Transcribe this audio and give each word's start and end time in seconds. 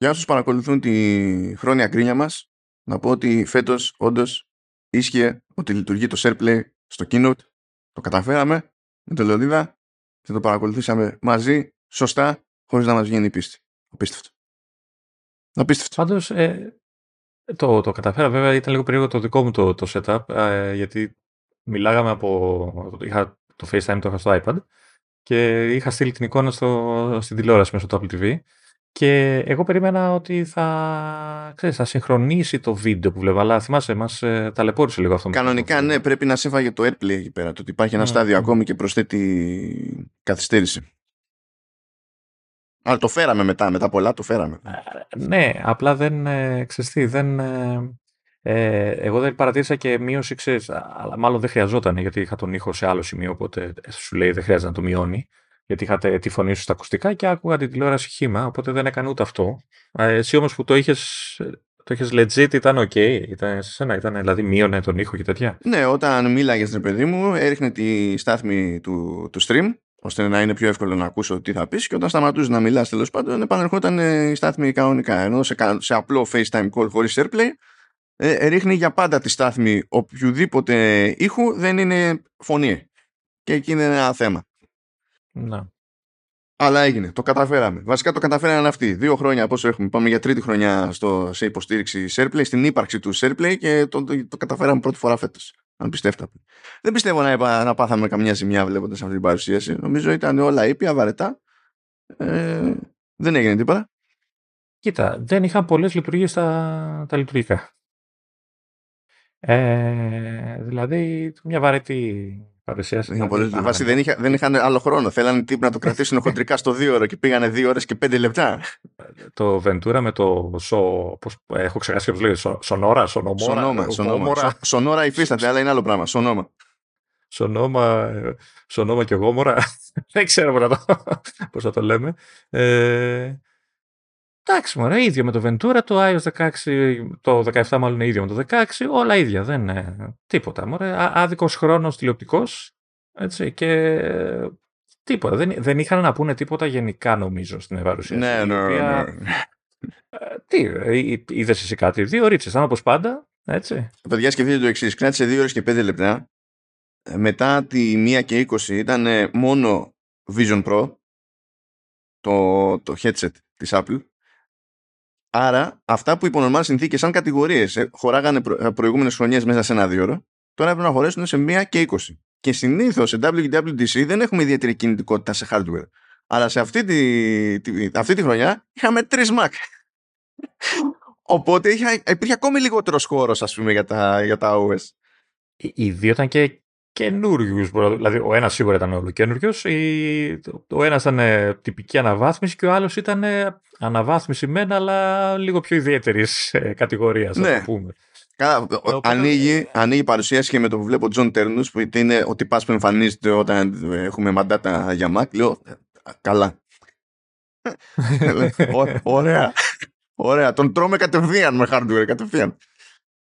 Για 0.00 0.10
όσους 0.10 0.24
παρακολουθούν 0.24 0.80
τη 0.80 1.56
χρόνια 1.56 1.86
γκρίνια 1.86 2.14
μας, 2.14 2.50
να 2.88 2.98
πω 2.98 3.10
ότι 3.10 3.44
φέτος 3.44 3.94
όντως 3.98 4.48
ίσχυε 4.90 5.42
ότι 5.54 5.74
λειτουργεί 5.74 6.06
το 6.06 6.16
SharePlay 6.18 6.60
στο 6.86 7.06
Keynote. 7.10 7.38
Το 7.92 8.00
καταφέραμε 8.00 8.72
με 9.02 9.14
το 9.14 9.24
Λεωδίδα 9.24 9.78
και 10.20 10.32
το 10.32 10.40
παρακολουθήσαμε 10.40 11.18
μαζί, 11.20 11.74
σωστά, 11.88 12.44
χωρίς 12.66 12.86
να 12.86 12.94
μας 12.94 13.08
βγαίνει 13.08 13.26
η 13.26 13.30
πίστη. 13.30 13.58
Απίστευτο. 13.90 14.28
Απίστευτο. 15.54 15.94
Πάντως, 15.96 16.30
ε, 16.30 16.80
το, 17.56 17.80
το 17.80 17.92
καταφέρα 17.92 18.30
βέβαια 18.30 18.54
ήταν 18.54 18.72
λίγο 18.72 18.84
περίεργο 18.84 19.08
το 19.08 19.18
δικό 19.18 19.42
μου 19.42 19.50
το, 19.50 19.74
το 19.74 19.86
setup, 19.88 20.28
ε, 20.28 20.74
γιατί 20.74 21.16
μιλάγαμε 21.62 22.10
από... 22.10 22.98
Είχα, 23.00 23.38
το 23.56 23.68
FaceTime 23.70 23.98
το 24.00 24.08
είχα 24.08 24.18
στο 24.18 24.40
iPad 24.44 24.62
και 25.22 25.66
είχα 25.74 25.90
στείλει 25.90 26.12
την 26.12 26.24
εικόνα 26.24 26.50
στο, 26.50 27.18
στην 27.22 27.36
τηλεόραση 27.36 27.70
μέσω 27.74 27.86
του 27.86 27.96
Apple 27.96 28.12
TV 28.12 28.40
και 28.92 29.38
εγώ 29.46 29.64
περίμενα 29.64 30.14
ότι 30.14 30.44
θα, 30.44 31.52
ξέρεις, 31.56 31.76
θα 31.76 31.84
συγχρονίσει 31.84 32.60
το 32.60 32.74
βίντεο 32.74 33.12
που 33.12 33.20
βλέπα, 33.20 33.40
αλλά 33.40 33.60
θυμάσαι, 33.60 33.94
μας 33.94 34.22
ε, 34.22 34.52
ταλαιπώρησε 34.54 35.00
λίγο 35.00 35.14
αυτό. 35.14 35.30
Κανονικά, 35.30 35.80
ναι, 35.80 36.00
πρέπει 36.00 36.26
να 36.26 36.36
σε 36.36 36.72
το 36.72 36.84
AirPlay 36.84 37.10
εκεί 37.10 37.30
πέρα, 37.30 37.52
το 37.52 37.60
ότι 37.62 37.70
υπάρχει 37.70 37.94
ένα 37.94 38.04
mm. 38.04 38.08
στάδιο 38.08 38.36
ακόμη 38.36 38.64
και 38.64 38.74
προσθέτει 38.74 40.08
καθυστέρηση. 40.22 40.92
Αλλά 42.82 42.98
το 42.98 43.08
φέραμε 43.08 43.44
μετά, 43.44 43.70
μετά 43.70 43.88
πολλά 43.88 44.14
το 44.14 44.22
φέραμε. 44.22 44.60
Ε, 45.08 45.24
ναι, 45.26 45.52
απλά 45.62 45.94
δεν, 45.96 46.26
ε, 46.26 46.66
δεν... 46.94 47.40
Ε, 47.40 47.94
ε, 48.42 48.90
εγώ 48.90 49.20
δεν 49.20 49.34
παρατήρησα 49.34 49.76
και 49.76 49.98
μείωση, 49.98 50.34
ξέρεις, 50.34 50.70
αλλά 50.70 51.18
μάλλον 51.18 51.40
δεν 51.40 51.50
χρειαζόταν 51.50 51.96
γιατί 51.96 52.20
είχα 52.20 52.36
τον 52.36 52.52
ήχο 52.52 52.72
σε 52.72 52.86
άλλο 52.86 53.02
σημείο, 53.02 53.30
οπότε 53.30 53.72
σου 53.88 54.16
λέει 54.16 54.30
δεν 54.30 54.42
χρειάζεται 54.42 54.68
να 54.68 54.74
το 54.74 54.82
μειώνει 54.82 55.28
γιατί 55.70 55.84
είχατε 55.84 56.18
τη 56.18 56.28
φωνή 56.28 56.54
σου 56.54 56.62
στα 56.62 56.72
ακουστικά 56.72 57.14
και 57.14 57.26
άκουγα 57.26 57.56
την 57.56 57.70
τηλεόραση 57.70 58.08
χήμα, 58.08 58.46
οπότε 58.46 58.72
δεν 58.72 58.86
έκανε 58.86 59.08
ούτε 59.08 59.22
αυτό. 59.22 59.56
Εσύ 59.92 60.36
όμως 60.36 60.54
που 60.54 60.64
το 60.64 60.76
είχες, 60.76 61.34
το 61.84 61.94
είχες 61.94 62.10
legit 62.12 62.54
ήταν 62.54 62.78
ok, 62.78 62.94
ήταν 63.28 63.62
σε 63.62 63.72
σένα, 63.72 63.94
ήταν, 63.94 64.14
δηλαδή 64.14 64.42
μείωνε 64.42 64.80
τον 64.80 64.98
ήχο 64.98 65.16
και 65.16 65.22
τέτοια. 65.22 65.58
Ναι, 65.64 65.86
όταν 65.86 66.32
μίλαγες 66.32 66.72
ρε 66.72 66.78
παιδί 66.80 67.04
μου, 67.04 67.34
έριχνε 67.34 67.70
τη 67.70 68.16
στάθμη 68.16 68.80
του, 68.80 69.28
του 69.32 69.42
stream, 69.42 69.72
ώστε 70.02 70.28
να 70.28 70.42
είναι 70.42 70.54
πιο 70.54 70.68
εύκολο 70.68 70.94
να 70.94 71.04
ακούσω 71.04 71.40
τι 71.40 71.52
θα 71.52 71.68
πεις 71.68 71.86
και 71.86 71.94
όταν 71.94 72.08
σταματούσε 72.08 72.50
να 72.50 72.60
μιλάς 72.60 72.88
τέλος 72.88 73.10
πάντων 73.10 73.42
επανερχόταν 73.42 73.98
η 74.30 74.34
στάθμη 74.34 74.72
κανονικά 74.72 75.20
ενώ 75.20 75.42
σε, 75.42 75.54
σε 75.78 75.94
απλό 75.94 76.26
FaceTime 76.32 76.68
call 76.70 76.88
χωρίς 76.90 77.18
AirPlay 77.20 77.48
ε, 78.16 78.46
ρίχνει 78.46 78.74
για 78.74 78.90
πάντα 78.92 79.20
τη 79.20 79.28
στάθμη 79.28 79.82
οποιοδήποτε 79.88 81.06
ήχου 81.18 81.52
δεν 81.52 81.78
είναι 81.78 82.22
φωνή 82.36 82.90
και 83.42 83.52
εκεί 83.52 83.72
είναι 83.72 83.84
ένα 83.84 84.12
θέμα 84.12 84.44
να. 85.32 85.68
Αλλά 86.56 86.80
έγινε. 86.80 87.12
Το 87.12 87.22
καταφέραμε. 87.22 87.80
Βασικά 87.80 88.12
το 88.12 88.20
καταφέρανε 88.20 88.68
αυτοί. 88.68 88.94
Δύο 88.94 89.16
χρόνια 89.16 89.46
πόσο 89.46 89.68
έχουμε. 89.68 89.88
Πάμε 89.88 90.08
για 90.08 90.18
τρίτη 90.18 90.40
χρονιά 90.40 90.92
στο, 90.92 91.30
σε 91.32 91.46
υποστήριξη 91.46 92.06
SharePlay, 92.10 92.44
στην 92.44 92.64
ύπαρξη 92.64 92.98
του 92.98 93.14
SharePlay 93.14 93.56
και 93.58 93.86
το, 93.86 94.04
το, 94.04 94.26
το 94.28 94.36
καταφέραμε 94.36 94.80
πρώτη 94.80 94.96
φορά 94.96 95.16
φέτος. 95.16 95.54
Αν 95.76 95.90
πιστεύετε. 95.90 96.32
Δεν 96.82 96.92
πιστεύω 96.92 97.22
να, 97.22 97.64
να 97.64 97.74
πάθαμε 97.74 98.08
καμιά 98.08 98.34
ζημιά 98.34 98.66
βλέποντας 98.66 99.00
αυτή 99.00 99.12
την 99.12 99.22
παρουσίαση. 99.22 99.76
Νομίζω 99.80 100.10
ήταν 100.10 100.38
όλα 100.38 100.66
ήπια, 100.66 100.94
βαρετά. 100.94 101.40
Ε, 102.16 102.74
δεν 103.16 103.34
έγινε 103.34 103.56
τίποτα. 103.56 103.90
Κοίτα, 104.78 105.18
δεν 105.20 105.44
είχαν 105.44 105.64
πολλές 105.64 105.94
λειτουργίες 105.94 106.32
τα, 106.32 107.06
τα 107.08 107.16
λειτουργικά. 107.16 107.70
Ε, 109.38 110.62
δηλαδή, 110.62 111.32
μια 111.44 111.60
βαρετή 111.60 112.49
παρουσίαση. 112.70 113.28
Βάση 113.62 113.84
δεν, 113.84 113.98
είχα, 113.98 114.16
δεν 114.18 114.34
είχαν 114.34 114.56
άλλο 114.56 114.78
χρόνο. 114.78 115.10
Θέλανε 115.10 115.42
τύπου 115.42 115.64
να 115.64 115.70
το 115.70 115.78
κρατήσουν 115.78 116.20
χοντρικά 116.24 116.56
στο 116.56 116.72
δύο 116.72 116.94
ώρο 116.94 117.06
και 117.06 117.16
πήγανε 117.16 117.48
δύο 117.48 117.68
ώρες 117.68 117.84
και 117.84 117.94
πέντε 117.94 118.18
λεπτά. 118.18 118.60
Το 119.34 119.62
Ventura 119.66 119.98
με 120.00 120.12
το 120.12 120.54
σο, 120.58 120.78
πώς, 121.20 121.36
έχω 121.46 121.78
ξεχάσει 121.78 122.12
πώς 122.12 122.20
λέει, 122.20 122.34
Σονόρα, 122.60 123.06
Σονομόρα. 123.06 123.60
Σονόμα, 123.60 123.90
σονόμα. 123.90 124.52
Σονόρα 124.62 125.06
υφίσταται, 125.06 125.46
αλλά 125.46 125.60
είναι 125.60 125.70
άλλο 125.70 125.82
πράγμα. 125.82 126.06
Σονόμα. 126.06 126.50
Σονόμα, 127.28 128.10
σονόμα 128.66 129.04
και 129.04 129.14
γόμορα. 129.14 129.56
δεν 130.12 130.24
ξέρω 130.24 130.78
πώς 131.50 131.62
θα 131.62 131.70
το 131.70 131.82
λέμε. 131.82 132.14
Ε, 132.50 133.34
Εντάξει, 134.52 134.78
μωρέ, 134.78 135.04
ίδιο 135.04 135.24
με 135.24 135.32
το 135.32 135.40
Ventura, 135.44 135.80
το 135.84 135.96
iOS 135.98 136.50
16, 136.50 136.50
το 137.20 137.38
17 137.38 137.78
μάλλον 137.78 137.94
είναι 137.94 138.06
ίδιο 138.06 138.26
με 138.26 138.34
το 138.34 138.44
16, 138.48 138.64
όλα 138.90 139.16
ίδια, 139.16 139.42
δεν 139.42 139.60
είναι 139.60 140.14
τίποτα, 140.26 140.66
μωρέ. 140.66 140.94
Άδικος 140.98 141.56
χρόνος 141.56 141.96
τηλεοπτικός, 141.96 142.72
έτσι, 143.12 143.52
και 143.52 144.00
τίποτα. 145.02 145.36
Δεν, 145.36 145.54
δεν 145.58 145.78
είχαν 145.78 146.00
να 146.00 146.12
πούνε 146.12 146.34
τίποτα 146.34 146.66
γενικά, 146.66 147.16
νομίζω, 147.16 147.60
στην 147.60 147.82
παρουσίαση. 147.82 148.20
Ναι, 148.20 148.44
ναι, 148.44 148.68
ναι. 148.68 149.04
Ε, 150.08 150.36
τι, 150.46 150.64
ε, 150.64 151.22
είδες 151.28 151.62
εσύ 151.62 151.74
κάτι, 151.74 152.04
δύο 152.04 152.26
ρίτσες, 152.26 152.52
ήταν 152.52 152.64
όπω 152.64 152.76
πάντα, 152.84 153.28
έτσι. 153.44 153.90
Παιδιά, 154.08 154.30
σκεφτείτε 154.30 154.58
το 154.58 154.66
εξής. 154.66 154.94
Κράτησε 154.94 155.24
δύο 155.24 155.38
ώρες 155.38 155.52
και 155.52 155.62
πέντε 155.62 155.82
λεπτά. 155.82 156.30
Ε, 157.02 157.16
μετά 157.16 157.64
τη 157.64 157.94
1 158.18 158.24
και 158.24 158.46
20 158.50 158.68
ήταν 158.68 159.30
μόνο 159.32 159.94
Vision 160.36 160.64
Pro, 160.64 160.94
το, 162.20 162.78
το 162.78 162.94
headset 163.02 163.30
της 163.56 163.70
Apple 163.72 164.00
Άρα, 165.30 165.82
αυτά 165.84 166.18
που 166.18 166.26
υπό 166.26 166.40
νορμάλ 166.40 166.64
συνθήκες, 166.64 167.00
σαν 167.00 167.12
κατηγορίες, 167.12 167.76
ε, 167.76 167.90
χωράγανε 167.92 168.40
προ, 168.40 168.66
ε, 168.66 168.70
προηγούμενες 168.70 169.16
χρονιές 169.16 169.44
μέσα 169.44 169.62
σε 169.62 169.72
ένα 169.72 169.88
δύο 169.88 170.02
ώρα, 170.02 170.24
τώρα 170.54 170.70
έπρεπε 170.70 170.88
να 170.88 170.94
χωρέσουν 170.94 171.26
σε 171.26 171.36
μία 171.36 171.64
και 171.64 171.80
20. 171.80 172.18
Και 172.40 172.52
συνήθως 172.52 173.08
σε 173.08 173.18
WWDC 173.22 174.06
δεν 174.06 174.20
έχουμε 174.20 174.42
ιδιαίτερη 174.42 174.74
κινητικότητα 174.74 175.32
σε 175.32 175.46
hardware. 175.50 175.88
Αλλά 176.26 176.48
σε 176.48 176.60
αυτή 176.60 176.84
τη, 176.84 177.60
τη 177.60 177.90
αυτή 177.94 178.14
τη 178.14 178.22
χρονιά 178.22 178.66
είχαμε 178.72 179.02
τρεις 179.02 179.30
Mac. 179.38 179.48
Οπότε 181.22 181.70
είχα, 181.70 181.92
υπήρχε 181.92 182.32
ακόμη 182.32 182.60
λιγότερος 182.60 183.04
χώρος, 183.04 183.42
ας 183.42 183.54
πούμε, 183.54 183.72
για 183.72 183.84
τα, 183.84 184.24
για 184.24 184.36
τα 184.36 184.56
OS. 184.56 184.82
Οι 185.56 185.90
δύο 185.90 186.10
ήταν 186.10 186.28
και 186.28 186.62
καινούριοι. 186.92 187.70
Δηλαδή, 187.70 188.18
ο 188.24 188.34
ένας 188.34 188.54
σίγουρα 188.54 188.76
ήταν 188.76 188.92
όλο 188.92 189.10
καινούριος. 189.10 189.64
Ο 190.68 190.84
ένας 190.84 191.02
ήταν 191.02 191.18
ε, 191.18 191.54
τυπική 191.62 191.98
αναβάθμιση 191.98 192.56
και 192.56 192.66
ο 192.66 192.72
άλλος 192.72 192.96
ήταν 192.96 193.24
ε, 193.24 193.60
αναβάθμιση 193.78 194.46
μεν, 194.46 194.72
αλλά 194.72 195.38
λίγο 195.38 195.60
πιο 195.60 195.76
ιδιαίτερης 195.76 196.54
ε, 196.54 196.74
κατηγορίας, 196.76 197.36
ναι. 197.36 197.54
το 197.58 197.62
πούμε. 197.64 197.92
Καλά, 198.36 198.66
ανοίγει, 199.02 199.68
ανοίγει 199.72 200.00
η 200.00 200.04
παρουσίαση 200.04 200.50
και 200.50 200.58
με 200.58 200.68
το 200.68 200.76
που 200.76 200.84
βλέπω 200.84 201.08
Τζον 201.08 201.32
Τέρνους, 201.32 201.70
που 201.70 201.88
είναι 201.94 202.24
ο 202.26 202.34
τυπάς 202.34 202.60
που 202.66 202.72
εμφανίζεται 202.72 203.30
όταν 203.30 203.90
έχουμε 203.92 204.30
μαντάτα 204.30 204.92
για 204.92 205.12
Mac. 205.16 205.34
Λέω, 205.34 205.58
καλά. 206.20 206.58
Ωραία. 209.02 209.52
Ωραία. 210.14 210.52
Τον 210.52 210.72
τρώμε 210.72 210.96
κατευθείαν 210.96 211.56
με 211.56 211.66
hardware, 211.70 212.04
κατευθείαν. 212.06 212.56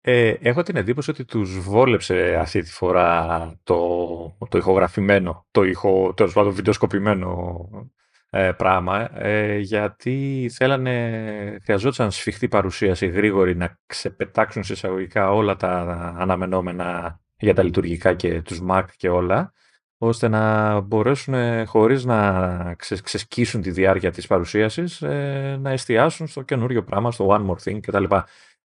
Ε, 0.07 0.35
έχω 0.39 0.63
την 0.63 0.75
εντύπωση 0.75 1.09
ότι 1.09 1.25
τους 1.25 1.59
βόλεψε 1.59 2.35
αυτή 2.39 2.61
τη 2.61 2.71
φορά 2.71 3.59
το, 3.63 4.37
το 4.49 4.57
ηχογραφημένο, 4.57 5.45
το 5.51 5.63
ηχο, 5.63 6.13
τέλος 6.13 6.33
πάντων 6.33 6.53
βιντεοσκοπημένο 6.53 7.69
ε, 8.29 8.51
πράγμα, 8.51 9.21
ε, 9.23 9.57
γιατί 9.57 10.49
θέλανε, 10.53 11.57
χρειαζόταν 11.63 12.11
σφιχτή 12.11 12.47
παρουσίαση 12.47 13.07
γρήγορη 13.07 13.55
να 13.55 13.79
ξεπετάξουν 13.85 14.63
σε 14.63 14.73
εισαγωγικά 14.73 15.31
όλα 15.31 15.55
τα 15.55 15.71
αναμενόμενα 16.17 17.19
για 17.37 17.53
τα 17.53 17.63
λειτουργικά 17.63 18.13
και 18.13 18.41
τους 18.41 18.61
Mac 18.69 18.85
και 18.97 19.09
όλα, 19.09 19.53
ώστε 19.97 20.27
να 20.27 20.79
μπορέσουν 20.79 21.65
χωρίς 21.65 22.05
να 22.05 22.75
ξεσκίσουν 23.03 23.61
τη 23.61 23.71
διάρκεια 23.71 24.11
της 24.11 24.27
παρουσίασης 24.27 25.01
ε, 25.01 25.57
να 25.61 25.71
εστιάσουν 25.71 26.27
στο 26.27 26.41
καινούριο 26.41 26.83
πράγμα, 26.83 27.11
στο 27.11 27.27
One 27.29 27.45
More 27.49 27.69
Thing 27.69 27.79
κτλ. 27.81 28.03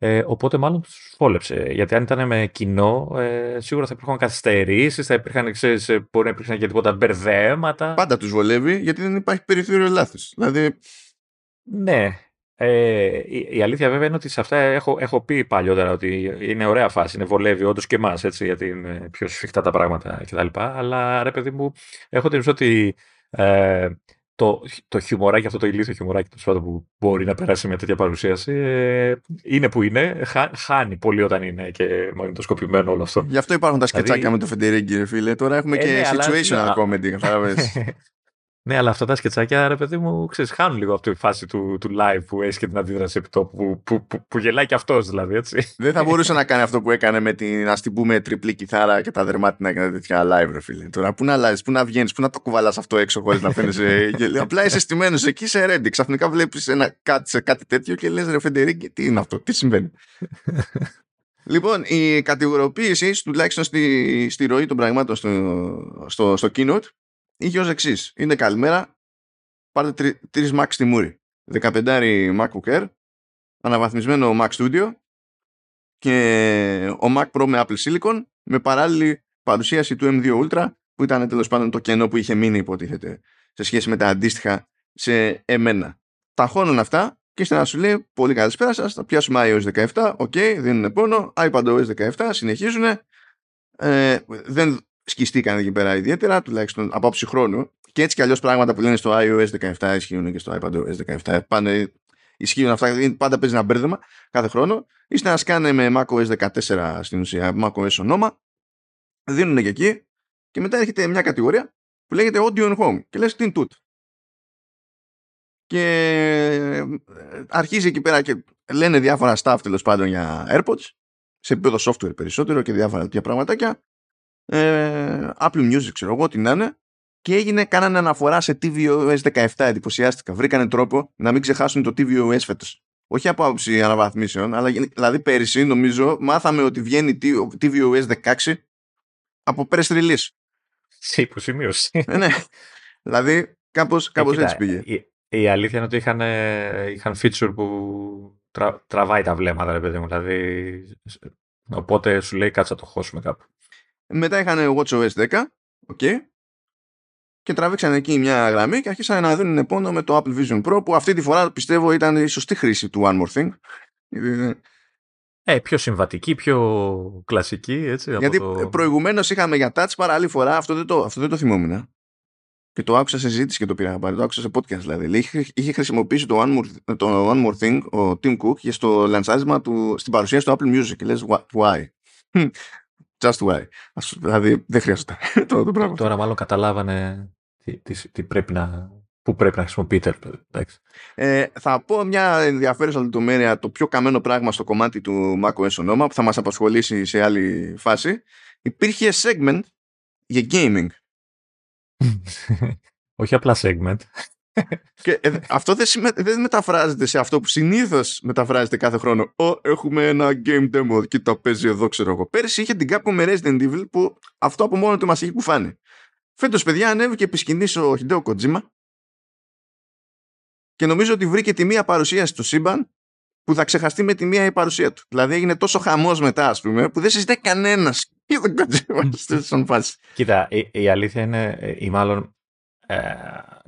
Ε, 0.02 0.22
οπότε 0.26 0.56
μάλλον 0.56 0.82
τους 0.82 1.14
φόλεψε. 1.16 1.66
Γιατί 1.70 1.94
αν 1.94 2.02
ήταν 2.02 2.26
με 2.26 2.46
κοινό, 2.46 3.16
ε, 3.16 3.60
σίγουρα 3.60 3.86
θα 3.86 3.94
υπήρχαν 3.96 4.16
καθυστερήσεις, 4.16 5.06
θα 5.06 5.14
υπήρχαν, 5.14 5.52
ξέρεις, 5.52 5.88
ε, 5.88 6.08
μπορεί 6.10 6.26
να 6.26 6.30
υπήρχαν 6.30 6.58
και 6.58 6.66
τίποτα 6.66 6.92
μπερδέματα. 6.92 7.94
Πάντα 7.94 8.16
τους 8.16 8.30
βολεύει, 8.30 8.78
γιατί 8.78 9.02
δεν 9.02 9.16
υπάρχει 9.16 9.44
περιθώριο 9.44 9.88
λάθο. 9.88 10.18
Δηλαδή... 10.36 10.78
Ναι. 11.62 12.08
Ε, 12.54 13.22
η, 13.26 13.48
η, 13.50 13.62
αλήθεια 13.62 13.90
βέβαια 13.90 14.06
είναι 14.06 14.16
ότι 14.16 14.28
σε 14.28 14.40
αυτά 14.40 14.56
έχω, 14.56 14.96
έχω 15.00 15.20
πει 15.20 15.44
παλιότερα 15.44 15.90
ότι 15.90 16.36
είναι 16.40 16.66
ωραία 16.66 16.88
φάση, 16.88 17.16
είναι 17.16 17.24
βολεύει 17.24 17.64
όντως 17.64 17.86
και 17.86 17.96
εμάς, 17.96 18.24
γιατί 18.24 18.66
είναι 18.66 19.08
πιο 19.10 19.28
σφιχτά 19.28 19.60
τα 19.60 19.70
πράγματα 19.70 20.22
κτλ. 20.26 20.46
Αλλά 20.52 21.22
ρε 21.22 21.30
παιδί 21.30 21.50
μου, 21.50 21.72
έχω 22.08 22.28
την 22.28 22.42
ότι 22.46 22.94
ε, 23.30 23.88
το, 24.40 24.62
το 24.88 25.00
χιουμοράκι, 25.00 25.46
αυτό 25.46 25.58
το 25.58 25.66
ηλίθιο 25.66 25.94
χιουμοράκι 25.94 26.28
το 26.44 26.60
που 26.60 26.86
μπορεί 26.98 27.24
να 27.24 27.34
περάσει 27.34 27.68
μια 27.68 27.76
τέτοια 27.76 27.96
παρουσίαση, 27.96 28.52
ε, 28.52 29.14
είναι 29.42 29.68
που 29.68 29.82
είναι. 29.82 30.20
Χα, 30.24 30.50
χάνει 30.56 30.96
πολύ 30.96 31.22
όταν 31.22 31.42
είναι 31.42 31.70
και 31.70 32.12
μαγνητοσκοπημένο 32.14 32.92
όλο 32.92 33.02
αυτό. 33.02 33.24
Γι' 33.28 33.38
αυτό 33.38 33.54
υπάρχουν 33.54 33.78
τα 33.78 33.86
σκετσάκια 33.86 34.28
δηλαδή... 34.28 34.34
με 34.34 34.40
το 34.40 34.46
Φεντερίγκη, 34.46 35.04
φίλε. 35.04 35.34
Τώρα 35.34 35.56
έχουμε 35.56 35.76
ε, 35.76 35.78
και 35.78 35.86
ναι, 35.86 36.02
situational 36.10 36.54
αλλά... 36.54 36.74
comedy, 36.78 37.12
Ναι, 38.62 38.76
αλλά 38.76 38.90
αυτά 38.90 39.04
τα 39.04 39.14
σκετσάκια, 39.14 39.68
ρε 39.68 39.76
παιδί 39.76 39.96
μου, 39.96 40.26
ξέρεις, 40.26 40.50
χάνουν 40.50 40.78
λίγο 40.78 40.92
από 40.92 41.02
τη 41.02 41.14
φάση 41.14 41.46
του, 41.46 41.76
του 41.80 41.90
live 41.98 42.24
που 42.26 42.42
έχει 42.42 42.58
και 42.58 42.66
την 42.66 42.78
αντίδραση 42.78 43.18
επί 43.18 43.28
τόπου, 43.28 43.56
που, 43.56 43.82
που, 43.84 44.06
που, 44.06 44.24
που, 44.28 44.38
γελάει 44.38 44.66
και 44.66 44.74
αυτός 44.74 45.08
δηλαδή, 45.08 45.34
έτσι. 45.34 45.74
Δεν 45.78 45.92
θα 45.92 46.04
μπορούσε 46.04 46.32
να 46.32 46.44
κάνει 46.44 46.62
αυτό 46.62 46.80
που 46.80 46.90
έκανε 46.90 47.20
με 47.20 47.32
την, 47.32 47.68
α 47.68 47.74
την 47.74 47.92
πούμε, 47.92 48.20
τριπλή 48.20 48.54
κιθάρα 48.54 49.02
και 49.02 49.10
τα 49.10 49.24
δερμάτινα 49.24 49.72
και 49.72 49.90
τέτοια 49.90 50.24
live, 50.24 50.52
ρε 50.52 50.60
φίλε. 50.60 50.88
Τώρα, 50.88 51.14
πού 51.14 51.24
να 51.24 51.32
αλλάζεις, 51.32 51.62
πού 51.62 51.72
να 51.72 51.84
βγαίνεις, 51.84 52.12
πού 52.12 52.22
να 52.22 52.30
το 52.30 52.40
κουβαλάς 52.40 52.78
αυτό 52.78 52.96
έξω 52.96 53.20
χωρίς 53.20 53.42
να 53.42 53.50
φαίνεσαι. 53.50 54.10
Απλά 54.40 54.64
είσαι 54.64 54.78
στημένος 54.78 55.26
εκεί 55.26 55.46
σε 55.46 55.64
ρέντι. 55.64 55.90
Ξαφνικά 55.90 56.28
βλέπεις 56.28 56.70
κάτι, 57.02 57.42
κάτι 57.42 57.66
τέτοιο 57.66 57.94
και 57.94 58.08
λες, 58.08 58.26
ρε 58.26 58.40
Φεντερίκη, 58.40 58.90
τι 58.90 59.04
είναι 59.04 59.20
αυτό, 59.20 59.40
τι 59.40 59.52
συμβαίνει; 59.52 59.90
Λοιπόν, 61.44 61.82
η 61.84 62.22
κατηγοροποίηση, 62.22 63.24
τουλάχιστον 63.24 63.64
στη, 63.64 64.28
στη 64.30 64.46
ροή 64.46 64.66
των 64.66 64.76
πραγμάτων 64.76 65.16
στο, 65.16 65.28
στο, 66.06 66.36
στο 66.36 66.48
keynote, 66.56 66.82
είχε 67.40 67.60
ως 67.60 67.68
εξής. 67.68 68.12
Είναι 68.16 68.36
καλημέρα, 68.36 68.96
πάρτε 69.72 70.20
τρεις 70.30 70.50
Mac 70.54 70.66
στη 70.68 70.84
μούρη. 70.84 71.20
15 71.52 72.40
MacBook 72.40 72.64
Air, 72.64 72.88
αναβαθμισμένο 73.60 74.36
Mac 74.40 74.48
Studio 74.48 74.92
και 75.98 76.96
ο 77.00 77.06
Mac 77.16 77.30
Pro 77.30 77.46
με 77.46 77.64
Apple 77.66 77.76
Silicon 77.76 78.24
με 78.42 78.58
παράλληλη 78.58 79.24
παρουσίαση 79.42 79.96
του 79.96 80.06
M2 80.06 80.42
Ultra 80.42 80.72
που 80.94 81.04
ήταν 81.04 81.28
τέλος 81.28 81.48
πάντων 81.48 81.70
το 81.70 81.78
κενό 81.78 82.08
που 82.08 82.16
είχε 82.16 82.34
μείνει 82.34 82.58
υποτίθεται 82.58 83.20
σε 83.52 83.62
σχέση 83.62 83.88
με 83.88 83.96
τα 83.96 84.08
αντίστοιχα 84.08 84.68
σε 84.92 85.42
εμένα. 85.44 85.98
Τα 86.34 86.46
χώνουν 86.46 86.78
αυτά 86.78 87.20
και 87.34 87.42
ύστερα 87.42 87.64
σου 87.64 87.78
λέει 87.78 88.08
πολύ 88.12 88.34
καλησπέρα 88.34 88.72
σας, 88.72 88.94
θα 88.94 89.04
πιάσουμε 89.04 89.40
iOS 89.44 89.86
17, 89.92 90.14
OK, 90.16 90.32
okay, 90.34 90.56
δίνουν 90.58 90.92
πόνο, 90.92 91.32
iPadOS 91.36 91.86
17, 92.16 92.28
συνεχίζουν, 92.30 92.84
ε, 93.76 94.18
δεν 94.26 94.89
σκιστήκαν 95.10 95.58
εκεί 95.58 95.72
πέρα 95.72 95.96
ιδιαίτερα, 95.96 96.42
τουλάχιστον 96.42 96.90
από 96.92 97.06
άποψη 97.06 97.26
χρόνου, 97.26 97.70
και 97.92 98.02
έτσι 98.02 98.16
κι 98.16 98.22
αλλιώς 98.22 98.40
πράγματα 98.40 98.74
που 98.74 98.80
λένε 98.80 98.96
στο 98.96 99.10
iOS 99.14 99.74
17 99.78 99.94
ισχύουν 99.96 100.32
και 100.32 100.38
στο 100.38 100.58
iPadOS 100.60 101.20
17, 101.24 101.40
πάνε, 101.48 101.92
ισχύουν 102.36 102.70
αυτά, 102.70 103.14
πάντα 103.16 103.38
παίζει 103.38 103.54
ένα 103.54 103.64
μπέρδεμα 103.64 103.98
κάθε 104.30 104.48
χρόνο, 104.48 104.86
ύστερα 105.08 105.36
σκάνε 105.36 105.72
με 105.72 105.88
macOS 105.94 106.38
14 106.66 106.98
στην 107.02 107.20
ουσία, 107.20 107.54
macOS 107.62 107.98
ονόμα, 107.98 108.40
δίνουν 109.24 109.62
και 109.62 109.68
εκεί 109.68 110.04
και 110.50 110.60
μετά 110.60 110.78
έρχεται 110.78 111.06
μια 111.06 111.22
κατηγορία 111.22 111.74
που 112.06 112.14
λέγεται 112.14 112.38
Audio 112.42 112.76
and 112.76 112.76
Home 112.76 113.00
και 113.08 113.18
λες 113.18 113.36
τι 113.36 113.44
είναι 113.44 113.52
τούτο. 113.52 113.76
Και 115.66 115.84
ε, 116.54 116.84
αρχίζει 117.48 117.88
εκεί 117.88 118.00
πέρα 118.00 118.22
και 118.22 118.44
λένε 118.72 119.00
διάφορα 119.00 119.36
stuff 119.42 119.58
τέλος 119.62 119.82
πάντων 119.82 120.06
για 120.06 120.46
AirPods 120.50 120.84
σε 121.38 121.52
επίπεδο 121.52 121.76
software 121.80 122.16
περισσότερο 122.16 122.62
και 122.62 122.72
διάφορα 122.72 123.02
τέτοια 123.02 123.20
πραγματάκια 123.20 123.82
ε, 124.50 125.30
Apple 125.38 125.72
Music 125.72 125.90
ξέρω 125.92 126.14
εγώ 126.14 126.28
τι 126.28 126.38
να 126.38 126.50
είναι. 126.50 126.74
Και 127.22 127.34
έγινε, 127.34 127.64
κάνανε 127.64 127.98
αναφορά 127.98 128.40
σε 128.40 128.58
tvOS 128.62 129.18
17 129.32 129.46
εντυπωσιάστηκα. 129.56 130.34
Βρήκανε 130.34 130.68
τρόπο 130.68 131.12
να 131.16 131.32
μην 131.32 131.42
ξεχάσουν 131.42 131.82
το 131.82 131.92
tvOS 131.96 132.38
φέτος. 132.40 132.82
Όχι 133.06 133.28
από 133.28 133.44
άποψη 133.44 133.82
αναβαθμίσεων 133.82 134.54
αλλά 134.54 134.70
δηλαδή 134.70 135.20
πέρυσι 135.20 135.64
νομίζω 135.64 136.16
μάθαμε 136.20 136.62
ότι 136.62 136.82
βγαίνει 136.82 137.18
tvOS 137.60 138.06
16 138.22 138.54
από 139.42 139.68
press 139.70 139.86
release. 139.86 140.28
Σε 140.98 141.22
υποσημείωση. 141.22 141.90
Ε, 141.92 142.16
ναι, 142.16 142.28
δηλαδή 143.02 143.56
κάπως, 143.70 144.12
κάπως 144.12 144.38
έτσι 144.38 144.56
πήγε. 144.56 144.82
η 145.28 145.48
αλήθεια 145.48 145.78
είναι 145.78 145.86
ότι 145.86 145.96
είχαν, 145.96 146.20
είχαν 146.90 147.14
feature 147.22 147.52
που 147.54 148.40
τρα, 148.50 148.84
τραβάει 148.86 149.22
τα 149.22 149.34
βλέμματα, 149.34 149.72
ρε 149.72 149.80
παιδί 149.80 149.98
μου. 149.98 150.06
Δηλαδή, 150.06 150.98
οπότε 151.70 152.20
σου 152.20 152.36
λέει 152.36 152.50
κάτσα 152.50 152.74
το 152.74 152.86
χώσουμε 152.86 153.20
κάπου. 153.20 153.44
Μετά 154.12 154.38
είχαν 154.38 154.76
WatchOS 154.76 155.08
10, 155.08 155.42
okay, 155.86 156.14
και 157.42 157.52
τραβήξαν 157.52 157.92
εκεί 157.92 158.18
μια 158.18 158.50
γραμμή 158.50 158.80
και 158.80 158.88
αρχίσαν 158.88 159.22
να 159.22 159.36
δίνουν 159.36 159.66
πόνο 159.66 159.92
με 159.92 160.02
το 160.02 160.16
Apple 160.16 160.38
Vision 160.38 160.62
Pro 160.62 160.84
που 160.84 160.94
αυτή 160.94 161.14
τη 161.14 161.20
φορά 161.20 161.50
πιστεύω 161.52 161.92
ήταν 161.92 162.16
η 162.16 162.26
σωστή 162.26 162.54
χρήση 162.54 162.88
του 162.88 163.02
One 163.04 163.22
More 163.22 163.32
Thing. 163.32 163.50
Ε, 165.42 165.58
πιο 165.58 165.78
συμβατική, 165.78 166.34
πιο 166.34 167.22
κλασική, 167.26 167.72
έτσι. 167.72 168.16
Γιατί 168.16 168.38
το... 168.38 168.68
προηγουμένως 168.70 169.30
είχαμε 169.30 169.56
για 169.56 169.72
touch 169.74 169.92
παρά 169.96 170.14
άλλη 170.14 170.28
φορά, 170.28 170.56
αυτό 170.56 170.74
δεν 170.74 170.86
το, 170.86 171.02
αυτό 171.02 171.20
δεν 171.20 171.28
το 171.30 171.36
θυμόμουν. 171.36 171.88
Και 172.72 172.82
το 172.82 172.96
άκουσα 172.96 173.18
σε 173.18 173.28
συζήτηση 173.28 173.58
και 173.58 173.66
το 173.66 173.74
πήρα 173.74 173.98
πάλι. 173.98 174.16
Το 174.16 174.22
άκουσα 174.22 174.40
σε 174.40 174.50
podcast 174.52 174.78
δηλαδή. 174.78 175.18
Είχε, 175.18 175.46
είχε 175.54 175.72
χρησιμοποιήσει 175.72 176.26
το 176.26 176.42
One, 176.42 176.58
More, 176.58 176.96
το 176.96 177.30
One 177.30 177.46
More 177.46 177.58
Thing 177.58 177.80
ο 177.90 178.10
Tim 178.22 178.36
Cook 178.36 178.56
για 178.56 178.72
στο 178.72 179.06
λανσάρισμα 179.06 179.60
του, 179.60 179.94
στην 179.98 180.12
παρουσίαση 180.12 180.46
του 180.46 180.56
Apple 180.58 180.76
Music. 180.76 180.96
Και 180.96 181.04
λες 181.04 181.24
why; 181.52 181.84
Just 183.20 183.38
why. 183.38 183.62
Ας, 183.92 184.14
δηλαδή 184.18 184.64
δεν 184.66 184.80
χρειάζεται 184.80 185.16
το, 185.48 185.64
το 185.64 185.72
πράγμα. 185.72 185.96
Τώρα 185.96 186.16
μάλλον 186.16 186.34
καταλάβανε 186.34 187.28
τι, 187.64 187.78
τι, 187.78 188.08
τι 188.08 188.22
πρέπει 188.22 188.52
να, 188.52 188.90
πού 189.22 189.34
πρέπει 189.34 189.56
να 189.56 189.62
χρησιμοποιείται. 189.62 190.14
Ε, 191.14 191.46
θα 191.60 191.84
πω 191.84 192.04
μια 192.04 192.38
ενδιαφέρουσα 192.38 193.00
λεπτομέρεια, 193.00 193.58
το 193.58 193.70
πιο 193.70 193.88
καμένο 193.88 194.20
πράγμα 194.20 194.52
στο 194.52 194.64
κομμάτι 194.64 195.00
του 195.00 195.40
macOS 195.44 195.74
ονόμα 195.78 196.06
που 196.06 196.14
θα 196.14 196.22
μας 196.22 196.38
απασχολήσει 196.38 197.04
σε 197.04 197.22
άλλη 197.22 197.74
φάση. 197.78 198.22
Υπήρχε 198.62 199.10
segment 199.12 199.60
για 200.26 200.46
gaming 200.50 200.86
Όχι 203.20 203.34
απλά 203.34 203.56
segment. 203.58 203.96
Και 205.02 205.18
ε, 205.22 205.36
αυτό 205.48 205.74
δεν, 205.74 205.86
δεν 206.16 206.40
μεταφράζεται 206.40 207.06
σε 207.06 207.18
αυτό 207.18 207.40
που 207.40 207.46
συνήθως 207.46 208.20
μεταφράζεται 208.22 208.76
κάθε 208.76 208.98
χρόνο. 208.98 209.32
Ω, 209.36 209.58
έχουμε 209.62 210.08
ένα 210.08 210.30
game 210.46 210.70
demo 210.74 211.08
και 211.08 211.18
το 211.18 211.36
παίζει 211.36 211.68
εδώ, 211.68 211.88
ξέρω 211.88 212.10
εγώ. 212.10 212.26
Πέρυσι 212.26 212.62
είχε 212.62 212.74
την 212.74 212.88
κάπου 212.88 213.12
με 213.12 213.24
Resident 213.26 213.62
Evil 213.62 213.90
που 213.90 214.18
αυτό 214.38 214.64
από 214.64 214.76
μόνο 214.76 214.96
του 214.96 215.06
μας 215.06 215.22
έχει 215.22 215.32
κουφάνει. 215.32 215.78
Φέτος, 216.34 216.62
παιδιά, 216.62 216.90
ανέβηκε 216.90 217.24
επί 217.24 217.36
σκηνής 217.36 217.76
ο 217.76 217.94
Hideo 217.98 218.22
Kojima 218.22 218.60
και 220.76 220.86
νομίζω 220.86 221.12
ότι 221.12 221.26
βρήκε 221.26 221.52
τη 221.52 221.64
μία 221.64 221.84
παρουσίαση 221.84 222.34
του 222.34 222.42
σύμπαν 222.42 222.90
που 223.44 223.54
θα 223.54 223.64
ξεχαστεί 223.64 224.02
με 224.02 224.14
τη 224.14 224.24
μία 224.24 224.44
η 224.44 224.52
παρουσία 224.52 224.92
του. 224.92 225.02
Δηλαδή 225.08 225.34
έγινε 225.34 225.56
τόσο 225.56 225.78
χαμός 225.78 226.20
μετά, 226.20 226.48
ας 226.48 226.60
πούμε, 226.60 226.88
που 226.88 227.00
δεν 227.00 227.10
συζητάει 227.10 227.36
κανένας 227.36 228.10
για 228.26 228.40
τον 228.40 228.54
Kojima 228.56 229.80
Κοίτα, 230.14 230.48
η, 230.50 230.68
η, 230.72 230.88
αλήθεια 230.88 231.22
είναι, 231.22 231.56
ε, 231.60 231.74
ή 231.78 231.90
μάλλον 231.90 232.34
ε, 232.90 233.14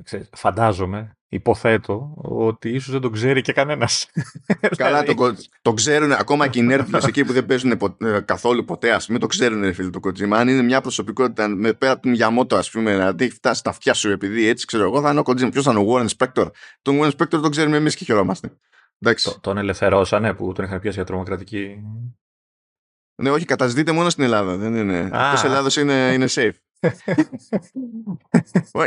ξέρεις, 0.03 0.29
φαντάζομαι, 0.35 1.17
υποθέτω, 1.27 2.13
ότι 2.15 2.69
ίσως 2.69 2.91
δεν 2.91 3.01
τον 3.01 3.11
ξέρει 3.11 3.41
και 3.41 3.53
κανένας. 3.53 4.09
Καλά, 4.77 5.03
το, 5.03 5.35
το 5.61 5.73
ξέρουν 5.73 6.11
ακόμα 6.11 6.47
και 6.47 6.59
οι 6.59 6.61
νέρφιλε 6.61 6.99
εκεί 7.07 7.25
που 7.25 7.33
δεν 7.33 7.45
παίζουν 7.45 7.77
πο, 7.77 7.97
ε, 7.99 8.19
καθόλου 8.19 8.65
ποτέ, 8.65 8.91
ας 8.91 9.05
πούμε, 9.05 9.19
το 9.19 9.27
ξέρουν, 9.27 9.73
φίλε, 9.73 9.89
το 9.89 9.99
Kojima. 10.03 10.31
Αν 10.31 10.47
είναι 10.47 10.61
μια 10.61 10.81
προσωπικότητα 10.81 11.47
με 11.47 11.73
πέρα 11.73 11.99
του 11.99 12.09
Μιαμότο, 12.09 12.55
ας 12.55 12.69
πούμε, 12.69 12.97
να 12.97 13.15
έχει 13.19 13.31
φτάσει 13.31 13.59
στα 13.59 13.69
αυτιά 13.69 13.93
σου, 13.93 14.09
επειδή 14.09 14.47
έτσι 14.47 14.65
ξέρω 14.65 14.83
εγώ, 14.83 15.01
θα 15.01 15.09
είναι 15.09 15.19
ο 15.19 15.23
Kojima. 15.25 15.51
Ποιος 15.51 15.63
θα 15.63 15.71
είναι 15.71 15.79
ο 15.79 15.85
Warren 15.89 16.07
Spector; 16.17 16.47
Τον 16.81 16.99
Warren 17.01 17.11
Spector 17.11 17.41
τον 17.41 17.51
ξέρουμε 17.51 17.77
εμείς 17.77 17.95
και 17.95 18.05
χαιρόμαστε. 18.05 18.57
Το, 19.23 19.39
τον 19.41 19.57
ελευθερώσανε 19.57 20.33
που 20.33 20.51
τον 20.51 20.65
είχαν 20.65 20.79
πιάσει 20.79 20.95
για 20.95 21.05
τρομοκρατική. 21.05 21.81
Ναι, 23.21 23.29
όχι, 23.29 23.45
καταζητείτε 23.45 23.91
μόνο 23.91 24.09
στην 24.09 24.23
Ελλάδα. 24.23 24.55
Δεν 24.55 24.75
είναι. 24.75 24.97
Εκτός 24.97 25.43
Ελλάδος 25.43 25.75
είναι, 25.75 26.11
είναι 26.13 26.25
safe. 26.29 26.53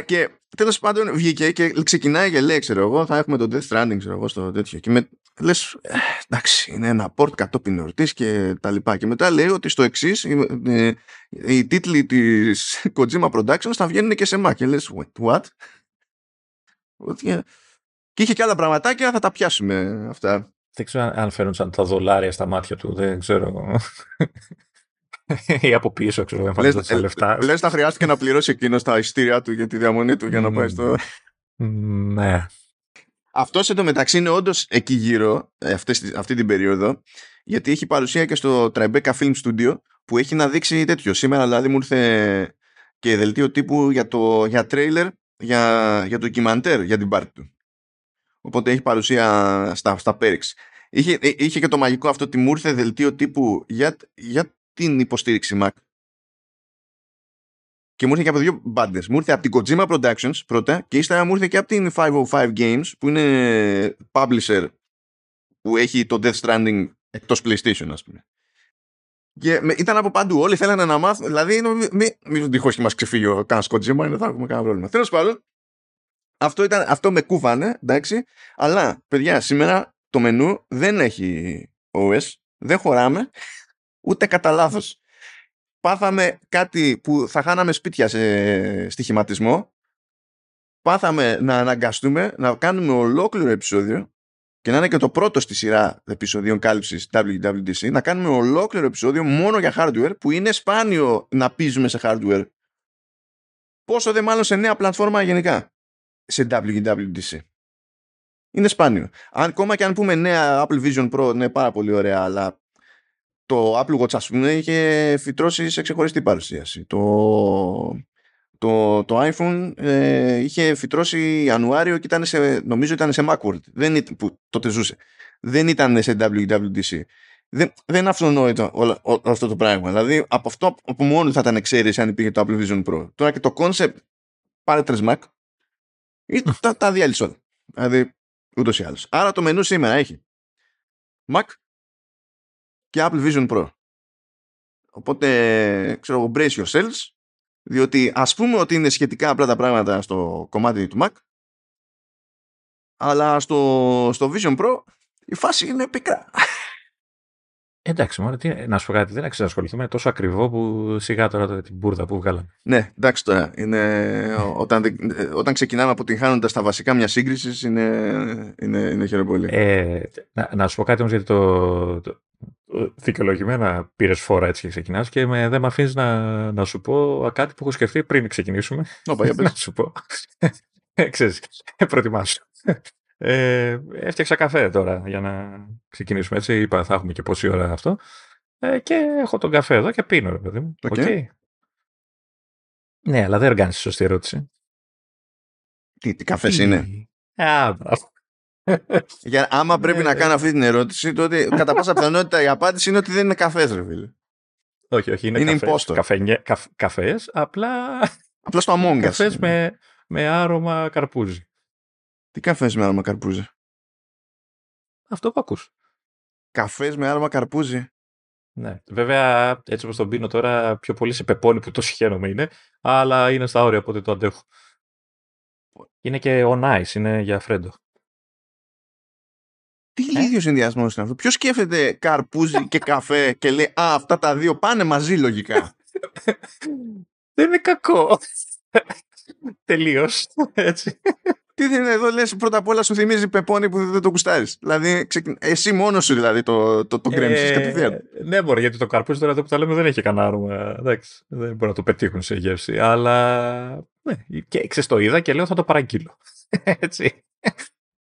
Και 0.04 0.28
τέλος 0.56 0.78
πάντων 0.78 1.12
βγήκε 1.12 1.52
και 1.52 1.72
ξεκινάει 1.82 2.30
και 2.30 2.40
λέει, 2.40 2.58
ξέρω 2.58 2.80
εγώ, 2.80 3.06
θα 3.06 3.16
έχουμε 3.16 3.36
το 3.36 3.48
Death 3.50 3.68
Stranding, 3.68 3.96
ξέρω 3.98 4.14
εγώ, 4.14 4.28
στο 4.28 4.52
τέτοιο. 4.52 4.78
Και 4.78 4.90
με, 4.90 5.08
λες, 5.40 5.78
ε, 5.80 5.94
εντάξει, 6.28 6.72
είναι 6.72 6.88
ένα 6.88 7.14
port 7.16 7.30
κατόπιν 7.34 7.78
εορτής 7.78 8.12
και 8.12 8.54
τα 8.60 8.70
λοιπά. 8.70 8.96
Και 8.96 9.06
μετά 9.06 9.30
λέει 9.30 9.48
ότι 9.48 9.68
στο 9.68 9.82
εξής, 9.82 10.24
οι, 10.24 10.96
οι 11.30 11.66
τίτλοι 11.66 12.04
της 12.04 12.86
Kojima 12.94 13.30
Productions 13.30 13.72
θα 13.72 13.86
βγαίνουν 13.86 14.14
και 14.14 14.24
σε 14.24 14.42
Mac. 14.46 14.52
Και 14.54 14.66
λες, 14.66 14.90
what? 15.20 15.40
Και 18.12 18.22
είχε 18.22 18.32
και 18.32 18.42
άλλα 18.42 18.54
πραγματάκια, 18.54 19.12
θα 19.12 19.18
τα 19.18 19.30
πιάσουμε 19.30 20.06
αυτά. 20.08 20.54
Δεν 20.72 20.86
ξέρω 20.86 21.12
αν 21.14 21.30
φέρνουν 21.30 21.54
σαν 21.54 21.70
τα 21.70 21.84
δολάρια 21.84 22.32
στα 22.32 22.46
μάτια 22.46 22.76
του, 22.76 22.94
δεν 22.94 23.18
ξέρω. 23.18 23.78
Ή 25.60 25.74
από 25.74 25.92
πίσω, 25.92 26.24
ξέρω, 26.24 26.46
εμφανίζονται 26.46 26.86
τα 26.88 26.98
λεφτά. 26.98 27.38
Λες 27.42 27.60
θα 27.60 27.70
χρειάστηκε 27.70 28.06
να 28.06 28.16
πληρώσει 28.16 28.50
εκείνος 28.50 28.82
τα 28.82 28.98
ειστήρια 28.98 29.42
του 29.42 29.52
για 29.52 29.66
τη 29.66 29.76
διαμονή 29.76 30.16
του 30.16 30.26
για 30.26 30.40
να 30.40 30.52
πάει 30.52 30.68
στο... 30.68 30.96
Ναι. 32.14 32.46
Αυτό 33.32 33.60
εντωμεταξύ 33.68 34.18
είναι 34.18 34.28
όντως 34.28 34.66
εκεί 34.68 34.94
γύρω 34.94 35.52
ε, 35.58 35.72
αυτή, 35.72 35.92
αυτή 36.16 36.34
την 36.34 36.46
περίοδο 36.46 37.02
γιατί 37.44 37.70
έχει 37.70 37.86
παρουσία 37.86 38.24
και 38.24 38.34
στο 38.34 38.72
Tribeca 38.74 39.12
Film 39.18 39.32
Studio 39.44 39.76
που 40.04 40.18
έχει 40.18 40.34
να 40.34 40.48
δείξει 40.48 40.84
τέτοιο. 40.84 41.14
Σήμερα 41.14 41.44
δηλαδή 41.44 41.68
μου 41.68 41.76
ήρθε 41.76 42.54
και 42.98 43.16
δελτίο 43.16 43.50
τύπου 43.50 43.90
για, 43.90 44.08
το, 44.08 44.44
για 44.44 44.66
τρέιλερ 44.66 45.06
για, 45.38 46.04
για 46.06 46.18
ντοκιμαντέρ 46.18 46.82
για 46.82 46.98
την 46.98 47.08
πάρτι 47.08 47.32
του. 47.32 47.50
Οπότε 48.40 48.70
έχει 48.70 48.80
παρουσία 48.80 49.72
στα, 49.74 49.98
στα 49.98 50.18
Είχε, 50.90 51.18
ε, 51.20 51.32
είχε 51.36 51.60
και 51.60 51.68
το 51.68 51.78
μαγικό 51.78 52.08
αυτό 52.08 52.24
ότι 52.24 52.38
μου 52.38 52.50
ήρθε 52.50 52.72
δελτίο 52.72 53.14
τύπου 53.14 53.64
για, 53.68 53.96
για 54.14 54.54
την 54.76 55.00
υποστήριξη 55.00 55.58
Mac. 55.62 55.68
Και 57.94 58.06
μου 58.06 58.12
ήρθε 58.12 58.22
και 58.22 58.28
από 58.28 58.38
δύο 58.38 58.60
μπάντες. 58.64 59.08
Μου 59.08 59.16
ήρθε 59.16 59.32
από 59.32 59.42
την 59.42 59.50
Kojima 59.54 59.86
Productions 59.86 60.44
πρώτα 60.46 60.84
και 60.88 60.98
ύστερα 60.98 61.24
μου 61.24 61.34
ήρθε 61.34 61.48
και 61.48 61.56
από 61.56 61.68
την 61.68 61.90
505 61.94 62.52
Games 62.56 62.84
που 62.98 63.08
είναι 63.08 63.96
publisher 64.12 64.68
που 65.60 65.76
έχει 65.76 66.06
το 66.06 66.18
Death 66.22 66.40
Stranding 66.40 66.88
εκτός 67.10 67.40
PlayStation 67.44 67.88
ας 67.90 68.02
πούμε. 68.02 68.26
Και 69.40 69.60
ήταν 69.78 69.96
από 69.96 70.10
παντού. 70.10 70.40
Όλοι 70.40 70.56
θέλανε 70.56 70.84
να 70.84 70.98
μάθουν. 70.98 71.26
Δηλαδή, 71.26 71.62
μην 71.62 71.88
μη, 71.92 72.16
μη, 72.26 72.48
τυχώ 72.48 72.70
και 72.70 72.82
μας 72.82 72.94
ξεφύγει 72.94 73.26
ο 73.26 73.44
κανένα 73.44 73.66
Kojima, 73.70 74.06
είναι 74.06 74.16
θα 74.16 74.26
έχουμε 74.26 74.46
κανένα 74.46 74.62
πρόβλημα. 74.62 74.88
Τέλος 74.88 75.10
πάντων, 75.10 75.44
αυτό, 76.36 76.64
ήταν, 76.64 76.84
αυτό 76.88 77.12
με 77.12 77.22
κούβανε, 77.22 77.78
εντάξει. 77.82 78.24
Αλλά, 78.54 79.02
παιδιά, 79.08 79.40
σήμερα 79.40 79.94
το 80.10 80.18
μενού 80.18 80.64
δεν 80.68 81.00
έχει 81.00 81.62
OS. 81.90 82.32
Δεν 82.58 82.78
χωράμε 82.78 83.30
ούτε 84.06 84.26
κατά 84.26 84.50
λάθος. 84.50 85.00
Πάθαμε 85.80 86.38
κάτι 86.48 87.00
που 87.02 87.28
θα 87.28 87.42
χάναμε 87.42 87.72
σπίτια 87.72 88.08
σε 88.08 88.88
στοιχηματισμό. 88.88 89.74
Πάθαμε 90.82 91.38
να 91.40 91.58
αναγκαστούμε 91.58 92.34
να 92.38 92.56
κάνουμε 92.56 92.92
ολόκληρο 92.92 93.48
επεισόδιο 93.48 94.12
και 94.60 94.70
να 94.70 94.76
είναι 94.76 94.88
και 94.88 94.96
το 94.96 95.10
πρώτο 95.10 95.40
στη 95.40 95.54
σειρά 95.54 96.02
επεισοδίων 96.04 96.58
κάλυψης 96.58 97.08
WWDC 97.12 97.90
να 97.90 98.00
κάνουμε 98.00 98.28
ολόκληρο 98.28 98.86
επεισόδιο 98.86 99.24
μόνο 99.24 99.58
για 99.58 99.72
hardware 99.76 100.12
που 100.20 100.30
είναι 100.30 100.52
σπάνιο 100.52 101.28
να 101.30 101.50
πίζουμε 101.50 101.88
σε 101.88 101.98
hardware. 102.02 102.46
Πόσο 103.84 104.12
δε 104.12 104.20
μάλλον 104.20 104.44
σε 104.44 104.56
νέα 104.56 104.76
πλατφόρμα 104.76 105.22
γενικά 105.22 105.72
σε 106.24 106.46
WWDC. 106.50 107.38
Είναι 108.50 108.68
σπάνιο. 108.68 109.08
Αν, 109.30 109.48
ακόμα 109.48 109.76
και 109.76 109.84
αν 109.84 109.92
πούμε 109.92 110.14
νέα 110.14 110.66
Apple 110.66 110.82
Vision 110.82 111.10
Pro, 111.10 111.34
είναι 111.34 111.48
πάρα 111.48 111.70
πολύ 111.70 111.92
ωραία, 111.92 112.22
αλλά 112.22 112.60
το 113.46 113.80
Apple 113.80 114.00
Watch, 114.00 114.14
ας 114.14 114.28
πούμε, 114.28 114.52
είχε 114.52 115.16
φυτρώσει 115.18 115.70
σε 115.70 115.82
ξεχωριστή 115.82 116.22
παρουσίαση. 116.22 116.84
Το, 116.84 118.04
το, 118.58 119.04
το 119.04 119.20
iPhone 119.20 119.72
ε, 119.76 120.36
είχε 120.36 120.74
φυτρώσει 120.74 121.42
Ιανουάριο 121.44 121.98
και 121.98 122.06
ήταν 122.06 122.24
σε, 122.24 122.60
νομίζω 122.60 122.92
ήταν 122.92 123.12
σε 123.12 123.24
Macworld, 123.28 123.60
δεν 123.72 123.94
ήταν, 123.94 124.16
που 124.16 124.38
τότε 124.50 124.68
ζούσε. 124.68 124.96
Δεν 125.40 125.68
ήταν 125.68 126.02
σε 126.02 126.16
WWDC. 126.20 127.00
Δεν, 127.48 127.72
δεν 127.84 128.00
είναι 128.00 128.08
αυτονόητο 128.08 128.70
όλο, 128.72 128.98
όλο 129.02 129.20
αυτό 129.24 129.46
το 129.46 129.56
πράγμα. 129.56 129.88
Δηλαδή, 129.88 130.24
από 130.28 130.48
αυτό 130.48 130.74
που 130.96 131.04
μόνο 131.04 131.32
θα 131.32 131.40
ήταν 131.40 131.56
εξαίρεση 131.56 132.00
αν 132.00 132.08
υπήρχε 132.08 132.30
το 132.30 132.44
Apple 132.46 132.60
Vision 132.60 132.84
Pro. 132.84 133.10
Τώρα 133.14 133.30
και 133.30 133.40
το 133.40 133.54
concept 133.56 133.94
πάρε 134.64 134.82
τρεις 134.82 135.00
Mac 135.02 135.16
ή 136.26 136.42
τα, 136.60 136.76
τα 136.76 136.92
διάλυσε 136.92 137.22
όλα. 137.24 137.36
Δηλαδή, 137.64 138.14
ούτως 138.56 138.78
ή 138.78 138.84
άλλως. 138.84 139.06
Άρα 139.10 139.32
το 139.32 139.42
μενού 139.42 139.62
σήμερα 139.62 139.94
έχει 139.94 140.22
Mac 141.32 141.42
και 142.96 143.06
Apple 143.10 143.26
Vision 143.26 143.48
Pro. 143.48 143.68
Οπότε, 144.90 145.98
ξέρω 146.00 146.18
εγώ, 146.18 146.30
brace 146.34 146.64
yourselves, 146.64 147.10
διότι 147.62 148.12
ας 148.14 148.34
πούμε 148.34 148.56
ότι 148.56 148.74
είναι 148.74 148.88
σχετικά 148.88 149.30
απλά 149.30 149.46
τα 149.46 149.56
πράγματα 149.56 150.02
στο 150.02 150.46
κομμάτι 150.50 150.86
του 150.86 150.98
Mac, 151.00 151.08
αλλά 152.96 153.40
στο, 153.40 154.10
στο 154.12 154.32
Vision 154.34 154.56
Pro 154.56 154.82
η 155.24 155.34
φάση 155.34 155.66
είναι 155.66 155.88
πικρά. 155.88 156.30
Εντάξει, 157.82 158.20
μόνο 158.22 158.36
τι, 158.36 158.48
να 158.48 158.78
σου 158.78 158.86
πω 158.86 158.92
κάτι, 158.92 159.12
δεν 159.12 159.24
έχει 159.24 159.40
να 159.40 159.46
ασχοληθούμε. 159.46 159.82
Είναι 159.82 159.90
τόσο 159.90 160.08
ακριβό 160.08 160.50
που 160.50 160.96
σιγά 160.98 161.28
τώρα 161.28 161.62
την 161.62 161.74
μπουρδα 161.74 162.06
που 162.06 162.16
βγάλαμε. 162.16 162.48
Ναι, 162.62 162.92
εντάξει 162.98 163.24
τώρα. 163.24 163.52
Είναι, 163.56 164.36
όταν, 164.56 164.84
όταν 165.34 165.54
ξεκινάμε 165.54 165.90
αποτυγχάνοντας 165.90 166.52
τα 166.52 166.62
βασικά 166.62 166.94
μιας 166.94 167.12
σύγκρισης, 167.12 167.62
είναι, 167.62 168.54
είναι, 168.62 168.78
είναι 168.78 169.06
χειροπολί. 169.06 169.48
Ε, 169.50 170.00
να, 170.32 170.50
να, 170.54 170.68
σου 170.68 170.76
πω 170.76 170.82
κάτι 170.82 171.00
όμως 171.00 171.12
γιατί 171.12 171.26
το, 171.26 172.00
το, 172.00 172.20
δικαιολογημένα 172.94 173.90
πήρες 173.96 174.20
φόρα 174.20 174.46
έτσι 174.46 174.60
και 174.60 174.68
ξεκινάς 174.68 175.08
και 175.08 175.26
με, 175.26 175.48
δεν 175.48 175.60
με 175.60 175.66
αφήνεις 175.66 175.94
να, 175.94 176.52
να 176.52 176.64
σου 176.64 176.80
πω 176.80 177.30
κάτι 177.34 177.54
που 177.54 177.58
έχω 177.60 177.70
σκεφτεί 177.70 178.04
πριν 178.04 178.28
ξεκινήσουμε. 178.28 178.84
Όπα, 179.06 179.34
να 179.42 179.54
σου 179.54 179.72
πω. 179.72 179.92
Ε, 180.94 181.08
ξέρεις, 181.08 181.42
προετοιμάσου. 181.88 182.44
Ε, 183.18 183.78
έφτιαξα 183.92 184.36
καφέ 184.36 184.70
τώρα 184.70 185.02
για 185.06 185.20
να 185.20 185.60
ξεκινήσουμε 185.88 186.38
έτσι. 186.38 186.60
Είπα 186.60 186.84
θα 186.84 186.94
έχουμε 186.94 187.12
και 187.12 187.22
πόση 187.22 187.48
ώρα 187.48 187.72
αυτό. 187.72 187.98
Ε, 188.58 188.78
και 188.78 188.94
έχω 188.94 189.38
τον 189.38 189.50
καφέ 189.50 189.74
εδώ 189.74 189.90
και 189.90 190.02
πίνω, 190.02 190.30
ρε 190.30 190.38
παιδί 190.38 190.60
μου. 190.60 190.74
Okay. 190.88 191.26
Ναι, 193.00 193.24
αλλά 193.24 193.38
δεν 193.38 193.54
κάνει 193.54 193.72
σωστή 193.72 194.04
ερώτηση. 194.04 194.50
Τι, 196.00 196.14
τι 196.14 196.24
καφές 196.24 196.58
είναι; 196.58 197.08
Α, 197.34 197.72
μπράβο. 197.72 198.10
Για, 199.20 199.48
άμα 199.50 199.78
πρέπει 199.78 200.02
να 200.02 200.14
κάνω 200.14 200.34
αυτή 200.34 200.52
την 200.52 200.62
ερώτηση, 200.62 201.12
τότε 201.12 201.48
κατά 201.48 201.74
πάσα 201.74 201.92
πιθανότητα 201.92 202.42
η 202.42 202.46
απάντηση 202.46 202.88
είναι 202.88 202.98
ότι 202.98 203.12
δεν 203.12 203.24
είναι 203.24 203.34
καφές, 203.34 203.72
ρε 203.72 203.84
φίλε. 203.84 204.12
Όχι, 204.88 205.10
όχι, 205.10 205.28
είναι, 205.28 205.40
είναι 205.40 205.58
καφές, 205.58 205.84
καφέ, 205.84 206.70
καφές, 206.76 207.30
απλά... 207.32 208.00
Απλά 208.40 208.60
στο 208.60 208.74
Among 208.76 208.96
Us. 208.96 209.00
Καφές 209.00 209.38
με, 209.38 209.78
με 210.06 210.28
άρωμα 210.28 210.88
καρπούζι. 210.88 211.48
Τι 212.30 212.40
καφές 212.40 212.76
με 212.76 212.84
άρωμα 212.84 213.02
καρπούζι; 213.02 213.46
Αυτό 215.08 215.32
που 215.32 215.40
ακούς. 215.40 215.74
Καφές 216.50 216.96
με 216.96 217.08
άρωμα 217.08 217.28
καρπούζι. 217.28 217.90
Ναι. 218.52 218.82
Βέβαια, 218.86 219.50
έτσι 219.64 219.84
όπως 219.84 219.96
τον 219.96 220.08
πίνω 220.08 220.26
τώρα, 220.26 220.78
πιο 220.78 220.94
πολύ 220.94 221.12
σε 221.12 221.24
πεπόνι 221.24 221.60
που 221.60 221.70
το 221.70 221.80
συχαίνομαι 221.80 222.28
είναι, 222.28 222.50
αλλά 222.80 223.30
είναι 223.30 223.46
στα 223.46 223.62
όρια, 223.62 223.78
οπότε 223.78 224.00
το 224.00 224.12
αντέχω. 224.12 224.42
Είναι 226.00 226.18
και 226.18 226.42
on 226.46 226.62
ice, 226.62 226.94
είναι 226.94 227.20
για 227.20 227.38
φρέντο. 227.38 227.72
Τι 229.96 230.18
ε; 230.18 230.22
ίδιος 230.22 230.42
συνδυασμός 230.42 230.94
είναι 230.94 231.02
αυτό; 231.02 231.14
Ποιος 231.14 231.34
σκέφτεται 231.34 231.92
καρπούζι 231.92 232.68
και 232.68 232.78
καφέ 232.78 233.32
και 233.32 233.50
λέει 233.50 233.64
Α, 233.64 233.94
αυτά 233.94 234.18
τα 234.18 234.36
δύο 234.36 234.56
πάνε 234.56 234.84
μαζί 234.84 235.16
λογικά. 235.16 235.76
Δεν 237.34 237.46
είναι 237.46 237.58
κακό. 237.58 238.18
Τελείως. 239.64 240.26
Έτσι. 240.54 241.00
Τι 241.54 241.66
δεν 241.66 241.82
είναι 241.82 241.92
εδώ, 241.92 242.10
λες 242.10 242.36
πρώτα 242.36 242.58
απ' 242.58 242.68
όλα 242.68 242.82
σου 242.82 242.94
θυμίζει 242.94 243.28
πεπόνι 243.28 243.68
που 243.68 243.90
δεν 243.90 244.02
το 244.02 244.10
κουστάρεις. 244.10 244.56
Δηλαδή, 244.60 245.06
εσύ 245.38 245.72
μόνος 245.72 246.04
σου 246.04 246.14
δηλαδή 246.14 246.42
το, 246.42 246.86
το, 246.86 247.00
το 247.00 247.10
γκρέμισες 247.10 247.52
κατευθείαν. 247.52 248.02
Ναι, 248.24 248.42
μπορεί, 248.42 248.60
γιατί 248.60 248.78
το 248.78 248.86
καρπούζι 248.86 249.20
τώρα 249.20 249.32
εδώ 249.32 249.42
που 249.42 249.48
τα 249.48 249.58
λέμε 249.58 249.74
δεν 249.74 249.86
έχει 249.86 250.02
κανένα 250.02 250.26
άρωμα. 250.26 250.76
Εντάξει, 250.78 251.24
δεν 251.28 251.54
μπορεί 251.54 251.66
να 251.66 251.72
το 251.72 251.82
πετύχουν 251.82 252.22
σε 252.22 252.34
γεύση. 252.34 252.78
Αλλά. 252.78 253.86
Ναι, 254.02 254.14
και 254.48 254.66
ξέρεις 254.66 254.88
το 254.88 254.98
είδα 254.98 255.20
και 255.20 255.32
λέω 255.32 255.46
θα 255.46 255.54
το 255.54 255.64
παραγγείλω. 255.64 256.16
Έτσι. 256.64 257.24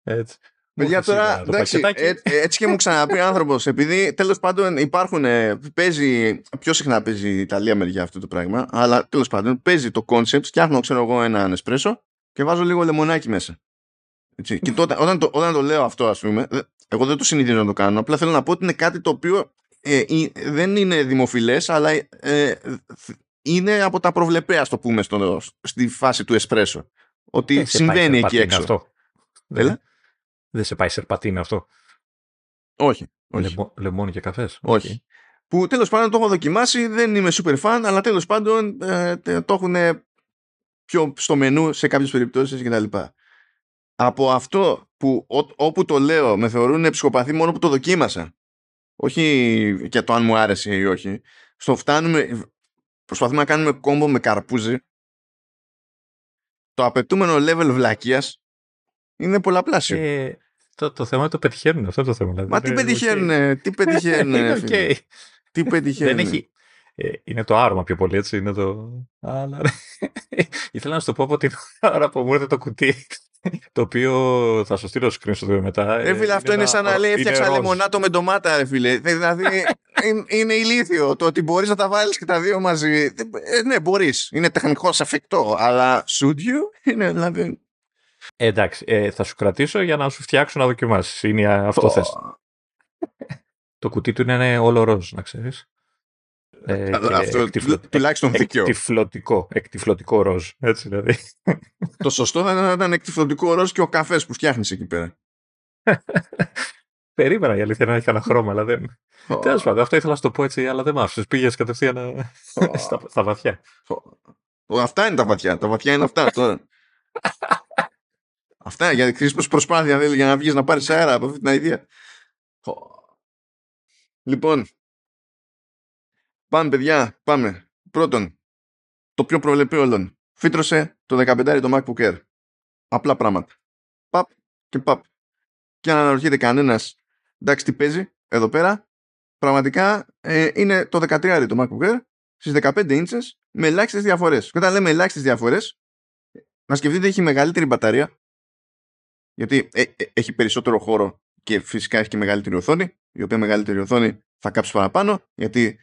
Έτσι. 0.02 0.36
Παιδιά 0.84 1.02
τώρα, 1.02 1.40
εντάξει, 1.40 1.80
ε, 1.94 2.12
έτσι 2.22 2.58
και 2.58 2.66
μου 2.66 2.76
ξαναπεί 2.76 3.18
άνθρωπος, 3.18 3.66
επειδή 3.66 4.14
τέλος 4.14 4.40
πάντων 4.40 4.76
υπάρχουν, 4.76 5.24
παίζει, 5.74 6.40
πιο 6.58 6.72
συχνά 6.72 7.02
παίζει 7.02 7.28
η 7.28 7.40
Ιταλία 7.40 7.74
μεριά 7.74 8.02
αυτό 8.02 8.20
το 8.20 8.26
πράγμα, 8.26 8.66
αλλά 8.70 9.08
τέλος 9.08 9.28
πάντων 9.28 9.62
παίζει 9.62 9.90
το 9.90 10.04
concept, 10.08 10.42
φτιάχνω, 10.42 10.80
ξέρω 10.80 11.02
εγώ, 11.02 11.22
ένα 11.22 11.48
εσπρέσο 11.52 12.02
και 12.32 12.44
βάζω 12.44 12.62
λίγο 12.62 12.82
λεμονάκι 12.82 13.28
μέσα. 13.28 13.60
Έτσι. 14.36 14.58
Και 14.58 14.72
τότε, 14.72 14.96
όταν, 14.98 15.18
το, 15.18 15.30
όταν 15.32 15.52
το 15.52 15.62
λέω 15.62 15.82
αυτό, 15.82 16.08
ας 16.08 16.20
πούμε, 16.20 16.46
εγώ 16.88 17.06
δεν 17.06 17.16
το 17.16 17.24
συνηθίζω 17.24 17.58
να 17.58 17.66
το 17.66 17.72
κάνω. 17.72 18.00
Απλά 18.00 18.16
θέλω 18.16 18.30
να 18.30 18.42
πω 18.42 18.52
ότι 18.52 18.64
είναι 18.64 18.72
κάτι 18.72 19.00
το 19.00 19.10
οποίο 19.10 19.52
ε, 19.80 20.02
δεν 20.46 20.76
είναι 20.76 21.02
δημοφιλές, 21.02 21.68
αλλά 21.68 21.90
ε, 22.20 22.54
είναι 23.42 23.82
από 23.82 24.00
τα 24.00 24.12
προβλεπέα, 24.12 24.66
το 24.66 24.78
πούμε, 24.78 25.02
στο, 25.02 25.40
στη 25.62 25.88
φάση 25.88 26.24
του 26.24 26.34
εσπρέσο. 26.34 26.90
Ότι 27.30 27.58
ε, 27.58 27.64
συμβαίνει 27.64 28.18
εκεί 28.18 28.38
έξω. 28.38 28.58
Αυτό. 28.58 28.86
Δεν, 29.46 29.80
δεν 30.50 30.64
σε 30.64 30.74
πάει 30.74 30.88
σερπατίνα 30.88 31.40
αυτό. 31.40 31.66
Όχι. 32.76 33.06
όχι. 33.30 33.56
λεμόνι 33.76 34.12
και 34.12 34.20
καφές. 34.20 34.58
Όχι. 34.62 35.04
Που 35.48 35.66
τέλος 35.66 35.88
πάντων 35.88 36.10
το 36.10 36.18
έχω 36.18 36.28
δοκιμάσει, 36.28 36.86
δεν 36.86 37.14
είμαι 37.14 37.30
super 37.32 37.60
fan, 37.60 37.82
αλλά 37.84 38.00
τέλος 38.00 38.26
πάντων 38.26 38.82
ε, 38.82 39.16
το 39.16 39.54
έχουν 39.54 40.04
πιο 40.84 41.12
στο 41.16 41.36
μενού 41.36 41.72
σε 41.72 41.88
κάποιες 41.88 42.10
περιπτώσεις 42.10 42.62
κτλ. 42.62 42.98
Από 43.94 44.30
αυτό 44.30 44.90
που 44.96 45.26
ό, 45.28 45.38
όπου 45.56 45.84
το 45.84 45.98
λέω 45.98 46.36
με 46.36 46.48
θεωρούν 46.48 46.90
ψυχοπαθή 46.90 47.32
μόνο 47.32 47.52
που 47.52 47.58
το 47.58 47.68
δοκίμασα. 47.68 48.34
Όχι 48.96 49.86
για 49.90 50.04
το 50.04 50.12
αν 50.12 50.24
μου 50.24 50.36
άρεσε 50.36 50.74
ή 50.74 50.84
όχι. 50.84 51.20
Στο 51.56 51.76
φτάνουμε, 51.76 52.50
προσπαθούμε 53.04 53.38
να 53.38 53.44
κάνουμε 53.44 53.72
κόμπο 53.72 54.08
με 54.08 54.18
καρπούζι. 54.18 54.76
Το 56.74 56.84
απαιτούμενο 56.84 57.34
level 57.36 57.70
βλακίας 57.72 58.39
είναι 59.20 59.40
πολλαπλάσιο. 59.40 59.96
Ε, 59.96 60.38
το, 60.74 60.92
το 60.92 61.04
θέμα 61.04 61.28
το 61.28 61.38
πετυχαίνουν, 61.38 61.86
αυτό 61.86 62.02
το 62.02 62.14
θέμα. 62.14 62.30
Δηλαδή. 62.32 62.50
Μα 62.50 62.60
τι 62.60 62.72
πετυχαίνουν, 62.72 63.60
τι 63.60 63.70
πετυχαίνουν. 63.70 64.34
okay. 64.34 64.94
Τι 65.52 65.64
πετυχαίνουν. 65.64 66.16
Δεν 66.16 66.26
έχει, 66.26 66.50
ε, 66.94 67.10
είναι 67.24 67.44
το 67.44 67.56
άρωμα 67.56 67.84
πιο 67.84 67.96
πολύ, 67.96 68.16
έτσι. 68.16 68.36
Είναι 68.36 68.52
το... 68.52 68.90
Αλλά, 69.20 69.60
ήθελα 70.70 70.94
να 70.94 71.00
σου 71.00 71.06
το 71.06 71.12
πω 71.12 71.24
από 71.24 71.36
την 71.36 71.50
ώρα 71.80 72.10
που 72.10 72.20
μου 72.20 72.34
έρθει 72.34 72.46
το 72.46 72.58
κουτί. 72.58 73.06
Το 73.72 73.80
οποίο 73.80 74.64
θα 74.66 74.76
σου 74.76 74.88
στείλω 74.88 75.12
screenshot 75.20 75.60
μετά. 75.62 75.98
Ε, 75.98 76.14
φίλε, 76.14 76.32
αυτό 76.32 76.52
είναι, 76.52 76.66
σαν 76.66 76.84
να 76.84 76.98
λέει 76.98 77.12
έφτιαξα 77.12 77.50
λεμονάτο 77.50 78.00
με 78.00 78.08
ντομάτα, 78.08 78.56
ρε 78.56 78.66
φίλε. 78.66 78.98
Δηλαδή 78.98 79.44
είναι 80.26 80.54
ηλίθιο 80.54 81.16
το 81.16 81.24
ότι 81.26 81.42
μπορείς 81.42 81.68
να 81.68 81.74
τα 81.74 81.88
βάλεις 81.88 82.18
και 82.18 82.24
τα 82.24 82.40
δύο 82.40 82.60
μαζί. 82.60 83.12
Ε, 83.54 83.62
ναι, 83.62 83.80
μπορείς. 83.80 84.28
Είναι 84.32 84.50
τεχνικός 84.50 85.00
εφικτό, 85.00 85.56
αλλά 85.58 86.04
should 86.08 86.36
you? 86.36 86.92
Είναι 86.92 87.12
δηλαδή. 87.12 87.60
Ε, 88.42 88.46
εντάξει, 88.46 88.84
ε, 88.88 89.10
θα 89.10 89.24
σου 89.24 89.34
κρατήσω 89.34 89.80
για 89.80 89.96
να 89.96 90.08
σου 90.08 90.22
φτιάξω 90.22 90.58
να 90.58 90.66
δοκιμάσεις. 90.66 91.22
Είναι 91.22 91.46
αυτό 91.46 91.88
oh. 91.88 91.90
θες. 91.90 92.16
το 93.78 93.88
κουτί 93.88 94.12
του 94.12 94.22
είναι 94.22 94.58
όλο 94.58 94.84
ροζ, 94.84 95.12
να 95.12 95.22
ξέρεις. 95.22 95.68
Ε, 96.64 96.90
Αυτό 97.12 97.50
τουλάχιστον 97.90 98.32
δίκαιο. 98.32 98.62
Εκτιφλωτικό, 98.62 99.48
εκτιφλωτικό 99.52 100.22
ροζ. 100.22 100.50
Έτσι 100.58 100.88
δηλαδή. 100.88 101.16
Το 101.96 102.10
σωστό 102.10 102.42
θα 102.42 102.52
ήταν 102.52 102.64
να 102.64 102.72
ήταν 102.72 102.92
εκτιφλωτικό 102.92 103.54
ροζ 103.54 103.70
και 103.70 103.80
ο 103.80 103.88
καφές 103.88 104.26
που 104.26 104.32
φτιάχνεις 104.32 104.70
εκεί 104.70 104.86
πέρα. 104.86 105.16
Περίμενα 107.14 107.56
η 107.56 107.60
αλήθεια 107.60 107.86
να 107.86 107.94
έχει 107.94 108.10
ένα 108.10 108.20
χρώμα, 108.20 108.50
αλλά 108.50 108.64
δεν. 108.64 108.98
Oh. 109.28 109.40
Τέλος 109.42 109.62
πάντων, 109.62 109.82
αυτό 109.82 109.96
ήθελα 109.96 110.12
να 110.12 110.20
το 110.20 110.30
πω 110.30 110.44
έτσι, 110.44 110.66
αλλά 110.66 110.82
δεν 110.82 110.94
μ' 110.94 110.98
άφησες. 110.98 111.26
Πήγες 111.26 111.56
κατευθείαν 111.56 112.30
oh. 112.54 112.78
στα, 112.78 113.00
στα 113.08 113.22
βαθιά. 113.22 113.60
Oh. 113.86 114.78
Αυτά 114.78 115.06
είναι 115.06 115.16
τα 115.16 115.24
βαθιά. 115.24 115.58
Τα 115.58 115.68
βαθιά 115.68 115.92
είναι 115.92 116.04
αυτά 116.04 116.30
τώρα. 116.36 116.60
Αυτά 118.64 118.92
για 118.92 119.14
χρήσιμο 119.14 119.42
προσπάθεια 119.50 120.04
για 120.04 120.26
να 120.26 120.36
βγεις 120.36 120.54
να 120.54 120.64
πάρεις 120.64 120.90
αέρα 120.90 121.14
από 121.14 121.26
αυτή 121.26 121.40
την 121.40 121.52
ιδέα. 121.52 121.86
Λοιπόν, 124.22 124.66
πάμε 126.48 126.70
παιδιά, 126.70 127.20
πάμε. 127.24 127.70
Πρώτον, 127.90 128.38
το 129.14 129.24
πιο 129.24 129.38
προβλεπή 129.38 129.76
όλων. 129.76 130.18
Φύτρωσε 130.32 130.98
το 131.06 131.16
15 131.18 131.60
το 131.60 131.68
MacBook 131.76 132.08
Air. 132.08 132.20
Απλά 132.88 133.16
πράγματα. 133.16 133.54
Παπ 134.10 134.30
και 134.68 134.78
παπ. 134.78 135.04
Και 135.80 135.90
αν 135.90 135.96
αναρωτιέται 135.96 136.36
κανένας, 136.36 136.96
εντάξει 137.38 137.64
τι 137.64 137.72
παίζει 137.72 138.12
εδώ 138.28 138.48
πέρα, 138.48 138.88
πραγματικά 139.38 140.06
ε, 140.20 140.50
είναι 140.54 140.86
το 140.86 140.98
13 140.98 141.46
το 141.48 141.56
MacBook 141.58 141.88
Air 141.88 142.00
στις 142.36 142.52
15 142.62 142.90
ίντσες 142.90 143.40
με 143.50 143.66
ελάχιστες 143.66 144.02
διαφορές. 144.02 144.50
Και 144.50 144.58
όταν 144.58 144.72
λέμε 144.72 144.90
ελάχιστες 144.90 145.22
διαφορές, 145.22 145.80
να 146.64 146.76
σκεφτείτε 146.76 147.06
έχει 147.06 147.22
μεγαλύτερη 147.22 147.66
μπαταρία, 147.66 148.19
γιατί 149.40 149.68
ε, 149.72 149.82
ε, 149.82 150.04
έχει 150.12 150.32
περισσότερο 150.32 150.78
χώρο 150.78 151.20
και 151.42 151.60
φυσικά 151.60 151.98
έχει 151.98 152.08
και 152.08 152.16
μεγαλύτερη 152.16 152.56
οθόνη, 152.56 152.96
η 153.12 153.22
οποία 153.22 153.38
μεγαλύτερη 153.38 153.78
οθόνη 153.78 154.22
θα 154.38 154.50
κάψει 154.50 154.72
παραπάνω, 154.72 155.22
γιατί 155.34 155.78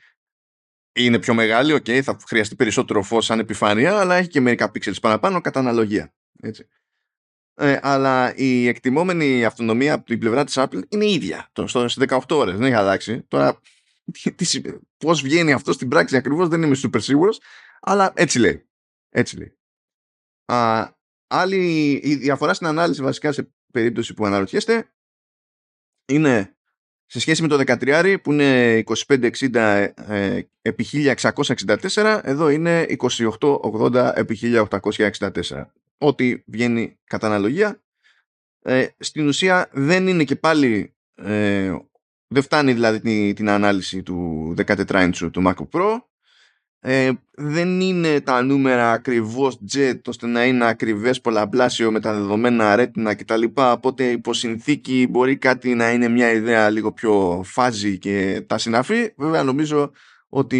είναι 0.96 1.20
πιο 1.20 1.34
μεγάλη, 1.34 1.74
okay, 1.74 2.02
θα 2.02 2.18
χρειαστεί 2.28 2.56
περισσότερο 2.56 3.02
φως 3.02 3.26
σαν 3.26 3.40
επιφάνεια, 3.40 4.00
αλλά 4.00 4.16
έχει 4.16 4.28
και 4.28 4.42
μερικά 4.42 4.72
πίξελς 4.72 5.00
παραπάνω 5.00 5.42
κατά 5.42 5.60
αναλογία. 5.60 6.14
Έτσι. 6.42 6.68
Ε, 7.54 7.80
αλλά 7.82 8.36
η 8.36 8.68
εκτιμόμενη 8.68 9.46
αυτονομία 9.46 9.94
από 9.94 10.06
την 10.06 10.20
πλευρά 10.20 10.44
της 10.44 10.56
Apple 10.58 10.82
είναι 10.90 11.06
ίδια 11.06 11.50
το, 11.52 11.68
στο, 11.68 11.86
18 12.08 12.20
ώρες, 12.30 12.54
δεν 12.54 12.64
έχει 12.64 12.74
αλλάξει. 12.74 13.22
Τώρα, 13.22 13.62
πώς 14.98 15.22
βγαίνει 15.22 15.54
αυτό 15.54 15.74
στην 15.74 15.88
πράξη 15.88 16.16
ακριβώς 16.16 16.48
δεν 16.48 16.62
είμαι 16.62 16.76
super 16.84 17.02
σίγουρος, 17.02 17.42
αλλά 17.80 18.14
έτσι 18.16 18.40
λέει. 18.40 18.70
Έτσι 19.10 19.38
λέει. 19.38 19.58
Α, 20.46 20.90
άλλη, 21.27 21.91
η 22.03 22.15
διαφορά 22.15 22.53
στην 22.53 22.67
ανάλυση 22.67 23.01
βασικά 23.01 23.31
σε 23.31 23.51
περίπτωση 23.72 24.13
που 24.13 24.25
αναρωτιέστε 24.25 24.91
είναι 26.07 26.57
σε 27.05 27.19
σχέση 27.19 27.41
με 27.41 27.48
το 27.48 27.63
13 27.65 28.17
που 28.24 28.31
είναι 28.31 28.84
2560 29.07 29.88
ε, 29.96 30.41
επί 30.62 30.86
1664 31.24 32.22
εδώ 32.24 32.50
είναι 32.50 32.86
2880 33.39 34.12
επί 34.15 34.39
1864 34.41 35.29
ό,τι 35.98 36.43
βγαίνει 36.46 37.00
κατά 37.03 37.27
αναλογία 37.27 37.84
ε, 38.62 38.88
στην 39.00 39.27
ουσία 39.27 39.69
δεν 39.72 40.07
είναι 40.07 40.24
και 40.24 40.36
πάλι 40.36 40.96
ε, 41.15 41.75
δεν 42.27 42.43
φτάνει 42.43 42.74
δηλαδή 42.74 43.00
την, 43.00 43.36
την 43.36 43.50
ανάλυση 43.50 44.03
του 44.03 44.53
14 44.65 44.86
inch 44.88 45.29
του 45.31 45.43
MacBook 45.46 45.69
Pro 45.72 46.00
ε, 46.79 47.12
δεν 47.31 47.81
είναι 47.81 48.22
τα 48.22 48.41
νούμερα 48.41 48.91
ακριβώς 48.91 49.60
jet 49.74 50.00
ώστε 50.07 50.27
να 50.27 50.46
είναι 50.46 50.67
ακριβές 50.67 51.22
πολλαπλάσιο 51.22 51.91
με 51.91 52.00
τα 52.00 52.13
δεδομένα 52.13 52.75
retina 52.79 53.13
κτλ. 53.17 53.43
Οπότε 53.53 54.03
υπό 54.03 54.34
συνθήκη 54.34 55.07
μπορεί 55.10 55.38
κάτι 55.38 55.75
να 55.75 55.91
είναι 55.91 56.07
μια 56.07 56.31
ιδέα 56.31 56.69
λίγο 56.69 56.91
πιο 56.91 57.41
φάζι 57.46 57.98
και 57.98 58.43
τα 58.48 58.57
συναφή. 58.57 59.13
Βέβαια 59.17 59.43
νομίζω 59.43 59.91
ότι 60.29 60.60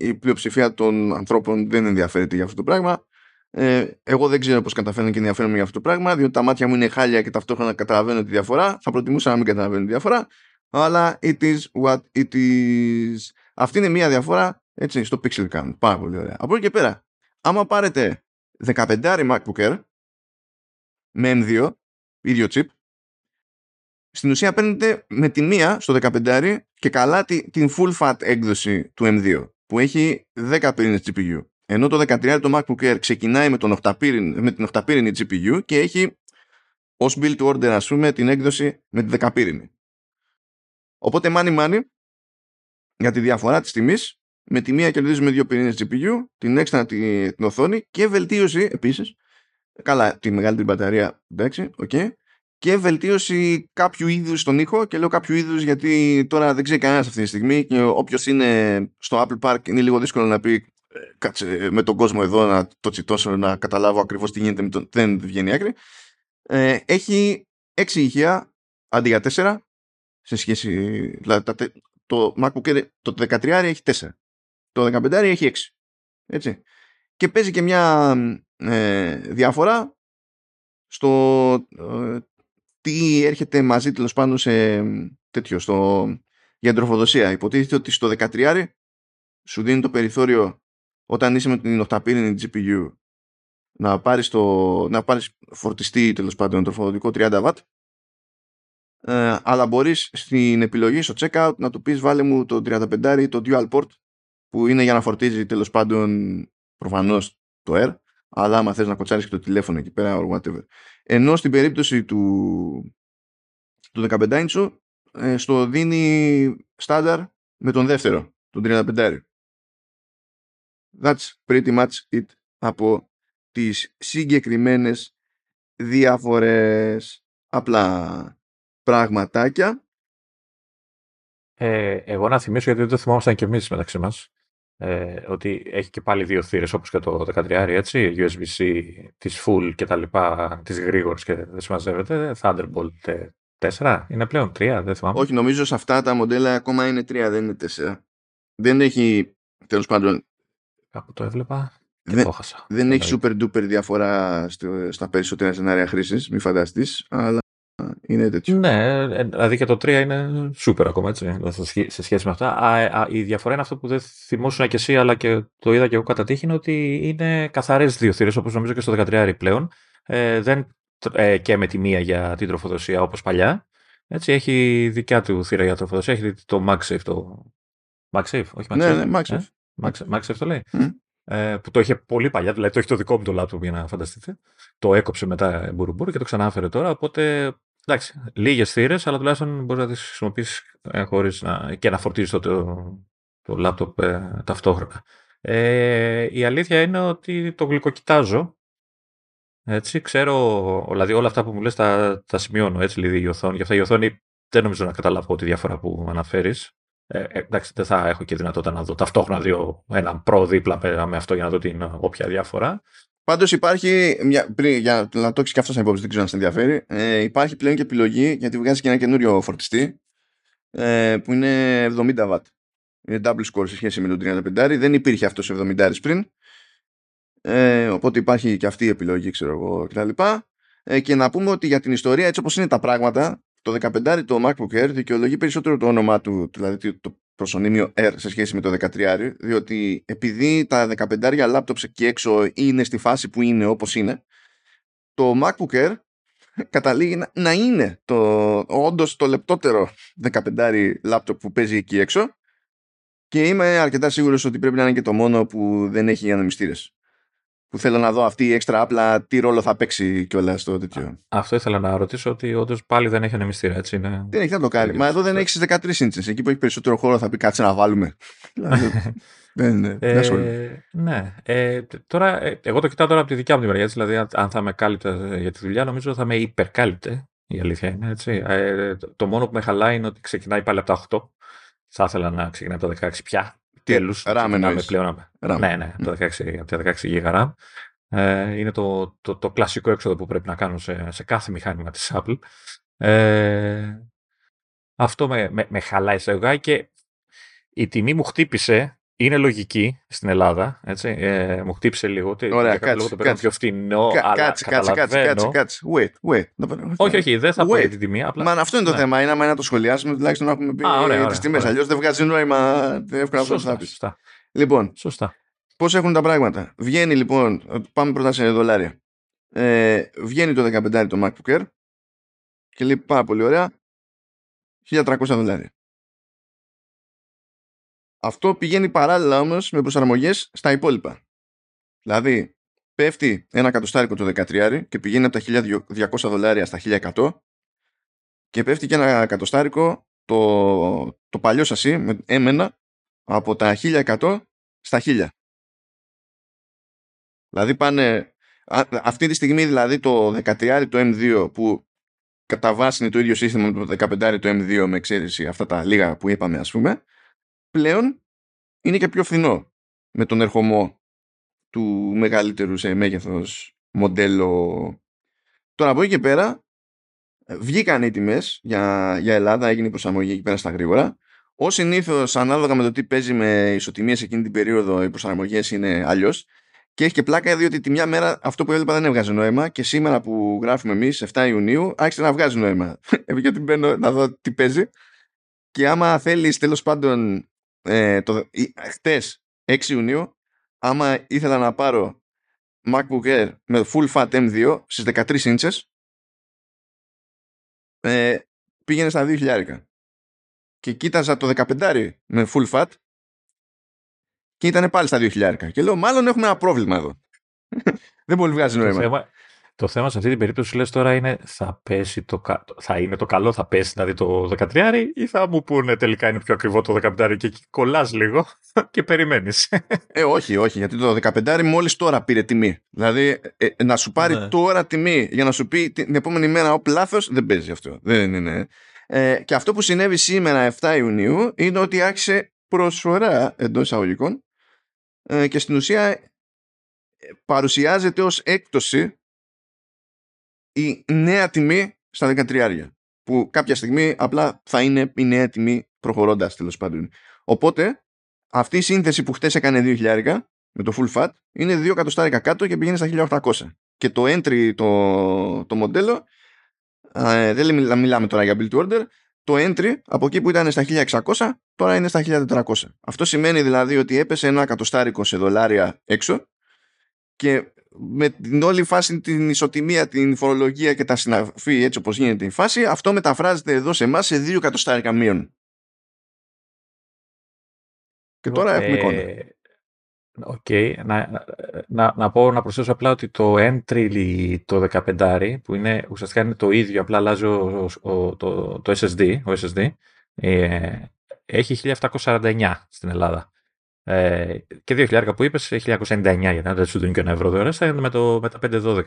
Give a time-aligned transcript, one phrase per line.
[0.00, 3.04] η πλειοψηφία των ανθρώπων δεν ενδιαφέρεται για αυτό το πράγμα.
[3.50, 6.68] Ε, εγώ δεν ξέρω πώς καταφέρνω και ενδιαφέρομαι για αυτό το πράγμα διότι τα μάτια
[6.68, 8.78] μου είναι χάλια και ταυτόχρονα καταλαβαίνω τη διαφορά.
[8.82, 10.26] Θα προτιμούσα να μην καταλαβαίνω τη διαφορά
[10.70, 13.16] αλλά it is what it is.
[13.54, 15.74] Αυτή είναι μια διαφορά έτσι, στο Pixel Count.
[15.78, 16.36] Πάρα πολύ ωραία.
[16.38, 17.04] Από εκεί και πέρα,
[17.40, 18.24] άμα πάρετε
[18.64, 19.84] 15 MacBook Air
[21.10, 21.70] με M2,
[22.20, 22.66] ίδιο chip,
[24.10, 29.04] στην ουσία παίρνετε με τη μία στο 15 και καλά την full fat έκδοση του
[29.04, 31.46] M2 που έχει 10 πύρινες GPU.
[31.66, 33.94] Ενώ το 13 το MacBook Air ξεκινάει με, τον 8
[34.34, 36.18] με την 8 πύρινη GPU και έχει
[36.96, 39.70] ως build order ας πούμε την έκδοση με τη 10 πύρινη.
[40.98, 41.80] Οπότε money money
[42.96, 47.34] για τη διαφορά της τιμής με τη μία κερδίζουμε δύο πυρήνες GPU, την έξτρα την,
[47.34, 49.14] την οθόνη και βελτίωση επίσης,
[49.82, 52.08] καλά τη μεγαλύτερη μπαταρία, εντάξει, okay,
[52.62, 57.06] και βελτίωση κάποιου είδους στον ήχο και λέω κάποιου είδους γιατί τώρα δεν ξέρει κανένας
[57.06, 60.52] αυτή τη στιγμή και όποιος είναι στο Apple Park είναι λίγο δύσκολο να πει
[60.88, 64.68] «Ε, κάτσε με τον κόσμο εδώ να το τσιτώσω να καταλάβω ακριβώς τι γίνεται με
[64.68, 64.88] τον...
[64.92, 65.74] δεν βγαίνει άκρη.
[66.42, 68.52] Ε, έχει έξι ηχεία
[68.88, 69.66] αντί για τέσσερα
[70.20, 70.70] σε σχέση
[71.20, 71.54] δηλαδή,
[72.06, 74.16] το MacBook το 13 έχει τέσσερα
[74.72, 75.58] το 15 έχει 6.
[76.26, 76.62] Έτσι.
[77.16, 78.14] Και παίζει και μια
[78.56, 79.96] ε, διαφορά
[80.86, 82.18] στο ε,
[82.80, 84.82] τι έρχεται μαζί τέλος πάντων σε
[85.30, 86.08] τέτοιο, στο,
[86.58, 87.30] για τροφοδοσία.
[87.30, 88.66] Υποτίθεται ότι στο 13
[89.48, 90.62] σου δίνει το περιθώριο
[91.06, 92.92] όταν είσαι με την οχταπύρινη GPU
[93.78, 97.52] να πάρεις, το, να πάρεις φορτιστή τέλος πάντων τροφοδοτικό 30W
[99.00, 103.42] ε, αλλά μπορείς στην επιλογή στο checkout να του πεις βάλε μου το 35 το
[103.44, 103.86] dual port
[104.52, 106.08] που είναι για να φορτίζει τέλος πάντων
[106.76, 107.96] προφανώς το Air,
[108.28, 110.66] αλλά άμα θες να κοτσάρεις και το τηλέφωνο εκεί πέρα or whatever.
[111.02, 112.94] Ενώ στην περίπτωση του,
[113.92, 114.72] του 15 inch
[115.12, 117.20] ε, στο δίνει στάνταρ
[117.56, 119.18] με τον δεύτερο, τον 35.
[121.02, 122.26] That's pretty much it
[122.58, 123.10] από
[123.50, 125.16] τις συγκεκριμένες
[125.76, 128.38] διάφορες απλά
[128.82, 129.84] πραγματάκια.
[131.54, 134.31] Ε, εγώ να θυμίσω γιατί δεν το θυμόμασταν και εμείς μεταξύ μας
[134.84, 138.82] ε, ότι έχει και πάλι δύο θύρες όπως και το 13 έτσι, USB-C
[139.18, 142.90] της full και τα λοιπά, της γρήγορης και δεν συμμαζεύεται, Thunderbolt
[143.78, 145.18] 4 είναι πλέον 3, δεν θυμάμαι.
[145.18, 147.96] Όχι, νομίζω σε αυτά τα μοντέλα ακόμα είναι 3, δεν είναι 4.
[148.54, 150.24] Δεν έχει, τέλος πάντων...
[150.90, 152.66] Κάπου το έβλεπα και δεν, το έχασα.
[152.68, 154.46] Δεν έχει super duper διαφορά
[154.90, 157.41] στα περισσότερα σενάρια χρήσης, μη φανταστείς, αλλά
[158.06, 158.56] είναι τέτοιο.
[158.56, 161.38] Ναι, ε, δηλαδή και το 3 είναι super ακόμα έτσι,
[161.86, 162.56] σε σχέση με αυτά.
[162.56, 165.94] Α, η διαφορά είναι αυτό που δεν θυμόσουν και εσύ, αλλά και το είδα και
[165.94, 169.70] εγώ κατά τύχη, είναι ότι είναι καθαρές δύο θύρες, όπως νομίζω και στο 13 πλέον.
[170.04, 170.66] Ε, δεν
[171.12, 173.66] ε, και με τη μία για την τροφοδοσία όπως παλιά.
[174.06, 176.14] Έτσι, έχει δικιά του θύρα για τροφοδοσία.
[176.14, 177.00] Έχει το MagSafe.
[177.02, 177.44] Το...
[178.10, 178.76] MagSafe, όχι MagSafe.
[178.76, 179.44] Ναι, ναι, MagSafe.
[179.82, 180.62] Ε; MagSafe το λέει.
[180.72, 180.90] Mm.
[181.24, 183.70] Ε, που το είχε πολύ παλιά, δηλαδή το έχει το δικό μου το laptop για
[183.70, 184.38] να φανταστείτε.
[184.78, 186.90] Το έκοψε μετά μπουρουμπουρου και το ξανάφερε τώρα.
[186.90, 187.52] Οπότε
[187.86, 192.30] Εντάξει, λίγες θύρες, αλλά τουλάχιστον μπορείς να τις χρησιμοποιήσεις ε, χωρίς να, και να φορτίζεις
[192.30, 192.40] το,
[193.42, 195.04] το, λάπτοπ ε, ταυτόχρονα.
[195.40, 198.56] Ε, η αλήθεια είναι ότι το γλυκοκοιτάζω
[199.64, 203.56] Έτσι, ξέρω, δηλαδή όλα αυτά που μου λες τα, τα σημειώνω έτσι λίγη η οθόνη.
[203.56, 206.72] Γι' αυτά η οθόνη δεν νομίζω να καταλάβω τη διαφορά που αναφέρεις.
[207.06, 211.06] Ε, ε, εντάξει, δεν θα έχω και δυνατότητα να δω ταυτόχρονα δύο, έναν προ δίπλα
[211.06, 212.82] με αυτό για να δω την όποια διάφορα.
[213.24, 216.28] Πάντως υπάρχει, μια, πριν, για να το έχεις και αυτό σαν υπόψη, δεν ξέρω αν
[216.28, 220.00] σε ενδιαφέρει, ε, υπάρχει πλέον και επιλογή γιατί βγάζει και ένα καινούριο φορτιστή
[220.70, 222.38] ε, που είναι 70 W.
[223.08, 224.76] Είναι double score σε σχέση με τον 35.
[224.78, 226.30] Δεν υπήρχε αυτός σε 70 πριν.
[227.40, 230.08] Ε, οπότε υπάρχει και αυτή η επιλογή, ξέρω εγώ κτλ.
[230.82, 234.22] Ε, και να πούμε ότι για την ιστορία, έτσι όπως είναι τα πράγματα, το 15
[234.26, 238.60] το MacBook Air δικαιολογεί περισσότερο το όνομά του, δηλαδή το προσωνύμιο R σε σχέση με
[238.60, 243.94] το 13, διότι επειδή τα 15 laptops εκεί έξω είναι στη φάση που είναι όπως
[243.94, 244.24] είναι,
[245.14, 245.94] το MacBook Air
[246.70, 249.90] καταλήγει να, να είναι το, όντως το λεπτότερο
[250.32, 252.36] 15 laptop που παίζει εκεί έξω
[253.28, 256.94] και είμαι αρκετά σίγουρος ότι πρέπει να είναι και το μόνο που δεν έχει ανεμιστήρες
[257.72, 261.18] που θέλω να δω αυτή η έξτρα απλά τι ρόλο θα παίξει κιόλας στο τέτοιο.
[261.28, 264.26] Αυτό ήθελα να ρωτήσω ότι όντως πάλι δεν έχει ανεμιστήρα, έτσι είναι.
[264.30, 264.96] Δεν έχει να το κάνει.
[264.96, 266.28] Μα εδώ δεν έχει 13 ίντσες.
[266.28, 268.16] Εκεί που έχει περισσότερο χώρο θα πει κάτσε να βάλουμε.
[269.54, 269.98] δεν είναι.
[270.00, 270.20] Ε,
[270.92, 271.34] ναι.
[271.42, 273.86] Ε, τώρα, ε, εγώ το κοιτάω τώρα από τη δικιά μου τη μεριά.
[273.86, 277.28] Δηλαδή, αν θα με κάλυπτε για τη δουλειά, νομίζω θα με υπερκάλυπτε.
[277.46, 278.42] Η αλήθεια είναι έτσι.
[278.46, 281.28] Ε, το μόνο που με χαλάει είναι ότι ξεκινάει πάλι από τα 8.
[281.88, 284.22] Θα ήθελα να ξεκινάει από τα 16 πια τέλους.
[284.26, 285.58] RAM εννοείς; Πλέον, RAM.
[285.58, 287.52] Ναι, ναι, από τα 16, από τα 16 GB RAM.
[288.08, 291.90] Ε, είναι το, το, το, κλασικό έξοδο που πρέπει να κάνω σε, σε κάθε μηχάνημα
[291.90, 292.38] της Apple.
[292.96, 293.98] Ε,
[294.96, 296.90] αυτό με, με, με χαλάει σε και
[297.70, 300.80] η τιμή μου χτύπησε είναι λογική στην Ελλάδα.
[300.84, 301.16] Έτσι.
[301.18, 302.36] Ε, μου χτύπησε λίγο.
[302.52, 302.94] Ωραία, κάτσε.
[302.94, 304.10] Λόγο το παίρνω πιο φθηνό.
[304.14, 305.78] Κα, αλλά κάτσε, κάτσε, κάτσε, κάτσε.
[305.94, 306.66] Wait, wait.
[306.96, 308.22] Όχι, όχι, δεν θα πω την τιμή.
[308.22, 308.44] Απλά...
[308.44, 308.98] Μα αυτό είναι το ναι.
[308.98, 309.22] θέμα.
[309.22, 310.84] Είναι άμα να το σχολιάσουμε, τουλάχιστον να έχουμε πει
[311.28, 311.64] τις τιμές.
[311.64, 313.02] Αλλιώς δεν βγάζει νόημα.
[313.10, 313.86] Εύκολα αυτό να πει.
[314.52, 315.34] Λοιπόν, Σωστά.
[315.76, 319.00] πώς έχουν τα πράγματα; Βγαίνει λοιπόν, πάμε πρώτα σε δολάρια.
[319.54, 321.60] Ε, βγαίνει το 15 το MacBook Air
[322.68, 323.70] και λέει πάρα πολύ ωραία
[324.90, 325.72] 1300 δολάρια.
[328.24, 331.20] Αυτό πηγαίνει παράλληλα όμως με προσαρμογές στα υπόλοιπα.
[332.02, 332.56] Δηλαδή,
[332.94, 335.44] πέφτει ένα κατοστάρικο το 13 και πηγαίνει από τα
[336.08, 337.34] 1200 δολάρια στα 1100
[338.50, 342.78] και πέφτει και ένα κατοστάρικο το, το παλιό σασί με έμενα
[343.24, 344.40] από τα 1100
[344.80, 345.28] στα 1000.
[347.48, 348.34] Δηλαδή πάνε
[348.90, 351.86] αυτή τη στιγμή δηλαδή το 13 το M2 που
[352.46, 355.84] κατά βάση είναι το ίδιο σύστημα με το 15 το M2 με εξαίρεση αυτά τα
[355.84, 357.02] λίγα που είπαμε ας πούμε
[357.72, 358.22] πλέον
[358.80, 359.72] είναι και πιο φθηνό
[360.10, 361.00] με τον ερχομό
[361.70, 361.82] του
[362.16, 365.02] μεγαλύτερου σε μέγεθος μοντέλο.
[365.74, 366.64] Τώρα από εκεί και πέρα
[367.46, 371.16] βγήκαν οι τιμές για, για Ελλάδα, έγινε η προσαρμογή εκεί πέρα στα γρήγορα.
[371.54, 376.04] Ω συνήθως, ανάλογα με το τι παίζει με ισοτιμίες εκείνη την περίοδο, οι προσαρμογές είναι
[376.06, 376.46] αλλιώς.
[376.94, 379.82] Και έχει και πλάκα διότι τη μια μέρα αυτό που έβλεπα δεν έβγαζε νόημα και
[379.82, 383.00] σήμερα που γράφουμε εμείς 7 Ιουνίου άρχισε να βγάζει νόημα.
[383.40, 384.90] Γιατί μπαίνω να δω τι παίζει.
[385.70, 387.48] Και άμα θέλεις τέλος πάντων
[387.82, 388.50] ε, το,
[388.90, 390.36] χτες 6 Ιουνίου
[390.78, 392.22] άμα ήθελα να πάρω
[392.86, 395.90] MacBook Air με full fat M2 στις 13 ίντσες
[398.00, 398.38] ε,
[398.84, 399.84] πήγαινε στα 2.000
[400.78, 402.86] και κοίταζα το 15 με full fat
[404.56, 407.20] και ήταν πάλι στα 2.000 και λέω μάλλον έχουμε ένα πρόβλημα εδώ.
[408.26, 409.28] Δεν πολύ βγάζει νόημα
[409.74, 412.42] το θέμα σε αυτή την περίπτωση λες τώρα είναι θα, πέσει το,
[412.80, 416.40] θα είναι το καλό, θα πέσει δηλαδή το 13 ή θα μου πούνε τελικά είναι
[416.40, 418.46] πιο ακριβό το 15 και εκεί κολλάς λίγο
[418.90, 419.72] και περιμένεις.
[420.06, 422.78] Ε, όχι, όχι, γιατί το 15 μόλις τώρα πήρε τιμή.
[422.90, 424.48] Δηλαδή ε, ε, να σου πάρει ναι.
[424.48, 427.98] τώρα τιμή για να σου πει την επόμενη μέρα ο λάθος δεν παίζει αυτό.
[428.02, 428.66] Δεν είναι.
[429.06, 434.44] Ε, και αυτό που συνέβη σήμερα 7 Ιουνίου είναι ότι άρχισε προσφορά εντός εισαγωγικών
[435.22, 436.20] ε, και στην ουσία ε,
[437.44, 439.20] παρουσιάζεται ως έκπτωση
[440.72, 442.88] η νέα τιμή στα 13
[443.22, 447.10] που κάποια στιγμή απλά θα είναι η νέα τιμή προχωρώντας τέλος πάντων.
[447.44, 448.02] Οπότε
[448.50, 450.38] αυτή η σύνθεση που χτες έκανε 2.000
[450.72, 453.52] με το full fat είναι 2 εκατοστάρικα κάτω και πηγαίνει στα 1800
[453.96, 456.24] και το entry το, το μοντέλο
[457.12, 459.02] ε, δεν μιλάμε τώρα για build to order
[459.44, 462.62] το entry από εκεί που ήταν στα 1600 τώρα είναι στα 1400
[463.00, 466.46] αυτό σημαίνει δηλαδή ότι έπεσε ένα εκατοστάρικο σε δολάρια έξω
[467.36, 472.44] και με την όλη φάση την ισοτιμία, την φορολογία και τα συναφή έτσι όπως γίνεται
[472.44, 475.54] η φάση αυτό μεταφράζεται εδώ σε εμάς σε δύο εκατοστάρικα μείον.
[478.40, 479.22] Και τώρα έχουμε εικόνα.
[480.40, 480.70] Οκ.
[481.04, 481.44] Να,
[481.86, 486.54] να, να, πω, να προσθέσω απλά ότι το entry το 15 που είναι ουσιαστικά είναι
[486.54, 489.92] το ίδιο, απλά αλλάζει ο, το, το SSD, ο SSD
[490.34, 490.98] ε,
[491.44, 493.51] έχει 1749 στην Ελλάδα.
[494.04, 497.72] Ε, και 2.000 που είπες, 1999 για να δεν σου δίνει και ένα ευρώ τώρα,
[497.72, 499.02] θα με, το, με τα 5-12.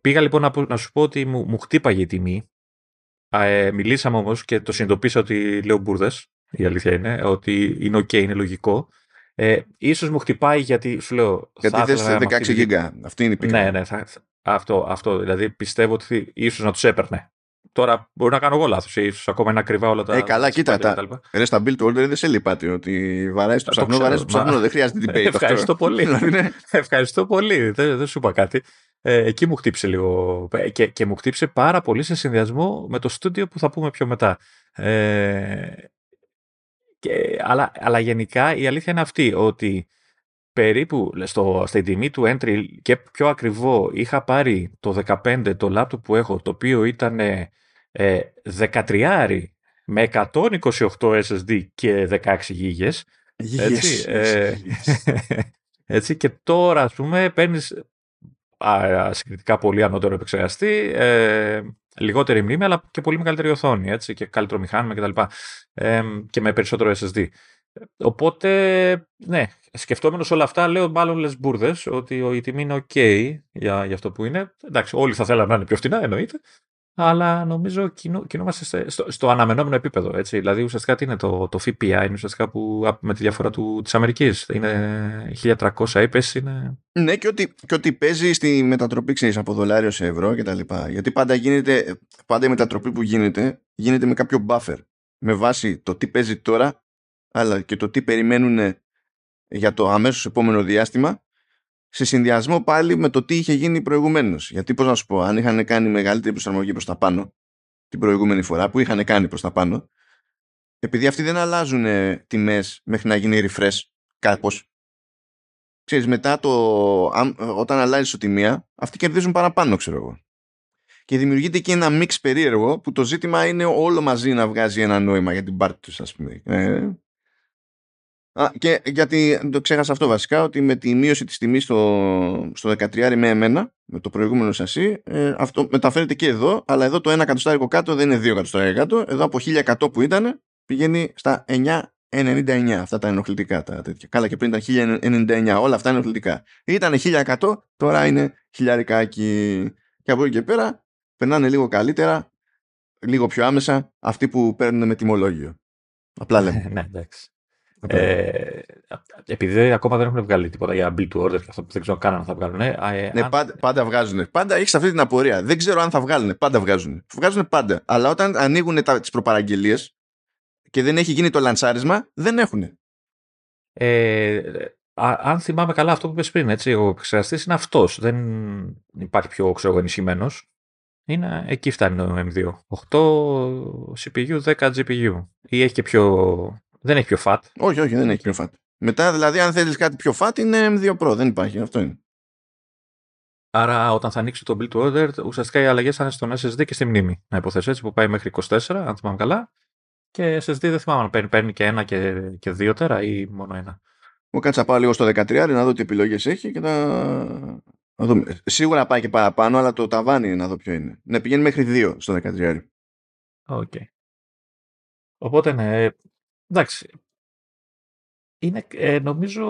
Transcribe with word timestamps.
Πήγα 0.00 0.20
λοιπόν 0.20 0.42
να, 0.42 0.52
να, 0.68 0.76
σου 0.76 0.92
πω 0.92 1.02
ότι 1.02 1.24
μου, 1.24 1.44
μου 1.48 1.58
χτύπαγε 1.58 2.02
η 2.02 2.06
τιμή. 2.06 2.50
Ε, 3.28 3.70
μιλήσαμε 3.72 4.16
όμως 4.16 4.44
και 4.44 4.60
το 4.60 4.72
συνειδητοποίησα 4.72 5.20
ότι 5.20 5.62
λέω 5.62 5.78
μπουρδες. 5.78 6.26
Η 6.50 6.64
αλήθεια 6.64 6.92
είναι 6.92 7.20
ότι 7.24 7.76
είναι 7.80 7.98
OK, 7.98 8.12
είναι 8.12 8.34
λογικό. 8.34 8.88
Ε, 9.34 9.60
ίσως 9.78 10.10
μου 10.10 10.18
χτυπάει 10.18 10.60
γιατί 10.60 10.98
σου 10.98 11.14
λέω. 11.14 11.50
Γιατί 11.60 11.82
θες 11.84 12.06
16 12.06 12.42
γίγκα. 12.42 12.94
Αυτή 13.02 13.24
είναι 13.24 13.32
η 13.32 13.36
πίκα. 13.36 13.62
Ναι, 13.62 13.70
ναι. 13.70 13.84
Θα, 13.84 14.06
αυτό, 14.42 14.86
αυτό. 14.88 15.18
Δηλαδή 15.18 15.50
πιστεύω 15.50 15.94
ότι 15.94 16.30
ίσως 16.34 16.64
να 16.64 16.72
τους 16.72 16.84
έπαιρνε. 16.84 17.32
Τώρα 17.72 18.10
μπορεί 18.12 18.32
να 18.32 18.38
κάνω 18.38 18.54
εγώ 18.54 18.66
λάθος, 18.66 18.96
ίσως 18.96 19.28
ακόμα 19.28 19.50
είναι 19.50 19.60
ακριβά 19.60 19.88
όλα 19.88 20.02
τα. 20.02 20.16
Ε, 20.16 20.22
καλά, 20.22 20.50
κοίτα. 20.50 20.78
Τα, 20.78 21.20
ρε 21.32 21.44
στα 21.44 21.62
build 21.66 21.82
order 21.82 21.92
δεν 21.92 22.16
σε 22.16 22.28
λυπάται 22.28 22.68
ότι 22.68 23.26
βαράει 23.32 23.56
το 23.56 23.70
ψαχνό, 23.70 23.98
βαράει 23.98 24.18
το 24.18 24.24
ψαχνό. 24.24 24.58
Δεν 24.58 24.70
χρειάζεται 24.70 25.00
debate. 25.06 25.26
Ευχαριστώ 25.26 25.74
πολύ. 25.74 26.04
Δηλαδή, 26.04 26.30
ναι. 26.30 26.50
Ευχαριστώ 26.70 27.26
πολύ. 27.26 27.70
Δεν, 27.70 27.96
δεν 27.96 28.06
σου 28.06 28.18
είπα 28.18 28.32
κάτι. 28.32 28.62
Ε, 29.02 29.24
εκεί 29.24 29.46
μου 29.46 29.56
χτύπησε 29.56 29.86
λίγο. 29.86 30.48
Ε, 30.52 30.70
και, 30.70 30.86
και 30.86 31.06
μου 31.06 31.16
χτύπησε 31.16 31.46
πάρα 31.46 31.80
πολύ 31.80 32.02
σε 32.02 32.14
συνδυασμό 32.14 32.86
με 32.88 32.98
το 32.98 33.08
στούντιο 33.08 33.46
που 33.48 33.58
θα 33.58 33.70
πούμε 33.70 33.90
πιο 33.90 34.06
μετά. 34.06 34.38
Ε, 34.72 35.72
και, 36.98 37.38
αλλά, 37.42 37.72
αλλά 37.74 37.98
γενικά 37.98 38.54
η 38.54 38.66
αλήθεια 38.66 38.92
είναι 38.92 39.00
αυτή, 39.00 39.34
ότι 39.34 39.86
περίπου 40.52 41.12
στο, 41.24 41.64
στην 41.66 41.84
τιμή 41.84 42.10
του 42.10 42.22
entry 42.26 42.64
και 42.82 42.96
πιο 42.96 43.28
ακριβό 43.28 43.90
είχα 43.92 44.24
πάρει 44.24 44.72
το 44.80 45.02
15 45.24 45.56
το 45.56 45.72
laptop 45.76 46.02
που 46.02 46.16
έχω, 46.16 46.40
το 46.42 46.50
οποίο 46.50 46.84
ήταν 46.84 47.20
ε, 47.92 48.20
13 48.58 49.42
με 49.84 50.08
128 50.12 50.58
SSD 51.00 51.66
και 51.74 52.20
16 52.24 52.38
γίγες. 52.48 53.04
Έτσι, 53.58 54.04
ε, 54.06 54.54
έτσι, 55.96 56.16
και 56.16 56.28
τώρα 56.42 56.82
ας 56.82 56.94
πούμε 56.94 57.30
παίρνεις 57.30 57.84
α, 58.56 59.12
συγκριτικά 59.12 59.58
πολύ 59.58 59.82
ανώτερο 59.82 60.14
επεξεργαστή, 60.14 60.92
ε, 60.94 61.62
λιγότερη 61.96 62.42
μνήμη 62.42 62.64
αλλά 62.64 62.82
και 62.90 63.00
πολύ 63.00 63.18
μεγαλύτερη 63.18 63.50
οθόνη 63.50 63.90
έτσι, 63.90 64.14
και 64.14 64.26
καλύτερο 64.26 64.60
μηχάνημα 64.60 64.94
κτλ. 64.94 65.20
Ε, 65.74 66.02
και 66.30 66.40
με 66.40 66.52
περισσότερο 66.52 66.90
SSD. 66.90 67.26
Οπότε, 67.96 69.08
ναι, 69.16 69.46
σκεφτόμενος 69.72 70.30
όλα 70.30 70.44
αυτά, 70.44 70.68
λέω 70.68 70.90
μάλλον 70.90 71.16
λες 71.16 71.38
μπουρδες 71.38 71.86
ότι 71.86 72.16
η 72.16 72.40
τιμή 72.40 72.62
είναι 72.62 72.84
OK 72.88 72.94
για, 73.52 73.84
για 73.84 73.94
αυτό 73.94 74.12
που 74.12 74.24
είναι. 74.24 74.54
Εντάξει, 74.62 74.96
όλοι 74.96 75.14
θα 75.14 75.24
θέλαμε 75.24 75.48
να 75.48 75.54
είναι 75.54 75.64
πιο 75.64 75.76
φτηνά, 75.76 76.02
εννοείται 76.02 76.40
αλλά 76.94 77.44
νομίζω 77.44 77.88
κινού, 77.88 78.26
κινούμαστε 78.26 78.90
στο, 78.90 79.10
στο 79.10 79.30
αναμενόμενο 79.30 79.74
επίπεδο. 79.74 80.16
Έτσι. 80.16 80.38
Δηλαδή, 80.38 80.62
ουσιαστικά 80.62 80.94
τι 80.94 81.04
είναι 81.04 81.16
το, 81.16 81.48
το 81.48 81.58
FPI, 81.64 81.82
είναι 81.82 82.12
ουσιαστικά 82.12 82.48
που, 82.48 82.86
με 83.00 83.14
τη 83.14 83.22
διαφορά 83.22 83.50
του, 83.50 83.80
της 83.84 83.94
Αμερικής. 83.94 84.46
Είναι 84.52 85.32
1300 85.42 85.70
είπες, 85.94 86.34
είναι... 86.34 86.78
Ναι, 86.92 87.16
και 87.16 87.28
ότι, 87.28 87.54
και 87.66 87.74
ότι 87.74 87.92
παίζει 87.92 88.32
στη 88.32 88.62
μετατροπή, 88.62 89.12
ξέρεις, 89.12 89.36
από 89.36 89.52
δολάριο 89.52 89.90
σε 89.90 90.06
ευρώ 90.06 90.34
και 90.34 90.42
τα 90.42 90.54
λοιπά. 90.54 90.88
Γιατί 90.88 91.10
πάντα, 91.10 91.34
γίνεται, 91.34 92.00
πάντα 92.26 92.46
η 92.46 92.48
μετατροπή 92.48 92.92
που 92.92 93.02
γίνεται, 93.02 93.60
γίνεται 93.74 94.06
με 94.06 94.14
κάποιο 94.14 94.46
buffer. 94.48 94.76
Με 95.18 95.32
βάση 95.32 95.78
το 95.78 95.94
τι 95.94 96.08
παίζει 96.08 96.36
τώρα, 96.36 96.84
αλλά 97.32 97.60
και 97.60 97.76
το 97.76 97.90
τι 97.90 98.02
περιμένουν 98.02 98.74
για 99.48 99.74
το 99.74 99.90
αμέσως 99.90 100.26
επόμενο 100.26 100.62
διάστημα 100.62 101.22
σε 101.90 102.04
συνδυασμό 102.04 102.62
πάλι 102.62 102.96
με 102.96 103.08
το 103.08 103.24
τι 103.24 103.36
είχε 103.36 103.52
γίνει 103.52 103.82
προηγουμένως. 103.82 104.50
Γιατί, 104.50 104.74
πώς 104.74 104.86
να 104.86 104.94
σου 104.94 105.06
πω, 105.06 105.20
αν 105.20 105.36
είχαν 105.36 105.64
κάνει 105.64 105.88
μεγαλύτερη 105.88 106.32
προσαρμογή 106.32 106.72
προς 106.72 106.84
τα 106.84 106.96
πάνω 106.96 107.34
την 107.88 108.00
προηγούμενη 108.00 108.42
φορά, 108.42 108.70
που 108.70 108.78
είχαν 108.78 109.04
κάνει 109.04 109.28
προς 109.28 109.40
τα 109.40 109.50
πάνω, 109.50 109.90
επειδή 110.78 111.06
αυτοί 111.06 111.22
δεν 111.22 111.36
αλλάζουν 111.36 111.84
ε, 111.84 112.24
τιμές 112.26 112.80
μέχρι 112.84 113.08
να 113.08 113.16
γίνει 113.16 113.48
refresh 113.48 113.78
κάπως. 114.18 114.70
Ξέρεις, 115.84 116.06
μετά 116.06 116.38
το, 116.38 117.04
όταν 117.36 117.78
αλλάζει 117.78 118.18
τη 118.18 118.28
μία, 118.28 118.68
αυτοί 118.74 118.98
κερδίζουν 118.98 119.32
παραπάνω, 119.32 119.76
ξέρω 119.76 119.96
εγώ. 119.96 120.20
Και 121.04 121.18
δημιουργείται 121.18 121.58
και 121.58 121.72
ένα 121.72 121.90
μίξ 121.90 122.20
περίεργο 122.20 122.78
που 122.80 122.92
το 122.92 123.04
ζήτημα 123.04 123.46
είναι 123.46 123.64
όλο 123.64 124.00
μαζί 124.00 124.32
να 124.32 124.48
βγάζει 124.48 124.80
ένα 124.80 125.00
νόημα 125.00 125.32
για 125.32 125.42
την 125.42 125.56
πάρτι 125.56 125.80
τους, 125.80 126.00
ας 126.00 126.14
πούμε. 126.14 126.42
Ε, 126.44 126.90
Α, 128.32 128.50
και 128.58 128.82
γιατί 128.84 129.48
το 129.52 129.60
ξέχασα 129.60 129.92
αυτό 129.92 130.06
βασικά, 130.06 130.42
ότι 130.42 130.60
με 130.60 130.76
τη 130.76 130.94
μείωση 130.94 131.24
της 131.24 131.38
τιμής 131.38 131.62
στο, 131.62 132.50
στο 132.54 132.70
13 132.70 133.14
με 133.16 133.28
εμένα, 133.28 133.72
με 133.84 134.00
το 134.00 134.10
προηγούμενο 134.10 134.52
σασί, 134.52 135.02
ε, 135.04 135.34
αυτό 135.38 135.68
μεταφέρεται 135.70 136.14
και 136.14 136.26
εδώ, 136.26 136.64
αλλά 136.66 136.84
εδώ 136.84 137.00
το 137.00 137.12
1 137.12 137.20
εκατοστάρικο 137.20 137.68
κάτω 137.68 137.94
δεν 137.94 138.10
είναι 138.10 138.20
2 138.20 138.24
εκατοστάρικο 138.24 138.78
κάτω, 138.78 139.04
εδώ 139.08 139.24
από 139.24 139.38
1100 139.40 139.92
που 139.92 140.00
ήταν 140.02 140.40
πηγαίνει 140.64 141.12
στα 141.16 141.44
999, 141.48 142.70
αυτά 142.70 142.98
τα 142.98 143.08
ενοχλητικά 143.08 143.62
τα 143.62 143.82
τέτοια. 143.82 144.08
Καλά 144.08 144.28
και 144.28 144.36
πριν 144.36 144.54
ήταν 144.54 144.60
1099, 144.66 145.58
όλα 145.60 145.74
αυτά 145.74 145.88
είναι 145.88 145.98
ενοχλητικά. 145.98 146.42
Ήταν 146.64 146.94
1100, 146.98 147.56
τώρα 147.76 148.06
είναι 148.06 148.34
χιλιαρικάκι. 148.54 149.62
Και 150.02 150.10
από 150.10 150.24
εκεί 150.24 150.32
και 150.32 150.42
πέρα 150.42 150.84
περνάνε 151.16 151.48
λίγο 151.48 151.68
καλύτερα, 151.68 152.32
λίγο 153.06 153.26
πιο 153.26 153.44
άμεσα 153.44 153.92
αυτοί 153.98 154.28
που 154.28 154.54
παίρνουν 154.54 154.88
με 154.88 154.94
τιμολόγιο. 154.94 155.54
Απλά 156.20 156.40
λέμε. 156.40 156.68
ναι, 156.72 156.80
εντάξει. 156.80 157.30
Ε, 157.86 158.60
επειδή 159.26 159.72
ακόμα 159.72 159.96
δεν 159.96 160.06
έχουν 160.06 160.22
βγάλει 160.22 160.50
τίποτα 160.50 160.74
για 160.74 160.94
build 160.98 161.08
to 161.14 161.20
order 161.20 161.40
και 161.40 161.46
αυτό 161.48 161.62
που 161.62 161.72
δεν 161.72 161.82
ξέρω 161.82 161.96
καν 161.98 162.14
αν 162.14 162.24
θα 162.24 162.34
βγάλουν. 162.34 162.60
Ε, 162.60 163.10
ναι, 163.14 163.22
αν... 163.22 163.28
πάντα, 163.30 163.56
πάντα 163.60 163.84
βγάζουν. 163.84 164.30
Πάντα 164.30 164.54
έχεις 164.54 164.74
αυτή 164.74 164.90
την 164.90 165.00
απορία. 165.00 165.42
Δεν 165.42 165.58
ξέρω 165.58 165.80
αν 165.80 165.90
θα 165.90 166.00
βγάλουν. 166.00 166.38
Πάντα 166.38 166.60
βγάζουν. 166.60 167.04
Βγάζουν 167.14 167.48
πάντα. 167.48 167.82
Αλλά 167.84 168.10
όταν 168.10 168.36
ανοίγουν 168.36 168.84
τις 169.00 169.10
προπαραγγελίες 169.10 169.94
και 170.70 170.82
δεν 170.82 170.96
έχει 170.96 171.12
γίνει 171.12 171.30
το 171.30 171.40
λανσάρισμα, 171.40 172.08
δεν 172.14 172.38
έχουν. 172.38 172.78
Ε, 173.72 174.42
αν 175.00 175.40
θυμάμαι 175.40 175.72
καλά 175.72 175.92
αυτό 175.92 176.06
που 176.06 176.12
είπες 176.12 176.30
πριν, 176.30 176.48
έτσι, 176.48 176.74
ο 176.74 176.88
επεξεργαστής 176.88 177.44
είναι 177.44 177.54
αυτός. 177.54 177.98
Δεν 178.00 178.16
υπάρχει 178.98 179.28
πιο 179.28 179.52
ξέρω, 179.52 179.78
ενισχυμένος. 179.78 180.50
Είναι, 181.04 181.44
εκεί 181.48 181.70
φτάνει 181.70 181.96
το 181.96 182.14
M2. 182.16 182.52
8 182.90 183.00
CPU, 183.98 184.40
10 184.42 184.54
GPU. 184.54 185.26
Ή 185.40 185.62
έχει 185.62 185.74
και 185.74 185.82
πιο 185.82 186.62
δεν 186.80 186.96
έχει 186.96 187.06
πιο 187.06 187.16
fat. 187.24 187.38
Όχι, 187.58 187.80
όχι, 187.80 187.94
δεν 187.94 188.10
έχει 188.10 188.22
πιο 188.22 188.34
fat. 188.36 188.50
Μετά, 188.78 189.12
δηλαδή, 189.12 189.40
αν 189.40 189.52
θέλεις 189.52 189.76
κάτι 189.76 189.96
πιο 189.96 190.14
fat, 190.18 190.38
είναι 190.38 190.66
M2 190.70 190.96
Pro. 190.98 191.14
Δεν 191.16 191.28
υπάρχει. 191.28 191.58
Αυτό 191.58 191.80
είναι. 191.80 191.98
Άρα, 193.50 193.92
όταν 193.92 194.10
θα 194.10 194.20
ανοίξει 194.20 194.44
το 194.44 194.56
build 194.60 194.68
to 194.68 194.80
order, 194.80 195.24
ουσιαστικά 195.24 195.60
οι 195.60 195.66
αλλαγές 195.66 195.96
θα 195.96 196.02
είναι 196.02 196.12
στον 196.12 196.32
SSD 196.32 196.64
και 196.64 196.74
στη 196.74 196.84
μνήμη. 196.84 197.24
Να 197.28 197.36
υποθέσω 197.36 197.70
έτσι, 197.70 197.82
που 197.82 197.92
πάει 197.92 198.08
μέχρι 198.08 198.30
24, 198.48 198.58
αν 198.68 198.96
θυμάμαι 198.96 199.16
καλά. 199.16 199.52
Και 200.10 200.36
SSD 200.36 200.58
δεν 200.60 200.78
θυμάμαι 200.78 201.02
αν 201.02 201.10
παίρνει, 201.10 201.28
παίρνει 201.28 201.52
και 201.52 201.64
ένα 201.64 201.84
και, 201.84 202.30
και 202.38 202.50
δύο 202.50 202.74
τέρα 202.74 203.02
ή 203.02 203.26
μόνο 203.26 203.54
ένα. 203.54 203.80
Μου 204.30 204.40
κάτσα 204.40 204.64
πάω 204.64 204.78
λίγο 204.78 204.92
στο 204.92 205.04
13 205.06 205.48
να 205.48 205.64
δω 205.64 205.72
τι 205.72 205.82
επιλογές 205.82 206.26
έχει 206.26 206.52
και 206.52 206.60
να... 206.60 206.86
να 207.94 208.06
δούμε. 208.06 208.40
Σίγουρα 208.44 208.86
πάει 208.86 209.00
και 209.00 209.08
παραπάνω, 209.08 209.58
αλλά 209.58 209.72
το 209.72 209.86
ταβάνι 209.86 210.36
να 210.36 210.48
δω 210.48 210.56
ποιο 210.56 210.72
είναι. 210.72 211.00
Να 211.02 211.20
πηγαίνει 211.20 211.42
μέχρι 211.42 211.64
2 211.66 211.96
στο 211.98 212.14
13. 212.14 212.60
OK. 213.46 213.72
Okay. 213.74 213.84
Οπότε 215.18 215.52
ναι, 215.52 215.88
Εντάξει. 216.50 216.90
Είναι, 218.38 218.66
ε, 218.68 218.98
νομίζω, 218.98 219.46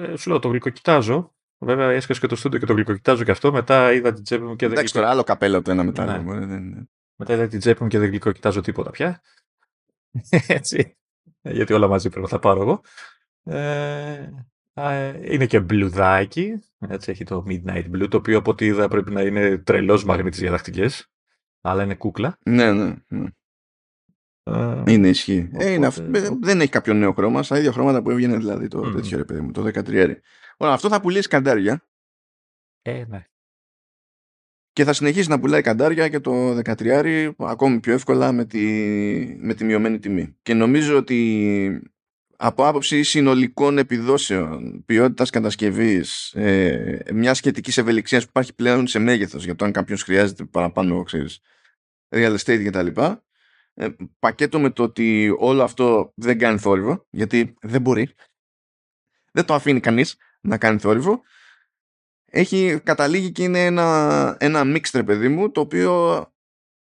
ε, 0.00 0.16
σου 0.16 0.30
λέω, 0.30 0.38
το 0.38 0.48
γλυκοκοιτάζω. 0.48 1.34
Βέβαια, 1.58 1.90
έσκασε 1.90 2.20
και 2.20 2.26
το 2.26 2.36
στούντιο 2.36 2.58
και 2.58 2.66
το 2.66 2.72
γλυκοκοιτάζω 2.72 3.24
και 3.24 3.30
αυτό. 3.30 3.52
Μετά 3.52 3.92
είδα 3.92 4.12
την 4.12 4.24
τσέπη 4.24 4.44
μου 4.44 4.56
και 4.56 4.66
δεν. 4.66 4.76
Εντάξει, 4.76 4.94
τώρα 4.94 5.10
άλλο 5.10 5.22
καπέλο 5.22 5.62
το 5.62 5.70
ένα 5.70 5.84
μετά. 5.84 6.18
Ναι. 6.18 6.84
Μετά 7.16 7.34
είδα 7.34 7.46
την 7.46 7.58
τσέπη 7.58 7.82
μου 7.82 7.88
και 7.88 7.98
δεν 7.98 8.08
γλυκοκοιτάζω 8.08 8.60
τίποτα 8.60 8.90
πια. 8.90 9.22
Έτσι. 10.46 10.96
Γιατί 11.42 11.72
όλα 11.72 11.88
μαζί 11.88 12.08
πρέπει 12.08 12.24
να 12.24 12.30
τα 12.30 12.38
πάρω 12.38 12.60
εγώ. 12.60 12.80
Ε, 13.42 14.30
είναι 15.34 15.46
και 15.46 15.60
μπλουδάκι. 15.60 16.60
Έτσι 16.78 17.10
έχει 17.10 17.24
το 17.24 17.44
Midnight 17.46 17.90
Blue, 17.92 18.06
το 18.10 18.16
οποίο 18.16 18.38
από 18.38 18.50
ό,τι 18.50 18.64
είδα 18.64 18.88
πρέπει 18.88 19.10
να 19.10 19.22
είναι 19.22 19.58
τρελός 19.58 20.04
μαγνήτη 20.04 20.46
για 20.46 20.90
Αλλά 21.60 21.82
είναι 21.82 21.94
κούκλα. 21.94 22.38
Ναι, 22.44 22.72
ναι. 22.72 22.94
ναι. 23.08 23.28
Είναι 24.86 25.08
ισχύ. 25.08 25.50
Ε, 25.52 25.70
είναι 25.70 25.90
Δεν 26.40 26.60
έχει 26.60 26.70
κάποιο 26.70 26.94
νέο 26.94 27.12
χρώμα, 27.12 27.42
στα 27.42 27.58
ίδια 27.58 27.72
χρώματα 27.72 28.02
που 28.02 28.10
έβγαινε 28.10 28.36
δηλαδή 28.36 28.68
το 28.68 28.88
mm. 28.88 28.92
τέτοιο 28.94 29.16
ρε 29.16 29.24
παιδί 29.24 29.40
μου, 29.40 29.50
το 29.50 29.62
13. 29.74 30.14
Ωραία, 30.56 30.74
αυτό 30.74 30.88
θα 30.88 31.00
πουλήσει 31.00 31.28
καντάρια. 31.28 31.84
Ε, 32.82 33.04
ναι. 33.08 33.24
Και 34.72 34.84
θα 34.84 34.92
συνεχίσει 34.92 35.28
να 35.28 35.40
πουλάει 35.40 35.62
καντάρια 35.62 36.08
και 36.08 36.20
το 36.20 36.58
13 36.64 37.30
ακόμη 37.38 37.80
πιο 37.80 37.92
εύκολα 37.92 38.32
με 38.32 38.44
τη, 38.44 38.60
με 39.40 39.54
τη 39.54 39.64
μειωμένη 39.64 39.98
τιμή. 39.98 40.36
Και 40.42 40.54
νομίζω 40.54 40.96
ότι 40.96 41.92
από 42.36 42.66
άποψη 42.66 43.02
συνολικών 43.02 43.78
επιδόσεων, 43.78 44.84
ποιότητας 44.86 45.30
κατασκευής, 45.30 46.32
ε, 46.32 47.02
μιας 47.12 47.36
σχετικής 47.36 47.78
ευελιξίας 47.78 48.22
που 48.22 48.28
υπάρχει 48.30 48.54
πλέον 48.54 48.86
σε 48.86 48.98
μέγεθος 48.98 49.44
για 49.44 49.54
το 49.54 49.64
αν 49.64 49.72
κάποιος 49.72 50.02
χρειάζεται 50.02 50.44
παραπάνω, 50.44 51.02
ξέρεις, 51.02 51.40
real 52.08 52.36
estate 52.36 52.64
κτλ. 52.66 53.00
Ε, 53.74 53.88
πακέτο 54.18 54.60
με 54.60 54.70
το 54.70 54.82
ότι 54.82 55.36
όλο 55.38 55.62
αυτό 55.62 56.12
δεν 56.14 56.38
κάνει 56.38 56.58
θόρυβο, 56.58 57.06
γιατί 57.10 57.54
δεν 57.60 57.80
μπορεί. 57.80 58.14
Δεν 59.32 59.44
το 59.44 59.54
αφήνει 59.54 59.80
κανείς 59.80 60.16
να 60.40 60.58
κάνει 60.58 60.78
θόρυβο. 60.78 61.22
Έχει 62.24 62.80
καταλήγει 62.84 63.32
και 63.32 63.42
είναι 63.42 63.64
ένα, 63.64 64.36
ένα 64.40 64.80
παιδί 65.04 65.28
μου, 65.28 65.50
το 65.50 65.60
οποίο 65.60 66.26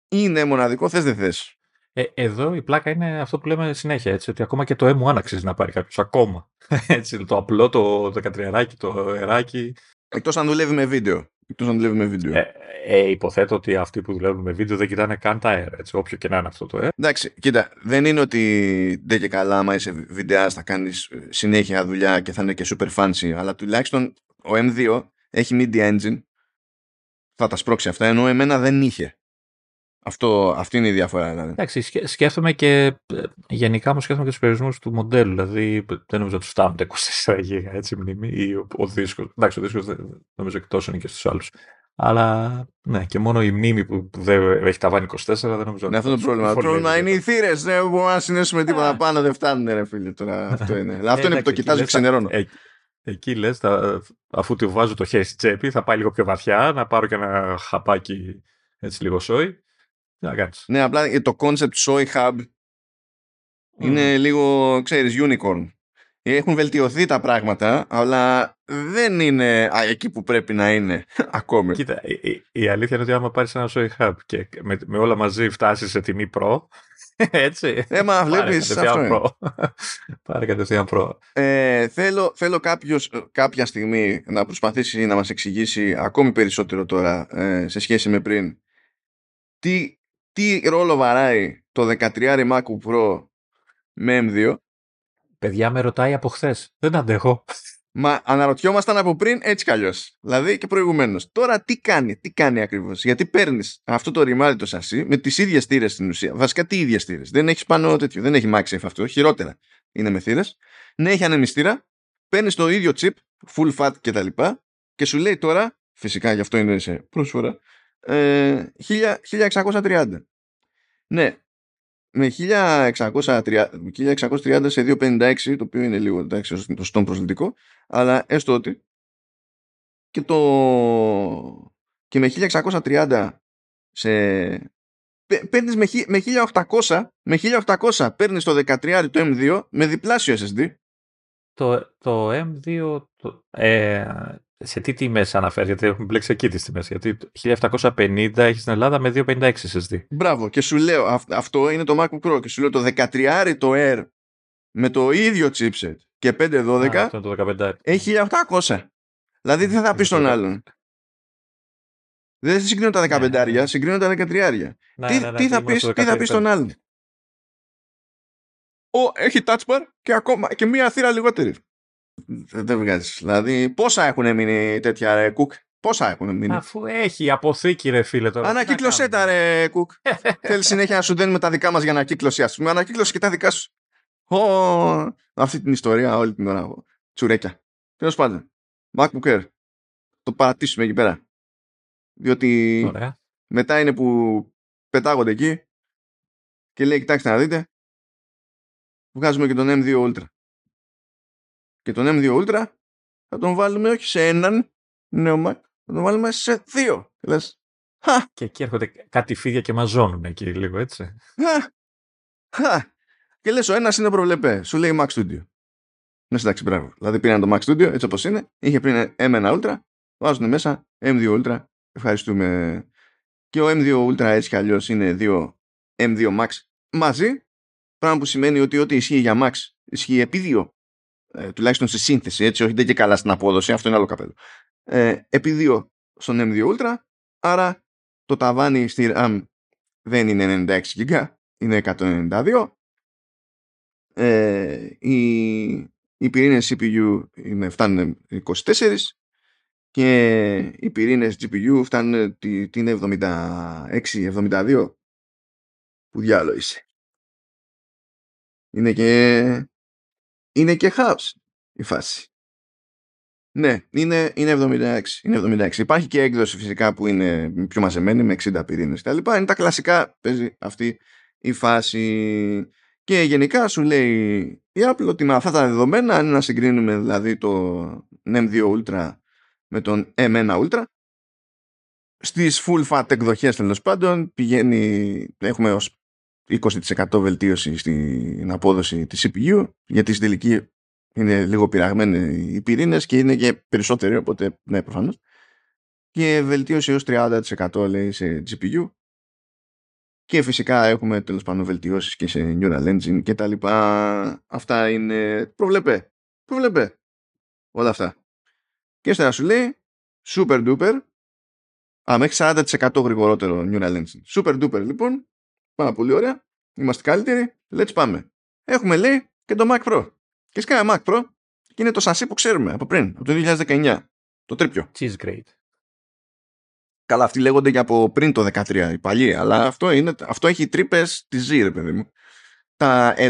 είναι 0.08 0.46
μοναδικό, 0.46 0.90
θες 0.90 1.04
δεν 1.04 1.16
θες. 1.16 1.56
Ε, 1.94 2.04
εδώ 2.14 2.54
η 2.54 2.62
πλάκα 2.62 2.90
είναι 2.90 3.22
αυτό 3.22 3.40
που 3.40 3.48
λέμε 3.48 3.74
συνέχεια, 3.74 4.12
έτσι, 4.14 4.30
ότι 4.30 4.44
ακόμα 4.44 4.64
και 4.64 4.76
το 4.76 4.88
M1 4.88 5.16
αξίζει 5.18 5.46
να 5.46 5.54
πάρει 5.54 5.72
κάποιος 5.72 6.00
ακόμα. 6.00 6.50
Έτσι, 6.88 7.26
το 7.26 7.38
απλό, 7.38 7.70
το 7.70 8.06
13 8.06 8.66
το 8.78 9.14
εράκι. 9.14 9.76
Εκτός 10.08 10.38
αν 10.38 10.48
δουλεύει 10.48 10.74
με 10.74 10.86
βίντεο. 10.86 11.26
Εκτός 11.52 11.68
αν 11.68 11.76
δουλεύει 11.76 11.98
με 11.98 12.06
βίντεο. 12.06 12.38
Ε, 12.38 12.54
ε, 12.86 13.10
υποθέτω 13.10 13.56
ότι 13.56 13.76
αυτοί 13.76 14.02
που 14.02 14.14
δουλεύουν 14.14 14.42
με 14.42 14.52
βίντεο 14.52 14.78
δεν 14.78 14.88
κοιτάνε 14.88 15.16
καν 15.16 15.40
τα 15.40 15.64
air, 15.64 15.80
έτσι, 15.80 15.96
όποιο 15.96 16.18
και 16.18 16.28
να 16.28 16.38
είναι 16.38 16.48
αυτό 16.48 16.66
το 16.66 16.78
air. 16.78 16.90
Εντάξει, 16.98 17.34
κοίτα, 17.40 17.72
δεν 17.84 18.06
είναι 18.06 18.20
ότι 18.20 19.04
δεν 19.06 19.20
και 19.20 19.28
καλά, 19.28 19.58
άμα 19.58 19.76
είσαι 19.76 19.92
βιντεάς, 19.92 20.54
θα 20.54 20.62
κάνεις 20.62 21.10
συνέχεια 21.30 21.86
δουλειά 21.86 22.20
και 22.20 22.32
θα 22.32 22.42
είναι 22.42 22.54
και 22.54 22.66
super 22.68 22.88
fancy, 22.96 23.32
αλλά 23.32 23.56
τουλάχιστον 23.56 24.14
ο 24.44 24.52
M2 24.54 25.04
έχει 25.30 25.56
media 25.60 25.92
engine, 25.92 26.22
θα 27.36 27.48
τα 27.48 27.56
σπρώξει 27.56 27.90
αυτά, 27.90 28.06
ενώ 28.06 28.28
εμένα 28.28 28.58
δεν 28.58 28.82
είχε. 28.82 29.16
Αυτό, 30.04 30.54
αυτή 30.58 30.78
είναι 30.78 30.88
η 30.88 30.92
διαφορά. 30.92 31.30
Δηλαδή. 31.30 31.50
Εντάξει, 31.50 31.82
σκέφτομαι 32.08 32.52
και 32.52 32.86
ε, 32.86 33.24
γενικά 33.50 33.94
μου 33.94 34.02
σκέφτομαι 34.02 34.24
και 34.24 34.32
τους 34.32 34.40
περιορισμούς 34.40 34.80
του 34.80 34.94
μοντέλου. 34.94 35.30
Δηλαδή 35.30 35.86
δεν 35.88 36.20
νομίζω 36.20 36.36
ότι 36.36 36.46
φτάνουν 36.46 36.76
τα 36.76 36.88
24 37.26 37.38
γίγα 37.42 37.72
έτσι 37.74 37.96
μνήμη 37.96 38.30
ή 38.32 38.54
ο, 38.54 38.68
ο 38.76 38.88
δίσκος. 38.88 39.32
Εντάξει, 39.38 39.60
ο 39.60 39.62
δίσκος 39.62 39.86
νομίζω 40.36 40.60
και 40.60 40.66
τόσο 40.68 40.92
είναι 40.92 41.00
και 41.00 41.08
στους 41.08 41.26
άλλους. 41.26 41.50
Αλλά 41.96 42.66
ναι, 42.82 43.06
και 43.06 43.20
μόνο 43.20 43.44
η 43.44 43.52
μνήμη 43.52 43.86
που, 43.86 44.10
που 44.10 44.22
δεν 44.22 44.66
έχει 44.66 44.78
ταβάνει 44.78 45.06
24 45.26 45.34
δεν 45.34 45.58
νομίζω. 45.58 45.90
Ναι, 45.90 45.98
αυτό 45.98 46.10
είναι 46.10 46.20
το 46.20 46.26
πρόβλημα. 46.26 46.54
Το 46.54 46.60
πρόβλημα 46.60 46.98
είναι 46.98 47.12
οι 47.12 47.20
θύρες. 47.20 47.64
Δεν 47.64 47.90
μπορούμε 47.90 48.12
να 48.12 48.20
συνέσουμε 48.20 48.64
τίποτα 48.64 48.96
πάνω, 48.96 49.22
δεν 49.22 49.34
φτάνουν, 49.34 49.74
ρε 49.74 49.86
φίλε. 49.86 50.12
Τώρα, 50.12 50.48
αυτό 50.48 50.78
είναι. 50.78 50.96
Αλλά 50.96 51.12
αυτό 51.12 51.28
είναι 51.28 51.36
που 51.36 51.42
το 51.42 51.52
κοιτάζω 51.52 51.86
ξενερώνω. 51.86 52.28
Ε, 52.32 52.44
εκεί 53.04 53.36
λες, 53.36 53.60
αφού 54.32 54.56
τη 54.56 54.66
βάζω 54.66 54.94
το 54.94 55.06
χέρι 55.06 55.24
στη 55.24 55.36
τσέπη, 55.36 55.72
θα 55.72 55.84
πάει 55.84 55.98
λίγο 55.98 56.12
πιο 56.12 56.26
βαθιά, 56.26 56.72
να 56.76 56.88
πάρω 56.88 57.08
και 57.08 57.16
ένα 57.16 57.58
χαπάκι 57.60 58.44
έτσι 58.80 59.04
λίγο 59.04 59.20
σόι 59.20 59.61
ναι, 60.68 60.82
απλά 60.82 61.22
το 61.22 61.36
concept 61.40 61.74
soy 61.86 62.06
hub 62.14 62.36
είναι 63.78 64.18
λίγο, 64.18 64.82
ξέρεις, 64.84 65.16
unicorn. 65.20 65.72
Έχουν 66.24 66.56
βελτιωθεί 66.56 67.06
τα 67.06 67.20
πράγματα, 67.20 67.86
αλλά 67.90 68.58
δεν 68.66 69.20
είναι 69.20 69.70
εκεί 69.90 70.10
που 70.10 70.24
πρέπει 70.24 70.54
να 70.54 70.74
είναι 70.74 71.06
ακόμη. 71.40 71.74
Κοίτα, 71.74 72.02
η, 72.04 72.42
η, 72.52 72.68
αλήθεια 72.68 72.96
είναι 72.96 73.06
ότι 73.06 73.14
άμα 73.14 73.32
πάρεις 73.32 73.56
ένα 73.56 73.70
soy 73.74 73.88
hub 73.98 74.14
και 74.26 74.48
με, 74.62 74.78
με 74.86 74.98
όλα 74.98 75.16
μαζί 75.16 75.50
φτάσεις 75.50 75.90
σε 75.90 76.02
τιμή 76.02 76.28
προ, 76.28 76.68
έτσι. 77.32 77.86
Ε, 77.88 78.04
μα 78.04 78.26
βλέπεις 78.26 78.78
αυτό. 78.78 79.38
Πάρε 80.28 80.46
κατευθείαν 80.46 80.86
προ. 80.86 81.18
Ε, 81.34 81.88
θέλω 81.88 82.34
θέλω 82.36 82.60
κάποιος, 82.60 83.12
κάποια 83.32 83.66
στιγμή 83.66 84.24
να 84.26 84.46
προσπαθήσει 84.46 85.06
να 85.06 85.16
μας 85.16 85.30
εξηγήσει 85.30 85.96
ακόμη 85.98 86.32
περισσότερο 86.32 86.86
τώρα 86.86 87.28
ε, 87.32 87.68
σε 87.68 87.80
σχέση 87.80 88.10
με 88.10 88.20
πριν 88.20 88.58
τι 89.60 90.01
τι 90.32 90.62
ρόλο 90.66 90.96
βαράει 90.96 91.64
το 91.72 91.96
13 92.00 92.52
MacBook 92.52 92.88
Pro 92.88 93.26
με 93.94 94.20
M2. 94.22 94.56
Παιδιά 95.40 95.70
με 95.70 95.82
ρωτάει 95.82 96.14
από 96.14 96.28
χθες. 96.28 96.74
Δεν 96.80 96.96
αντέχω. 96.96 97.44
Μα 97.94 98.22
αναρωτιόμασταν 98.26 98.98
από 98.98 99.16
πριν 99.16 99.40
έτσι 99.44 99.66
κι 99.66 99.72
αλλιώς. 99.72 100.18
Δηλαδή 100.22 100.58
και 100.58 100.68
προηγουμένως. 100.68 101.32
Τώρα 101.32 101.64
τι 101.64 101.80
κάνει, 101.80 102.18
τι 102.18 102.32
κάνει 102.32 102.62
ακριβώς; 102.62 103.04
Γιατί 103.04 103.26
παίρνεις 103.26 103.82
αυτό 103.84 104.12
το 104.12 104.24
ρημάδι 104.24 104.56
το 104.56 104.66
σασί 104.66 105.06
με 105.06 105.18
τις 105.18 105.38
ίδιες 105.38 105.66
θύρες 105.66 105.92
στην 105.94 106.10
ουσία. 106.10 106.36
Βασικά 106.36 106.66
τι 106.66 106.80
ίδιες 106.80 107.04
θύρες; 107.04 107.30
Δεν 107.30 107.48
έχεις 107.48 107.66
πάνω 107.66 107.96
τέτοιο. 107.96 108.22
Δεν 108.22 108.36
έχει 108.36 108.50
MagSafe 108.54 108.84
αυτό. 108.84 109.08
Χειρότερα 109.08 109.58
είναι 109.92 110.10
με 110.10 110.20
θύρες. 110.20 110.58
Ναι, 110.96 111.12
έχει 111.12 111.24
ανεμιστήρα. 111.24 111.86
Παίρνεις 112.30 112.56
το 112.56 112.70
ίδιο 112.70 112.92
chip, 112.96 113.12
full 113.56 113.76
fat 113.76 113.92
κτλ. 114.02 114.28
Και, 114.28 114.58
και 114.96 115.06
σου 115.06 115.18
λέει 115.18 115.38
τώρα, 115.38 115.80
φυσικά 115.94 116.34
γι' 116.34 116.42
αυτό 116.42 116.58
είναι 116.58 116.80
σε 116.80 116.94
πρόσφορα, 116.94 117.60
ε, 118.02 118.66
1630. 119.54 120.22
Ναι, 121.08 121.38
με 122.12 122.32
1630, 122.38 123.68
1630 123.98 124.66
σε 124.68 124.96
256, 125.00 125.56
το 125.58 125.64
οποίο 125.64 125.82
είναι 125.82 126.00
λίγο 126.00 126.20
εντάξει, 126.20 126.76
το 126.76 126.84
στον 126.84 127.06
προσλητικό, 127.06 127.54
αλλά 127.88 128.24
έστω 128.28 128.54
ότι 128.54 128.84
και, 130.10 130.22
το, 130.22 131.74
και 132.08 132.20
με 132.20 132.32
1630 132.36 133.30
σε 133.92 134.10
παίρνεις 135.50 135.76
με, 135.76 135.86
με 136.08 136.22
1800 136.54 137.08
με 137.24 137.40
1800 137.66 138.10
παίρνεις 138.16 138.44
το 138.44 138.64
13 138.66 139.08
το 139.12 139.20
M2 139.24 139.64
με 139.70 139.88
διπλάσιο 139.88 140.36
SSD 140.36 140.74
το, 141.54 141.96
το 141.98 142.32
M2 142.32 143.02
το, 143.16 143.44
ε, 143.50 144.06
σε 144.64 144.80
τι 144.80 144.94
τιμές 144.94 145.36
αναφέρει, 145.36 145.66
γιατί 145.66 145.86
έχουμε 145.88 146.06
μπλέξει 146.06 146.32
εκεί 146.32 146.48
τις 146.48 146.64
τιμές. 146.64 146.88
Γιατί 146.88 147.18
1750 147.42 148.38
έχεις 148.38 148.62
στην 148.62 148.74
Ελλάδα 148.74 149.00
με 149.00 149.12
256 149.16 149.54
SSD. 149.54 150.06
Μπράβο, 150.10 150.50
και 150.50 150.62
σου 150.62 150.78
λέω, 150.78 151.20
αυτό 151.30 151.70
είναι 151.70 151.84
το 151.84 151.96
MacBook 152.00 152.20
Pro. 152.20 152.42
Και 152.42 152.48
σου 152.48 152.62
λέω 152.62 152.70
το 152.70 152.84
13 152.96 153.56
το 153.58 153.72
Air 153.74 154.06
με 154.72 154.90
το 154.90 155.12
ίδιο 155.12 155.48
chipset 155.48 155.96
και 156.18 156.36
512 156.40 156.96
Α, 156.96 157.04
αυτό 157.04 157.22
το 157.22 157.56
15. 157.60 157.74
έχει 157.82 158.14
1800. 158.60 158.86
Δηλαδή 159.42 159.68
τι 159.68 159.74
θα 159.74 159.96
πεις 159.96 160.08
στον 160.08 160.26
άλλον; 160.26 160.64
Δεν 162.40 162.62
συγκρίνω 162.62 162.90
τα 162.90 163.20
15 163.22 163.30
ναι, 163.32 163.44
ναι. 163.52 163.66
συγκρίνω 163.66 163.98
τα 163.98 164.12
13 164.12 164.18
ναι, 164.96 165.08
τι, 165.08 165.20
ναι, 165.20 165.32
ναι, 165.32 165.38
τι, 165.38 165.48
θα 165.48 165.64
πεις, 165.64 165.92
τι 165.94 166.04
θα 166.04 166.18
πεις 166.18 166.28
στον 166.28 166.48
άλλον; 166.48 166.72
Ο, 168.90 169.12
έχει 169.14 169.40
touch 169.46 169.64
bar 169.66 169.82
και, 170.02 170.14
ακόμα, 170.14 170.54
και 170.54 170.66
μία 170.66 170.90
θύρα 170.90 171.12
λιγότερη. 171.12 171.56
Δεν 172.52 172.80
βγάζεις. 172.80 173.18
Δηλαδή, 173.18 173.70
πόσα 173.70 174.04
έχουν 174.04 174.36
μείνει 174.36 174.80
τέτοια 174.80 175.16
ρε 175.16 175.30
Κουκ; 175.30 175.54
Πόσα 175.80 176.10
έχουν 176.10 176.36
μείνει; 176.36 176.56
Αφού 176.56 176.86
έχει 176.86 177.30
αποθήκη, 177.30 177.90
ρε 177.90 178.04
φίλε 178.04 178.32
τώρα. 178.32 178.50
Ανακύκλωσέ 178.50 179.08
τα, 179.08 179.26
ρε 179.26 179.68
Κουκ. 179.68 179.92
Θέλει 180.42 180.64
συνέχεια 180.64 180.96
να 180.96 181.02
σου 181.02 181.16
δίνουμε 181.16 181.40
τα 181.40 181.50
δικά 181.50 181.72
μας 181.72 181.84
για 181.84 181.92
ανακύκλωση, 181.92 182.44
ας 182.44 182.56
πούμε. 182.56 182.70
Ανακύκλωση 182.70 183.12
και 183.12 183.20
τα 183.20 183.30
δικά 183.30 183.52
σου. 183.52 183.72
Oh, 184.28 185.10
αυτή 185.34 185.62
την 185.62 185.72
ιστορία 185.72 186.18
όλη 186.18 186.34
την 186.34 186.48
ώρα. 186.48 186.68
Τσουρέκια. 187.14 187.64
Τέλος 187.96 188.16
πάντων. 188.16 188.52
MacBook 188.98 189.24
Air. 189.24 189.48
Το 190.24 190.34
παρατήσουμε 190.34 190.86
εκεί 190.86 190.94
πέρα. 190.94 191.26
Διότι 192.14 192.84
Ωραία. 192.88 193.20
μετά 193.48 193.80
είναι 193.80 193.94
που 193.94 194.46
πετάγονται 194.90 195.32
εκεί 195.32 195.62
και 196.74 196.86
λέει: 196.86 197.00
Κοιτάξτε 197.00 197.30
να 197.30 197.38
δείτε. 197.38 197.70
Βγάζουμε 199.12 199.48
και 199.48 199.54
τον 199.54 199.68
M2 199.70 200.06
Ultra 200.06 200.24
και 201.82 201.92
τον 201.92 202.06
M2 202.08 202.42
Ultra 202.42 202.66
θα 203.28 203.38
τον 203.40 203.54
βάλουμε 203.54 203.90
όχι 203.90 204.06
σε 204.06 204.28
έναν 204.28 204.72
νέο 205.14 205.44
Mac, 205.48 205.56
θα 205.86 205.94
τον 205.94 206.04
βάλουμε 206.04 206.32
σε 206.32 206.64
δύο. 206.66 207.12
Λες, 207.28 207.62
Χα. 208.04 208.26
Και 208.34 208.46
εκεί 208.46 208.64
έρχονται 208.64 208.88
κάτι 209.10 209.36
φίδια 209.36 209.62
και 209.62 209.74
μαζώνουν 209.74 210.26
εκεί 210.26 210.46
λίγο 210.46 210.78
έτσι. 210.78 211.16
Χα. 211.42 211.72
Χα. 212.56 212.94
Και 213.42 213.52
λες 213.52 213.70
ο 213.70 213.74
ένας 213.74 213.98
είναι 213.98 214.10
προβλεπέ, 214.10 214.64
σου 214.64 214.78
λέει 214.78 214.98
Mac 215.00 215.08
Studio. 215.08 215.46
Ναι, 216.28 216.40
εντάξει, 216.40 216.64
μπράβο. 216.64 216.94
Δηλαδή 216.98 217.20
πήραν 217.20 217.42
το 217.42 217.56
Mac 217.56 217.60
Studio 217.60 217.92
έτσι 217.94 218.06
όπως 218.06 218.24
είναι, 218.24 218.52
είχε 218.60 218.80
πριν 218.80 219.16
M1 219.18 219.62
Ultra, 219.62 219.80
βάζουν 220.18 220.50
μέσα 220.50 220.88
M2 221.06 221.42
Ultra, 221.42 221.66
ευχαριστούμε. 221.92 222.86
Και 223.50 223.62
ο 223.62 223.68
M2 223.70 224.08
Ultra 224.08 224.20
έτσι 224.20 224.50
κι 224.50 224.56
αλλιώς 224.56 224.90
είναι 224.90 225.14
δύο 225.14 225.60
M2 225.96 226.40
Max 226.40 226.48
μαζί, 226.92 227.46
πράγμα 227.98 228.20
που 228.20 228.26
σημαίνει 228.26 228.60
ότι 228.60 228.78
ό,τι 228.78 228.96
ισχύει 228.96 229.18
για 229.18 229.34
Max 229.42 229.52
ισχύει 229.84 230.20
επί 230.20 230.38
δύο 230.38 230.76
ε, 231.34 231.52
τουλάχιστον 231.52 231.88
στη 231.88 231.98
σύνθεση, 231.98 232.46
έτσι, 232.46 232.64
όχι 232.64 232.74
δεν 232.74 232.86
και 232.86 232.94
καλά 232.94 233.16
στην 233.16 233.32
απόδοση, 233.32 233.72
αυτό 233.72 233.88
είναι 233.88 233.98
άλλο 233.98 234.06
καπέλο. 234.06 234.34
Ε, 234.84 235.22
επί 235.30 235.52
δύο 235.52 235.92
στον 236.16 236.40
M2 236.42 236.76
Ultra, 236.76 236.96
άρα 237.40 237.84
το 238.26 238.38
ταβάνι 238.38 238.88
στη 238.88 239.12
RAM 239.16 239.44
δεν 240.02 240.28
είναι 240.28 240.66
96 240.68 240.82
GB, 240.82 241.28
είναι 241.58 241.82
192. 241.84 242.72
Ε, 244.14 244.90
οι, 245.00 245.64
οι 246.18 246.30
πυρήνες 246.30 246.74
CPU 246.74 247.24
είναι, 247.36 247.70
φτάνουν 247.70 248.18
24 248.66 248.96
και 249.92 250.58
οι 250.58 250.90
πυρήνες 250.90 251.38
GPU 251.40 251.82
φτάνουν 251.86 252.38
την 252.70 253.00
76-72 253.02 254.94
που 256.10 256.20
διάλογο 256.20 256.58
είσαι. 256.58 256.86
Είναι 258.70 258.94
και 258.94 259.71
είναι 260.52 260.76
και 260.76 260.94
hubs 260.96 261.32
η 261.74 261.84
φάση. 261.84 262.26
Ναι, 263.54 263.78
είναι, 263.90 264.32
είναι 264.36 264.54
76. 264.58 265.02
Είναι 265.24 265.68
76. 265.68 265.78
Υπάρχει 265.78 266.08
και 266.08 266.22
έκδοση 266.22 266.58
φυσικά 266.58 266.94
που 266.94 267.08
είναι 267.08 267.50
πιο 267.68 267.82
μαζεμένη 267.82 268.24
με 268.24 268.36
60 268.44 268.64
πυρήνες 268.66 269.02
κτλ. 269.02 269.18
Είναι 269.18 269.46
τα 269.46 269.56
κλασικά 269.56 270.18
παίζει 270.22 270.56
αυτή 270.60 271.00
η 271.38 271.52
φάση. 271.52 272.70
Και 273.04 273.22
γενικά 273.22 273.68
σου 273.68 273.82
λέει 273.82 274.42
η 274.72 274.82
Apple 274.84 275.08
ότι 275.08 275.24
με 275.24 275.34
αυτά 275.34 275.52
τα 275.52 275.68
δεδομένα, 275.68 276.16
αν 276.16 276.26
να 276.26 276.42
συγκρίνουμε 276.42 276.98
δηλαδή 276.98 277.38
το 277.38 278.08
M2 278.26 278.76
Ultra 278.76 279.16
με 279.68 279.82
τον 279.82 280.14
M1 280.16 280.50
Ultra, 280.50 280.84
στις 282.18 282.64
full 282.66 282.84
fat 282.88 283.12
εκδοχές 283.12 283.56
τέλος 283.56 283.82
πάντων 283.82 284.34
πηγαίνει, 284.34 285.28
έχουμε 285.38 285.72
ως 285.72 286.01
20% 286.62 287.20
βελτίωση 287.20 287.78
στην 287.78 288.52
απόδοση 288.52 289.08
της 289.08 289.28
CPU 289.28 289.68
γιατί 289.86 290.14
στην 290.14 290.28
τελική 290.28 290.68
είναι 291.14 291.46
λίγο 291.46 291.68
πειραγμένοι 291.68 292.44
οι 292.54 292.62
πυρήνες 292.62 293.06
και 293.06 293.18
είναι 293.18 293.36
και 293.36 293.54
περισσότεροι 293.54 294.16
οπότε 294.16 294.60
ναι 294.64 294.82
προφανώς 294.82 295.18
και 296.12 296.42
βελτίωση 296.42 296.92
έως 296.92 297.04
30% 297.08 297.88
λέει 297.90 298.12
σε 298.12 298.44
GPU 298.50 298.90
και 300.32 300.42
φυσικά 300.42 300.86
έχουμε 300.86 301.22
τέλος 301.22 301.44
πάντων 301.44 301.66
βελτιώσεις 301.66 302.16
και 302.16 302.28
σε 302.28 302.58
Neural 302.62 302.88
Engine 302.88 303.24
και 303.24 303.36
τα 303.36 303.48
λοιπά. 303.48 304.44
Αυτά 304.48 304.90
είναι... 304.90 305.46
Προβλέπε. 305.46 306.12
Προβλέπε. 306.46 307.00
Όλα 307.72 307.90
αυτά. 307.90 308.16
Και 309.02 309.10
ύστερα 309.10 309.32
σου 309.32 309.44
λέει 309.44 309.78
super 310.28 310.68
duper 310.68 311.02
Α, 312.12 312.18
μέχρι 312.18 312.36
40% 312.40 313.04
γρηγορότερο 313.04 313.62
Neural 313.66 313.96
Engine. 313.96 314.42
Super 314.42 314.64
duper 314.64 314.82
λοιπόν. 314.86 315.28
Πάρα 315.76 315.94
πολύ 315.94 316.12
ωραία. 316.12 316.44
Είμαστε 316.74 317.02
καλύτεροι. 317.02 317.54
Let's 317.76 317.94
πάμε. 317.94 318.32
Έχουμε 318.64 318.98
λέει 318.98 319.30
και 319.46 319.56
το 319.56 319.66
Mac 319.70 319.84
Pro. 319.84 320.12
Και 320.50 320.62
σκάει 320.62 320.82
Mac 320.86 321.04
Pro 321.04 321.24
και 321.64 321.82
είναι 321.82 321.92
το 321.92 322.00
σασί 322.00 322.28
που 322.28 322.34
ξέρουμε 322.34 322.72
από 322.72 322.86
πριν, 322.86 323.14
από 323.16 323.24
το 323.26 323.34
2019. 323.68 323.98
Το 324.46 324.56
τρίπιο. 324.56 324.92
Cheese 325.00 325.16
grade. 325.18 325.48
Καλά, 327.06 327.24
αυτοί 327.24 327.40
λέγονται 327.40 327.72
και 327.72 327.78
από 327.78 328.12
πριν 328.12 328.34
το 328.34 328.48
2013 328.54 328.90
οι 328.92 329.00
παλιοί, 329.00 329.34
αλλά 329.34 329.66
αυτό, 329.66 329.92
είναι, 329.92 330.14
αυτό 330.22 330.48
έχει 330.48 330.68
τρύπες 330.68 331.26
τη 331.28 331.38
ζει, 331.38 331.62
ρε 331.62 331.72
παιδί 331.72 331.92
μου. 331.92 332.12
Τα, 332.76 333.14
ε, 333.18 333.30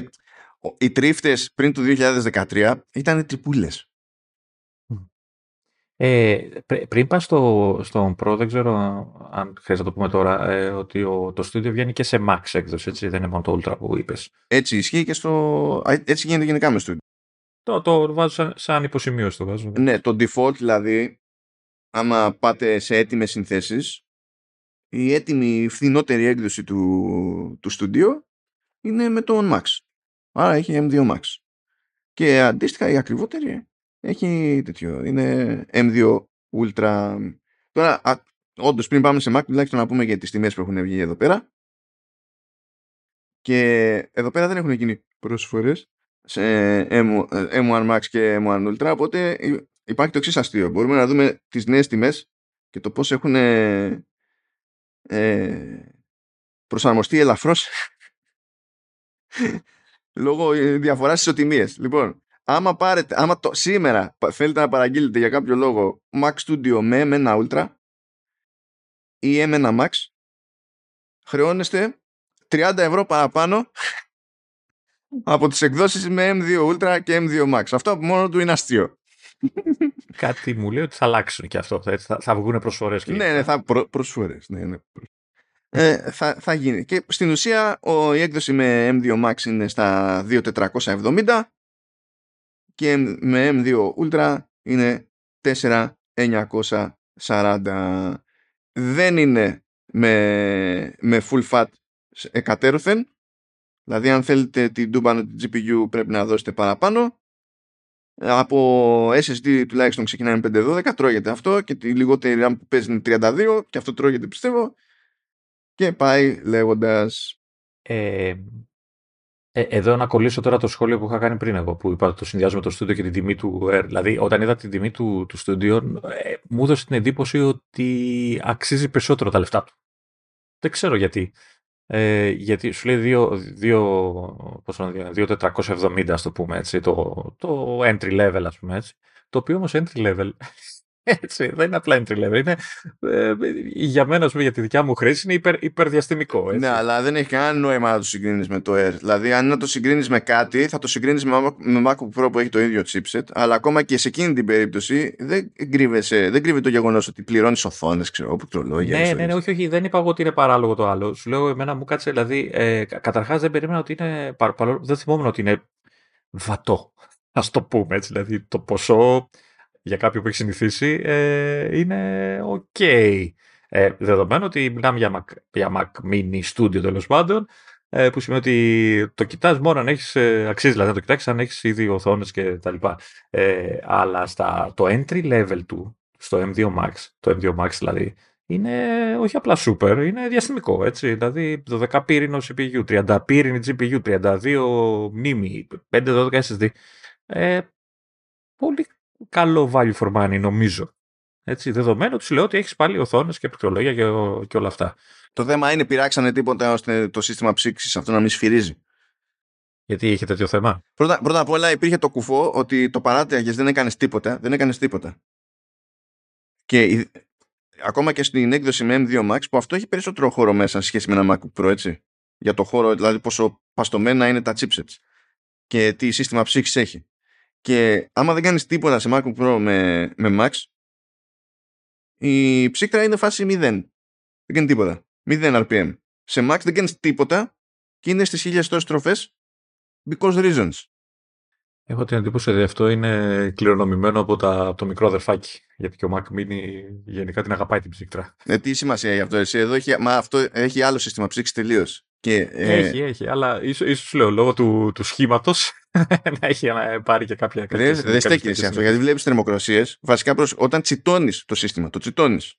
οι 0.77 0.91
τρίφτες 0.91 1.51
πριν 1.53 1.73
το 1.73 1.81
2013 1.81 2.75
ήταν 2.93 3.25
τρυπούλε. 3.25 3.67
Ε, 6.04 6.49
πριν 6.89 7.08
πας 7.08 7.24
στο, 7.24 7.80
στον 7.84 8.16
Pro, 8.20 8.36
δεν 8.38 8.47
ξέρω 8.47 8.76
αν 9.32 9.54
χρειάζεται 9.62 9.78
να 9.78 9.84
το 9.84 9.93
πούμε 9.93 10.10
τώρα, 10.10 10.49
ε, 10.49 10.70
ότι 10.70 11.04
ο, 11.04 11.34
το 11.34 11.49
Studio 11.54 11.72
βγαίνει 11.72 11.93
και 11.93 12.04
σε 12.04 12.18
Max 12.30 12.41
έκδοση, 12.52 12.89
έτσι, 12.89 13.08
δεν 13.08 13.20
είναι 13.20 13.32
μόνο 13.32 13.41
το 13.41 13.60
Ultra 13.64 13.78
που 13.78 13.97
είπες. 13.97 14.30
Έτσι 14.47 14.78
ισχύει 14.78 15.04
και 15.04 15.14
στο... 15.14 15.82
Έτσι 15.86 16.28
γίνεται 16.28 16.45
γενικά 16.45 16.70
με 16.70 16.80
Studio. 16.84 16.97
Το, 17.64 17.82
το 17.82 18.14
βάζω 18.14 18.34
σαν, 18.34 18.54
σαν 18.56 18.84
υποσημείωση 18.84 19.38
το 19.38 19.45
βάζω. 19.45 19.72
Ναι, 19.78 19.99
το 19.99 20.16
default 20.20 20.54
δηλαδή, 20.56 21.20
άμα 21.89 22.36
πάτε 22.39 22.80
σε 22.80 22.97
έτοιμες 22.97 23.32
συνθέσεις, 23.32 24.02
η 24.89 25.14
έτοιμη 25.14 25.68
φθηνότερη 25.70 26.26
έκδοση 26.26 26.64
του, 26.64 27.58
του 27.62 27.72
Studio 27.72 28.08
είναι 28.82 29.10
με 29.10 29.22
το 29.22 29.39
Max. 29.43 29.64
Άρα 30.32 30.54
έχει 30.54 30.74
M2 30.82 31.12
Max. 31.12 31.20
Και 32.14 32.41
αντίστοιχα 32.41 32.89
η 32.89 32.97
ακριβότερη 32.97 33.66
έχει 34.02 34.62
τέτοιο. 34.66 35.04
Είναι 35.04 35.66
M2 35.74 36.26
Ultra. 36.58 37.18
Τώρα, 37.72 38.02
όντως 38.58 38.88
πριν 38.88 39.02
πάμε 39.02 39.20
σε 39.20 39.32
Mac, 39.36 39.41
τουλάχιστον 39.45 39.80
να 39.80 39.88
πούμε 39.88 40.04
για 40.04 40.18
τις 40.18 40.32
τιμές 40.32 40.56
που 40.56 40.62
έχουν 40.62 40.82
βγει 40.82 40.99
εδώ 40.99 41.16
πέρα. 41.16 41.52
Και 43.41 43.60
εδώ 44.12 44.32
πέρα 44.32 44.47
δεν 44.47 44.58
έχουν 44.58 44.72
γίνει 44.72 45.06
προσφορές 45.20 45.89
σε 46.22 46.41
M1 47.52 47.89
Max 47.89 47.99
και 48.10 48.38
M1 48.41 48.68
Ultra, 48.68 48.91
οπότε 48.91 49.38
υπάρχει 49.84 50.12
το 50.12 50.18
εξής 50.18 50.38
αστείο. 50.38 50.70
Μπορούμε 50.70 50.95
να 50.95 51.08
δούμε 51.08 51.41
τις 51.47 51.66
νέες 51.66 51.88
τιμές 51.88 52.32
και 52.70 52.80
το 52.80 52.91
πώς 52.91 53.12
έχουν 53.12 53.36
ε, 53.36 54.06
προσαρμοστεί 56.68 57.20
ελαφρώς 57.20 57.70
λόγω 60.26 60.52
διαφοράς 60.80 61.20
στις 61.22 61.32
οτιμίες. 61.32 61.78
Λοιπόν, 61.78 62.24
άμα 62.43 62.75
πάρετε, 62.75 63.15
άμα 63.17 63.39
το, 63.39 63.53
σήμερα 63.53 64.17
θέλετε 64.31 64.59
να 64.59 64.69
παραγγείλετε 64.69 65.19
για 65.19 65.29
κάποιο 65.29 65.55
λόγο 65.55 66.01
Mac 66.09 66.33
Studio 66.45 66.79
με 66.81 67.01
M1 67.05 67.47
Ultra 67.47 67.67
ή 69.19 69.43
M1 69.43 69.79
Max, 69.79 69.89
χρεώνεστε 71.25 71.99
30 72.47 72.73
ευρώ 72.77 73.05
παραπάνω 73.05 73.71
από 75.23 75.47
τις 75.47 75.61
εκδόσεις 75.61 76.09
με 76.09 76.31
M2 76.33 76.67
Ultra 76.67 76.99
και 77.03 77.17
M2 77.17 77.53
Max. 77.53 77.63
Αυτό 77.71 77.91
από 77.91 78.05
μόνο 78.05 78.29
του 78.29 78.39
είναι 78.39 78.51
αστείο. 78.51 78.97
Κάτι 80.15 80.53
μου 80.53 80.71
λέει 80.71 80.83
ότι 80.83 80.95
θα 80.95 81.05
αλλάξουν 81.05 81.47
και 81.47 81.57
αυτό. 81.57 81.81
Θα, 81.97 82.17
θα 82.21 82.35
βγουν 82.35 82.59
προσφορές. 82.59 83.03
Και 83.03 83.11
ναι, 83.11 83.33
ναι, 83.33 83.43
θα 83.43 83.63
προ, 83.63 83.89
προσφορές. 83.89 84.49
Ναι, 84.49 84.65
ναι. 84.65 84.77
Ε, 85.69 86.11
θα, 86.11 86.35
θα 86.39 86.53
γίνει. 86.53 86.85
Και 86.85 87.03
στην 87.07 87.29
ουσία 87.29 87.79
ο, 87.81 88.13
η 88.13 88.21
έκδοση 88.21 88.53
με 88.53 88.89
M2 88.93 89.25
Max 89.25 89.45
είναι 89.45 89.67
στα 89.67 90.25
2.470 90.29 91.41
και 92.76 92.97
με 93.19 93.49
M2 93.53 93.93
Ultra 93.93 94.38
είναι 94.61 95.07
4.940. 95.41 98.13
Δεν 98.72 99.17
είναι 99.17 99.63
με, 99.93 100.95
με 100.99 101.22
full 101.30 101.43
fat 101.49 101.65
εκατέρωθεν. 102.32 103.09
Δηλαδή 103.84 104.09
αν 104.09 104.24
θέλετε 104.24 104.69
την 104.69 104.91
τούμπανο 104.91 105.26
του 105.26 105.36
GPU 105.41 105.88
πρέπει 105.89 106.09
να 106.09 106.26
δώσετε 106.26 106.51
παραπάνω. 106.51 107.19
Από 108.24 109.09
SSD 109.09 109.65
τουλάχιστον 109.67 110.05
ξεκινάει 110.05 110.39
με 110.39 110.49
512, 110.53 110.93
τρώγεται 110.95 111.30
αυτό 111.30 111.61
και 111.61 111.76
τη 111.76 111.95
λιγότερη 111.95 112.41
RAM 112.43 112.55
που 112.59 112.67
παίζει 112.67 112.91
είναι 112.91 113.01
32 113.05 113.61
και 113.69 113.78
αυτό 113.78 113.93
τρώγεται 113.93 114.28
πιστεύω 114.28 114.76
και 115.76 115.91
πάει 115.91 116.41
λέγοντας 116.43 117.41
ε, 117.82 118.34
ε, 119.54 119.62
εδώ 119.62 119.95
να 119.95 120.08
κολλήσω 120.08 120.41
τώρα 120.41 120.58
το 120.58 120.68
σχόλιο 120.68 120.99
που 120.99 121.06
είχα 121.06 121.18
κάνει 121.18 121.38
πριν 121.38 121.56
εγώ, 121.56 121.76
που 121.76 121.91
είπα 121.91 122.14
το 122.14 122.26
συνδυάζω 122.26 122.56
με 122.56 122.62
το 122.62 122.70
στούντιο 122.70 122.95
και 122.95 123.04
την 123.04 123.12
τιμή 123.12 123.36
του 123.36 123.70
Air. 123.72 123.84
Δηλαδή, 123.86 124.18
όταν 124.18 124.41
είδα 124.41 124.56
την 124.56 124.70
τιμή 124.70 124.91
του, 124.91 125.26
του 125.30 125.38
στούντιο, 125.38 126.02
ε, 126.24 126.34
μου 126.49 126.64
έδωσε 126.64 126.86
την 126.86 126.95
εντύπωση 126.95 127.39
ότι 127.39 128.41
αξίζει 128.43 128.89
περισσότερο 128.89 129.30
τα 129.30 129.39
λεφτά 129.39 129.64
του. 129.64 129.74
Δεν 130.60 130.72
ξέρω 130.72 130.95
γιατί. 130.95 131.34
Ε, 131.86 132.30
γιατί 132.30 132.72
σου 132.72 132.88
λέει 132.88 133.14
2.470 133.62 136.10
ας 136.10 136.22
το 136.22 136.32
πούμε 136.32 136.58
έτσι, 136.58 136.80
το, 136.80 137.36
το 137.38 137.80
entry 137.84 138.20
level 138.20 138.43
ας 138.45 138.60
πούμε 138.60 138.76
έτσι, 138.76 138.93
το 139.30 139.38
οποίο 139.38 139.56
όμως 139.56 139.72
entry 139.74 139.95
level 139.95 140.32
έτσι, 141.04 141.52
δεν 141.54 141.68
είναι 141.68 141.76
απλά 141.76 142.04
entry 142.04 142.18
level. 142.18 142.38
Είναι, 142.38 142.56
ε, 142.99 143.34
για 143.74 144.06
μένα, 144.06 144.30
πούμε, 144.30 144.43
για 144.43 144.52
τη 144.52 144.62
δικιά 144.62 144.84
μου 144.84 144.95
χρήση, 144.95 145.22
είναι 145.26 145.34
υπερ, 145.34 145.64
υπερδιαστημικό. 145.64 146.45
Έτσι. 146.47 146.60
Ναι, 146.60 146.68
αλλά 146.68 147.02
δεν 147.02 147.16
έχει 147.16 147.30
κανένα 147.30 147.54
νόημα 147.54 147.91
να 147.91 147.97
το 147.97 148.04
συγκρίνεις 148.04 148.47
με 148.47 148.60
το 148.60 148.74
Air. 148.76 148.93
Δηλαδή, 148.99 149.34
αν 149.34 149.47
να 149.47 149.58
το 149.58 149.68
συγκρίνεις 149.68 150.10
με 150.10 150.20
κάτι, 150.20 150.68
θα 150.68 150.80
το 150.80 150.88
συγκρίνεις 150.88 151.26
με, 151.26 151.56
με 151.58 151.82
MacBook 151.86 152.22
Pro 152.22 152.32
που 152.32 152.39
έχει 152.39 152.49
το 152.49 152.60
ίδιο 152.60 152.82
chipset. 152.88 153.24
Αλλά 153.34 153.56
ακόμα 153.56 153.84
και 153.84 153.97
σε 153.97 154.08
εκείνη 154.08 154.34
την 154.34 154.45
περίπτωση 154.45 155.16
δεν, 155.20 155.52
κρύβεσαι, 155.72 156.30
δεν 156.30 156.41
κρύβεται 156.41 156.64
το 156.64 156.70
γεγονός 156.70 157.08
ότι 157.08 157.24
πληρώνεις 157.24 157.66
οθόνες, 157.66 158.12
ξέρω, 158.12 158.36
πληκτρολόγια. 158.36 158.99
Ναι, 158.99 159.14
ναι, 159.14 159.26
ναι, 159.26 159.34
όχι, 159.34 159.52
όχι, 159.52 159.68
δεν 159.68 159.84
είπα 159.84 159.97
εγώ 159.97 160.08
ότι 160.08 160.22
είναι 160.22 160.32
παράλογο 160.32 160.76
το 160.76 160.88
άλλο. 160.88 161.14
Σου 161.14 161.30
λέω, 161.30 161.49
εμένα 161.49 161.76
μου 161.76 161.84
κάτσε, 161.84 162.12
δηλαδή, 162.12 162.49
ε, 162.54 162.86
καταρχάς 162.86 163.41
δεν 163.41 163.52
περίμενα 163.52 163.80
ότι 163.80 163.95
είναι. 163.99 164.36
δεν 164.82 164.97
θυμόμουν 164.97 165.26
ότι 165.26 165.41
είναι 165.41 165.62
βατό. 166.30 166.93
Α 167.32 167.41
το 167.52 167.62
πούμε 167.62 167.95
έτσι. 167.95 168.14
Δηλαδή, 168.14 168.41
το 168.41 168.60
ποσό 168.60 169.30
για 169.82 169.97
κάποιον 169.97 170.23
που 170.23 170.29
έχει 170.29 170.38
συνηθίσει 170.38 171.01
ε, 171.03 171.77
είναι 171.77 172.39
ok. 172.43 173.27
Ε, 173.69 173.91
δεδομένου 173.97 174.45
ότι 174.45 174.69
μιλάμε 174.69 174.97
για 174.97 175.11
Mac, 175.13 175.36
για 175.53 175.71
Mac 175.75 176.11
Mini 176.11 176.41
Studio 176.55 176.82
τέλος 176.82 177.07
πάντων, 177.07 177.47
ε, 177.89 178.09
που 178.09 178.19
σημαίνει 178.19 178.41
ότι 178.41 179.11
το 179.15 179.23
κοιτάς 179.23 179.59
μόνο 179.59 179.79
αν 179.79 179.88
έχεις, 179.88 180.15
ε, 180.15 180.47
αξίζει 180.47 180.73
δηλαδή 180.73 180.89
να 180.89 180.95
το 180.95 181.01
κοιτάξεις 181.01 181.27
αν 181.27 181.39
έχεις 181.39 181.63
ήδη 181.63 181.88
οθόνες 181.88 182.32
και 182.32 182.57
τα 182.57 182.71
λοιπά. 182.71 182.99
Ε, 183.29 183.77
αλλά 183.84 184.25
στα, 184.25 184.73
το 184.75 184.86
entry 184.86 185.32
level 185.32 185.59
του, 185.65 185.97
στο 186.17 186.51
M2 186.55 186.75
Max, 186.77 186.91
το 187.19 187.38
M2 187.41 187.55
Max 187.55 187.69
δηλαδή, 187.79 188.15
είναι 188.45 189.17
όχι 189.19 189.36
απλά 189.36 189.57
super, 189.65 190.03
είναι 190.07 190.27
διαστημικό, 190.27 190.86
έτσι. 190.86 191.13
Δηλαδή 191.13 191.63
12 191.71 192.01
πύρινο 192.05 192.38
CPU, 192.38 193.03
30 193.05 193.17
πύρινη 193.25 193.59
GPU, 193.65 194.01
32 194.01 195.09
μνήμη, 195.11 195.67
5-12 195.89 196.41
SSD. 196.41 196.67
Ε, 197.25 197.61
πολύ 198.55 198.86
καλό 199.30 199.72
value 199.74 199.93
for 199.93 200.11
money 200.13 200.39
νομίζω. 200.39 200.93
Έτσι, 201.43 201.72
δεδομένου 201.72 202.11
ότι 202.13 202.24
σου 202.24 202.34
λέω 202.34 202.43
ότι 202.43 202.57
έχεις 202.57 202.76
πάλι 202.76 202.97
οθόνες 202.97 203.39
και 203.39 203.47
πληκτρολόγια 203.47 203.93
και, 203.93 204.03
και 204.47 204.57
όλα 204.57 204.67
αυτά. 204.67 204.95
Το 205.34 205.45
θέμα 205.45 205.72
είναι 205.72 205.86
πειράξανε 205.86 206.32
τίποτα 206.32 206.72
ώστε 206.72 207.07
το 207.07 207.22
σύστημα 207.22 207.53
ψήξης 207.53 207.95
αυτό 207.95 208.11
να 208.11 208.19
μην 208.19 208.30
σφυρίζει. 208.30 208.82
Γιατί 209.86 210.11
είχε 210.11 210.26
τέτοιο 210.26 210.47
θέμα; 210.47 210.84
Πρώτα, 210.93 211.19
πρώτα 211.24 211.39
απ' 211.39 211.49
όλα 211.49 211.72
υπήρχε 211.72 211.97
το 211.97 212.09
κουφό 212.09 212.51
ότι 212.51 212.89
το 212.89 213.01
παράταγες, 213.01 213.55
δεν 213.55 213.67
έκανες 213.67 213.97
τίποτα. 213.97 214.38
Δεν 214.38 214.53
έκανες 214.53 214.78
τίποτα. 214.78 215.22
Και 216.65 217.09
ακόμα 217.84 218.13
και 218.13 218.24
στην 218.24 218.53
έκδοση 218.53 218.84
με 218.84 218.95
M2 218.97 219.32
Max 219.32 219.39
που 219.49 219.57
αυτό 219.57 219.76
έχει 219.76 219.88
περισσότερο 219.88 220.30
χώρο 220.30 220.53
μέσα 220.53 220.82
σε 220.82 220.88
σχέση 220.88 221.11
με 221.11 221.19
ένα 221.19 221.36
MacBook 221.36 221.61
Pro, 221.61 221.69
έτσι. 221.69 222.03
Για 222.38 222.53
το 222.53 222.63
χώρο, 222.63 222.95
δηλαδή 222.95 223.19
πόσο 223.19 223.61
παστομένα 223.74 224.28
είναι 224.28 224.41
τα 224.41 224.53
chipsets 224.57 224.95
και 225.67 225.93
τι 225.93 226.11
σύστημα 226.11 226.43
ψήξης 226.43 226.76
έχει. 226.76 227.05
Και 227.62 228.09
άμα 228.14 228.34
δεν 228.34 228.43
κάνεις 228.43 228.66
τίποτα 228.66 228.99
σε 228.99 229.09
MacBook 229.12 229.36
Pro 229.36 229.57
με, 229.59 230.12
με 230.18 230.30
Max, 230.39 230.51
η 232.18 232.70
ψύκτρα 232.70 233.03
είναι 233.03 233.16
φάση 233.16 233.45
0. 233.47 233.59
Δεν 233.59 233.84
κάνει 234.53 234.68
τίποτα. 234.68 235.05
0 235.30 235.66
RPM. 235.68 235.97
Σε 236.24 236.47
Max 236.51 236.59
δεν 236.64 236.74
κάνεις 236.74 236.99
τίποτα 236.99 237.55
και 237.99 238.09
είναι 238.09 238.26
στις 238.26 238.41
χίλιες 238.41 238.68
τόσες 238.68 238.84
στροφές 238.84 239.36
because 240.09 240.34
reasons. 240.34 240.72
Έχω 241.84 242.05
την 242.05 242.18
εντύπωση 242.18 242.49
ότι 242.49 242.62
αυτό 242.62 242.89
είναι 242.89 243.53
κληρονομημένο 243.55 244.20
από, 244.20 244.36
τα, 244.36 244.66
από 244.66 244.78
το 244.78 244.86
μικρό 244.86 245.07
αδερφάκι. 245.07 245.59
Γιατί 245.78 245.97
και 245.97 246.05
ο 246.05 246.09
Mac 246.14 246.39
Mini 246.39 246.59
γενικά 247.05 247.41
την 247.41 247.51
αγαπάει 247.51 247.80
την 247.80 247.91
ψύκτρα. 247.91 248.36
Ε, 248.43 248.57
τι 248.57 248.74
σημασία 248.74 249.12
έχει 249.12 249.22
αυτό, 249.22 249.38
εσύ. 249.38 249.57
Εδώ 249.57 249.74
έχει, 249.74 249.95
μα 249.99 250.18
αυτό 250.18 250.47
έχει 250.51 250.82
άλλο 250.82 250.97
σύστημα 250.97 251.28
ψήξη 251.28 251.53
τελείως. 251.53 252.05
Ε... 252.22 252.47
Έχει, 252.51 252.99
έχει. 253.01 253.28
Αλλά 253.28 253.64
ίσως 253.64 253.88
ίσως 253.88 254.14
λέω 254.14 254.32
λόγω 254.32 254.53
του, 254.53 254.91
του 254.95 255.03
σχήματος 255.03 255.72
να 256.39 256.47
έχει 256.47 256.67
να 256.67 257.01
πάρει 257.01 257.25
και 257.25 257.35
κάποια. 257.35 257.65
Δεν 257.69 257.95
δε 257.95 258.19
στέκει 258.19 258.53
σε 258.53 258.67
αυτό 258.67 258.81
γιατί 258.81 258.97
βλέπεις 258.97 259.23
θερμοκρασίες. 259.23 259.97
Βασικά 260.01 260.35
προς, 260.35 260.53
όταν 260.57 260.81
τσιτώνεις 260.81 261.45
το 261.45 261.55
σύστημα, 261.55 261.89
το 261.89 261.99
τσιτώνεις. 261.99 262.55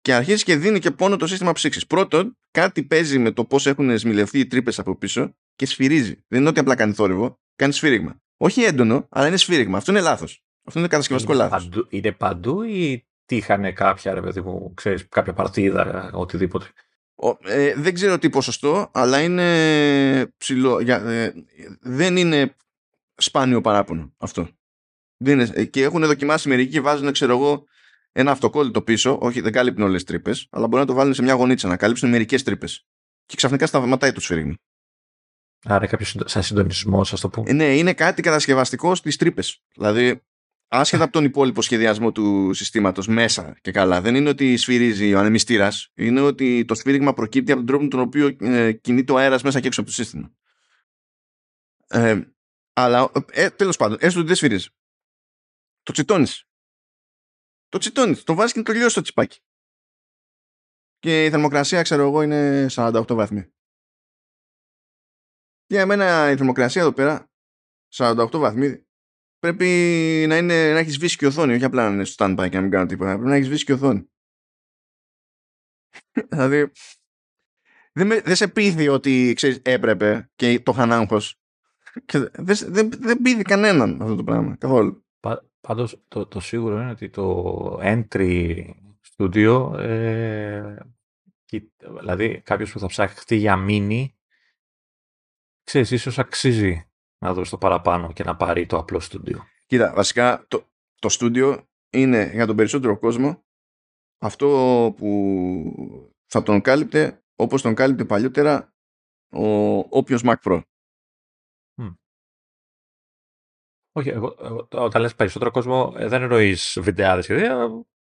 Και 0.00 0.14
αρχίζεις 0.14 0.44
και 0.44 0.56
δίνει 0.56 0.78
και 0.78 0.90
πόνο 0.90 1.16
το 1.16 1.26
σύστημα 1.26 1.52
ψήξης. 1.52 1.86
Πρώτον, 1.86 2.38
κάτι 2.50 2.82
παίζει 2.82 3.18
με 3.18 3.30
το 3.30 3.44
πώς 3.44 3.66
έχουν 3.66 3.98
σμιλευτεί 3.98 4.38
οι 4.38 4.46
τρύπες 4.46 4.78
από 4.78 4.96
πίσω 4.96 5.36
και 5.54 5.66
σφυρίζει. 5.66 6.24
Δεν 6.28 6.40
είναι 6.40 6.48
ότι 6.48 6.60
απλά 6.60 6.74
κάνει 6.74 6.92
θόρυβο, 6.92 7.40
κάνει 7.56 7.72
σφύριγμα. 7.72 8.20
Όχι 8.36 8.62
έντονο, 8.62 9.06
αλλά 9.10 9.26
είναι 9.26 9.36
σφύριγμα. 9.36 9.76
Αυτό 9.76 9.90
είναι 9.90 10.00
λάθος. 10.00 10.44
Αυτό 10.66 10.78
είναι 10.78 10.88
κατασκευαστικό 10.88 11.32
λάθος. 11.32 11.68
Είναι 11.88 12.12
παντού 12.12 12.62
ή 12.62 13.06
τύχανε 13.24 13.72
κάποια, 13.72 14.14
ρε 14.14 14.20
παιδί 14.20 14.40
μου, 14.40 14.74
ξέρεις, 14.74 15.08
κάποια 15.08 15.32
παρτίδα, 15.32 16.10
οτιδήποτε; 16.12 16.66
Ε, 17.42 17.74
δεν 17.76 17.94
ξέρω 17.94 18.18
τι 18.18 18.30
ποσοστό, 18.30 18.90
αλλά 18.92 19.20
είναι 19.20 20.32
ψηλό. 20.36 20.80
Για, 20.80 20.96
ε, 20.96 21.32
δεν 21.80 22.16
είναι 22.16 22.56
σπάνιο 23.14 23.60
παράπονο 23.60 24.14
αυτό. 24.18 24.48
Δεν 25.16 25.40
είναι, 25.40 25.50
ε, 25.52 25.64
και 25.64 25.82
έχουν 25.82 26.04
δοκιμάσει 26.04 26.48
μερικοί 26.48 26.70
και 26.70 26.80
βάζουν, 26.80 27.12
ξέρω 27.12 27.32
εγώ, 27.32 27.64
ένα 28.12 28.30
αυτοκόλλητο 28.30 28.82
πίσω. 28.82 29.18
Όχι, 29.20 29.40
δεν 29.40 29.52
κάλυπτουν 29.52 29.84
όλες 29.84 30.04
τις 30.04 30.04
τρύπες, 30.04 30.48
αλλά 30.50 30.66
μπορεί 30.66 30.82
να 30.82 30.88
το 30.88 30.94
βάλουν 30.94 31.14
σε 31.14 31.22
μια 31.22 31.34
γωνίτσα 31.34 31.68
να 31.68 31.76
κάλυψουν 31.76 32.10
μερικές 32.10 32.42
τρύπες. 32.42 32.86
Και 33.26 33.36
ξαφνικά 33.36 33.66
σταματάει 33.66 34.12
το 34.12 34.20
σφύριγμα. 34.20 34.54
Άρα 35.64 35.86
κάποιος 35.86 36.16
σαν 36.24 36.42
συντονισμός, 36.42 37.12
ας 37.12 37.20
το 37.20 37.28
πούμε. 37.28 37.50
Ε, 37.50 37.52
ναι, 37.52 37.76
είναι 37.76 37.94
κάτι 37.94 38.22
κατασκευαστικό 38.22 38.94
στις 38.94 39.16
τρύπες. 39.16 39.62
Δηλαδή, 39.74 40.22
άσχετα 40.70 41.04
από 41.04 41.12
τον 41.12 41.24
υπόλοιπο 41.24 41.62
σχεδιασμό 41.62 42.12
του 42.12 42.54
συστήματος 42.54 43.06
μέσα 43.06 43.58
και 43.60 43.70
καλά, 43.70 44.00
δεν 44.00 44.14
είναι 44.14 44.28
ότι 44.28 44.56
σφυρίζει 44.56 45.14
ο 45.14 45.18
ανεμιστήρας, 45.18 45.90
είναι 45.94 46.20
ότι 46.20 46.64
το 46.64 46.74
σφύριγμα 46.74 47.14
προκύπτει 47.14 47.52
από 47.52 47.60
τον 47.60 47.68
τρόπο 47.68 47.82
με 47.82 47.88
τον 47.88 48.00
οποίο 48.00 48.36
ε, 48.40 48.72
κινείται 48.72 49.12
ο 49.12 49.16
αέρας 49.16 49.42
μέσα 49.42 49.60
και 49.60 49.66
έξω 49.66 49.80
από 49.80 49.88
το 49.88 49.94
σύστημα. 49.94 50.32
Ε, 51.86 52.20
αλλά 52.72 53.10
ε, 53.30 53.50
τέλος 53.50 53.76
πάντων, 53.76 53.98
έστω 54.00 54.18
ότι 54.18 54.28
δεν 54.28 54.36
σφυρίζει. 54.36 54.68
Το 55.82 55.92
τσιτώνεις. 55.92 56.44
Το 57.68 57.78
τσιτώνεις. 57.78 58.22
Το 58.22 58.34
βάζεις 58.34 58.52
και 58.52 58.62
το 58.62 58.72
τελειώσεις 58.72 58.94
το 58.94 59.00
τσιπάκι. 59.00 59.40
Και 60.98 61.24
η 61.24 61.30
θερμοκρασία, 61.30 61.82
ξέρω 61.82 62.02
εγώ, 62.02 62.22
είναι 62.22 62.66
48 62.70 63.04
βαθμοί. 63.08 63.52
Για 65.66 65.86
μένα 65.86 66.30
η 66.30 66.36
θερμοκρασία 66.36 66.80
εδώ 66.80 66.92
πέρα, 66.92 67.30
48 67.94 68.28
βαθμοί, 68.30 68.86
πρέπει 69.40 69.66
να, 70.28 70.36
είναι, 70.36 70.72
να 70.72 70.78
έχεις 70.78 70.94
σβήσει 70.94 71.16
και 71.16 71.26
οθόνη, 71.26 71.54
όχι 71.54 71.64
απλά 71.64 71.88
να 71.88 71.94
είναι 71.94 72.04
στο 72.04 72.24
standby 72.24 72.46
και 72.50 72.56
να 72.56 72.60
μην 72.60 72.70
κάνω 72.70 72.86
τίποτα. 72.86 73.12
Πρέπει 73.12 73.28
να 73.28 73.34
έχεις 73.34 73.46
σβήσει 73.46 73.64
και 73.64 73.72
οθόνη. 73.72 74.10
δηλαδή, 76.30 76.70
δεν, 77.92 78.06
με, 78.06 78.20
δεν 78.20 78.36
σε 78.36 78.48
πείθει 78.48 78.88
ότι 78.88 79.32
ξέρεις, 79.36 79.60
έπρεπε 79.62 80.30
και 80.36 80.60
το 80.60 80.72
είχαν 80.74 80.92
άγχος. 80.92 81.40
δεν, 82.32 82.56
δεν, 82.66 82.90
δεν 82.90 83.22
πείθει 83.22 83.42
κανέναν 83.42 84.02
αυτό 84.02 84.14
το 84.14 84.24
πράγμα 84.24 84.56
καθόλου. 84.56 85.04
Πάντως 85.60 86.04
το, 86.08 86.26
το 86.26 86.40
σίγουρο 86.40 86.80
είναι 86.80 86.90
ότι 86.90 87.10
το 87.10 87.78
entry 87.82 88.64
studio, 89.16 89.78
ε, 89.78 90.76
δηλαδή 91.98 92.40
κάποιος 92.40 92.72
που 92.72 92.78
θα 92.78 92.86
ψαχτεί 92.86 93.36
για 93.36 93.56
μίνι, 93.56 94.16
ξέρεις, 95.64 95.90
ίσως 95.90 96.18
αξίζει 96.18 96.89
να 97.24 97.34
δώσει 97.34 97.50
το 97.50 97.58
παραπάνω 97.58 98.12
και 98.12 98.24
να 98.24 98.36
πάρει 98.36 98.66
το 98.66 98.76
απλό 98.76 99.00
studio. 99.10 99.36
Κοίτα, 99.66 99.92
βασικά 99.94 100.44
το, 100.48 100.64
το 100.94 101.08
studio 101.18 101.64
είναι 101.92 102.30
για 102.32 102.46
τον 102.46 102.56
περισσότερο 102.56 102.98
κόσμο 102.98 103.44
αυτό 104.22 104.48
που 104.96 106.12
θα 106.26 106.42
τον 106.42 106.60
κάλυπτε 106.60 107.24
όπως 107.36 107.62
τον 107.62 107.74
κάλυπτε 107.74 108.04
παλιότερα 108.04 108.74
ο 109.32 109.78
όποιος 109.78 110.22
Mac 110.24 110.34
Pro. 110.42 110.62
Όχι, 113.92 114.08
εγώ, 114.08 114.36
εγώ, 114.40 114.68
όταν 114.70 115.02
λες 115.02 115.14
περισσότερο 115.14 115.50
κόσμο 115.50 115.94
ε, 115.96 116.08
δεν 116.08 116.22
εννοείς 116.22 116.78
βιντεάδες 116.80 117.26
και 117.26 117.34
ε, 117.34 117.50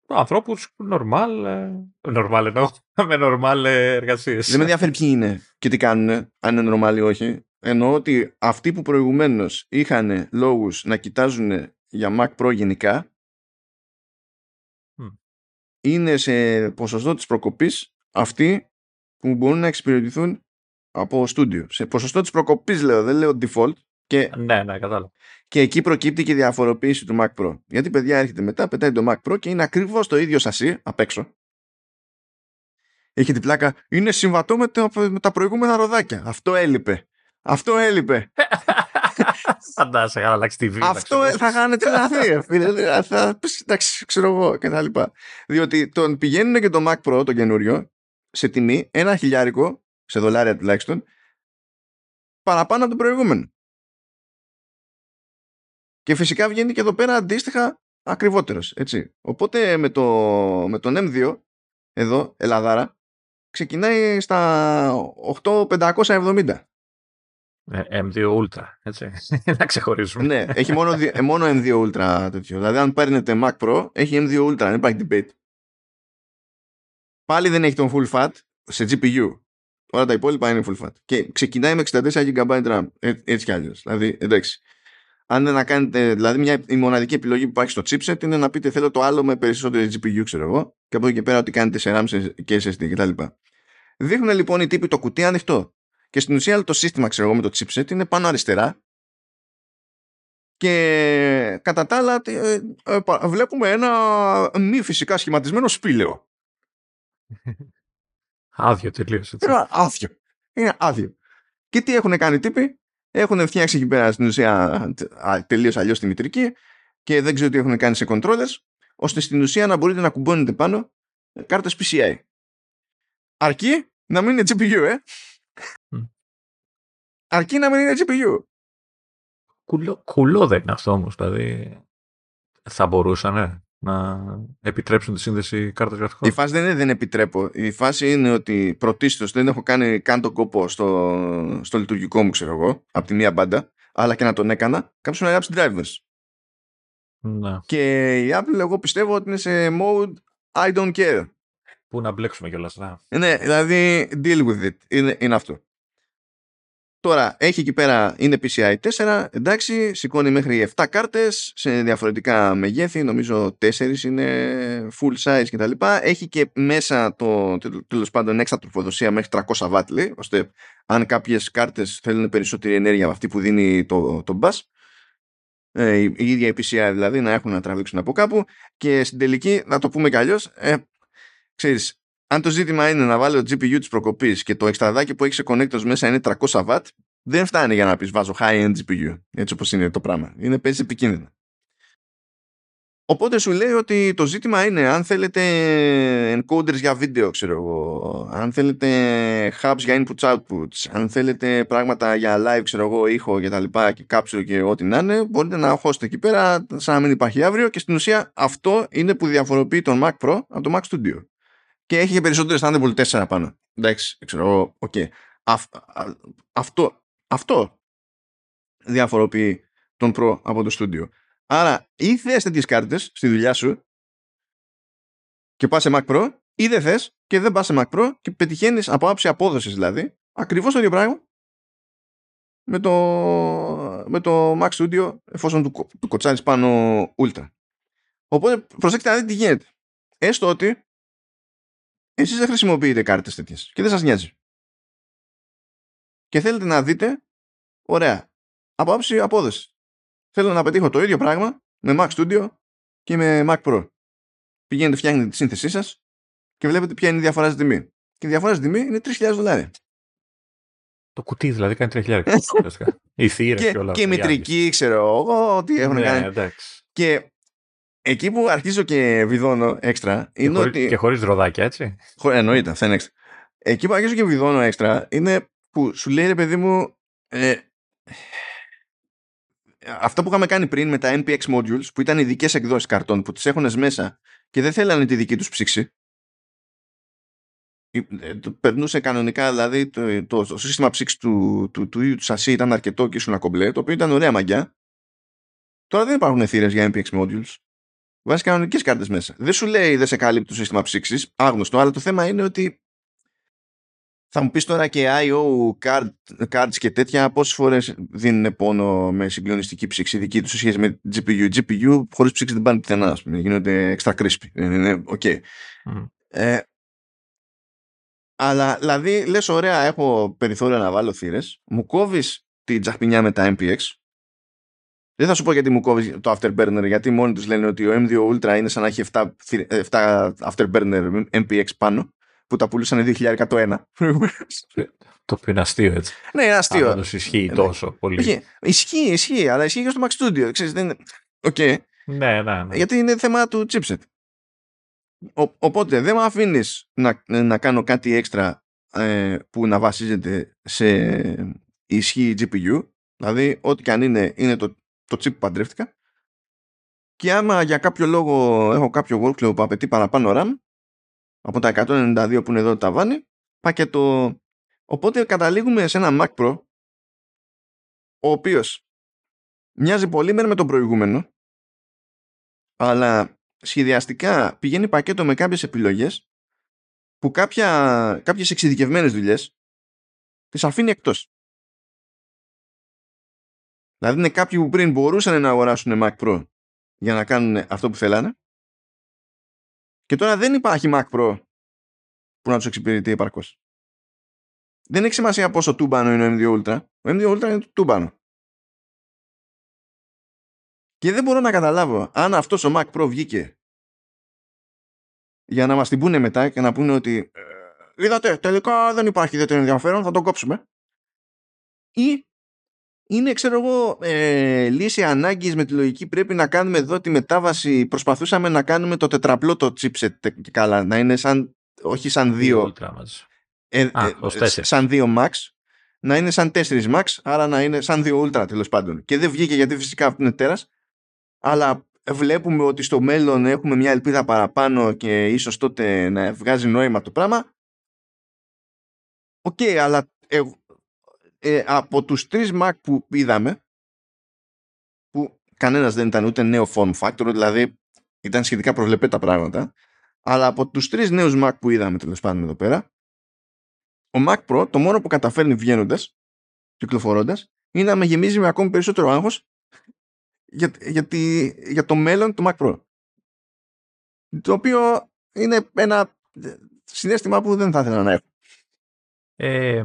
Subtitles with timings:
[0.09, 2.69] ανθρώπους normal, ε, normal εννοώ,
[3.07, 4.49] με normal εργασίες.
[4.49, 7.45] Δεν με ενδιαφέρει ποιοι είναι και τι κάνουν, αν είναι normal ή όχι.
[7.61, 13.11] Εννοώ ότι αυτοί που προηγουμένως είχαν λόγους να κοιτάζουν για Mac Pro γενικά
[15.81, 18.71] είναι σε ποσοστό της προκοπής αυτοί
[19.17, 20.45] που μπορούν να εξυπηρετηθούν
[20.91, 21.67] από στούντιο.
[21.71, 23.73] Σε ποσοστό της προκοπής λέω, δεν λέω default.
[24.07, 25.13] Και, ναι, ναι, κατάλαβα.
[25.49, 27.61] Και εκεί προκύπτει και η διαφοροποίηση του Mac Pro.
[27.67, 31.01] Γιατί παιδιά έρχεται μετά, πετάει το Mac Pro και είναι ακριβώς το ίδιο σασί απ'
[31.01, 31.35] έξω.
[33.13, 33.75] Έχει την πλάκα.
[33.89, 34.67] Είναι συμβατό με,
[35.09, 36.23] με τα προηγούμενα ροδάκια.
[36.25, 37.09] Αυτό έλειπε.
[37.43, 38.33] Αυτό έλειπε.
[39.75, 40.89] Φαντάζεσαι, θα αλλάξει τη βίντεο.
[40.89, 43.03] Αυτό θα κάνετε τρελαθεί, φίλε.
[43.03, 45.13] Θα εντάξει, ξέρω εγώ και τα λοιπά.
[45.47, 47.91] Διότι τον πηγαίνουν και το Mac Pro, το καινούριο,
[48.31, 51.05] σε τιμή ένα χιλιάρικο, σε δολάρια τουλάχιστον,
[52.43, 53.53] παραπάνω από το προηγούμενο.
[56.03, 59.15] Και φυσικά βγαίνει και εδώ πέρα αντίστοιχα ακριβότερος, έτσι.
[59.21, 60.03] Οπότε με, το,
[60.69, 61.41] με τον M2,
[61.93, 62.97] εδώ, Ελλαδάρα,
[63.51, 64.93] ξεκινάει στα
[65.45, 66.65] 8570.
[67.73, 69.11] Ε, M2 Ultra, έτσι.
[69.59, 70.25] να ξεχωρίσουμε.
[70.25, 72.59] ναι, έχει μόνο, ε, μόνο M2 Ultra τέτοιο.
[72.59, 75.29] Δηλαδή, αν παίρνετε Mac Pro, έχει M2 Ultra, δεν υπάρχει debate.
[77.25, 78.31] Πάλι δεν έχει τον full fat
[78.65, 79.39] σε GPU.
[79.93, 80.93] Όλα τα υπόλοιπα είναι full fat.
[81.05, 82.87] Και ξεκινάει με 64 GB RAM.
[82.99, 83.83] Ε, έτσι κι αλλιώς.
[83.83, 84.61] Δηλαδή, εντάξει.
[85.27, 88.51] Αν δεν να κάνετε, δηλαδή, μια, η μοναδική επιλογή που υπάρχει στο chipset είναι να
[88.51, 91.51] πείτε θέλω το άλλο με περισσότερη GPU, ξέρω εγώ, και από εκεί και πέρα ότι
[91.51, 92.05] κάνετε σε RAM
[92.45, 93.23] και SSD κτλ.
[93.97, 95.75] Δείχνουν λοιπόν οι τύποι το κουτί ανοιχτό.
[96.11, 98.83] Και στην ουσία το σύστημα, ξέρω εγώ, με το chipset είναι πάνω αριστερά.
[100.57, 106.29] Και κατά τα άλλα ε, ε, βλέπουμε ένα μη φυσικά σχηματισμένο σπήλαιο.
[108.51, 109.37] άδειο τελείως.
[109.71, 110.09] άδειο.
[110.53, 111.17] Είναι άδειο.
[111.69, 112.81] Και τι έχουν κάνει οι τύποι;
[113.11, 114.95] Έχουν φτιάξει εκεί πέρα στην ουσία
[115.47, 116.53] τελείως αλλιώς τη μητρική
[117.03, 118.57] και δεν ξέρω τι έχουν κάνει σε controllers
[118.97, 120.93] ώστε στην ουσία να μπορείτε να κουμπώνετε πάνω
[121.47, 122.17] κάρτες PCI.
[123.37, 124.95] Αρκεί να μην είναι GPU, ε.
[127.33, 128.45] Αρκεί να μην είναι GPU.
[129.65, 131.79] Κουλό, κουλό δεν είναι αυτό όμως, δηλαδή
[132.63, 134.25] θα μπορούσαν να
[134.61, 137.51] επιτρέψουν τη σύνδεση κάρτας γραφικών; Η φάση δεν είναι δεν επιτρέπω.
[137.53, 142.31] Η φάση είναι ότι πρωτίστως δεν έχω κάνει καν τον κόπο στο, στο λειτουργικό μου,
[142.31, 145.97] ξέρω εγώ, από τη μία μπάντα, αλλά και να τον έκανα, κάποιος να γράψει drivers.
[147.21, 147.63] Να.
[147.67, 150.13] Και η Apple, εγώ πιστεύω ότι είναι σε mode
[150.53, 151.29] I don't care.
[151.89, 152.79] Πού να μπλέξουμε κιόλας.
[153.09, 154.77] Ναι, δηλαδή deal with it.
[154.89, 155.61] Είναι, είναι αυτό.
[157.01, 163.03] Τώρα έχει εκεί πέρα, είναι PCI 4, εντάξει, σηκώνει μέχρι 7 κάρτες σε διαφορετικά μεγέθη,
[163.03, 165.71] νομίζω 4 είναι full size κτλ.
[166.03, 170.51] Έχει και μέσα το τέλο πάντων έξα τροφοδοσία μέχρι 300 W, λέει, ώστε
[170.87, 174.59] αν κάποιες κάρτες θέλουν περισσότερη ενέργεια από αυτή που δίνει το, το bus,
[175.73, 178.45] ε, η, η ίδια η PCI δηλαδή να έχουν να τραβήξουν από κάπου
[178.77, 180.77] και στην τελική, να το πούμε κι αλλιώς, ε,
[181.55, 182.00] ξέρεις,
[182.33, 185.35] αν το ζήτημα είναι να βάλει το GPU της προκοπής και το εξτραδάκι που έχει
[185.35, 186.79] σε connectors μέσα είναι 300 W,
[187.23, 189.19] δεν φτάνει για να πεις βάζω high-end GPU.
[189.31, 190.35] Έτσι όπως είναι το πράγμα.
[190.39, 191.33] Είναι παίζει επικίνδυνα.
[193.05, 195.43] Οπότε σου λέει ότι το ζήτημα είναι αν θέλετε
[196.33, 198.89] encoders για βίντεο, ξέρω εγώ, αν θέλετε
[199.63, 203.93] hubs για inputs outputs, αν θέλετε πράγματα για live, ξέρω εγώ, ήχο και τα λοιπά
[203.93, 207.43] και κάψιλο και ό,τι να είναι, μπορείτε να χώσετε εκεί πέρα σαν να μην υπάρχει
[207.43, 211.25] αύριο και στην ουσία αυτό είναι που διαφοροποιεί τον Mac Pro από το Mac Studio.
[211.91, 213.59] Και έχει και περισσότερες Thunderbolt 4 πάνω.
[213.75, 214.93] Εντάξει, ξέρω εγώ, OK.
[214.97, 215.09] Okay.
[216.53, 217.81] αυτό, αυτό
[218.85, 219.65] διαφοροποιεί
[219.97, 221.09] τον Pro από το Studio.
[221.47, 223.85] Άρα ή θες τέτοιες κάρτες στη δουλειά σου
[225.57, 228.31] και πας σε Mac Pro ή δεν θες και δεν πας σε Mac Pro και
[228.31, 231.23] πετυχαίνεις από άψη απόδοσης δηλαδή ακριβώς το ίδιο πράγμα
[232.67, 232.91] με το,
[234.07, 237.49] με το Mac Studio εφόσον του, του κοτσάρεις πάνω Ultra.
[238.29, 239.67] Οπότε προσέξτε να δείτε τι γίνεται.
[240.19, 240.85] Έστω ότι
[242.21, 244.33] εσείς δεν χρησιμοποιείτε κάρτες τέτοιες και δεν σας νοιάζει.
[246.29, 247.23] Και θέλετε να δείτε,
[247.89, 248.31] ωραία,
[248.75, 249.75] από άψη απόδοση.
[250.31, 252.49] Θέλω να πετύχω το ίδιο πράγμα με Mac Studio
[253.03, 253.89] και με Mac Pro.
[254.67, 256.03] Πηγαίνετε, φτιάχνετε τη σύνθεσή σας
[256.57, 257.89] και βλέπετε ποια είναι η διαφορά στη τιμή.
[258.19, 259.71] Και η διαφορά στη τιμή είναι 3.000 δολάρια.
[261.13, 262.39] Το κουτί δηλαδή κάνει 3.000.
[263.15, 263.93] η θύρα και, και όλα.
[263.93, 266.27] Και η μητρική, ξέρω εγώ, τι έχουν ναι, κάνει.
[266.27, 266.83] Εντάξει.
[266.93, 267.33] Και
[268.03, 270.89] εκεί που αρχίζω και βιδώνω έξτρα είναι και ότι.
[270.89, 271.97] Και χωρίς ροδάκια, έτσι.
[272.17, 272.31] Χω...
[272.31, 273.13] Εννοείται, αυτό είναι έξτρα.
[273.59, 276.97] Εκεί που αρχίζω και βιδώνω έξτρα είναι που σου λέει ρε παιδί μου.
[277.29, 277.57] Ε,
[279.87, 283.33] αυτό που είχαμε κάνει πριν με τα NPX modules που ήταν ειδικές εκδόσεις καρτών που
[283.33, 284.21] τις έχουν μέσα
[284.51, 285.93] και δεν θέλανε τη δική τους ψήξη.
[287.91, 292.53] Ε, περνούσε κανονικά, δηλαδή το, το, το σύστημα ψήξης του, του, του ίδιου του σασί
[292.53, 294.75] ήταν αρκετό και ήσουν κομπλέ, το οποίο ήταν ωραία μαγιά.
[295.87, 297.55] Τώρα δεν υπάρχουν θύρες για NPX modules.
[298.31, 299.35] Βάζεις κανονικές κάρτες μέσα.
[299.39, 302.81] Δεν σου λέει δεν σε καλύπτει το σύστημα ψήξης, άγνωστο, αλλά το θέμα είναι ότι
[304.29, 305.71] θα μου πεις τώρα και I.O.
[305.85, 306.09] Card,
[306.51, 311.01] cards και τέτοια πόσες φορές δίνουν πόνο με συγκλονιστική ψήξη δική τους σε σχέση με
[311.15, 311.49] GPU.
[311.55, 313.39] GPU χωρίς ψήξη δεν πάνε πουθενά, ας πούμε.
[313.39, 314.47] Γίνονται extra crispy.
[314.53, 315.39] Είναι ok.
[316.29, 316.61] Ε,
[318.37, 323.55] αλλά δηλαδή λες ωραία έχω περιθώριο να βάλω θύρες μου κόβεις την τζαχπινιά με τα
[323.59, 323.77] MPX
[325.21, 327.93] δεν θα σου πω γιατί μου κόβεις το Afterburner, γιατί μόνοι τους λένε ότι ο
[327.95, 329.31] M2 Ultra είναι σαν να έχει 7,
[329.91, 332.15] 7 Afterburner MPX πάνω
[332.47, 333.77] που τα πουλούσαν 2.101.
[335.25, 336.15] Το οποίο είναι αστείο έτσι.
[336.33, 336.91] Ναι, είναι αστείο.
[336.91, 337.55] Αν ισχύει ναι.
[337.55, 338.43] τόσο πολύ.
[338.61, 340.51] Ισχύει, ισχύει, αλλά ισχύει και στο Mac Studio.
[340.53, 340.97] Ξέρεις, δεν...
[341.41, 341.77] Okay.
[342.05, 342.77] Ναι, ναι, ναι.
[342.77, 343.99] Γιατί είναι θέμα του chipset.
[345.35, 351.51] Ο, οπότε δεν με αφήνεις να, να κάνω κάτι έξτρα ε, που να βασίζεται σε
[351.87, 352.83] ισχύ GPU.
[353.17, 354.77] Δηλαδή, ό,τι και αν είναι, είναι το,
[355.11, 355.95] το chip που παντρεύτηκα.
[357.17, 358.35] Και άμα για κάποιο λόγο
[358.73, 360.55] έχω κάποιο workflow που απαιτεί παραπάνω RAM,
[361.41, 363.29] από τα 192 που είναι εδώ τα βάνει
[363.61, 364.35] πακέτο
[364.85, 366.63] οπότε καταλήγουμε σε ένα Mac Pro
[368.23, 368.87] ο οποίος
[369.79, 371.33] μοιάζει πολύ με τον προηγούμενο
[372.77, 376.29] αλλά σχεδιαστικά πηγαίνει πακέτο με κάποιες επιλογές
[377.19, 379.57] που κάποια, κάποιες εξειδικευμένες δουλειές
[380.49, 381.33] τις αφήνει εκτός.
[384.01, 386.47] Δηλαδή είναι κάποιοι που πριν μπορούσαν να αγοράσουν Mac Pro
[386.97, 388.35] για να κάνουν αυτό που θέλανε
[390.05, 391.41] και τώρα δεν υπάρχει Mac Pro
[392.41, 393.61] που να τους εξυπηρετεί επαρκώς.
[394.89, 396.83] Δεν έχει σημασία πόσο τούμπανο είναι ο M2 Ultra.
[396.83, 398.19] Ο M2 Ultra είναι τούμπανο.
[400.97, 403.59] Και δεν μπορώ να καταλάβω αν αυτός ο Mac Pro βγήκε
[405.45, 409.35] για να μας την πούνε μετά και να πούνε ότι ε, είδατε τελικά δεν υπάρχει
[409.35, 410.69] ιδιαίτερο ενδιαφέρον θα τον κόψουμε
[411.91, 412.30] ή
[413.13, 417.87] είναι, ξέρω εγώ, ε, λύση ανάγκης με τη λογική πρέπει να κάνουμε εδώ τη μετάβαση.
[417.87, 420.11] Προσπαθούσαμε να κάνουμε το τετραπλό το chipset
[420.43, 422.73] και καλά, να είναι σαν, όχι σαν δύο,
[423.69, 425.29] ε, Α, ε, σαν δύο max,
[426.01, 429.05] να είναι σαν τέσσερις max, άρα να είναι σαν δύο ultra τέλος πάντων.
[429.05, 430.69] Και δεν βγήκε γιατί φυσικά αυτός είναι τέρας,
[431.41, 437.01] αλλά βλέπουμε ότι στο μέλλον έχουμε μια ελπίδα παραπάνω και ίσως τότε να βγάζει νόημα
[437.01, 437.53] το πράγμα.
[439.43, 440.60] OK, okay, αλλά εγώ,
[441.41, 443.65] ε, από τους τρεις Mac που είδαμε
[445.11, 447.79] που κανένας δεν ήταν ούτε νέο form factor δηλαδή
[448.21, 449.73] ήταν σχετικά προβλεπέ τα πράγματα
[450.23, 452.91] αλλά από τους τρεις νέους Mac που είδαμε τέλος πάντων εδώ πέρα
[454.11, 456.17] ο Mac Pro το μόνο που καταφέρνει βγαίνοντας,
[456.77, 459.47] κυκλοφορώντας, είναι να με γεμίζει με ακόμη περισσότερο άγχος
[460.45, 461.07] για, για,
[461.71, 462.81] για το μέλλον του Mac Pro
[464.43, 466.17] το οποίο είναι ένα
[466.85, 468.27] συνέστημα που δεν θα ήθελα να έχω.
[469.37, 469.85] Ε,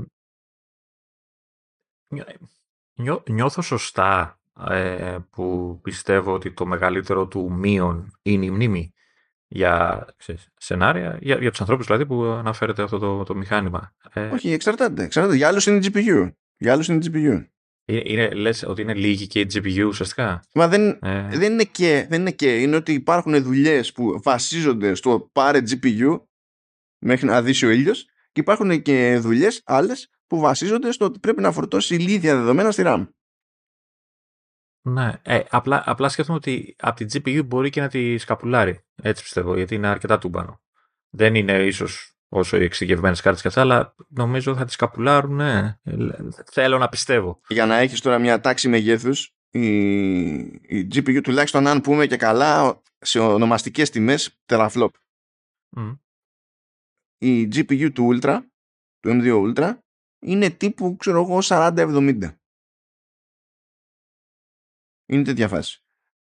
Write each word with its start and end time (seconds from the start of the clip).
Νιώ, 2.98 3.24
νιώθω 3.30 3.62
σωστά 3.62 4.40
ε, 4.70 5.18
που 5.30 5.80
πιστεύω 5.84 6.34
ότι 6.34 6.52
το 6.52 6.66
μεγαλύτερο 6.66 7.28
του 7.28 7.52
μείον 7.52 8.20
είναι 8.22 8.46
η 8.46 8.52
μνήμη. 8.52 8.94
για 9.48 10.06
ξέρεις, 10.18 10.50
σενάρια, 10.58 11.18
για, 11.22 11.38
για 11.38 11.50
τους 11.50 11.62
ανθρώπους 11.62 11.86
δηλαδή 11.86 12.06
που 12.06 12.24
αναφέρεται 12.24 12.84
αυτό 12.84 12.98
το, 12.98 13.24
το 13.24 13.36
μηχάνημα. 13.36 13.94
Ε, 14.14 14.30
Όχι, 14.30 14.52
εξαρτάται. 14.52 15.04
εξαρτάται. 15.04 15.36
Για 15.36 15.48
άλλους 15.48 15.66
είναι 15.66 15.80
GPU. 15.84 16.32
Για 16.58 16.74
άλλους 16.74 16.88
είναι 16.88 17.06
GPU. 17.06 17.46
Είναι, 17.88 18.02
είναι, 18.04 18.30
λες 18.30 18.64
ότι 18.64 18.82
είναι 18.82 18.94
λίγη 18.94 19.28
και 19.28 19.40
η 19.40 19.48
GPU 19.54 19.86
ουσιαστικά; 19.88 20.44
Μα 20.54 20.68
δεν, 20.68 21.00
ε. 21.02 21.28
δεν, 21.38 21.52
είναι 21.52 21.64
και, 21.64 22.06
δεν 22.10 22.22
είναι 22.22 22.32
και. 22.32 22.62
Είναι 22.62 22.76
ότι 22.76 22.94
υπάρχουν 22.94 23.44
δουλειές 23.44 23.92
που 23.92 24.22
βασίζονται 24.24 24.96
στο 24.96 25.30
πάρε 25.32 25.62
GPU 25.70 26.22
μέχρι 27.00 27.26
να 27.26 27.42
δύσει 27.42 27.66
ο 27.66 27.70
ήλιος 27.70 28.06
και 28.32 28.42
υπάρχουν 28.42 28.82
και 28.82 29.18
δουλειές 29.22 29.62
άλλες 29.66 30.10
που 30.28 30.40
βασίζονται 30.40 30.92
στο 30.92 31.06
ότι 31.06 31.20
πρέπει 31.20 31.42
να 31.42 31.52
φορτώσει 31.52 31.96
ηλίδια 31.96 32.36
δεδομένα 32.36 32.72
στη 32.72 32.84
RAM. 32.86 33.08
Ναι, 34.88 35.14
ε, 35.22 35.44
απλά, 35.50 35.84
απλά 35.86 36.10
σκέφτομαι 36.10 36.38
ότι 36.38 36.76
από 36.80 37.06
την 37.06 37.08
GPU 37.14 37.46
μπορεί 37.46 37.70
και 37.70 37.82
να 37.82 37.88
τη 37.88 38.18
σκαπουλάρει. 38.18 38.86
Έτσι 38.96 39.24
πιστεύω, 39.24 39.56
γιατί 39.56 39.76
είναι 39.76 39.88
αρκετά 39.88 40.18
τούμπανο. 40.18 40.62
Δεν 41.10 41.36
είναι 41.36 41.66
ίσως 41.66 42.16
όσο 42.28 42.58
οι 42.58 42.64
εξηγευμένε 42.64 43.16
κάρτες 43.22 43.42
και 43.42 43.48
αυτά, 43.48 43.62
αλλά 43.62 43.96
νομίζω 44.08 44.56
θα 44.56 44.66
τις 44.66 44.76
καπουλάρουν. 44.76 45.36
Ναι. 45.36 45.78
Θέλω 46.52 46.78
να 46.78 46.90
πιστεύω. 46.90 47.42
Για 47.48 47.66
να 47.66 47.76
έχεις 47.76 48.02
τώρα 48.02 48.20
μια 48.20 48.42
τάξη 48.42 48.68
μεγέθους, 48.68 49.36
η, 49.50 50.36
η 50.62 50.88
GPU 50.94 51.20
τουλάχιστον 51.24 51.68
αν 51.68 51.82
πούμε 51.82 52.08
και 52.08 52.18
καλά 52.18 52.82
σε 52.98 53.20
ονομαστικές 53.20 53.90
τιμές 53.90 54.42
teraflop. 54.46 54.90
Mm. 55.78 55.98
Η 57.18 57.44
GPU 57.56 57.92
του 57.94 58.10
Ultra, 58.14 58.40
του 59.00 59.10
M2 59.10 59.54
Ultra, 59.54 59.78
είναι 60.26 60.50
τύπου 60.50 60.96
ξέρω 60.96 61.22
εγώ 61.22 61.40
40-70. 61.44 62.38
Είναι 65.06 65.24
τέτοια 65.24 65.48
φάση. 65.48 65.84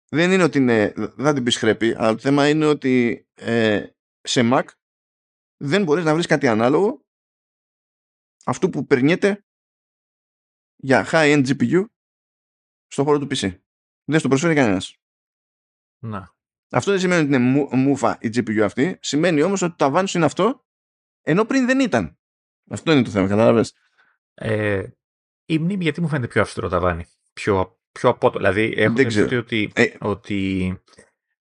Δεν 0.08 0.32
είναι 0.32 0.42
ότι 0.42 0.58
είναι, 0.58 0.92
δεν 0.96 1.34
την 1.34 1.44
πεις 1.44 1.56
χρέπη, 1.56 1.94
αλλά 1.94 2.12
το 2.12 2.18
θέμα 2.18 2.48
είναι 2.48 2.66
ότι 2.66 3.26
ε, 3.34 3.86
σε 4.20 4.40
Mac 4.44 4.64
δεν 5.56 5.84
μπορείς 5.84 6.04
να 6.04 6.12
βρεις 6.12 6.26
κάτι 6.26 6.48
ανάλογο 6.48 7.06
αυτού 8.44 8.70
που 8.70 8.86
περνιέται 8.86 9.44
για 10.76 11.06
high-end 11.10 11.46
GPU 11.46 11.84
στο 12.86 13.04
χώρο 13.04 13.18
του 13.18 13.26
PC. 13.30 13.58
Δεν 14.04 14.18
στο 14.18 14.28
προσφέρει 14.28 14.54
κανένας. 14.54 14.96
Να. 16.02 16.34
Αυτό 16.70 16.90
δεν 16.90 17.00
σημαίνει 17.00 17.24
ότι 17.24 17.34
είναι 17.34 17.66
μούφα 17.76 18.18
η 18.20 18.28
GPU 18.34 18.60
αυτή. 18.60 18.98
Σημαίνει 19.00 19.42
όμως 19.42 19.62
ότι 19.62 19.70
το 19.70 19.76
ταβάνι 19.76 20.08
είναι 20.14 20.24
αυτό, 20.24 20.66
ενώ 21.20 21.44
πριν 21.44 21.66
δεν 21.66 21.80
ήταν. 21.80 22.18
Αυτό 22.70 22.92
είναι 22.92 23.02
το 23.02 23.10
θέμα, 23.10 23.28
κατάλαβες. 23.28 23.74
Ε, 24.34 24.82
η 25.46 25.58
μνήμη 25.58 25.82
γιατί 25.82 26.00
μου 26.00 26.08
φαίνεται 26.08 26.28
πιο 26.28 26.40
αυστηρό 26.40 26.68
ταβάνι. 26.68 27.06
Πιο, 27.32 27.78
πιο 27.92 28.08
απότο. 28.08 28.38
Δηλαδή 28.38 28.74
έχω 28.76 28.94
την 28.94 29.38
ότι, 29.38 29.72
ε, 29.74 29.86
ότι 30.00 30.74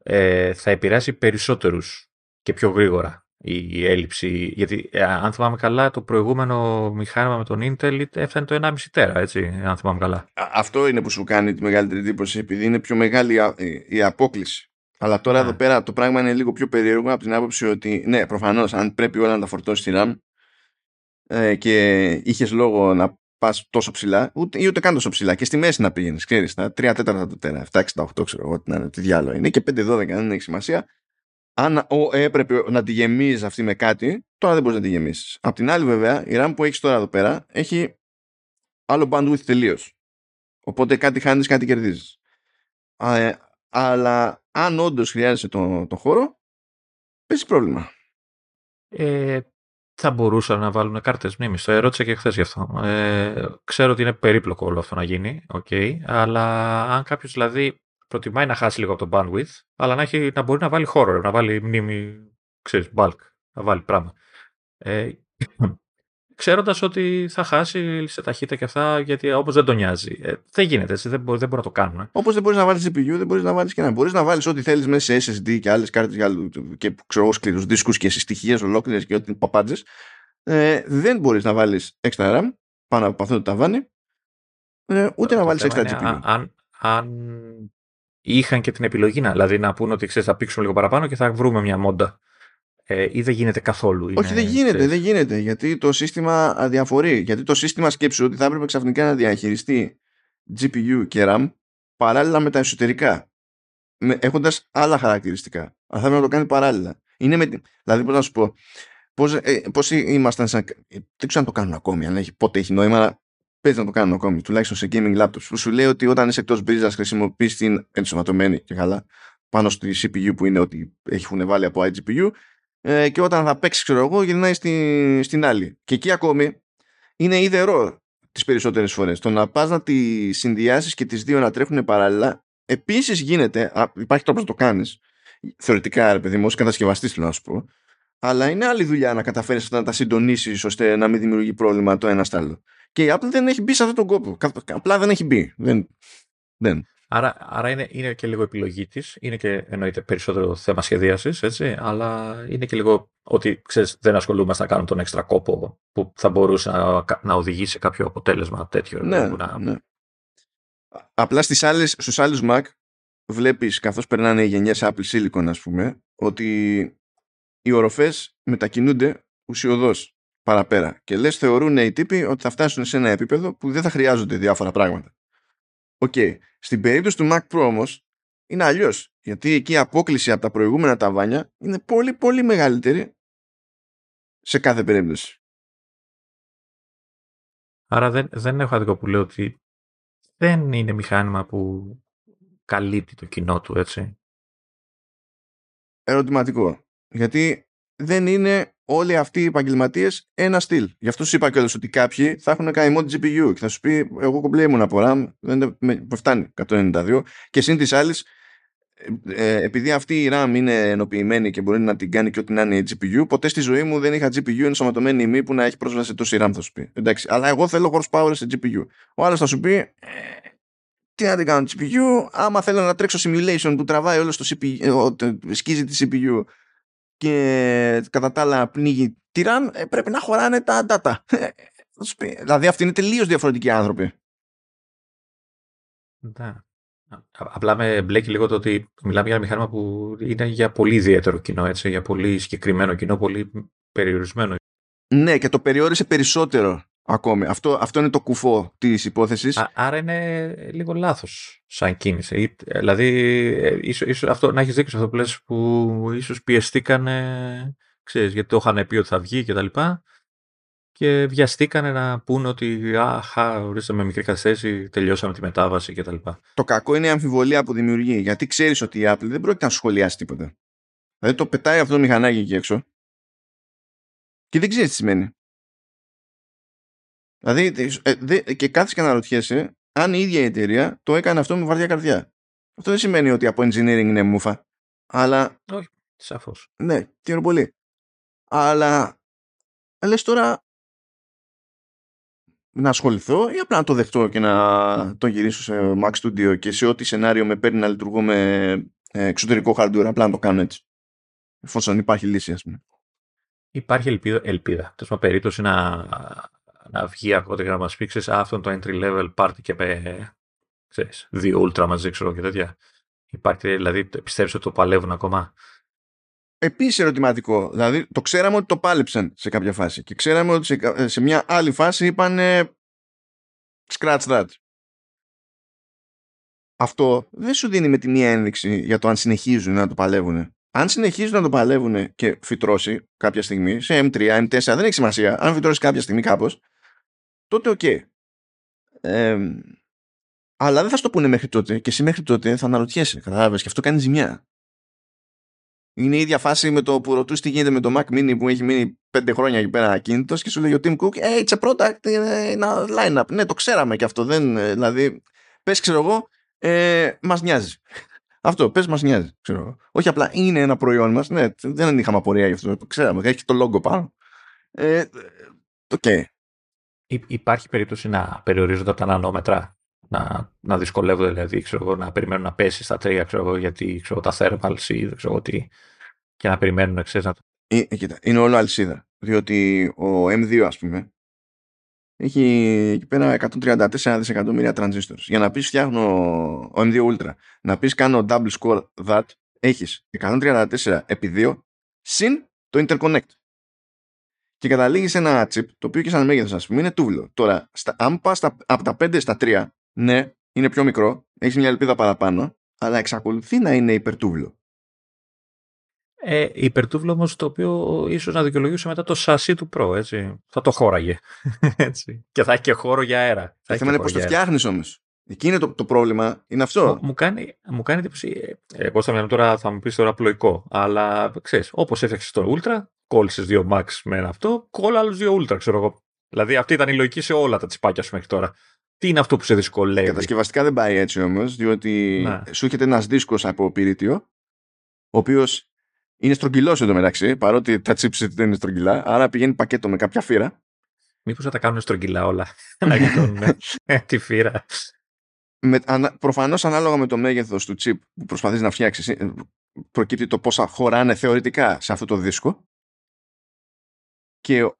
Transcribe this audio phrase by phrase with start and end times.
[0.03, 2.07] ε, θα επηρεάσει περισσότερους
[2.41, 4.51] και πιο γρήγορα η έλλειψη.
[4.55, 9.19] Γιατί ε, αν θυμάμαι καλά, το προηγούμενο μηχάνημα με τον Intel έφτανε το 1,5 τέρα,
[9.19, 10.25] έτσι, αν θυμάμαι καλά.
[10.33, 13.39] Αυτό είναι που σου κάνει τη μεγαλύτερη εντύπωση, επειδή είναι πιο μεγάλη
[13.87, 14.67] η απόκληση.
[14.97, 15.47] Αλλά τώρα ναι.
[15.47, 18.93] εδώ πέρα το πράγμα είναι λίγο πιο περίεργο από την άποψη ότι, ναι, προφανώς, αν
[18.93, 20.13] πρέπει όλα να τα φορτώσει στη RAM
[21.27, 25.45] ε, και είχες λόγο να πας τόσο ψηλά, ούτε, ή ούτε καν τόσο ψηλά, και
[25.45, 29.01] στη μέση να πήγαινε, ξέρεις, τα 3 τέταρτα του τέρα, 768, ξέρω εγώ τι, τι
[29.01, 30.87] διάλογο είναι, και 5-12, δεν έχει σημασία
[31.53, 35.37] αν ο, έπρεπε να τη γεμίζεις αυτή με κάτι, τώρα δεν μπορείς να τη γεμίσεις.
[35.41, 37.95] Απ' την άλλη, βέβαια, η RAM που έχεις τώρα εδώ πέρα έχει
[38.85, 39.97] άλλο bandwidth τελείως.
[40.63, 42.17] Οπότε κάτι χάνεις, κάτι κερδίζεις.
[42.97, 43.33] Ε,
[43.69, 46.39] αλλά αν όντως χρειάζεσαι τον το χώρο,
[47.25, 47.91] παίζει πρόβλημα.
[48.89, 49.39] Ε,
[49.95, 51.63] θα μπορούσαν να βάλουν κάρτες μνήμης.
[51.63, 52.81] Το ερώτησα και χθες γι' αυτό.
[52.83, 56.45] Ε, ξέρω ότι είναι περίπλοκο όλο αυτό να γίνει, okay, αλλά
[56.95, 60.61] αν κάποιος δηλαδή προτιμάει να χάσει λίγο από το bandwidth, αλλά να, έχει, να μπορεί
[60.61, 62.15] να βάλει χώρο, να βάλει μνήμη,
[62.61, 63.17] ξέρεις, bulk,
[63.53, 64.13] να βάλει πράγμα.
[64.77, 65.09] Ε,
[66.35, 70.19] ξέροντας ότι θα χάσει σε ταχύτητα και αυτά, γιατί όπως δεν τον νοιάζει.
[70.21, 71.99] Ε, δεν γίνεται έτσι, δεν, μπορεί, δεν μπορεί να το κάνουν.
[71.99, 72.09] Ε.
[72.11, 74.45] Όπως δεν μπορείς να βάλεις CPU, δεν μπορείς να βάλεις και να μπορείς να βάλεις
[74.45, 76.17] ό,τι θέλεις μέσα σε SSD και άλλες κάρτες
[76.77, 79.85] και ξέρω σκληρούς δίσκους και συστοιχίες ολόκληρες και ό,τι παπάντζες.
[80.43, 82.43] Ε, δεν μπορείς να βάλεις extra RAM
[82.87, 83.87] πάνω από αυτό το ταβάνι,
[84.85, 86.19] ε, ούτε να βάλεις extra GPU.
[86.23, 87.09] Αν, αν
[88.21, 91.15] είχαν και την επιλογή να, δηλαδή να πούνε ότι ξέρεις, θα πήξουμε λίγο παραπάνω και
[91.15, 92.19] θα βρούμε μια μόντα.
[92.85, 94.09] Ε, ή δεν γίνεται καθόλου.
[94.09, 95.37] Είναι, Όχι, δεν γίνεται, δεν γίνεται.
[95.37, 97.19] Γιατί το σύστημα αδιαφορεί.
[97.19, 99.99] Γιατί το σύστημα σκέψου ότι θα έπρεπε ξαφνικά να διαχειριστεί
[100.59, 101.51] GPU και RAM
[101.95, 103.31] παράλληλα με τα εσωτερικά.
[104.19, 105.75] Έχοντας άλλα χαρακτηριστικά.
[105.87, 107.01] Αλλά θα έπρεπε να το κάνει παράλληλα.
[107.17, 107.45] Είναι με,
[107.83, 108.53] δηλαδή, πώς να σου πω,
[109.13, 112.73] πώς, ε, πώς ήμασταν σαν, δεν ξέρω αν το κάνουν ακόμη, αν έχει, πότε έχει
[112.73, 113.21] νόημα,
[113.61, 116.39] παίζει να το κάνουν ακόμη, τουλάχιστον σε gaming laptops, που σου λέει ότι όταν είσαι
[116.39, 119.05] εκτός μπρίζας χρησιμοποιείς την ενσωματωμένη και καλά
[119.49, 122.31] πάνω στη CPU που είναι ότι έχουν βάλει από iGPU
[122.85, 125.79] ε, και όταν θα παίξεις, ξέρω εγώ, γυρνάει στη, στην άλλη.
[125.83, 126.61] Και εκεί ακόμη
[127.15, 129.19] είναι ιδερό τις περισσότερες φορές.
[129.19, 133.91] Το να πας να τις συνδυάσεις και τις δύο να τρέχουν παράλληλα, επίσης γίνεται, α,
[133.95, 134.99] υπάρχει τρόπος να το κάνεις,
[135.57, 137.65] θεωρητικά, ρε παιδί μου, ως κατασκευαστής, θέλω να σου πω,
[138.19, 142.07] αλλά είναι άλλη δουλειά να καταφέρεις να τα συντονίσεις ώστε να μην δημιουργεί πρόβλημα το
[142.07, 142.63] ένας στο άλλο.
[142.91, 144.37] Και η Apple δεν έχει μπει σε αυτόν τον κόπο.
[144.67, 145.53] Απλά δεν έχει μπει.
[145.57, 145.87] Δεν.
[146.57, 146.85] δεν.
[147.15, 149.17] Άρα, άρα είναι, είναι και λίγο επιλογή της.
[149.19, 151.75] Είναι και εννοείται περισσότερο θέμα σχεδίαση, έτσι.
[151.79, 156.29] Αλλά είναι και λίγο ότι ξέρεις, δεν ασχολούμαστε να κάνουμε τον έξτρα κόπο που θα
[156.29, 159.03] μπορούσε να, να οδηγήσει σε κάποιο αποτέλεσμα τέτοιο.
[159.03, 159.57] Ναι, να...
[159.59, 159.75] ναι.
[161.13, 162.61] Απλά στις άλλες, στους άλλους Mac
[163.31, 166.79] βλέπεις καθώς περνάνε οι γενιές Apple Silicon ας πούμε ότι
[167.61, 171.01] οι οροφές μετακινούνται ουσιωδώς παραπέρα.
[171.03, 174.37] Και λες θεωρούν οι τύποι ότι θα φτάσουν σε ένα επίπεδο που δεν θα χρειάζονται
[174.37, 175.15] διάφορα πράγματα.
[176.03, 176.13] Οκ.
[176.59, 178.05] Στην περίπτωση του Mac Pro όμως
[178.49, 179.13] είναι αλλιώς.
[179.21, 183.15] Γιατί εκεί η απόκλιση από τα προηγούμενα ταβάνια είναι πολύ πολύ μεγαλύτερη
[184.39, 185.41] σε κάθε περίπτωση.
[187.87, 189.61] Άρα δεν, δεν έχω άδικο που λέω ότι
[190.37, 191.87] δεν είναι μηχάνημα που
[192.65, 194.17] καλύπτει το κοινό του, έτσι.
[196.03, 196.85] Ερωτηματικό.
[197.07, 200.89] Γιατί δεν είναι όλοι αυτοί οι επαγγελματίες ένα στυλ.
[200.99, 203.79] Γι' αυτό σου είπα κιόλα ότι κάποιοι θα έχουν κάνει μόνο GPU και θα σου
[203.79, 207.21] πει: Εγώ κομπλέ ήμουν από RAM, δεν με φτάνει 192.
[207.49, 208.25] Και συν της άλλης,
[209.25, 212.61] ε, επειδή αυτή η RAM είναι ενοποιημένη και μπορεί να την κάνει και ό,τι να
[212.61, 215.77] είναι η GPU, ποτέ στη ζωή μου δεν είχα GPU ενσωματωμένη ημί που να έχει
[215.77, 216.89] πρόσβαση σε τόση RAM, θα σου πει.
[216.93, 218.85] Εντάξει, αλλά εγώ θέλω horsepower σε GPU.
[219.15, 219.87] Ο άλλος θα σου πει, ε,
[221.15, 225.15] τι να την κάνω GPU, άμα θέλω να τρέξω simulation που τραβάει όλο το CPU,
[225.51, 226.43] σκίζει τη CPU
[227.23, 231.13] και κατά τα άλλα πνίγει τη RAM, ε, πρέπει να χωράνε τα data.
[232.39, 234.13] δηλαδή αυτοί είναι τελείως διαφορετικοί άνθρωποι.
[236.19, 236.55] Ναι.
[237.31, 241.37] Απλά με μπλέκει λίγο το ότι μιλάμε για ένα μηχάνημα που είναι για πολύ ιδιαίτερο
[241.37, 243.51] κοινό, έτσι, για πολύ συγκεκριμένο κοινό, πολύ
[243.91, 244.55] περιορισμένο.
[245.13, 247.45] Ναι, και το περιόρισε περισσότερο ακόμη.
[247.45, 249.67] Αυτό, αυτό είναι το κουφό της υπόθεσης.
[249.73, 252.55] Άρα είναι λίγο λάθος σαν κίνηση.
[252.65, 253.07] Δηλαδή,
[253.63, 257.07] ε, ίσως, ίσως αυτό, να έχεις δίκιο σε αυτό που λες που ίσως πιεστήκαν,
[258.03, 259.65] ξέρεις, γιατί το είχαν πει ότι θα βγει κτλ
[260.91, 266.15] και βιαστήκανε να πούνε ότι αχα, ορίστε με μικρή καθυστέρηση, τελειώσαμε τη μετάβαση κτλ.
[266.53, 269.71] Το κακό είναι η αμφιβολία που δημιουργεί, γιατί ξέρεις ότι η Apple δεν πρόκειται να
[269.71, 270.57] σχολιάσει τίποτα.
[271.19, 272.83] Δηλαδή το πετάει αυτό το μηχανάκι εκεί έξω
[274.49, 275.35] και δεν ξέρεις τι σημαίνει.
[277.43, 281.65] Δηλαδή ε, και κάθεσαι και αναρωτιέσαι αν η ίδια η εταιρεία το έκανε αυτό με
[281.65, 282.33] βαριά καρδιά.
[282.75, 284.65] Αυτό δεν σημαίνει ότι από engineering είναι μούφα.
[285.05, 285.61] Αλλά.
[285.71, 286.71] Όχι, σαφώς.
[286.75, 287.75] Ναι, τι πολύ.
[288.49, 289.19] Αλλά
[290.05, 290.63] λες τώρα
[292.75, 296.71] να ασχοληθώ ή απλά να το δεχτώ και να το γυρίσω σε Mac Studio και
[296.71, 298.71] σε ό,τι σενάριο με παίρνει να λειτουργώ με
[299.11, 300.85] ε, εξωτερικό hardware απλά να το κάνω έτσι
[301.59, 302.83] εφόσον υπάρχει λύση ας πούμε.
[303.71, 304.93] Υπάρχει ελπίδα, ελπίδα.
[304.97, 306.05] Τέλος περίπτωση να,
[306.93, 310.33] να βγει αργότερα να μας πει ξέρεις, αυτό το entry level party και με
[310.87, 312.77] ξέρεις, δύο ultra μαζί ξέρω και τέτοια.
[313.29, 315.53] Υπάρχει, δηλαδή πιστεύεις ότι το παλεύουν ακόμα;
[316.57, 317.69] Επίσης ερωτηματικό.
[317.69, 321.43] Δηλαδή, το ξέραμε ότι το πάλεψαν σε κάποια φάση και ξέραμε ότι σε, σε μια
[321.47, 322.39] άλλη φάση είπαν
[323.93, 324.45] scratch that.
[326.75, 330.55] Αυτό δεν σου δίνει με τη μία ένδειξη για το αν συνεχίζουν να το παλεύουν.
[330.71, 335.41] Αν συνεχίζουν να το παλεύουν και φυτρώσει κάποια στιγμή σε M3, M4, δεν έχει σημασία.
[335.41, 336.59] Αν φυτρώσει κάποια στιγμή κάπως,
[337.59, 337.79] τότε OK.
[337.83, 337.99] Okay.
[340.55, 343.19] αλλά δεν θα στο πούνε μέχρι τότε και εσύ μέχρι τότε θα αναρωτιέσαι.
[343.19, 344.45] Κατάλαβες και αυτό κάνει ζημιά.
[345.93, 348.49] Είναι η ίδια φάση με το που ρωτούσε τι γίνεται με το Mac Mini που
[348.49, 351.57] έχει μείνει πέντε χρόνια εκεί πέρα ακίνητος και σου λέει ο Tim Cook, hey, it's
[351.57, 353.31] a product in a lineup.
[353.31, 354.25] Ναι, το ξέραμε και αυτό.
[354.25, 355.21] Δεν, ε, δηλαδή,
[355.63, 356.27] πες, ξέρω εγώ,
[356.57, 357.75] ε, μας νοιάζει.
[358.41, 359.37] Αυτό, πες, μας νοιάζει.
[359.41, 359.77] Ξέρω εγώ.
[359.91, 361.29] Όχι απλά είναι ένα προϊόν μας.
[361.29, 362.77] Ναι, δεν είχαμε απορία γι' αυτό.
[362.77, 363.21] Το ξέραμε.
[363.29, 364.13] Έχει το logo πάνω.
[364.71, 365.03] Ε,
[365.87, 366.23] okay.
[367.27, 369.77] Υπάρχει περίπτωση να περιορίζονται από τα νανόμετρα
[370.09, 373.99] να, να δυσκολεύονται δηλαδή ξέρω εγώ, να περιμένουν να πέσει στα τρία ξέρω εγώ, γιατί
[374.03, 375.67] ξέρω, τα thermals ή δεν ξέρω τι
[376.35, 377.33] και να περιμένουν ξέρεις, να...
[377.67, 381.13] Ε, ε, κοίτα, είναι όλο αλυσίδα διότι ο M2 ας πούμε
[382.15, 382.43] έχει
[382.95, 385.17] εκεί πέρα 134 δισεκατομμύρια transistors.
[385.17, 386.01] Για να πεις φτιάχνω
[386.75, 389.23] ο M2 Ultra να πεις κάνω double score that
[389.59, 391.57] έχεις 134 επί 2
[392.01, 393.29] συν το interconnect
[394.63, 397.29] και καταλήγεις σε ένα chip το οποίο και σαν μέγεθος, ας πούμε, είναι τούβλο.
[397.33, 401.67] Τώρα, στα, αν πας από τα 5 στα 3, ναι, είναι πιο μικρό, έχεις μια
[401.67, 404.57] ελπίδα παραπάνω, αλλά εξακολουθεί να είναι υπερτούβλο.
[406.15, 410.35] Ε, υπερτούβλο όμως το οποίο ίσως να δικαιολογήσει μετά το σασί του Pro, έτσι.
[410.47, 411.19] Θα το χώραγε.
[411.75, 412.25] έτσι.
[412.31, 413.57] Και θα έχει και χώρο για αέρα.
[413.65, 415.03] Το θέμα είναι πώς το φτιάχνεις όμως.
[415.25, 416.99] Εκεί είναι το, το πρόβλημα, είναι αυτό.
[417.01, 418.57] Μου, κάνει, μου κάνει εντύπωση.
[418.73, 422.83] Ε, εγώ θα, τώρα, θα μου πεις τώρα απλοϊκό, αλλά ξέρεις, όπως έφτιαξες το Ultra,
[423.13, 426.03] κόλλησες δύο Max με ένα αυτό, κόλλα άλλους δύο Ultra, ξέρω εγώ.
[426.29, 428.53] Δηλαδή αυτή ήταν η λογική σε όλα τα τσιπάκια σου μέχρι τώρα.
[428.97, 432.43] Τι είναι αυτό που σε δυσκολεύει; Κατασκευαστικά δεν πάει έτσι όμως, διότι να.
[432.51, 434.13] σου έρχεται ένας δίσκος από πυρίτιο,
[435.09, 435.69] ο οποίος
[436.17, 440.61] είναι στρογγυλός εντωμεταξύ, παρότι τα chipset δεν είναι στρογγυλά, άρα πηγαίνει πακέτο με κάποια φύρα.
[441.23, 442.47] Μήπως θα τα κάνουν στρογγυλά όλα.
[442.87, 443.43] να γινούν
[443.85, 444.65] ε, τη φύρα.
[445.59, 449.33] Με, ανα, προφανώς ανάλογα με το μέγεθος του chip που προσπαθείς να φτιάξεις ε,
[449.91, 452.65] προκύπτει το πόσα χωράνε θεωρητικά σε αυτό το δίσκο
[454.43, 454.75] και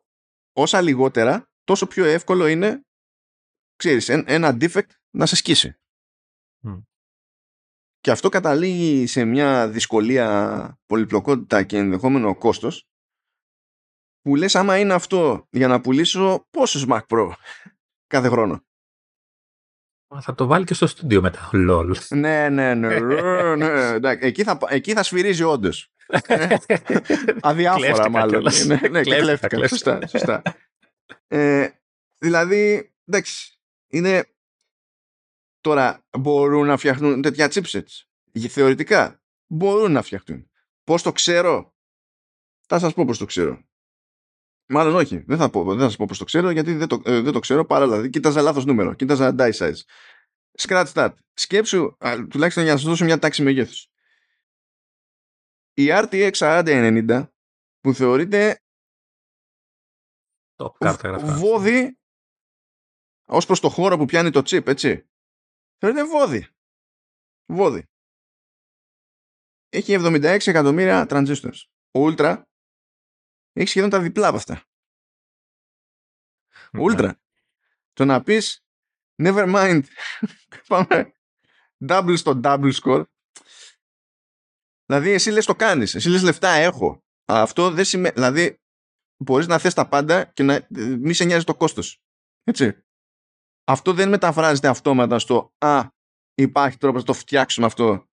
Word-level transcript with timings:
όσα 0.54 0.82
λιγότερα 0.82 1.50
τόσο 1.64 1.88
πιο 1.88 2.06
εύκολο 2.06 2.48
είναι 2.48 2.86
ξέρεις, 3.76 4.10
ένα 4.10 4.58
defect 4.60 4.90
να 5.10 5.26
σε 5.26 5.36
σκίσει. 5.36 5.78
Και 8.00 8.12
αυτό 8.12 8.30
καταλήγει 8.30 9.08
σε 9.08 9.24
μια 9.24 9.70
δυσκολία, 9.70 10.80
πολυπλοκότητα 10.86 11.64
και 11.64 11.78
ενδεχόμενο 11.78 12.36
κόστος 12.36 12.88
που 14.22 14.36
λες 14.36 14.56
άμα 14.56 14.80
είναι 14.80 14.94
αυτό 14.94 15.48
για 15.52 15.68
να 15.68 15.82
πουλήσω 15.82 16.48
πόσους 16.50 16.86
Mac 16.88 17.02
Pro 17.08 17.32
κάθε 18.08 18.30
χρόνο; 18.30 18.66
Θα 20.22 20.36
το 20.36 20.46
βάλει 20.46 20.66
και 20.66 20.74
στο 20.74 20.88
στούντιο 20.88 21.22
μετά. 21.22 21.50
Λολ. 21.52 21.98
Ναι, 22.10 22.50
ναι, 22.50 22.74
ναι. 22.74 23.00
ναι 23.56 24.18
εκεί, 24.20 24.44
θα, 24.44 24.58
εκεί 24.70 24.94
θα 24.94 25.04
σφυρίζει 25.04 25.44
όντως. 25.44 25.92
Αδιάφορα 27.42 28.10
μάλλον. 28.10 28.44
ναι, 28.66 28.80
ναι, 28.90 29.02
κλέφτηκα. 29.02 29.68
Σωστά, 29.68 30.08
σωστά. 30.08 30.42
Ε, 31.28 31.70
δηλαδή, 32.18 32.94
εντάξει, 33.06 33.60
είναι... 33.88 34.28
Τώρα, 35.62 36.06
μπορούν 36.18 36.68
να 36.68 36.78
φτιαχνούν 36.78 37.22
τέτοια 37.22 37.52
chipsets. 37.54 38.04
Θεωρητικά, 38.50 39.22
μπορούν 39.48 39.92
να 39.92 40.02
φτιαχτούν. 40.02 40.50
Πώς 40.84 41.02
το 41.02 41.12
ξέρω; 41.12 41.74
Θα 42.68 42.80
σας 42.80 42.94
πω 42.94 43.06
πώς 43.06 43.18
το 43.18 43.26
ξέρω. 43.26 43.64
Μάλλον 44.70 44.96
όχι. 44.96 45.18
Δεν 45.18 45.38
θα, 45.38 45.50
πω, 45.50 45.64
δεν 45.64 45.78
θα 45.78 45.84
σας 45.84 45.96
πω 45.96 46.06
πώς 46.08 46.18
το 46.18 46.24
ξέρω 46.24 46.50
γιατί 46.50 46.74
δεν 46.74 46.88
το, 46.88 47.02
ε, 47.06 47.22
δεν 47.22 47.34
το 47.34 47.40
ξέρω 47.40 47.66
παρά 47.66 47.86
δηλαδή 47.88 48.10
κοίταζα 48.10 48.42
λάθος 48.42 48.66
νούμερο. 48.66 48.94
Κοίταζα 48.94 49.36
die 49.38 49.52
size. 49.52 49.78
Scratch 50.58 50.92
that. 50.94 51.14
Σκέψου, 51.34 51.96
α, 51.98 52.28
τουλάχιστον 52.30 52.64
για 52.64 52.72
να 52.72 52.78
σας 52.80 52.88
δώσω 52.88 53.06
μια 53.06 53.20
τάξη 53.20 53.44
μεγέθους. 53.44 53.88
η 55.74 55.86
RTX 55.90 56.32
4090 56.34 57.28
που 57.80 57.94
θεωρείται 57.94 58.58
Το 60.56 60.72
κάρτα 60.72 61.08
γραφικά. 61.08 61.34
βόδι 61.34 61.98
ως 63.26 63.46
προς 63.46 63.60
το 63.60 63.70
χώρο 63.70 63.98
που 63.98 64.06
πιάνει 64.06 64.30
το 64.30 64.40
chip, 64.40 64.68
έτσι. 64.68 65.08
Θεωρείται 65.78 66.06
βόδι. 66.06 66.48
Βόδι. 67.46 67.88
Έχει 69.70 69.94
76 69.94 70.38
εκατομμύρια 70.48 71.06
transistors. 71.10 71.58
Ο 71.92 72.00
Ultra 72.00 72.44
έχεις 73.54 73.70
σχεδόν 73.70 73.90
τα 73.90 74.00
διπλά 74.00 74.28
από 74.28 74.38
αυτά. 74.38 74.64
Ναι. 76.72 76.84
Ultra. 76.84 77.12
Το 77.94 78.06
να 78.06 78.24
πεις 78.24 78.66
never 79.24 79.54
mind. 79.56 79.84
Πάμε. 80.68 81.14
Double 81.88 82.14
στο 82.18 82.40
double 82.44 82.74
score. 82.74 83.04
Δηλαδή 84.86 85.12
εσύ 85.12 85.32
λες 85.32 85.46
το 85.46 85.56
κάνεις. 85.56 85.96
Εσύ 85.96 86.10
λες 86.10 86.24
λεφτά 86.24 86.50
έχω. 86.50 87.04
Αυτό 87.26 87.72
δεν 87.72 87.86
σημαίνει 87.86 88.14
δηλαδή 88.14 88.62
μπορείς 89.18 89.48
να 89.48 89.58
θες 89.58 89.74
τα 89.74 89.88
πάντα 89.88 90.26
και 90.26 90.44
να 90.44 90.54
ε, 90.54 90.68
μη 91.00 91.14
σε 91.14 91.24
νοιάζει 91.24 91.44
το 91.44 91.56
κόστος. 91.56 92.02
Έτσι. 92.44 92.84
Αυτό 93.64 93.94
δεν 93.94 94.10
μεταφράζεται 94.10 94.68
αυτόματα 94.68 95.20
στο 95.20 95.54
α 95.58 95.88
υπάρχει 96.34 96.78
τρόπος 96.78 97.00
να 97.00 97.08
το 97.08 97.14
φτιάξουμε 97.14 97.66
αυτό. 97.66 98.08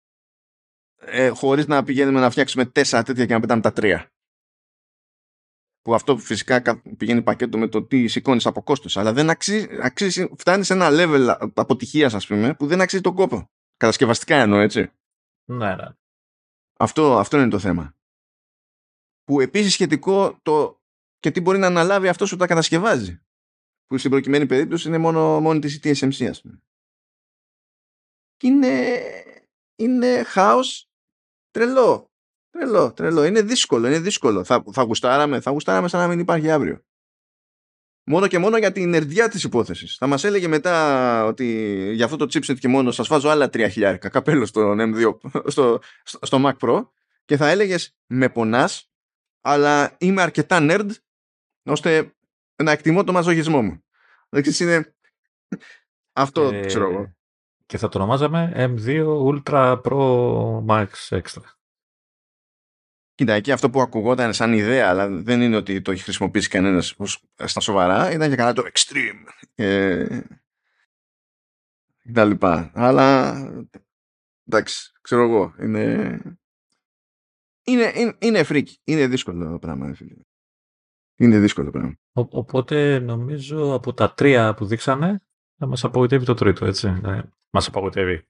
Ε, 1.02 1.28
χωρίς 1.28 1.66
να 1.66 1.82
πηγαίνουμε 1.82 2.20
να 2.20 2.30
φτιάξουμε 2.30 2.64
τέσσερα 2.64 3.02
τέτοια 3.02 3.26
και 3.26 3.32
να 3.32 3.40
πετάμε 3.40 3.60
τα 3.60 3.72
τρία 3.72 4.12
που 5.82 5.94
αυτό 5.94 6.16
φυσικά 6.16 6.60
κα- 6.60 6.82
πηγαίνει 6.96 7.22
πακέτο 7.22 7.58
με 7.58 7.68
το 7.68 7.82
τι 7.86 8.06
σηκώνεις 8.08 8.46
από 8.46 8.62
κόστος. 8.62 8.96
Αλλά 8.96 9.12
δεν 9.12 9.30
αξίζει, 9.30 9.66
αξίζει 9.82 10.28
φτάνει 10.38 10.64
σε 10.64 10.72
ένα 10.72 10.88
level 10.90 11.50
αποτυχίας 11.54 12.14
ας 12.14 12.26
πούμε 12.26 12.54
που 12.54 12.66
δεν 12.66 12.80
αξίζει 12.80 13.02
τον 13.02 13.14
κόπο. 13.14 13.44
Κατασκευαστικά 13.76 14.36
εννοώ 14.36 14.60
έτσι. 14.60 14.90
Ναι, 15.50 15.74
ναι. 15.74 15.86
αυτό, 16.78 17.18
αυτό 17.18 17.36
είναι 17.40 17.48
το 17.48 17.58
θέμα. 17.58 17.94
Που 19.24 19.40
επίσης 19.40 19.72
σχετικό 19.72 20.38
το 20.42 20.80
και 21.18 21.30
τι 21.30 21.40
μπορεί 21.40 21.58
να 21.58 21.66
αναλάβει 21.66 22.08
αυτός 22.08 22.30
που 22.30 22.36
τα 22.36 22.46
κατασκευάζει. 22.46 23.20
Που 23.86 23.98
στην 23.98 24.10
προκειμένη 24.10 24.46
περίπτωση 24.46 24.88
είναι 24.88 24.98
μόνο, 24.98 25.40
μόνο 25.40 25.58
της 25.58 25.80
TSMC 25.82 26.24
ας 26.24 26.40
πούμε. 26.40 26.62
Και 28.36 28.46
είναι 28.46 29.00
είναι 29.76 30.22
χάος 30.22 30.90
τρελό 31.50 32.09
Τρελό, 32.50 32.92
τρελό. 32.92 33.24
Είναι 33.24 33.42
δύσκολο, 33.42 33.86
είναι 33.86 33.98
δύσκολο. 33.98 34.44
Θα, 34.44 34.64
θα 34.72 34.82
γουστάραμε, 34.82 35.40
θα 35.40 35.50
γουστάραμε 35.50 35.88
σαν 35.88 36.00
να 36.00 36.08
μην 36.08 36.18
υπάρχει 36.18 36.50
αύριο. 36.50 36.84
Μόνο 38.04 38.26
και 38.26 38.38
μόνο 38.38 38.58
για 38.58 38.72
την 38.72 38.94
ερδιά 38.94 39.28
της 39.28 39.44
υπόθεσης. 39.44 39.96
Θα 39.96 40.06
μας 40.06 40.24
έλεγε 40.24 40.48
μετά 40.48 41.24
ότι 41.24 41.44
για 41.94 42.04
αυτό 42.04 42.16
το 42.16 42.24
chipset 42.24 42.58
και 42.58 42.68
μόνο 42.68 42.90
σας 42.90 43.08
βάζω 43.08 43.28
άλλα 43.28 43.48
τρία 43.48 43.68
χιλιάρικα 43.68 44.08
καπέλο 44.08 44.46
στο 44.46 44.74
M2, 44.78 45.18
στο, 45.46 45.80
στο, 46.02 46.18
στο 46.22 46.38
Mac 46.44 46.56
Pro 46.60 46.88
και 47.24 47.36
θα 47.36 47.48
έλεγες 47.48 47.96
με 48.06 48.28
πονάς 48.28 48.90
αλλά 49.40 49.96
είμαι 49.98 50.22
αρκετά 50.22 50.58
nerd 50.60 50.90
ώστε 51.62 52.14
να 52.62 52.70
εκτιμώ 52.70 53.04
το 53.04 53.12
μαζογισμό 53.12 53.62
μου. 53.62 53.84
Δηλαδή 54.28 54.64
είναι 54.64 54.94
αυτό 56.12 56.42
Ε, 56.42 56.66
ξέρω 56.66 56.90
εγώ. 56.90 57.14
Και 57.66 57.78
θα 57.78 57.88
το 57.88 57.98
ονομάζαμε 57.98 58.52
M2 58.56 59.04
Ultra 59.24 59.80
Pro 59.82 60.64
Max 60.66 60.88
Extra. 61.08 61.59
Κοίτα, 63.20 63.32
εκεί 63.32 63.52
αυτό 63.52 63.70
που 63.70 63.80
ακουγόταν 63.80 64.32
σαν 64.32 64.52
ιδέα, 64.52 64.88
αλλά 64.88 65.08
δεν 65.08 65.40
είναι 65.40 65.56
ότι 65.56 65.82
το 65.82 65.90
έχει 65.90 66.02
χρησιμοποιήσει 66.02 66.48
κανένας 66.48 66.94
ως- 66.96 67.22
στα 67.44 67.60
σοβαρά, 67.60 68.12
ήταν 68.12 68.26
για 68.28 68.36
καλά 68.36 68.52
το 68.52 68.62
extreme. 68.72 69.26
Ε, 69.54 70.20
και 72.02 72.12
τα 72.12 72.24
λοιπά. 72.24 72.70
Αλλά, 72.74 73.34
εντάξει, 74.48 74.92
ξέρω 75.00 75.22
εγώ, 75.22 75.54
είναι... 75.60 76.20
Είναι, 77.64 77.92
είναι, 77.94 78.16
είναι 78.18 78.42
φρίκι. 78.42 78.80
Είναι 78.84 79.06
δύσκολο 79.06 79.58
πράγμα, 79.58 79.86
ρε 79.86 79.94
φίλε. 79.94 80.14
Είναι 81.16 81.38
δύσκολο 81.38 81.70
πράγμα. 81.70 81.94
Ο- 82.12 82.38
οπότε 82.38 82.98
νομίζω 82.98 83.72
από 83.74 83.94
τα 83.94 84.14
τρία 84.14 84.54
που 84.54 84.66
δείξανε 84.66 85.22
θα 85.56 85.66
μας 85.66 85.84
απογοητεύει 85.84 86.24
το 86.24 86.34
τρίτο, 86.34 86.66
έτσι. 86.66 86.90
Ναι, 86.90 87.22
μας 87.50 87.66
απογοητεύει. 87.66 88.28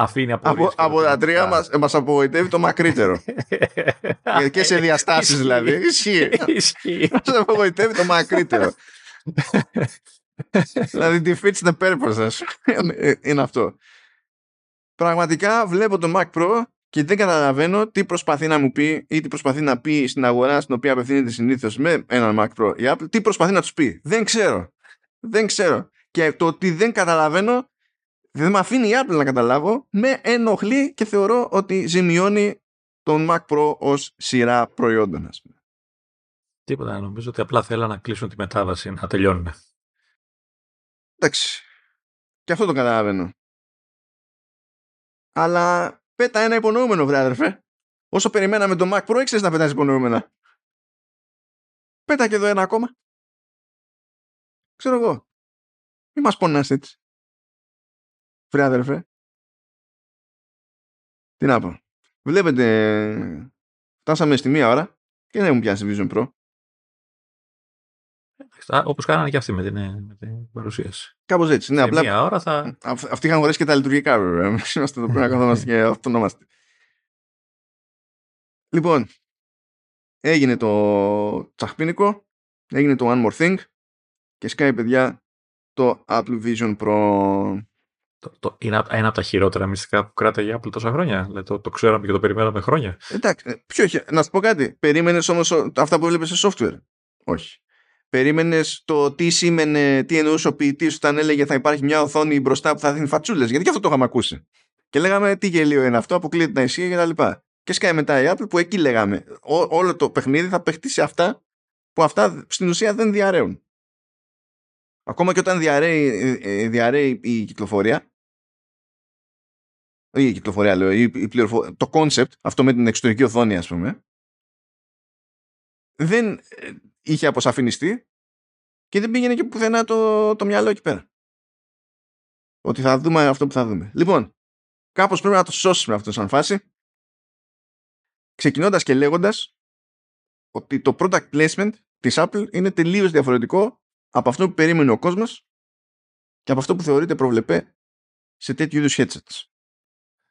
Αφήνει 0.00 0.32
Από, 0.32 0.48
απορίες 0.48 0.68
και 0.74 0.82
από 0.82 1.02
τα 1.02 1.16
τρία 1.16 1.34
ερωτηματικά. 1.36 1.78
μας, 1.78 1.80
μας 1.80 1.94
απογοητεύει 1.94 2.48
το 2.48 2.58
μακρύτερο. 2.58 3.22
Ε, 4.22 4.48
και 4.52 4.62
σε 4.62 4.76
διαστάσεις 4.78 5.28
Ισχύει. 5.28 5.36
δηλαδή. 5.42 5.70
Ισχύει. 5.86 6.30
Ισχύει. 6.46 7.08
Μας 7.12 7.36
απογοητεύει 7.36 7.94
το 7.94 8.04
μακρύτερο. 8.04 8.72
δηλαδή 10.90 11.22
defeats 11.42 11.68
the 11.68 11.72
purpose 11.80 12.16
ας. 12.18 12.42
Είναι- 12.80 13.18
είναι 13.22 13.42
αυτό 13.42 13.76
πραγματικά 14.94 15.66
βλέπω 15.66 15.98
το 15.98 16.12
Mac 16.16 16.30
Pro 16.34 16.62
και 16.88 17.04
δεν 17.04 17.16
καταλαβαίνω 17.16 17.90
τι 17.90 18.04
προσπαθεί 18.04 18.46
να 18.46 18.58
μου 18.58 18.72
πει 18.72 19.06
ή 19.08 19.20
τι 19.20 19.28
προσπαθεί 19.28 19.60
να 19.60 19.80
πει 19.80 20.06
στην 20.06 20.24
αγορά 20.24 20.60
στην 20.60 20.74
οποία 20.74 20.92
απευθύνεται 20.92 21.30
συνήθως 21.30 21.76
με 21.76 22.04
έναν 22.08 22.36
Mac 22.38 22.62
Pro 22.62 22.74
η 22.78 22.82
Apple 22.84 23.10
τι 23.10 23.20
προσπαθεί 23.20 23.52
να 23.52 23.60
τους 23.60 23.72
πει 23.72 24.00
δεν 24.04 24.24
ξέρω 24.24 24.72
δεν 25.20 25.46
ξέρω 25.46 25.88
και 26.10 26.32
το 26.32 26.46
ότι 26.46 26.70
δεν 26.70 26.92
καταλαβαίνω 26.92 27.68
δεν 28.42 28.50
με 28.50 28.58
αφήνει 28.58 28.88
η 28.88 28.92
Apple 28.94 29.16
να 29.16 29.24
καταλάβω 29.24 29.86
με 29.90 30.20
ενοχλεί 30.22 30.94
και 30.94 31.04
θεωρώ 31.04 31.48
ότι 31.52 31.86
ζημιώνει 31.86 32.62
τον 33.02 33.26
Mac 33.30 33.46
Pro 33.46 33.76
ως 33.78 34.14
σειρά 34.16 34.68
προϊόντων 34.68 35.26
ας 35.26 35.40
πούμε. 35.42 35.62
Τίποτα, 36.64 37.00
νομίζω 37.00 37.30
ότι 37.30 37.40
απλά 37.40 37.62
θέλουν 37.62 37.88
να 37.88 37.98
κλείσουν 37.98 38.28
τη 38.28 38.34
μετάβαση, 38.38 38.90
να 38.90 39.06
τελειώνουν. 39.06 39.48
Εντάξει. 41.14 41.62
Και 42.42 42.52
αυτό 42.52 42.66
το 42.66 42.72
καταλαβαίνω. 42.72 43.32
Αλλά 45.32 45.98
πέτα 46.14 46.40
ένα 46.40 46.54
υπονοούμενο, 46.54 47.06
βρε 47.06 47.18
αδερφέ. 47.18 47.64
Όσο 48.08 48.30
περιμέναμε 48.30 48.76
το 48.76 48.84
Mac 48.92 49.06
Pro, 49.06 49.16
έξερες 49.20 49.42
να 49.42 49.50
πετάς 49.50 49.70
υπονοούμενα. 49.70 50.32
Πέτα 52.04 52.28
και 52.28 52.34
εδώ 52.34 52.46
ένα 52.46 52.62
ακόμα. 52.62 52.96
Ξέρω 54.76 54.96
εγώ. 54.96 55.28
Μη 56.12 56.22
μας 56.22 56.36
πονάς 56.36 56.70
έτσι. 56.70 57.00
Βρε 58.50 58.62
αδερφέ. 58.62 59.06
Τι 61.36 61.46
να 61.46 61.60
πω. 61.60 61.80
Βλέπετε, 62.22 63.52
φτάσαμε 64.00 64.36
στη 64.36 64.48
μία 64.48 64.68
ώρα 64.68 64.98
και 65.26 65.40
δεν 65.40 65.54
μου 65.54 65.60
πιάσει 65.60 65.84
Vision 65.88 66.10
Pro. 66.12 66.32
Όπως 68.84 69.04
κάνανε 69.04 69.30
και 69.30 69.36
αυτοί 69.36 69.52
με 69.52 69.62
την, 69.62 69.74
με 70.06 70.14
την 70.14 70.50
παρουσίαση. 70.50 71.16
Κάπως 71.24 71.50
έτσι. 71.50 71.72
Ναι, 71.72 71.78
Σε 71.78 71.84
απλά 71.84 72.00
μία 72.00 72.22
ώρα 72.22 72.40
θα. 72.40 72.78
Αυ- 72.82 73.12
Αυτοί 73.12 73.26
είχαν 73.26 73.38
χωρέσει 73.38 73.58
και 73.58 73.64
τα 73.64 73.74
λειτουργικά 73.74 74.18
βέβαια. 74.18 74.46
Εμείς 74.48 74.74
Είμαστε 74.74 75.00
εδώ 75.00 75.08
πρέπει 75.08 75.24
να 75.26 75.28
καθόμαστε 75.32 75.64
και 75.64 75.80
αυτονόμαστε. 75.80 76.46
Λοιπόν, 78.74 79.06
έγινε 80.20 80.56
το 80.56 81.52
τσαχπίνικο, 81.54 82.26
έγινε 82.66 82.96
το 82.96 83.04
One 83.08 83.26
More 83.30 83.36
Thing 83.36 83.56
και 84.36 84.48
σκάει 84.48 84.74
παιδιά 84.74 85.22
το 85.72 86.04
Apple 86.06 86.42
Vision 86.44 86.76
Pro. 86.78 87.66
Το, 88.20 88.32
το, 88.38 88.56
είναι 88.60 88.76
απ- 88.76 88.92
ένα 88.92 89.06
από 89.06 89.16
τα 89.16 89.22
χειρότερα 89.22 89.66
μυστικά 89.66 90.06
που 90.06 90.12
κράταγε 90.14 90.50
η 90.50 90.54
Apple 90.56 90.70
τόσα 90.72 90.90
χρόνια. 90.90 91.24
Δηλαδή, 91.26 91.46
το, 91.46 91.60
το 91.60 91.70
ξέραμε 91.70 92.06
και 92.06 92.12
το 92.12 92.18
περιμέναμε 92.20 92.60
χρόνια. 92.60 92.96
Εντάξει, 93.08 93.44
ε, 93.48 93.54
ποιο 93.66 93.84
είχε, 93.84 94.04
να 94.10 94.22
σου 94.22 94.30
πω 94.30 94.40
κάτι. 94.40 94.76
Περίμενες 94.80 95.28
όμως 95.28 95.50
ο- 95.50 95.72
αυτά 95.76 95.98
που 95.98 96.04
έβλεπες 96.06 96.28
σε 96.38 96.48
software; 96.48 96.78
Όχι. 97.24 97.58
Περίμενες 98.10 98.82
το 98.84 99.12
τι 99.12 99.30
σήμαινε, 99.30 100.02
τι 100.04 100.18
εννοούσε 100.18 100.48
ο 100.48 100.54
ποιητής 100.54 100.94
όταν 100.94 101.18
έλεγε 101.18 101.44
θα 101.46 101.54
υπάρχει 101.54 101.84
μια 101.84 102.02
οθόνη 102.02 102.40
μπροστά 102.40 102.72
που 102.72 102.78
θα 102.78 102.92
δίνει 102.92 103.06
φατσούλες. 103.06 103.48
Γιατί 103.48 103.62
και 103.64 103.68
αυτό 103.70 103.80
το 103.82 103.88
είχαμε 103.88 104.04
ακούσει. 104.04 104.46
Και 104.88 104.98
λέγαμε 104.98 105.36
τι 105.36 105.46
γελίο 105.48 105.84
είναι 105.84 105.96
αυτό, 105.96 106.14
αποκλείεται 106.14 106.52
να 106.52 106.62
ισχύει 106.62 106.88
και 106.88 106.94
τα 106.96 107.04
λοιπά. 107.04 107.44
Και 107.62 107.72
σκάει 107.72 107.92
μετά 107.92 108.22
η 108.22 108.26
Apple 108.30 108.48
που 108.48 108.58
εκεί 108.58 108.78
λέγαμε 108.78 109.24
ό- 109.40 109.66
όλο 109.76 109.96
το 109.96 110.10
παιχνίδι 110.10 110.48
θα 110.48 110.60
παιχτεί 110.62 110.88
σε 110.88 111.02
αυτά 111.02 111.42
που 111.92 112.02
αυτά 112.02 112.44
στην 112.48 112.68
ουσία 112.68 112.94
δεν 112.94 113.12
διαρρέουν. 113.12 113.62
Ακόμα 115.08 115.32
και 115.32 115.40
όταν 115.40 115.58
διαρρέει, 115.58 116.06
ε, 116.06 116.38
ε, 116.40 116.68
διαρρέει 116.68 117.20
η 117.22 117.44
κυκλοφορία 117.44 118.12
ή 120.18 120.28
η 120.28 120.32
κυκλοφορία 120.32 120.76
λέω, 120.76 120.92
η, 120.92 121.02
η 121.02 121.28
πληροφο- 121.28 121.76
το 121.76 121.90
concept, 121.92 122.32
αυτό 122.40 122.64
με 122.64 122.72
την 122.72 122.86
εξωτερική 122.86 123.22
οθόνη 123.22 123.56
ας 123.56 123.68
πούμε, 123.68 124.04
δεν 126.02 126.38
ε, 126.48 126.74
είχε 127.02 127.26
αποσαφινιστεί 127.26 128.08
και 128.88 129.00
δεν 129.00 129.10
πήγαινε 129.10 129.34
και 129.34 129.44
πουθενά 129.44 129.84
το, 129.84 130.36
το 130.36 130.44
μυαλό 130.44 130.68
εκεί 130.68 130.80
πέρα. 130.80 131.10
Ότι 132.60 132.80
θα 132.80 132.98
δούμε 132.98 133.26
αυτό 133.26 133.46
που 133.46 133.52
θα 133.52 133.66
δούμε. 133.66 133.92
Λοιπόν, 133.94 134.36
κάπως 134.92 135.20
πρέπει 135.20 135.34
να 135.36 135.44
το 135.44 135.52
σώσουμε 135.52 135.96
αυτό 135.96 136.12
σαν 136.12 136.28
φάση, 136.28 136.72
ξεκινώντας 138.34 138.82
και 138.82 138.94
λέγοντας 138.94 139.56
ότι 140.50 140.80
το 140.80 140.96
product 140.98 141.30
placement 141.32 141.72
της 141.98 142.14
Apple 142.18 142.52
είναι 142.52 142.70
τελείως 142.70 143.10
διαφορετικό 143.10 143.77
από 144.10 144.28
αυτό 144.28 144.48
που 144.48 144.54
περίμενε 144.54 144.90
ο 144.90 144.98
κόσμος 144.98 145.46
και 146.42 146.50
από 146.50 146.60
αυτό 146.60 146.76
που 146.76 146.82
θεωρείται 146.82 147.14
προβλεπέ 147.14 147.74
σε 148.36 148.54
τέτοιου 148.54 148.78
είδους 148.78 148.94
headsets. 148.98 149.42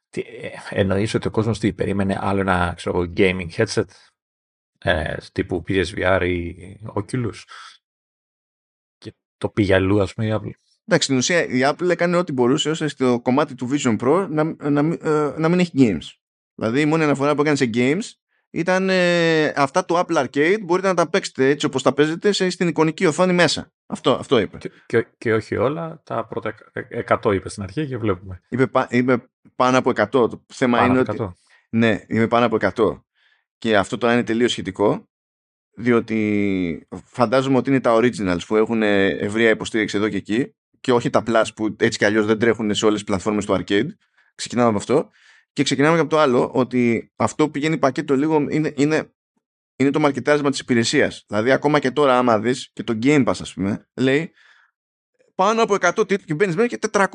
Τι, 0.10 0.22
ε, 0.22 0.52
εννοείς 0.70 1.14
ότι 1.14 1.28
ο 1.28 1.32
κόσμος 1.32 1.60
τι 1.60 1.74
περίμενε 1.74 2.18
άλλο 2.20 2.40
ένα 2.40 2.74
ξέρω, 2.76 3.02
εγώ, 3.02 3.14
gaming 3.18 3.50
headset 3.50 3.86
ε, 4.80 5.18
τύπου 5.32 5.64
PSVR 5.68 6.22
ή 6.28 6.56
Oculus; 6.94 7.36
Και 8.98 9.14
το 9.38 9.50
πήγε 9.50 9.74
αλλού 9.74 10.02
ας 10.02 10.14
πούμε 10.14 10.28
η 10.28 10.32
Apple; 10.34 10.52
Εντάξει, 10.86 11.08
στην 11.08 11.18
ουσία 11.18 11.46
η 11.46 11.60
Apple 11.64 11.90
έκανε 11.90 12.18
ό,τι 12.18 12.32
μπορούσε 12.32 12.70
ώστε 12.70 12.88
στο 12.88 13.20
κομμάτι 13.24 13.56
του 13.56 13.70
Vision 13.72 13.98
Pro 14.00 14.28
να, 14.30 14.70
να, 14.70 14.84
μην- 14.84 15.00
ε, 15.02 15.34
να 15.38 15.50
μην 15.50 15.60
έχει 15.60 15.72
games. 15.76 16.16
Δηλαδή 16.56 16.82
η 16.82 16.86
μόνη 16.86 17.04
αναφορά 17.04 17.36
που 17.36 17.42
έκανε 17.42 17.56
σε 17.58 17.70
games 17.74 18.12
ήταν 18.50 18.90
ε, 18.90 19.46
αυτά 19.56 19.86
του 19.86 19.96
Apple 19.96 20.26
Arcade 20.26 20.58
μπορείτε 20.62 20.88
να 20.88 20.94
τα 20.94 21.10
παίξετε 21.10 21.50
έτσι 21.50 21.66
όπως 21.66 21.84
τα 21.84 21.94
παίζετε 21.94 22.32
σε, 22.32 22.50
στην 22.50 22.68
εικονική 22.68 23.06
οθόνη 23.06 23.34
μέσα. 23.34 23.72
Αυτό, 23.86 24.12
αυτό 24.12 24.40
είπε. 24.40 24.58
Και, 24.58 24.72
και, 24.86 25.08
και 25.18 25.34
όχι 25.34 25.56
όλα, 25.56 26.02
τα 26.04 26.26
πρώτα 26.26 26.56
100 27.08 27.34
είπε 27.34 27.50
στην 27.50 27.64
αρχή 27.64 27.88
και 27.88 27.98
βλέπουμε. 27.98 28.42
Είπε, 28.50 28.70
είπε 28.90 29.24
πάνω 29.56 29.78
από 29.78 29.90
100. 29.90 30.08
Το 30.10 30.46
θέμα 30.54 30.78
Πάνω 30.78 30.92
είναι 30.92 31.00
από 31.00 31.12
ότι... 31.12 31.24
100. 31.24 31.32
Ναι, 31.70 32.04
είμαι 32.08 32.28
πάνω 32.28 32.46
από 32.46 32.58
100. 32.76 33.02
Και 33.58 33.78
αυτό 33.78 33.98
τώρα 33.98 34.14
είναι 34.14 34.24
τελείως 34.24 34.52
σχετικό, 34.52 35.10
διότι 35.76 36.88
φαντάζομαι 37.04 37.58
ότι 37.58 37.70
είναι 37.70 37.80
τα 37.82 37.96
originals 37.96 38.46
που 38.48 38.56
έχουν 38.56 38.82
ευρεία 38.84 39.50
υποστήριξη 39.50 39.98
εδώ 39.98 40.10
και 40.10 40.18
εκεί 40.18 40.56
και 40.80 40.92
όχι 40.92 41.10
τα 41.10 41.24
plus 41.28 41.46
που 41.56 41.76
έτσι 41.80 41.98
κι 41.98 42.06
αλλιώς 42.06 42.26
δεν 42.26 42.40
τρέχουν 42.40 42.76
σε 42.76 42.86
όλες 42.86 42.98
τις 42.98 43.08
πλατφόρμες 43.08 43.46
του 43.46 43.54
arcade. 43.54 43.88
Ξεκινάμε 44.36 44.68
από 44.68 44.78
αυτό. 44.78 45.10
Και 45.58 45.64
ξεκινάμε 45.64 45.96
και 45.96 46.02
από 46.02 46.10
το 46.10 46.20
άλλο, 46.20 46.52
ότι 46.54 47.12
αυτό 47.16 47.46
που 47.46 47.52
πηγαίνει 47.52 47.78
πακέτο 47.78 48.16
λίγο 48.16 48.46
είναι, 48.50 48.74
είναι, 48.76 49.14
είναι 49.76 49.90
το 49.90 50.00
μαρκετάρισμα 50.00 50.50
της 50.50 50.60
υπηρεσίας. 50.60 51.24
Δηλαδή 51.28 51.52
ακόμα 51.52 51.80
και 51.80 51.92
τώρα 51.92 52.18
άμα 52.18 52.40
δεις 52.40 52.72
και 52.74 52.84
το 52.84 53.00
Game 53.02 53.26
Pass 53.26 53.36
ας 53.42 53.54
πούμε, 53.54 53.88
λέει 53.96 54.32
πάνω 55.36 55.62
από 55.62 55.76
100 55.80 56.08
τίτλοι 56.08 56.26
και 56.26 56.34
μπαίνεις 56.34 56.56
μέσα 56.56 56.68
και 56.68 56.78
400. 56.92 57.08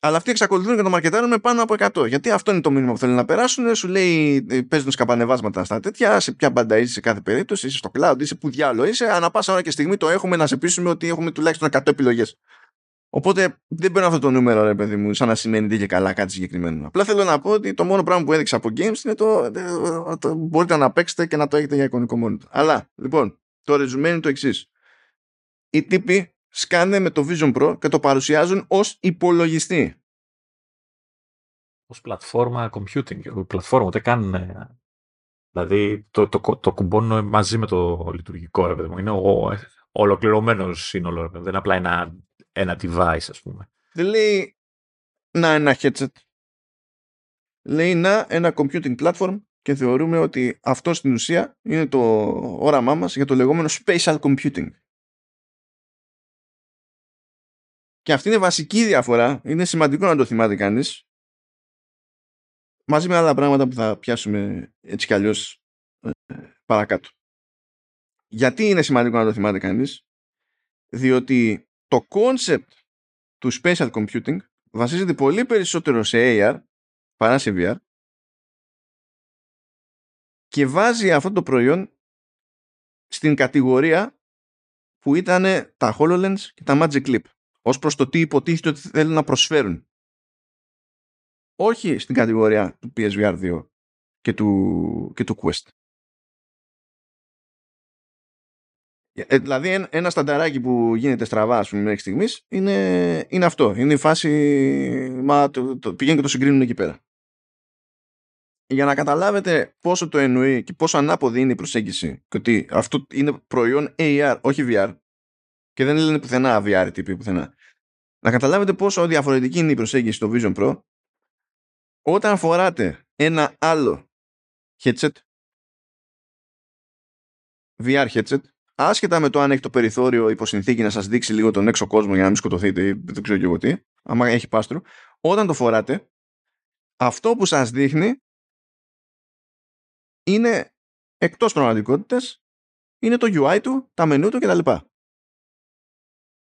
Αλλά 0.00 0.16
αυτοί 0.16 0.30
εξακολουθούν 0.30 0.76
και 0.76 0.82
το 0.82 0.90
μαρκετάρουν 0.90 1.28
με 1.28 1.38
πάνω 1.38 1.62
από 1.62 1.74
100. 1.78 2.08
Γιατί 2.08 2.30
αυτό 2.30 2.52
είναι 2.52 2.60
το 2.60 2.70
μήνυμα 2.70 2.92
που 2.92 2.98
θέλουν 2.98 3.14
να 3.14 3.24
περάσουν. 3.24 3.74
Σου 3.74 3.88
λέει, 3.88 4.46
ε, 4.50 4.60
παίζουν 4.60 4.90
σκαπανεβάσματα 4.90 5.64
στα 5.64 5.80
τέτοια, 5.80 6.20
σε 6.20 6.32
ποια 6.32 6.50
μπάντα 6.50 6.78
είσαι 6.78 6.92
σε 6.92 7.00
κάθε 7.00 7.20
περίπτωση, 7.20 7.66
είσαι 7.66 7.76
στο 7.76 7.90
cloud, 7.98 8.16
είσαι 8.18 8.34
που 8.34 8.50
διάλογο 8.50 8.88
είσαι. 8.88 9.04
Ανά 9.12 9.30
πάσα 9.30 9.52
ώρα 9.52 9.62
και 9.62 9.70
στιγμή 9.70 9.96
το 9.96 10.08
έχουμε 10.08 10.36
να 10.36 10.46
σε 10.46 10.56
πείσουμε 10.56 10.90
ότι 10.90 11.08
έχουμε 11.08 11.30
τουλάχιστον 11.30 11.68
100 11.72 11.80
επιλογές. 11.86 12.38
Οπότε 13.16 13.62
δεν 13.68 13.92
παίρνω 13.92 14.08
αυτό 14.08 14.18
το 14.18 14.30
νούμερο, 14.30 14.62
ρε 14.62 14.74
παιδί 14.74 14.96
μου, 14.96 15.14
σαν 15.14 15.28
να 15.28 15.34
σημαίνει 15.34 15.68
τι 15.68 15.78
και 15.78 15.86
καλά 15.86 16.12
κάτι 16.12 16.32
συγκεκριμένο. 16.32 16.86
Απλά 16.86 17.04
θέλω 17.04 17.24
να 17.24 17.40
πω 17.40 17.50
ότι 17.50 17.74
το 17.74 17.84
μόνο 17.84 18.02
πράγμα 18.02 18.24
που 18.24 18.32
έδειξα 18.32 18.56
από 18.56 18.68
games 18.68 19.04
είναι 19.04 19.14
το, 19.14 19.50
το, 19.50 20.16
το 20.18 20.34
μπορείτε 20.34 20.76
να 20.76 20.92
παίξετε 20.92 21.26
και 21.26 21.36
να 21.36 21.48
το 21.48 21.56
έχετε 21.56 21.74
για 21.74 21.84
εικονικό 21.84 22.16
μόνο 22.16 22.36
του. 22.36 22.46
Αλλά, 22.50 22.90
λοιπόν, 22.94 23.40
το 23.62 23.76
ρεζουμέ 23.76 24.08
είναι 24.08 24.20
το 24.20 24.28
εξής. 24.28 24.70
Οι 25.70 25.82
τύποι 25.82 26.34
σκάνε 26.48 26.98
με 26.98 27.10
το 27.10 27.26
Vision 27.28 27.54
Pro 27.54 27.76
και 27.80 27.88
το 27.88 28.00
παρουσιάζουν 28.00 28.64
ως 28.68 28.98
υπολογιστή. 29.00 30.02
Ως 31.86 32.00
πλατφόρμα 32.00 32.70
computing. 32.72 33.46
Πλατφόρμα, 33.46 33.86
ούτε 33.86 34.00
καν. 34.00 34.34
ε, 34.34 34.78
Δηλαδή 35.50 36.06
το, 36.10 36.28
το, 36.28 36.40
το, 36.60 36.72
κουμπώνω 36.72 37.22
μαζί 37.22 37.58
με 37.58 37.66
το 37.66 38.10
λειτουργικό, 38.14 38.66
ρε 38.66 38.74
παιδί 38.74 38.88
μου. 38.88 38.98
Είναι 38.98 39.10
ο, 39.10 39.58
ολοκληρωμένος 39.92 40.86
σύνολο. 40.86 41.22
ρε 41.22 41.26
παιδί 41.26 41.38
μου. 41.38 41.44
Δεν 41.44 41.52
είναι 41.52 41.58
απλά 41.58 41.74
ένα, 41.74 42.16
ένα 42.54 42.78
device, 42.80 43.26
ας 43.28 43.40
πούμε. 43.42 43.70
Δεν 43.92 44.06
λέει 44.06 44.56
να 45.30 45.48
ένα 45.48 45.76
headset. 45.78 46.12
Λέει 47.66 47.94
να 47.94 48.26
ένα 48.28 48.52
computing 48.56 48.96
platform 48.98 49.42
και 49.60 49.74
θεωρούμε 49.74 50.18
ότι 50.18 50.58
αυτό 50.62 50.94
στην 50.94 51.12
ουσία 51.12 51.58
είναι 51.62 51.86
το 51.86 51.98
όραμά 52.60 52.94
μας 52.94 53.16
για 53.16 53.24
το 53.24 53.34
λεγόμενο 53.34 53.68
spatial 53.70 54.18
computing. 54.20 54.68
Και 58.00 58.12
αυτή 58.12 58.28
είναι 58.28 58.38
βασική 58.38 58.84
διαφορά. 58.84 59.40
Είναι 59.44 59.64
σημαντικό 59.64 60.06
να 60.06 60.16
το 60.16 60.24
θυμάται 60.24 60.56
κανείς. 60.56 61.08
Μαζί 62.86 63.08
με 63.08 63.16
άλλα 63.16 63.34
πράγματα 63.34 63.68
που 63.68 63.74
θα 63.74 63.98
πιάσουμε 63.98 64.72
έτσι 64.80 65.06
κι 65.06 65.14
αλλιώς 65.14 65.62
ε, 66.00 66.10
παρακάτω. 66.64 67.08
Γιατί 68.26 68.64
είναι 68.64 68.82
σημαντικό 68.82 69.18
να 69.18 69.24
το 69.24 69.32
θυμάται 69.32 69.58
κανείς; 69.58 70.06
Διότι 70.88 71.68
το 71.94 72.06
concept 72.08 72.68
του 73.38 73.50
spatial 73.52 73.90
computing 73.90 74.36
βασίζεται 74.70 75.14
πολύ 75.14 75.44
περισσότερο 75.44 76.04
σε 76.04 76.18
AR 76.20 76.62
παρά 77.16 77.38
σε 77.38 77.52
VR 77.54 77.76
και 80.48 80.66
βάζει 80.66 81.12
αυτό 81.12 81.32
το 81.32 81.42
προϊόν 81.42 81.92
στην 83.06 83.34
κατηγορία 83.34 84.18
που 84.98 85.14
ήταν 85.14 85.42
τα 85.76 85.96
HoloLens 85.98 86.38
και 86.54 86.62
τα 86.64 86.78
Magic 86.80 87.06
Leap 87.06 87.24
ως 87.62 87.78
προς 87.78 87.94
το 87.94 88.08
τι 88.08 88.20
υποτίθεται 88.20 88.68
ότι 88.68 88.80
θέλουν 88.80 89.12
να 89.12 89.24
προσφέρουν. 89.24 89.86
Όχι 91.56 91.98
στην 91.98 92.14
κατηγορία 92.14 92.78
του 92.78 92.92
PSVR 92.96 93.40
2 93.42 93.68
και 94.20 94.32
του, 94.32 95.12
και 95.16 95.24
του 95.24 95.36
Quest. 95.42 95.68
Ε, 99.16 99.38
δηλαδή 99.38 99.68
ένα, 99.68 99.88
ένα 99.90 100.10
στανταράκι 100.10 100.60
που 100.60 100.94
γίνεται 100.94 101.24
στραβά 101.24 101.58
ας 101.58 101.68
πούμε, 101.68 101.82
μέχρι 101.82 101.98
στιγμής 101.98 102.44
είναι, 102.48 103.26
είναι 103.28 103.44
αυτό. 103.44 103.74
Είναι 103.74 103.92
η 103.92 103.96
φάση 103.96 104.28
μα 105.22 105.50
το, 105.50 105.78
το, 105.78 105.94
πηγαίνει 105.94 106.16
και 106.16 106.22
το 106.22 106.28
συγκρίνουν 106.28 106.60
εκεί 106.60 106.74
πέρα. 106.74 106.98
Για 108.66 108.84
να 108.84 108.94
καταλάβετε 108.94 109.76
πόσο 109.80 110.08
το 110.08 110.18
εννοεί 110.18 110.62
και 110.62 110.72
πόσο 110.72 110.98
ανάποδη 110.98 111.40
είναι 111.40 111.52
η 111.52 111.54
προσέγγιση 111.54 112.24
και 112.28 112.36
ότι 112.36 112.68
αυτό 112.70 113.06
είναι 113.12 113.32
προϊόν 113.32 113.94
AR, 113.98 114.38
όχι 114.40 114.64
VR 114.68 114.98
και 115.72 115.84
δεν 115.84 115.96
λένε 115.96 116.18
πουθενά 116.18 116.62
VR 116.64 116.90
τύποι 116.92 117.16
πουθενά. 117.16 117.54
Να 118.24 118.30
καταλάβετε 118.30 118.72
πόσο 118.72 119.06
διαφορετική 119.06 119.58
είναι 119.58 119.72
η 119.72 119.74
προσέγγιση 119.74 120.16
στο 120.16 120.30
Vision 120.32 120.54
Pro 120.54 120.80
όταν 122.02 122.38
φοράτε 122.38 123.06
ένα 123.14 123.56
άλλο 123.58 124.10
headset 124.82 125.12
VR 127.82 128.08
headset 128.08 128.40
άσχετα 128.74 129.20
με 129.20 129.30
το 129.30 129.40
αν 129.40 129.50
έχει 129.50 129.60
το 129.60 129.70
περιθώριο 129.70 130.28
υποσυνθήκη 130.28 130.82
να 130.82 130.90
σας 130.90 131.06
δείξει 131.06 131.32
λίγο 131.32 131.50
τον 131.50 131.68
έξω 131.68 131.86
κόσμο 131.86 132.12
για 132.12 132.22
να 132.22 132.28
μην 132.28 132.36
σκοτωθείτε 132.36 132.86
ή 132.86 132.92
δεν 132.92 133.22
ξέρω 133.22 133.38
και 133.38 133.44
εγώ 133.44 133.58
τι 133.58 133.76
άμα 134.02 134.28
έχει 134.28 134.48
πάστρο 134.48 134.82
όταν 135.20 135.46
το 135.46 135.52
φοράτε 135.52 136.08
αυτό 136.96 137.34
που 137.36 137.46
σας 137.46 137.70
δείχνει 137.70 138.22
είναι 140.26 140.74
εκτός 141.16 141.52
πραγματικότητας 141.52 142.42
είναι 142.98 143.16
το 143.16 143.26
UI 143.30 143.60
του, 143.62 143.90
τα 143.94 144.06
μενού 144.06 144.28
του 144.28 144.38
κτλ. 144.38 144.58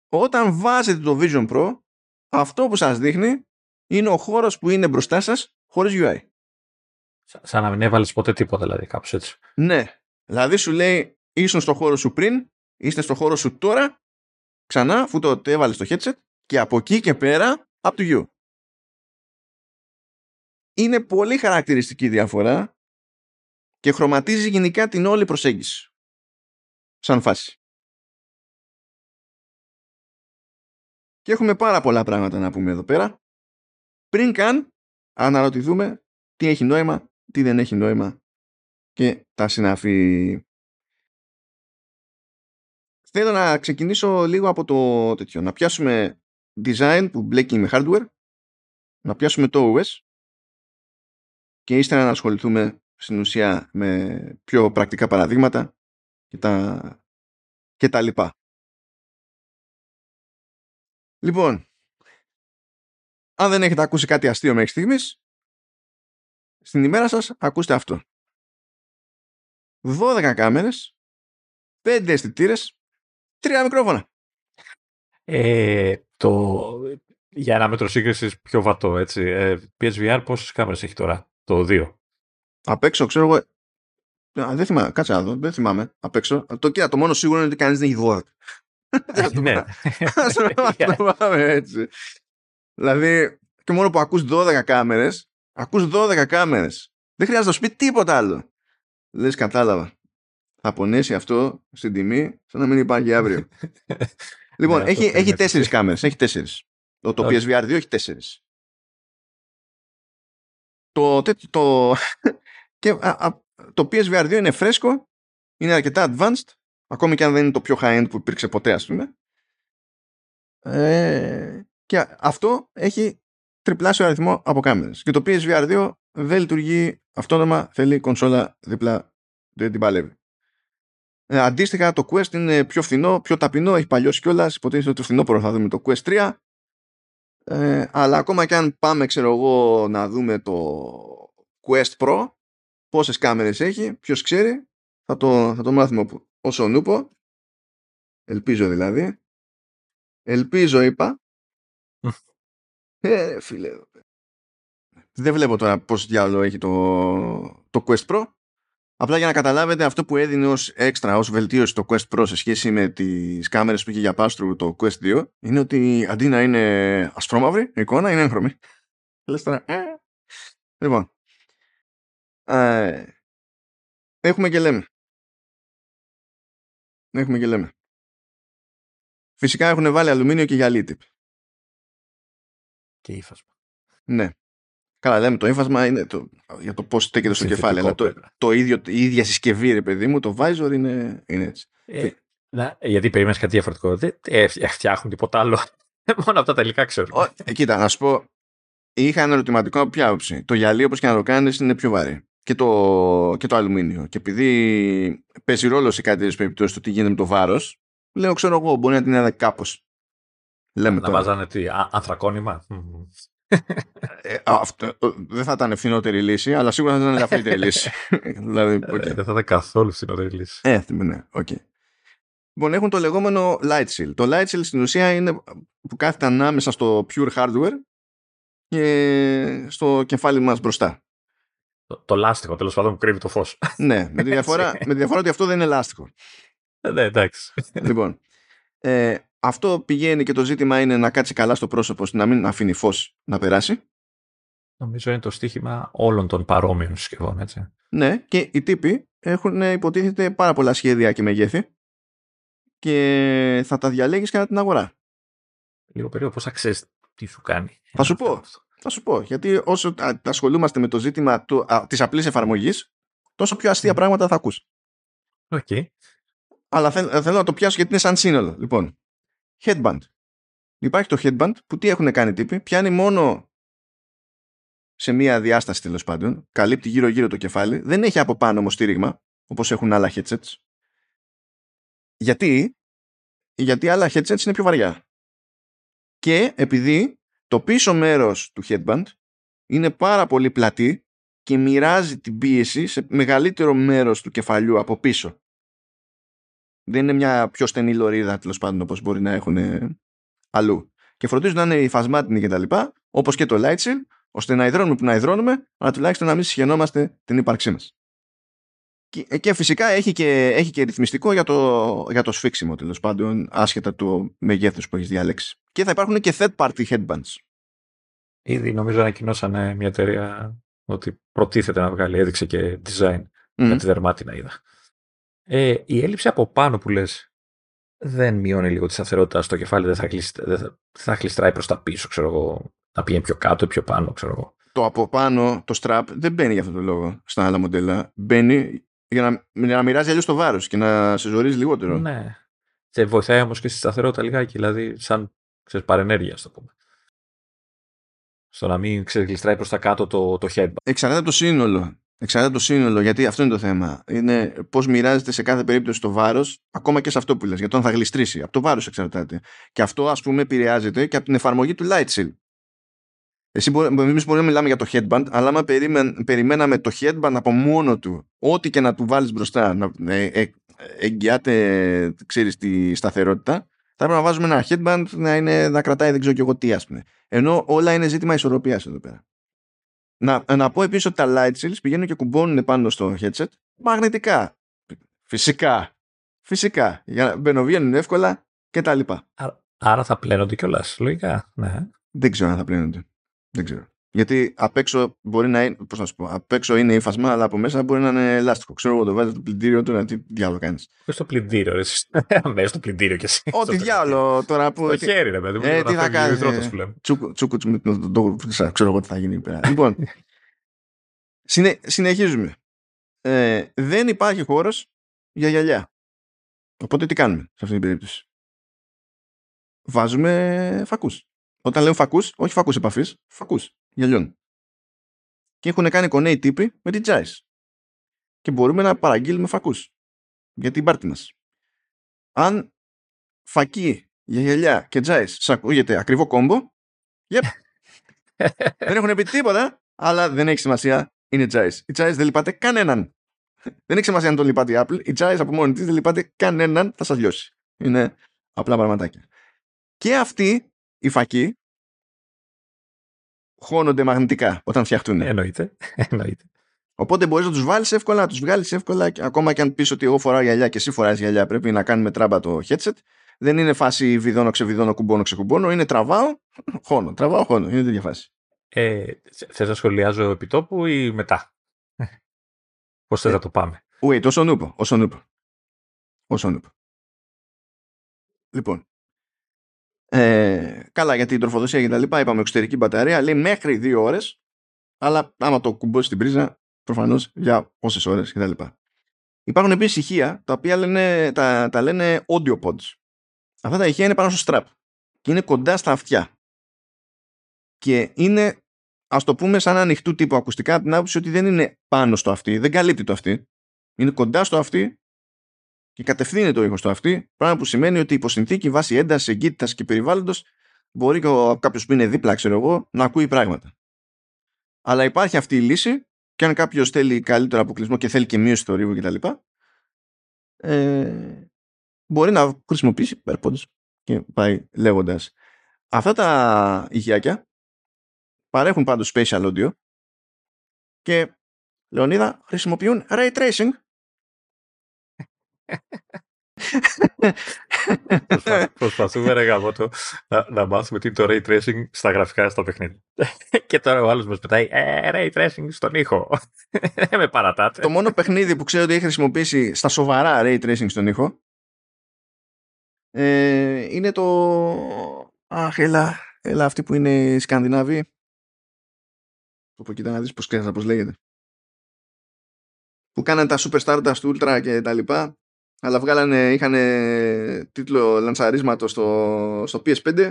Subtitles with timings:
[0.08, 1.78] Όταν βάζετε το Vision Pro
[2.28, 3.46] αυτό που σας δείχνει
[3.86, 6.28] είναι ο χώρος που είναι μπροστά σας χωρίς UI.
[7.24, 9.38] Σαν να μην έβαλες ποτέ τίποτα δηλαδή κάπως έτσι.
[9.54, 10.00] Ναι.
[10.24, 14.02] Δηλαδή σου λέει ήσουν στο χώρο σου πριν, είστε στο χώρο σου τώρα,
[14.66, 18.26] ξανά αφού το έβαλες στο headset και από εκεί και πέρα up to you.
[20.76, 22.76] Είναι πολύ χαρακτηριστική διαφορά
[23.78, 25.92] και χρωματίζει γενικά την όλη προσέγγιση.
[26.98, 27.58] Σαν φάση.
[31.20, 33.22] Και έχουμε πάρα πολλά πράγματα να πούμε εδώ πέρα.
[34.08, 34.68] Πριν καν
[35.12, 36.04] αναρωτηθούμε
[36.34, 38.18] τι έχει νόημα, τι δεν έχει νόημα
[38.92, 40.38] και τα συναφή.
[43.16, 45.40] Θέλω να ξεκινήσω λίγο από το τέτοιο.
[45.40, 46.20] Να πιάσουμε
[46.64, 48.06] design που μπλέκει με hardware,
[49.06, 50.00] να πιάσουμε το OS
[51.62, 55.76] και ύστερα να ασχοληθούμε στην ουσία με πιο πρακτικά παραδείγματα
[56.26, 56.80] και τα,
[57.76, 58.32] και τα λοιπά.
[61.18, 61.66] Λοιπόν,
[63.34, 65.20] αν δεν έχετε ακούσει κάτι αστείο μέχρι στιγμής,
[66.60, 68.00] στην ημέρα σας ακούστε αυτό.
[69.80, 70.96] 12 κάμερες,
[71.82, 72.78] 5 αισθητήρες,
[73.44, 74.08] 3 μικρόφωνα.
[75.24, 76.62] Ε, το,
[77.28, 79.22] για ένα μέτρο σύγκρισης πιο βατό, έτσι.
[79.22, 81.94] Ε, PSVR πόσες κάμερες έχει τώρα, το 2.
[82.64, 83.42] Απ' έξω, ξέρω εγώ,
[84.40, 85.94] Α, δεν θυμάμαι, κάτσε να δω, δεν θυμάμαι.
[86.00, 86.46] Απ' έξω.
[86.58, 88.20] Το, κοίτα, το μόνο σίγουρο είναι ότι κανείς δεν έχει 12.
[89.40, 89.64] ναι.
[90.14, 90.34] Ας
[90.96, 91.88] το πάμε έτσι.
[92.74, 96.92] Δηλαδή, και μόνο που ακούς 12 κάμερες, ακούς 12 κάμερες.
[97.16, 98.52] Δεν χρειάζεται να σου πει τίποτα άλλο.
[99.16, 99.92] Λες, κατάλαβα.
[100.66, 103.48] Θα πονέσει αυτό στην τιμή, σαν να μην υπάρχει αύριο.
[104.58, 105.36] λοιπόν, Ναι, έχει, αυτό έχει είναι.
[105.36, 106.02] τέσσερις κάμερες.
[106.02, 106.62] Έχει τέσσερις.
[107.00, 107.46] Το, το Όχι.
[107.46, 108.44] PSVR 2 έχει τέσσερις.
[110.92, 111.94] το, το,
[112.78, 112.94] και,
[113.74, 115.08] το PSVR 2 είναι φρέσκο,
[115.56, 116.52] είναι αρκετά advanced,
[116.86, 119.16] ακόμη και αν δεν είναι το πιο high-end που υπήρξε ποτέ, ας πούμε.
[120.60, 123.20] Ε, και αυτό έχει
[123.62, 125.02] τριπλάσιο αριθμό από κάμερες.
[125.02, 129.12] Και το PSVR 2 δεν λειτουργεί αυτόνομα, θέλει κονσόλα δίπλα,
[129.54, 130.18] δεν την παλεύει.
[131.26, 134.56] Ε, αντίστοιχα το Quest είναι πιο φθηνό, πιο ταπεινό, έχει παλιώσει κιόλας.
[134.56, 136.32] Υποτίθεται ότι το φθινόπωρο θα δούμε το Quest 3.
[137.44, 142.30] Ε, αλλά ακόμα και αν πάμε, ξέρω εγώ, να δούμε το Quest Pro,
[142.88, 144.68] πόσες κάμερες έχει, ποιος ξέρει,
[145.04, 146.06] θα το, θα το μάθουμε
[146.40, 147.10] όσο νούπο.
[148.24, 149.18] Ελπίζω δηλαδή.
[150.22, 151.20] Ελπίζω είπα.
[153.00, 153.70] ε, φίλε.
[155.12, 158.24] Δεν βλέπω τώρα πώς διάλογο έχει το, το Quest Pro.
[158.96, 162.36] Απλά για να καταλάβετε αυτό που έδινε ως έξτρα, ως βελτίωση το Quest Pro σε
[162.36, 166.42] σχέση με τις κάμερες που είχε για πάστρου το Quest 2 είναι ότι αντί να
[166.42, 168.58] είναι ασφρόμαυρη η εικόνα είναι έγχρωμη.
[169.30, 169.82] Λες τώρα, ε.
[170.78, 171.12] Λοιπόν,
[172.44, 173.04] ε,
[174.20, 174.86] έχουμε και λέμε.
[177.10, 177.72] Έχουμε και λέμε.
[179.34, 181.00] Φυσικά έχουν βάλει αλουμίνιο και γυαλί τύπ.
[183.00, 183.54] Και ύφασμα.
[184.04, 184.30] Ναι.
[185.04, 186.28] Καλά, λέμε το ύφασμα είναι το,
[186.60, 187.78] για το πώς στέκεται στο κεφάλι.
[187.78, 191.66] Αλλά το, το ίδιο, η ίδια συσκευή, ρε παιδί μου, το visor είναι, είναι έτσι.
[191.84, 192.10] Ε,
[192.48, 193.96] να, γιατί περίμενες κάτι διαφορετικό.
[193.96, 195.58] Δεν ε, φτιάχνουν τίποτα άλλο.
[196.26, 197.28] Μόνο αυτά τα υλικά ξέρω.
[197.44, 198.24] Ε, κοίτα, να σου πω.
[198.94, 200.44] Είχα ένα ερωτηματικό από ποια άποψη.
[200.44, 202.28] Το γυαλί, όπως και να το κάνεις, είναι πιο βαρύ.
[202.42, 204.06] Και το, και το αλουμίνιο.
[204.06, 207.80] Και επειδή παίζει ρόλο σε κάτι τέτοιες περιπτώσεις το τι γίνεται με το βάρος,
[208.18, 209.84] λέω, ξέρω εγώ, μπορεί να την είναι κάπως.
[210.78, 212.64] Λέμε να βάζανε τι, ανθρακόνημα.
[214.20, 214.96] Ε, αυτό,
[215.28, 217.90] δεν θα ήταν φθηνότερη λύση, αλλά σίγουρα θα ήταν ελαφρύτερη λύση.
[218.46, 219.06] δηλαδή, okay.
[219.06, 220.60] ε, δεν θα ήταν καθόλου φθηνότερη λύση.
[220.62, 221.46] Ε, ναι, OK.
[221.50, 221.56] Okay.
[222.54, 224.12] Λοιπόν, έχουν το λεγόμενο light shield.
[224.14, 225.42] Το light shield στην ουσία είναι
[225.88, 227.72] που κάθεται ανάμεσα στο pure hardware
[228.68, 231.02] και στο κεφάλι μας μπροστά.
[231.86, 233.58] Το, το λάστιχο, τέλος πάντων, που κρύβει το φως.
[233.76, 236.08] ναι, με τη, διαφορά, με τη διαφορά ότι αυτό δεν είναι λάστιχο.
[236.80, 237.52] Ε, ναι, εντάξει.
[237.72, 238.20] Λοιπόν,
[238.78, 242.46] ε, αυτό πηγαίνει και το ζήτημα είναι να κάτσει καλά στο πρόσωπο ώστε να μην
[242.46, 243.82] αφήνει φως να περάσει.
[244.76, 247.72] Νομίζω είναι το στίχημα όλων των παρόμοιων συσκευών, έτσι.
[247.88, 251.74] Ναι, και οι τύποι έχουν υποτίθεται πάρα πολλά σχέδια και μεγέθη
[252.78, 254.92] και θα τα διαλέγεις κατά την αγορά.
[255.86, 257.80] Λίγο περίεργο, πώς θα ξέρεις τι σου κάνει.
[257.92, 258.42] Θα σου πω.
[258.76, 262.92] Θα σου πω, γιατί όσο ασχολούμαστε με το ζήτημα του, α, της απλής εφαρμογής,
[263.34, 264.68] τόσο πιο αστεία πράγματα θα ακούς.
[265.48, 265.66] OK.
[265.68, 265.86] Okay.
[266.68, 268.56] Αλλά θέλω, θέλω να το πιάσω γιατί είναι σαν σύνολο.
[268.58, 268.98] Λοιπόν,
[269.64, 269.98] headband.
[270.78, 273.50] Υπάρχει το headband που τι έχουν κάνει τύποι, πιάνει μόνο
[274.94, 279.22] σε μία διάσταση τέλος πάντων, καλύπτει γύρω-γύρω το κεφάλι, δεν έχει από πάνω όμως στήριγμα,
[279.46, 280.54] όπως έχουν άλλα headsets.
[282.16, 282.76] Γιατί,
[283.54, 285.06] γιατί άλλα headsets είναι πιο βαριά.
[286.18, 289.02] Και επειδή το πίσω μέρος του headband
[289.66, 291.06] είναι πάρα πολύ πλατή
[291.42, 295.42] και μοιράζει την πίεση σε μεγαλύτερο μέρος του κεφαλιού από πίσω
[296.84, 299.58] δεν είναι μια πιο στενή λωρίδα τέλος πάντων όπως μπορεί να έχουν
[300.50, 300.92] αλλού.
[301.16, 303.76] Και φροντίζουν να είναι υφασμάτινοι και τα λοιπά, όπως και το light
[304.30, 307.96] ώστε να υδρώνουμε που να υδρώνουμε, αλλά τουλάχιστον να μην συγχαινόμαστε την ύπαρξή μας.
[309.08, 313.00] Και, ε, και φυσικά έχει και, έχει και ρυθμιστικό για το, για το σφίξιμο τέλος
[313.00, 315.58] πάντων, άσχετα του μεγέθους που έχεις διαλέξει.
[315.72, 317.36] Και θα υπάρχουν και third party headbands.
[318.42, 323.22] Ήδη νομίζω ανακοινώσανε μια εταιρεία ότι προτίθεται να βγάλει, έδειξε και design.
[323.54, 323.68] Mm.
[323.68, 324.62] Κάτι δερμάτινα είδα.
[325.44, 327.32] Ε, η έλλειψη από πάνω που λες
[327.98, 330.08] δεν μειώνει λίγο τη σταθερότητα στο κεφάλι, δεν θα,
[330.44, 333.82] δεν θα, θα χλιστράει προς τα πίσω, ξέρω εγώ, να πηγαίνει πιο κάτω ή πιο
[333.82, 334.54] πάνω, ξέρω εγώ.
[334.72, 338.12] Το από πάνω, το strap, δεν μπαίνει για αυτόν τον λόγο στα άλλα μοντέλα.
[338.14, 341.98] Μπαίνει για να, για να μοιράζει αλλιώς το βάρος και να σε ζορίζει λιγότερο.
[341.98, 342.36] Ναι.
[342.90, 346.68] Και βοηθάει όμως και στη σταθερότητα λιγάκι, δηλαδή σαν ξέρεις, παρενέργεια, το πούμε.
[348.48, 350.74] Στο να μην ξεγλιστράει προς τα κάτω το, το headband.
[350.82, 351.98] Εξαρτάται από το σύνολο.
[352.18, 354.02] Εξαρτάται το σύνολο, γιατί αυτό είναι το θέμα.
[354.10, 357.68] Είναι πώς μοιράζεται σε κάθε περίπτωση το βάρος, ακόμα και σε αυτό που λες, για
[357.68, 358.42] το αν θα γλιστρήσει.
[358.42, 359.40] Από το βάρος εξαρτάται.
[359.72, 362.32] Και αυτό, ας πούμε, επηρεάζεται και από την εφαρμογή του Light Shield.
[363.56, 365.64] Εσύ εμείς μπορούμε να μιλάμε για το headband, αλλά άμα
[366.24, 370.52] περιμέναμε το headband από μόνο του, ό,τι και να του βάλεις μπροστά, να ε, ε,
[370.98, 373.52] εγγυάται, ξέρεις, τη σταθερότητα,
[373.96, 376.72] θα έπρεπε να βάζουμε ένα headband να, είναι, να κρατάει δεν ξέρω και εγώ τι,
[376.72, 377.02] ας πούμε.
[377.28, 379.24] Ενώ όλα είναι ζήτημα ισορροπίας εδώ πέρα.
[380.16, 383.46] Να, να πω επίσης ότι τα light shields πηγαίνουν και κουμπώνουν πάνω στο headset
[383.76, 384.56] μαγνητικά.
[385.22, 385.96] Φυσικά.
[386.42, 387.02] Φυσικά.
[387.04, 389.26] Για να μπαινοβγαίνουν εύκολα και τα λοιπά.
[389.78, 391.52] Άρα θα πλένονται κιόλας, λογικά.
[391.54, 391.88] Ναι.
[392.10, 393.06] Δεν ξέρω αν θα πλένονται.
[393.50, 393.86] Δεν ξέρω.
[394.16, 397.44] Γιατί απ' έξω μπορεί να είναι, πώς να σου πω, απ' έξω είναι ύφασμα, αλλά
[397.44, 398.72] από μέσα μπορεί να είναι ελάστικο.
[398.72, 400.88] Ξέρω εγώ το βάζει στο πλυντήριο τώρα, τι διάλογο κάνεις.
[401.04, 401.82] Πώ στο πλυντήριο, ρε.
[402.54, 403.42] Μέσα στο πλυντήριο κι εσύ.
[403.52, 404.88] Ό,τι διάλογο τώρα που.
[404.88, 405.64] Το χέρι, ρε παιδί μου.
[405.64, 406.70] Ε, τι θα κάνεις.
[407.32, 407.78] Τσούκου, με
[408.12, 408.36] το
[408.72, 409.60] ξέρω εγώ τι θα γίνει πέρα.
[409.68, 409.96] Λοιπόν,
[411.46, 412.56] Συνε, συνεχίζουμε.
[413.20, 414.86] Ε, δεν υπάρχει χώρος
[415.32, 415.92] για γυαλιά.
[416.84, 418.28] Οπότε τι κάνουμε σε αυτή την περίπτωση;
[419.82, 421.26] Βάζουμε φακούς.
[421.60, 424.38] Όταν λέω φακούς, όχι φακούς επαφής, φακούς γυαλιών.
[425.58, 427.46] Και έχουν κάνει κονέι τύποι με την Τζάις.
[428.40, 429.90] Και μπορούμε να παραγγείλουμε φακούς
[430.52, 431.32] για την πάρτι μας.
[432.32, 432.72] Αν
[433.48, 436.72] φακή για γυαλιά και Τζάις σας ακούγεται ακριβό κόμπο,
[437.34, 437.42] yep.
[438.86, 441.84] δεν έχουν πει τίποτα, αλλά δεν έχει σημασία, είναι Τζάις.
[441.86, 443.14] Η Τζάις δεν λυπάται κανέναν.
[443.62, 445.06] Δεν έχει σημασία αν τον λυπάται η Apple.
[445.08, 447.56] Η Giants από μόνη της δεν λυπάται κανέναν, θα σας λιώσει.
[447.76, 448.16] Είναι
[448.52, 449.28] απλά πραγματάκια.
[449.96, 451.58] Και αυτοί οι φακοί
[453.64, 455.20] χώνονται μαγνητικά όταν φτιαχτούν.
[455.20, 455.72] Εννοείται.
[456.10, 456.44] Εννοείται.
[456.94, 460.06] Οπότε μπορείς να τους βάλεις εύκολα, να τους βγάλεις εύκολα, ακόμα και αν πεις ότι
[460.06, 462.92] εγώ φοράω γυαλιά και εσύ φοράει γυαλιά, πρέπει να κάνουμε τράμπα το headset.
[463.38, 465.70] Δεν είναι φάση βιδώνω, ξεβιδώνω, κουμπώνω, ξεκουμπώνω.
[465.70, 466.38] Είναι τραβάω,
[466.88, 467.14] χώνω.
[467.14, 467.68] Τραβάω, χώνω.
[467.68, 468.32] Είναι τέτοια φάση.
[468.68, 469.04] Ε,
[469.52, 471.52] θες να σχολιάζω επιτόπου ή μετά;
[473.08, 474.72] Πώς θες ε, να το πάμε; Wait, όσον ούπο.
[474.76, 475.22] Όσον ούπο.
[476.26, 476.68] Όσον ούπο.
[478.50, 478.86] Λοιπόν.
[480.16, 484.40] Ε, καλά για την τροφοδοσία και τα λοιπά είπαμε εξωτερική μπαταρία λέει μέχρι δύο ώρες
[484.98, 488.78] αλλά άμα το κουμπώσεις στην πρίζα προφανώς για πόσες ώρες και τα λοιπά.
[489.44, 492.92] Υπάρχουν επίσης ηχεία τα οποία λένε, τα, τα λένε audio pods.
[493.62, 494.64] Αυτά τα ηχεία είναι πάνω στο strap
[495.20, 496.30] και είναι κοντά στα αυτιά.
[497.78, 498.58] Και είναι
[499.06, 502.30] ας το πούμε σαν ανοιχτού τύπου ακουστικά από την άποψη ότι δεν είναι πάνω στο
[502.30, 503.48] αυτή, δεν καλύπτει το αυτή.
[503.94, 504.98] Είναι κοντά στο αυτή
[505.94, 509.74] και κατευθύνεται το ήχος στο αυτή, πράγμα που σημαίνει ότι υπό συνθήκη βάση έντασης, εγκύτητας
[509.74, 510.44] και περιβάλλοντος
[510.90, 511.28] μπορεί και
[511.60, 513.76] κάποιος που είναι δίπλα, ξέρω εγώ, να ακούει πράγματα.
[514.80, 518.64] Αλλά υπάρχει αυτή η λύση και αν κάποιος θέλει καλύτερο αποκλεισμό και θέλει και μείωση
[518.64, 519.28] του ρήβου κτλ.
[520.56, 521.48] Ε,
[522.06, 523.62] μπορεί να χρησιμοποιήσει AirPods
[524.02, 525.32] και πάει λέγοντας.
[525.88, 527.48] Αυτά τα ηχιάκια
[528.50, 529.70] παρέχουν πάντως spatial audio
[531.02, 531.34] και
[531.88, 533.68] Λεωνίδα χρησιμοποιούν ray tracing
[538.78, 539.88] Προσπαθούμε ρε γαμώτο
[540.28, 543.02] να, να μάθουμε τι είναι το ray tracing στα γραφικά στα παιχνίδια.
[543.66, 546.28] και τώρα ο άλλος μας πετάει ε, ray tracing στον ήχο.
[546.94, 547.80] Δεν με παρατάτε.
[547.80, 551.38] Το μόνο παιχνίδι που ξέρω ότι έχει χρησιμοποιήσει στα σοβαρά ray tracing στον ήχο
[553.10, 554.22] ε, είναι το...
[555.46, 558.12] Αχ, έλα, έλα αυτή που είναι οι Σκανδινάβοι.
[559.76, 561.12] Όπου κοιτά να δεις πώς, πώς λέγεται.
[563.12, 565.38] Που κάνανε τα Super Stardust Ultra και τα λοιπά
[565.80, 566.72] αλλά βγάλανε, είχαν
[567.72, 570.30] τίτλο λανσαρίσματος στο, στο PS5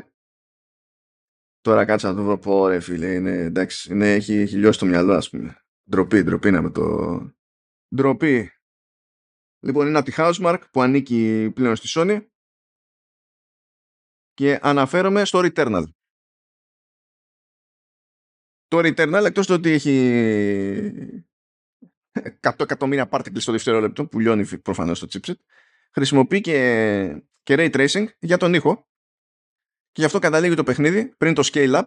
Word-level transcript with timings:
τώρα 1.64 1.86
κάτσα 1.86 2.10
να 2.10 2.15
το 2.15 2.24
βρω. 2.24 2.38
Πω 2.38 2.68
ρε 2.68 2.80
φίλε 2.80 3.14
είναι, 3.14 3.32
εντάξει, 3.32 3.94
είναι, 3.94 4.14
έχει, 4.14 4.34
έχει 4.34 4.57
λιώσει 4.57 4.80
το 4.80 4.86
μυαλό 4.86 5.14
ας 5.14 5.30
πούμε. 5.30 5.57
Ντροπή, 5.90 6.24
ντροπή 6.24 6.52
να 6.52 6.61
με 6.61 6.72
το 6.72 6.86
ντροπή. 7.95 8.52
Λοιπόν 9.65 9.88
είναι 9.88 9.98
από 9.98 10.10
τη 10.10 10.15
Housemark 10.18 10.61
που 10.72 10.82
ανήκει 10.82 11.52
πλέον 11.56 11.76
στη 11.76 11.88
Sony. 11.95 12.28
Και 14.34 14.60
αναφέρομαι 14.61 15.26
στο 15.26 15.40
Returnal. 15.44 15.84
Το 18.68 18.78
Returnal 18.78 19.24
εκτός 19.26 19.48
το 19.48 19.53
ότι 19.53 19.70
έχει 19.70 21.24
100 22.41 22.60
εκατομμύρια 22.60 23.10
particles 23.11 23.41
στο 23.41 23.52
δευτερόλεπτο 23.52 24.06
που 24.07 24.19
λιώνει 24.19 24.57
προφανώς 24.57 24.99
το 24.99 25.07
chipset 25.11 25.35
χρησιμοποιεί 25.91 26.41
και, 26.41 27.23
και 27.44 27.56
ray 27.57 27.72
tracing 27.76 28.06
για 28.19 28.38
τον 28.38 28.53
ήχο 28.53 28.88
και 29.91 30.02
γι' 30.02 30.06
αυτό 30.06 30.19
καταλήγει 30.19 30.56
το 30.56 30.64
παιχνίδι 30.64 31.06
πριν 31.06 31.34
το 31.34 31.49
scale 31.52 31.80
up 31.80 31.84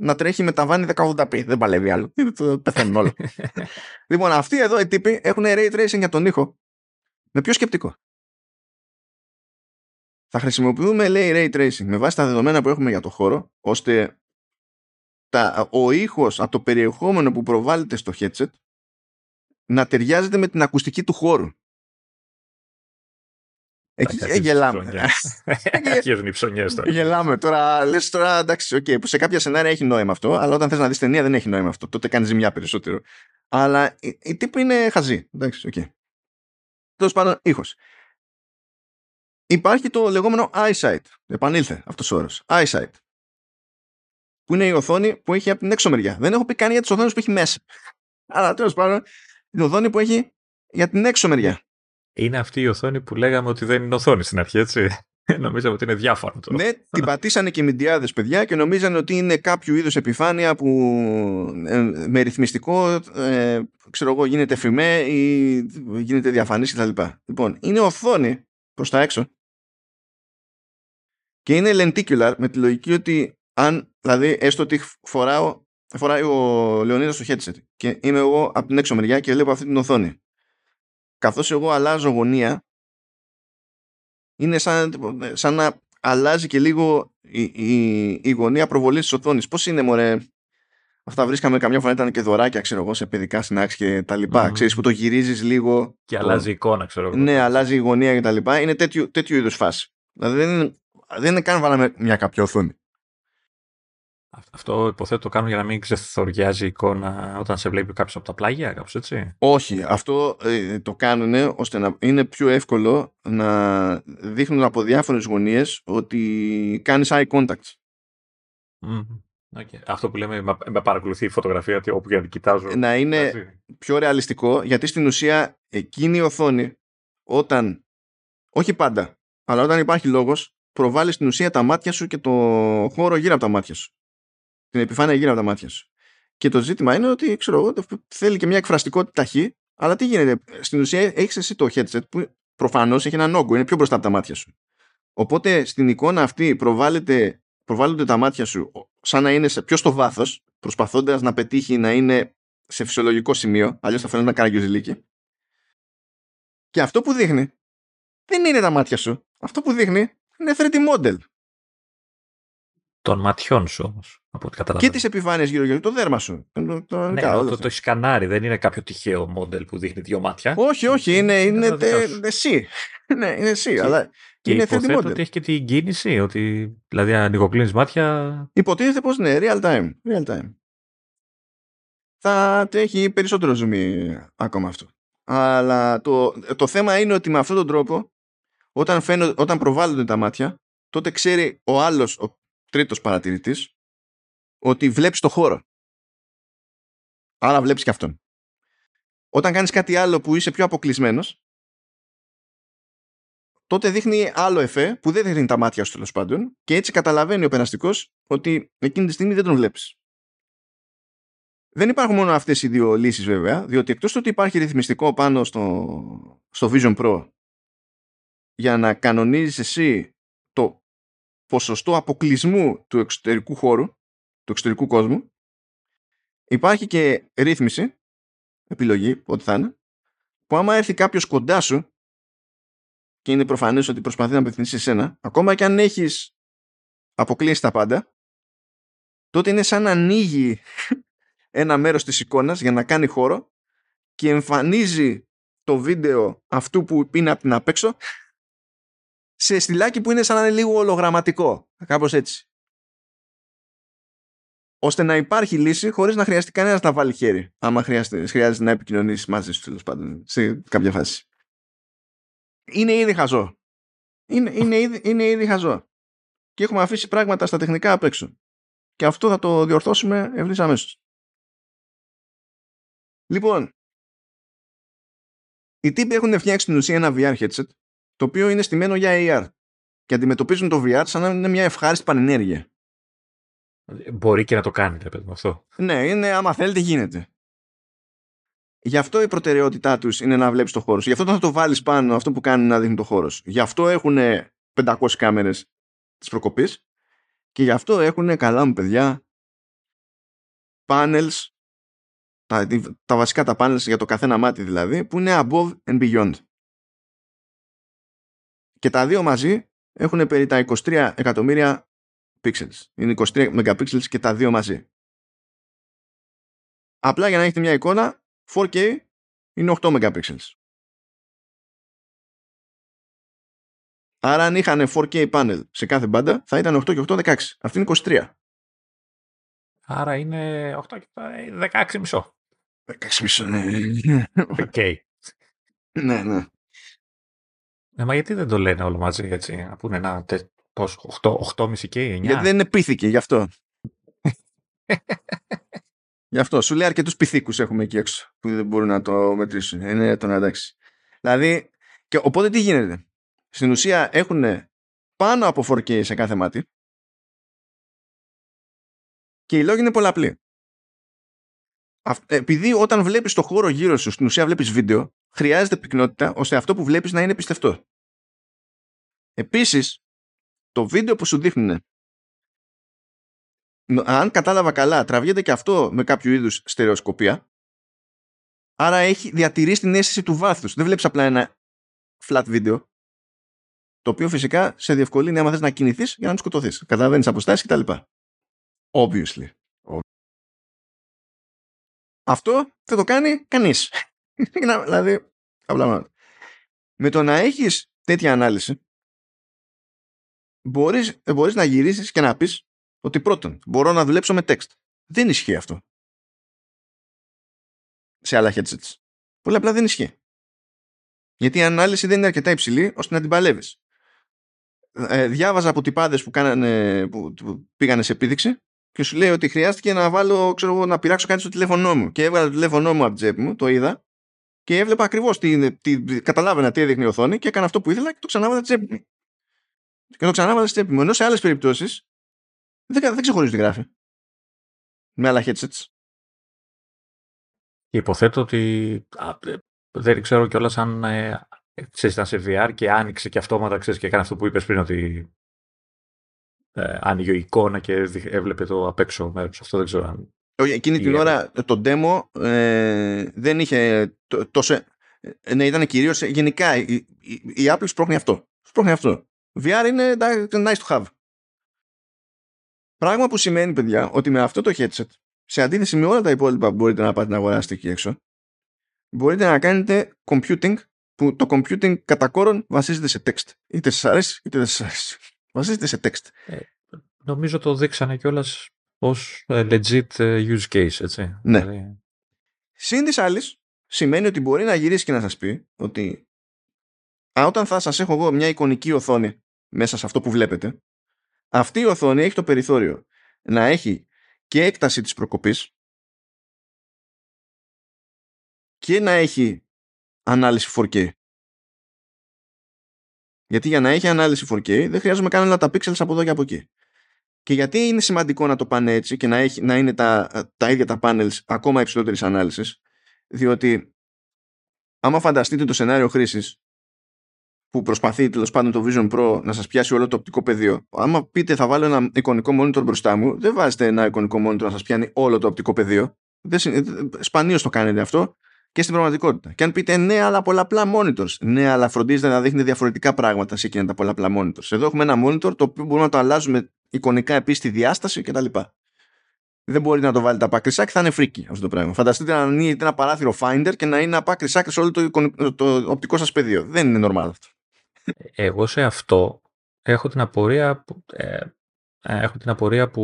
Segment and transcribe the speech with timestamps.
[0.00, 1.44] να τρέχει με ταβάνι 1080p.
[1.44, 2.12] Δεν παλεύει άλλο.
[2.62, 3.12] Πεθαίνουν όλα.
[4.10, 6.58] λοιπόν, αυτοί εδώ οι τύποι έχουν ray tracing για τον ήχο.
[7.30, 7.94] Με πιο σκεπτικό;
[10.28, 14.18] Θα χρησιμοποιούμε, λέει, ray tracing με βάση τα δεδομένα που έχουμε για το χώρο, ώστε
[15.28, 18.50] τα, ο ήχος από το περιεχόμενο που προβάλλεται στο headset
[19.68, 21.48] να ταιριάζεται με την ακουστική του χώρου.
[23.94, 25.10] Εκεί γελάμε.
[25.94, 26.90] Αρχίζουν οι ψωνιές τώρα.
[26.90, 27.84] Γελάμε τώρα.
[27.84, 30.88] Λες τώρα εντάξει, okay, που σε κάποια σενάρια έχει νόημα αυτό, αλλά όταν θες να
[30.88, 31.88] δεις ταινία δεν έχει νόημα αυτό.
[31.88, 33.00] Τότε κάνεις ζημιά περισσότερο.
[33.48, 35.28] Αλλά η, τύπη είναι χαζή.
[35.34, 35.72] Εντάξει, OK.
[35.76, 35.90] Okay.
[36.96, 37.76] Τέλος πάντων, ήχος.
[39.46, 41.04] Υπάρχει το λεγόμενο EyeSight.
[41.26, 42.42] Επανήλθε αυτός ο όρος.
[42.46, 42.90] EyeSight.
[44.44, 46.16] Που είναι η οθόνη που έχει από την έξω μεριά.
[46.20, 47.60] Δεν έχω πει καν για τις οθόνες που έχει μέσα.
[48.34, 49.02] Αλλά τέλος πάντων,
[49.50, 50.32] η οθόνη που έχει
[50.72, 51.60] για την έξω μεριά.
[52.16, 54.88] Είναι αυτή η οθόνη που λέγαμε ότι δεν είναι οθόνη στην αρχή, έτσι.
[55.38, 56.52] Νομίζαμε ότι είναι διάφορο το.
[56.52, 60.68] Ναι, την πατήσανε και μηντιάδες παιδιά και νομίζανε ότι είναι κάποιο είδους επιφάνεια που
[61.66, 63.60] ε, με ρυθμιστικό ε,
[63.90, 65.58] ξέρω εγώ, γίνεται φημέ ή
[65.98, 67.02] γίνεται διαφανής κτλ.
[67.24, 69.26] Λοιπόν, είναι οθόνη προς τα έξω
[71.42, 75.62] και είναι lenticular με τη λογική ότι αν, δηλαδή, έστω ότι φοράω
[75.96, 79.64] φοράει ο Λεωνίδας στο headset και είμαι εγώ από την έξω μεριά και βλέπω αυτή
[79.64, 80.20] την οθόνη.
[81.18, 82.64] Καθώς εγώ αλλάζω γωνία,
[84.36, 84.92] είναι σαν,
[85.32, 89.48] σαν να αλλάζει και λίγο η, η, η γωνία προβολής της οθόνης.
[89.48, 90.18] Πώς είναι μωρέ,
[91.04, 94.48] αυτά βρίσκαμε καμιά φορά ήταν και δωράκια ξέρω εγώ σε παιδικά snacks και τα λοιπά.
[94.48, 94.52] Mm.
[94.52, 95.98] Ξέρεις που το γυρίζεις λίγο.
[96.04, 96.24] Και το...
[96.24, 97.16] αλλάζει η εικόνα ξέρω εγώ.
[97.16, 98.60] Ναι, αλλάζει η γωνία και τα λοιπά.
[98.60, 99.92] Είναι τέτοιου, τέτοιου είδους φάση.
[100.12, 100.74] Δηλαδή δεν είναι,
[101.18, 102.77] δεν είναι καν βάλαμε μια κάποια οθόνη.
[104.52, 108.24] Αυτό υποθέτω το κάνουν για να μην ξεθοριάζει η εικόνα όταν σε βλέπει κάποιος από
[108.24, 109.34] τα πλάγια, κάπως έτσι.
[109.38, 115.82] Όχι, αυτό ε, το κάνουν ώστε να είναι πιο εύκολο να δείχνουν από διάφορες γωνίες
[115.84, 117.74] ότι κάνεις eye contact.
[119.56, 119.80] Okay.
[119.86, 122.74] Αυτό που λέμε με παρακολουθεί η φωτογραφία ότι όπου για να κοιτάζω.
[122.74, 123.32] Να είναι
[123.78, 126.72] πιο ρεαλιστικό γιατί στην ουσία εκείνη η οθόνη
[127.22, 127.84] όταν,
[128.54, 132.30] όχι πάντα, αλλά όταν υπάρχει λόγος προβάλλει στην ουσία τα μάτια σου και το
[132.92, 133.92] χώρο γύρω από τα μάτια σου
[134.70, 135.88] την επιφάνεια γύρω από τα μάτια σου.
[136.36, 137.72] Και το ζήτημα είναι ότι ξέρω εγώ,
[138.08, 140.42] θέλει και μια εκφραστικότητα ταχύ, αλλά τι γίνεται.
[140.60, 144.04] Στην ουσία έχεις εσύ το headset που προφανώς έχει έναν όγκο, είναι πιο μπροστά από
[144.04, 144.56] τα μάτια σου.
[145.12, 149.92] Οπότε στην εικόνα αυτή προβάλλεται, προβάλλονται τα μάτια σου σαν να είναι σε, πιο στο
[149.92, 152.36] βάθος, προσπαθώντας να πετύχει να είναι
[152.66, 155.04] σε φυσιολογικό σημείο, αλλιώς θα φαίνεται να κάνει
[156.70, 157.52] Και αυτό που δείχνει
[158.24, 159.26] δεν είναι τα μάτια σου.
[159.38, 161.16] Αυτό που δείχνει είναι 3D model
[163.02, 163.98] των ματιών σου
[164.42, 164.78] όμω.
[164.78, 166.46] Και τις επιφάνειες γύρω-γύρω, το δέρμα σου.
[166.52, 170.54] Το, το, ναι, το, το, σκανάρι, δεν είναι κάποιο τυχαίο μόντελ που δείχνει δύο μάτια.
[170.56, 171.76] Όχι, όχι, είναι, είναι,
[172.22, 172.66] εσύ.
[173.18, 174.10] ναι, είναι εσύ, και, αλλά
[174.40, 178.50] και είναι υποθέτω ότι έχει και την κίνηση, ότι δηλαδή ανοιγοκλίνει μάτια.
[178.52, 179.90] Υποτίθεται πως ναι, real time.
[180.08, 180.54] Real time.
[182.20, 183.74] Θα έχει περισσότερο zoom
[184.36, 184.86] ακόμα αυτό.
[185.24, 188.12] Αλλά το, το θέμα είναι ότι με αυτόν τον τρόπο,
[188.72, 192.38] όταν, φαίνω, όταν προβάλλονται τα μάτια, τότε ξέρει ο άλλος, ο
[192.70, 193.77] τρίτος παρατηρητής
[194.58, 195.62] ότι βλέπεις το χώρο.
[197.38, 198.20] Άρα βλέπεις και αυτόν.
[199.28, 201.42] Όταν κάνεις κάτι άλλο που είσαι πιο αποκλεισμένος,
[203.66, 207.44] τότε δείχνει άλλο εφέ που δεν δείχνει τα μάτια σου τέλος πάντων και έτσι καταλαβαίνει
[207.44, 209.94] ο περαστικός ότι εκείνη τη στιγμή δεν τον βλέπεις.
[211.70, 215.44] Δεν υπάρχουν μόνο αυτές οι δύο λύσεις βέβαια, διότι εκτός του ότι υπάρχει ρυθμιστικό πάνω
[215.44, 217.30] στο, στο Vision Pro
[218.54, 220.16] για να κανονίζεις εσύ
[220.52, 220.82] το
[221.46, 223.97] ποσοστό αποκλεισμού του εξωτερικού χώρου,
[224.48, 225.32] του εξωτερικού κόσμου,
[226.44, 227.98] υπάρχει και ρύθμιση,
[228.68, 229.78] επιλογή, ό,τι θα είναι,
[230.46, 231.92] που άμα έρθει κάποιος κοντά σου
[233.22, 236.36] και είναι προφανές ότι προσπαθεί να απευθυνθεί σε εσένα, ακόμα και αν έχεις
[237.14, 238.14] αποκλείσει τα πάντα,
[239.30, 240.60] τότε είναι σαν να ανοίγει
[241.50, 243.52] ένα μέρος της εικόνας για να κάνει χώρο
[244.14, 245.28] και εμφανίζει
[245.62, 247.96] το βίντεο αυτού που είναι από την απέξω
[249.34, 251.68] σε στυλάκι που είναι σαν να είναι λίγο ολογραμματικό.
[251.86, 252.47] Κάπως έτσι.
[254.78, 257.54] Ώστε να υπάρχει λύση χωρίς να χρειαστεί κανένας να βάλει χέρι.
[257.58, 261.26] Άμα χρειάζεται, χρειάζεται να επικοινωνήσεις μαζί σου τέλος πάντων σε κάποια φάση.
[262.72, 263.58] Είναι ήδη χαζό.
[264.26, 265.88] Είναι, είναι, ήδη, είναι ήδη χαζό.
[266.52, 268.38] Και έχουμε αφήσει πράγματα στα τεχνικά απ' έξω.
[268.94, 271.00] Και αυτό θα το διορθώσουμε ευθύς αμέσως.
[273.26, 273.72] Λοιπόν,
[275.80, 277.66] οι τύποι έχουν φτιάξει στην ουσία ένα VR headset
[278.16, 279.48] το οποίο είναι στημένο για AR
[280.04, 282.70] και αντιμετωπίζουν το VR σαν να είναι μια ευχάριστη πανενέργεια.
[284.12, 285.66] Μπορεί και να το κάνει, με αυτό.
[285.76, 287.28] Ναι, είναι άμα θέλετε γίνεται.
[288.80, 291.82] Γι' αυτό η προτεραιότητά τους είναι να βλέπεις το χώρος Γι' αυτό θα το βάλεις
[291.82, 294.18] πάνω αυτό που κάνει να δείχνει το χώρος Γι' αυτό έχουν
[294.74, 295.70] 500 κάμερες
[296.18, 296.84] της προκοπής
[297.52, 299.26] και γι' αυτό έχουν καλά μου παιδιά
[300.86, 301.46] panels
[302.46, 302.66] τα,
[303.04, 306.32] τα βασικά τα panels για το καθένα μάτι δηλαδή που είναι above and beyond
[308.78, 311.87] και τα δύο μαζί έχουν περί τα 23 εκατομμύρια
[312.40, 312.82] pixels.
[312.94, 314.88] Είναι 23 megapixels και τα δύο μαζί.
[316.98, 318.96] Απλά για να έχετε μια εικόνα, 4K
[319.52, 320.52] είναι 8 megapixels.
[324.20, 327.34] Άρα αν είχαν 4K panel σε κάθε μπάντα θα ήταν 8 και 8, 16.
[327.60, 328.30] Αυτή είναι 23.
[329.86, 331.08] Άρα είναι 8 και
[331.72, 332.34] 16 μισό.
[332.84, 333.62] 16 μισό, ναι.
[334.34, 334.94] Okay.
[336.04, 336.46] ναι, ναι.
[337.96, 340.24] Ε, μα γιατί δεν το λένε όλο μαζί έτσι, να πούνε ένα
[340.78, 342.20] πώς, 8, 8,5 και 9.
[342.22, 343.48] Γιατί δεν πίθηκε, γι' αυτό.
[346.34, 346.60] γι' αυτό.
[346.60, 349.80] Σου λέει αρκετούς πυθίκους έχουμε εκεί έξω που δεν μπορούν να το μετρήσουν.
[349.80, 350.76] Είναι τον εντάξει.
[351.20, 351.70] Δηλαδή,
[352.08, 353.06] και οπότε τι γίνεται;
[353.48, 354.44] Στην ουσία έχουν
[355.16, 356.68] πάνω από 4K σε κάθε μάτι
[359.44, 360.40] και οι λόγοι είναι πολλαπλοί.
[362.26, 366.74] Επειδή όταν βλέπεις το χώρο γύρω σου, στην ουσία βλέπεις βίντεο, χρειάζεται πυκνότητα ώστε αυτό
[366.74, 367.86] που βλέπεις να είναι πιστευτό.
[369.34, 370.02] Επίσης,
[370.78, 371.80] το βίντεο που σου δείχνουν
[374.04, 377.48] αν κατάλαβα καλά, τραβιέται και αυτό με κάποιο είδους στερεοσκοπία
[378.76, 380.74] άρα έχει διατηρήσει την αίσθηση του βάθους.
[380.74, 381.56] Δεν βλέπεις απλά ένα
[382.24, 382.88] flat βίντεο
[384.00, 386.84] το οποίο φυσικά σε διευκολύνει άμα θες να κινηθείς για να μην σκοτωθείς.
[386.86, 387.92] Καταλαβαίνεις αποστάσεις κτλ.
[388.90, 389.50] Obviously.
[392.24, 392.52] Αυτό
[392.84, 393.92] δεν το κάνει κανείς.
[394.84, 395.30] δηλαδή,
[395.64, 396.12] απλά
[396.96, 398.87] Με το να έχεις τέτοια ανάλυση
[400.62, 402.66] μπορείς, μπορείς να γυρίσεις και να πεις
[403.00, 404.70] ότι πρώτον μπορώ να δουλέψω με text.
[405.06, 405.80] Δεν ισχύει αυτό.
[408.20, 408.94] Σε άλλα headsets.
[409.40, 410.18] Πολύ απλά δεν ισχύει.
[411.36, 413.80] Γιατί η ανάλυση δεν είναι αρκετά υψηλή ώστε να την παλεύεις.
[414.92, 416.30] Ε, διάβαζα από τυπάδες που,
[417.10, 418.56] που, που πήγανε σε επίδειξη
[418.90, 422.12] και σου λέει ότι χρειάστηκε να βάλω, ξέρω, να πειράξω κάτι στο τηλέφωνό μου.
[422.12, 424.04] Και έβγαλα το τηλέφωνό μου από την τσέπη μου, το είδα
[424.62, 428.12] και έβλεπα ακριβώς τι, τι, καταλάβαινα τι έδειχνε η οθόνη και έκανα αυτό που ήθελα
[428.12, 429.06] και το ξανάβαλα στην τσέπη μου.
[430.08, 431.00] Και το ξανάβαλα στην τσέπη μου.
[431.00, 432.06] Ενώ σε άλλες περιπτώσεις
[432.86, 433.84] δεν, δεν ξεχωρίζει τι γράφει.
[435.18, 435.84] Με άλλα headsets.
[437.90, 438.92] Υποθέτω ότι
[439.46, 439.56] ε,
[439.98, 441.46] δεν ξέρω κιόλας αν ε,
[441.90, 444.78] ξέρεις, ήταν σε VR και άνοιξε και αυτόματα ξέρεις, και έκανε αυτό που είπες πριν
[444.78, 445.30] ότι
[446.72, 449.60] ε, άνοιγε η εικόνα και έβλεπε το απ' έξω μέρος.
[449.60, 450.32] Αυτό δεν ξέρω αν...
[450.62, 454.12] Όχι, εκείνη την ώρα το demo ε, δεν είχε
[454.50, 454.74] τόσο...
[455.40, 458.48] Ε, ναι, ήταν κυρίως γενικά η, η, η Apple σπρώχνει αυτό.
[458.62, 459.27] Σπρώχνει αυτό.
[459.62, 460.14] VR είναι
[460.50, 461.04] nice to have.
[462.96, 465.06] Πράγμα που σημαίνει, παιδιά, ότι με αυτό το headset,
[465.44, 468.16] σε αντίθεση με όλα τα υπόλοιπα που μπορείτε να πάτε να αγοράσετε εκεί έξω,
[469.16, 470.74] μπορείτε να κάνετε computing
[471.14, 473.52] που το computing κατά κόρον βασίζεται σε text.
[473.66, 475.18] Είτε σας αρέσει είτε δεν σας αρέσει.
[475.52, 476.28] Βασίζεται σε text.
[476.46, 476.58] Ε,
[477.24, 478.66] νομίζω το δείξανε κιόλας
[478.98, 481.38] ως ε, legit ε, use case, έτσι.
[481.42, 481.60] Ναι.
[481.60, 481.98] Δηλαδή...
[482.72, 483.56] Συν της άλλης,
[483.86, 486.28] σημαίνει ότι μπορεί να γυρίσει και να σας πει ότι
[487.38, 490.82] α, όταν θα σας έχω εγώ μια εικονική οθόνη μέσα σε αυτό που βλέπετε,
[491.48, 493.06] αυτή η οθόνη έχει το περιθώριο
[493.42, 494.06] να έχει
[494.46, 495.74] και έκταση της προκοπής
[498.78, 499.64] και να έχει
[500.22, 501.08] ανάλυση 4K.
[503.46, 506.42] Γιατί για να έχει ανάλυση 4K δεν χρειάζομαι καν τα pixels από εδώ και από
[506.42, 506.70] εκεί.
[507.42, 510.70] Και γιατί είναι σημαντικό να το πάνε έτσι και να, έχει, να είναι τα, τα
[510.70, 512.80] ίδια τα panels ακόμα υψηλότερης ανάλυσης.
[513.26, 513.94] Διότι
[515.00, 516.60] άμα φανταστείτε το σενάριο χρήσης
[517.70, 520.86] που προσπαθεί τέλος πάντων το Vision Pro να σας πιάσει όλο το οπτικό πεδίο.
[520.90, 524.70] Άμα πείτε θα βάλω ένα εικονικό monitor μπροστά μου, δεν βάζετε ένα εικονικό monitor να
[524.70, 526.16] σας πιάνει όλο το οπτικό πεδίο.
[527.20, 528.36] Σπανίως το κάνετε αυτό
[528.72, 529.52] και στην πραγματικότητα.
[529.52, 531.36] Και αν πείτε ναι, αλλά πολλαπλά monitors.
[531.40, 534.70] Ναι, αλλά φροντίζετε να δείχνει διαφορετικά πράγματα σε εκείνα τα πολλαπλά monitors.
[534.70, 538.44] Εδώ έχουμε ένα monitor το οποίο μπορούμε να το αλλάζουμε εικονικά επίσης τη διάσταση κτλ.
[539.64, 541.92] Δεν μπορείτε να το βάλετε απάκρισάκι, θα είναι φρίκι αυτό το πράγμα.
[541.92, 545.10] Φανταστείτε να ανοίγετε ένα παράθυρο Finder και να είναι απάκρισάκι σε όλο το,
[545.54, 546.64] το οπτικό σας πεδίο.
[546.68, 547.48] Δεν είναι normal αυτό.
[548.34, 549.42] Εγώ σε αυτό
[549.82, 551.38] έχω την απορία ε,
[552.02, 553.02] ε, έχω την απορία που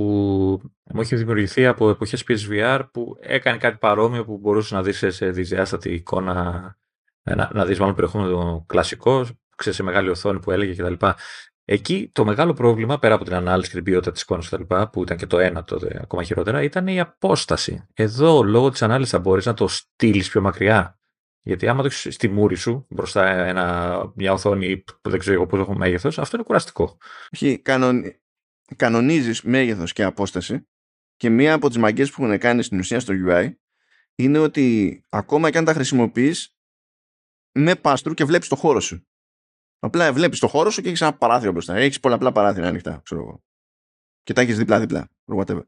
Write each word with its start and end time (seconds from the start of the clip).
μου 0.84 1.00
έχει 1.00 1.16
δημιουργηθεί 1.16 1.66
από 1.66 1.90
εποχές 1.90 2.24
PSVR 2.28 2.82
που 2.92 3.16
έκανε 3.20 3.58
κάτι 3.58 3.76
παρόμοιο 3.78 4.24
που 4.24 4.38
μπορούσες 4.38 4.70
να 4.70 4.82
δεις 4.82 5.04
σε 5.08 5.30
διζεάστατη 5.30 5.92
εικόνα, 5.92 6.76
ε, 7.22 7.34
να, 7.34 7.50
να 7.52 7.64
δεις 7.64 7.78
μάλλον 7.78 7.94
περιεχόμενο 7.94 8.64
κλασικό, 8.68 9.26
ξέρεις, 9.56 9.78
σε 9.78 9.82
μεγάλη 9.82 10.08
οθόνη 10.08 10.38
που 10.38 10.50
έλεγε 10.50 10.82
κτλ. 10.82 11.06
Εκεί 11.66 12.10
το 12.12 12.24
μεγάλο 12.24 12.52
πρόβλημα, 12.52 12.98
πέρα 12.98 13.14
από 13.14 13.24
την 13.24 13.34
ανάλυση 13.34 13.68
και 13.68 13.74
την 13.74 13.84
ποιότητα 13.84 14.12
της 14.12 14.22
εικόνας 14.22 14.48
κτλ., 14.48 14.74
που 14.92 15.02
ήταν 15.02 15.16
και 15.16 15.26
το 15.26 15.38
ένα 15.38 15.64
τότε 15.64 15.98
ακόμα 16.02 16.22
χειρότερα, 16.22 16.62
ήταν 16.62 16.86
η 16.86 17.00
απόσταση. 17.00 17.86
Εδώ, 17.94 18.42
λόγω 18.42 18.70
της 18.70 18.82
ανάλυσης, 18.82 19.12
θα 19.12 19.18
μπορείς 19.18 19.46
να 19.46 19.54
το 19.54 19.68
στείλεις 19.68 20.28
πιο 20.28 20.40
μακριά. 20.40 20.98
Γιατί 21.46 21.68
άμα 21.68 21.80
το 21.80 21.86
έχεις 21.86 22.14
στη 22.14 22.28
μούρη 22.28 22.54
σου, 22.54 22.86
μπροστά 22.90 23.28
ένα, 23.28 24.12
μια 24.14 24.32
οθόνη 24.32 24.78
που 24.78 25.10
δεν 25.10 25.18
ξέρω 25.18 25.36
εγώ 25.36 25.46
πώ 25.46 25.58
έχω 25.58 25.74
μέγεθος, 25.74 26.18
αυτό 26.18 26.36
είναι 26.36 26.44
κουραστικό. 26.44 26.98
Όχι, 27.32 27.58
κανον 27.58 28.02
κανονίζεις 28.76 29.42
μέγεθος 29.42 29.92
και 29.92 30.02
απόσταση 30.02 30.68
και 31.16 31.30
μία 31.30 31.54
από 31.54 31.68
τις 31.68 31.76
μαγκές 31.76 32.10
που 32.10 32.24
έχουν 32.24 32.38
κάνει 32.38 32.62
στην 32.62 32.78
ουσία 32.78 33.00
στο 33.00 33.14
UI 33.26 33.54
είναι 34.14 34.38
ότι 34.38 35.04
ακόμα 35.08 35.50
και 35.50 35.58
αν 35.58 35.64
τα 35.64 35.72
χρησιμοποιείς 35.72 36.58
με 37.52 37.74
πάστρου 37.74 38.14
και 38.14 38.24
βλέπεις 38.24 38.48
το 38.48 38.56
χώρο 38.56 38.80
σου. 38.80 39.06
Απλά 39.78 40.12
βλέπεις 40.12 40.38
το 40.38 40.48
χώρο 40.48 40.70
σου 40.70 40.82
και 40.82 40.88
έχεις 40.88 41.00
ένα 41.00 41.16
παράθυρο 41.16 41.52
μπροστά. 41.52 41.74
Έχεις 41.74 42.00
πολλαπλά 42.00 42.32
παράθυρα 42.32 42.68
ανοιχτά, 42.68 43.00
ξέρω 43.04 43.20
εγώ. 43.20 43.44
Και 44.22 44.32
τα 44.32 44.40
έχεις 44.40 44.58
δίπλα-δίπλα. 44.58 45.10
Whatever. 45.24 45.62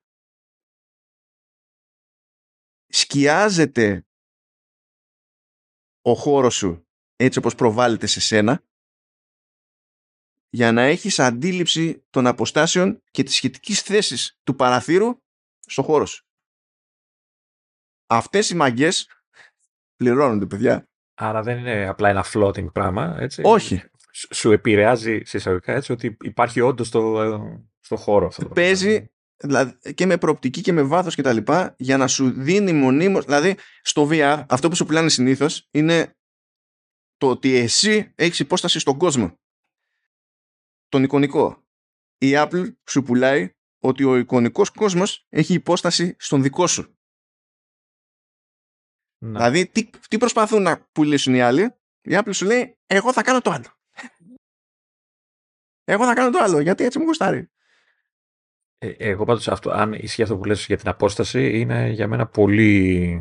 Σκιάζεται 2.86 4.06
ο 6.07 6.15
χώρος 6.15 6.55
σου 6.55 6.87
έτσι 7.16 7.39
όπως 7.39 7.55
προβάλλεται 7.55 8.07
σε 8.07 8.20
σένα 8.20 8.62
για 10.49 10.73
να 10.73 10.83
έχεις 10.83 11.19
αντίληψη 11.19 12.05
των 12.11 12.27
αποστάσεων 12.27 13.03
και 13.11 13.23
της 13.23 13.35
σχετικής 13.35 13.81
θέσης 13.81 14.39
του 14.45 14.55
παραθύρου 14.55 15.23
στο 15.61 15.83
χώρο 15.83 16.07
σου. 16.07 16.27
Αυτές 18.07 18.51
οι 18.51 18.55
μαγκές 18.55 19.09
πληρώνονται, 19.97 20.47
παιδιά. 20.47 20.89
Άρα 21.15 21.43
δεν 21.43 21.59
είναι 21.59 21.89
απλά 21.89 22.09
ένα 22.09 22.24
floating 22.33 22.73
πράγμα, 22.73 23.16
έτσι. 23.19 23.43
Όχι. 23.45 23.83
Σου 24.11 24.53
επηρεάζει 24.53 25.20
σε 25.24 25.37
εισαγωγικά 25.37 25.73
έτσι 25.73 25.93
ότι 25.93 26.16
υπάρχει 26.20 26.61
όντως 26.61 26.87
στο, 26.87 27.31
στο 27.81 27.97
χώρο 27.97 28.27
αυτό. 28.27 28.49
Παίζει 28.49 29.11
δηλαδή, 29.36 29.94
και 29.94 30.06
με 30.06 30.18
προοπτική 30.18 30.60
και 30.60 30.72
με 30.72 30.82
βάθος 30.82 31.14
και 31.14 31.22
τα 31.22 31.32
λοιπά 31.32 31.74
για 31.78 31.96
να 31.96 32.06
σου 32.06 32.30
δίνει 32.30 32.72
μονίμως, 32.72 33.24
δηλαδή 33.24 33.56
στο 33.82 34.08
VR 34.10 34.44
αυτό 34.48 34.68
που 34.68 34.76
σου 34.76 34.86
πουλάνε 34.86 35.08
συνήθως 35.08 35.68
είναι 35.70 36.16
το 37.16 37.30
ότι 37.30 37.54
εσύ 37.54 38.12
έχεις 38.14 38.38
υπόσταση 38.38 38.78
στον 38.78 38.98
κόσμο 38.98 39.38
τον 40.88 41.02
εικονικό. 41.02 41.64
Η 42.18 42.32
Apple 42.34 42.74
σου 42.88 43.02
πουλάει 43.02 43.50
ότι 43.78 44.04
ο 44.04 44.16
εικονικός 44.16 44.70
κόσμος 44.70 45.26
έχει 45.28 45.54
υπόσταση 45.54 46.16
στον 46.18 46.42
δικό 46.42 46.66
σου. 46.66 46.96
Να. 49.18 49.30
Δηλαδή, 49.30 49.66
τι, 49.66 49.90
τι 50.08 50.18
προσπαθούν 50.18 50.62
να 50.62 50.80
πουλήσουν 50.92 51.34
οι 51.34 51.40
άλλοι, 51.40 51.62
η 52.00 52.10
Apple 52.10 52.30
σου 52.34 52.46
λέει, 52.46 52.78
εγώ 52.86 53.12
θα 53.12 53.22
κάνω 53.22 53.40
το 53.40 53.50
άλλο. 53.50 53.78
Εγώ 55.88 56.04
θα 56.04 56.14
κάνω 56.14 56.30
το 56.30 56.38
άλλο, 56.38 56.60
γιατί 56.60 56.84
έτσι 56.84 56.98
μου 56.98 57.04
γουστάρει. 57.04 57.50
Ε, 58.78 58.89
εγώ 58.89 59.24
πάντως 59.24 59.48
αυτό, 59.48 59.70
αν 59.70 59.93
ισχύει 59.93 60.23
αυτό 60.23 60.36
που 60.36 60.44
λες 60.44 60.66
για 60.66 60.77
την 60.77 60.89
απόσταση, 60.89 61.59
είναι 61.59 61.89
για 61.89 62.09
μένα 62.09 62.27
πολύ 62.27 63.20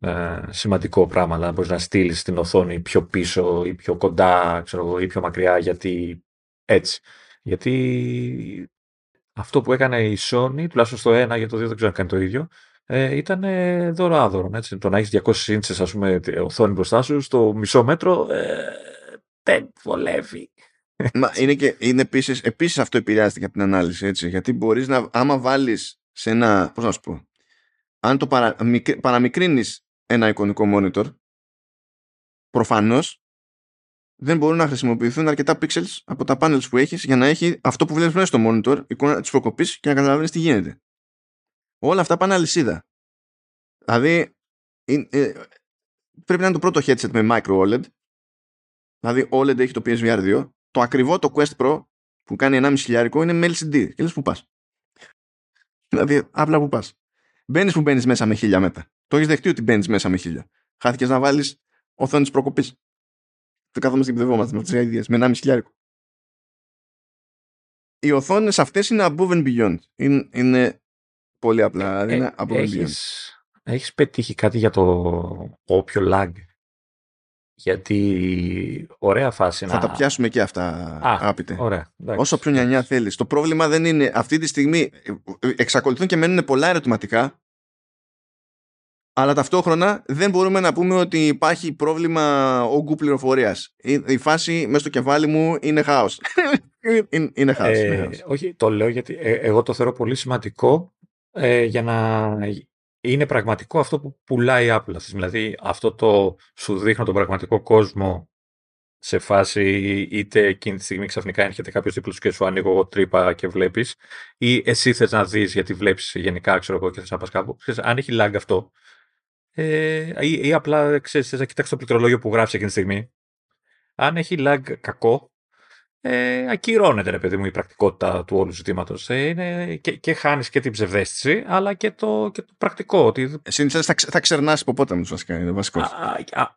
ε, 0.00 0.40
σημαντικό 0.50 1.06
πράγμα. 1.06 1.28
Να 1.28 1.36
δηλαδή, 1.36 1.54
μπορείς 1.54 1.70
να 1.70 1.78
στείλεις 1.78 2.22
την 2.22 2.38
οθόνη 2.38 2.80
πιο 2.80 3.02
πίσω 3.06 3.64
ή 3.64 3.74
πιο 3.74 3.96
κοντά, 3.96 4.62
ξέρω, 4.64 4.98
ή 4.98 5.06
πιο 5.06 5.20
μακριά, 5.20 5.58
γιατί 5.58 6.24
έτσι. 6.64 7.00
Γιατί 7.42 8.70
αυτό 9.32 9.60
που 9.60 9.72
έκανε 9.72 10.04
η 10.04 10.16
Sony, 10.20 10.66
τουλάχιστον 10.68 10.98
στο 10.98 11.10
1, 11.10 11.36
για 11.36 11.48
το 11.48 11.56
2 11.56 11.66
δεν 11.66 11.76
ξέρω 11.76 11.88
αν 11.88 11.92
κάνει 11.92 12.08
το 12.08 12.18
ίδιο, 12.18 12.48
ε, 12.86 13.16
ήταν 13.16 13.44
δωράδωρο. 13.94 14.50
Έτσι. 14.54 14.78
Το 14.78 14.88
να 14.88 14.98
έχεις 14.98 15.10
200 15.24 15.48
ίντσες 15.52 15.80
ας 15.80 15.92
πούμε, 15.92 16.20
οθόνη 16.42 16.72
μπροστά 16.72 17.02
σου 17.02 17.20
στο 17.20 17.52
μισό 17.56 17.84
μέτρο 17.84 18.26
ε, 18.30 18.72
δεν 19.42 19.72
βολεύει. 19.82 20.50
Μα 21.14 21.32
είναι, 21.36 21.54
και, 21.54 21.76
είναι 21.78 22.02
επίσης, 22.02 22.40
επίσης 22.40 22.78
αυτό 22.78 22.98
επηρεάζεται 22.98 23.44
από 23.44 23.52
την 23.52 23.62
ανάλυση, 23.62 24.06
έτσι, 24.06 24.28
γιατί 24.28 24.52
μπορείς 24.52 24.88
να, 24.88 25.08
άμα 25.12 25.38
βάλεις 25.38 26.00
σε 26.12 26.30
ένα, 26.30 26.72
πώς 26.74 26.84
να 26.84 26.92
σου 26.92 27.00
πω, 27.00 27.28
αν 28.00 28.18
το 28.18 28.26
παρα, 28.26 28.56
παραμικρύνεις 29.00 29.86
ένα 30.06 30.28
εικονικό 30.28 30.64
monitor, 30.66 31.14
προφανώς 32.50 33.20
δεν 34.22 34.38
μπορούν 34.38 34.56
να 34.56 34.66
χρησιμοποιηθούν 34.66 35.28
αρκετά 35.28 35.58
pixels 35.60 35.98
από 36.04 36.24
τα 36.24 36.36
panels 36.40 36.68
που 36.70 36.76
έχεις 36.76 37.04
για 37.04 37.16
να 37.16 37.26
έχει 37.26 37.60
αυτό 37.62 37.84
που 37.84 37.94
βλέπεις 37.94 38.14
μέσα 38.14 38.26
στο 38.26 38.38
monitor, 38.40 38.84
εικόνα 38.86 39.20
της 39.20 39.30
προκοπής 39.30 39.80
και 39.80 39.88
να 39.88 39.94
καταλαβαίνεις 39.94 40.30
τι 40.30 40.38
γίνεται. 40.38 40.80
Όλα 41.78 42.00
αυτά 42.00 42.16
πάνε 42.16 42.34
αλυσίδα. 42.34 42.86
Δηλαδή, 43.84 44.36
ε, 44.84 45.32
πρέπει 46.24 46.40
να 46.40 46.46
είναι 46.46 46.52
το 46.52 46.58
πρώτο 46.58 46.80
headset 46.82 47.10
με 47.10 47.26
micro 47.30 47.60
OLED. 47.60 47.82
Δηλαδή, 49.00 49.28
OLED 49.30 49.58
έχει 49.58 49.72
το 49.72 49.82
PSVR 49.84 50.18
2. 50.22 50.55
Το 50.76 50.82
ακριβό 50.82 51.18
το 51.18 51.32
Quest 51.34 51.56
Pro 51.56 51.84
που 52.22 52.36
κάνει 52.36 52.58
1,5 52.62 52.74
χιλιάρικο 52.78 53.22
είναι 53.22 53.32
με 53.32 53.46
LCD. 53.46 53.94
Και 53.94 54.02
λες 54.02 54.12
που 54.12 54.22
πας; 54.22 54.48
Δηλαδή, 55.88 56.28
απλά 56.30 56.58
που 56.58 56.68
πας. 56.68 56.94
Μπαίνεις 57.46 57.72
που 57.72 57.80
μπαίνεις 57.80 58.06
μέσα 58.06 58.26
με 58.26 58.34
χίλια 58.34 58.60
μέτα. 58.60 58.90
Το 59.06 59.16
έχεις 59.16 59.28
δεχτεί 59.28 59.48
ότι 59.48 59.62
μπαίνεις 59.62 59.88
μέσα 59.88 60.08
με 60.08 60.16
χίλια. 60.16 60.50
Χάθηκες 60.76 61.08
να 61.08 61.20
βάλεις 61.20 61.60
οθόνη 61.94 62.30
προκοπής. 62.30 62.74
Το 63.70 63.80
κάθομαι 63.80 64.02
στην 64.02 64.14
παιδευόμαστε 64.14 64.52
με 64.54 64.60
αυτές 64.60 64.74
τις 64.74 64.86
ιδέε. 64.86 65.02
Με 65.08 65.26
1,5 65.26 65.38
χιλιάρικο. 65.38 65.70
Οι 67.98 68.10
οθόνες 68.10 68.58
αυτές 68.58 68.88
είναι 68.88 69.06
above 69.08 69.30
and 69.30 69.44
beyond. 69.46 69.78
Είναι, 69.96 70.28
είναι 70.32 70.82
πολύ 71.38 71.62
απλά. 71.62 72.02
Ε, 72.02 72.14
είναι 72.14 72.34
above 72.36 72.68
and 72.68 72.68
beyond. 72.68 72.88
Έχεις 73.62 73.94
πετύχει 73.94 74.34
κάτι 74.34 74.58
για 74.58 74.70
το 74.70 74.82
όποιο 75.64 76.02
lag; 76.04 76.32
Γιατί 77.58 78.86
ωραία 78.98 79.30
φάση 79.30 79.66
Θα 79.66 79.74
να... 79.74 79.80
τα 79.80 79.90
πιάσουμε 79.90 80.28
και 80.28 80.40
αυτά 80.40 80.62
Α, 81.02 81.28
άπειτε. 81.28 81.56
Ωραία, 81.58 81.92
εντάξει. 82.00 82.20
Όσο 82.20 82.38
πιο 82.38 82.50
νιανιά 82.50 82.82
θέλεις. 82.82 83.16
Το 83.16 83.24
πρόβλημα 83.24 83.68
δεν 83.68 83.84
είναι 83.84 84.12
αυτή 84.14 84.38
τη 84.38 84.46
στιγμή 84.46 84.90
εξακολουθούν 85.56 86.06
και 86.06 86.16
μένουν 86.16 86.44
πολλά 86.44 86.68
ερωτηματικά 86.68 87.40
αλλά 89.18 89.34
ταυτόχρονα 89.34 90.02
δεν 90.06 90.30
μπορούμε 90.30 90.60
να 90.60 90.72
πούμε 90.72 90.94
ότι 90.94 91.26
υπάρχει 91.26 91.72
πρόβλημα 91.72 92.62
όγκου 92.64 92.94
πληροφορίας. 92.94 93.74
Η 94.06 94.16
φάση 94.18 94.66
μέσα 94.66 94.78
στο 94.78 94.88
κεφάλι 94.88 95.26
μου 95.26 95.56
είναι 95.60 95.82
χάος. 95.82 96.20
είναι 97.34 97.52
χάος. 97.52 97.78
Ε, 97.78 98.10
όχι, 98.26 98.54
το 98.54 98.70
λέω 98.70 98.88
γιατί 98.88 99.16
ε, 99.20 99.32
εγώ 99.32 99.62
το 99.62 99.72
θεωρώ 99.72 99.92
πολύ 99.92 100.14
σημαντικό 100.14 100.94
ε, 101.30 101.64
για 101.64 101.82
να 101.82 102.36
είναι 103.06 103.26
πραγματικό 103.26 103.78
αυτό 103.78 104.00
που 104.00 104.18
πουλάει 104.24 104.66
η 104.66 104.68
Apple. 104.72 104.96
Δηλαδή 104.96 105.56
αυτό 105.60 105.94
το 105.94 106.36
σου 106.56 106.78
δείχνω 106.78 107.04
τον 107.04 107.14
πραγματικό 107.14 107.62
κόσμο 107.62 108.28
σε 108.98 109.18
φάση 109.18 109.62
είτε 110.10 110.46
εκείνη 110.46 110.76
τη 110.76 110.84
στιγμή 110.84 111.06
ξαφνικά 111.06 111.42
έρχεται 111.42 111.70
κάποιος 111.70 111.94
δίπλα 111.94 112.12
σου 112.12 112.18
και 112.18 112.30
σου 112.30 112.46
ανοίγω 112.46 112.70
εγώ 112.70 112.86
τρύπα 112.86 113.32
και 113.32 113.48
βλέπεις, 113.48 113.94
ή 114.38 114.62
εσύ 114.64 114.92
θες 114.92 115.12
να 115.12 115.24
δεις 115.24 115.52
γιατί 115.52 115.74
βλέπεις 115.74 116.12
γενικά, 116.14 116.58
ξέρω 116.58 116.78
εγώ, 116.78 116.90
και 116.90 117.00
θες 117.00 117.10
να 117.10 117.16
πας 117.16 117.30
κάπου. 117.30 117.56
Ξέρεις, 117.56 117.80
αν 117.80 117.96
έχει 117.96 118.12
lag 118.20 118.30
αυτό, 118.34 118.70
ε, 119.50 120.26
ή, 120.26 120.48
ή, 120.48 120.52
απλά 120.52 120.98
ξέρεις, 120.98 121.28
θες 121.28 121.38
να 121.38 121.44
κοιτάξεις 121.44 121.70
το 121.70 121.76
πληκτρολόγιο 121.76 122.18
που 122.18 122.32
γράφεις 122.32 122.54
εκείνη 122.54 122.70
τη 122.70 122.76
στιγμή. 122.76 123.12
Αν 123.94 124.16
έχει 124.16 124.36
lag 124.38 124.60
κακό, 124.80 125.32
ε, 126.08 126.50
ακυρώνεται 126.50 127.10
ρε 127.10 127.18
παιδί 127.18 127.36
μου 127.36 127.44
η 127.44 127.50
πρακτικότητα 127.50 128.24
του 128.24 128.36
όλου 128.36 128.52
ζητήματος. 128.52 129.10
Ε, 129.10 129.78
και, 129.80 129.96
και 129.96 130.14
χάνεις 130.14 130.50
και 130.50 130.60
την 130.60 130.72
ψευδέστηση, 130.72 131.44
αλλά 131.46 131.74
και 131.74 131.90
το, 131.90 132.30
και 132.32 132.42
το 132.42 132.52
πρακτικό. 132.58 132.98
Ότι... 132.98 133.40
Συνήθως 133.48 133.86
θα, 133.86 133.94
θα 133.96 134.20
ξερνάς 134.20 134.60
υποπόταμου 134.60 135.04
βασικά. 135.04 135.38
Είναι 135.38 135.50
βασικός. 135.50 135.92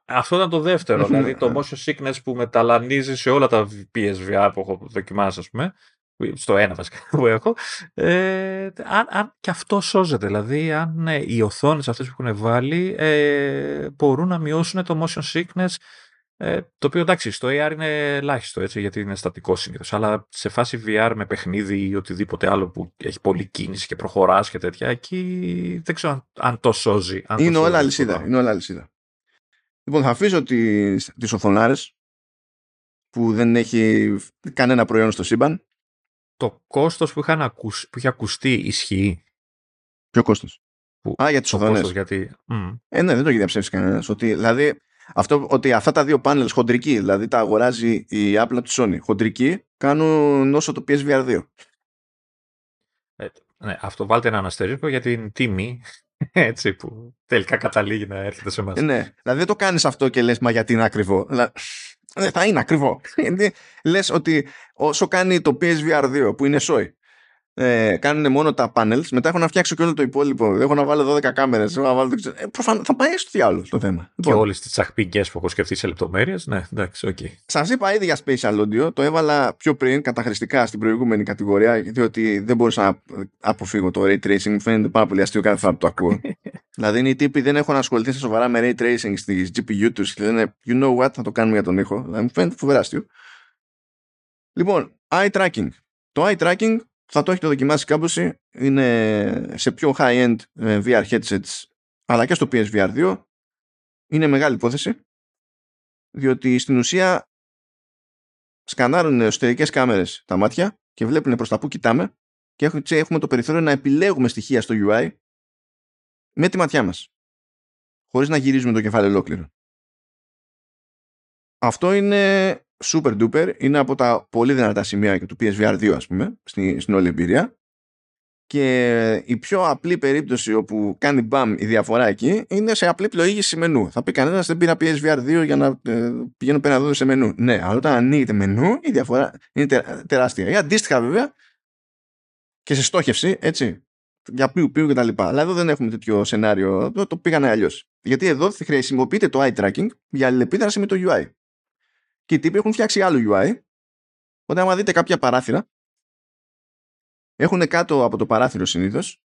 αυτό 0.06 0.36
ήταν 0.36 0.50
το 0.50 0.60
δεύτερο. 0.60 1.06
δηλαδή 1.06 1.36
το 1.36 1.54
motion 1.56 1.92
sickness 1.94 2.14
που 2.24 2.36
μεταλανίζει 2.36 3.16
σε 3.16 3.30
όλα 3.30 3.48
τα 3.48 3.68
PSVR 3.96 4.52
που 4.54 4.60
έχω 4.60 4.88
δοκιμάσει, 4.90 5.40
ας 5.40 5.50
πούμε 5.50 5.74
στο 6.34 6.58
ένα 6.58 6.74
βασικά 6.74 6.98
που 7.18 7.28
έχω, 7.28 7.56
ε, 7.94 8.64
αν, 8.84 9.08
αν 9.10 9.36
και 9.40 9.50
αυτό 9.50 9.82
σώζεται. 9.82 10.28
Δηλαδή, 10.28 10.72
αν 10.72 11.08
ε, 11.08 11.24
οι 11.28 11.42
οθόνες 11.42 11.88
αυτές 11.88 12.08
που 12.08 12.16
έχουν 12.20 12.38
βάλει 12.38 12.96
ε, 12.98 13.90
μπορούν 13.90 14.28
να 14.28 14.38
μειώσουν 14.38 14.84
το 14.84 15.06
motion 15.06 15.22
sickness, 15.34 15.76
ε, 16.42 16.62
το 16.78 16.88
οποίο 16.88 17.02
εντάξει, 17.02 17.32
στο 17.32 17.48
AR 17.52 17.72
είναι 17.72 18.16
ελάχιστο, 18.16 18.62
έτσι, 18.62 18.80
γιατί 18.80 19.00
είναι 19.00 19.16
στατικό 19.16 19.56
συνήθως. 19.56 19.94
Αλλά 19.94 20.28
σε 20.30 20.50
φάση 20.50 20.84
VR 20.86 21.14
με 21.16 21.26
παιχνίδι 21.26 21.88
ή 21.88 21.96
οτιδήποτε 21.96 22.50
άλλο 22.50 22.70
που 22.70 22.94
έχει 22.98 23.22
πολλή 23.22 23.46
κίνηση 23.46 23.88
και 23.88 23.96
προχωράς 23.96 24.50
και 24.50 24.58
τέτοια, 24.58 24.88
εκεί 24.88 25.82
δεν 25.86 25.96
ξέρω 25.96 26.28
αν, 26.34 26.60
το 26.60 26.72
σώζει. 26.72 27.24
Αν 27.28 27.38
είναι, 27.38 27.58
όλα 27.58 27.78
αλυσίδα, 27.78 28.24
είναι 28.26 28.38
όλα 28.38 28.50
αλυσίδα. 28.50 28.92
Λοιπόν, 29.84 30.04
θα 30.04 30.10
αφήσω 30.10 30.44
τις, 30.44 31.14
τις 31.20 31.34
οθονάρες 31.34 31.96
που 33.10 33.34
δεν 33.34 33.56
έχει 33.56 34.16
κανένα 34.54 34.86
προϊόν 34.86 35.12
στο 35.12 35.24
σύμπαν 35.24 35.66
το 36.36 36.64
κόστος 36.68 37.14
που, 37.14 37.20
είχαν 37.20 37.54
που 37.56 37.98
είχε 37.98 38.08
ακουστεί 38.08 38.54
ισχύει; 38.54 39.24
Ποιο 40.10 40.24
κόστος; 40.24 40.62
Α, 41.24 41.30
για 41.30 41.42
τις 41.42 41.54
οθόνες. 41.54 41.92
Γιατί... 41.92 42.32
Ε, 42.88 43.02
ναι, 43.02 43.14
δεν 43.14 43.24
το 43.24 43.30
έχει 43.30 43.38
διαψεύσει 43.38 43.70
κανένας. 43.70 44.10
Ότι, 44.10 44.34
δηλαδή, 44.34 44.82
αυτό, 45.16 45.48
ότι 45.50 45.74
αυτά 45.74 45.92
τα 45.92 46.06
δύο 46.06 46.20
πάνελς 46.20 46.52
χοντρική, 46.52 46.98
δηλαδή 46.98 47.28
τα 47.28 47.40
αγοράζει 47.40 48.06
η 48.10 48.34
Apple 48.36 48.58
από 48.58 48.62
τη 48.62 48.74
Sony, 48.78 48.98
χοντρική, 49.00 49.64
κάνουν 49.78 50.56
όσο 50.56 50.72
το 50.72 50.84
PSVR 50.88 51.26
2. 51.28 51.44
Ε, 53.16 53.28
ναι, 53.58 53.78
αυτό 53.82 54.06
βάλτε 54.06 54.28
ένα 54.28 54.38
αναστερίσκο 54.38 54.88
για 54.88 55.02
την 55.02 55.32
τιμή 55.32 55.82
έτσι 56.52 56.74
που 56.74 57.16
τελικά 57.26 57.58
καταλήγει 57.58 58.06
να 58.06 58.18
έρχεται 58.18 58.50
σε 58.50 58.62
εμάς. 58.62 58.78
Ε, 58.78 58.82
ναι, 58.82 59.14
δηλαδή 59.22 59.40
δεν 59.40 59.48
το 59.48 59.56
κάνεις 59.56 59.86
αυτό 59.86 60.10
και 60.10 60.22
λες 60.22 60.40
μα 60.40 60.52
γιατί 60.52 60.74
είναι 60.74 60.84
ακριβό. 60.84 61.28
Δεν 62.16 62.32
θα 62.32 62.46
είναι 62.46 62.60
ακριβό. 62.60 63.02
Λες 63.84 64.10
ότι 64.10 64.48
όσο 64.74 65.08
κάνει 65.08 65.42
το 65.42 65.58
PSVR 65.62 66.30
2 66.30 66.38
που 66.38 66.46
είναι 66.46 66.60
σόι 66.60 66.98
ε, 67.62 67.98
κάνουν 67.98 68.32
μόνο 68.32 68.54
τα 68.54 68.72
panels, 68.76 69.08
μετά 69.12 69.30
έχω 69.30 69.38
να 69.38 69.48
φτιάξω 69.48 69.76
και 69.76 69.84
όλο 69.84 69.94
το 69.94 70.02
υπόλοιπο. 70.02 70.56
Έχω 70.56 70.76
να 70.76 70.84
βάλω 70.84 71.16
12 71.16 71.22
κάμερες. 71.34 71.78
Ε, 71.78 71.82
θα 72.84 72.96
πάει 72.96 73.18
στο 73.18 73.30
διάολο 73.32 73.64
το 73.70 73.80
θέμα. 73.80 74.02
Και 74.04 74.12
λοιπόν. 74.16 74.42
όλες 74.42 74.60
τις 74.60 74.72
τσαχπινιές 74.72 75.22
που 75.22 75.38
έχω 75.38 75.48
σκεφτεί 75.50 75.76
σε 75.76 75.88
λεπτομέρειες. 75.88 76.48
Ναι, 76.48 76.64
εντάξει, 76.74 77.08
OK. 77.08 77.18
Okay. 77.22 77.28
Σας 77.46 77.70
είπα 77.70 77.94
ήδη 77.94 78.06
για 78.06 78.18
Spatial 78.26 78.60
Audio. 78.60 78.94
Το 78.94 79.02
έβαλα 79.02 79.54
πιο 79.54 79.76
πριν 79.76 80.02
καταχρηστικά 80.02 80.66
στην 80.66 80.80
προηγούμενη 80.80 81.24
κατηγορία, 81.24 81.82
διότι 81.82 82.40
δεν 82.40 82.56
μπορούσα 82.56 82.84
να 82.84 83.26
αποφύγω 83.40 83.92
το 83.92 84.02
ray 84.04 84.20
tracing. 84.26 84.50
Μου 84.50 84.62
φαίνεται 84.62 84.90
πάρα 84.90 85.06
πολύ 85.06 85.22
αστείο 85.22 85.42
κάθε 85.42 85.58
φορά 85.58 85.72
που 85.72 85.80
το 85.80 85.88
ακούω. 85.88 86.20
δηλαδή 86.76 87.00
είναι 87.00 87.10
οι 87.10 87.16
τύποι 87.16 87.42
δεν 87.42 87.56
έχουν 87.56 87.76
ασχοληθεί 87.76 88.12
σε 88.12 88.20
σοβαρά 88.20 88.48
με 88.48 88.60
ray 88.64 88.82
tracing 88.82 89.14
στις 89.16 89.52
GPU 89.56 89.90
τους 89.94 90.14
και 90.14 90.24
λένε 90.24 90.56
You 90.68 90.84
know 90.84 90.96
what, 90.96 91.10
θα 91.14 91.22
το 91.22 91.32
κάνουμε 91.32 91.54
για 91.54 91.64
τον 91.64 91.78
ήχο. 91.78 92.02
Δηλαδή 92.02 92.24
μου 92.24 92.30
φαίνεται 92.34 92.56
φοβερά 92.58 92.80
αστείο. 92.80 93.06
Λοιπόν, 94.54 94.92
eye 95.08 95.30
tracking. 95.30 95.68
Το 96.12 96.28
eye 96.28 96.38
tracking 96.38 96.78
θα 97.12 97.24
το 97.24 97.32
έχετε 97.32 97.48
δοκιμάσει 97.48 97.86
κάμποση. 97.86 98.40
Είναι 98.52 99.58
σε 99.58 99.72
πιο 99.72 99.94
high-end 99.98 100.36
ε, 100.54 100.82
VR 100.86 101.08
headsets 101.10 101.64
αλλά 102.06 102.26
και 102.26 102.34
στο 102.34 102.48
PSVR 102.52 102.94
2. 102.96 103.24
Είναι 104.12 104.28
μεγάλη 104.28 104.56
υπόθεση 104.56 105.02
διότι 106.18 106.60
στην 106.60 106.78
ουσία 106.78 107.24
σκανάρουν 108.64 109.22
εσωτερικές 109.22 109.70
κάμερες 109.70 110.24
τα 110.26 110.38
μάτια 110.38 110.80
και 110.94 111.06
βλέπουν 111.06 111.36
προς 111.36 111.50
τα 111.50 111.60
που 111.60 111.68
κοιτάμε 111.68 112.18
και 112.56 112.96
έχουμε 112.96 113.20
το 113.20 113.28
περιθώριο 113.28 113.62
να 113.62 113.72
επιλέγουμε 113.72 114.28
στοιχεία 114.28 114.62
στο 114.62 114.76
UI 114.78 115.16
με 116.36 116.50
τη 116.50 116.58
ματιά 116.58 116.84
μας 116.84 117.08
χωρίς 118.12 118.30
να 118.30 118.38
γυρίζουμε 118.38 118.74
το 118.74 118.82
κεφάλι 118.82 119.08
ολόκληρο. 119.08 119.48
Αυτό 121.58 121.94
είναι 121.94 122.54
super 122.84 123.18
duper, 123.22 123.54
είναι 123.58 123.78
από 123.78 123.96
τα 123.96 124.28
πολύ 124.30 124.54
δυνατά 124.54 124.84
σημεία 124.84 125.18
και 125.18 125.26
του 125.26 125.36
PSVR 125.40 125.80
2 125.80 125.92
ας 125.96 126.08
πούμε, 126.08 126.38
στην, 126.44 126.82
στην 126.82 126.94
όλη 126.94 127.08
εμπειρία 127.08 127.60
και 128.50 129.24
η 129.26 129.38
πιο 129.38 129.70
απλή 129.70 129.98
περίπτωση 129.98 130.54
όπου 130.54 130.96
κάνει 130.98 131.22
μπαμ 131.22 131.56
η 131.58 131.66
διαφορά 131.66 132.08
εκεί 132.08 132.46
είναι 132.50 132.74
σε 132.74 132.88
απλή 132.88 133.08
πλοήγηση 133.08 133.58
μενού. 133.58 133.92
Θα 133.92 134.04
πει 134.04 134.12
κανένας 134.12 134.48
δεν 134.48 134.58
πήρα 134.58 134.74
PSVR 134.80 135.42
2 135.42 135.46
για 135.46 135.56
να 135.56 135.80
ε, 135.82 136.12
πηγαίνω 136.38 136.60
πέρα 136.60 136.76
εδώ 136.76 136.94
σε 136.94 137.06
μενού. 137.06 137.34
Ναι, 137.38 137.54
αλλά 137.54 137.76
όταν 137.76 137.94
ανοίγεται 137.94 138.34
μενού 138.34 138.80
η 138.82 138.92
διαφορά 138.92 139.34
είναι 139.54 139.84
τεράστια. 140.08 140.50
Ή 140.50 140.56
αντίστοιχα 140.56 141.02
βέβαια 141.02 141.34
και 142.64 142.74
σε 142.74 142.84
στόχευση, 142.84 143.38
έτσι, 143.40 143.84
για 144.32 144.52
ποιου 144.52 144.72
ποιου 144.72 144.88
κτλ. 144.88 145.10
Αλλά 145.16 145.42
εδώ 145.42 145.54
δεν 145.54 145.70
έχουμε 145.70 145.90
τέτοιο 145.90 146.24
σενάριο, 146.24 146.92
το, 146.92 147.08
το 147.08 147.18
πήγανε 147.18 147.50
αλλιώς. 147.50 147.90
Γιατί 148.02 148.26
εδώ 148.26 148.50
χρησιμοποιείται 148.50 149.30
το 149.30 149.44
eye 149.44 149.54
tracking 149.54 149.88
για 150.10 150.28
αλληλεπίδραση 150.28 150.80
με 150.80 150.86
το 150.86 150.96
UI. 151.08 151.30
Και 152.30 152.36
οι 152.36 152.40
τύποι 152.40 152.58
έχουν 152.58 152.74
φτιάξει 152.74 153.02
άλλο 153.02 153.18
UI. 153.18 153.62
Οπότε 154.42 154.62
άμα 154.62 154.76
δείτε 154.76 154.92
κάποια 154.92 155.18
παράθυρα, 155.18 155.70
έχουν 157.36 157.68
κάτω 157.68 158.04
από 158.04 158.18
το 158.18 158.26
παράθυρο 158.26 158.66
συνήθως 158.66 159.22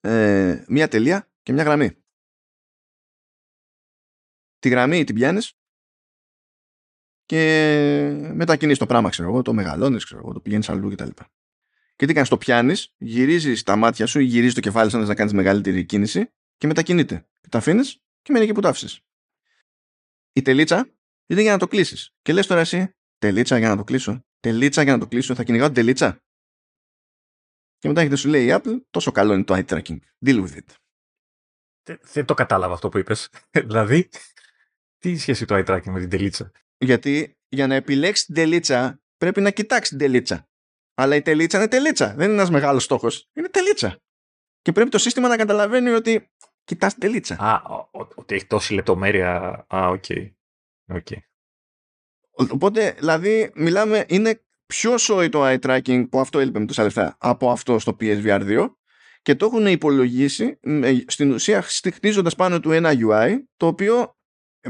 ε, 0.00 0.64
μία 0.68 0.88
τελεία 0.88 1.30
και 1.42 1.52
μια 1.52 1.62
γραμμή. 1.62 2.04
Τη 4.58 4.68
γραμμή 4.68 5.04
την 5.04 5.14
πιάνεις 5.14 5.58
και 7.24 8.30
μετακινείς 8.34 8.78
το 8.78 8.86
πράγμα, 8.86 9.08
ξέρω 9.08 9.28
εγώ, 9.28 9.42
το 9.42 9.52
μεγαλώνεις, 9.52 10.04
ξέρω 10.04 10.20
εγώ, 10.20 10.32
το 10.32 10.40
πηγαίνεις 10.40 10.68
αλλού 10.68 10.90
κτλ. 10.90 11.08
Και, 11.08 11.24
και 11.96 12.06
τι 12.06 12.12
κάνεις, 12.12 12.28
το 12.28 12.38
πιάνεις, 12.38 12.94
γυρίζεις 12.98 13.62
τα 13.62 13.76
μάτια 13.76 14.06
σου 14.06 14.20
ή 14.20 14.24
γυρίζεις 14.24 14.54
το 14.54 14.60
κεφάλι 14.60 14.90
σου 14.90 14.98
να 14.98 15.14
κάνεις 15.14 15.32
μεγαλύτερη 15.32 15.84
κίνηση 15.84 16.32
και 16.56 16.66
μετακινείται. 16.66 17.28
Και 17.40 17.48
τα 17.48 17.58
αφήνεις 17.58 18.02
και 18.22 18.32
μένει 18.32 18.44
εκεί 18.44 18.54
που 18.54 18.60
το 18.60 18.68
άφησες. 18.68 19.00
Η 20.32 20.42
τελίτσα 20.42 20.95
είναι 21.26 21.42
για 21.42 21.52
να 21.52 21.58
το 21.58 21.66
κλείσεις. 21.66 22.10
Και 22.22 22.32
λες 22.32 22.46
τώρα 22.46 22.60
εσύ, 22.60 22.90
τελίτσα 23.18 23.58
για 23.58 23.68
να 23.68 23.76
το 23.76 23.84
κλείσω. 23.84 24.24
Τελίτσα 24.40 24.82
για 24.82 24.92
να 24.92 24.98
το 24.98 25.06
κλείσω. 25.06 25.34
Θα 25.34 25.44
κυνηγάω 25.44 25.66
την 25.66 25.74
τελίτσα. 25.74 26.20
Και 27.78 27.88
μετά 27.88 28.00
έχετε 28.00 28.16
σου 28.16 28.28
λέει 28.28 28.46
η 28.46 28.48
Apple, 28.52 28.80
τόσο 28.90 29.12
καλό 29.12 29.34
είναι 29.34 29.44
το 29.44 29.54
eye 29.54 29.64
tracking. 29.64 29.98
Deal 30.26 30.46
with 30.46 30.56
it. 30.56 30.74
Δεν, 32.00 32.24
το 32.24 32.34
κατάλαβα 32.34 32.74
αυτό 32.74 32.88
που 32.88 32.98
είπες. 32.98 33.30
δηλαδή, 33.66 34.08
τι 34.98 35.16
σχέση 35.16 35.44
το 35.44 35.54
eye 35.54 35.66
tracking 35.66 35.90
με 35.90 36.00
την 36.00 36.10
τελίτσα; 36.10 36.50
Γιατί 36.78 37.36
για 37.48 37.66
να 37.66 37.74
επιλέξεις 37.74 38.26
την 38.26 38.34
τελίτσα 38.34 39.00
πρέπει 39.16 39.40
να 39.40 39.50
κοιτάξεις 39.50 39.88
την 39.88 39.98
τελίτσα. 39.98 40.48
Αλλά 40.94 41.16
η 41.16 41.22
τελίτσα 41.22 41.58
είναι 41.58 41.68
τελίτσα. 41.68 42.14
Δεν 42.14 42.24
είναι 42.24 42.34
ένας 42.34 42.50
μεγάλος 42.50 42.84
στόχος. 42.84 43.28
Είναι 43.32 43.48
τελίτσα. 43.48 44.00
Και 44.62 44.72
πρέπει 44.72 44.90
το 44.90 44.98
σύστημα 44.98 45.28
να 45.28 45.36
καταλαβαίνει 45.36 45.90
ότι 45.90 46.30
κοιτάς 46.64 46.92
την 46.92 47.00
τελίτσα. 47.00 47.34
Α, 47.34 47.60
ότι 47.90 48.34
έχει 48.34 48.46
τόση 48.46 48.74
λεπτομέρεια. 48.74 49.64
Α, 49.68 49.88
OK. 49.88 50.04
Okay. 50.08 50.30
Okay. 50.92 51.18
Οπότε, 52.30 52.94
δηλαδή, 52.98 53.50
μιλάμε, 53.54 54.04
είναι 54.08 54.40
πιο 54.66 54.98
σόι 54.98 55.28
το 55.28 55.46
eye 55.46 55.58
tracking 55.60 56.08
που 56.10 56.20
αυτό 56.20 56.38
έλειπε 56.38 56.58
με 56.58 56.66
τόσα 56.66 56.82
λεφτά 56.82 57.16
από 57.20 57.50
αυτό 57.50 57.78
στο 57.78 57.96
PSVR 58.00 58.40
2 58.40 58.66
και 59.22 59.34
το 59.34 59.46
έχουν 59.46 59.66
υπολογίσει 59.66 60.58
στην 61.06 61.32
ουσία 61.32 61.62
χτίζοντας 61.62 62.30
πάνω 62.36 62.60
του 62.60 62.72
ένα 62.72 62.92
UI 62.92 63.36
το 63.56 63.66
οποίο 63.66 64.16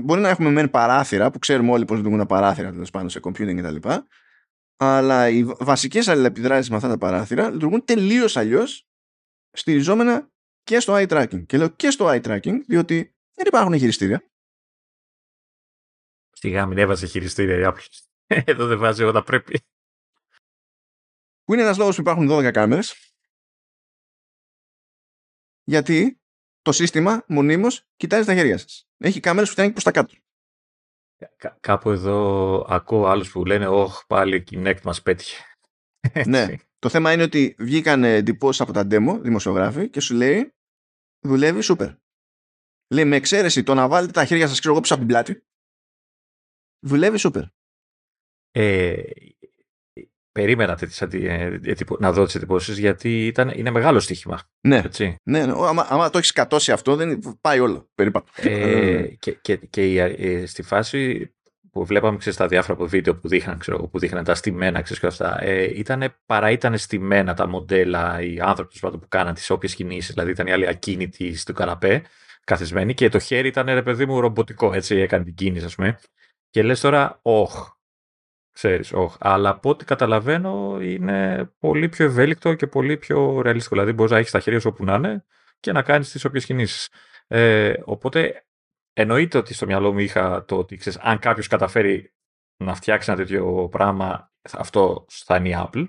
μπορεί 0.00 0.20
να 0.20 0.28
έχουμε 0.28 0.50
μεν 0.50 0.70
παράθυρα 0.70 1.30
που 1.30 1.38
ξέρουμε 1.38 1.70
όλοι 1.70 1.84
πώς 1.84 1.96
λειτουργούν 1.96 2.20
τα 2.20 2.26
παράθυρα 2.26 2.70
τέλος 2.70 2.90
πάνω 2.90 3.08
σε 3.08 3.20
computing 3.22 3.56
κτλ. 3.56 3.88
Αλλά 4.76 5.28
οι 5.28 5.44
βασικές 5.44 6.08
αλληλεπιδράσεις 6.08 6.70
με 6.70 6.76
αυτά 6.76 6.88
τα 6.88 6.98
παράθυρα 6.98 7.50
λειτουργούν 7.50 7.84
τελείως 7.84 8.36
αλλιώς 8.36 8.88
στηριζόμενα 9.50 10.30
και 10.62 10.80
στο 10.80 10.94
eye 10.96 11.08
tracking. 11.08 11.46
Και 11.46 11.56
λέω 11.56 11.68
και 11.68 11.90
στο 11.90 12.06
eye 12.08 12.20
tracking 12.20 12.58
διότι 12.66 13.14
δεν 13.34 13.46
υπάρχουν 13.46 13.78
χειριστήρια. 13.78 14.22
Στη 16.46 16.54
γάμη 16.54 16.80
έβαζε 16.80 17.06
χειριστήρια 17.06 17.56
η 17.56 17.72
Apple. 17.72 17.98
Εδώ 18.52 18.66
δεν 18.66 18.78
βάζει 18.78 19.04
όταν 19.04 19.24
πρέπει. 19.24 19.60
Που 21.44 21.52
είναι 21.52 21.62
ένας 21.62 21.78
λόγος 21.78 21.94
που 21.94 22.00
υπάρχουν 22.00 22.28
12 22.30 22.50
κάμερες. 22.52 23.14
Γιατί 25.64 26.20
το 26.62 26.72
σύστημα 26.72 27.24
μονίμως 27.28 27.88
κοιτάζει 27.96 28.26
τα 28.26 28.34
χέρια 28.34 28.58
σας. 28.58 28.88
Έχει 28.96 29.20
κάμερες 29.20 29.48
που 29.48 29.54
φτάνει 29.54 29.70
προς 29.72 29.84
τα 29.84 29.90
κάτω. 29.90 30.14
Κά- 31.36 31.58
κάπου 31.60 31.90
εδώ 31.90 32.58
ακούω 32.68 33.06
άλλους 33.06 33.30
που 33.30 33.44
λένε 33.44 33.68
«Ωχ, 33.68 34.06
πάλι 34.06 34.36
η 34.36 34.44
Kinect 34.50 34.82
μας 34.82 35.02
πέτυχε». 35.02 35.44
ναι. 36.26 36.46
Το 36.78 36.88
θέμα 36.88 37.12
είναι 37.12 37.22
ότι 37.22 37.54
βγήκαν 37.58 38.04
εντυπώσεις 38.04 38.60
από 38.60 38.72
τα 38.72 38.86
demo, 38.90 39.18
δημοσιογράφοι, 39.20 39.90
και 39.90 40.00
σου 40.00 40.14
λέει 40.14 40.54
δουλεύει 41.20 41.60
σούπερ. 41.60 41.90
Λέει 42.94 43.04
με 43.04 43.16
εξαίρεση 43.16 43.62
το 43.62 43.74
να 43.74 43.88
βάλετε 43.88 44.12
τα 44.12 44.24
χέρια 44.24 44.48
σας 44.48 44.58
ξέρω 44.58 44.72
εγώ 44.72 44.82
πίσω 44.82 44.94
από 44.94 45.02
την 45.02 45.12
πλάτη, 45.12 45.45
δουλεύει 46.86 47.18
σούπερ. 47.18 47.42
Ε, 48.50 49.02
περίμενα 50.32 50.78
ε, 51.10 51.58
να 51.98 52.12
δω 52.12 52.24
τις 52.24 52.34
εντυπώσεις 52.34 52.78
γιατί 52.78 53.26
ήταν, 53.26 53.52
είναι 53.54 53.70
μεγάλο 53.70 54.00
στοίχημα. 54.00 54.40
Ναι, 54.60 54.76
έτσι. 54.84 55.16
ναι, 55.22 55.46
ναι. 55.46 55.52
Άμα, 55.52 55.86
άμα 55.88 56.10
το 56.10 56.18
έχεις 56.18 56.32
κατώσει 56.32 56.72
αυτό, 56.72 56.96
δεν 56.96 57.20
πάει 57.40 57.60
όλο. 57.60 57.90
Περίπατο. 57.94 58.32
Ε, 58.36 59.02
και 59.18 59.32
και, 59.32 59.56
και 59.56 60.02
ε, 60.02 60.46
στη 60.46 60.62
φάση 60.62 61.30
που 61.76 61.84
βλέπαμε 61.84 62.16
ξέρεις, 62.16 62.38
τα 62.38 62.46
διάφορα 62.46 62.72
από 62.72 62.86
βίντεο 62.86 63.16
που 63.16 63.28
δείχναν, 63.28 63.58
ξέρω, 63.58 63.88
που 63.88 63.98
δείχναν 63.98 64.24
τα 64.24 64.34
στημένα 64.34 64.80
ξέρεις, 64.80 65.00
και 65.00 65.06
αυτά, 65.06 65.42
ε, 65.42 65.78
ήταν, 65.78 66.14
παρά 66.26 66.50
ήταν 66.50 66.78
στημένα 66.78 67.34
τα 67.34 67.48
μοντέλα, 67.48 68.20
οι 68.20 68.40
άνθρωποι 68.40 68.78
που 68.80 69.00
κάναν 69.08 69.34
τις 69.34 69.50
όποιες 69.50 69.74
κινήσεις, 69.74 70.14
δηλαδή 70.14 70.30
ήταν 70.30 70.46
οι 70.46 70.52
άλλοι 70.52 70.68
ακίνητοι 70.68 71.36
στο 71.36 71.52
καναπέ, 71.52 72.02
καθισμένοι 72.44 72.94
και 72.94 73.08
το 73.08 73.18
χέρι 73.18 73.48
ήταν 73.48 73.66
ρε 73.66 73.82
παιδί 73.82 74.06
μου 74.06 74.20
ρομποτικό, 74.20 74.72
έτσι 74.72 74.96
έκανε 74.96 75.24
την 75.24 75.34
κίνηση, 75.34 75.64
ας 75.64 75.74
πούμε. 75.74 75.98
Και 76.56 76.62
λες 76.62 76.80
τώρα, 76.80 77.18
όχ, 77.22 77.70
Ξέρεις, 78.52 78.92
όχι. 78.92 79.16
Αλλά 79.20 79.50
από 79.50 79.68
ό,τι 79.68 79.84
καταλαβαίνω 79.84 80.78
είναι 80.80 81.50
πολύ 81.58 81.88
πιο 81.88 82.04
ευέλικτο 82.04 82.54
και 82.54 82.66
πολύ 82.66 82.96
πιο 82.96 83.40
ρεαλιστικό. 83.40 83.74
Δηλαδή 83.74 83.92
μπορείς 83.92 84.12
να 84.12 84.18
έχεις 84.18 84.30
τα 84.30 84.40
χέρια 84.40 84.60
σου 84.60 84.68
όπου 84.72 84.84
να 84.84 84.94
είναι 84.94 85.24
και 85.60 85.72
να 85.72 85.82
κάνεις 85.82 86.10
τις 86.10 86.24
όποιες 86.24 86.44
κινήσεις. 86.44 86.88
Ε, 87.26 87.74
οπότε 87.84 88.46
εννοείται 88.92 89.38
ότι 89.38 89.54
στο 89.54 89.66
μυαλό 89.66 89.92
μου 89.92 89.98
είχα 89.98 90.44
το 90.44 90.58
ότι 90.58 90.76
ξέρεις, 90.76 90.98
αν 90.98 91.18
κάποιος 91.18 91.46
καταφέρει 91.46 92.14
να 92.56 92.74
φτιάξει 92.74 93.10
ένα 93.10 93.20
τέτοιο 93.20 93.68
πράγμα, 93.68 94.32
αυτό 94.52 95.04
θα 95.08 95.36
είναι 95.36 95.48
η 95.48 95.54
Apple. 95.56 95.88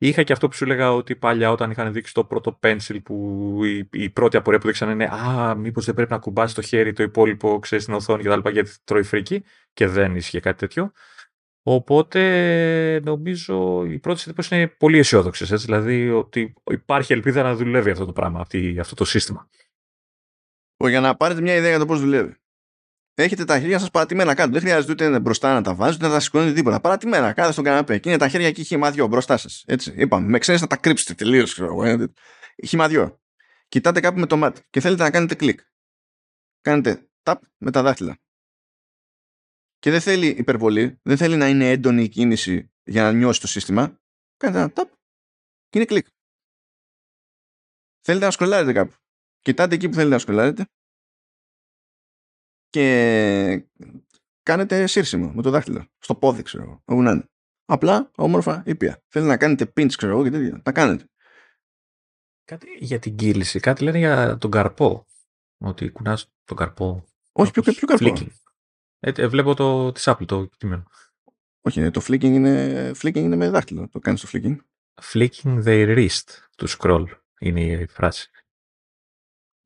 Είχα 0.00 0.22
και 0.22 0.32
αυτό 0.32 0.48
που 0.48 0.54
σου 0.54 0.64
έλεγα 0.64 0.92
ότι 0.92 1.16
παλιά 1.16 1.50
όταν 1.50 1.70
είχαν 1.70 1.92
δείξει 1.92 2.14
το 2.14 2.24
πρώτο 2.24 2.58
pencil 2.62 2.98
που 3.04 3.60
η, 3.64 3.88
η 3.92 4.10
πρώτη 4.10 4.36
απορία 4.36 4.60
που 4.60 4.66
δείξαν 4.66 4.90
είναι 4.90 5.04
«Α, 5.04 5.54
μήπως 5.54 5.84
δεν 5.84 5.94
πρέπει 5.94 6.10
να 6.10 6.18
κουμπάσει 6.18 6.54
το 6.54 6.62
χέρι 6.62 6.92
το 6.92 7.02
υπόλοιπο, 7.02 7.58
ξέρεις, 7.58 7.84
στην 7.84 7.96
οθόνη 7.96 8.22
κτλ. 8.22 8.48
γιατί 8.48 8.70
τρώει 8.84 9.02
φρίκι» 9.02 9.44
και 9.72 9.86
δεν 9.86 10.16
ίσχυε 10.16 10.40
κάτι 10.40 10.58
τέτοιο. 10.58 10.92
Οπότε 11.62 13.00
νομίζω 13.04 13.84
οι 13.84 13.98
πρώτες 13.98 14.26
εντυπώσεις 14.26 14.50
είναι 14.50 14.66
πολύ 14.68 14.98
αισιόδοξες. 14.98 15.64
Δηλαδή 15.64 16.10
ότι 16.10 16.54
υπάρχει 16.70 17.12
ελπίδα 17.12 17.42
να 17.42 17.54
δουλεύει 17.54 17.90
αυτό 17.90 18.04
το 18.04 18.12
πράγμα, 18.12 18.46
αυτό 18.80 18.94
το 18.94 19.04
σύστημα. 19.04 19.48
Για 20.76 21.00
να 21.00 21.16
πάρετε 21.16 21.40
μια 21.40 21.54
ιδέα 21.54 21.70
για 21.70 21.78
το 21.78 21.86
πώς 21.86 22.00
δουλεύει. 22.00 22.36
Έχετε 23.22 23.44
τα 23.44 23.60
χέρια 23.60 23.78
σας 23.78 23.90
παρατημένα 23.90 24.34
κάτω. 24.34 24.50
Δεν 24.50 24.60
χρειάζεται 24.60 24.92
ούτε 24.92 25.20
μπροστά 25.20 25.54
να 25.54 25.62
τα 25.62 25.74
βάζετε, 25.74 25.96
ούτε 25.96 26.06
να 26.06 26.12
τα 26.12 26.20
σηκώνετε 26.20 26.52
τίποτα. 26.52 26.80
Παρατημένα, 26.80 27.32
κάτω 27.32 27.52
στον 27.52 27.64
καναπέ. 27.64 27.98
Και 27.98 28.08
είναι 28.08 28.18
τα 28.18 28.28
χέρια 28.28 28.46
εκεί 28.46 28.64
χυμαδιό 28.64 29.06
μπροστά 29.06 29.36
σας. 29.36 29.64
Έτσι, 29.66 29.94
είπαμε. 29.96 30.28
Με 30.28 30.38
ξέρεις 30.38 30.60
να 30.60 30.66
τα 30.66 30.76
κρύψετε 30.76 31.14
τελείως. 31.14 31.58
Ε, 31.58 32.06
χυμαδιό. 32.66 33.20
Κοιτάτε 33.68 34.00
κάπου 34.00 34.18
με 34.18 34.26
το 34.26 34.36
μάτι 34.36 34.62
και 34.70 34.80
θέλετε 34.80 35.02
να 35.02 35.10
κάνετε 35.10 35.34
κλικ. 35.34 35.60
Κάνετε 36.60 37.08
tap 37.22 37.34
με 37.56 37.70
τα 37.70 37.82
δάχτυλα 37.82 38.18
και 39.78 39.90
δεν 39.90 40.00
θέλει 40.00 40.26
υπερβολή, 40.26 41.00
δεν 41.02 41.16
θέλει 41.16 41.36
να 41.36 41.48
είναι 41.48 41.70
έντονη 41.70 42.02
η 42.02 42.08
κίνηση 42.08 42.72
για 42.84 43.02
να 43.02 43.12
νιώσει 43.12 43.40
το 43.40 43.46
σύστημα, 43.46 44.00
κάνετε 44.36 44.58
ένα 44.58 44.72
tap 44.74 44.90
και 45.68 45.78
είναι 45.78 45.84
κλικ. 45.84 46.06
Θέλετε 48.00 48.24
να 48.24 48.30
σκολάρετε 48.30 48.72
κάπου. 48.72 48.94
Κοιτάτε 49.40 49.74
εκεί 49.74 49.88
που 49.88 49.94
θέλετε 49.94 50.14
να 50.14 50.18
σκολάρετε 50.20 50.66
και 52.70 53.66
κάνετε 54.42 54.86
σύρσιμο 54.86 55.32
με 55.32 55.42
το 55.42 55.50
δάχτυλο. 55.50 55.86
Στο 55.98 56.14
πόδι, 56.14 56.42
ξέρω 56.42 56.62
εγώ. 56.62 56.82
Όπου 56.84 57.02
να 57.02 57.10
είναι. 57.10 57.28
Απλά, 57.64 58.10
όμορφα, 58.16 58.62
ήπια. 58.66 59.02
Θέλετε 59.08 59.30
να 59.30 59.36
κάνετε 59.36 59.72
pinch, 59.76 59.92
ξέρω 59.96 60.12
εγώ 60.12 60.22
και 60.22 60.30
τέτοια. 60.30 60.62
Τα 60.62 60.72
κάνετε. 60.72 61.04
Κάτι 62.44 62.66
για 62.78 62.98
την 62.98 63.16
κύληση. 63.16 63.60
Κάτι 63.60 63.84
λένε 63.84 63.98
για 63.98 64.38
τον 64.38 64.50
καρπό. 64.50 65.06
Ότι 65.58 65.90
κουνάς 65.90 66.32
τον 66.44 66.56
καρπό. 66.56 67.04
Όχι, 67.32 67.50
πιο, 67.50 67.62
πιο 67.62 67.86
καρπό. 67.86 68.14
Ε, 69.00 69.10
ε, 69.16 69.26
βλέπω 69.26 69.54
το 69.54 69.92
της 69.92 70.08
Apple 70.08 70.26
το 70.26 70.46
κείμενο. 70.56 70.84
Όχι, 71.60 71.90
το 71.90 72.00
flicking 72.06 72.22
είναι, 72.22 72.90
flicking 72.90 73.14
είναι 73.14 73.36
με 73.36 73.48
δάχτυλο. 73.48 73.88
Το 73.88 73.98
κάνεις 73.98 74.20
το 74.20 74.28
flicking. 74.32 74.56
Flicking 75.12 75.64
the 75.64 75.96
wrist 75.96 76.28
to 76.56 76.66
scroll 76.78 77.04
είναι 77.38 77.60
η 77.60 77.86
φράση. 77.86 78.30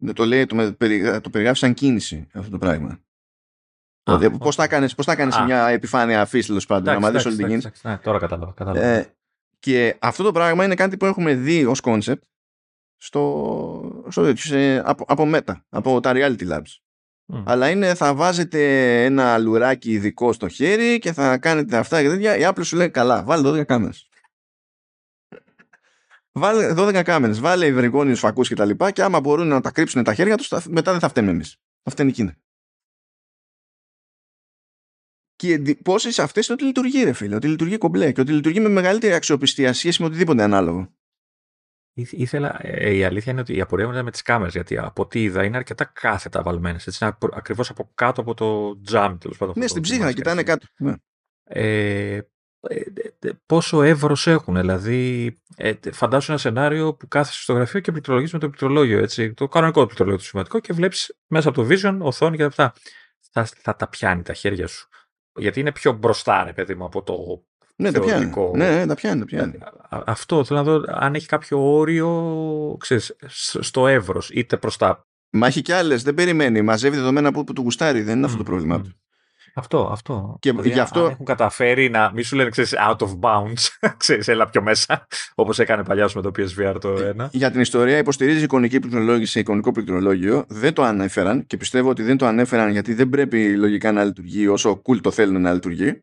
Ναι, 0.02 0.12
το 0.12 0.24
λέει, 0.24 0.46
το, 0.46 0.72
το 1.20 1.30
περιγράφει 1.30 1.58
σαν 1.58 1.74
κίνηση 1.74 2.26
αυτό 2.32 2.50
το 2.50 2.58
πράγμα. 2.58 2.88
Α, 4.02 4.16
δηλαδή, 4.16 4.38
πώς 4.38 4.54
θα 4.54 4.66
κάνεις, 4.66 4.94
πώς 4.94 5.04
θα 5.04 5.16
κάνεις 5.16 5.38
μια 5.44 5.68
επιφάνεια 5.68 6.20
αφής 6.20 6.46
τέλος 6.46 6.66
πάντων, 6.66 7.00
να 7.00 7.10
δεις 7.10 7.26
όλη 7.26 7.36
την 7.36 7.46
κίνηση; 7.46 7.70
Ναι, 7.82 7.98
τώρα 7.98 8.18
κατάλαβα. 8.18 8.52
κατάλαβα. 8.52 8.86
Ε, 8.86 9.14
και 9.58 9.96
αυτό 9.98 10.22
το 10.22 10.32
πράγμα 10.32 10.64
είναι 10.64 10.74
κάτι 10.74 10.96
που 10.96 11.06
έχουμε 11.06 11.34
δει 11.34 11.64
ως 11.64 11.80
concept 11.82 12.20
στο, 12.96 14.04
στο, 14.08 14.32
από, 14.82 15.04
από 15.08 15.30
Meta, 15.34 15.54
από 15.68 16.00
τα 16.00 16.12
Reality 16.14 16.48
Labs. 16.48 17.42
Αλλά 17.44 17.70
είναι 17.70 17.94
θα 17.94 18.14
βάζετε 18.14 19.04
ένα 19.04 19.38
λουράκι 19.38 19.92
ειδικό 19.92 20.32
στο 20.32 20.48
χέρι 20.48 20.98
και 20.98 21.12
θα 21.12 21.38
κάνετε 21.38 21.76
αυτά 21.76 22.02
και 22.02 22.08
τέτοια. 22.08 22.36
Η 22.36 22.42
Apple 22.44 22.64
σου 22.64 22.76
λέει 22.76 22.90
καλά, 22.90 23.22
βάλε 23.22 23.48
12 23.48 23.64
κάμερες. 23.64 24.08
Βάλε 26.32 26.74
12 26.76 27.02
κάμερες, 27.04 27.40
βάλε 27.40 27.66
υβριγόνιους 27.66 28.18
φακούς 28.18 28.48
και 28.48 28.54
τα 28.54 28.64
λοιπά 28.64 28.90
και 28.90 29.02
άμα 29.02 29.20
μπορούν 29.20 29.46
να 29.46 29.60
τα 29.60 29.70
κρύψουν 29.70 30.02
τα 30.02 30.14
χέρια 30.14 30.36
τους 30.36 30.48
μετά 30.68 30.90
δεν 30.90 31.00
θα 31.00 31.08
φταίμε 31.08 31.30
εμείς. 31.30 31.56
Θα 31.82 31.90
φταίνει 31.90 32.10
εκείνα. 32.10 32.36
Και 35.36 35.48
οι 35.48 35.52
εντυπώσει 35.52 36.22
αυτές 36.22 36.46
είναι 36.46 36.54
ότι 36.54 36.64
λειτουργεί, 36.64 37.02
ρε 37.02 37.12
φίλε. 37.12 37.34
Ότι 37.34 37.48
λειτουργεί 37.48 37.78
κομπλέ 37.78 38.12
και 38.12 38.20
ότι 38.20 38.32
λειτουργεί 38.32 38.60
με 38.60 38.68
μεγαλύτερη 38.68 39.14
αξιοπιστία 39.14 39.72
σχέση 39.72 40.02
με 40.02 40.08
οτιδήποτε 40.08 40.42
ανάλογο. 40.42 40.92
Ήθελα, 41.94 42.58
ε, 42.60 42.94
η 42.94 43.04
αλήθεια 43.04 43.32
είναι 43.32 43.40
ότι 43.40 43.56
η 43.56 43.60
απορία 43.60 43.86
μου 43.86 43.92
ήταν 43.92 44.04
με 44.04 44.10
τις 44.10 44.22
κάμερες, 44.22 44.52
γιατί 44.52 44.78
από 44.78 45.02
ό,τι 45.02 45.22
είδα 45.22 45.44
είναι 45.44 45.56
αρκετά 45.56 45.84
κάθετα 45.84 46.42
βαλμένες. 46.42 47.02
Ακριβώς 47.32 47.70
από 47.70 47.90
κάτω 47.94 48.20
από 48.20 48.34
το 48.34 48.80
τζάμ, 48.80 49.18
τέλος 49.18 49.36
πάντων. 49.36 49.54
Ναι, 49.56 49.66
στην 49.66 49.82
ψύχρα, 49.82 50.12
κοιτάνε 50.12 50.42
κάτω. 50.42 50.66
Ναι. 50.78 50.94
Ε, 51.44 52.20
πόσο 53.46 53.82
εύρος 53.82 54.26
έχουν. 54.26 54.56
Δηλαδή, 54.56 55.36
ε, 55.56 55.72
φαντάσου 55.92 56.30
ένα 56.30 56.40
σενάριο 56.40 56.94
που 56.94 57.08
κάθεσαι 57.08 57.42
στο 57.42 57.52
γραφείο 57.52 57.80
και 57.80 57.92
πληκτρολογείς 57.92 58.32
με 58.32 58.38
το 58.38 58.46
πληκτρολόγιο. 58.46 58.98
Έτσι, 58.98 59.34
το 59.34 59.48
κανονικό 59.48 59.84
πληκτρολόγιο 59.84 60.20
του 60.20 60.26
σημαντικό 60.26 60.58
και 60.58 60.72
βλέπεις 60.72 61.16
μέσα 61.26 61.48
από 61.48 61.62
το 61.62 61.68
vision, 61.70 61.98
οθόνη 62.00 62.36
και 62.36 62.44
αυτά. 62.44 62.72
Θα, 63.32 63.48
θα 63.56 63.76
τα 63.76 63.88
πιάνει 63.88 64.22
τα 64.22 64.32
χέρια 64.32 64.66
σου. 64.66 64.88
Γιατί 65.34 65.60
είναι 65.60 65.72
πιο 65.72 65.92
μπροστά, 65.92 66.44
ρε 66.44 66.52
παιδί 66.52 66.74
μου, 66.74 66.84
από 66.84 67.02
το 67.02 67.44
ναι, 67.76 67.92
τα 67.92 68.00
πιάνει. 68.00 68.32
Ναι, 68.54 68.70
ναι, 68.70 68.86
τα 68.86 68.94
πιάνει, 68.94 69.18
τα 69.20 69.24
πιάνει. 69.24 69.58
Αυτό 69.88 70.44
θέλω 70.44 70.62
να 70.62 70.64
δω 70.64 70.84
αν 70.86 71.14
έχει 71.14 71.26
κάποιο 71.26 71.72
όριο 71.72 72.76
ξέρεις, 72.80 73.16
στο 73.60 73.86
εύρος, 73.86 74.30
είτε 74.30 74.56
προς 74.56 74.76
τα. 74.76 75.06
Μα 75.30 75.46
έχει 75.46 75.62
κι 75.62 75.72
άλλες, 75.72 76.02
δεν 76.02 76.14
περιμένει. 76.14 76.62
Μαζεύει 76.62 76.96
δεδομένα 76.96 77.28
από 77.28 77.44
που 77.44 77.52
του 77.52 77.62
γουστάρει. 77.62 78.02
Δεν 78.02 78.16
είναι 78.16 78.26
αυτό 78.26 78.38
το 78.38 78.44
πρόβλημά 78.44 78.80
του. 78.80 78.92
Αυτό, 79.54 79.88
αυτό. 79.92 80.36
Και 80.40 80.50
δηλαδή, 80.50 80.70
γι' 80.70 80.78
αυτό... 80.78 81.04
Αν 81.04 81.10
έχουν 81.10 81.24
καταφέρει 81.24 81.90
να 81.90 82.12
μη 82.14 82.22
σου 82.22 82.36
λένε 82.36 82.50
ξέρεις, 82.50 82.74
out 82.88 82.96
of 82.96 83.18
bounds, 83.20 83.68
ξέρεις, 83.96 84.28
έλα 84.28 84.48
πιο 84.48 84.62
μέσα, 84.62 85.06
όπως 85.34 85.58
έκανε 85.58 85.84
παλιά 85.84 86.10
με 86.14 86.22
το 86.22 86.30
PSVR 86.38 86.76
το 86.80 86.88
ένα. 86.88 87.28
Για 87.32 87.50
την 87.50 87.60
ιστορία 87.60 87.98
υποστηρίζει 87.98 88.44
εικονική 88.44 88.80
πληκτρολόγηση 88.80 89.32
σε 89.32 89.40
εικονικό 89.40 89.72
πληκτρολόγιο. 89.72 90.44
Δεν 90.48 90.72
το 90.72 90.82
ανέφεραν 90.82 91.46
και 91.46 91.56
πιστεύω 91.56 91.88
ότι 91.88 92.02
δεν 92.02 92.16
το 92.16 92.26
ανέφεραν 92.26 92.70
γιατί 92.70 92.94
δεν 92.94 93.08
πρέπει 93.08 93.56
λογικά 93.56 93.92
να 93.92 94.04
λειτουργεί 94.04 94.46
όσο 94.46 94.82
cool 94.86 95.00
το 95.00 95.10
θέλουν 95.10 95.40
να 95.40 95.52
λειτουργεί. 95.52 96.02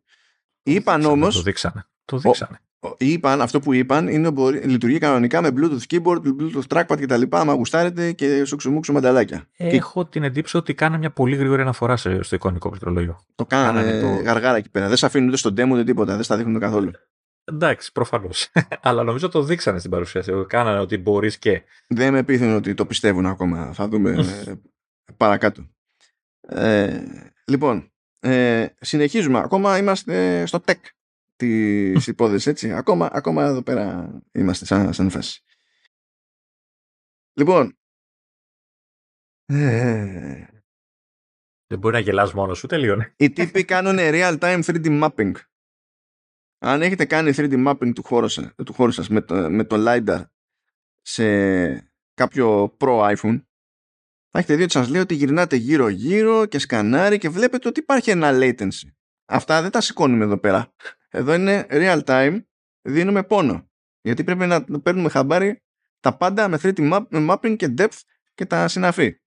Είπαν 0.64 1.06
όμως... 1.06 1.36
Το 1.36 1.42
δείξανε. 1.42 1.86
Το 2.06 2.18
δείξανε. 2.18 2.60
Είπαν, 2.98 3.42
αυτό 3.42 3.60
που 3.60 3.74
είπαν 3.74 4.08
είναι 4.08 4.32
ότι 4.36 4.58
λειτουργεί 4.58 4.98
κανονικά 4.98 5.42
με 5.42 5.50
Bluetooth 5.56 5.94
keyboard, 5.94 6.22
Bluetooth 6.22 6.78
trackpad 6.78 7.02
κτλ. 7.02 7.22
Άμα 7.30 7.54
γουστάρετε 7.54 8.12
και 8.12 8.46
σουξουμούξου 8.46 8.94
μανταλάκια. 8.94 9.48
Έχω 9.58 10.04
και... 10.04 10.10
την 10.10 10.24
εντύπωση 10.24 10.58
ότι 10.58 10.74
κάνανε 10.74 10.98
μια 10.98 11.12
πολύ 11.12 11.36
γρήγορη 11.36 11.62
αναφορά 11.62 11.98
στο 11.98 12.36
εικονικό 12.36 12.70
πληκτρολόγιο. 12.70 13.20
Το 13.36 13.46
κάνανε, 13.46 14.00
το... 14.00 14.08
γαργάρα 14.08 14.58
εκεί 14.58 14.70
πέρα. 14.70 14.88
Δεν 14.88 14.98
σε 14.98 15.06
αφήνουν 15.06 15.28
ούτε 15.28 15.38
στον 15.38 15.54
demo 15.58 15.70
ούτε 15.72 15.84
τίποτα. 15.84 16.14
Δεν 16.14 16.24
στα 16.24 16.38
δείχνουν 16.38 16.60
καθόλου. 16.60 16.92
Εντάξει, 17.44 17.92
προφανώς. 17.92 18.52
Αλλά 18.82 19.04
νομίζω 19.04 19.30
το 19.30 19.44
δείξανε 19.44 19.80
στην 19.80 19.92
παρουσίαση. 19.92 20.32
Κάνανε 20.48 20.80
ότι 20.80 20.98
μπορείς 20.98 21.38
και. 21.38 21.62
Δεν 21.88 22.14
με 22.14 22.24
πείθουν 22.24 22.56
ότι 22.56 22.74
το 22.74 22.86
πιστεύουν 22.86 23.26
ακόμα. 23.26 23.74
Θα 23.74 23.88
δούμε 23.88 24.10
ε, 24.10 24.54
παρακάτω. 25.18 25.68
Ε, 26.48 27.02
λοιπόν, 27.46 27.92
ε, 28.20 28.66
συνεχίζουμε. 28.80 29.40
Ακόμα 29.40 29.78
είμαστε 29.78 30.46
στο 30.46 30.60
tech 30.66 30.74
τη 31.40 31.91
υπόθεση, 32.11 32.49
έτσι. 32.49 32.74
Ακόμα, 32.74 33.10
ακόμα 33.11 33.44
εδώ 33.44 33.61
πέρα 33.64 34.11
είμαστε 34.32 34.66
σαν, 34.66 34.94
σαν 34.94 35.10
φάση. 35.10 35.44
Λοιπόν. 37.34 37.78
Ε, 39.45 40.45
δεν 41.68 41.80
μπορεί 41.80 41.94
να 41.94 41.99
γελάς 41.99 42.34
μόνος 42.34 42.57
σου, 42.57 42.68
τελείωνε. 42.68 43.14
Οι 43.18 43.32
τύποι 43.32 43.66
κάνουν 43.66 43.98
real-time 43.99 44.61
3D 44.64 45.03
mapping. 45.03 45.32
Αν 46.61 46.82
έχετε 46.82 47.06
κάνει 47.06 47.32
3D 47.36 47.68
mapping 47.68 47.91
του 47.95 48.03
χώρου 48.03 48.28
σας, 48.28 48.53
του 48.66 48.74
χώρου 48.74 48.91
σας 48.91 49.10
με, 49.10 49.22
το, 49.22 49.49
με 49.49 49.64
το 49.64 49.76
LiDAR 49.80 50.24
σε 51.02 51.24
κάποιο 52.14 52.78
Pro 52.80 53.16
iPhone, 53.16 53.44
θα 54.32 54.40
έχετε 54.40 54.56
δει 54.56 54.64
ότι 54.64 54.72
σας 54.72 54.90
λέει 54.90 55.02
ότι 55.02 55.16
γυρνάτε 55.16 55.56
γύρω-γύρω 55.56 56.45
και 56.45 56.60
σκανάρει 56.60 57.18
και 57.18 57.30
βλέπετε 57.30 57.68
ότι 57.68 57.80
υπάρχει 57.80 58.10
ένα 58.10 58.32
latency. 58.34 58.91
Αυτά 59.26 59.61
δεν 59.61 59.72
τα 59.72 59.82
σηκώνουμε 59.82 60.24
εδώ 60.24 60.38
πέρα. 60.38 60.74
Εδώ 61.10 61.34
είναι 61.34 61.68
real 61.69 62.03
time, 62.03 62.40
δίνουμε 62.81 63.23
πόνο. 63.23 63.69
Γιατί 64.02 64.23
πρέπει 64.23 64.45
να 64.45 64.81
παίρνουμε 64.81 65.10
χαμπάρι 65.10 65.61
τα 65.99 66.18
πάντα 66.18 66.48
με 66.48 66.60
3D 66.61 67.07
mapping 67.11 67.56
και 67.57 67.73
depth 67.77 67.99
και 68.34 68.45
τα 68.45 68.68
συναφή. 68.68 69.19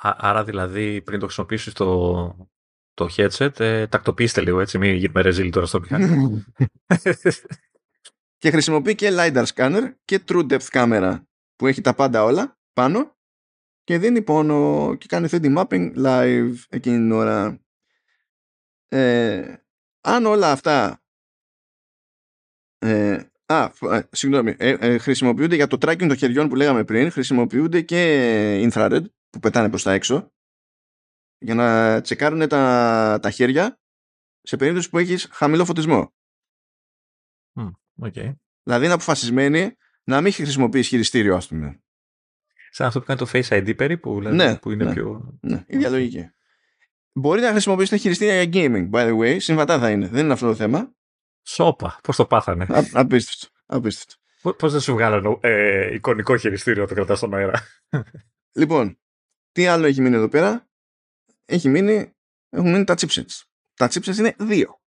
Άρα 0.00 0.44
δηλαδή 0.44 1.02
πριν 1.02 1.18
το 1.18 1.24
χρησιμοποιήσεις 1.24 1.72
το, 1.72 2.50
το 2.94 3.08
headset, 3.16 3.60
ε, 3.60 3.86
τακτοποιήστε 3.86 4.40
λίγο 4.40 4.60
έτσι, 4.60 4.78
μην 4.78 4.94
γίνουμε 4.94 5.20
ρεζίλ 5.20 5.50
τώρα 5.50 5.66
στο 5.66 5.80
μηχάνημα. 5.80 6.44
και 8.38 8.50
χρησιμοποιεί 8.50 8.94
και 8.94 9.10
LiDAR 9.12 9.44
scanner 9.54 9.92
και 10.04 10.20
True 10.28 10.50
Depth 10.50 10.68
camera 10.70 11.20
που 11.56 11.66
έχει 11.66 11.80
τα 11.80 11.94
πάντα 11.94 12.24
όλα 12.24 12.58
πάνω 12.72 13.16
και 13.84 13.98
δίνει 13.98 14.22
πόνο 14.22 14.94
και 14.98 15.06
κάνει 15.08 15.28
3D 15.30 15.56
mapping 15.56 15.92
live 15.96 16.54
εκείνη 16.68 16.96
την 16.96 17.12
ώρα. 17.12 17.60
Ε, 18.88 19.54
αν 20.04 20.26
όλα 20.26 20.50
αυτά 20.50 21.02
ε, 22.78 23.22
α, 23.46 23.70
ε, 23.80 24.08
συγγνώμη, 24.10 24.54
ε, 24.58 24.70
ε, 24.70 24.98
χρησιμοποιούνται 24.98 25.54
για 25.54 25.66
το 25.66 25.76
tracking 25.80 26.06
των 26.06 26.16
χεριών 26.16 26.48
που 26.48 26.54
λέγαμε 26.54 26.84
πριν, 26.84 27.10
χρησιμοποιούνται 27.10 27.80
και 27.80 28.70
infrared 28.70 29.04
που 29.30 29.38
πετάνε 29.38 29.68
προς 29.68 29.82
τα 29.82 29.92
έξω 29.92 30.32
για 31.38 31.54
να 31.54 32.00
τσεκάρουν 32.00 32.48
τα, 32.48 33.18
τα 33.22 33.30
χέρια 33.30 33.80
σε 34.42 34.56
περίπτωση 34.56 34.90
που 34.90 34.98
έχεις 34.98 35.28
χαμηλό 35.32 35.64
φωτισμό. 35.64 36.14
Mm, 37.54 37.70
okay. 38.00 38.34
Δηλαδή 38.62 38.84
είναι 38.84 38.94
αποφασισμένοι 38.94 39.76
να 40.04 40.20
μην 40.20 40.32
χρησιμοποιείς 40.32 40.88
χειριστήριο, 40.88 41.36
ας 41.36 41.48
πούμε. 41.48 41.82
Σαν 42.70 42.86
αυτό 42.86 43.00
που 43.00 43.06
κάνει 43.06 43.18
το 43.18 43.30
Face 43.32 43.48
ID 43.48 43.76
περίπου, 43.76 44.18
δηλαδή, 44.18 44.36
ναι, 44.36 44.58
που 44.58 44.70
είναι 44.70 44.84
ναι, 44.84 44.92
πιο... 44.92 45.38
Ναι, 45.40 45.64
ίδια 45.66 45.88
λογική. 45.88 46.30
Μπορεί 47.16 47.40
να 47.40 47.50
χρησιμοποιήσετε 47.50 47.96
χειριστήρια 47.96 48.42
για 48.42 48.50
gaming, 48.52 48.90
by 48.90 49.08
the 49.08 49.18
way. 49.18 49.40
Συμβατά 49.40 49.78
θα 49.78 49.90
είναι. 49.90 50.08
Δεν 50.08 50.24
είναι 50.24 50.32
αυτό 50.32 50.46
το 50.46 50.54
θέμα. 50.54 50.94
Σόπα. 51.42 52.00
Πώς 52.02 52.16
το 52.16 52.26
πάθανε. 52.26 52.64
Α, 52.64 52.82
απίστευτο. 52.92 53.48
απίστευτο. 53.66 54.14
Πώς 54.58 54.72
δεν 54.72 54.80
σου 54.80 54.92
βγάλανε 54.92 55.38
ε, 55.40 55.94
εικονικό 55.94 56.36
χειριστήριο 56.36 56.86
το 56.86 56.94
κρατάς 56.94 57.18
στον 57.18 57.34
αέρα. 57.34 57.62
Λοιπόν, 58.56 58.98
τι 59.52 59.66
άλλο 59.66 59.86
έχει 59.86 60.00
μείνει 60.00 60.14
εδώ 60.14 60.28
πέρα; 60.28 60.68
Έχει 61.44 61.68
μείνει, 61.68 62.14
έχουν 62.48 62.70
μείνει 62.70 62.84
τα 62.84 62.94
chipsets. 62.94 63.42
Τα 63.74 63.86
chipsets 63.86 64.16
είναι 64.16 64.34
δύο. 64.38 64.80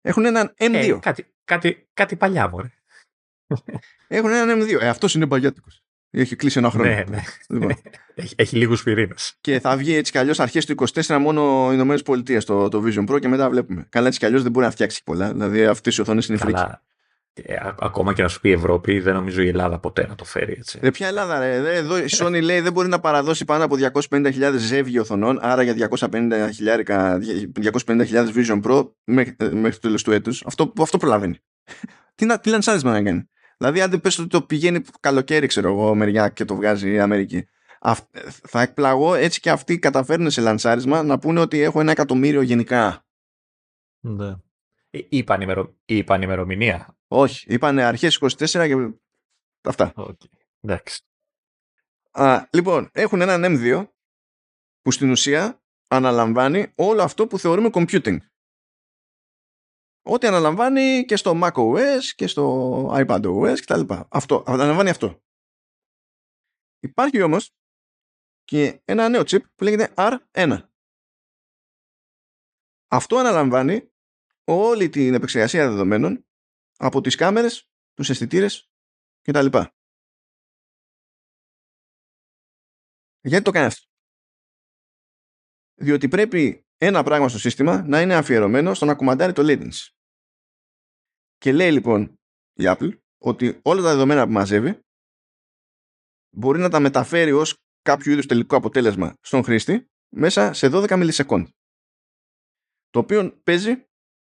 Έχουν 0.00 0.24
έναν 0.24 0.54
M2. 0.58 0.74
Ε, 0.74 0.98
κάτι, 1.00 1.34
κάτι, 1.44 1.88
κάτι 1.92 2.16
παλιά, 2.16 2.48
μωρέ. 2.48 2.70
Έχουν 4.08 4.30
έναν 4.30 4.62
M2. 4.62 4.80
Ε, 4.80 4.88
αυτός 4.88 5.14
είναι 5.14 5.26
παγιάτικο. 5.26 5.68
Έχει 6.14 6.36
κλείσει 6.36 6.58
ένα 6.58 6.70
χρόνο. 6.70 6.88
Ναι, 6.88 7.04
ναι. 7.08 7.22
Λοιπόν. 7.48 7.74
έχει, 8.14 8.34
έχει 8.36 8.56
λίγους 8.56 8.82
πυρήνες. 8.82 9.36
Και 9.40 9.60
θα 9.60 9.76
βγει 9.76 9.94
έτσι 9.94 10.12
κι 10.12 10.18
αλλιώς 10.18 10.40
αρχές 10.40 10.66
του 10.66 10.74
24 10.92 11.18
μόνο 11.20 11.68
οι 11.70 11.74
Ηνωμένες 11.74 12.02
Πολιτείες 12.02 12.44
το, 12.44 12.68
το 12.68 12.84
Vision 12.86 13.10
Pro 13.10 13.20
και 13.20 13.28
μετά 13.28 13.50
βλέπουμε. 13.50 13.86
Καλά, 13.88 14.06
έτσι 14.06 14.18
κι 14.18 14.24
αλλιώς 14.24 14.42
δεν 14.42 14.52
μπορεί 14.52 14.64
να 14.64 14.72
φτιάξει 14.72 15.02
πολλά. 15.04 15.32
Δηλαδή 15.32 15.64
αυτές 15.64 15.96
οι 15.96 16.00
οθόνες 16.00 16.26
είναι 16.26 16.38
φρίκι. 16.38 16.62
Ε, 17.34 17.56
ακόμα 17.78 18.12
και 18.12 18.22
να 18.22 18.28
σου 18.28 18.40
πει 18.40 18.48
η 18.48 18.52
Ευρώπη, 18.52 19.00
δεν 19.00 19.14
νομίζω 19.14 19.42
η 19.42 19.48
Ελλάδα 19.48 19.78
ποτέ 19.78 20.06
να 20.06 20.14
το 20.14 20.24
φέρει 20.24 20.52
έτσι. 20.58 20.78
Ρε, 20.82 20.90
ποια 20.90 21.06
Ελλάδα, 21.06 21.38
ρε. 21.38 21.76
Εδώ 21.76 21.98
η 21.98 22.04
Sony 22.08 22.42
λέει 22.42 22.60
δεν 22.60 22.72
μπορεί 22.72 22.88
να 22.88 23.00
παραδώσει 23.00 23.44
πάνω 23.44 23.64
από 23.64 23.76
250.000 24.10 24.54
ζεύγη 24.56 24.98
οθονών, 24.98 25.38
άρα 25.42 25.62
για 25.62 25.88
250.000 26.00 26.10
250 27.84 28.32
Vision 28.34 28.62
Pro 28.62 28.88
μέχρι, 29.04 29.36
μέχρι 29.52 29.72
το 29.72 29.78
τέλος 29.80 30.02
του 30.02 30.12
έτους. 30.12 30.42
Αυτό, 30.46 30.72
αυτό 30.80 30.98
προλαβαίνει. 30.98 31.38
τι, 32.14 32.26
να, 32.26 32.38
τι 32.38 32.50
λανσάρισμα 32.50 32.90
να 32.90 33.02
κάνει. 33.02 33.28
Δηλαδή, 33.58 33.80
αν 33.80 33.90
δεν 33.90 34.00
πες 34.00 34.18
ότι 34.18 34.28
το 34.28 34.42
πηγαίνει 34.42 34.82
καλοκαίρι, 35.00 35.46
ξέρω 35.46 35.68
εγώ, 35.68 35.94
μεριά 35.94 36.28
και 36.28 36.44
το 36.44 36.54
βγάζει 36.54 36.92
η 36.92 37.00
Αμερική. 37.00 37.48
θα 38.24 38.60
εκπλαγώ 38.60 39.14
έτσι 39.14 39.40
και 39.40 39.50
αυτοί 39.50 39.78
καταφέρνουν 39.78 40.30
σε 40.30 40.40
λανσάρισμα 40.40 41.02
να 41.02 41.18
πούνε 41.18 41.40
ότι 41.40 41.60
έχω 41.60 41.80
ένα 41.80 41.90
εκατομμύριο 41.90 42.42
γενικά. 42.42 43.06
Ναι. 44.00 44.34
Ε, 44.90 45.00
είπαν, 45.08 45.40
ημερο... 45.40 45.74
είπαν 45.84 46.22
ημερομηνία. 46.22 46.96
Όχι, 47.08 47.46
είπαν 47.48 47.78
αρχές 47.78 48.18
24 48.20 48.46
και 48.46 48.92
αυτά. 49.62 49.92
Okay. 49.96 50.14
Εντάξει. 50.60 51.02
Α, 52.10 52.46
λοιπόν, 52.50 52.90
έχουν 52.92 53.20
έναν 53.20 53.44
M2 53.44 53.86
που 54.82 54.90
στην 54.90 55.10
ουσία 55.10 55.62
αναλαμβάνει 55.88 56.72
όλο 56.74 57.02
αυτό 57.02 57.26
που 57.26 57.38
θεωρούμε 57.38 57.70
computing. 57.72 58.16
Ό,τι 60.04 60.26
αναλαμβάνει 60.26 61.04
και 61.04 61.16
στο 61.16 61.40
macOS 61.42 62.00
και 62.14 62.26
στο 62.26 62.86
iPadOS 62.92 63.56
κτλ. 63.60 63.80
Αυτό, 64.08 64.44
αναλαμβάνει 64.46 64.90
αυτό. 64.90 65.22
Υπάρχει 66.78 67.22
όμως 67.22 67.54
και 68.44 68.82
ένα 68.84 69.08
νέο 69.08 69.20
chip 69.20 69.40
που 69.54 69.64
λέγεται 69.64 69.94
R1. 69.96 70.68
Αυτό 72.90 73.16
αναλαμβάνει 73.16 73.90
όλη 74.44 74.88
την 74.88 75.14
επεξεργασία 75.14 75.68
δεδομένων 75.68 76.26
από 76.76 77.00
τις 77.00 77.14
κάμερες, 77.16 77.70
τους 77.94 78.08
αισθητήρες 78.10 78.70
κτλ. 79.22 79.46
Γιατί 83.20 83.44
το 83.44 83.50
κάνει 83.50 83.66
αυτό; 83.66 83.86
Διότι 85.74 86.08
πρέπει 86.08 86.66
ένα 86.84 87.02
πράγμα 87.02 87.28
στο 87.28 87.38
σύστημα 87.38 87.82
να 87.86 88.00
είναι 88.00 88.14
αφιερωμένο 88.14 88.74
στο 88.74 88.84
να 88.84 88.94
κουμαντάρει 88.94 89.32
το 89.32 89.42
latency. 89.44 89.88
Και 91.38 91.52
λέει 91.52 91.72
λοιπόν 91.72 92.02
η 92.52 92.64
Apple 92.66 92.98
ότι 93.18 93.60
όλα 93.62 93.82
τα 93.82 93.88
δεδομένα 93.88 94.26
που 94.26 94.32
μαζεύει 94.32 94.80
μπορεί 96.30 96.58
να 96.58 96.68
τα 96.68 96.80
μεταφέρει 96.80 97.32
ως 97.32 97.56
κάποιο 97.82 98.12
είδους 98.12 98.26
τελικό 98.26 98.56
αποτέλεσμα 98.56 99.14
στον 99.20 99.44
χρήστη 99.44 99.90
μέσα 100.08 100.52
σε 100.52 100.66
12 100.72 100.96
μιλισεκόντ. 100.96 101.46
Το 102.90 102.98
οποίο 102.98 103.40
παίζει 103.42 103.86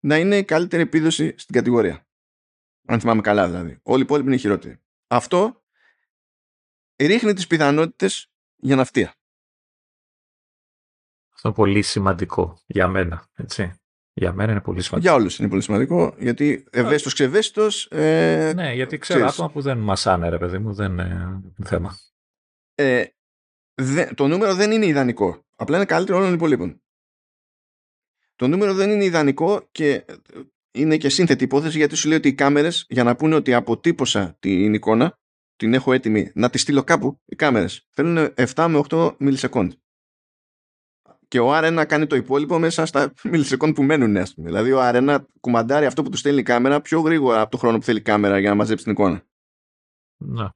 να 0.00 0.18
είναι 0.18 0.36
η 0.36 0.44
καλύτερη 0.44 0.82
επίδοση 0.82 1.34
στην 1.38 1.54
κατηγορία. 1.54 2.06
Αν 2.86 3.00
θυμάμαι 3.00 3.20
καλά 3.20 3.46
δηλαδή. 3.46 3.78
Όλοι 3.82 4.00
οι 4.00 4.04
υπόλοιποι 4.04 4.28
είναι 4.28 4.36
χειρότεροι. 4.36 4.80
Αυτό 5.06 5.64
ρίχνει 6.96 7.32
τις 7.32 7.46
πιθανότητες 7.46 8.32
για 8.56 8.76
ναυτία. 8.76 9.14
Αυτό 11.46 11.62
είναι 11.62 11.70
πολύ 11.70 11.82
σημαντικό 11.82 12.58
για 12.66 12.88
μένα. 12.88 13.28
Έτσι. 13.34 13.72
Για 14.12 14.32
μένα 14.32 14.52
είναι 14.52 14.60
πολύ 14.60 14.82
σημαντικό. 14.82 15.10
Για 15.10 15.20
όλους 15.20 15.38
είναι 15.38 15.48
πολύ 15.48 15.62
σημαντικό. 15.62 16.14
Γιατί 16.18 16.66
ευαίσθητος 16.70 17.12
ξεβαίσθητο. 17.12 17.68
Ε, 17.88 18.52
ναι, 18.54 18.72
γιατί 18.74 18.98
ξέρω 18.98 19.18
ξέρεις. 19.18 19.34
άτομα 19.34 19.50
που 19.50 19.60
δεν 19.60 19.78
μασάνε, 19.78 20.28
ρε 20.28 20.38
παιδί 20.38 20.58
μου, 20.58 20.72
δεν 20.74 20.92
είναι 20.92 21.40
θέμα. 21.64 21.98
Ε, 22.74 23.04
δε, 23.74 24.06
το 24.14 24.26
νούμερο 24.26 24.54
δεν 24.54 24.70
είναι 24.70 24.86
ιδανικό. 24.86 25.44
Απλά 25.56 25.76
είναι 25.76 25.84
καλύτερο 25.84 26.16
όλων 26.16 26.28
των 26.28 26.38
υπολείπων. 26.38 26.82
Το 28.36 28.48
νούμερο 28.48 28.74
δεν 28.74 28.90
είναι 28.90 29.04
ιδανικό 29.04 29.68
και 29.70 30.04
είναι 30.70 30.96
και 30.96 31.08
σύνθετη 31.08 31.44
υπόθεση 31.44 31.76
γιατί 31.76 31.96
σου 31.96 32.08
λέει 32.08 32.18
ότι 32.18 32.28
οι 32.28 32.34
κάμερες 32.34 32.86
για 32.88 33.04
να 33.04 33.16
πούνε 33.16 33.34
ότι 33.34 33.54
αποτύπωσα 33.54 34.36
την 34.40 34.74
εικόνα, 34.74 35.18
την 35.56 35.74
έχω 35.74 35.92
έτοιμη 35.92 36.30
να 36.34 36.50
τη 36.50 36.58
στείλω 36.58 36.84
κάπου, 36.84 37.20
οι 37.24 37.36
κάμερες 37.36 37.86
θέλουν 37.90 38.34
7 38.54 38.66
με 38.68 38.84
8 38.88 39.16
μιλισεκόντ 39.18 39.72
και 41.28 41.40
ο 41.40 41.58
R1 41.58 41.84
κάνει 41.88 42.06
το 42.06 42.16
υπόλοιπο 42.16 42.58
μέσα 42.58 42.86
στα 42.86 43.12
μιλισεκόντ 43.30 43.74
που 43.74 43.82
μένουν, 43.82 44.16
ας 44.16 44.34
πούμε. 44.34 44.48
Δηλαδή, 44.48 44.72
ο 44.72 44.78
R1 44.82 45.18
κουμαντάρει 45.40 45.86
αυτό 45.86 46.02
που 46.02 46.10
του 46.10 46.16
στέλνει 46.16 46.40
η 46.40 46.42
κάμερα 46.42 46.80
πιο 46.80 47.00
γρήγορα 47.00 47.40
από 47.40 47.50
το 47.50 47.56
χρόνο 47.56 47.78
που 47.78 47.84
θέλει 47.84 47.98
η 47.98 48.02
κάμερα 48.02 48.38
για 48.38 48.48
να 48.48 48.54
μαζέψει 48.54 48.84
την 48.84 48.92
εικόνα. 48.92 49.22
Να. 50.16 50.52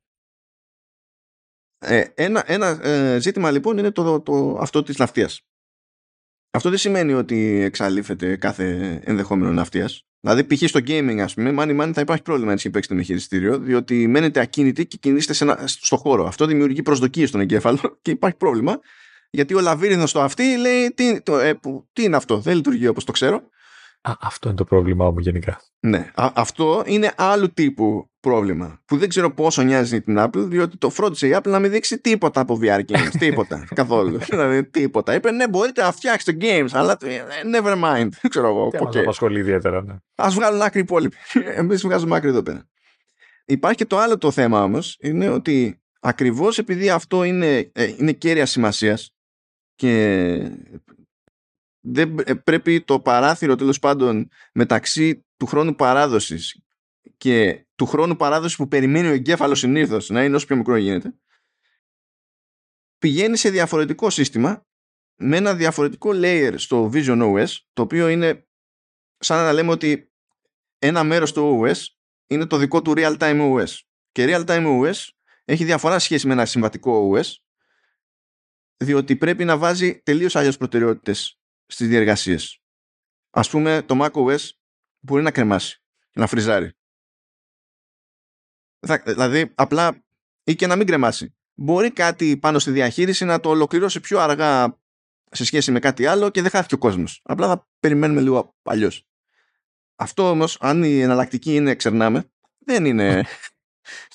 Ε, 1.79 2.05
ένα 2.15 2.45
ένα 2.47 2.67
ε, 2.87 3.21
ζήτημα 3.21 3.51
λοιπόν 3.51 3.79
είναι 3.79 3.91
το, 3.91 4.21
το, 4.21 4.59
αυτό 4.61 4.83
της 4.83 4.99
λαυτίας. 4.99 5.43
Αυτό 6.51 6.69
δεν 6.69 6.79
σημαίνει 6.79 7.13
ότι 7.13 7.61
εξαλείφεται 7.63 8.37
κάθε 8.37 9.01
ενδεχόμενο 9.05 9.53
ναυτίας. 9.53 10.03
Δηλαδή, 10.21 10.45
π.χ. 10.45 10.69
στο 10.69 10.81
gaming, 10.87 11.19
ας 11.19 11.35
πούμε, 11.35 11.55
money 11.59 11.81
money 11.81 11.91
θα 11.95 12.01
υπάρχει 12.01 12.23
πρόβλημα 12.23 12.53
έτσι 12.53 12.71
παίξετε 12.71 12.95
με 12.95 13.03
χειριστήριο, 13.03 13.59
διότι 13.59 14.07
μένετε 14.07 14.41
ακίνητοι 14.41 14.87
και 14.87 14.97
κινείστε 14.97 15.33
σε 15.33 15.45
ένα, 15.45 15.67
στο 15.67 15.97
χώρο. 15.97 16.27
Αυτό 16.27 16.47
δημιουργεί 16.47 16.83
προσδοκίες 16.83 17.29
στον 17.29 17.41
εγκέφαλο 17.41 17.81
και 18.03 18.11
υπάρχει 18.11 18.37
πρόβλημα. 18.37 18.81
Γιατί 19.31 19.55
ο 19.55 19.61
λαβύρινος 19.61 20.11
στο 20.11 20.21
αυτή 20.21 20.57
λέει 20.57 20.93
τι, 20.95 21.23
το, 21.23 21.39
ε, 21.39 21.55
που, 21.55 21.89
τι 21.93 22.03
είναι 22.03 22.17
αυτό, 22.17 22.39
δεν 22.39 22.57
λειτουργεί 22.57 22.87
όπως 22.87 23.05
το 23.05 23.13
ξέρω. 23.13 23.43
Α, 24.01 24.13
αυτό 24.21 24.49
είναι 24.49 24.57
το 24.57 24.65
πρόβλημά 24.65 25.11
μου 25.11 25.19
γενικά. 25.19 25.61
Ναι, 25.81 26.11
α, 26.15 26.31
αυτό 26.35 26.83
είναι 26.87 27.13
άλλου 27.17 27.53
τύπου 27.53 28.11
πρόβλημα 28.21 28.81
που 28.85 28.97
δεν 28.97 29.09
ξέρω 29.09 29.31
πόσο 29.31 29.63
νοιάζει 29.63 30.01
την 30.01 30.17
Apple 30.19 30.31
διότι 30.35 30.77
το 30.77 30.91
φρόντισε 30.91 31.27
η 31.27 31.37
Apple 31.37 31.51
να 31.51 31.59
μην 31.59 31.71
δείξει 31.71 31.99
τίποτα 31.99 32.41
από 32.41 32.59
VR 32.63 32.81
games, 32.81 33.11
τίποτα, 33.19 33.67
καθόλου. 33.75 34.19
δηλαδή 34.19 34.65
τίποτα. 34.65 35.15
Είπε 35.15 35.31
ναι 35.31 35.49
μπορείτε 35.49 35.83
να 35.83 35.93
φτιάξετε 35.93 36.37
games 36.41 36.69
αλλά 36.73 36.97
ε, 37.03 37.21
never 37.55 37.85
mind, 37.85 38.09
ξέρω 38.29 38.49
εγώ. 38.49 38.69
Δεν 38.71 38.81
okay. 38.81 38.85
μας 38.85 38.97
απασχολεί 38.97 39.39
ιδιαίτερα. 39.39 39.83
Ναι. 39.83 39.97
Ας 40.15 40.35
βγάλουν 40.35 40.63
άκρη 40.63 40.79
οι 40.79 40.83
υπόλοιποι. 40.83 41.17
Εμείς 41.61 41.83
βγάζουμε 41.83 42.17
άκρη 42.17 42.29
εδώ 42.29 42.43
πέρα. 42.43 42.69
Υπάρχει 43.45 43.77
και 43.77 43.87
το 43.87 43.99
άλλο 43.99 44.19
το 44.19 44.31
θέμα 44.31 44.63
όμως 44.63 44.97
είναι 45.01 45.29
ότι 45.29 45.81
ακριβώς 46.01 46.59
επειδή 46.59 46.91
αυτό 46.91 47.25
είναι, 47.25 47.71
ε, 47.73 47.95
είναι 47.99 48.13
κέρια 48.13 48.47
σημασίας 48.47 49.13
και 49.79 50.35
δεν 51.81 52.19
ε, 52.25 52.35
πρέπει 52.35 52.81
το 52.81 53.01
παράθυρο 53.01 53.55
τέλος 53.55 53.79
πάντων 53.79 54.29
μεταξύ 54.53 55.27
του 55.37 55.47
χρόνου 55.47 55.75
παράδοσης 55.75 56.63
και 57.17 57.67
του 57.75 57.87
χρόνου 57.87 58.17
παράδοσης 58.17 58.57
που 58.57 58.69
περιμένει 58.69 59.09
ο 59.09 59.13
εγκέφαλος 59.13 59.59
συνήθως 59.59 60.09
να 60.09 60.25
είναι 60.25 60.37
όσο 60.37 60.47
πιο 60.47 60.57
μικρό 60.57 60.77
γίνεται 60.77 61.15
πηγαίνει 62.99 63.37
σε 63.37 63.51
διαφορετικό 63.51 64.11
σύστημα 64.11 64.67
με 65.17 65.37
ένα 65.37 65.55
διαφορετικό 65.55 66.11
layer 66.13 66.55
στο 66.57 66.91
Vision 66.93 67.35
OS 67.35 67.57
το 67.73 67.83
οποίο 67.83 68.09
είναι 68.09 68.47
σαν 69.19 69.45
να 69.45 69.53
λέμε 69.53 69.71
ότι 69.71 70.13
ένα 70.79 71.05
μέρος 71.05 71.33
του 71.33 71.61
OS 71.65 71.77
είναι 72.27 72.47
το 72.47 72.57
δικό 72.57 72.83
του 72.83 72.93
real-time 72.97 73.55
OS 73.55 73.79
και 74.13 74.27
real-time 74.29 74.83
OS 74.83 75.09
έχει 75.45 75.65
διαφορά 75.65 75.99
σχέση 75.99 76.27
με 76.27 76.33
ένα 76.33 76.47
συμβατικό 76.47 77.13
OS 77.15 77.33
διότι 78.79 79.17
πρέπει 79.17 79.45
να 79.45 79.59
βάζει 79.59 80.01
τελείως 80.03 80.37
άλλες 80.37 80.57
προτεραιότητες 80.57 81.41
στις 81.67 81.89
διεργασίες. 81.89 82.63
Ας 83.31 83.51
πούμε 83.51 83.83
το 83.83 84.05
macOS 84.05 84.49
μπορεί 85.01 85.23
να 85.23 85.31
κρεμάσει 85.31 85.83
και 86.11 86.21
να 86.21 86.27
φριζάρει. 86.27 86.73
Δηλαδή 89.05 89.53
απλά 89.55 90.05
ή 90.45 90.55
και 90.55 90.67
να 90.67 90.77
μην 90.77 90.87
κρεμάσει. 90.87 91.37
Μπορεί 91.55 91.91
κάτι 91.91 92.37
πάνω 92.37 92.59
στη 92.59 92.71
διαχείριση 92.71 93.25
να 93.25 93.41
το 93.41 93.49
ολοκληρώσει 93.49 94.01
πιο 94.01 94.19
αργά 94.19 94.81
σε 95.31 95.45
σχέση 95.45 95.71
με 95.71 95.79
κάτι 95.79 96.07
άλλο 96.07 96.31
και 96.31 96.43
δεν 96.43 96.51
χάθηκε 96.51 96.75
ο 96.75 96.79
κόσμος. 96.79 97.21
Απλά 97.25 97.47
θα 97.47 97.69
περιμένουμε 97.81 98.21
λίγο 98.21 98.57
αλλιώς. 98.63 99.07
Αυτό 99.97 100.31
όμως, 100.31 100.57
αν 100.61 100.83
η 100.83 101.01
εναλλακτική 101.01 101.55
είναι 101.55 101.75
ξερνάμε, 101.75 102.31
δεν 102.59 102.85
είναι 102.85 103.27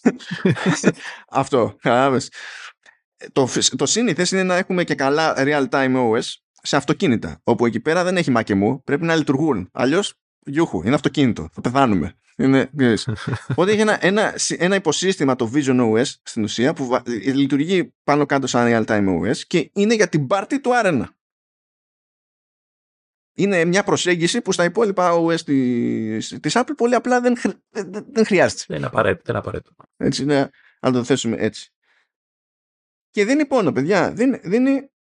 αυτό. 1.30 1.78
Το, 3.32 3.50
το 3.76 3.86
σύνηθες 3.86 4.32
είναι 4.32 4.44
να 4.44 4.56
έχουμε 4.56 4.84
και 4.84 4.96
καλά 4.96 5.34
real-time 5.38 5.96
OS 5.96 6.22
σε 6.62 6.76
αυτοκίνητα, 6.76 7.40
όπου 7.44 7.66
εκεί 7.66 7.80
πέρα 7.80 8.04
δεν 8.04 8.18
έχει 8.18 8.32
μακεμού, 8.32 8.84
πρέπει 8.84 9.06
να 9.06 9.16
λειτουργούν. 9.16 9.70
Αλλιώς, 9.74 10.14
γιούχου, 10.40 10.82
είναι 10.86 10.96
αυτοκίνητο, 10.96 11.50
θα 11.54 11.62
πεθάνουμε. 11.62 12.16
Είναι, 12.38 12.70
Οπότε 13.52 13.72
έχει 13.72 13.82
ένα, 13.82 14.06
ένα, 14.06 14.34
ένα 14.58 14.76
υποσύστημα 14.76 15.36
το 15.36 15.52
Vision 15.54 15.94
OS 15.94 16.06
στην 16.24 16.44
ουσία 16.44 16.74
που 16.74 17.02
λειτουργεί 17.34 17.94
πάνω 18.04 18.26
κάτω 18.26 18.48
σαν 18.48 18.68
real 18.70 18.86
time 18.86 19.22
OS 19.22 19.38
και 19.38 19.70
είναι 19.74 19.94
για 19.94 20.10
την 20.10 20.28
πάρτη 20.28 20.62
του 20.62 20.72
Arena. 20.74 21.06
Είναι 23.36 23.66
μια 23.66 23.84
προσέγγιση 23.84 24.42
που 24.42 24.52
στα 24.52 24.64
υπόλοιπα 24.64 25.12
OS 25.14 25.42
της, 25.42 26.38
της 26.42 26.54
Apple 26.58 26.74
πολύ 26.78 26.96
απλά 26.96 27.22
δεν, 27.22 27.38
δεν, 27.70 28.06
δεν 28.12 28.26
χρειάζεται. 28.26 28.64
Δεν 28.68 28.78
είναι 28.78 28.86
απαραίτητο. 28.86 29.24
Δεν 29.26 29.36
απαραίτητο. 29.36 29.76
Έτσι, 29.98 30.26
ναι, 30.26 30.48
να 30.80 30.92
το 30.92 31.04
θέσουμε 31.04 31.36
έτσι. 31.40 31.74
Και 33.14 33.26
δεν 33.26 33.34
είναι 33.34 33.46
πόνο, 33.46 33.72
παιδιά. 33.72 34.14
Δεν, 34.14 34.40
δεν, 34.44 34.66
είναι, 34.66 34.92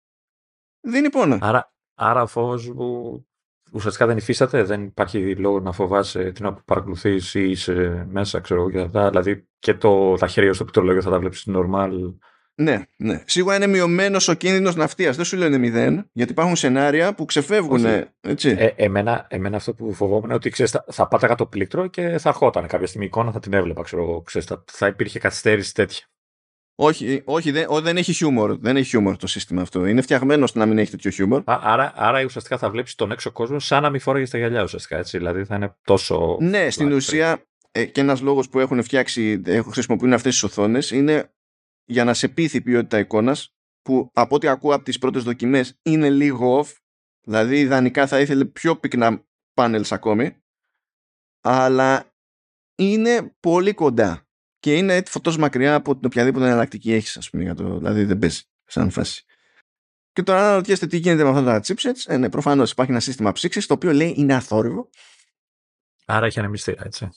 δεν 0.80 0.98
είναι 0.98 1.10
πόνο. 1.10 1.38
Άρα, 1.40 1.72
άρα 1.94 2.22
ο 2.22 2.26
φόβος 2.26 2.68
μου 2.68 3.26
ουσιαστικά 3.72 4.06
δεν 4.06 4.16
υφίσταται, 4.16 4.62
δεν 4.62 4.82
υπάρχει 4.82 5.36
λόγο 5.36 5.60
να 5.60 5.72
φοβάσαι 5.72 6.32
την 6.32 6.44
να 6.44 6.54
παρακολουθείς 6.54 7.34
ή 7.34 7.50
είσαι 7.50 8.06
μέσα, 8.10 8.40
ξέρω 8.40 8.70
και 8.70 8.80
αυτά. 8.80 9.08
Δηλαδή 9.08 9.48
και 9.58 9.74
το, 9.74 10.14
τα 10.14 10.26
χέρια 10.26 10.52
στο 10.52 10.62
πληκτρολόγιο 10.62 11.02
θα 11.02 11.10
τα 11.10 11.18
βλέπεις 11.18 11.48
normal. 11.48 11.90
Ναι, 12.54 12.82
ναι. 12.96 13.22
Σίγουρα 13.26 13.56
είναι 13.56 13.66
μειωμένος 13.66 14.28
ο 14.28 14.34
κίνδυνος 14.34 14.76
ναυτίας. 14.76 15.16
Δεν 15.16 15.24
σου 15.24 15.36
λένε 15.36 15.58
μηδέν, 15.58 16.10
γιατί 16.12 16.32
υπάρχουν 16.32 16.56
σενάρια 16.56 17.14
που 17.14 17.24
ξεφεύγουν. 17.24 17.84
Έτσι. 18.20 18.54
Ε, 18.58 18.66
εμένα, 18.76 19.26
εμένα 19.30 19.56
αυτό 19.56 19.74
που 19.74 19.92
φοβόμουν 19.92 20.24
είναι 20.24 20.34
ότι 20.34 20.50
ξέρεις, 20.50 20.70
θα, 20.70 20.84
θα 20.88 21.08
πάταγα 21.08 21.34
το 21.34 21.46
πλήκτρο 21.46 21.86
και 21.86 22.18
θα 22.18 22.28
ερχόταν 22.28 22.66
κάποια 22.66 22.86
στιγμή 22.86 23.04
η 23.04 23.08
εικόνα, 23.08 23.32
θα 23.32 23.40
την 23.40 23.52
έβλεπα. 23.52 23.82
Ξέρω, 23.82 24.22
ξέρεις, 24.22 24.46
θα, 24.46 24.64
θα 24.66 24.86
υπήρχε 24.86 25.18
καθυστέρηση 25.18 25.74
τέτοια. 25.74 26.06
Όχι, 26.74 27.22
όχι 27.24 27.50
δεν, 27.50 27.66
ό, 27.68 27.80
δεν 27.80 27.96
έχει 27.96 28.12
χιούμορ. 28.12 28.58
Δεν 28.58 28.76
έχει 28.76 28.88
χιούμορ 28.88 29.16
το 29.16 29.26
σύστημα 29.26 29.62
αυτό. 29.62 29.86
Είναι 29.86 30.00
φτιαγμένο 30.00 30.44
ώστε 30.44 30.58
να 30.58 30.66
μην 30.66 30.78
έχει 30.78 30.90
τέτοιο 30.90 31.10
χιούμορ. 31.10 31.42
άρα, 31.44 31.92
άρα 31.96 32.24
ουσιαστικά 32.24 32.58
θα 32.58 32.70
βλέπεις 32.70 32.94
τον 32.94 33.10
έξω 33.10 33.30
κόσμο 33.30 33.58
σαν 33.58 33.82
να 33.82 33.90
μην 33.90 34.00
φόραγε 34.00 34.28
τα 34.28 34.38
γυαλιά 34.38 34.62
ουσιαστικά. 34.62 34.98
Έτσι. 34.98 35.18
Δηλαδή 35.18 35.44
θα 35.44 35.54
είναι 35.54 35.76
τόσο. 35.84 36.36
Ναι, 36.40 36.70
στην 36.70 36.92
ουσία 36.92 37.46
ε, 37.72 37.84
και 37.84 38.00
ένας 38.00 38.20
λόγος 38.20 38.48
που 38.48 38.58
έχουν 38.58 38.82
φτιάξει, 38.82 39.42
έχουν, 39.46 39.72
χρησιμοποιούν 39.72 40.12
αυτές 40.12 40.32
τις 40.32 40.42
οθόνες 40.42 40.90
είναι 40.90 41.34
για 41.84 42.04
να 42.04 42.14
σε 42.14 42.28
πείθει 42.28 42.56
η 42.56 42.60
ποιότητα 42.60 42.98
εικόνας 42.98 43.54
που 43.82 44.10
από 44.12 44.34
ό,τι 44.34 44.48
ακούω 44.48 44.74
από 44.74 44.84
τις 44.84 44.98
πρώτες 44.98 45.22
δοκιμές 45.22 45.78
είναι 45.82 46.10
λίγο 46.10 46.60
off. 46.60 46.72
Δηλαδή 47.24 47.58
ιδανικά 47.58 48.06
θα 48.06 48.20
ήθελε 48.20 48.44
πιο 48.44 48.76
πυκνά 48.76 49.24
πάνελς 49.54 49.92
ακόμη. 49.92 50.36
Αλλά 51.40 52.14
είναι 52.74 53.34
πολύ 53.40 53.72
κοντά 53.72 54.26
και 54.62 54.76
είναι 54.76 55.02
φωτός 55.06 55.36
μακριά 55.36 55.74
από 55.74 55.96
την 55.96 56.06
οποιαδήποτε 56.06 56.44
εναλλακτική 56.44 56.92
έχεις, 56.92 57.16
ας 57.16 57.30
πούμε. 57.30 57.42
Για 57.42 57.54
το, 57.54 57.78
δηλαδή 57.78 58.04
δεν 58.04 58.18
παίζει 58.18 58.42
σαν 58.64 58.90
φάση. 58.90 59.24
Και 60.12 60.22
τώρα, 60.22 60.48
αν 60.48 60.54
ρωτήσετε 60.54 60.86
τι 60.86 60.96
γίνεται 60.96 61.22
με 61.22 61.28
αυτά 61.28 61.42
τα 61.44 61.60
chipsets, 61.64 62.02
ε, 62.06 62.16
ναι, 62.16 62.28
προφανώς 62.28 62.70
υπάρχει 62.70 62.90
ένα 62.90 63.00
σύστημα 63.00 63.32
ψήξης 63.32 63.66
το 63.66 63.74
οποίο 63.74 63.92
λέει 63.92 64.14
είναι 64.16 64.34
αθόρυβο. 64.34 64.88
Άρα 66.06 66.26
έχει 66.26 66.38
ανεμιστήρα, 66.38 66.84
έτσι. 66.84 67.08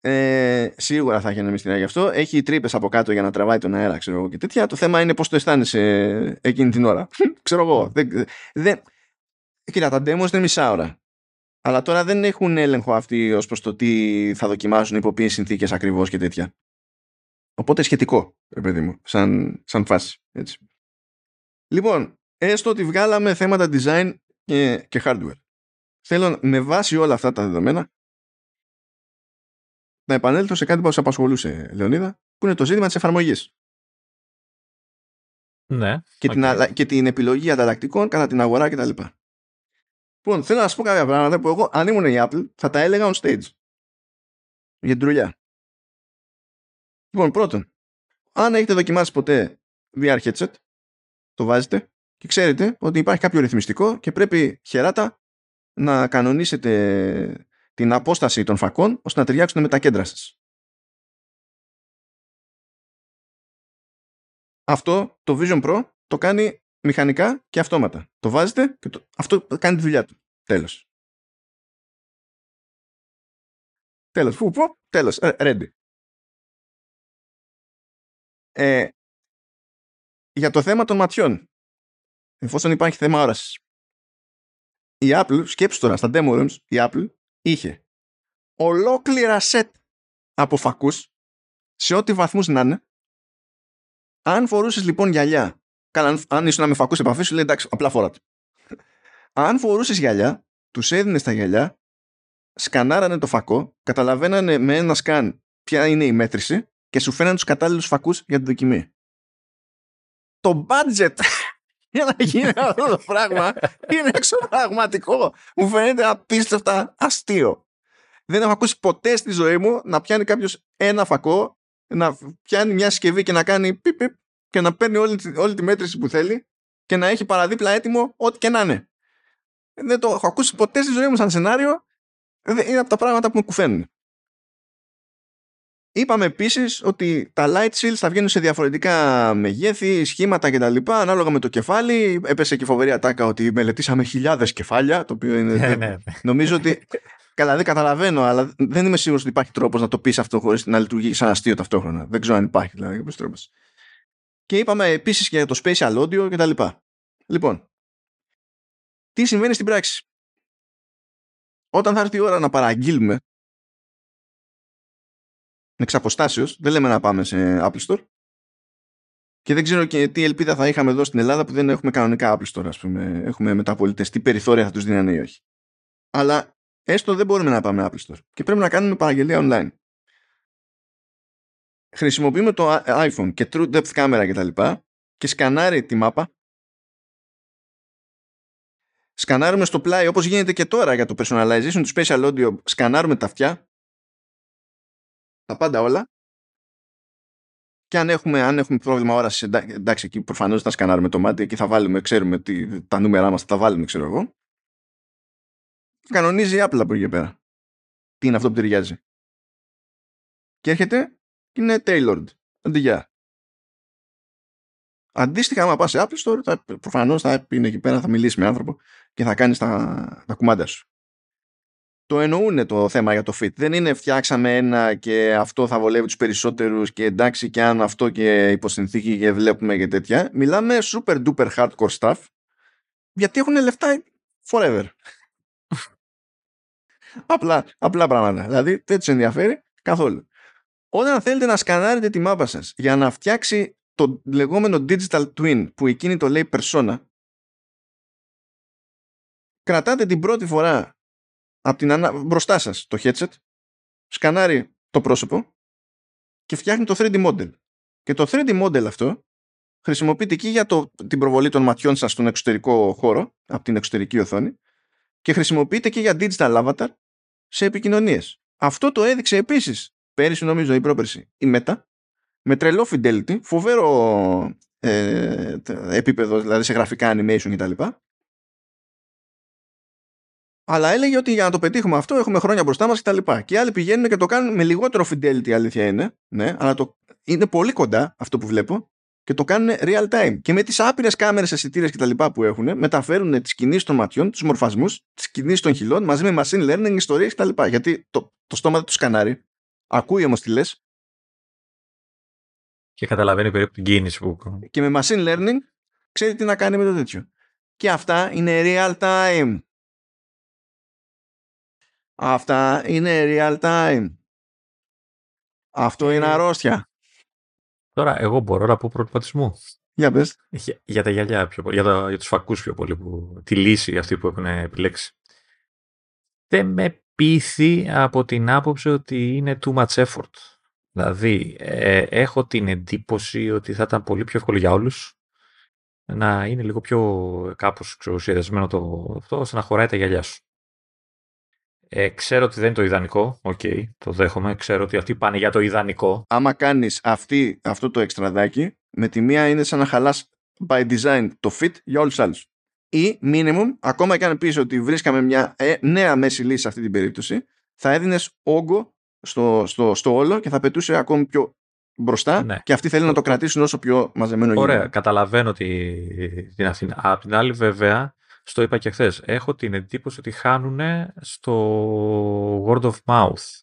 Ε, 0.00 0.74
σίγουρα 0.76 1.20
θα 1.20 1.30
έχει 1.30 1.38
ανεμιστήρα 1.38 1.76
γι' 1.76 1.84
αυτό. 1.84 2.08
Έχει 2.08 2.42
τρύπες 2.42 2.74
από 2.74 2.88
κάτω 2.88 3.12
για 3.12 3.22
να 3.22 3.30
τραβάει 3.30 3.58
τον 3.58 3.74
αέρα, 3.74 3.98
ξέρω 3.98 4.16
εγώ 4.16 4.28
και 4.28 4.38
τέτοια. 4.38 4.66
Το 4.66 4.76
θέμα 4.76 5.00
είναι 5.00 5.14
πώς 5.14 5.28
το 5.28 5.36
αισθάνεσαι 5.36 6.38
εκείνη 6.40 6.70
την 6.70 6.84
ώρα. 6.84 7.08
ξέρω 7.42 7.62
εγώ. 7.62 7.90
Δεν, 7.94 8.24
δεν... 8.54 8.82
Κοίτα, 9.64 9.88
τα 9.88 9.98
demos 9.98 10.32
είναι 10.32 10.40
μισά 10.40 10.70
ώρα. 10.70 10.98
Αλλά 11.60 11.82
τώρα 11.82 12.04
δεν 12.04 12.24
έχουν 12.24 12.56
έλεγχο 12.56 12.94
αυτοί 12.94 13.32
ως 13.32 13.46
προς 13.46 13.60
το 13.60 13.74
τι 13.74 14.32
θα 14.34 14.48
δοκιμάσουν 14.48 14.96
υπό 14.96 15.12
ποιες 15.12 15.32
συνθήκες 15.32 15.72
ακριβώς 15.72 16.10
και 16.10 16.18
τέτοια. 16.18 16.54
Οπότε 17.54 17.82
σχετικό, 17.82 18.36
ρε 18.48 18.60
παιδί 18.60 18.80
μου, 18.80 19.00
σαν, 19.04 19.62
σαν 19.66 19.86
φάση. 19.86 20.22
Έτσι. 20.32 20.58
Λοιπόν, 21.68 22.18
έστω 22.38 22.70
ότι 22.70 22.84
βγάλαμε 22.84 23.34
θέματα 23.34 23.68
design 23.72 24.14
και, 24.44 24.86
και 24.88 25.00
hardware. 25.04 25.38
Θέλω 26.06 26.38
με 26.42 26.60
βάση 26.60 26.96
όλα 26.96 27.14
αυτά 27.14 27.32
τα 27.32 27.46
δεδομένα 27.46 27.92
να 30.04 30.14
επανέλθω 30.14 30.54
σε 30.54 30.64
κάτι 30.64 30.80
που 30.80 30.86
σας 30.86 30.98
απασχολούσε, 30.98 31.70
Λεωνίδα, 31.72 32.20
που 32.38 32.46
είναι 32.46 32.54
το 32.54 32.64
ζήτημα 32.64 32.86
της 32.86 32.94
εφαρμογής. 32.94 33.54
Ναι. 35.66 36.00
Και, 36.18 36.28
την, 36.28 36.44
και 36.72 36.86
την 36.86 37.06
επιλογή 37.06 37.50
ανταλλακτικών 37.50 38.08
κατά 38.08 38.26
την 38.26 38.40
αγορά 38.40 38.68
κτλ. 38.68 38.88
Λοιπόν, 40.26 40.44
θέλω 40.44 40.60
να 40.60 40.68
σας 40.68 40.76
πω 40.76 40.82
κάποια 40.82 41.06
πράγματα 41.06 41.40
που 41.40 41.48
εγώ, 41.48 41.68
αν 41.72 41.88
ήμουν 41.88 42.04
η 42.04 42.14
Apple, 42.16 42.48
θα 42.54 42.70
τα 42.70 42.80
έλεγα 42.80 43.10
on 43.12 43.14
stage. 43.14 43.42
Για 44.78 44.92
την 44.92 44.98
τρουλιά. 44.98 45.38
Λοιπόν, 47.14 47.30
πρώτον, 47.30 47.72
αν 48.32 48.54
έχετε 48.54 48.74
δοκιμάσει 48.74 49.12
ποτέ 49.12 49.60
VR 49.96 50.18
headset, 50.20 50.52
το 51.34 51.44
βάζετε 51.44 51.92
και 52.16 52.28
ξέρετε 52.28 52.76
ότι 52.80 52.98
υπάρχει 52.98 53.20
κάποιο 53.20 53.40
ρυθμιστικό 53.40 53.98
και 53.98 54.12
πρέπει 54.12 54.60
χεράτα 54.64 55.20
να 55.72 56.08
κανονίσετε 56.08 57.46
την 57.74 57.92
απόσταση 57.92 58.44
των 58.44 58.56
φακών 58.56 59.00
ώστε 59.02 59.20
να 59.20 59.26
ταιριάξουν 59.26 59.62
με 59.62 59.68
τα 59.68 59.78
κέντρα 59.78 60.04
σας. 60.04 60.38
Αυτό 64.64 65.20
το 65.22 65.38
Vision 65.40 65.62
Pro 65.62 65.90
το 66.06 66.18
κάνει 66.18 66.62
μηχανικά 66.80 67.44
και 67.50 67.60
αυτόματα. 67.60 68.10
Το 68.18 68.30
βάζετε 68.30 68.76
και 68.80 68.88
το... 68.88 69.08
αυτό 69.16 69.46
κάνει 69.46 69.76
τη 69.76 69.82
δουλειά 69.82 70.04
του. 70.04 70.20
Τέλος. 70.42 70.88
Τέλος. 74.10 74.36
Φου, 74.36 74.50
τέλος. 74.88 75.18
Ε, 75.18 75.36
ready. 75.38 75.73
Ε, 78.56 78.88
για 80.32 80.50
το 80.50 80.62
θέμα 80.62 80.84
των 80.84 80.96
ματιών, 80.96 81.50
εφόσον 82.38 82.70
υπάρχει 82.70 82.96
θέμα 82.96 83.22
όρασης, 83.22 83.58
η 84.98 85.08
Apple, 85.10 85.42
σκέψου 85.46 85.80
τώρα, 85.80 85.96
στα 85.96 86.10
demo 86.12 86.40
rooms, 86.40 86.56
η 86.68 86.76
Apple 86.78 87.10
είχε 87.42 87.84
ολόκληρα 88.58 89.38
set 89.40 89.70
από 90.34 90.56
φακούς 90.56 91.08
σε 91.74 91.94
ό,τι 91.94 92.12
βαθμούς 92.12 92.46
να 92.46 92.60
είναι. 92.60 92.84
Αν 94.22 94.48
φορούσες 94.48 94.84
λοιπόν 94.84 95.10
γυαλιά, 95.10 95.62
καλά, 95.90 96.22
αν 96.28 96.46
ήσουν 96.46 96.68
με 96.68 96.74
φακούς 96.74 96.98
επαφή 96.98 97.22
σου 97.22 97.34
λέει 97.34 97.42
εντάξει, 97.42 97.68
απλά 97.70 97.90
φορά 97.90 98.10
αν 99.36 99.58
φορούσες 99.58 99.98
γυαλιά, 99.98 100.46
τους 100.70 100.92
έδινες 100.92 101.22
τα 101.22 101.32
γυαλιά, 101.32 101.78
σκανάρανε 102.54 103.18
το 103.18 103.26
φακό, 103.26 103.76
καταλαβαίνανε 103.82 104.58
με 104.58 104.76
ένα 104.76 104.94
σκαν 104.94 105.42
ποια 105.62 105.86
είναι 105.86 106.04
η 106.04 106.12
μέτρηση 106.12 106.68
και 106.94 107.00
σου 107.00 107.12
φέρνανε 107.12 107.34
τους 107.34 107.44
κατάλληλους 107.44 107.86
φακούς 107.86 108.22
για 108.26 108.36
την 108.36 108.46
δοκιμή. 108.46 108.94
Το 110.40 110.66
budget 110.68 111.14
για 111.94 112.04
να 112.04 112.24
γίνει 112.24 112.48
αυτό 112.56 112.86
το 112.86 112.98
πράγμα 113.06 113.52
είναι 113.90 114.10
εξωπραγματικό. 114.14 115.34
Μου 115.56 115.68
φαίνεται 115.68 116.04
απίστευτα 116.04 116.94
αστείο. 116.98 117.66
Δεν 118.24 118.42
έχω 118.42 118.50
ακούσει 118.50 118.78
ποτέ 118.80 119.16
στη 119.16 119.30
ζωή 119.30 119.58
μου 119.58 119.80
να 119.84 120.00
πιάνει 120.00 120.24
κάποιος 120.24 120.64
ένα 120.76 121.04
φακό, 121.04 121.58
να 121.86 122.16
πιάνει 122.42 122.74
μια 122.74 122.90
συσκευή 122.90 123.22
και 123.22 123.32
να 123.32 123.44
κάνει 123.44 123.74
πιπ, 123.74 123.96
πιπ 123.96 124.14
και 124.50 124.60
να 124.60 124.76
παίρνει 124.76 124.96
όλη, 124.96 125.34
όλη 125.36 125.54
τη 125.54 125.62
μέτρηση 125.62 125.98
που 125.98 126.08
θέλει 126.08 126.48
και 126.86 126.96
να 126.96 127.06
έχει 127.06 127.24
παραδίπλα 127.24 127.70
έτοιμο 127.70 128.14
ό,τι 128.16 128.38
και 128.38 128.48
να 128.48 128.60
είναι. 128.60 128.90
Δεν 129.74 130.00
το 130.00 130.08
έχω 130.08 130.26
ακούσει 130.26 130.54
ποτέ 130.54 130.82
στη 130.82 130.92
ζωή 130.92 131.08
μου 131.08 131.16
σαν 131.16 131.30
σενάριο. 131.30 131.84
Είναι 132.48 132.78
από 132.78 132.88
τα 132.88 132.96
πράγματα 132.96 133.30
που 133.30 133.36
με 133.36 133.42
κουφαίνουν. 133.42 133.93
Είπαμε 135.96 136.24
επίσης 136.24 136.82
ότι 136.84 137.30
τα 137.32 137.46
light 137.48 137.70
shields 137.74 137.94
θα 137.94 138.10
βγαίνουν 138.10 138.28
σε 138.28 138.40
διαφορετικά 138.40 139.34
μεγέθη, 139.34 140.04
σχήματα 140.04 140.50
κτλ. 140.50 140.76
Ανάλογα 140.92 141.30
με 141.30 141.38
το 141.38 141.48
κεφάλι. 141.48 142.20
Έπεσε 142.24 142.56
και 142.56 142.64
φοβερή 142.64 142.90
ατάκα 142.90 143.26
ότι 143.26 143.52
μελετήσαμε 143.52 144.02
χιλιάδες 144.02 144.52
κεφάλια. 144.52 145.04
Το 145.04 145.14
οποίο 145.14 145.38
είναι. 145.38 145.54
Ναι, 145.54 145.74
ναι. 145.74 145.96
Νομίζω 146.22 146.56
ότι. 146.56 146.86
Καλά, 147.34 147.56
δεν 147.56 147.64
καταλαβαίνω, 147.64 148.22
αλλά 148.22 148.54
δεν 148.56 148.86
είμαι 148.86 148.96
σίγουρος 148.96 149.22
ότι 149.22 149.30
υπάρχει 149.30 149.52
τρόπος 149.52 149.80
να 149.80 149.88
το 149.88 149.98
πεις 149.98 150.18
αυτό 150.18 150.40
χωρίς 150.40 150.66
να 150.66 150.78
λειτουργεί 150.78 151.12
σαν 151.12 151.28
αστείο 151.28 151.54
ταυτόχρονα. 151.54 152.06
Δεν 152.10 152.20
ξέρω 152.20 152.36
αν 152.36 152.44
υπάρχει 152.44 152.72
δηλαδή 152.74 153.14
τρόπος. 153.16 153.50
Και 154.46 154.58
είπαμε 154.58 154.86
επίσης 154.86 155.28
και 155.28 155.36
για 155.36 155.46
το 155.46 155.60
spatial 155.64 155.96
audio 155.98 156.28
κτλ. 156.30 156.50
Λοιπόν, 157.26 157.68
τι 159.12 159.24
συμβαίνει 159.24 159.54
στην 159.54 159.66
πράξη; 159.66 160.08
Όταν 161.70 161.94
θα 161.94 162.00
έρθει 162.00 162.16
η 162.16 162.20
ώρα 162.20 162.38
να 162.38 162.50
παραγγείλουμε 162.50 163.18
εξ 165.76 165.94
αποστάσεως, 165.94 166.56
δεν 166.60 166.72
λέμε 166.72 166.88
να 166.88 167.00
πάμε 167.00 167.24
σε 167.24 167.58
Apple 167.60 167.86
Store 167.86 168.04
και 169.42 169.54
δεν 169.54 169.62
ξέρω 169.62 169.84
και 169.84 170.08
τι 170.08 170.24
ελπίδα 170.24 170.54
θα 170.54 170.68
είχαμε 170.68 170.90
εδώ 170.90 171.04
στην 171.04 171.18
Ελλάδα 171.18 171.44
που 171.44 171.52
δεν 171.52 171.68
έχουμε 171.68 171.90
κανονικά 171.90 172.38
Apple 172.38 172.52
Store, 172.52 172.66
ας 172.66 172.78
πούμε. 172.78 173.22
Έχουμε 173.24 173.54
μεταπολίτες, 173.54 174.10
τι 174.10 174.20
περιθώρια 174.20 174.64
θα 174.64 174.70
τους 174.70 174.84
δίνανε 174.84 175.12
ή 175.12 175.18
όχι. 175.18 175.40
Αλλά 176.10 176.56
έστω 176.82 177.14
δεν 177.14 177.26
μπορούμε 177.26 177.50
να 177.50 177.60
πάμε 177.60 177.88
Apple 177.90 178.06
Store 178.06 178.18
και 178.32 178.42
πρέπει 178.42 178.60
να 178.60 178.68
κάνουμε 178.68 178.96
παραγγελία 178.96 179.38
online. 179.42 179.70
Χρησιμοποιούμε 181.96 182.52
το 182.52 182.82
iPhone 182.86 183.34
και 183.34 183.48
True 183.52 183.74
Depth 183.74 183.92
Camera 183.92 184.26
κτλ. 184.30 184.48
Και, 184.48 184.82
και 185.16 185.26
σκανάρει 185.26 185.84
τη 185.84 185.94
μάπα 185.94 186.32
σκανάρουμε 189.14 189.64
στο 189.64 189.80
πλάι 189.80 190.06
όπως 190.06 190.24
γίνεται 190.24 190.52
και 190.52 190.64
τώρα 190.64 190.94
για 190.94 191.06
το 191.06 191.14
personalization 191.18 191.82
του 191.82 191.88
special 191.94 192.24
audio 192.24 192.56
σκανάρουμε 192.64 193.16
τα 193.16 193.26
αυτιά 193.26 193.68
τα 195.44 195.56
πάντα 195.56 195.80
όλα. 195.80 196.08
Και 197.86 197.98
αν 197.98 198.10
έχουμε, 198.10 198.42
αν 198.42 198.58
έχουμε 198.58 198.78
πρόβλημα 198.78 199.14
όραση 199.14 199.48
εντάξει 199.52 200.06
εκεί 200.06 200.22
προφανώς 200.22 200.62
θα 200.62 200.70
σκανάρουμε 200.70 201.08
το 201.08 201.18
μάτι 201.18 201.42
εκεί 201.42 201.56
θα 201.56 201.66
βάλουμε, 201.66 202.00
ξέρουμε 202.00 202.38
τι, 202.38 202.82
τα 202.82 203.00
νούμερά 203.00 203.30
μας 203.30 203.40
θα 203.40 203.46
τα 203.46 203.56
βάλουμε 203.56 203.84
ξέρω 203.84 204.04
εγώ. 204.04 204.34
Κανονίζει 206.08 206.56
η 206.56 206.60
Apple 206.62 206.80
από 206.80 206.94
εκεί 206.94 207.08
πέρα. 207.08 207.40
Τι 208.18 208.26
είναι 208.26 208.36
αυτό 208.36 208.48
που 208.48 208.54
ταιριάζει. 208.54 208.96
Και 210.60 210.70
έρχεται 210.70 211.18
και 211.52 211.60
είναι 211.60 211.82
tailored. 211.86 212.24
Αντί 212.60 212.78
για. 212.78 213.12
Αντίστοιχα, 215.12 215.62
άμα 215.62 215.76
πας 215.76 215.90
σε 215.90 215.98
Apple 216.00 216.18
Store, 216.24 216.40
θα, 216.44 216.64
προφανώς 216.64 217.22
θα 217.22 217.46
είναι 217.50 217.68
εκεί 217.68 217.78
πέρα, 217.78 218.00
θα 218.00 218.08
μιλήσεις 218.08 218.36
με 218.36 218.46
άνθρωπο 218.46 218.80
και 219.12 219.24
θα 219.24 219.34
κάνεις 219.34 219.58
τα, 219.58 220.24
τα 220.26 220.34
κουμάντα 220.34 220.66
σου. 220.66 220.88
Το 222.06 222.20
εννοούν 222.20 222.66
το 222.66 222.88
θέμα 222.88 223.12
για 223.12 223.22
το 223.22 223.32
fit. 223.40 223.52
Δεν 223.54 223.72
είναι 223.72 223.94
φτιάξαμε 223.94 224.56
ένα 224.56 224.94
και 224.94 225.34
αυτό 225.34 225.66
θα 225.66 225.78
βολεύει 225.78 226.06
τους 226.06 226.16
περισσότερους 226.16 226.92
και 226.92 227.04
εντάξει 227.04 227.50
και 227.50 227.62
αν 227.62 227.82
αυτό 227.82 228.10
και 228.10 228.50
υποσυνθήκη 228.50 229.18
και 229.18 229.32
βλέπουμε 229.32 229.76
και 229.76 229.88
τέτοια. 229.88 230.30
Μιλάμε 230.32 230.78
super 230.82 231.22
duper 231.24 231.48
hardcore 231.56 231.98
stuff 231.98 232.16
γιατί 233.12 233.40
έχουν 233.40 233.62
λεφτά 233.62 234.02
forever. 234.46 234.84
απλά, 237.26 237.64
απλά 237.78 238.06
πράγματα. 238.06 238.46
Δηλαδή 238.46 238.82
δεν 238.86 238.98
τους 238.98 239.08
ενδιαφέρει 239.08 239.64
καθόλου. 239.82 240.28
Όταν 240.88 241.20
θέλετε 241.20 241.46
να 241.46 241.56
σκανάρετε 241.56 242.10
τη 242.10 242.18
μάπα 242.18 242.46
σας 242.46 242.72
για 242.76 242.96
να 242.96 243.10
φτιάξει 243.10 243.76
το 243.94 244.22
λεγόμενο 244.24 244.84
digital 244.88 245.32
twin 245.40 245.74
που 245.74 245.86
εκείνη 245.86 246.16
το 246.16 246.28
λέει 246.28 246.48
persona 246.52 246.98
κρατάτε 249.62 250.06
την 250.06 250.20
πρώτη 250.20 250.46
φορά 250.46 250.93
από 251.64 251.78
την 251.78 251.92
ανα... 251.92 252.12
μπροστά 252.12 252.58
σας 252.58 252.86
το 252.86 252.98
headset 253.00 253.28
σκανάρει 254.08 254.74
το 254.90 255.00
πρόσωπο 255.00 255.54
και 256.46 256.56
φτιάχνει 256.56 256.84
το 256.84 256.94
3D 256.98 257.26
model 257.26 257.50
και 258.02 258.14
το 258.14 258.24
3D 258.28 258.62
model 258.62 258.84
αυτό 258.84 259.24
χρησιμοποιείται 259.84 260.36
και 260.36 260.48
για 260.48 260.66
το, 260.66 260.90
την 261.08 261.18
προβολή 261.18 261.48
των 261.48 261.62
ματιών 261.62 261.96
σας 261.96 262.12
στον 262.12 262.26
εξωτερικό 262.26 262.92
χώρο 262.92 263.34
από 263.46 263.64
την 263.64 263.76
εξωτερική 263.76 264.18
οθόνη 264.18 264.58
και 265.20 265.32
χρησιμοποιείται 265.32 265.88
και 265.88 266.00
για 266.00 266.16
digital 266.20 266.64
avatar 266.64 266.88
σε 267.48 267.64
επικοινωνίες. 267.64 268.40
Αυτό 268.56 268.92
το 268.92 269.04
έδειξε 269.04 269.36
επίσης 269.36 269.94
πέρυσι 270.14 270.44
νομίζω 270.44 270.74
η 270.74 270.80
πρόπερση 270.80 271.32
η 271.36 271.52
Meta 271.54 271.82
με 272.42 272.56
τρελό 272.56 272.86
fidelity, 272.90 273.42
φοβερό 273.42 274.56
ε, 274.78 275.56
επίπεδο 275.90 276.40
δηλαδή 276.40 276.62
σε 276.62 276.72
γραφικά 276.72 277.12
animation 277.14 277.56
κτλ. 277.56 277.82
Αλλά 280.64 280.92
έλεγε 280.92 281.16
ότι 281.16 281.32
για 281.32 281.44
να 281.44 281.50
το 281.50 281.58
πετύχουμε 281.58 281.96
αυτό 281.96 282.14
έχουμε 282.14 282.38
χρόνια 282.38 282.64
μπροστά 282.64 282.86
μας 282.86 283.02
κτλ. 283.02 283.16
Και, 283.16 283.42
και 283.44 283.58
άλλοι 283.58 283.72
πηγαίνουν 283.72 284.08
και 284.08 284.16
το 284.16 284.26
κάνουν 284.26 284.54
με 284.54 284.64
λιγότερο 284.64 285.06
fidelity, 285.10 285.50
αλήθεια 285.50 285.86
είναι. 285.86 286.14
Ναι, 286.28 286.56
αλλά 286.58 286.74
το, 286.74 286.96
είναι 287.24 287.46
πολύ 287.46 287.72
κοντά 287.72 288.14
αυτό 288.18 288.38
που 288.38 288.46
βλέπω 288.46 288.90
και 289.22 289.34
το 289.34 289.44
κάνουν 289.44 289.76
real 289.80 290.08
time. 290.08 290.38
Και 290.42 290.52
με 290.52 290.62
τις 290.62 290.80
άπειρες 290.80 291.16
κάμερες, 291.16 291.52
αισθητήρες 291.52 291.90
κτλ. 291.90 292.10
που 292.34 292.44
έχουν, 292.44 292.78
μεταφέρουν 292.78 293.42
τις 293.42 293.54
κινήσεις 293.54 293.82
των 293.82 293.96
ματιών, 293.96 294.30
τους 294.30 294.42
μορφασμούς, 294.42 295.00
τις 295.14 295.30
κινήσεις 295.30 295.60
των 295.60 295.74
χυλών 295.74 296.04
μαζί 296.04 296.32
με 296.32 296.42
machine 296.42 296.70
learning, 296.70 296.94
ιστορίες 296.96 297.34
κτλ. 297.34 297.62
Γιατί 297.68 298.06
το, 298.10 298.32
το 298.46 298.56
στόμα 298.56 298.76
δεν 298.76 298.86
του 298.86 298.92
σκανάρει. 298.92 299.44
Ακούει 299.86 300.24
όμως 300.24 300.40
τι 300.40 300.50
λες 300.50 300.84
και 302.94 303.06
καταλαβαίνει 303.06 303.50
περίπου 303.50 303.72
την 303.72 303.84
κίνηση 303.84 304.18
που... 304.18 304.38
Και 304.70 304.80
με 304.80 305.00
machine 305.00 305.26
learning 305.28 305.56
ξέρει 306.12 306.34
τι 306.34 306.44
να 306.44 306.56
κάνει 306.56 306.76
με 306.76 306.84
το 306.84 306.94
τέτοιο. 306.94 307.28
Και 307.76 307.90
αυτά 307.90 308.32
είναι 308.32 308.62
real 308.64 308.98
time. 308.98 309.58
Αυτά 312.14 312.82
είναι 312.88 313.24
real 313.26 313.58
time. 313.60 314.06
Αυτό 315.70 316.10
είναι 316.10 316.26
αρρώστια. 316.26 316.88
Τώρα 317.92 318.20
εγώ 318.20 318.40
μπορώ 318.40 318.66
να 318.66 318.76
πω 318.76 318.88
προβληματισμό. 318.92 319.54
Για 319.94 320.10
πες. 320.10 320.36
Για, 320.48 320.80
για 320.84 321.02
τα 321.02 321.10
γυαλιά 321.10 321.48
πιο 321.48 321.62
πολύ, 321.62 321.74
για, 321.74 321.84
τα, 321.84 322.08
για 322.08 322.18
τους 322.18 322.26
φακούς 322.26 322.62
πιο 322.62 322.74
πολύ, 322.74 322.96
που, 322.96 323.40
τη 323.44 323.56
λύση 323.56 323.98
αυτή 323.98 324.18
που 324.18 324.26
έχουν 324.26 324.46
επιλέξει. 324.46 325.12
Δεν 326.46 326.66
με 326.66 327.02
πείθει 327.14 327.90
από 327.90 328.24
την 328.24 328.50
άποψη 328.50 328.88
ότι 328.88 329.36
είναι 329.36 329.58
too 329.66 329.74
much 329.74 330.04
effort. 330.04 330.30
Δηλαδή, 330.90 331.56
ε, 331.58 331.98
έχω 331.98 332.46
την 332.46 332.68
εντύπωση 332.68 333.50
ότι 333.50 333.74
θα 333.74 333.82
ήταν 333.82 334.02
πολύ 334.02 334.24
πιο 334.24 334.38
εύκολο 334.38 334.58
για 334.58 334.72
όλους 334.72 335.18
να 336.04 336.46
είναι 336.46 336.62
λίγο 336.62 336.80
πιο 336.80 337.54
κάπως 337.56 337.96
ξεσυδεσμένο 337.96 338.66
το 338.66 339.12
αυτό, 339.16 339.38
ώστε 339.38 339.56
να 339.56 339.62
χωράει 339.62 339.86
τα 339.86 339.96
γυαλιά 339.96 340.22
σου. 340.22 340.42
Ε, 341.96 342.08
ξέρω 342.08 342.44
ότι 342.44 342.54
δεν 342.54 342.64
είναι 342.64 342.74
το 342.74 342.82
ιδανικό, 342.82 343.38
OK, 343.42 343.60
okay, 343.62 343.82
το 343.98 344.12
δέχομαι, 344.12 344.54
ξέρω 344.54 344.82
ότι 344.82 344.96
αυτοί 344.96 345.14
πάνε 345.14 345.36
για 345.36 345.50
το 345.50 345.60
ιδανικό. 345.60 346.24
Άμα 346.28 346.52
κάνεις 346.52 347.00
αυτή, 347.02 347.60
αυτό 347.64 347.90
το 347.90 348.00
εξτραδάκι, 348.00 348.76
με 348.90 349.08
τη 349.08 349.20
μία 349.20 349.48
είναι 349.48 349.62
σαν 349.62 349.78
να 349.78 349.86
χαλάς 349.86 350.28
by 350.68 350.90
design 350.90 351.28
το 351.40 351.50
fit 351.60 351.70
για 351.84 352.00
όλους 352.00 352.14
τους 352.14 352.24
άλλους. 352.24 352.46
Ή 352.88 353.18
minimum, 353.22 353.64
ακόμα 353.80 354.16
και 354.16 354.24
αν 354.24 354.38
πεις 354.38 354.56
ότι 354.56 354.80
βρίσκαμε 354.80 355.22
μια 355.22 355.54
ε, 355.58 355.74
νέα 355.80 356.16
μέση 356.16 356.42
λύση 356.42 356.62
σε 356.62 356.68
αυτή 356.68 356.80
την 356.80 356.90
περίπτωση, 356.90 357.44
θα 357.74 357.92
έδινες 357.92 358.30
όγκο 358.42 358.94
στο, 359.20 359.64
στο, 359.66 359.94
στο 359.94 360.14
όλο 360.14 360.40
και 360.40 360.48
θα 360.48 360.60
πετούσε 360.60 360.96
ακόμη 360.96 361.24
πιο 361.24 361.54
μπροστά 361.96 362.44
ναι. 362.44 362.58
και 362.62 362.72
αυτοί 362.72 362.88
θέλουν 362.88 363.06
να 363.06 363.12
το 363.12 363.22
κρατήσουν 363.22 363.62
όσο 363.62 363.78
πιο 363.78 364.12
μαζεμένο 364.14 364.52
γίνεται. 364.52 364.72
Ωραία, 364.72 364.86
καταλαβαίνω 364.86 365.52
τη, 365.52 365.94
την 366.54 366.66
Αθήνα. 366.66 366.98
Απ' 367.02 367.20
την 367.20 367.34
άλλη 367.34 367.52
βέβαια, 367.52 368.14
στο 368.44 368.62
είπα 368.62 368.78
και 368.78 368.90
χθες, 368.90 369.22
έχω 369.24 369.54
την 369.54 369.74
εντύπωση 369.74 370.18
ότι 370.18 370.30
χάνουν 370.30 370.80
στο 371.20 371.52
word 372.66 372.82
of 372.82 372.94
mouth. 373.04 373.62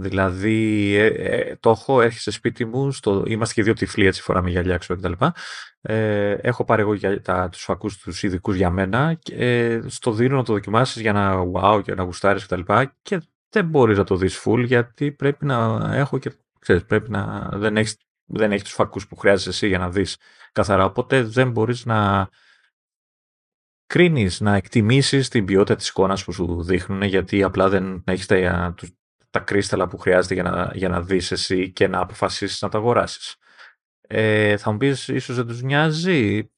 Δηλαδή, 0.00 0.94
ε, 0.94 1.06
ε, 1.06 1.56
το 1.56 1.70
έχω, 1.70 2.00
έρχεσαι 2.00 2.30
σπίτι 2.30 2.64
μου, 2.64 2.92
στο, 2.92 3.22
είμαστε 3.26 3.54
και 3.54 3.62
δύο 3.62 3.72
τυφλοί, 3.72 4.06
έτσι 4.06 4.22
φοράμε 4.22 4.50
γυαλιά, 4.50 4.76
ξέρω 4.76 5.00
κτλ. 5.00 5.24
Ε, 5.80 6.32
έχω 6.32 6.64
πάρει 6.64 6.82
εγώ 6.82 6.94
για, 6.94 7.22
τα, 7.22 7.48
τους 7.48 7.62
φακούς 7.62 7.98
τους 7.98 8.22
ειδικούς 8.22 8.56
για 8.56 8.70
μένα 8.70 9.14
και 9.14 9.34
ε, 9.34 9.80
στο 9.86 10.12
δίνω 10.12 10.36
να 10.36 10.44
το 10.44 10.52
δοκιμάσεις 10.52 11.00
για 11.00 11.12
να 11.12 11.42
wow 11.54 11.82
και 11.82 11.94
να 11.94 12.02
γουστάρεις 12.02 12.46
κτλ. 12.46 12.60
Και, 12.60 12.90
και 13.02 13.22
δεν 13.50 13.64
μπορείς 13.66 13.98
να 13.98 14.04
το 14.04 14.16
δεις 14.16 14.42
full 14.44 14.64
γιατί 14.66 15.12
πρέπει 15.12 15.44
να 15.44 15.90
έχω 15.92 16.18
και 16.18 16.32
ξέρεις, 16.58 16.84
πρέπει 16.84 17.10
να 17.10 17.48
δεν 17.52 17.76
έχεις, 17.76 17.96
δεν 18.24 18.52
έχεις 18.52 18.64
τους 18.64 18.72
φακούς 18.72 19.06
που 19.06 19.16
χρειάζεσαι 19.16 19.48
εσύ 19.48 19.66
για 19.66 19.78
να 19.78 19.90
δεις 19.90 20.16
καθαρά 20.52 20.84
οπότε 20.84 21.22
δεν 21.22 21.50
μπορείς 21.50 21.84
να 21.84 22.28
κρίνεις, 23.90 24.40
να 24.40 24.54
εκτιμήσεις 24.54 25.28
την 25.28 25.44
ποιότητα 25.44 25.76
της 25.76 25.88
εικόνας 25.88 26.24
που 26.24 26.32
σου 26.32 26.62
δείχνουν 26.62 27.02
γιατί 27.02 27.42
απλά 27.42 27.68
δεν 27.68 28.02
έχεις 28.06 28.26
τα, 28.26 28.74
τα 29.30 29.38
κρίσταλα 29.38 29.88
που 29.88 29.98
χρειάζεται 29.98 30.34
για 30.34 30.42
να, 30.42 30.70
για 30.74 30.88
να 30.88 31.00
δεις 31.00 31.30
εσύ 31.32 31.70
και 31.70 31.88
να 31.88 32.00
αποφασίσεις 32.00 32.60
να 32.60 32.68
τα 32.68 32.78
αγοράσεις. 32.78 33.36
Ε, 34.00 34.56
θα 34.56 34.70
μου 34.72 34.76
πεις 34.76 35.08
ίσως 35.08 35.36
δεν 35.36 35.46
τους 35.46 35.62
νοιάζει, 35.62 36.50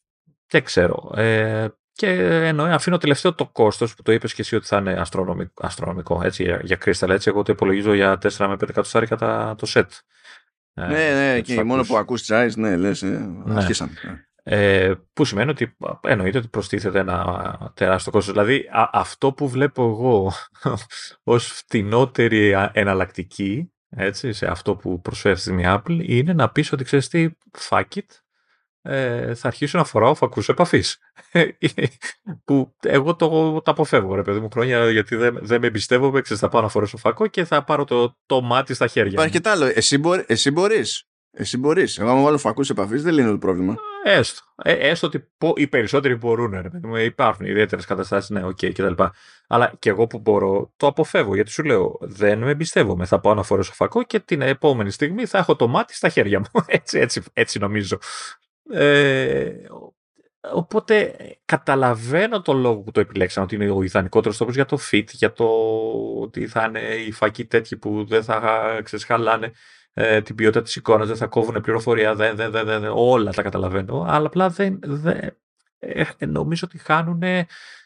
δεν 0.47 0.65
ξέρω. 0.65 1.13
Ε, 1.17 1.69
και 1.93 2.09
εννοώ, 2.47 2.67
αφήνω 2.67 2.99
τελευταίο 2.99 3.35
το 3.35 3.47
κόστος 3.47 3.95
που 3.95 4.03
το 4.03 4.13
είπες 4.13 4.35
και 4.35 4.43
εσύ 4.43 4.57
ότι 4.57 4.67
θα 4.67 4.77
είναι 4.77 4.93
αστρονομικό, 4.93 5.67
αστρονομικό 5.67 6.21
έτσι, 6.25 6.43
για, 6.43 6.61
για 6.63 6.77
κρίσταλα. 6.77 7.15
Έτσι, 7.15 7.29
εγώ 7.29 7.43
το 7.43 7.53
υπολογίζω 7.53 7.95
για 7.95 8.19
4 8.23 8.31
με 8.39 8.53
5 8.53 8.63
εκατοστάρικα 8.63 9.17
το 9.59 9.67
set. 9.75 9.89
Ε, 10.75 10.87
ναι, 10.87 11.33
ναι, 11.33 11.41
και 11.41 11.63
μόνο 11.63 11.83
που 11.83 11.97
ακούς 11.97 12.23
τις 12.23 12.57
ναι, 12.57 12.77
λες, 12.77 13.03
ε, 13.03 13.07
ναι. 13.45 13.55
αρχίσαμε. 13.55 13.93
Ναι. 14.43 14.57
Ε, 14.57 14.95
που 15.13 15.25
σημαίνει 15.25 15.51
ότι 15.51 15.77
εννοείται 16.03 16.39
ότι 16.39 16.49
προστίθεται 16.49 16.99
ένα 16.99 17.73
τεράστιο 17.75 18.13
κόστος. 18.13 18.35
Δηλαδή 18.35 18.69
αυτό 18.93 19.33
που 19.33 19.49
βλέπω 19.49 19.83
εγώ 19.83 20.33
ως 21.35 21.47
φτηνότερη 21.47 22.55
εναλλακτική 22.73 23.73
έτσι, 23.97 24.33
σε 24.33 24.47
αυτό 24.47 24.77
που 24.77 25.01
προσφέρει 25.01 25.37
στη 25.37 25.61
Apple 25.65 25.99
είναι 26.03 26.33
να 26.33 26.51
πεις 26.51 26.73
ότι 26.73 26.85
ξέρεις 26.85 27.09
τι, 27.09 27.29
fuck 27.69 27.85
it, 27.95 28.07
ε, 28.83 29.35
θα 29.35 29.49
αρχίσω 29.49 29.79
να 29.79 29.85
φοράω 29.85 30.15
φακούς 30.15 30.49
επαφής. 30.49 30.99
που 32.45 32.75
εγώ 32.83 33.17
το, 33.17 33.29
το 33.61 33.71
αποφεύγω 33.71 34.15
ρε 34.15 34.23
παιδί 34.23 34.41
μου 34.41 34.51
χρόνια 34.51 34.91
γιατί 34.91 35.17
δεν, 35.17 35.39
δεν 35.43 35.61
με 35.61 35.67
εμπιστεύομαι, 35.67 36.21
ξέρεις 36.21 36.43
θα 36.43 36.49
πάω 36.49 36.63
να 36.63 36.69
φορέσω 36.69 36.97
φακό 36.97 37.27
και 37.27 37.45
θα 37.45 37.65
πάρω 37.65 37.85
το, 37.85 38.19
το 38.27 38.41
μάτι 38.41 38.75
στα 38.75 38.87
χέρια 38.87 39.13
Υπάρχει 39.13 39.33
και 39.33 39.41
τ' 39.41 39.47
άλλο, 39.47 39.71
εσύ, 39.75 39.99
μπορεί, 39.99 40.25
εσύ 40.27 40.51
μπορείς. 40.51 41.07
Εσύ 41.35 41.59
μπορείς. 41.59 41.99
Εγώ, 41.99 42.11
άμα 42.11 42.23
βάλω 42.23 42.39
φακούς 42.39 42.71
επαφής, 42.71 43.03
δεν 43.03 43.15
λύνω 43.15 43.31
το 43.31 43.39
πρόβλημα. 43.39 43.77
Έστω. 44.05 44.43
Ε, 44.63 44.73
έστω 44.73 45.07
ότι 45.07 45.29
οι 45.55 45.67
περισσότεροι 45.67 46.15
μπορούν. 46.15 46.51
Ρε. 46.51 47.05
Υπάρχουν 47.05 47.47
ιδιαίτερες 47.47 47.85
καταστάσεις, 47.85 48.31
ναι, 48.31 48.45
OK, 48.45 48.59
okay, 48.61 48.73
κτλ. 48.73 49.03
Αλλά 49.47 49.73
και 49.79 49.91
εγώ 49.91 50.07
που 50.07 50.19
μπορώ, 50.19 50.73
το 50.77 50.87
αποφεύγω. 50.87 51.35
Γιατί 51.35 51.51
σου 51.51 51.63
λέω, 51.63 51.99
δεν 52.01 52.39
με 52.39 52.51
εμπιστεύομαι. 52.51 53.05
Θα 53.05 53.21
πάω 53.21 53.35
να 53.35 53.43
φορέσω 53.43 53.73
φακό 53.73 54.03
και 54.03 54.21
την 54.21 54.41
επόμενη 54.41 54.91
στιγμή 54.91 55.27
θα 55.27 55.39
έχω 55.39 55.57
το 55.57 55.69
μάτι 55.69 55.95
στα 55.95 56.09
χέρια 56.09 56.39
μου. 56.39 56.47
έτσι, 56.67 56.99
έτσι, 56.99 57.23
έτσι 57.33 57.59
νομίζω. 57.59 57.99
Ε, 58.73 59.53
οπότε 60.53 61.17
καταλαβαίνω 61.45 62.43
το 62.43 62.53
λόγο 62.53 62.81
που 62.81 62.91
το 62.91 63.01
επιλέξαμε 63.01 63.47
ότι 63.47 63.55
είναι 63.55 63.71
ο 63.71 63.83
ιδανικότερος 63.83 64.37
τρόπος 64.37 64.55
για 64.55 64.65
το 64.65 64.79
fit, 64.91 65.07
για 65.11 65.33
το 65.33 65.49
ότι 66.21 66.47
θα 66.47 66.65
είναι 66.69 66.81
οι 66.81 67.13
φακοί 67.13 67.45
τέτοιοι 67.45 67.77
που 67.77 68.05
δεν 68.05 68.23
θα 68.23 68.81
ξεσχαλάνε 68.83 69.53
ε, 69.93 70.23
την 70.23 70.35
ποιότητα 70.35 70.63
της 70.63 70.77
εικόνας, 70.77 71.07
δεν 71.07 71.17
θα 71.17 71.27
κόβουν 71.27 71.61
πληροφορία, 71.61 72.15
δεν, 72.15 72.37
δεν, 72.37 72.51
δεν, 72.51 72.65
δεν, 72.67 72.85
όλα 72.95 73.33
τα 73.33 73.43
καταλαβαίνω, 73.43 74.05
αλλά 74.09 74.27
απλά 74.27 74.49
δεν, 74.49 74.79
δεν 74.83 75.37
ε, 75.79 76.05
νομίζω 76.27 76.67
ότι 76.69 76.79
χάνουν 76.79 77.23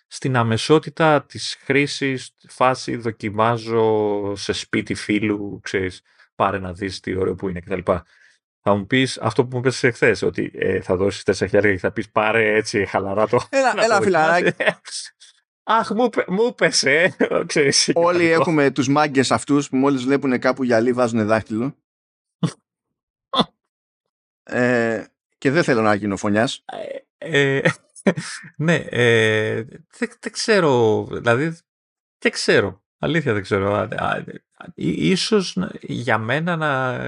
στην 0.06 0.36
αμεσότητα 0.36 1.22
της 1.22 1.56
χρήσης, 1.64 2.34
φάση 2.48 2.96
δοκιμάζω 2.96 4.32
σε 4.36 4.52
σπίτι 4.52 4.94
φίλου, 4.94 5.60
ξέρεις, 5.62 6.02
πάρε 6.34 6.58
να 6.58 6.72
δεις 6.72 7.00
τι 7.00 7.16
ωραίο 7.16 7.34
που 7.34 7.48
είναι 7.48 7.60
κτλ. 7.60 7.92
Θα 8.68 8.74
μου 8.74 8.86
πεις 8.86 9.18
αυτό 9.18 9.42
που 9.42 9.48
μου 9.52 9.58
είπες 9.58 9.84
εχθές, 9.84 10.22
ότι 10.22 10.50
ε, 10.54 10.80
θα 10.80 10.96
δώσεις 10.96 11.22
4 11.22 11.32
χιλιάδε 11.34 11.72
και 11.72 11.78
θα 11.78 11.92
πεις 11.92 12.10
πάρε 12.10 12.54
έτσι 12.54 12.86
χαλαρά 12.86 13.28
το. 13.28 13.40
Έλα, 13.48 13.74
έλα 13.84 14.00
φιλαράκι. 14.00 14.52
Αχ, 15.62 15.90
μου, 15.90 16.08
μου 16.26 16.54
πέσε. 16.54 17.16
Όλοι 17.94 18.26
έχουμε 18.26 18.70
τους 18.70 18.88
μάγκες 18.88 19.30
αυτούς 19.30 19.68
που 19.68 19.76
μόλις 19.76 20.04
βλέπουν 20.04 20.38
κάπου 20.38 20.62
γυαλί 20.64 20.92
βάζουν 20.92 21.26
δάχτυλο. 21.26 21.76
Ε, 24.46 25.04
και 25.38 25.50
δεν 25.50 25.62
θέλω 25.62 25.82
να 25.82 25.94
γίνω 25.94 26.16
φωνιάς. 26.16 26.64
Ε, 27.18 27.58
ε 27.58 27.70
ναι, 28.56 28.74
ε, 28.74 29.62
δεν, 29.98 30.08
δεν, 30.20 30.32
ξέρω, 30.32 31.04
δηλαδή 31.10 31.56
δεν 32.18 32.32
ξέρω, 32.32 32.82
αλήθεια 32.98 33.32
δεν 33.32 33.42
ξέρω. 33.42 33.88
Ίσως 34.74 35.56
για 35.80 36.18
μένα 36.18 36.56
να, 36.56 36.98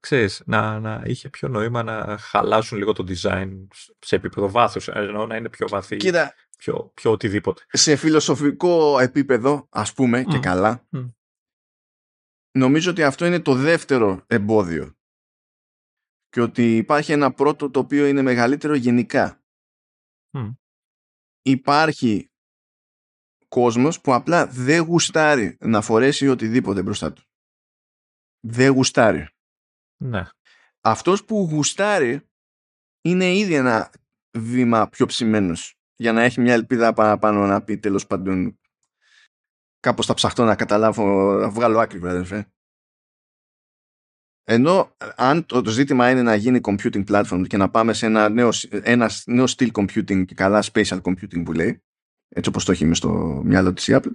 ξέρεις, 0.00 0.42
να, 0.46 0.80
να 0.80 1.02
είχε 1.04 1.28
πιο 1.28 1.48
νόημα 1.48 1.82
να 1.82 2.18
χαλάσουν 2.18 2.78
λίγο 2.78 2.92
το 2.92 3.04
design 3.08 3.66
σε 3.98 4.16
επίπεδο 4.16 4.50
βάθους, 4.50 4.88
ενώ 4.88 5.26
να 5.26 5.36
είναι 5.36 5.48
πιο 5.48 5.68
βαθύ, 5.68 5.96
Κοίτα, 5.96 6.34
πιο, 6.58 6.90
πιο 6.94 7.10
οτιδήποτε. 7.10 7.62
Σε 7.68 7.96
φιλοσοφικό 7.96 8.98
επίπεδο, 8.98 9.66
ας 9.70 9.92
πούμε, 9.92 10.22
και 10.22 10.38
καλά, 10.38 10.86
νομίζω 12.50 12.90
ότι 12.90 13.02
αυτό 13.02 13.26
είναι 13.26 13.40
το 13.40 13.54
δεύτερο 13.54 14.24
εμπόδιο 14.26 14.97
και 16.28 16.40
ότι 16.40 16.76
υπάρχει 16.76 17.12
ένα 17.12 17.32
πρώτο 17.32 17.70
το 17.70 17.78
οποίο 17.78 18.06
είναι 18.06 18.22
μεγαλύτερο 18.22 18.74
γενικά. 18.74 19.42
Υπάρχει 21.42 22.30
κόσμος 23.48 24.00
που 24.00 24.14
απλά 24.14 24.46
δεν 24.46 24.82
γουστάρει 24.82 25.56
να 25.60 25.80
φορέσει 25.80 26.28
οτιδήποτε 26.28 26.82
μπροστά 26.82 27.12
του. 27.12 27.22
Δεν 28.40 28.72
γουστάρει. 28.72 29.28
Ναι. 29.96 30.22
Αυτός 30.80 31.24
που 31.24 31.48
γουστάρει 31.50 32.28
είναι 33.00 33.34
ήδη 33.34 33.54
ένα 33.54 33.92
βήμα 34.38 34.88
πιο 34.88 35.06
ψημένος 35.06 35.74
για 35.96 36.12
να 36.12 36.22
έχει 36.22 36.40
μια 36.40 36.52
ελπίδα 36.52 36.92
παραπάνω 36.92 37.46
να 37.46 37.62
πει 37.62 37.78
τέλος 37.78 38.06
πάντων 38.06 38.58
κάπως 39.80 40.06
θα 40.06 40.14
ψαχτώ 40.14 40.44
να 40.44 40.56
καταλάβω 40.56 41.32
να 41.32 41.50
βγάλω 41.50 41.78
άκρη 41.78 41.98
βέβαια. 41.98 42.52
Ενώ 44.50 44.96
αν 45.16 45.46
το, 45.46 45.70
ζήτημα 45.70 46.10
είναι 46.10 46.22
να 46.22 46.34
γίνει 46.34 46.60
computing 46.62 47.04
platform 47.06 47.44
και 47.46 47.56
να 47.56 47.70
πάμε 47.70 47.92
σε 47.92 48.06
ένα 48.06 48.28
νέο, 48.28 48.48
ένα 48.70 49.10
νέο 49.26 49.44
style 49.44 49.70
computing 49.72 50.24
και 50.24 50.34
καλά 50.34 50.62
spatial 50.72 51.00
computing 51.02 51.42
που 51.44 51.52
λέει, 51.52 51.82
έτσι 52.28 52.48
όπως 52.48 52.64
το 52.64 52.72
έχει 52.72 52.94
στο 52.94 53.42
μυαλό 53.44 53.72
της 53.72 53.88
Apple, 53.90 54.12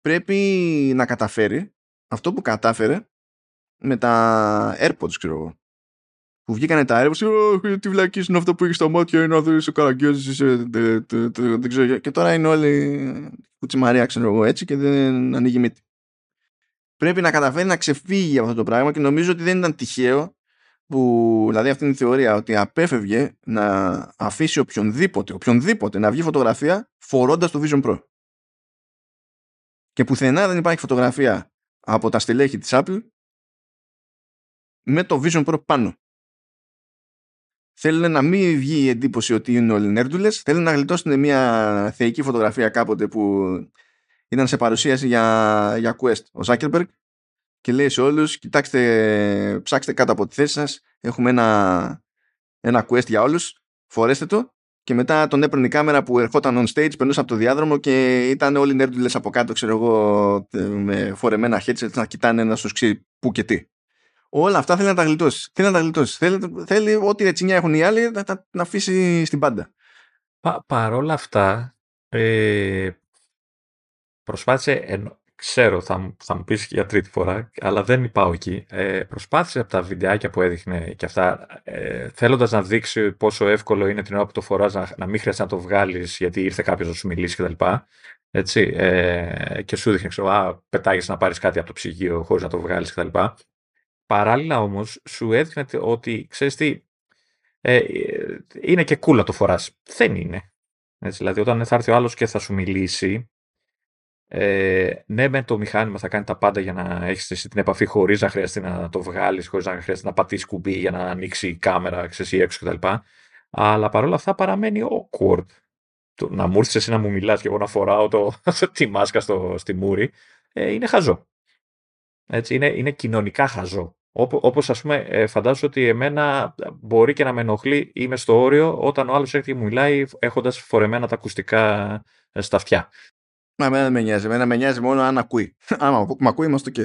πρέπει 0.00 0.34
να 0.94 1.06
καταφέρει 1.06 1.74
αυτό 2.08 2.32
που 2.32 2.42
κατάφερε 2.42 3.08
με 3.78 3.96
τα 3.96 4.76
AirPods, 4.80 5.12
ξέρω 5.18 5.34
εγώ. 5.34 5.58
Που 6.42 6.54
βγήκανε 6.54 6.84
τα 6.84 7.04
AirPods, 7.04 7.78
τι 7.80 7.88
βλακή 7.88 8.24
είναι 8.28 8.38
αυτό 8.38 8.54
που 8.54 8.64
έχεις 8.64 8.76
στα 8.76 8.88
μάτια, 8.88 9.24
είναι 9.24 9.34
να 9.34 9.42
δει 9.42 9.68
ο 9.68 9.72
καραγκιόζης, 9.72 10.36
δεν 10.36 11.68
ξέρω. 11.68 11.98
Και 11.98 12.10
τώρα 12.10 12.34
είναι 12.34 12.48
όλοι 12.48 13.30
κουτσιμαρία, 13.58 14.06
ξέρω 14.06 14.26
εγώ, 14.26 14.44
έτσι 14.44 14.64
και 14.64 14.76
δεν 14.76 15.34
ανοίγει 15.34 15.58
μύτη 15.58 15.80
πρέπει 16.98 17.20
να 17.20 17.30
καταφέρει 17.30 17.66
να 17.66 17.76
ξεφύγει 17.76 18.38
από 18.38 18.46
αυτό 18.46 18.58
το 18.58 18.64
πράγμα 18.64 18.92
και 18.92 19.00
νομίζω 19.00 19.32
ότι 19.32 19.42
δεν 19.42 19.58
ήταν 19.58 19.74
τυχαίο 19.74 20.36
που, 20.86 21.44
δηλαδή 21.48 21.68
αυτή 21.68 21.84
είναι 21.84 21.92
η 21.92 21.96
θεωρία 21.96 22.34
ότι 22.34 22.56
απέφευγε 22.56 23.36
να 23.44 23.96
αφήσει 24.16 24.58
οποιονδήποτε, 24.58 25.32
οποιονδήποτε 25.32 25.98
να 25.98 26.10
βγει 26.10 26.22
φωτογραφία 26.22 26.90
φορώντας 26.98 27.50
το 27.50 27.60
Vision 27.62 27.82
Pro. 27.84 28.02
Και 29.92 30.04
πουθενά 30.04 30.48
δεν 30.48 30.58
υπάρχει 30.58 30.80
φωτογραφία 30.80 31.52
από 31.80 32.08
τα 32.08 32.18
στελέχη 32.18 32.58
της 32.58 32.70
Apple 32.72 33.02
με 34.82 35.04
το 35.04 35.20
Vision 35.24 35.44
Pro 35.44 35.64
πάνω. 35.66 35.94
Θέλουν 37.80 38.10
να 38.10 38.22
μην 38.22 38.58
βγει 38.58 38.82
η 38.82 38.88
εντύπωση 38.88 39.34
ότι 39.34 39.54
είναι 39.54 39.72
όλοι 39.72 39.88
νέρντουλες, 39.88 40.40
θέλουν 40.40 40.62
να 40.62 40.72
γλιτώσουν 40.72 41.18
μια 41.18 41.92
θεϊκή 41.96 42.22
φωτογραφία 42.22 42.68
κάποτε 42.68 43.08
που 43.08 43.44
ήταν 44.28 44.46
σε 44.46 44.56
παρουσίαση 44.56 45.06
για, 45.06 45.74
για 45.78 45.96
Quest 46.00 46.22
ο 46.32 46.40
Zuckerberg 46.46 46.86
και 47.60 47.72
λέει 47.72 47.88
σε 47.88 48.00
όλους 48.00 48.38
κοιτάξτε, 48.38 49.60
ψάξτε 49.62 49.92
κάτω 49.92 50.12
από 50.12 50.26
τη 50.26 50.34
θέση 50.34 50.52
σας 50.52 50.80
έχουμε 51.00 51.30
ένα, 51.30 52.02
ένα 52.60 52.86
Quest 52.88 53.06
για 53.06 53.22
όλους 53.22 53.62
φορέστε 53.86 54.26
το 54.26 54.52
και 54.88 54.94
μετά 54.94 55.28
τον 55.28 55.42
έπαιρνε 55.42 55.66
η 55.66 55.68
κάμερα 55.68 56.02
που 56.02 56.18
ερχόταν 56.18 56.56
on 56.58 56.72
stage, 56.74 56.96
περνούσε 56.98 57.20
από 57.20 57.28
το 57.28 57.34
διάδρομο 57.34 57.76
και 57.76 58.28
ήταν 58.28 58.56
όλοι 58.56 58.74
νέρντουλες 58.74 59.14
από 59.14 59.30
κάτω, 59.30 59.52
ξέρω 59.52 59.72
εγώ, 59.72 60.48
με 60.68 61.12
φορεμένα 61.14 61.62
headset 61.66 61.92
να 61.92 62.06
κοιτάνε 62.06 62.44
να 62.44 62.56
σου 62.56 62.68
ξέρει 62.72 63.06
πού 63.18 63.32
και 63.32 63.44
τι. 63.44 63.66
Όλα 64.28 64.58
αυτά 64.58 64.76
θέλει 64.76 64.88
να 64.88 64.94
τα 64.94 65.04
γλιτώσει. 65.04 65.50
Θέλει 65.52 65.66
να 65.68 65.74
τα 65.74 65.80
γλιτώσει. 65.80 66.16
Θέλει, 66.16 66.64
θέλει 66.66 66.94
ό,τι 66.94 67.24
ρετσινιά 67.24 67.56
έχουν 67.56 67.74
οι 67.74 67.82
άλλοι 67.82 68.10
να, 68.10 68.24
να, 68.28 68.46
να 68.50 68.62
αφήσει 68.62 69.24
στην 69.24 69.38
πάντα. 69.38 69.70
Πα, 70.40 70.64
παρόλα 70.66 71.12
αυτά, 71.12 71.76
ε, 72.08 72.90
προσπάθησε, 74.28 75.02
ξέρω 75.34 75.80
θα, 75.80 76.14
θα 76.24 76.36
μου 76.36 76.44
πεις 76.44 76.66
για 76.66 76.86
τρίτη 76.86 77.10
φορά, 77.10 77.50
αλλά 77.60 77.82
δεν 77.82 78.12
πάω 78.12 78.32
εκεί. 78.32 78.66
Ε, 78.68 79.00
προσπάθησε 79.00 79.60
από 79.60 79.68
τα 79.68 79.82
βιντεάκια 79.82 80.30
που 80.30 80.42
έδειχνε 80.42 80.94
και 80.96 81.04
αυτά, 81.04 81.46
ε, 81.64 82.08
θέλοντας 82.08 82.50
να 82.50 82.62
δείξει 82.62 83.12
πόσο 83.12 83.48
εύκολο 83.48 83.86
είναι 83.86 84.02
την 84.02 84.14
ώρα 84.14 84.26
που 84.26 84.32
το 84.32 84.40
φοράς 84.40 84.74
να, 84.74 84.94
να 84.96 85.06
μην 85.06 85.20
χρειάζεται 85.20 85.42
να 85.42 85.48
το 85.48 85.58
βγάλεις 85.58 86.16
γιατί 86.16 86.42
ήρθε 86.42 86.62
κάποιος 86.62 86.88
να 86.88 86.94
σου 86.94 87.06
μιλήσει 87.06 87.36
κτλ. 87.36 87.64
Έτσι, 88.30 88.72
ε, 88.76 89.62
και 89.64 89.76
σου 89.76 89.90
δείχνει, 89.90 90.08
ξέρω, 90.08 90.28
α, 90.28 90.62
πετάγεις 90.68 91.08
να 91.08 91.16
πάρεις 91.16 91.38
κάτι 91.38 91.58
από 91.58 91.66
το 91.66 91.72
ψυγείο 91.72 92.22
χωρίς 92.22 92.42
να 92.42 92.48
το 92.48 92.60
βγάλεις 92.60 92.92
κτλ. 92.92 93.18
Παράλληλα 94.06 94.60
όμως 94.60 95.02
σου 95.08 95.32
έδειχνε 95.32 95.64
ότι, 95.80 96.26
ξέρεις 96.30 96.56
τι, 96.56 96.82
ε, 97.60 97.80
είναι 98.60 98.84
και 98.84 98.96
κούλα 98.96 99.22
το 99.22 99.32
φοράς. 99.32 99.78
Δεν 99.96 100.14
είναι. 100.16 100.52
Έτσι, 100.98 101.18
δηλαδή 101.18 101.40
όταν 101.40 101.66
θα 101.66 101.74
έρθει 101.74 101.90
ο 101.90 101.94
άλλος 101.94 102.14
και 102.14 102.26
θα 102.26 102.38
σου 102.38 102.54
μιλήσει, 102.54 103.30
ε, 104.30 104.90
ναι, 105.06 105.28
με 105.28 105.42
το 105.42 105.58
μηχάνημα 105.58 105.98
θα 105.98 106.08
κάνει 106.08 106.24
τα 106.24 106.36
πάντα 106.36 106.60
για 106.60 106.72
να 106.72 107.06
έχεις 107.06 107.30
εσύ 107.30 107.48
την 107.48 107.60
επαφή 107.60 107.84
χωρίς 107.84 108.20
να 108.20 108.28
χρειαστεί 108.28 108.60
να 108.60 108.88
το 108.88 109.02
βγάλεις, 109.02 109.48
χωρίς 109.48 109.66
να 109.66 109.80
χρειαστεί 109.80 110.06
να 110.06 110.12
πατήσεις 110.12 110.46
κουμπί 110.46 110.72
για 110.72 110.90
να 110.90 110.98
ανοίξει 110.98 111.48
η 111.48 111.56
κάμερα, 111.56 112.06
ξέρεις 112.06 112.32
έξω 112.32 112.66
κτλ. 112.66 112.88
Αλλά 113.50 113.88
παρόλα 113.88 114.14
αυτά 114.14 114.34
παραμένει 114.34 114.82
awkward. 114.82 115.46
το, 116.14 116.28
να 116.30 116.46
μου 116.46 116.58
έρθεις 116.58 116.74
εσύ 116.74 116.90
να 116.90 116.98
μου 116.98 117.10
μιλάς 117.10 117.40
και 117.40 117.48
εγώ 117.48 117.58
να 117.58 117.66
φοράω 117.66 118.08
το, 118.08 118.32
τη 118.72 118.86
μάσκα 118.86 119.20
στο, 119.20 119.54
στη 119.58 119.74
μούρη, 119.74 120.12
ε, 120.52 120.72
είναι 120.72 120.86
χαζό. 120.86 121.26
Έτσι, 122.26 122.54
είναι, 122.54 122.66
είναι 122.66 122.90
κοινωνικά 122.90 123.46
χαζό. 123.46 123.96
Όπω 124.12 124.38
όπως 124.42 124.70
ας 124.70 124.80
πούμε 124.80 124.96
ε, 125.08 125.26
φαντάζομαι 125.26 125.66
ότι 125.66 125.88
εμένα 125.88 126.54
μπορεί 126.80 127.12
και 127.12 127.24
να 127.24 127.32
με 127.32 127.40
ενοχλεί 127.40 127.90
είμαι 127.94 128.16
στο 128.16 128.40
όριο 128.40 128.78
όταν 128.78 129.08
ο 129.08 129.14
άλλος 129.14 129.34
έρχεται 129.34 129.52
και 129.52 129.58
μου 129.58 129.64
μιλάει 129.64 130.04
έχοντας 130.18 130.58
φορεμένα 130.58 131.06
τα 131.06 131.14
ακουστικά 131.14 131.92
ε, 132.32 132.40
στα 132.40 132.56
αυτιά. 132.56 132.88
Μα 133.58 133.66
εμένα 133.66 133.82
δεν 133.82 133.92
με 133.92 134.00
νοιάζει. 134.00 134.26
Εμένα 134.26 134.46
με 134.46 134.56
νοιάζει 134.56 134.80
μόνο 134.80 135.02
αν 135.02 135.18
ακούει. 135.18 135.56
Άμα 135.78 136.06
με 136.18 136.28
ακούει 136.28 136.46
είμαστε 136.46 136.70
και. 136.70 136.82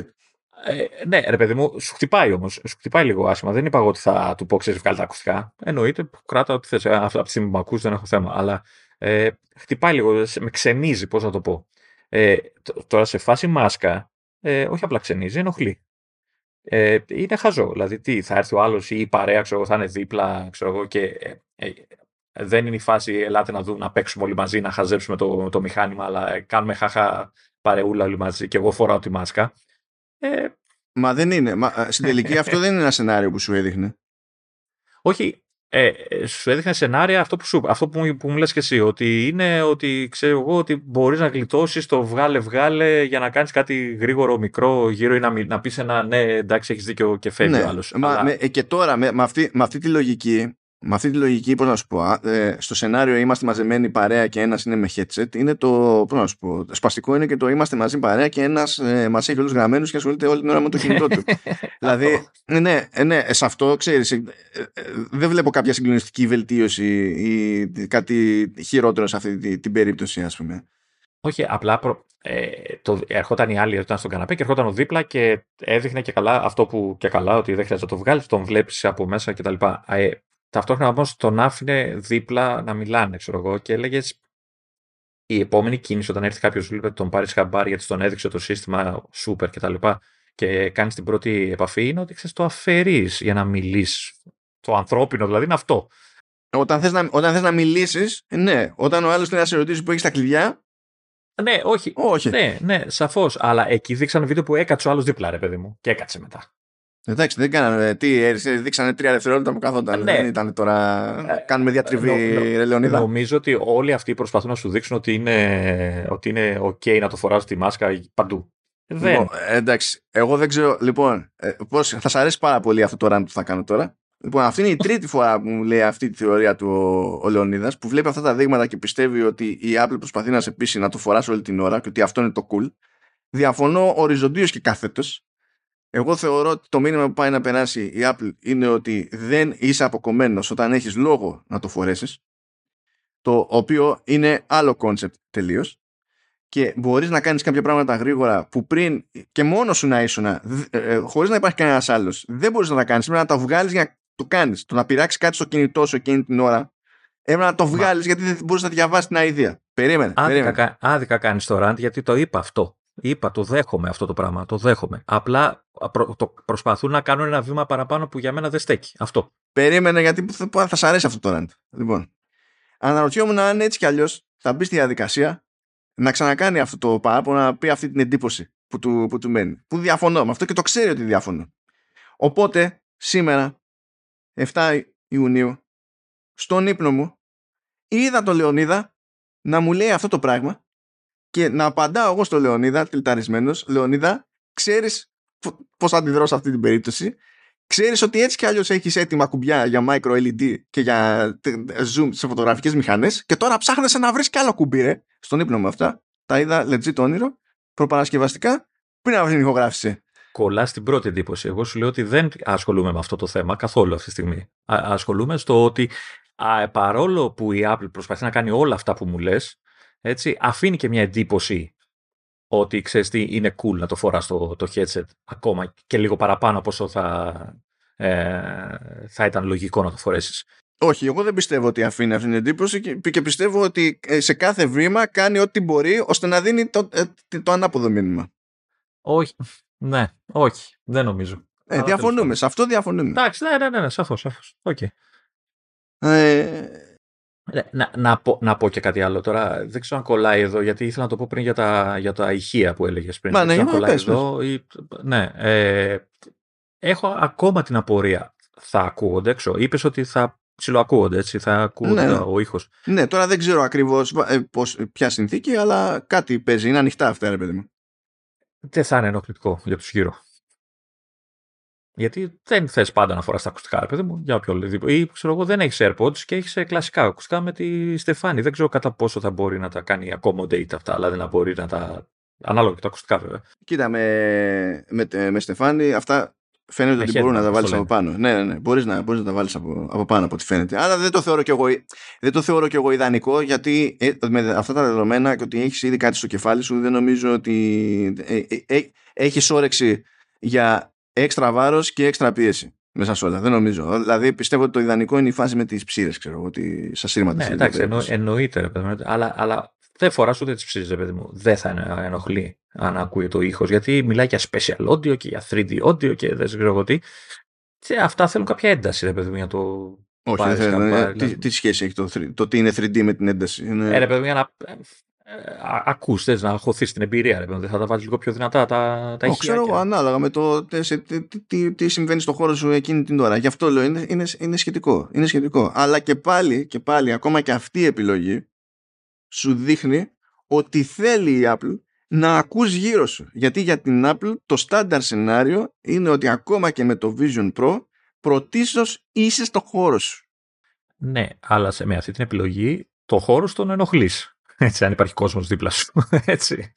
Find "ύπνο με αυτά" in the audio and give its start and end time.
205.39-206.01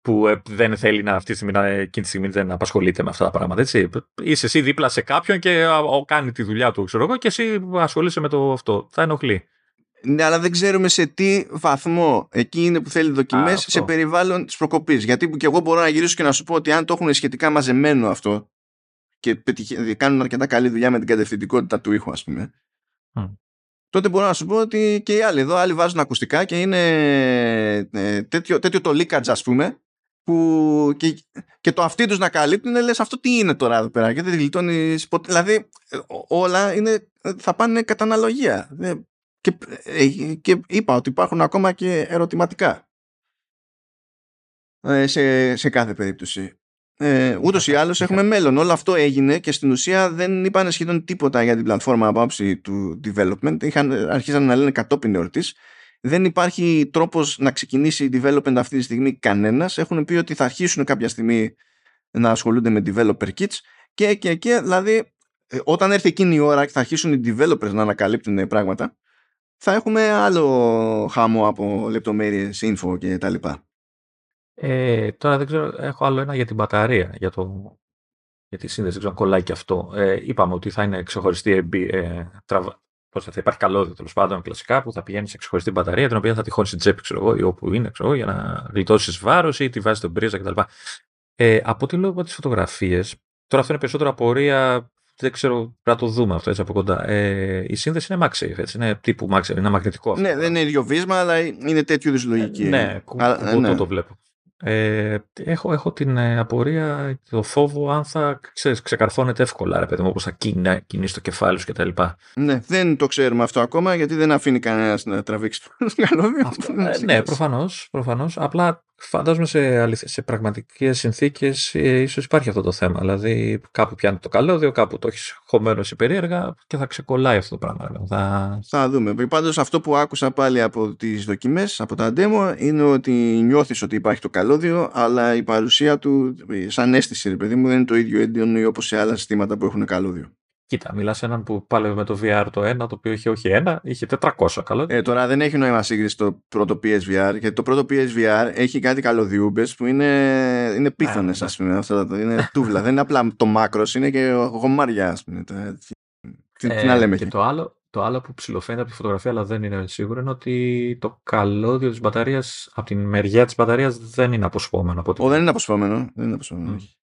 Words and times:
Που 0.00 0.26
ε, 0.26 0.42
δεν 0.48 0.76
θέλει 0.76 1.02
να 1.02 1.14
αυτή 1.14 1.30
τη 1.30 1.34
στιγμή, 1.34 1.52
να, 1.52 1.66
εκείνη 1.66 2.04
τη 2.04 2.08
στιγμή 2.08 2.28
δεν 2.28 2.50
απασχολείται 2.50 3.02
με 3.02 3.10
αυτά 3.10 3.24
τα 3.24 3.30
πράγματα. 3.30 3.60
Έτσι. 3.60 3.88
Είσαι 4.22 4.46
εσύ 4.46 4.60
δίπλα 4.60 4.88
σε 4.88 5.00
κάποιον 5.00 5.38
και 5.38 5.66
ο, 5.66 6.04
κάνει 6.04 6.32
τη 6.32 6.42
δουλειά 6.42 6.72
του, 6.72 6.84
ξέρω 6.84 7.04
εγώ, 7.04 7.16
και 7.16 7.28
εσύ 7.28 7.68
ασχολείσαι 7.74 8.20
με 8.20 8.28
το 8.28 8.52
αυτό. 8.52 8.88
Θα 8.90 9.02
ενοχλεί. 9.02 9.48
Ναι, 10.02 10.22
αλλά 10.22 10.38
δεν 10.38 10.50
ξέρουμε 10.50 10.88
σε 10.88 11.06
τι 11.06 11.46
βαθμό 11.50 12.28
εκεί 12.30 12.64
είναι 12.64 12.80
που 12.80 12.90
θέλει 12.90 13.10
δοκιμές 13.10 13.64
σε 13.68 13.82
περιβάλλον 13.82 14.46
της 14.46 14.56
προκοπής. 14.56 15.04
Γιατί 15.04 15.28
και 15.28 15.46
εγώ 15.46 15.60
μπορώ 15.60 15.80
να 15.80 15.88
γυρίσω 15.88 16.14
και 16.14 16.22
να 16.22 16.32
σου 16.32 16.44
πω 16.44 16.54
ότι 16.54 16.72
αν 16.72 16.84
το 16.84 16.92
έχουν 16.92 17.14
σχετικά 17.14 17.50
μαζεμένο 17.50 18.08
αυτό 18.08 18.50
και 19.18 19.42
κάνουν 19.96 20.20
αρκετά 20.20 20.46
καλή 20.46 20.68
δουλειά 20.68 20.90
με 20.90 20.98
την 20.98 21.06
κατευθυντικότητα 21.06 21.80
του 21.80 21.92
ήχου, 21.92 22.10
ας 22.10 22.24
πούμε, 22.24 22.52
τότε 23.94 24.08
μπορώ 24.08 24.26
να 24.26 24.32
σου 24.32 24.46
πω 24.46 24.56
ότι 24.56 25.02
και 25.04 25.16
οι 25.16 25.22
άλλοι 25.22 25.40
εδώ, 25.40 25.54
άλλοι 25.56 25.74
βάζουν 25.74 26.00
ακουστικά 26.00 26.44
και 26.44 26.60
είναι 26.60 26.78
ε, 27.92 28.22
τέτοιο, 28.22 28.58
τέτοιο 28.58 28.80
το 28.80 28.90
leakage 28.90 29.28
ας 29.28 29.42
πούμε 29.42 29.80
που 30.22 30.94
και, 30.96 31.24
και 31.60 31.72
το 31.72 31.82
αυτοί 31.82 32.06
τους 32.06 32.18
να 32.18 32.28
καλύπτουν 32.28 32.82
λες 32.82 33.00
αυτό 33.00 33.20
τι 33.20 33.38
είναι 33.38 33.54
τώρα 33.54 33.76
εδώ 33.76 33.90
πέρα 33.90 34.14
και 34.14 34.22
δεν 34.22 34.34
γλιτώνεις 34.34 35.08
ποτέ. 35.08 35.28
Δηλαδή 35.28 35.54
ε, 35.88 35.98
όλα 36.28 36.74
είναι, 36.74 37.08
θα 37.36 37.54
πάνε 37.54 37.82
κατά 37.82 38.04
αναλογία. 38.04 38.68
Και, 39.40 39.58
ε, 39.84 40.06
και 40.34 40.60
είπα 40.68 40.94
ότι 40.94 41.08
υπάρχουν 41.08 41.40
ακόμα 41.40 41.72
και 41.72 42.00
ερωτηματικά 42.00 42.88
σε, 45.04 45.56
σε 45.56 45.70
κάθε 45.70 45.94
περίπτωση 45.94 46.58
ε, 46.96 47.38
Ούτως 47.42 47.66
ή 47.66 47.74
άλλως 47.74 48.00
έχουμε 48.00 48.22
μέλλον. 48.22 48.56
Όλο 48.56 48.72
αυτό 48.72 48.94
έγινε 48.94 49.38
και 49.38 49.52
στην 49.52 49.70
ουσία 49.70 50.10
δεν 50.10 50.44
είπαν 50.44 50.70
σχεδόν 50.72 51.04
τίποτα 51.04 51.42
για 51.42 51.54
την 51.54 51.64
πλατφόρμα 51.64 52.06
από 52.06 52.20
άψη 52.20 52.56
του 52.56 53.00
development. 53.04 53.62
Είχαν, 53.62 53.92
αρχίσαν 53.92 54.42
να 54.42 54.56
λένε 54.56 54.70
κατόπιν 54.70 55.14
εορτής. 55.14 55.54
Δεν 56.00 56.24
υπάρχει 56.24 56.90
τρόπος 56.92 57.38
να 57.38 57.50
ξεκινήσει 57.50 58.08
development 58.12 58.54
αυτή 58.56 58.76
τη 58.76 58.82
στιγμή 58.82 59.18
κανένας. 59.18 59.78
Έχουν 59.78 60.04
πει 60.04 60.14
ότι 60.14 60.34
θα 60.34 60.44
αρχίσουν 60.44 60.84
κάποια 60.84 61.08
στιγμή 61.08 61.54
να 62.10 62.30
ασχολούνται 62.30 62.70
με 62.70 62.82
developer 62.86 63.28
kits 63.38 63.56
και, 63.94 64.14
και, 64.14 64.34
και 64.34 64.60
δηλαδή 64.60 65.12
ε, 65.46 65.58
όταν 65.64 65.92
έρθει 65.92 66.08
εκείνη 66.08 66.34
η 66.34 66.38
ώρα 66.38 66.64
και 66.64 66.72
θα 66.72 66.80
αρχίσουν 66.80 67.12
οι 67.12 67.20
developers 67.24 67.72
να 67.72 67.82
ανακαλύπτουν 67.82 68.46
πράγματα 68.46 68.96
θα 69.56 69.74
έχουμε 69.74 70.10
άλλο 70.10 71.08
χάμο 71.12 71.48
από 71.48 71.86
λεπτομέρειες, 71.90 72.64
info 72.64 72.98
και 72.98 73.18
τα 73.18 73.28
λοιπά. 73.28 73.66
Ε, 74.54 75.12
τώρα 75.12 75.38
δεν 75.38 75.46
ξέρω, 75.46 75.74
έχω 75.78 76.04
άλλο 76.04 76.20
ένα 76.20 76.34
για 76.34 76.44
την 76.44 76.56
μπαταρία, 76.56 77.14
για, 77.18 77.30
το, 77.30 77.76
για 78.48 78.58
τη 78.58 78.66
σύνδεση, 78.66 78.98
δεν 78.98 78.98
ξέρω 78.98 79.08
αν 79.08 79.14
κολλάει 79.14 79.42
και 79.42 79.52
αυτό. 79.52 79.92
Ε, 79.94 80.18
είπαμε 80.22 80.54
ότι 80.54 80.70
θα 80.70 80.82
είναι 80.82 81.02
ξεχωριστή 81.02 81.68
ε, 81.90 82.26
τραβα, 82.44 82.82
πώς 83.08 83.24
θα, 83.24 83.32
θα 83.32 83.40
υπάρχει 83.40 83.58
καλώδιο 83.58 83.94
τέλος 83.94 84.12
πάντων 84.12 84.42
κλασικά 84.42 84.82
που 84.82 84.92
θα 84.92 85.02
πηγαίνει 85.02 85.28
σε 85.28 85.36
ξεχωριστή 85.36 85.70
μπαταρία 85.70 86.08
την 86.08 86.16
οποία 86.16 86.34
θα 86.34 86.42
τυχώνει 86.42 86.66
στην 86.66 86.78
τσέπη 86.78 87.02
ξέρω 87.02 87.20
εγώ, 87.20 87.36
ή 87.36 87.42
όπου 87.42 87.74
είναι 87.74 87.90
ξέρω, 87.90 88.14
για 88.14 88.26
να 88.26 88.66
γλιτώσεις 88.72 89.18
βάρος 89.18 89.60
ή 89.60 89.68
τη 89.68 89.80
βάζεις 89.80 89.98
στον 89.98 90.12
πρίζα 90.12 90.38
κτλ. 90.38 90.60
Ε, 91.34 91.60
από 91.64 91.84
ό,τι 91.84 91.96
λέω 91.96 92.10
από 92.10 92.22
τις 92.22 92.34
φωτογραφίες, 92.34 93.16
τώρα 93.46 93.62
αυτό 93.62 93.72
είναι 93.72 93.78
περισσότερο 93.80 94.10
απορία 94.10 94.88
δεν 95.16 95.32
ξέρω, 95.32 95.56
πρέπει 95.56 95.78
να 95.82 95.96
το 95.96 96.06
δούμε 96.06 96.34
αυτό 96.34 96.50
έτσι 96.50 96.62
από 96.62 96.72
κοντά. 96.72 97.08
Ε, 97.08 97.64
η 97.68 97.74
σύνδεση 97.74 98.12
είναι 98.12 98.26
MagSafe, 98.26 98.58
έτσι. 98.58 98.76
Είναι 98.76 98.94
τύπου 98.94 99.28
MagSafe, 99.32 99.56
είναι 99.56 99.68
μαγνητικό 99.68 100.10
αυτό. 100.10 100.22
Ναι, 100.22 100.36
δεν 100.36 100.50
είναι 100.50 100.60
ίδιο 100.60 100.84
βίσμα, 100.84 101.16
αλλά 101.16 101.38
είναι 101.40 101.82
τέτοιου 101.82 102.08
είδους 102.08 102.24
λογική. 102.24 102.64
ναι, 102.64 103.02
εγώ 103.44 103.60
ναι. 103.60 103.74
το 103.74 103.86
βλέπω. 103.86 104.18
Ε, 104.66 105.18
έχω, 105.34 105.72
έχω 105.72 105.92
την 105.92 106.16
ε, 106.16 106.38
απορία, 106.38 107.18
το 107.30 107.42
φόβο 107.42 107.90
αν 107.90 108.04
θα 108.04 108.40
ξέρεις, 108.52 108.82
ξεκαρφώνεται 108.82 109.42
εύκολα, 109.42 109.80
ρε 109.80 109.86
παιδί 109.86 110.02
μου, 110.02 110.08
όπως 110.08 110.22
θα 110.22 110.36
κινήσει 110.86 111.14
το 111.14 111.20
κεφάλι 111.20 111.58
σου 111.58 111.66
κτλ. 111.72 111.88
Ναι, 112.34 112.60
δεν 112.66 112.96
το 112.96 113.06
ξέρουμε 113.06 113.42
αυτό 113.42 113.60
ακόμα 113.60 113.94
γιατί 113.94 114.14
δεν 114.14 114.32
αφήνει 114.32 114.58
κανένας 114.58 115.04
να 115.04 115.22
τραβήξει 115.22 115.62
το 115.78 116.06
καλώδιο. 116.08 116.52
Ε, 116.92 117.04
ναι, 117.04 117.22
προφανώς, 117.22 117.88
προφανώς. 117.90 118.38
Απλά 118.38 118.84
φαντάζομαι 119.06 119.46
σε, 119.46 119.94
σε 119.94 120.22
πραγματικές 120.22 120.98
συνθήκες 120.98 121.74
ε, 121.74 122.00
ίσως 122.00 122.24
υπάρχει 122.24 122.48
αυτό 122.48 122.60
το 122.60 122.72
θέμα. 122.72 123.00
Δηλαδή 123.00 123.60
κάπου 123.70 123.94
πιάνει 123.94 124.18
το 124.18 124.28
καλώδιο, 124.28 124.72
κάπου 124.72 124.98
το 124.98 125.08
έχεις 125.08 125.40
χωμένο 125.46 125.82
σε 125.82 125.94
περίεργα 125.94 126.54
και 126.66 126.76
θα 126.76 126.86
ξεκολλάει 126.86 127.36
αυτό 127.36 127.58
το 127.58 127.66
πράγμα. 127.66 128.06
Θα... 128.08 128.60
θα 128.68 128.88
δούμε. 128.88 129.14
Πάντως 129.26 129.58
αυτό 129.58 129.80
που 129.80 129.96
άκουσα 129.96 130.30
πάλι 130.30 130.62
από 130.62 130.94
τις 130.94 131.24
δοκιμές, 131.24 131.80
από 131.80 131.94
τα 131.94 132.12
demo, 132.16 132.54
είναι 132.58 132.82
ότι 132.82 133.12
νιώθεις 133.44 133.82
ότι 133.82 133.96
υπάρχει 133.96 134.20
το 134.20 134.30
καλώδιο, 134.30 134.90
αλλά 134.92 135.34
η 135.34 135.42
παρουσία 135.42 135.98
του 135.98 136.34
σαν 136.66 136.94
αίσθηση, 136.94 137.28
ρε 137.28 137.36
παιδί 137.36 137.54
μου, 137.54 137.66
δεν 137.66 137.76
είναι 137.76 137.84
το 137.84 137.96
ίδιο 137.96 138.20
έντονο 138.20 138.68
όπως 138.68 138.86
σε 138.86 138.98
άλλα 138.98 139.16
συστήματα 139.16 139.56
που 139.56 139.64
έχουν 139.64 139.84
καλώδιο. 139.84 140.32
Κοίτα, 140.78 140.94
μιλάς 140.94 141.18
σε 141.18 141.26
έναν 141.26 141.42
που 141.42 141.66
πάλευε 141.66 141.94
με 141.94 142.04
το 142.04 142.18
VR 142.22 142.46
το 142.52 142.64
ένα, 142.64 142.86
το 142.86 142.94
οποίο 142.94 143.12
είχε 143.12 143.30
όχι 143.30 143.48
ένα, 143.48 143.80
είχε 143.84 144.06
400 144.20 144.62
καλό. 144.64 144.86
Ε, 144.88 145.02
τώρα 145.02 145.26
δεν 145.26 145.40
έχει 145.40 145.56
νόημα 145.56 145.82
σύγκριση 145.82 146.16
το 146.16 146.42
πρώτο 146.48 146.74
PSVR, 146.74 147.36
γιατί 147.38 147.52
το 147.52 147.62
πρώτο 147.62 147.86
PSVR 147.88 148.50
έχει 148.54 148.78
κάτι 148.78 149.00
καλωδιούμπε 149.00 149.66
που 149.76 149.86
είναι, 149.86 150.04
είναι 150.76 150.90
πίθανες, 150.90 151.42
α 151.42 151.48
πούμε. 151.56 151.76
Αυτό, 151.76 152.06
είναι 152.10 152.48
τούβλα. 152.52 152.82
δεν 152.82 152.90
είναι 152.90 153.00
απλά 153.00 153.32
το 153.36 153.46
μάκρος, 153.46 153.94
είναι 153.94 154.10
και 154.10 154.30
γομάρια, 154.52 155.10
ας 155.10 155.24
πούμε. 155.24 155.44
Τι, 156.58 156.68
ε, 156.68 156.84
να 156.84 156.96
λέμε 156.96 157.16
και 157.16 157.26
το 157.26 157.42
άλλο, 157.42 157.76
το 157.90 158.02
άλλο 158.02 158.20
που 158.20 158.34
ψηλοφαίνεται 158.34 158.82
από 158.82 158.90
τη 158.90 158.96
φωτογραφία, 158.96 159.30
αλλά 159.30 159.44
δεν 159.44 159.62
είναι 159.62 159.86
σίγουρο, 159.86 160.20
είναι 160.20 160.30
ότι 160.30 160.96
το 161.00 161.20
καλώδιο 161.22 161.90
της 161.90 162.00
μπαταρίας, 162.00 162.70
από 162.74 162.86
την 162.86 163.00
μεριά 163.04 163.44
της 163.44 163.54
μπαταρίας, 163.54 163.98
δεν 163.98 164.32
είναι 164.32 164.44
αποσπόμενο. 164.44 165.02
Ο, 165.18 165.28
δεν 165.28 165.40
είναι 165.40 165.50
αποσπόμενο. 165.50 166.10
Δεν 166.14 166.24
είναι 166.24 166.34
αποσπόμενο. 166.34 166.76
Mm. 166.78 167.03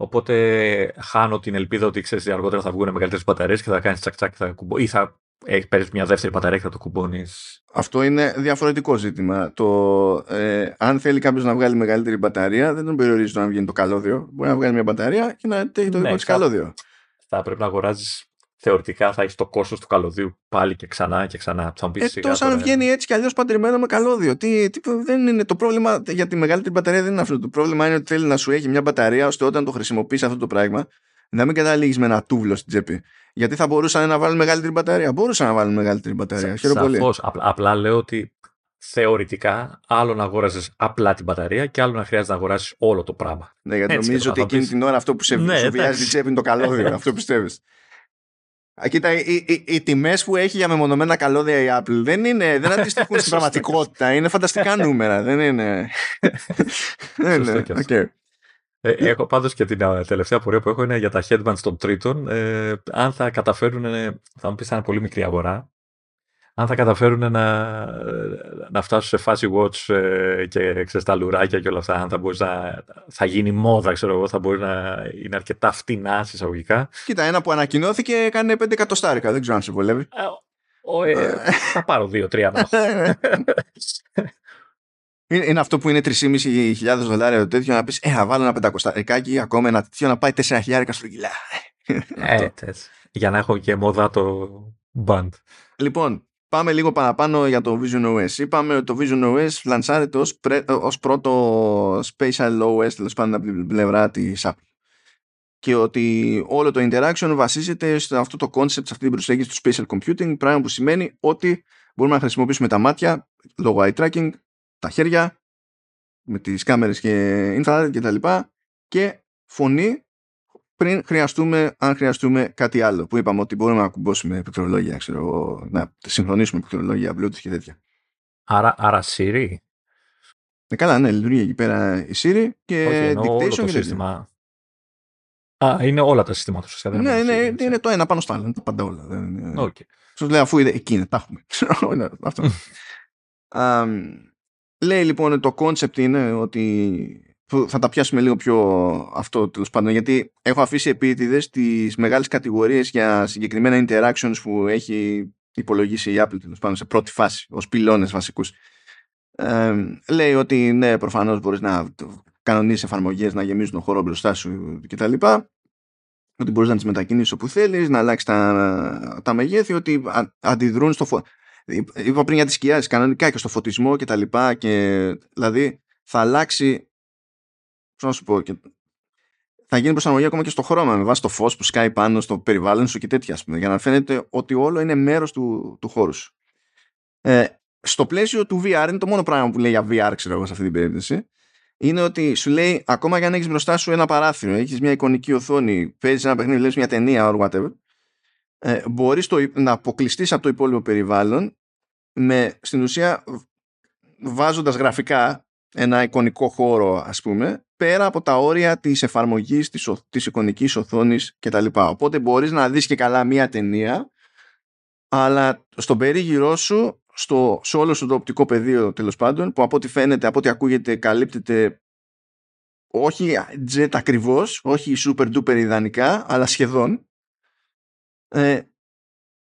Οπότε 0.00 0.94
χάνω 0.98 1.38
την 1.38 1.54
ελπίδα 1.54 1.86
ότι 1.86 2.00
ξέρεις 2.00 2.28
αργότερα 2.28 2.62
θα 2.62 2.70
βγουν 2.70 2.90
μεγαλύτερες 2.90 3.24
μπαταρίες 3.24 3.62
και 3.62 3.70
θα 3.70 3.80
κάνεις 3.80 4.00
τσακ 4.00 4.14
τσακ 4.14 4.34
θα 4.36 4.46
κουμπώ, 4.48 4.76
ή 4.78 4.86
θα 4.86 5.20
παίρνεις 5.68 5.90
μια 5.90 6.04
δεύτερη 6.04 6.32
μπαταρία 6.32 6.56
και 6.56 6.62
θα 6.62 6.68
το 6.68 6.78
κουμπώνεις. 6.78 7.62
Αυτό 7.72 8.02
είναι 8.02 8.34
διαφορετικό 8.36 8.96
ζήτημα. 8.96 9.52
Το, 9.54 10.24
ε, 10.28 10.74
αν 10.78 11.00
θέλει 11.00 11.20
κάποιος 11.20 11.44
να 11.44 11.54
βγάλει 11.54 11.74
μεγαλύτερη 11.74 12.16
μπαταρία, 12.16 12.74
δεν 12.74 12.84
τον 12.84 12.96
περιορίζει 12.96 13.32
το 13.32 13.40
να 13.40 13.46
βγαίνει 13.46 13.66
το 13.66 13.72
καλώδιο. 13.72 14.28
Μπορεί 14.32 14.48
να 14.48 14.56
βγάλει 14.56 14.72
μια 14.72 14.82
μπαταρία 14.82 15.32
και 15.32 15.48
να 15.48 15.56
έχει 15.56 15.70
το 15.72 15.82
δικό 15.82 15.98
ναι, 15.98 16.16
τη 16.16 16.24
καλώδιο. 16.24 16.74
Θα 17.28 17.42
πρέπει 17.42 17.60
να 17.60 17.66
αγοράζεις 17.66 18.27
θεωρητικά 18.60 19.12
θα 19.12 19.22
έχεις 19.22 19.34
το 19.34 19.46
κόστος 19.46 19.80
του 19.80 19.86
καλωδίου 19.86 20.38
πάλι 20.48 20.76
και 20.76 20.86
ξανά 20.86 21.26
και 21.26 21.38
ξανά. 21.38 21.72
Θα 21.76 21.90
ε, 21.94 22.20
τόσο 22.20 22.44
αν 22.44 22.58
βγαίνει 22.58 22.86
έτσι 22.86 23.06
κι 23.06 23.14
αλλιώς 23.14 23.32
παντρεμένο 23.32 23.78
με 23.78 23.86
καλώδιο. 23.86 24.36
Τι, 24.36 24.70
τι, 24.70 24.80
δεν 25.04 25.26
είναι 25.26 25.44
το 25.44 25.56
πρόβλημα 25.56 26.02
για 26.06 26.26
τη 26.26 26.36
μεγαλύτερη 26.36 26.74
μπαταρία 26.74 27.02
δεν 27.02 27.12
είναι 27.12 27.20
αυτό. 27.20 27.38
Το 27.38 27.48
πρόβλημα 27.48 27.86
είναι 27.86 27.94
ότι 27.94 28.04
θέλει 28.14 28.26
να 28.26 28.36
σου 28.36 28.50
έχει 28.50 28.68
μια 28.68 28.82
μπαταρία 28.82 29.26
ώστε 29.26 29.44
όταν 29.44 29.64
το 29.64 29.70
χρησιμοποιείς 29.70 30.22
αυτό 30.22 30.36
το 30.36 30.46
πράγμα 30.46 30.86
να 31.30 31.44
μην 31.44 31.54
καταλήγεις 31.54 31.98
με 31.98 32.06
ένα 32.06 32.22
τούβλο 32.22 32.56
στην 32.56 32.68
τσέπη. 32.68 33.02
Γιατί 33.32 33.54
θα 33.54 33.66
μπορούσαν 33.66 34.08
να 34.08 34.18
βάλουν 34.18 34.36
μεγαλύτερη 34.36 34.72
μπαταρία. 34.72 35.12
Μπορούσαν 35.12 35.46
να 35.46 35.52
βάλουν 35.52 35.74
μεγαλύτερη 35.74 36.14
μπαταρία. 36.14 36.56
Χαίρομαι 36.56 36.80
πολύ. 36.80 36.98
Απλά, 37.20 37.48
απλά 37.48 37.74
λέω 37.74 37.96
ότι 37.96 38.32
θεωρητικά 38.78 39.80
άλλο 39.86 40.14
να 40.14 40.24
αγόραζες 40.24 40.72
απλά 40.76 41.14
την 41.14 41.24
μπαταρία 41.24 41.66
και 41.66 41.82
άλλο 41.82 41.92
να 41.92 42.04
χρειάζεται 42.04 42.32
να 42.32 42.38
αγοράσει 42.38 42.74
όλο 42.78 43.02
το 43.02 43.12
πράγμα. 43.12 43.56
Ναι, 43.62 43.76
γιατί 43.76 43.94
νομίζω 43.94 44.30
ότι 44.30 44.40
εκείνη 44.40 44.66
την 44.66 44.82
ώρα 44.82 44.96
αυτό 44.96 45.14
που 45.14 45.24
σε 45.24 45.36
ναι, 45.36 45.68
βιάζει 45.68 45.98
την 45.98 46.08
τσέπη 46.08 46.26
είναι 46.26 46.36
το 46.36 46.42
καλώδιο. 46.42 46.94
αυτό 46.94 47.12
πιστεύεις. 47.12 47.60
Κοίτα, 48.88 49.12
οι, 49.12 49.44
οι, 49.46 49.64
οι 49.66 49.80
τιμές 49.80 50.24
που 50.24 50.36
έχει 50.36 50.56
για 50.56 50.68
μεμονωμένα 50.68 51.16
καλώδια 51.16 51.58
η 51.62 51.66
Apple 51.70 52.00
δεν, 52.02 52.24
είναι, 52.24 52.58
δεν 52.58 52.72
αντιστοιχούν 52.78 53.18
στην 53.18 53.30
πραγματικότητα. 53.30 54.14
Είναι 54.14 54.28
φανταστικά 54.28 54.76
νούμερα. 54.84 55.22
Δεν 55.22 55.40
είναι. 55.40 55.88
δεν 57.16 57.42
είναι. 57.42 57.62
Okay. 57.68 58.04
Ε, 58.80 58.90
έχω 58.90 59.26
πάντως 59.26 59.54
και 59.54 59.64
την 59.64 59.80
ε, 59.80 60.04
τελευταία 60.04 60.38
πορεία 60.38 60.60
που 60.60 60.68
έχω 60.68 60.82
είναι 60.82 60.96
για 60.96 61.10
τα 61.10 61.22
headbands 61.28 61.58
των 61.62 61.76
τρίτων. 61.76 62.28
Ε, 62.28 62.72
αν 62.92 63.12
θα 63.12 63.30
καταφέρουν, 63.30 63.84
θα 64.40 64.48
μου 64.50 64.54
πεις 64.54 64.70
είναι 64.70 64.82
πολύ 64.82 65.00
μικρή 65.00 65.22
αγορά, 65.22 65.70
αν 66.58 66.66
θα 66.66 66.74
καταφέρουν 66.74 67.32
να, 67.32 67.86
να 68.70 68.82
φτάσουν 68.82 69.08
σε 69.08 69.16
φάση 69.16 69.48
watch 69.54 69.94
ε, 69.94 70.46
και 70.46 70.84
ξέρεις, 70.84 71.02
τα 71.04 71.14
λουράκια 71.14 71.60
και 71.60 71.68
όλα 71.68 71.78
αυτά, 71.78 71.94
αν 71.94 72.08
θα, 72.08 72.18
μπορείς 72.18 72.38
να, 72.38 72.84
θα 73.08 73.24
γίνει 73.24 73.50
μόδα, 73.50 73.92
ξέρω 73.92 74.12
εγώ, 74.12 74.28
θα 74.28 74.38
μπορεί 74.38 74.58
να 74.58 75.02
είναι 75.24 75.36
αρκετά 75.36 75.72
φτηνά 75.72 76.26
εισαγωγικά. 76.32 76.88
Κοίτα, 77.04 77.22
ένα 77.22 77.40
που 77.40 77.52
ανακοινώθηκε 77.52 78.14
έκανε 78.14 78.56
5 78.58 78.72
εκατοστάρικα, 78.72 79.32
δεν 79.32 79.40
ξέρω 79.40 79.56
αν 79.56 79.62
σε 79.62 79.72
βολεύει. 79.72 80.08
Ε, 81.06 81.10
ε, 81.10 81.36
θα 81.72 81.84
πάρω 81.84 82.10
2-3 82.12 82.52
να 82.52 82.68
Είναι 85.26 85.60
αυτό 85.60 85.78
που 85.78 85.88
είναι 85.88 86.00
3.500 86.04 86.96
δολάρια 86.98 87.38
το 87.38 87.48
τέτοιο 87.48 87.74
να 87.74 87.84
πεις 87.84 87.98
Ε, 88.02 88.10
θα 88.10 88.26
βάλω 88.26 88.42
ένα 88.42 88.52
πεντακοσταρικάκι 88.52 89.38
ακόμα 89.38 89.68
ένα 89.68 89.82
τέτοιο 89.82 90.08
να 90.08 90.18
πάει 90.18 90.30
4.000 90.48 90.84
στο 90.88 91.08
κιλά. 91.08 91.30
Ε, 92.16 92.48
για 93.12 93.30
να 93.30 93.38
έχω 93.38 93.58
και 93.58 93.76
μόδα 93.76 94.10
το 94.10 94.48
band. 95.06 95.28
Λοιπόν, 95.76 96.27
πάμε 96.48 96.72
λίγο 96.72 96.92
παραπάνω 96.92 97.46
για 97.46 97.60
το 97.60 97.80
Vision 97.82 98.04
OS. 98.04 98.38
Είπαμε 98.38 98.76
ότι 98.76 98.84
το 98.84 98.96
Vision 99.00 99.24
OS 99.24 99.48
λανσάρεται 99.64 100.18
ως, 100.18 100.40
ως 100.66 100.98
πρώτο 100.98 101.98
Spatial 101.98 102.62
OS, 102.62 102.92
τέλος 102.92 103.12
πάντων 103.14 103.34
από 103.34 103.44
την 103.44 103.66
πλευρά 103.66 104.10
της 104.10 104.46
Apple. 104.46 104.62
Και 105.58 105.74
ότι 105.74 106.44
όλο 106.48 106.70
το 106.70 106.88
interaction 106.90 107.32
βασίζεται 107.34 107.98
σε 107.98 108.16
αυτό 108.16 108.36
το 108.36 108.50
concept, 108.52 108.68
σε 108.68 108.80
αυτή 108.80 108.98
την 108.98 109.10
προσέγγιση 109.10 109.48
του 109.48 109.56
spatial 109.62 109.86
computing, 109.86 110.38
πράγμα 110.38 110.60
που 110.60 110.68
σημαίνει 110.68 111.16
ότι 111.20 111.64
μπορούμε 111.94 112.14
να 112.14 112.20
χρησιμοποιήσουμε 112.20 112.68
τα 112.68 112.78
μάτια 112.78 113.28
λόγω 113.56 113.80
eye 113.82 113.92
tracking 113.94 114.30
τα 114.78 114.90
χέρια 114.90 115.40
με 116.22 116.38
τις 116.38 116.62
κάμερες 116.62 117.00
και 117.00 117.54
infrared 117.62 117.88
και 117.92 118.00
τα 118.00 118.10
λοιπά 118.10 118.52
και 118.88 119.24
φωνή 119.46 120.06
πριν 120.78 121.02
χρειαστούμε, 121.04 121.74
αν 121.78 121.96
χρειαστούμε 121.96 122.52
κάτι 122.56 122.82
άλλο 122.82 123.06
που 123.06 123.16
είπαμε 123.16 123.40
ότι 123.40 123.54
μπορούμε 123.56 123.80
να 123.80 123.88
κουμπώσουμε 123.88 124.42
πληκτρολόγια 124.42 124.96
ξέρω, 124.96 125.66
να 125.70 125.94
συγχρονίσουμε 125.98 126.60
πληκτρολόγια 126.60 127.14
Bluetooth 127.18 127.36
και 127.36 127.48
τέτοια 127.48 127.80
Άρα, 128.44 128.74
άρα 128.78 129.02
Siri; 129.02 129.54
Ε, 130.66 130.76
καλά 130.76 130.98
ναι 130.98 131.10
λειτουργεί 131.10 131.40
εκεί 131.40 131.54
πέρα 131.54 132.06
η 132.06 132.10
Siri 132.14 132.48
και 132.64 132.86
Όχι, 132.86 133.28
dictation 133.28 133.56
το 133.56 133.64
και 133.64 133.70
σύστημα. 133.70 134.28
Α, 135.64 135.76
είναι 135.80 136.00
όλα 136.00 136.22
τα 136.22 136.32
συστήματα 136.32 136.66
του. 136.82 136.88
Ναι, 136.90 136.96
είναι, 136.96 137.32
είναι, 137.32 137.54
είναι, 137.64 137.78
το 137.78 137.88
ένα 137.88 138.06
πάνω 138.06 138.20
στο 138.20 138.32
άλλο. 138.32 138.42
Είναι 138.42 138.52
τα 138.52 138.62
πάντα 138.62 138.84
όλα. 138.84 139.06
Okay. 139.56 139.84
Σου 140.16 140.28
λέω 140.28 140.42
αφού 140.42 140.58
είναι 140.58 140.70
εκεί 140.70 140.94
είναι, 140.94 141.06
τα 141.06 141.16
έχουμε. 141.16 141.44
Αυτό. 142.22 142.50
Λέει 144.80 145.04
λοιπόν 145.04 145.32
ότι 145.32 145.40
το 145.40 145.54
concept 145.58 145.98
είναι 145.98 146.32
ότι 146.32 147.27
θα 147.66 147.78
τα 147.78 147.88
πιάσουμε 147.88 148.20
λίγο 148.20 148.36
πιο 148.36 148.58
αυτό 149.14 149.48
τέλος 149.48 149.70
πάντων 149.70 149.92
γιατί 149.92 150.32
έχω 150.42 150.60
αφήσει 150.60 150.88
επίτηδες 150.88 151.50
τις 151.50 151.96
μεγάλες 151.96 152.28
κατηγορίες 152.28 152.90
για 152.90 153.26
συγκεκριμένα 153.26 153.86
interactions 153.88 154.34
που 154.42 154.66
έχει 154.66 155.28
υπολογίσει 155.54 156.12
η 156.12 156.16
Apple 156.18 156.40
τέλος 156.40 156.58
πάντων 156.58 156.76
σε 156.76 156.84
πρώτη 156.84 157.10
φάση 157.10 157.46
ως 157.50 157.68
πυλώνες 157.68 158.10
βασικούς. 158.10 158.52
Ε, 159.30 159.74
λέει 160.08 160.34
ότι 160.34 160.72
ναι 160.72 160.98
προφανώς 160.98 161.40
μπορείς 161.40 161.60
να 161.60 161.94
κανονίσεις 162.42 162.82
εφαρμογές 162.82 163.34
να 163.34 163.42
γεμίζουν 163.42 163.72
τον 163.72 163.80
χώρο 163.80 164.02
μπροστά 164.02 164.34
σου 164.34 164.80
κτλ. 164.88 165.12
Ότι 166.40 166.50
μπορείς 166.50 166.68
να 166.68 166.74
τις 166.74 166.84
μετακινήσεις 166.84 167.32
όπου 167.32 167.48
θέλεις, 167.48 167.88
να 167.88 167.98
αλλάξεις 167.98 168.24
τα, 168.24 169.20
τα 169.24 169.34
μεγέθη, 169.34 169.72
ότι 169.72 170.02
αντιδρούν 170.40 170.92
στο 170.92 171.04
φω 171.04 171.22
είπα 171.94 172.24
πριν 172.24 172.36
για 172.36 172.44
τις 172.44 172.54
σκιές 172.54 172.86
κανονικά 172.86 173.30
και 173.30 173.38
στο 173.38 173.48
φωτισμό 173.48 173.96
και 173.96 174.04
τα 174.04 174.16
λοιπά 174.16 174.54
και 174.54 175.14
δηλαδή 175.34 175.82
θα 176.02 176.20
αλλάξει 176.20 176.87
να 178.06 178.12
σου 178.12 178.24
πω 178.24 178.40
και 178.40 178.54
θα 179.66 179.78
γίνει 179.78 179.92
προσαρμογή 179.92 180.24
ακόμα 180.24 180.42
και 180.42 180.50
στο 180.50 180.62
χρώμα 180.62 180.96
με 180.96 181.02
βάση 181.02 181.22
το 181.22 181.28
φως 181.28 181.56
που 181.56 181.62
σκάει 181.62 181.90
πάνω 181.90 182.20
στο 182.20 182.38
περιβάλλον 182.38 182.86
σου 182.86 182.98
και 182.98 183.06
τέτοια 183.06 183.34
ας 183.34 183.44
πούμε, 183.44 183.58
για 183.58 183.68
να 183.68 183.78
φαίνεται 183.78 184.26
ότι 184.30 184.54
όλο 184.54 184.80
είναι 184.80 184.94
μέρος 184.94 185.32
του, 185.32 185.76
του 185.80 185.88
χώρου 185.88 186.12
σου. 186.12 186.32
Ε, 187.20 187.46
στο 187.80 188.06
πλαίσιο 188.06 188.46
του 188.46 188.62
VR 188.64 188.86
είναι 188.88 188.98
το 188.98 189.06
μόνο 189.06 189.22
πράγμα 189.22 189.50
που 189.50 189.58
λέει 189.58 189.70
για 189.70 189.86
VR 189.90 190.12
ξέρω 190.16 190.34
εγώ 190.34 190.46
σε 190.46 190.52
αυτή 190.52 190.64
την 190.64 190.72
περίπτωση 190.72 191.28
είναι 191.76 192.02
ότι 192.02 192.34
σου 192.34 192.50
λέει 192.50 192.82
ακόμα 192.86 193.18
και 193.18 193.26
αν 193.26 193.34
έχεις 193.34 193.48
μπροστά 193.48 193.76
σου 193.76 193.92
ένα 193.92 194.06
παράθυρο 194.06 194.52
έχεις 194.52 194.80
μια 194.80 194.90
εικονική 194.90 195.32
οθόνη 195.32 195.88
παίζεις 195.88 196.24
ένα 196.24 196.36
παιχνίδι, 196.36 196.58
βλέπεις 196.58 196.76
μια 196.76 196.88
ταινία 196.88 197.30
or 197.30 197.38
whatever 197.40 197.72
ε, 198.58 198.82
μπορείς 198.90 199.26
το, 199.26 199.36
να 199.54 199.72
αποκλειστείς 199.72 200.32
από 200.32 200.42
το 200.42 200.48
υπόλοιπο 200.48 200.80
περιβάλλον 200.82 201.56
με 202.12 202.58
στην 202.62 202.82
ουσία 202.82 203.24
βάζοντας 204.22 204.76
γραφικά 204.76 205.46
ένα 205.74 206.02
εικονικό 206.02 206.48
χώρο 206.48 206.96
ας 207.06 207.22
πούμε 207.22 207.66
πέρα 207.78 208.06
από 208.06 208.22
τα 208.22 208.38
όρια 208.38 208.78
της 208.78 209.02
εφαρμογής 209.02 209.70
της, 209.70 209.90
της 210.08 210.26
εικονικής 210.26 210.76
οθόνης 210.76 211.36
κτλ. 211.38 211.66
Οπότε 211.72 212.18
μπορείς 212.18 212.50
να 212.50 212.70
δεις 212.70 212.86
και 212.86 212.94
καλά 212.94 213.24
μία 213.24 213.48
ταινία 213.48 214.10
αλλά 215.08 215.66
στον 215.76 215.98
περίγυρό 215.98 216.56
σου 216.56 217.02
στο, 217.14 217.60
σε 217.62 217.76
όλο 217.76 217.94
σου 217.94 218.06
το 218.06 218.14
οπτικό 218.14 218.44
πεδίο 218.46 218.92
τέλος 218.92 219.16
πάντων 219.16 219.52
που 219.52 219.62
από 219.62 219.76
ό,τι 219.76 219.88
φαίνεται, 219.88 220.26
από 220.26 220.38
ό,τι 220.38 220.48
ακούγεται 220.48 220.96
καλύπτεται 220.96 221.82
όχι 222.90 223.34
jet 223.74 223.88
ακριβώς, 223.92 224.60
όχι 224.64 224.94
super 224.96 225.34
duper 225.34 225.56
ιδανικά 225.56 226.32
αλλά 226.32 226.46
σχεδόν 226.46 227.06
ε, 228.28 228.60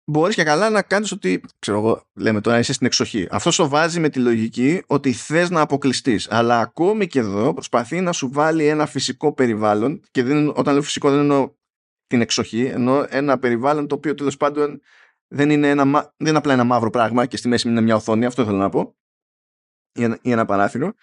μπορείς 0.09 0.35
και 0.35 0.43
καλά 0.43 0.69
να 0.69 0.81
κάνεις 0.81 1.11
ότι, 1.11 1.41
ξέρω 1.59 1.77
εγώ, 1.77 2.07
λέμε 2.13 2.41
τώρα 2.41 2.59
είσαι 2.59 2.73
στην 2.73 2.87
εξοχή. 2.87 3.27
Αυτό 3.31 3.51
σου 3.51 3.67
βάζει 3.67 3.99
με 3.99 4.09
τη 4.09 4.19
λογική 4.19 4.83
ότι 4.87 5.13
θες 5.13 5.49
να 5.49 5.61
αποκλειστείς. 5.61 6.27
Αλλά 6.29 6.59
ακόμη 6.59 7.07
και 7.07 7.19
εδώ 7.19 7.53
προσπαθεί 7.53 8.01
να 8.01 8.11
σου 8.11 8.29
βάλει 8.31 8.65
ένα 8.65 8.85
φυσικό 8.85 9.33
περιβάλλον 9.33 10.01
και 10.11 10.23
δεν, 10.23 10.47
όταν 10.55 10.73
λέω 10.73 10.81
φυσικό 10.81 11.09
δεν 11.09 11.19
εννοώ 11.19 11.51
την 12.07 12.21
εξοχή, 12.21 12.65
εννοώ 12.65 13.05
ένα 13.09 13.39
περιβάλλον 13.39 13.87
το 13.87 13.95
οποίο 13.95 14.13
τέλος 14.13 14.37
πάντων 14.37 14.81
δεν 15.27 15.49
είναι, 15.49 15.69
ένα, 15.69 15.85
δεν 16.17 16.27
είναι 16.27 16.37
απλά 16.37 16.53
ένα 16.53 16.63
μαύρο 16.63 16.89
πράγμα 16.89 17.25
και 17.25 17.37
στη 17.37 17.47
μέση 17.47 17.69
είναι 17.69 17.81
μια 17.81 17.95
οθόνη, 17.95 18.25
αυτό 18.25 18.45
θέλω 18.45 18.57
να 18.57 18.69
πω, 18.69 18.95
ή 20.21 20.31
ένα 20.31 20.45
παράθυρο, 20.45 20.93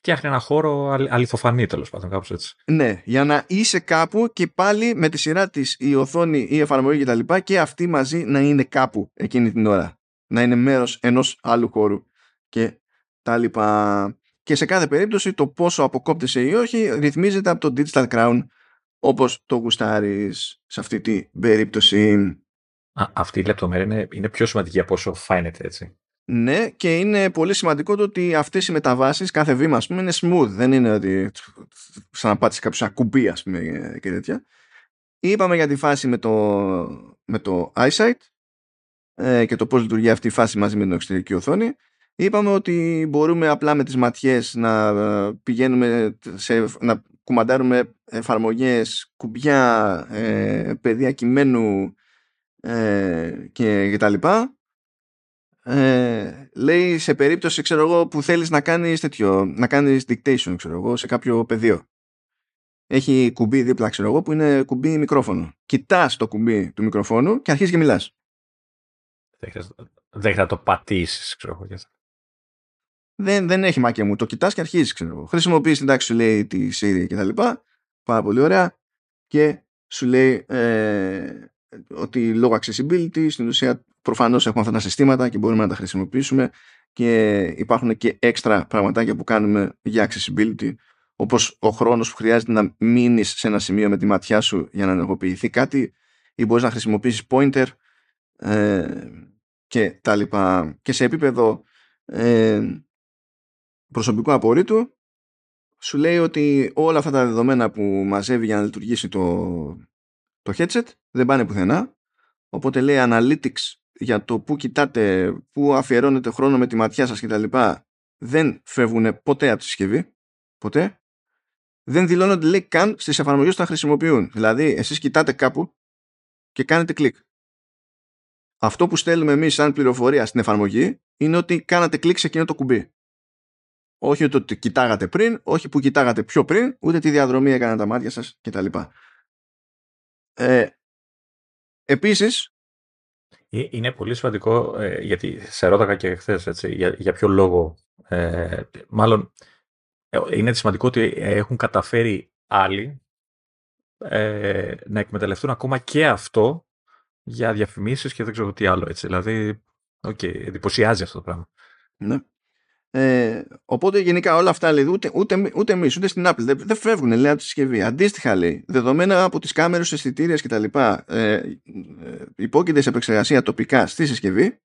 φτιάχνει 0.00 0.28
ένα 0.28 0.38
χώρο 0.38 0.88
αληθοφανή 0.90 1.66
τέλος 1.66 1.90
πάντων, 1.90 2.10
κάπως 2.10 2.30
έτσι. 2.30 2.54
Ναι, 2.64 3.02
για 3.04 3.24
να 3.24 3.44
είσαι 3.46 3.78
κάπου 3.78 4.30
και 4.32 4.46
πάλι 4.46 4.94
με 4.94 5.08
τη 5.08 5.18
σειρά 5.18 5.50
της 5.50 5.76
η 5.78 5.94
οθόνη, 5.94 6.46
η 6.50 6.58
εφαρμογή 6.60 7.04
κτλ. 7.04 7.18
Και, 7.18 7.40
και 7.40 7.60
αυτή 7.60 7.86
μαζί 7.86 8.24
να 8.24 8.40
είναι 8.40 8.64
κάπου 8.64 9.10
εκείνη 9.14 9.52
την 9.52 9.66
ώρα. 9.66 9.98
Να 10.26 10.42
είναι 10.42 10.54
μέρος 10.54 10.98
ενός 11.02 11.38
άλλου 11.42 11.68
χώρου 11.68 12.02
και 12.48 12.80
τα 13.22 13.36
λοιπά. 13.36 14.18
Και 14.42 14.54
σε 14.54 14.64
κάθε 14.64 14.86
περίπτωση 14.86 15.32
το 15.32 15.46
πόσο 15.48 15.82
αποκόπτεσαι 15.82 16.40
ή 16.40 16.54
όχι 16.54 16.88
ρυθμίζεται 16.88 17.50
από 17.50 17.70
το 17.70 17.82
Digital 17.82 18.08
Crown 18.08 18.40
όπως 18.98 19.42
το 19.46 19.56
γουστάρεις 19.56 20.62
σε 20.66 20.80
αυτή 20.80 21.00
την 21.00 21.30
περίπτωση. 21.40 22.14
Α, 22.92 23.04
αυτή 23.12 23.40
η 23.40 23.44
λεπτομέρεια 23.44 23.84
είναι, 23.84 24.08
είναι 24.12 24.28
πιο 24.28 24.46
σημαντική 24.46 24.80
από 24.80 24.94
όσο 24.94 25.14
φαίνεται 25.14 25.66
έτσι. 25.66 25.99
Ναι, 26.24 26.70
και 26.70 26.98
είναι 26.98 27.30
πολύ 27.30 27.54
σημαντικό 27.54 27.96
το 27.96 28.02
ότι 28.02 28.34
αυτές 28.34 28.68
οι 28.68 28.72
μεταβάσεις, 28.72 29.30
κάθε 29.30 29.54
βήμα, 29.54 29.76
ας 29.76 29.86
πούμε, 29.86 30.00
είναι 30.00 30.12
smooth. 30.14 30.48
Δεν 30.48 30.72
είναι 30.72 30.92
ότι 30.92 31.30
σαν 32.10 32.30
να 32.30 32.36
πάτησε 32.36 32.60
κάποιος 32.60 32.82
ένα 32.82 32.90
κουμπί, 32.90 33.28
ας 33.28 33.42
πούμε, 33.42 33.58
και 34.02 34.10
τέτοια. 34.10 34.44
Είπαμε 35.20 35.54
για 35.54 35.66
τη 35.66 35.76
φάση 35.76 36.08
με 36.08 36.18
το, 36.18 36.30
με 37.24 37.38
το 37.38 37.72
eyesight 37.76 38.12
ε, 39.14 39.46
και 39.46 39.56
το 39.56 39.66
πώς 39.66 39.82
λειτουργεί 39.82 40.10
αυτή 40.10 40.26
η 40.26 40.30
φάση 40.30 40.58
μαζί 40.58 40.76
με 40.76 40.82
την 40.82 40.92
εξωτερική 40.92 41.34
οθόνη. 41.34 41.72
Είπαμε 42.14 42.50
ότι 42.50 43.06
μπορούμε 43.08 43.48
απλά 43.48 43.74
με 43.74 43.84
τις 43.84 43.96
ματιές 43.96 44.54
να 44.54 44.88
ε, 44.88 45.32
πηγαίνουμε 45.42 46.18
σε, 46.34 46.64
να 46.80 47.02
κουμαντάρουμε 47.24 47.94
εφαρμογές, 48.04 49.12
κουμπιά, 49.16 50.06
ε, 50.10 50.72
παιδεία 50.80 51.12
κειμένου 51.12 51.94
ε, 52.60 53.48
και, 53.52 53.90
και 53.90 53.96
τα 53.96 54.08
λοιπά 54.08 54.54
ε, 55.70 56.50
λέει 56.54 56.98
σε 56.98 57.14
περίπτωση 57.14 57.62
ξέρω 57.62 57.80
εγώ, 57.80 58.06
που 58.06 58.22
θέλεις 58.22 58.50
να 58.50 58.60
κάνεις 58.60 59.00
τέτοιο, 59.00 59.44
να 59.44 59.66
κάνεις 59.66 60.04
dictation 60.08 60.54
ξέρω 60.56 60.74
εγώ, 60.74 60.96
σε 60.96 61.06
κάποιο 61.06 61.44
πεδίο. 61.44 61.88
Έχει 62.86 63.32
κουμπί 63.32 63.62
δίπλα 63.62 63.88
ξέρω 63.88 64.08
εγώ, 64.08 64.22
που 64.22 64.32
είναι 64.32 64.62
κουμπί 64.62 64.98
μικρόφωνο. 64.98 65.52
Κοιτάς 65.66 66.16
το 66.16 66.28
κουμπί 66.28 66.72
του 66.72 66.82
μικροφόνου 66.82 67.42
και 67.42 67.50
αρχίζεις 67.50 67.72
και 67.72 67.78
μιλάς. 67.78 68.16
Δεν 70.10 70.34
θα 70.34 70.46
το 70.46 70.56
πατήσεις 70.56 71.36
ξέρω 71.36 71.52
εγώ. 71.52 71.78
Δεν, 73.14 73.46
δεν 73.48 73.64
έχει 73.64 73.80
μάκια 73.80 74.04
μου. 74.04 74.16
Το 74.16 74.26
κοιτάς 74.26 74.54
και 74.54 74.60
αρχίζεις 74.60 74.92
ξέρω 74.92 75.10
εγώ. 75.10 75.24
Χρησιμοποιείς 75.24 75.78
την 75.78 75.86
τάξη 75.86 76.06
σου 76.06 76.14
λέει 76.14 76.46
τη 76.46 76.68
Siri 76.72 77.06
και 77.08 77.14
τα 77.14 77.24
λοιπά. 77.24 77.62
Πάρα 78.02 78.22
πολύ 78.22 78.40
ωραία. 78.40 78.78
Και 79.26 79.62
σου 79.92 80.06
λέει 80.06 80.44
ε, 80.48 81.44
ότι 81.94 82.34
λόγω 82.34 82.58
accessibility 82.60 83.30
στην 83.30 83.48
ουσία 83.48 83.84
προφανώς 84.02 84.46
έχουμε 84.46 84.60
αυτά 84.60 84.72
τα 84.72 84.80
συστήματα 84.80 85.28
και 85.28 85.38
μπορούμε 85.38 85.62
να 85.62 85.68
τα 85.68 85.74
χρησιμοποιήσουμε 85.74 86.50
και 86.92 87.40
υπάρχουν 87.56 87.96
και 87.96 88.16
έξτρα 88.18 88.66
πραγματάκια 88.66 89.16
που 89.16 89.24
κάνουμε 89.24 89.72
για 89.82 90.08
accessibility 90.10 90.74
όπως 91.16 91.56
ο 91.60 91.68
χρόνος 91.68 92.10
που 92.10 92.16
χρειάζεται 92.16 92.52
να 92.52 92.74
μείνεις 92.78 93.30
σε 93.30 93.46
ένα 93.46 93.58
σημείο 93.58 93.88
με 93.88 93.96
τη 93.96 94.06
ματιά 94.06 94.40
σου 94.40 94.68
για 94.72 94.86
να 94.86 94.92
ενεργοποιηθεί 94.92 95.50
κάτι 95.50 95.92
ή 96.34 96.44
μπορείς 96.44 96.62
να 96.62 96.70
χρησιμοποιήσεις 96.70 97.26
pointer 97.28 97.66
ε, 98.36 99.08
και 99.66 99.90
τα 99.90 100.16
λοιπά. 100.16 100.78
Και 100.82 100.92
σε 100.92 101.04
επίπεδο 101.04 101.62
ε, 102.04 102.62
προσωπικού 103.92 104.32
απορρίτου 104.32 104.98
σου 105.80 105.98
λέει 105.98 106.18
ότι 106.18 106.70
όλα 106.74 106.98
αυτά 106.98 107.10
τα 107.10 107.26
δεδομένα 107.26 107.70
που 107.70 107.82
μαζεύει 107.82 108.46
για 108.46 108.56
να 108.56 108.62
λειτουργήσει 108.62 109.08
το, 109.08 109.54
το 110.42 110.52
headset 110.56 110.86
δεν 111.10 111.26
πάνε 111.26 111.46
πουθενά. 111.46 111.96
Οπότε 112.48 112.80
λέει 112.80 112.96
analytics 112.98 113.79
για 114.00 114.24
το 114.24 114.40
που 114.40 114.56
κοιτάτε, 114.56 115.32
που 115.52 115.74
αφιερώνετε 115.74 116.30
χρόνο 116.30 116.58
με 116.58 116.66
τη 116.66 116.76
ματιά 116.76 117.06
σας 117.06 117.20
κτλ. 117.20 117.44
δεν 118.18 118.62
φεύγουν 118.64 119.22
ποτέ 119.22 119.48
από 119.50 119.58
τη 119.58 119.64
συσκευή. 119.64 120.14
Ποτέ. 120.58 121.00
Δεν 121.82 122.06
δηλώνονται 122.06 122.46
λέει 122.46 122.62
καν 122.62 122.94
στις 122.98 123.18
εφαρμογές 123.18 123.50
που 123.50 123.60
θα 123.60 123.66
χρησιμοποιούν. 123.66 124.30
Δηλαδή 124.30 124.64
εσείς 124.64 124.98
κοιτάτε 124.98 125.32
κάπου 125.32 125.74
και 126.52 126.64
κάνετε 126.64 126.92
κλικ. 126.92 127.16
Αυτό 128.60 128.86
που 128.86 128.96
στέλνουμε 128.96 129.32
εμείς 129.32 129.54
σαν 129.54 129.72
πληροφορία 129.72 130.26
στην 130.26 130.40
εφαρμογή 130.40 131.00
είναι 131.16 131.36
ότι 131.36 131.62
κάνατε 131.62 131.96
κλικ 131.96 132.18
σε 132.18 132.26
εκείνο 132.26 132.44
το 132.44 132.54
κουμπί. 132.54 132.92
Όχι 133.98 134.24
ότι 134.24 134.58
κοιτάγατε 134.58 135.08
πριν, 135.08 135.40
όχι 135.42 135.68
που 135.68 135.80
κοιτάγατε 135.80 136.22
πιο 136.22 136.44
πριν, 136.44 136.76
ούτε 136.80 136.98
τη 136.98 137.10
διαδρομή 137.10 137.50
έκαναν 137.50 137.76
τα 137.76 137.86
μάτια 137.86 138.10
σας 138.10 138.38
κτλ. 138.40 138.66
Ε, 140.32 140.68
επίσης, 141.84 142.46
ε, 142.46 142.59
είναι 143.50 143.92
πολύ 143.92 144.14
σημαντικό, 144.14 144.78
ε, 144.78 145.00
γιατί 145.00 145.40
σε 145.40 145.66
ρώταγα 145.66 145.96
και 145.96 146.14
χθες 146.14 146.64
για, 146.64 146.94
για 146.98 147.12
ποιο 147.12 147.28
λόγο. 147.28 147.76
Ε, 148.08 148.62
μάλλον 148.88 149.32
είναι 150.32 150.52
σημαντικό 150.52 150.86
ότι 150.86 151.12
έχουν 151.16 151.56
καταφέρει 151.56 152.30
άλλοι 152.46 153.00
ε, 153.98 154.74
να 154.86 155.00
εκμεταλλευτούν 155.00 155.50
ακόμα 155.50 155.78
και 155.78 156.08
αυτό 156.08 156.66
για 157.22 157.52
διαφημίσεις 157.52 158.14
και 158.14 158.24
δεν 158.24 158.32
ξέρω 158.32 158.52
τι 158.52 158.66
άλλο 158.66 158.86
έτσι. 158.88 159.06
Δηλαδή, 159.06 159.62
okay, 160.00 160.46
εντυπωσιάζει 160.46 161.02
αυτό 161.02 161.18
το 161.18 161.24
πράγμα. 161.24 161.48
Ναι. 161.96 162.18
Ε, 162.92 163.42
οπότε 163.64 163.98
γενικά 163.98 164.36
όλα 164.36 164.50
αυτά 164.50 164.72
λέει, 164.72 164.84
ούτε, 164.84 165.10
ούτε, 165.14 165.50
ούτε 165.54 165.72
εμείς 165.72 165.96
ούτε 165.96 166.08
στην 166.08 166.24
Apple 166.26 166.38
δεν, 166.38 166.58
δεν 166.58 166.76
φεύγουν 166.76 167.12
λέει, 167.12 167.28
από 167.28 167.38
τη 167.38 167.42
συσκευή. 167.42 167.82
Αντίστοιχα 167.82 168.34
λέει, 168.34 168.64
δεδομένα 168.66 169.24
από 169.24 169.38
τις 169.38 169.52
κάμερες, 169.52 169.92
αισθητήρια 169.92 170.36
κτλ. 170.36 170.64
Ε, 170.74 171.32
ε, 171.34 171.58
υπόκειται 172.36 172.80
σε 172.80 172.88
επεξεργασία 172.88 173.42
τοπικά 173.42 173.86
στη 173.86 174.06
συσκευή 174.06 174.60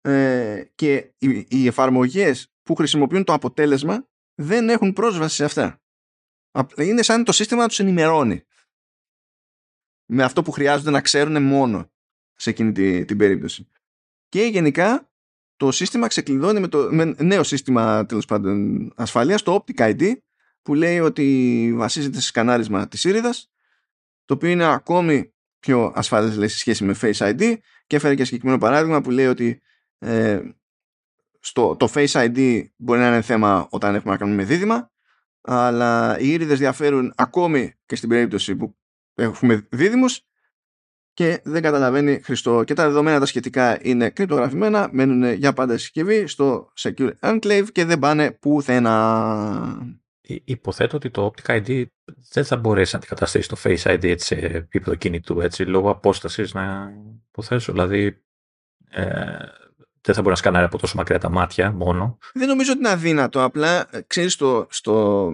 ε, 0.00 0.64
και 0.74 1.14
οι, 1.18 1.46
οι 1.48 1.66
εφαρμογές 1.66 2.52
που 2.62 2.74
χρησιμοποιούν 2.74 3.24
το 3.24 3.32
αποτέλεσμα 3.32 4.08
δεν 4.34 4.68
έχουν 4.68 4.92
πρόσβαση 4.92 5.34
σε 5.34 5.44
αυτά. 5.44 5.82
Είναι 6.76 7.02
σαν 7.02 7.24
το 7.24 7.32
σύστημα 7.32 7.62
να 7.62 7.68
τους 7.68 7.78
ενημερώνει 7.78 8.44
με 10.10 10.22
αυτό 10.22 10.42
που 10.42 10.50
χρειάζονται 10.50 10.90
να 10.90 11.00
ξέρουν 11.00 11.42
μόνο 11.42 11.92
σε 12.34 12.50
εκείνη 12.50 12.72
την, 12.72 13.06
την 13.06 13.16
περίπτωση. 13.16 13.68
Και 14.28 14.42
γενικά 14.42 15.13
το 15.56 15.70
σύστημα 15.70 16.06
ξεκλειδώνει 16.06 16.60
με, 16.60 16.68
το, 16.68 16.88
με 16.90 17.14
νέο 17.18 17.42
σύστημα 17.42 18.06
τέλος 18.06 18.24
πάντων 18.24 18.92
ασφαλείας, 18.96 19.42
το 19.42 19.64
Optic 19.64 19.94
ID, 19.94 20.12
που 20.62 20.74
λέει 20.74 20.98
ότι 20.98 21.72
βασίζεται 21.76 22.20
σε 22.20 22.26
σκανάρισμα 22.26 22.88
της 22.88 23.04
ήριδας, 23.04 23.50
το 24.24 24.34
οποίο 24.34 24.48
είναι 24.48 24.72
ακόμη 24.72 25.32
πιο 25.58 25.92
ασφαλές 25.94 26.36
λέει, 26.36 26.48
σε 26.48 26.58
σχέση 26.58 26.84
με 26.84 26.96
Face 27.00 27.16
ID 27.16 27.56
και 27.86 27.96
έφερε 27.96 28.14
και 28.14 28.24
συγκεκριμένο 28.24 28.58
παράδειγμα 28.58 29.00
που 29.00 29.10
λέει 29.10 29.26
ότι 29.26 29.62
ε, 29.98 30.40
στο, 31.40 31.76
το 31.76 31.88
Face 31.94 32.06
ID 32.06 32.64
μπορεί 32.76 33.00
να 33.00 33.06
είναι 33.06 33.22
θέμα 33.22 33.66
όταν 33.70 33.94
έχουμε 33.94 34.12
να 34.12 34.18
κάνουμε 34.18 34.36
με 34.36 34.44
δίδυμα 34.44 34.92
αλλά 35.40 36.18
οι 36.18 36.28
ήριδες 36.28 36.58
διαφέρουν 36.58 37.12
ακόμη 37.16 37.74
και 37.86 37.96
στην 37.96 38.08
περίπτωση 38.08 38.56
που 38.56 38.76
έχουμε 39.14 39.66
δίδυμους 39.70 40.26
και 41.14 41.40
δεν 41.44 41.62
καταλαβαίνει 41.62 42.20
Χριστό. 42.20 42.64
Και 42.64 42.74
τα 42.74 42.86
δεδομένα 42.86 43.18
τα 43.18 43.26
σχετικά 43.26 43.78
είναι 43.82 44.10
κρυπτογραφημένα, 44.10 44.88
μένουν 44.92 45.32
για 45.32 45.52
πάντα 45.52 45.78
συσκευή 45.78 46.26
στο 46.26 46.72
Secure 46.78 47.10
Enclave 47.20 47.66
και 47.72 47.84
δεν 47.84 47.98
πάνε 47.98 48.30
πουθενά. 48.30 49.98
Υποθέτω 50.44 50.96
ότι 50.96 51.10
το 51.10 51.32
Optic 51.32 51.60
ID 51.60 51.84
δεν 52.32 52.44
θα 52.44 52.56
μπορέσει 52.56 52.92
να 52.92 52.98
αντικαταστήσει 52.98 53.48
το 53.48 53.56
Face 53.62 53.94
ID 53.94 54.04
έτσι, 54.04 54.26
σε 54.26 54.34
επίπεδο 54.34 54.94
κινητού, 54.94 55.40
έτσι, 55.40 55.64
λόγω 55.64 55.90
απόστασης 55.90 56.54
να 56.54 56.92
υποθέσω. 57.28 57.72
Δηλαδή, 57.72 58.22
ε, 58.90 59.04
δεν 60.00 60.14
θα 60.14 60.20
μπορεί 60.20 60.28
να 60.28 60.34
σκανάρει 60.34 60.64
από 60.64 60.78
τόσο 60.78 60.96
μακριά 60.96 61.18
τα 61.18 61.28
μάτια 61.28 61.72
μόνο. 61.72 62.18
Δεν 62.34 62.48
νομίζω 62.48 62.70
ότι 62.70 62.80
είναι 62.80 62.88
αδύνατο. 62.88 63.42
Απλά, 63.42 63.96
ε, 63.96 64.00
ξέρεις, 64.06 64.32
στο, 64.32 64.66
στο, 64.70 65.28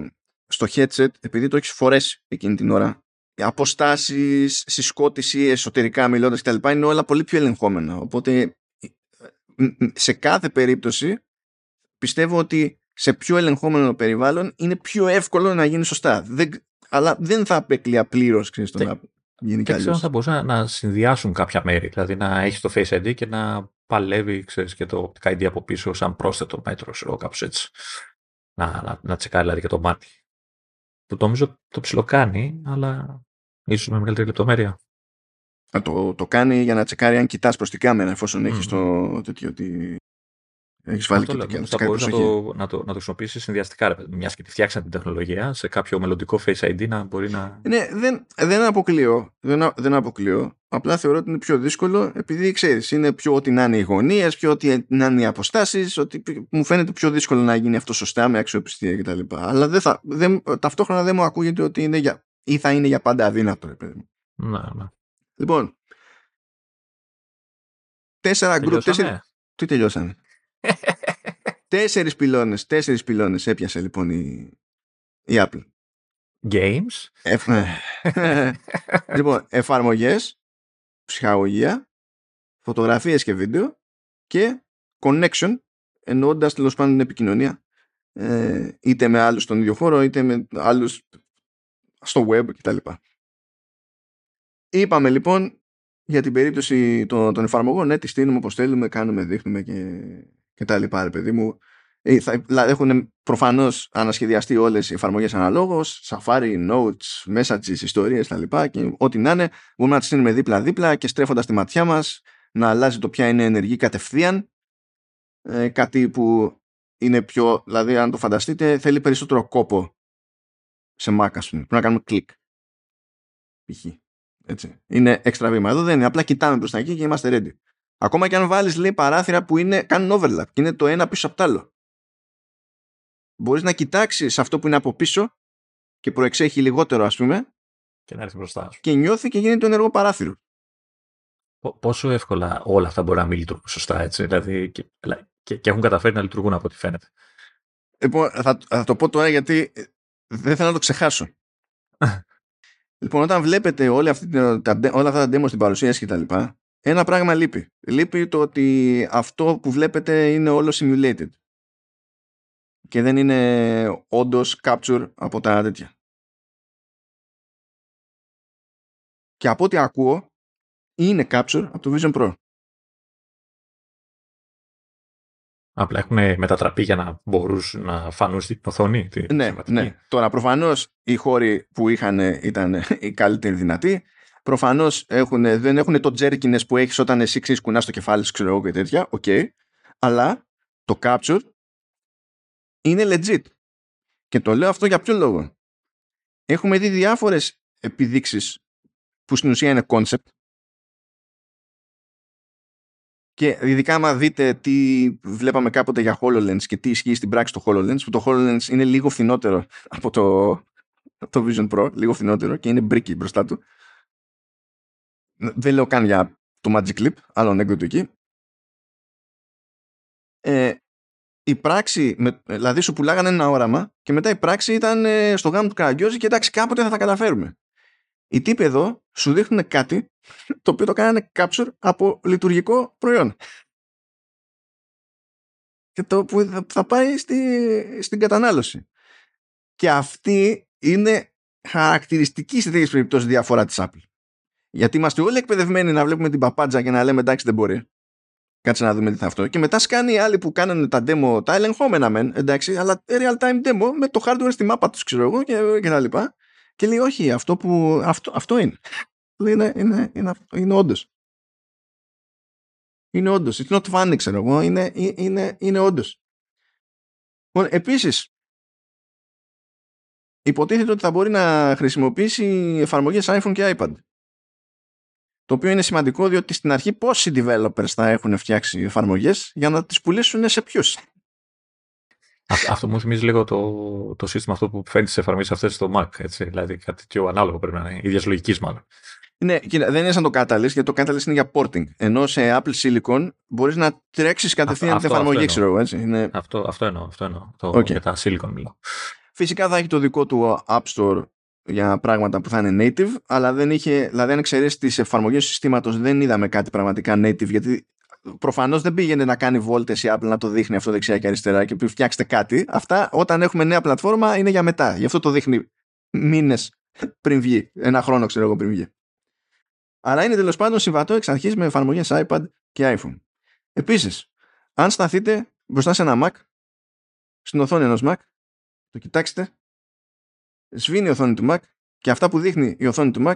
στο 0.47 0.67
headset, 0.69 1.07
επειδή 1.19 1.47
το 1.47 1.57
έχεις 1.57 1.71
φορέσει 1.71 2.23
εκείνη 2.27 2.55
την 2.55 2.71
ώρα, 2.71 3.03
αποστάσεις, 3.43 4.63
συσκότηση, 4.67 5.41
εσωτερικά 5.41 6.07
μιλώντας 6.07 6.41
κτλ. 6.41 6.69
είναι 6.69 6.85
όλα 6.85 7.03
πολύ 7.03 7.23
πιο 7.23 7.37
ελεγχόμενα. 7.37 7.97
Οπότε 7.97 8.55
σε 9.93 10.13
κάθε 10.13 10.49
περίπτωση 10.49 11.23
πιστεύω 11.97 12.37
ότι 12.37 12.79
σε 12.93 13.13
πιο 13.13 13.37
ελεγχόμενο 13.37 13.93
περιβάλλον 13.93 14.53
είναι 14.55 14.75
πιο 14.75 15.07
εύκολο 15.07 15.53
να 15.53 15.65
γίνει 15.65 15.85
σωστά. 15.85 16.21
Δεν, 16.21 16.49
αλλά 16.89 17.15
δεν 17.19 17.45
θα 17.45 17.55
απέκλεια 17.55 18.05
πλήρως 18.05 18.49
το 18.49 18.83
να 18.83 18.99
γίνει 19.39 19.63
Δεν 19.63 19.77
ξέρω 19.77 19.93
αν 19.93 19.99
θα 19.99 20.09
μπορούσαν 20.09 20.45
να 20.45 20.67
συνδυάσουν 20.67 21.33
κάποια 21.33 21.61
μέρη. 21.65 21.87
Δηλαδή 21.87 22.15
να 22.15 22.41
έχει 22.41 22.61
το 22.61 22.71
Face 22.75 22.87
ID 22.87 23.13
και 23.13 23.25
να 23.25 23.69
παλεύει 23.85 24.43
ξέρεις, 24.43 24.75
και 24.75 24.85
το 24.85 25.11
ID 25.23 25.43
από 25.43 25.63
πίσω 25.63 25.93
σαν 25.93 26.15
πρόσθετο 26.15 26.61
μέτρο, 26.65 26.91
ξέρω, 26.91 27.15
κάπως 27.15 27.41
έτσι. 27.41 27.69
Να, 28.53 28.81
να, 28.81 28.99
να 29.01 29.15
τσεκάρει 29.15 29.43
δηλαδή 29.43 29.61
και 29.61 29.67
το 29.67 29.79
μάτι. 29.79 30.07
Που 31.05 31.17
νομίζω 31.19 31.57
το 31.67 31.79
ψιλοκάνει, 31.79 32.61
αλλά 32.65 33.21
ίσως 33.73 33.87
με 33.87 33.97
μεγαλύτερη 33.97 34.27
λεπτομέρεια. 34.27 34.77
το, 35.83 36.13
το 36.13 36.27
κάνει 36.27 36.61
για 36.61 36.73
να 36.73 36.83
τσεκάρει 36.83 37.17
αν 37.17 37.27
κοιτάς 37.27 37.55
προς 37.55 37.69
την 37.69 37.79
κάμερα 37.79 38.11
εφόσον 38.11 38.43
mm. 38.43 38.45
έχεις 38.45 38.67
το 38.67 39.21
τέτοιο 39.21 39.49
ότι 39.49 39.95
έχεις 40.83 41.07
βάλει 41.07 41.25
και, 41.25 41.33
και, 41.47 41.65
θα 41.65 41.85
μπορείς 41.85 42.05
να 42.05 42.11
το, 42.11 42.53
να, 42.55 42.67
το, 42.67 42.77
να 42.77 42.85
το 42.85 42.91
χρησιμοποιήσεις 42.91 43.43
συνδυαστικά, 43.43 43.97
μιας 44.09 44.35
και 44.35 44.43
τη 44.43 44.49
φτιάξαν 44.49 44.81
την 44.81 44.91
τεχνολογία 44.91 45.53
σε 45.53 45.67
κάποιο 45.67 45.99
μελλοντικό 45.99 46.39
Face 46.45 46.59
ID 46.59 46.87
να 46.87 47.03
μπορεί 47.03 47.29
να... 47.29 47.59
Ναι, 47.67 47.87
δεν, 47.93 48.25
δεν 48.37 48.61
αποκλείω. 48.61 49.33
Δεν, 49.39 49.71
δεν 49.75 49.93
αποκλείω. 49.93 50.55
Απλά 50.67 50.97
θεωρώ 50.97 51.17
ότι 51.17 51.29
είναι 51.29 51.37
πιο 51.37 51.57
δύσκολο 51.57 52.11
επειδή 52.15 52.51
ξέρεις, 52.51 52.91
είναι 52.91 53.13
πιο 53.13 53.33
ότι 53.33 53.51
να 53.51 53.63
είναι 53.63 53.77
οι 53.77 53.81
γωνίες, 53.81 54.37
πιο 54.37 54.51
ότι 54.51 54.85
να 54.87 55.05
είναι 55.05 55.21
οι 55.21 55.25
αποστάσεις, 55.25 55.97
ότι 55.97 56.23
μου 56.49 56.63
φαίνεται 56.63 56.91
πιο 56.91 57.11
δύσκολο 57.11 57.41
να 57.41 57.55
γίνει 57.55 57.75
αυτό 57.75 57.93
σωστά 57.93 58.27
με 58.27 58.37
αξιοπιστία 58.37 58.97
κτλ. 58.97 59.19
Αλλά 59.29 59.67
δεν 59.67 59.81
θα, 59.81 59.99
δεν, 60.03 60.43
ταυτόχρονα 60.59 61.03
δεν 61.03 61.15
μου 61.15 61.23
ακούγεται 61.23 61.61
ότι 61.61 61.83
είναι 61.83 61.97
για, 61.97 62.25
ή 62.43 62.57
θα 62.57 62.71
είναι 62.71 62.87
για 62.87 63.01
πάντα 63.01 63.25
αδύνατο. 63.25 63.67
Ρε 63.67 63.75
παιδί. 63.75 64.09
Ναι, 64.35 64.59
ναι. 64.73 64.85
Λοιπόν, 65.35 65.77
τέσσερα 68.19 68.59
γκρουπ. 68.59 68.83
Τέσσερα... 68.83 69.25
Τι 69.55 69.65
τελειώσανε. 69.65 70.15
τέσσερις 71.67 72.15
πυλώνες, 72.15 72.65
τέσσερις 72.65 73.03
πυλώνες 73.03 73.47
έπιασε 73.47 73.81
λοιπόν 73.81 74.09
η, 74.09 74.51
η 75.23 75.35
Apple. 75.37 75.63
Games; 76.49 77.07
Ναι. 77.45 77.77
λοιπόν, 79.15 79.45
εφαρμογές, 79.49 80.39
ψυχαγωγία, 81.05 81.89
φωτογραφίες 82.61 83.23
και 83.23 83.33
βίντεο 83.33 83.79
και 84.27 84.63
connection, 84.99 85.55
εννοώντας 86.03 86.53
τέλος 86.53 86.75
πάντων 86.75 86.91
την 86.91 87.01
επικοινωνία. 87.01 87.63
Ε, 88.13 88.71
είτε 88.81 89.07
με 89.07 89.19
άλλους 89.19 89.43
στον 89.43 89.59
ίδιο 89.59 89.73
χώρο, 89.73 90.01
είτε 90.01 90.21
με 90.21 90.47
άλλους 90.51 91.07
στο 92.01 92.27
web 92.29 92.45
κτλ. 92.57 92.77
Είπαμε 94.69 95.09
λοιπόν 95.09 95.61
για 96.05 96.21
την 96.21 96.33
περίπτωση 96.33 97.05
των, 97.05 97.33
των 97.33 97.43
εφαρμογών, 97.43 97.87
ναι, 97.87 97.97
τη 97.97 98.07
στείλουμε 98.07 98.37
όπως 98.37 98.55
θέλουμε, 98.55 98.87
κάνουμε, 98.87 99.23
δείχνουμε 99.23 99.61
και, 99.61 100.01
και 100.53 100.65
τα 100.65 100.77
λοιπά, 100.77 101.03
ρε 101.03 101.09
παιδί 101.09 101.31
μου. 101.31 101.57
Ε, 102.01 102.19
θα, 102.19 102.43
έχουν 102.67 103.13
προφανώς 103.23 103.89
ανασχεδιαστεί 103.91 104.57
όλες 104.57 104.89
οι 104.89 104.93
εφαρμογές 104.93 105.33
αναλόγως, 105.33 106.09
Safari, 106.09 106.69
Notes, 106.71 107.35
Messages, 107.35 107.81
ιστορίες 107.81 108.27
τα 108.27 108.37
λοιπά 108.37 108.67
και 108.67 108.93
ό,τι 108.97 109.17
να 109.17 109.31
είναι, 109.31 109.49
μπορούμε 109.77 109.95
να 109.95 109.97
τις 109.97 110.07
στείλουμε 110.07 110.31
δίπλα-δίπλα 110.31 110.95
και 110.95 111.07
στρέφοντας 111.07 111.45
τη 111.45 111.53
ματιά 111.53 111.85
μας 111.85 112.21
να 112.51 112.69
αλλάζει 112.69 112.99
το 112.99 113.09
ποια 113.09 113.27
είναι 113.27 113.43
ενεργή 113.43 113.75
κατευθείαν, 113.75 114.49
ε, 115.41 115.69
κάτι 115.69 116.09
που 116.09 116.55
είναι 116.97 117.21
πιο, 117.21 117.63
δηλαδή 117.65 117.97
αν 117.97 118.11
το 118.11 118.17
φανταστείτε, 118.17 118.77
θέλει 118.77 119.01
περισσότερο 119.01 119.47
κόπο 119.47 119.95
σε 121.01 121.17
Mac, 121.19 121.29
ας 121.33 121.49
πούμε. 121.49 121.65
Πρέπει 121.65 121.73
να 121.73 121.81
κάνουμε 121.81 122.01
κλικ. 122.05 122.29
Π.χ. 123.65 123.85
Έτσι. 124.45 124.81
Είναι 124.87 125.21
έξτρα 125.23 125.49
βήμα. 125.49 125.69
Εδώ 125.69 125.83
δεν 125.83 125.95
είναι. 125.95 126.05
Απλά 126.05 126.23
κοιτάμε 126.23 126.57
προς 126.57 126.71
τα 126.71 126.77
εκεί 126.77 126.95
και 126.95 127.03
είμαστε 127.03 127.29
ready. 127.31 127.57
Ακόμα 127.97 128.27
και 128.27 128.35
αν 128.35 128.47
βάλεις 128.47 128.75
λέει 128.75 128.93
παράθυρα 128.93 129.45
που 129.45 129.57
είναι, 129.57 129.83
κάνουν 129.83 130.19
overlap 130.19 130.45
και 130.53 130.61
είναι 130.61 130.73
το 130.73 130.87
ένα 130.87 131.07
πίσω 131.07 131.27
από 131.27 131.35
το 131.35 131.43
άλλο. 131.43 131.73
Μπορείς 133.35 133.63
να 133.63 133.71
κοιτάξεις 133.71 134.39
αυτό 134.39 134.59
που 134.59 134.67
είναι 134.67 134.75
από 134.75 134.93
πίσω 134.93 135.35
και 135.99 136.11
προεξέχει 136.11 136.61
λιγότερο 136.61 137.05
ας 137.05 137.15
πούμε 137.15 137.53
και 138.03 138.15
να 138.15 138.21
έρθει 138.21 138.37
μπροστά 138.37 138.69
και 138.81 138.93
νιώθει 138.93 139.29
και 139.29 139.39
γίνεται 139.39 139.57
το 139.57 139.65
ενεργό 139.65 139.89
παράθυρο. 139.89 140.35
Πόσο 141.79 142.09
εύκολα 142.09 142.61
όλα 142.65 142.87
αυτά 142.87 143.03
μπορεί 143.03 143.19
να 143.19 143.25
μην 143.25 143.37
λειτουργούν 143.37 143.67
σωστά, 143.67 144.01
έτσι, 144.01 144.25
δηλαδή, 144.25 144.71
και, 144.71 144.91
και, 145.43 145.57
και 145.57 145.69
έχουν 145.69 145.81
καταφέρει 145.81 146.15
να 146.15 146.21
λειτουργούν 146.21 146.53
από 146.53 146.65
ό,τι 146.65 146.75
φαίνεται. 146.75 147.07
Λοιπόν, 147.97 148.29
θα, 148.29 148.57
θα 148.69 148.83
το 148.83 148.95
πω 148.95 149.09
τώρα 149.09 149.27
γιατί 149.27 149.71
ε, 149.75 149.83
δεν 150.33 150.55
θέλω 150.55 150.67
να 150.67 150.73
το 150.73 150.79
ξεχάσω. 150.79 151.27
λοιπόν, 153.03 153.21
όταν 153.21 153.41
βλέπετε 153.41 153.89
όλα, 153.89 154.11
αυτή, 154.11 154.27
τα, 154.61 154.79
όλα 154.93 155.09
αυτά 155.09 155.29
τα 155.29 155.37
demo 155.37 155.47
στην 155.47 155.59
παρουσίαση 155.59 155.99
και 155.99 156.05
τα 156.05 156.17
λοιπά, 156.17 156.59
ένα 156.79 157.03
πράγμα 157.03 157.33
λείπει. 157.33 157.67
Λείπει 157.87 158.27
το 158.27 158.41
ότι 158.41 159.07
αυτό 159.11 159.59
που 159.61 159.71
βλέπετε 159.71 160.33
είναι 160.33 160.49
όλο 160.49 160.71
simulated. 160.73 161.29
Και 162.87 163.01
δεν 163.01 163.17
είναι 163.17 164.03
όντως 164.07 164.59
capture 164.63 165.11
από 165.15 165.39
τα 165.39 165.61
τέτοια. 165.61 165.93
Και 169.37 169.47
από 169.47 169.63
ό,τι 169.63 169.77
ακούω, 169.77 170.27
είναι 170.95 171.27
capture 171.31 171.69
από 171.73 171.79
το 171.79 171.95
Vision 171.95 172.13
Pro. 172.13 172.33
Απλά 175.73 175.99
έχουν 175.99 176.17
μετατραπεί 176.37 176.83
για 176.83 176.95
να 176.95 177.21
μπορούν 177.23 177.61
να 177.73 178.11
φανούν 178.11 178.41
στην 178.41 178.59
οθόνη. 178.63 179.07
Τη 179.07 179.33
ναι, 179.33 179.53
ναι. 179.65 179.95
Τώρα 180.07 180.29
προφανώς 180.29 180.87
οι 181.03 181.15
χώροι 181.15 181.67
που 181.73 181.89
είχαν 181.89 182.19
ήταν 182.19 182.83
οι 182.99 183.11
καλύτεροι 183.11 183.55
δυνατοί. 183.55 184.03
Προφανώς 184.43 185.05
δεν 185.37 185.77
έχουν 185.77 186.01
το 186.01 186.11
jerkiness 186.11 186.65
που 186.65 186.77
έχεις 186.77 186.99
όταν 186.99 187.21
εσύ 187.21 187.39
ξέρεις 187.39 187.61
κουνάς 187.61 187.85
το 187.85 187.91
κεφάλι 187.91 188.23
σου, 188.23 188.31
ξέρω 188.31 188.49
εγώ 188.49 188.63
και 188.63 188.71
τέτοια. 188.71 189.07
OK. 189.09 189.23
Okay. 189.25 189.47
Αλλά 189.99 190.47
το 190.85 190.99
capture 191.01 191.39
είναι 192.81 193.03
legit. 193.05 193.41
Και 194.27 194.39
το 194.39 194.55
λέω 194.55 194.69
αυτό 194.69 194.85
για 194.85 194.99
ποιο 194.99 195.17
λόγο. 195.17 195.55
Έχουμε 196.45 196.77
δει 196.77 196.89
διάφορες 196.89 197.61
επιδείξεις 197.79 198.59
που 199.25 199.35
στην 199.35 199.49
ουσία 199.49 199.69
είναι 199.69 199.85
concept 199.87 200.25
και 203.41 203.57
ειδικά 203.61 203.95
άμα 203.95 204.15
δείτε 204.15 204.53
τι 204.53 205.09
βλέπαμε 205.23 205.69
κάποτε 205.69 206.01
για 206.01 206.17
HoloLens 206.21 206.63
και 206.65 206.77
τι 206.77 206.89
ισχύει 206.89 207.13
στην 207.13 207.29
πράξη 207.29 207.53
το 207.53 207.63
HoloLens, 207.65 208.03
που 208.03 208.09
το 208.09 208.23
HoloLens 208.25 208.63
είναι 208.69 208.85
λίγο 208.85 209.09
φθηνότερο 209.09 209.65
από 209.87 210.09
το, 210.09 210.53
το 211.29 211.45
Vision 211.47 211.69
Pro, 211.69 211.91
λίγο 211.93 212.13
φθηνότερο 212.13 212.55
και 212.55 212.69
είναι 212.69 212.81
μπρίκι 212.81 213.15
μπροστά 213.15 213.45
του. 213.45 213.63
Δεν 215.35 215.73
λέω 215.73 215.87
καν 215.87 216.05
για 216.05 216.39
το 216.59 216.73
Magic 216.75 216.99
Clip, 216.99 217.13
άλλο 217.33 217.49
ανέκδοτο 217.49 217.85
εκεί. 217.85 218.09
Ε, 220.39 220.73
η 221.43 221.55
πράξη, 221.55 222.15
με, 222.17 222.41
δηλαδή 222.45 222.81
σου 222.81 222.93
πουλάγανε 222.93 223.29
ένα 223.29 223.49
όραμα 223.49 223.93
και 224.01 224.13
μετά 224.13 224.29
η 224.29 224.35
πράξη 224.35 224.73
ήταν 224.73 225.05
ε, 225.05 225.35
στο 225.35 225.49
γάμο 225.49 225.67
του 225.67 225.75
Καραγκιόζη 225.75 226.17
και 226.17 226.25
εντάξει 226.25 226.49
κάποτε 226.49 226.83
θα 226.83 226.89
τα 226.89 226.97
καταφέρουμε. 226.97 227.57
Οι 228.31 228.41
τύποι 228.41 228.63
εδώ 228.63 229.03
σου 229.15 229.33
δείχνουν 229.33 229.67
κάτι 229.67 230.11
το 230.61 230.71
οποίο 230.71 230.85
το 230.85 230.93
κάνανε 230.93 231.31
capture 231.35 231.67
από 231.79 232.19
λειτουργικό 232.23 232.95
προϊόν. 232.97 233.35
Και 235.91 236.03
το 236.03 236.25
που 236.25 236.65
θα 236.67 236.85
πάει 236.85 237.17
στη, 237.17 237.99
στην 238.01 238.19
κατανάλωση. 238.19 238.87
Και 239.75 239.91
αυτή 239.91 240.67
είναι 240.79 241.33
χαρακτηριστική 241.67 242.61
σε 242.61 242.71
τέτοιες 242.71 242.89
περιπτώσεις 242.89 243.27
διαφορά 243.27 243.65
της 243.65 243.79
Apple. 243.79 244.01
Γιατί 244.69 244.97
είμαστε 244.97 245.21
όλοι 245.21 245.37
εκπαιδευμένοι 245.37 245.91
να 245.91 246.05
βλέπουμε 246.05 246.29
την 246.29 246.39
παπάντζα 246.39 246.81
και 246.81 246.91
να 246.91 247.03
λέμε 247.03 247.19
εντάξει 247.19 247.45
δεν 247.45 247.53
μπορεί. 247.53 247.89
Κάτσε 248.61 248.83
να 248.83 248.93
δούμε 248.93 249.11
τι 249.11 249.17
θα 249.17 249.25
αυτό. 249.25 249.47
Και 249.47 249.59
μετά 249.59 249.79
σκάνει 249.79 250.13
οι 250.13 250.17
άλλοι 250.17 250.37
που 250.37 250.51
κάνανε 250.51 250.87
τα 250.87 251.03
demo, 251.07 251.45
τα 251.45 251.55
ελεγχόμενα 251.55 252.09
μεν, 252.09 252.33
εντάξει, 252.35 252.77
αλλά 252.77 253.03
real 253.05 253.37
time 253.37 253.61
demo 253.65 253.91
με 253.97 254.07
το 254.07 254.21
hardware 254.25 254.51
στη 254.51 254.63
μάπα 254.63 254.89
τους, 254.89 255.03
ξέρω 255.03 255.23
εγώ 255.23 255.43
και, 255.43 255.79
και 255.81 255.89
τα 255.89 255.99
λοιπά. 255.99 256.35
Και 256.81 256.87
λέει 256.87 256.97
όχι, 256.97 257.31
αυτό, 257.31 257.57
που, 257.57 258.01
αυτό, 258.03 258.31
αυτό 258.35 258.57
είναι. 258.57 258.77
Είναι, 259.37 259.73
είναι, 259.75 260.11
είναι, 260.15 260.33
είναι 260.53 260.73
όντως. 260.73 261.11
Είναι 263.09 263.29
όντως. 263.29 263.61
It's 263.61 263.79
not 263.79 263.83
funny, 263.91 264.15
ξέρω 264.17 264.37
εγώ. 264.37 264.61
Είναι, 264.61 264.91
είναι, 264.95 265.57
είναι 265.59 265.79
όντως. 265.79 266.21
Λοιπόν, 267.51 267.73
επίσης, 267.73 268.33
υποτίθεται 270.41 270.91
ότι 270.91 271.01
θα 271.01 271.11
μπορεί 271.11 271.29
να 271.29 271.73
χρησιμοποιήσει 271.77 272.45
εφαρμογές 272.81 273.25
iPhone 273.29 273.51
και 273.53 273.75
iPad. 273.77 273.93
Το 275.45 275.53
οποίο 275.53 275.69
είναι 275.69 275.81
σημαντικό 275.81 276.27
διότι 276.27 276.53
στην 276.53 276.71
αρχή 276.71 276.93
πόσοι 276.93 277.31
developers 277.35 277.87
θα 277.87 278.09
έχουν 278.09 278.37
φτιάξει 278.37 278.79
εφαρμογές 278.79 279.51
για 279.55 279.69
να 279.69 279.85
τις 279.85 280.01
πουλήσουν 280.01 280.49
σε 280.49 280.61
ποιους; 280.61 280.97
Αυτό 282.69 282.87
μου 282.87 282.99
θυμίζει 282.99 283.25
λίγο 283.25 283.43
το, 283.43 284.15
το 284.15 284.27
σύστημα 284.27 284.55
αυτό 284.55 284.69
που 284.69 284.83
φαίνεται 284.87 285.11
σε 285.11 285.19
εφαρμογές 285.19 285.51
αυτές 285.51 285.73
στο 285.73 285.91
Mac. 285.95 286.07
Έτσι, 286.17 286.43
δηλαδή 286.43 286.77
κάτι 286.77 287.03
πιο 287.07 287.25
ανάλογο 287.25 287.59
πρέπει 287.59 287.75
να 287.75 287.89
είναι, 287.89 287.99
ίδιας 288.03 288.25
λογικής 288.25 288.59
μάλλον. 288.59 288.85
Ναι, 289.37 289.59
κοίτα, 289.59 289.91
δεν 289.91 290.01
είναι 290.01 290.11
σαν 290.11 290.23
το 290.23 290.29
Catalyst, 290.33 290.69
γιατί 290.69 290.83
το 290.83 290.93
Catalyst 290.95 291.25
είναι 291.25 291.33
για 291.33 291.51
porting. 291.53 291.83
Ενώ 291.97 292.27
σε 292.27 292.57
Apple 292.57 292.73
Silicon 292.73 293.27
μπορείς 293.47 293.75
να 293.75 294.01
τρέξεις 294.09 294.53
κατευθείαν 294.53 294.97
την 294.97 295.11
εφαρμογή, 295.11 295.45
ξέρω 295.45 295.65
εγώ. 295.65 295.97
Είναι... 296.01 296.29
Αυτό, 296.33 296.65
αυτό 296.67 296.85
εννοώ. 296.85 297.05
Αυτό 297.05 297.25
εννοώ. 297.25 297.47
Το, 297.57 297.69
okay. 297.69 297.85
Για 297.85 298.01
τα 298.01 298.15
Silicon 298.17 298.49
μιλάω. 298.53 298.73
Φυσικά 299.33 299.67
θα 299.69 299.77
έχει 299.77 299.87
το 299.87 299.99
δικό 299.99 300.25
του 300.25 300.63
App 300.67 300.83
Store 300.83 301.23
για 301.63 301.99
πράγματα 301.99 302.41
που 302.41 302.49
θα 302.49 302.59
είναι 302.59 302.93
native, 302.97 303.09
αλλά 303.27 303.53
δεν 303.53 303.71
είχε, 303.71 304.07
δηλαδή 304.09 304.31
αν 304.31 304.39
εξαιρέσεις 304.39 304.77
τις 304.77 304.99
εφαρμογές 304.99 305.43
του 305.43 305.49
συστήματος, 305.49 305.99
δεν 305.99 306.21
είδαμε 306.21 306.47
κάτι 306.47 306.69
πραγματικά 306.69 307.13
native, 307.17 307.49
γιατί 307.49 307.87
προφανώς 308.39 308.81
δεν 308.81 308.93
πήγαινε 308.93 309.25
να 309.25 309.35
κάνει 309.35 309.59
βόλτες 309.59 310.03
η 310.03 310.07
Apple 310.11 310.21
να 310.21 310.37
το 310.37 310.47
δείχνει 310.47 310.75
αυτό 310.75 310.91
δεξιά 310.91 311.17
και 311.17 311.27
αριστερά 311.27 311.65
και 311.65 311.75
πει 311.75 311.87
φτιάξτε 311.87 312.23
κάτι. 312.23 312.65
Αυτά 312.67 313.09
όταν 313.11 313.41
έχουμε 313.41 313.63
νέα 313.63 313.81
πλατφόρμα 313.81 314.37
είναι 314.37 314.49
για 314.49 314.63
μετά. 314.63 314.97
Γι' 314.97 315.05
αυτό 315.05 315.19
το 315.19 315.29
δείχνει 315.29 315.71
μήνες 316.09 316.73
πριν 317.21 317.41
βγει. 317.41 317.71
Ένα 317.73 318.01
χρόνο 318.01 318.25
ξέρω 318.25 318.45
εγώ 318.45 318.55
πριν 318.55 318.69
βγει. 318.69 318.87
Άρα 319.99 320.23
είναι 320.23 320.35
τέλος 320.35 320.55
πάντων 320.55 320.79
συμβατό 320.79 321.13
εξ 321.13 321.29
αρχής 321.29 321.55
με 321.55 321.65
εφαρμογές 321.65 322.07
iPad 322.11 322.43
και 322.71 322.97
iPhone. 322.97 323.19
Επίσης, 323.73 324.31
αν 324.73 324.91
σταθείτε 324.91 325.51
μπροστά 325.65 325.93
σε 325.93 326.01
ένα 326.01 326.13
Mac, 326.23 326.31
στην 327.41 327.59
οθόνη 327.59 327.83
ενός 327.83 328.01
Mac, 328.03 328.15
το 328.89 328.99
κοιτάξτε, 328.99 329.49
σβήνει 330.69 331.07
η 331.07 331.09
οθόνη 331.09 331.33
του 331.33 331.45
Mac 331.49 331.57
και 331.97 332.11
αυτά 332.11 332.29
που 332.29 332.39
δείχνει 332.39 332.75
η 332.79 332.85
οθόνη 332.87 333.11
του 333.11 333.23
Mac 333.25 333.35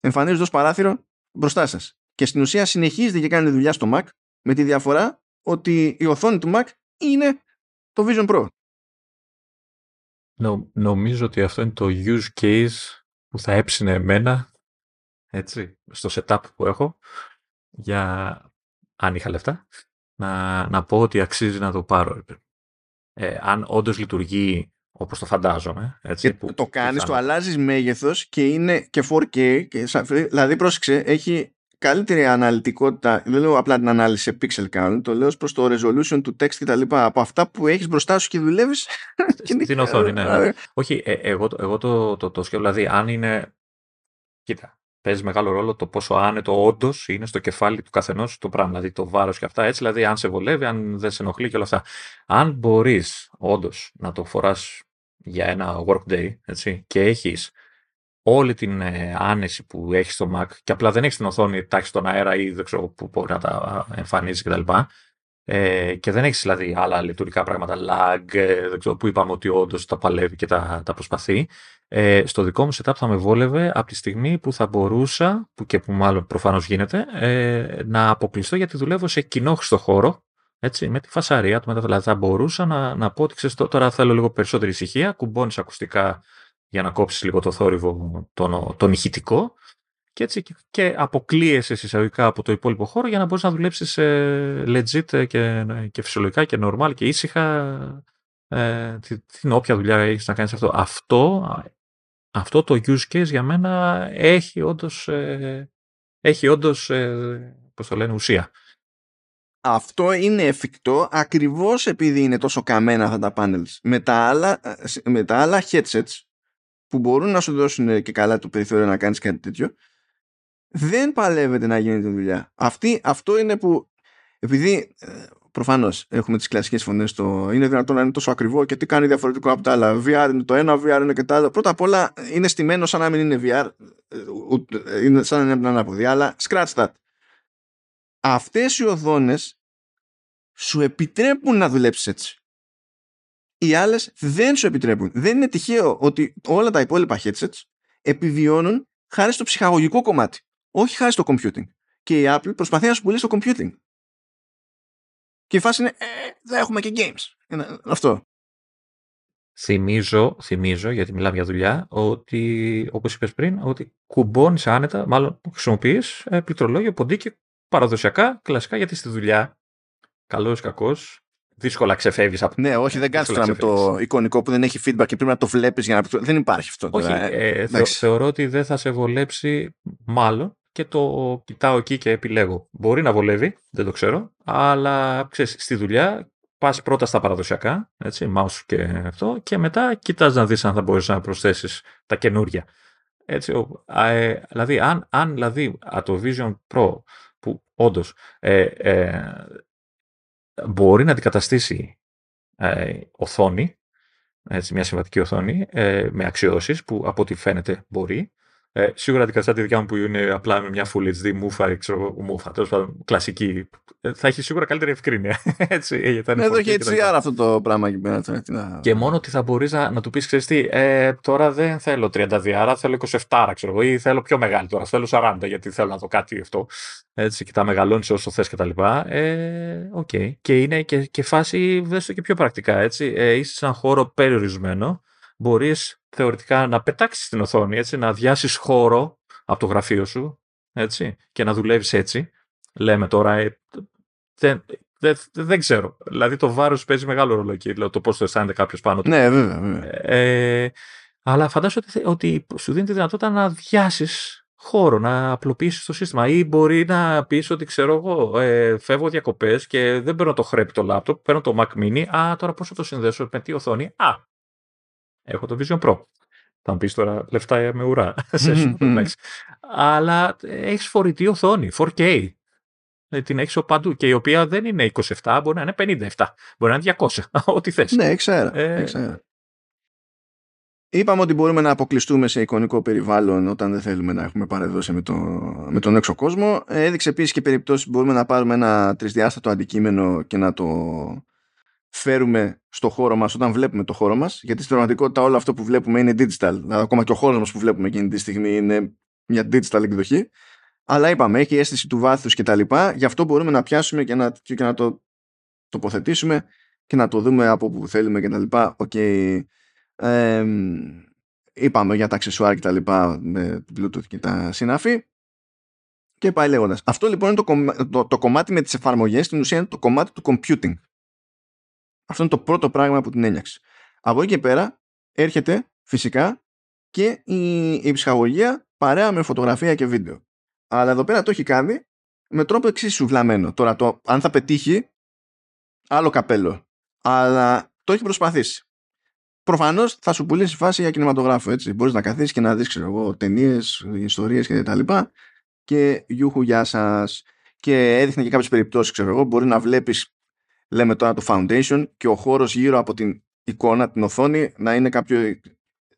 εμφανίζονται 0.00 0.42
ως 0.42 0.50
παράθυρο 0.50 1.04
μπροστά 1.32 1.66
σας 1.66 1.98
και 2.18 2.26
στην 2.26 2.40
ουσία 2.40 2.64
συνεχίζεται 2.64 3.20
και 3.20 3.28
κάνει 3.28 3.50
δουλειά 3.50 3.72
στο 3.72 3.90
Mac 3.92 4.02
με 4.42 4.54
τη 4.54 4.62
διαφορά 4.62 5.22
ότι 5.42 5.96
η 6.00 6.06
οθόνη 6.06 6.38
του 6.38 6.50
Mac 6.54 6.64
είναι 6.98 7.42
το 7.92 8.04
Vision 8.08 8.28
Pro. 8.28 8.46
Νο, 10.40 10.70
νομίζω 10.72 11.24
ότι 11.24 11.42
αυτό 11.42 11.62
είναι 11.62 11.70
το 11.70 11.86
use 11.88 12.26
case 12.40 12.76
που 13.28 13.38
θα 13.38 13.52
έψινε 13.52 13.92
εμένα 13.92 14.52
έτσι, 15.30 15.78
στο 15.90 16.08
setup 16.12 16.42
που 16.56 16.66
έχω 16.66 16.98
για 17.70 18.40
αν 18.96 19.14
είχα 19.14 19.30
λεφτά 19.30 19.66
να, 20.20 20.68
να 20.68 20.84
πω 20.84 21.00
ότι 21.00 21.20
αξίζει 21.20 21.58
να 21.58 21.72
το 21.72 21.82
πάρω. 21.82 22.24
Ε, 23.12 23.38
αν 23.40 23.64
όντως 23.68 23.98
λειτουργεί 23.98 24.72
όπως 24.92 25.18
το 25.18 25.26
φαντάζομαι. 25.26 25.98
Έτσι, 26.02 26.34
που, 26.34 26.54
το 26.54 26.66
κάνεις, 26.66 27.02
το 27.02 27.14
αλλάζεις 27.14 27.56
μέγεθος 27.56 28.28
και 28.28 28.48
είναι 28.48 28.80
και 28.80 29.04
4K. 29.10 29.66
Και, 29.68 29.84
δηλαδή 30.08 30.56
πρόσεξε, 30.56 30.94
έχει 30.94 31.52
καλύτερη 31.78 32.26
αναλυτικότητα, 32.26 33.22
δεν 33.26 33.40
λέω 33.40 33.58
απλά 33.58 33.76
την 33.76 33.88
ανάλυση 33.88 34.22
σε 34.22 34.38
pixel 34.42 34.66
count, 34.76 35.00
το 35.02 35.14
λέω 35.14 35.30
προς 35.38 35.52
το 35.52 35.64
resolution 35.64 36.20
του 36.22 36.36
text 36.40 36.54
και 36.54 36.64
τα 36.64 36.76
λοιπά, 36.76 37.04
από 37.04 37.20
αυτά 37.20 37.48
που 37.50 37.66
έχεις 37.66 37.88
μπροστά 37.88 38.18
σου 38.18 38.28
και 38.28 38.38
δουλεύεις. 38.38 38.88
Στην 39.62 39.78
οθόνη, 39.78 40.12
ναι. 40.12 40.38
ναι. 40.38 40.52
Όχι, 40.72 41.02
ε, 41.04 41.12
εγώ, 41.12 41.48
εγώ 41.58 41.78
το, 41.78 42.16
το, 42.16 42.30
το 42.30 42.42
σκέφτομαι, 42.42 42.72
δηλαδή 42.72 42.96
αν 42.96 43.08
είναι, 43.08 43.54
κοίτα, 44.42 44.78
παίζει 45.00 45.22
μεγάλο 45.22 45.50
ρόλο 45.50 45.74
το 45.74 45.86
πόσο 45.86 46.14
άνετο 46.14 46.64
όντως 46.64 47.08
είναι 47.08 47.26
στο 47.26 47.38
κεφάλι 47.38 47.82
του 47.82 47.90
καθενός 47.90 48.38
το 48.38 48.48
πράγμα. 48.48 48.70
Δηλαδή 48.70 48.92
το 48.92 49.08
βάρος 49.08 49.38
και 49.38 49.44
αυτά 49.44 49.64
έτσι, 49.64 49.78
δηλαδή 49.78 50.04
αν 50.04 50.16
σε 50.16 50.28
βολεύει, 50.28 50.64
αν 50.64 50.98
δεν 50.98 51.10
σε 51.10 51.22
ενοχλεί 51.22 51.48
και 51.48 51.56
όλα 51.56 51.64
αυτά. 51.64 51.84
Αν 52.26 52.52
μπορείς 52.52 53.30
όντως 53.38 53.92
να 53.94 54.12
το 54.12 54.24
φοράς 54.24 54.82
για 55.16 55.46
ένα 55.46 55.84
workday 55.86 56.36
έτσι, 56.44 56.84
και 56.86 57.00
έχεις 57.00 57.50
όλη 58.36 58.54
την 58.54 58.80
ε, 58.80 59.16
άνεση 59.18 59.66
που 59.66 59.92
έχει 59.92 60.10
στο 60.10 60.30
Mac 60.34 60.46
και 60.64 60.72
απλά 60.72 60.92
δεν 60.92 61.04
έχει 61.04 61.16
την 61.16 61.26
οθόνη 61.26 61.66
τάξη 61.66 61.88
στον 61.88 62.06
αέρα 62.06 62.34
ή 62.34 62.50
δεν 62.50 62.64
ξέρω 62.64 62.88
που 62.88 63.08
μπορεί 63.12 63.32
να 63.32 63.38
τα 63.38 63.86
εμφανίζεις 63.94 64.42
κτλ. 64.42 64.72
Ε, 65.50 65.94
και 65.94 66.10
δεν 66.12 66.24
έχεις 66.24 66.42
δηλαδή 66.42 66.74
άλλα 66.76 67.02
λειτουργικά 67.02 67.42
πράγματα, 67.42 67.74
lag, 67.76 68.34
ε, 68.34 68.68
δεν 68.68 68.78
ξέρω, 68.78 68.96
που 68.96 69.06
είπαμε 69.06 69.32
ότι 69.32 69.48
όντως 69.48 69.84
τα 69.84 69.98
παλεύει 69.98 70.36
και 70.36 70.46
τα, 70.46 70.82
τα 70.84 70.94
προσπαθεί. 70.94 71.48
Ε, 71.88 72.22
στο 72.26 72.42
δικό 72.42 72.64
μου 72.64 72.74
setup 72.74 72.92
θα 72.96 73.06
με 73.06 73.16
βόλευε 73.16 73.72
από 73.74 73.86
τη 73.86 73.94
στιγμή 73.94 74.38
που 74.38 74.52
θα 74.52 74.66
μπορούσα, 74.66 75.48
που 75.54 75.66
και 75.66 75.78
που 75.78 75.92
μάλλον 75.92 76.26
προφανώς 76.26 76.66
γίνεται, 76.66 77.06
ε, 77.12 77.82
να 77.84 78.10
αποκλειστώ 78.10 78.56
γιατί 78.56 78.76
δουλεύω 78.76 79.08
σε 79.08 79.20
κοινόχρηστο 79.20 79.78
χώρο, 79.78 80.22
έτσι, 80.58 80.88
με 80.88 81.00
τη 81.00 81.08
φασαρία 81.08 81.60
του 81.60 81.68
μετά. 81.68 81.80
Δηλαδή 81.80 82.02
θα 82.02 82.14
μπορούσα 82.14 82.66
να, 82.66 82.94
να 82.94 83.10
πω 83.10 83.22
ότι 83.22 83.34
ξέρεις, 83.34 83.56
τώρα 83.56 83.90
θέλω 83.90 84.14
λίγο 84.14 84.30
περισσότερη 84.30 84.70
ησυχία, 84.70 85.12
κουμπώνεις 85.12 85.58
ακουστικά 85.58 86.22
για 86.68 86.82
να 86.82 86.90
κόψεις 86.90 87.22
λίγο 87.22 87.40
το 87.40 87.52
θόρυβο 87.52 88.28
τον, 88.34 88.76
τον 88.76 88.92
ηχητικό 88.92 89.54
και 90.12 90.24
έτσι 90.24 90.42
και 90.70 90.94
αποκλείεσαι 90.96 91.72
εισαγωγικά 91.72 92.26
από 92.26 92.42
το 92.42 92.52
υπόλοιπο 92.52 92.84
χώρο 92.84 93.08
για 93.08 93.18
να 93.18 93.24
μπορείς 93.24 93.44
να 93.44 93.50
δουλέψεις 93.50 93.98
ε, 93.98 94.64
legit 94.66 95.26
και, 95.26 95.66
και 95.90 96.02
φυσιολογικά 96.02 96.44
και 96.44 96.58
normal 96.60 96.92
και 96.94 97.06
ήσυχα 97.06 98.04
ε, 98.48 98.98
την 99.40 99.52
όποια 99.52 99.74
δουλειά 99.74 99.96
έχεις 99.96 100.26
να 100.26 100.34
κάνεις 100.34 100.52
αυτό. 100.52 100.70
Αυτό, 100.74 101.48
αυτό 102.30 102.62
το 102.62 102.80
use 102.86 103.12
case 103.12 103.24
για 103.24 103.42
μένα 103.42 104.06
έχει 104.12 104.60
όντως 104.60 105.08
ε, 105.08 105.70
έχει 106.20 106.48
όντως, 106.48 106.90
ε, 106.90 107.56
πώς 107.74 107.88
το 107.88 107.96
λένε, 107.96 108.12
ουσία. 108.12 108.50
Αυτό 109.60 110.12
είναι 110.12 110.42
εφικτό 110.42 111.08
ακριβώς 111.10 111.86
επειδή 111.86 112.22
είναι 112.22 112.38
τόσο 112.38 112.62
καμένα 112.62 113.04
αυτά 113.04 113.18
τα 113.18 113.32
panels. 113.36 113.78
Με 113.82 114.00
τα 114.00 114.14
άλλα, 114.14 114.60
με 115.04 115.24
τα 115.24 115.38
άλλα 115.38 115.62
headsets 115.70 116.20
που 116.88 116.98
μπορούν 116.98 117.30
να 117.30 117.40
σου 117.40 117.52
δώσουν 117.52 118.02
και 118.02 118.12
καλά 118.12 118.38
το 118.38 118.48
περιθώριο 118.48 118.86
να 118.86 118.96
κάνεις 118.96 119.18
κάτι 119.18 119.38
τέτοιο 119.38 119.74
δεν 120.68 121.12
παλεύεται 121.12 121.66
να 121.66 121.78
γίνει 121.78 122.00
τη 122.00 122.08
δουλειά. 122.08 122.52
Αυτή, 122.54 123.00
αυτό 123.04 123.38
είναι 123.38 123.56
που 123.56 123.88
επειδή 124.38 124.94
ε, 124.98 125.26
προφανώς 125.50 126.06
έχουμε 126.08 126.36
τις 126.36 126.48
κλασικές 126.48 126.82
φωνές 126.82 127.10
στο 127.10 127.50
είναι 127.52 127.68
δυνατόν 127.68 127.96
να 127.96 128.02
είναι 128.02 128.10
τόσο 128.10 128.30
ακριβό 128.30 128.64
και 128.64 128.76
τι 128.76 128.86
κάνει 128.86 129.06
διαφορετικό 129.06 129.50
από 129.50 129.62
τα 129.62 129.72
άλλα. 129.72 130.02
VR 130.06 130.28
είναι 130.32 130.42
το 130.42 130.54
ένα, 130.54 130.74
VR 130.74 131.00
είναι 131.02 131.12
και 131.12 131.24
τα 131.24 131.36
άλλα. 131.36 131.50
Πρώτα 131.50 131.70
απ' 131.70 131.80
όλα 131.80 132.12
είναι 132.32 132.48
στημένο 132.48 132.86
σαν 132.86 133.00
να 133.00 133.10
μην 133.10 133.20
είναι 133.20 133.40
VR, 133.42 133.70
ε, 134.08 135.04
είναι 135.04 135.22
σαν 135.22 135.46
να 135.46 135.52
είναι 135.52 135.68
ανάποδη. 135.68 136.04
Αλλά 136.04 136.36
scratch 136.48 136.72
that. 136.74 136.88
Αυτές 138.20 138.78
οι 138.78 138.84
οδόνε 138.84 139.38
σου 140.56 140.80
επιτρέπουν 140.80 141.56
να 141.56 141.68
δουλέψεις 141.68 142.06
έτσι. 142.06 142.37
Οι 143.58 143.74
άλλες 143.74 144.12
δεν 144.18 144.56
σου 144.56 144.66
επιτρέπουν. 144.66 145.10
Δεν 145.14 145.36
είναι 145.36 145.48
τυχαίο 145.48 145.98
ότι 146.00 146.34
όλα 146.46 146.70
τα 146.70 146.80
υπόλοιπα 146.80 147.20
headsets 147.22 147.62
επιβιώνουν 148.00 148.88
χάρη 149.10 149.32
στο 149.32 149.44
ψυχαγωγικό 149.44 150.02
κομμάτι. 150.02 150.40
Όχι 150.70 150.96
χάρη 150.96 151.12
στο 151.12 151.24
computing. 151.26 151.66
Και 152.02 152.20
η 152.20 152.24
Apple 152.28 152.56
προσπαθεί 152.56 152.86
να 152.86 152.94
σου 152.94 153.02
πουλήσει 153.02 153.28
το 153.28 153.38
computing. 153.40 153.70
Και 155.46 155.56
η 155.56 155.60
φάση 155.60 155.82
είναι, 155.82 155.94
ε, 155.98 156.06
δεν 156.42 156.58
έχουμε 156.60 156.80
και 156.80 156.92
games. 156.96 157.34
Είναι 157.48 157.78
αυτό. 157.84 158.22
Θυμίζω, 159.60 160.36
θυμίζω, 160.42 160.90
γιατί 160.90 161.12
μιλάμε 161.12 161.34
για 161.34 161.44
δουλειά, 161.44 161.86
ότι, 161.90 162.88
όπως 162.92 163.14
είπες 163.14 163.34
πριν, 163.34 163.58
ότι 163.62 163.94
κουμπώνεις 164.06 164.66
άνετα, 164.66 165.06
μάλλον 165.06 165.40
χρησιμοποιείς 165.52 166.26
ε, 166.26 166.40
πληκτρολόγιο, 166.40 166.92
ποντίκι, 166.92 167.32
παραδοσιακά, 167.68 168.40
κλασικά, 168.42 168.76
γιατί 168.76 168.94
στη 168.94 169.08
δουλειά, 169.08 169.58
καλός 170.26 170.58
ή 170.58 170.62
κακός, 170.62 171.20
δύσκολα 171.58 171.94
ξεφεύγεις 171.94 172.42
από 172.42 172.54
Ναι, 172.56 172.76
όχι, 172.76 172.98
δεν 172.98 173.10
κάνει 173.10 173.26
τώρα 173.26 173.46
με 173.46 173.54
το 173.54 173.96
εικονικό 174.00 174.42
που 174.42 174.50
δεν 174.50 174.62
έχει 174.62 174.80
feedback 174.84 175.06
και 175.06 175.16
πρέπει 175.16 175.24
να 175.24 175.36
το 175.36 175.46
βλέπεις 175.46 175.86
για 175.86 175.94
να. 175.94 176.20
Δεν 176.20 176.36
υπάρχει 176.36 176.68
αυτό. 176.68 176.88
Όχι, 176.90 177.12
ε, 177.12 177.66
ε 177.72 177.84
θεωρώ 177.84 178.26
ότι 178.26 178.46
δεν 178.46 178.64
θα 178.64 178.76
σε 178.76 178.90
βολέψει, 178.90 179.76
μάλλον, 180.04 180.56
και 180.72 180.84
το 180.84 181.42
κοιτάω 181.44 181.76
εκεί 181.76 181.98
και 181.98 182.10
επιλέγω. 182.10 182.68
Μπορεί 182.70 183.02
να 183.02 183.12
βολεύει, 183.12 183.56
δεν 183.70 183.84
το 183.84 183.90
ξέρω, 183.90 184.32
αλλά 184.44 185.26
ξέρεις, 185.30 185.56
στη 185.58 185.74
δουλειά 185.74 186.30
πας 186.58 186.82
πρώτα 186.82 187.06
στα 187.06 187.20
παραδοσιακά, 187.20 187.90
έτσι, 187.96 188.32
mouse 188.36 188.62
και 188.66 189.02
αυτό, 189.06 189.40
και 189.42 189.58
μετά 189.58 189.94
κοιτάς 189.94 190.34
να 190.34 190.46
δεις 190.46 190.64
αν 190.64 190.74
θα 190.74 190.82
μπορείς 190.82 191.08
να 191.08 191.20
προσθέσεις 191.20 191.82
τα 192.06 192.16
καινούργια. 192.16 192.64
Έτσι, 193.24 193.66
ε, 193.86 194.40
δηλαδή, 194.48 194.78
αν, 194.78 195.06
αν 195.10 195.32
δηλαδή 195.32 195.78
το 196.04 196.20
Vision 196.24 196.54
Pro, 196.74 197.02
που 197.38 197.62
όντως 197.74 198.14
ε, 198.38 198.60
ε, 198.62 199.32
μπορεί 200.66 201.04
να 201.04 201.12
αντικαταστήσει 201.12 201.98
ε, 202.56 203.00
οθόνη, 203.10 203.78
έτσι, 204.50 204.74
μια 204.74 204.84
συμβατική 204.84 205.20
οθόνη, 205.20 205.66
ε, 205.70 206.08
με 206.12 206.24
αξιώσεις 206.24 206.84
που 206.84 207.02
από 207.06 207.22
ό,τι 207.22 207.34
φαίνεται 207.34 207.84
μπορεί, 207.88 208.32
ε, 208.72 208.90
σίγουρα 208.94 209.22
αντικαταστά 209.22 209.52
τη 209.52 209.62
δικιά 209.62 209.80
μου 209.80 209.86
που 209.86 209.96
είναι 209.96 210.30
απλά 210.30 210.60
με 210.60 210.68
μια 210.68 210.86
Full 210.92 211.08
HD 211.22 211.32
μούφα, 211.34 211.76
ξέρω, 211.76 212.14
μούφα, 212.18 212.50
τέλος 212.50 212.68
πάντων, 212.68 212.96
κλασική. 213.04 213.68
Ε, 214.00 214.14
θα 214.14 214.28
έχει 214.28 214.42
σίγουρα 214.42 214.64
καλύτερη 214.64 214.90
ευκρίνεια. 214.90 215.40
Έτσι, 215.68 216.22
ε, 216.26 216.34
ναι, 216.34 216.44
εδώ 216.44 216.56
έχει 216.56 216.76
HDR 216.80 217.12
αυτό 217.14 217.34
το 217.34 217.60
πράγμα 217.62 217.88
εκεί 217.88 217.98
πέρα. 217.98 218.22
Και 218.80 218.94
μόνο 218.94 219.16
ότι 219.16 219.30
θα 219.30 219.42
μπορείς 219.42 219.72
να, 219.72 219.90
να 219.90 220.00
του 220.00 220.10
πεις, 220.10 220.26
ξέρεις 220.26 220.46
τι, 220.46 220.66
ε, 220.70 221.12
τώρα 221.12 221.52
δεν 221.52 221.78
θέλω 221.78 222.06
32, 222.06 222.50
άρα 222.50 222.76
θέλω 222.76 222.96
27, 223.28 223.50
ξέρω 223.54 223.72
εγώ, 223.72 223.82
ή 223.82 223.98
θέλω 223.98 224.22
πιο 224.22 224.38
μεγάλη 224.38 224.68
τώρα, 224.68 224.84
θέλω 224.84 225.08
40, 225.10 225.36
γιατί 225.42 225.70
θέλω 225.70 225.88
να 225.88 225.96
δω 225.96 226.08
κάτι 226.08 226.40
αυτό. 226.40 226.66
Έτσι, 227.14 227.44
και 227.44 227.52
τα 227.52 227.64
μεγαλώνεις 227.64 228.10
όσο 228.10 228.30
θες 228.30 228.48
κτλ. 228.48 228.70
Ε, 229.06 229.90
okay. 229.94 230.32
Και 230.40 230.60
είναι 230.62 230.82
και, 230.82 231.04
και 231.04 231.22
φάση, 231.22 231.82
δες 231.86 232.06
το 232.06 232.12
και 232.12 232.20
πιο 232.20 232.34
πρακτικά, 232.34 232.78
έτσι. 232.78 233.12
Ε, 233.16 233.32
είσαι 233.32 233.52
σε 233.52 233.64
έναν 233.64 233.76
χώρο 233.76 234.12
περιορισμένο, 234.14 235.02
μπορείς 235.36 235.97
θεωρητικά 236.16 236.66
να 236.66 236.82
πετάξεις 236.82 237.28
την 237.28 237.40
οθόνη, 237.40 237.76
έτσι, 237.76 237.96
να 237.96 238.08
αδειάσεις 238.08 238.56
χώρο 238.56 239.18
από 239.44 239.58
το 239.58 239.66
γραφείο 239.66 240.04
σου 240.04 240.40
έτσι, 240.72 241.16
και 241.32 241.44
να 241.44 241.54
δουλεύεις 241.54 241.92
έτσι. 241.92 242.30
Λέμε 242.72 243.08
τώρα, 243.08 243.34
ε, 243.34 243.60
δεν, 244.40 244.64
δεν, 244.98 245.16
δεν 245.32 245.58
ξέρω. 245.58 245.96
Δηλαδή 246.06 246.36
το 246.36 246.52
βάρος 246.52 246.84
παίζει 246.84 247.06
μεγάλο 247.06 247.34
ρόλο 247.34 247.52
εκεί, 247.52 247.72
δηλαδή, 247.72 247.92
το 247.92 248.00
πώς 248.00 248.18
το 248.18 248.24
αισθάνεται 248.24 248.52
κάποιος 248.52 248.80
πάνω 248.80 249.02
του. 249.02 249.08
Ναι, 249.08 249.30
βέβαια. 249.30 249.60
βέβαια. 249.60 249.90
Ε, 250.14 250.72
αλλά 251.22 251.48
φαντάζομαι 251.48 251.86
ότι, 251.88 252.02
ότι 252.04 252.46
σου 252.58 252.72
δίνει 252.72 252.86
τη 252.86 252.92
δυνατότητα 252.92 253.30
να 253.30 253.42
αδειάσεις 253.44 254.42
χώρο, 254.54 254.98
να 254.98 255.30
απλοποιήσεις 255.30 255.84
το 255.84 255.92
σύστημα. 255.92 256.28
Ή 256.28 256.44
μπορεί 256.44 256.84
να 256.84 257.24
πεις 257.24 257.50
ότι 257.50 257.64
ξέρω 257.64 257.94
εγώ, 257.94 258.38
ε, 258.38 258.78
φεύγω 258.78 259.08
διακοπές 259.08 259.66
και 259.66 260.00
δεν 260.00 260.14
παίρνω 260.14 260.32
το 260.32 260.42
χρέπι 260.42 260.72
το 260.72 260.82
λάπτοπ, 260.82 261.22
παίρνω 261.22 261.40
το 261.40 261.54
Mac 261.58 261.78
Mini. 261.82 262.16
Α, 262.16 262.36
τώρα 262.36 262.54
πώς 262.54 262.68
θα 262.68 262.74
το 262.74 262.82
συνδέσω 262.82 263.28
με 263.32 263.40
τι 263.40 263.52
οθόνη; 263.52 263.92
Α, 263.96 264.14
Έχω 265.28 265.46
το 265.46 265.56
Vision 265.60 265.78
Pro. 265.78 266.02
Θα 266.62 266.72
μου 266.72 266.78
πεις 266.78 266.94
τώρα 266.94 267.24
λεφτά 267.30 267.70
με 267.74 267.84
ουρά. 267.84 268.14
Αλλά 269.70 270.36
έχεις 270.40 270.88
φορητή 270.88 271.26
οθόνη, 271.26 271.70
4K. 271.76 272.28
Ε, 273.08 273.22
την 273.22 273.38
έχεις 273.38 273.58
παντού 273.66 273.94
και 273.94 274.08
η 274.08 274.12
οποία 274.12 274.46
δεν 274.46 274.64
είναι 274.64 274.90
27, 275.22 275.40
μπορεί 275.42 275.56
να 275.56 275.62
είναι 275.62 276.08
57, 276.16 276.24
μπορεί 276.58 276.72
να 276.72 276.78
είναι 276.78 276.96
200, 276.98 277.22
ό,τι 277.56 277.70
θες. 277.70 277.92
Ναι, 277.92 278.14
ξέρω. 278.14 278.58
Ε... 278.58 279.20
Είπαμε 280.90 281.20
ότι 281.20 281.34
μπορούμε 281.34 281.60
να 281.60 281.70
αποκλειστούμε 281.70 282.28
σε 282.28 282.40
εικονικό 282.40 282.82
περιβάλλον 282.82 283.48
όταν 283.48 283.72
δεν 283.72 283.80
θέλουμε 283.80 284.12
να 284.12 284.22
έχουμε 284.22 284.46
παρεδώσει 284.46 284.92
με, 284.92 285.02
το, 285.02 285.14
με 285.70 285.80
τον 285.80 285.96
έξω 285.96 286.14
κόσμο. 286.14 286.62
Ε, 286.66 286.84
έδειξε 286.84 287.08
επίσης 287.08 287.32
και 287.32 287.42
περιπτώσεις 287.42 287.84
που 287.84 287.90
μπορούμε 287.90 288.12
να 288.12 288.24
πάρουμε 288.24 288.54
ένα 288.54 288.96
τρισδιάστατο 288.96 289.50
αντικείμενο 289.50 290.22
και 290.22 290.36
να 290.36 290.52
το 290.52 290.64
φέρουμε 291.98 292.60
στο 292.68 292.88
χώρο 292.88 293.16
μας 293.16 293.34
όταν 293.34 293.52
βλέπουμε 293.52 293.84
το 293.84 293.92
χώρο 293.92 294.16
μας 294.16 294.40
γιατί 294.42 294.62
στην 294.62 294.74
πραγματικότητα 294.76 295.22
όλο 295.22 295.36
αυτό 295.36 295.54
που 295.54 295.64
βλέπουμε 295.64 296.00
είναι 296.00 296.14
digital. 296.18 296.58
Δηλαδή, 296.60 296.82
ακόμα 296.82 297.04
και 297.04 297.12
ο 297.12 297.14
χώρος 297.14 297.38
μας 297.38 297.52
που 297.52 297.58
βλέπουμε 297.58 297.88
εκείνη 297.88 298.08
τη 298.08 298.18
στιγμή 298.18 298.56
είναι 298.56 298.92
μια 299.26 299.48
digital 299.52 299.82
εκδοχή. 299.82 300.30
Αλλά 300.84 301.10
είπαμε 301.10 301.40
έχει 301.40 301.56
αίσθηση 301.56 301.88
του 301.88 301.98
βάθους 301.98 302.34
και 302.34 302.42
τα 302.42 302.54
λοιπά. 302.54 302.92
Γι' 302.92 303.04
αυτό 303.04 303.24
μπορούμε 303.24 303.50
να 303.50 303.62
πιάσουμε 303.62 304.04
και 304.04 304.14
να, 304.14 304.30
και 304.42 304.54
να 304.54 304.74
το 304.74 305.02
τοποθετήσουμε 305.68 306.44
και 306.86 306.96
να 306.96 307.08
το 307.08 307.20
δούμε 307.20 307.46
από 307.46 307.66
όπου 307.66 307.88
θέλουμε 307.88 308.20
και 308.20 308.28
τα 308.28 308.38
λοιπά. 308.38 308.76
Okay. 308.78 309.40
ε, 309.96 310.44
είπαμε 311.52 311.96
για 311.96 312.08
τα 312.08 312.16
αξεσουάρ 312.16 312.54
και 312.54 312.60
τα 312.60 312.70
λοιπά 312.70 313.18
με 313.22 313.64
Bluetooth 313.76 314.06
και 314.06 314.18
τα 314.18 314.52
συναφή 314.52 315.04
και 316.18 316.32
πάει 316.32 316.48
λέγοντας. 316.48 316.82
Αυτό 316.84 317.06
λοιπόν 317.06 317.28
είναι 317.32 317.42
το, 317.42 317.84
το, 317.90 318.06
το 318.06 318.18
κομμάτι 318.18 318.52
με 318.52 318.62
τις 318.62 318.74
εφαρμογές. 318.74 319.26
Στην 319.26 319.40
ουσία 319.40 319.58
είναι 319.58 319.66
το 319.66 319.78
κομμάτι 319.78 320.12
του 320.12 320.22
computing 320.24 320.74
αυτό 322.08 322.22
είναι 322.22 322.30
το 322.30 322.38
πρώτο 322.38 322.70
πράγμα 322.70 323.00
που 323.00 323.10
την 323.10 323.24
ένιωξε. 323.24 323.60
Από 324.00 324.22
εκεί 324.22 324.32
και 324.32 324.38
πέρα 324.38 324.80
έρχεται 325.12 325.68
φυσικά 325.82 326.42
και 326.90 327.22
η, 327.24 327.72
η 327.72 327.92
ψυχαγωγία 327.92 328.66
παρέα 328.76 329.12
με 329.12 329.22
φωτογραφία 329.22 329.74
και 329.74 329.86
βίντεο. 329.86 330.26
Αλλά 330.68 330.90
εδώ 330.90 331.04
πέρα 331.04 331.22
το 331.22 331.30
έχει 331.30 331.42
κάνει 331.42 331.86
με 332.28 332.44
τρόπο 332.44 332.68
εξίσου 332.68 333.06
βλαμμένο. 333.06 333.52
Τώρα 333.52 333.76
το 333.76 334.00
αν 334.04 334.20
θα 334.20 334.30
πετύχει 334.30 334.88
άλλο 335.88 336.10
καπέλο. 336.10 336.66
Αλλά 337.02 337.72
το 337.84 337.92
έχει 337.92 338.02
προσπαθήσει. 338.02 338.62
Προφανώς 339.42 339.94
θα 340.00 340.12
σου 340.12 340.26
πουλήσει 340.26 340.56
φάση 340.56 340.82
για 340.82 340.90
κινηματογράφο. 340.90 341.50
Έτσι. 341.50 341.72
Μπορείς 341.72 341.92
να 341.92 342.02
καθίσεις 342.02 342.32
και 342.32 342.40
να 342.40 342.56
δεις, 342.56 342.78
ταινίες, 343.16 343.86
ιστορίες 343.94 344.46
κτλ. 344.46 344.80
Και, 344.80 345.04
και 345.64 346.04
γιούχου, 346.08 346.42
γεια 346.42 346.64
σας. 346.64 347.22
Και 347.56 348.00
έδειχνε 348.00 348.22
και 348.22 348.30
κάποιες 348.30 348.48
περιπτώσεις, 348.48 348.92
ξέρω 348.92 349.08
εγώ. 349.08 349.24
Μπορεί 349.24 349.46
να 349.46 349.60
βλέπεις 349.60 350.17
λέμε 350.68 350.94
τώρα 350.94 351.14
το 351.14 351.22
foundation 351.26 351.84
και 351.96 352.08
ο 352.08 352.14
χώρος 352.14 352.54
γύρω 352.54 352.78
από 352.78 352.94
την 352.94 353.22
εικόνα, 353.44 353.90
την 353.90 354.02
οθόνη 354.02 354.52
να 354.56 354.74
είναι 354.74 354.88
κάποιο 354.88 355.40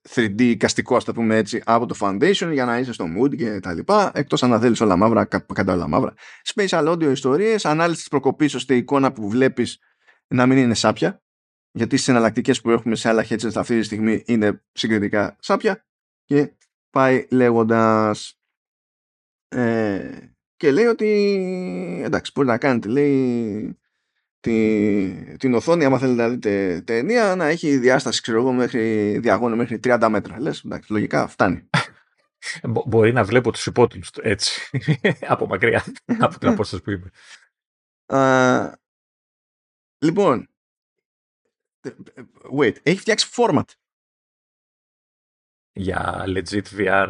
3D 0.08 0.56
καστικό 0.56 0.96
ας 0.96 1.04
το 1.04 1.12
πούμε 1.12 1.36
έτσι 1.36 1.62
από 1.64 1.86
το 1.86 1.94
foundation 2.00 2.50
για 2.52 2.64
να 2.64 2.78
είσαι 2.78 2.92
στο 2.92 3.06
mood 3.18 3.36
και 3.36 3.60
τα 3.60 3.72
λοιπά 3.72 4.10
εκτός 4.14 4.42
αν 4.42 4.60
θέλεις 4.60 4.80
όλα 4.80 4.96
μαύρα, 4.96 5.24
κατά 5.24 5.72
όλα 5.72 5.88
μαύρα. 5.88 6.14
Spatial 6.54 6.88
audio 6.88 7.10
ιστορίες, 7.10 7.64
ανάλυση 7.64 7.98
της 7.98 8.08
προκοπής 8.08 8.54
ώστε 8.54 8.74
η 8.74 8.76
εικόνα 8.76 9.12
που 9.12 9.28
βλέπεις 9.28 9.78
να 10.26 10.46
μην 10.46 10.58
είναι 10.58 10.74
σάπια 10.74 11.22
γιατί 11.72 11.96
στις 11.96 12.08
εναλλακτικές 12.08 12.60
που 12.60 12.70
έχουμε 12.70 12.94
σε 12.94 13.08
άλλα 13.08 13.26
headsets 13.28 13.54
αυτή 13.54 13.78
τη 13.78 13.82
στιγμή 13.82 14.22
είναι 14.26 14.62
συγκριτικά 14.72 15.36
σάπια 15.40 15.86
και 16.24 16.56
πάει 16.90 17.26
λέγοντας 17.30 18.40
ε, 19.48 20.18
και 20.56 20.70
λέει 20.70 20.84
ότι 20.84 21.06
εντάξει 22.04 22.32
μπορεί 22.34 22.48
να 22.48 22.58
κάνετε 22.58 22.88
λέει 22.88 23.78
τη, 24.40 25.36
την 25.36 25.54
οθόνη, 25.54 25.84
άμα 25.84 25.98
θέλετε 25.98 26.22
να 26.22 26.28
δείτε 26.28 26.82
ταινία, 26.84 27.36
να 27.36 27.46
έχει 27.46 27.78
διάσταση, 27.78 28.20
ξέρω 28.20 28.38
εγώ, 28.38 28.52
μέχρι 28.52 29.18
διαγώνιο 29.18 29.56
μέχρι 29.56 29.80
30 29.84 30.06
μέτρα. 30.10 30.40
Λες, 30.40 30.62
εντάξει, 30.64 30.92
λογικά 30.92 31.26
φτάνει. 31.28 31.68
Μπορεί 32.86 33.12
να 33.12 33.24
βλέπω 33.24 33.50
τους 33.52 33.66
υπότιτλους 33.66 34.10
έτσι, 34.22 34.70
από 35.32 35.46
μακριά, 35.46 35.84
από 36.24 36.38
την 36.38 36.48
απόσταση 36.48 36.82
που 36.82 36.90
είμαι. 36.90 37.10
λοιπόν, 39.98 40.48
wait, 42.58 42.74
έχει 42.82 42.98
φτιάξει 42.98 43.28
format. 43.36 43.64
για 45.72 46.24
legit 46.26 46.62
VR, 46.78 47.08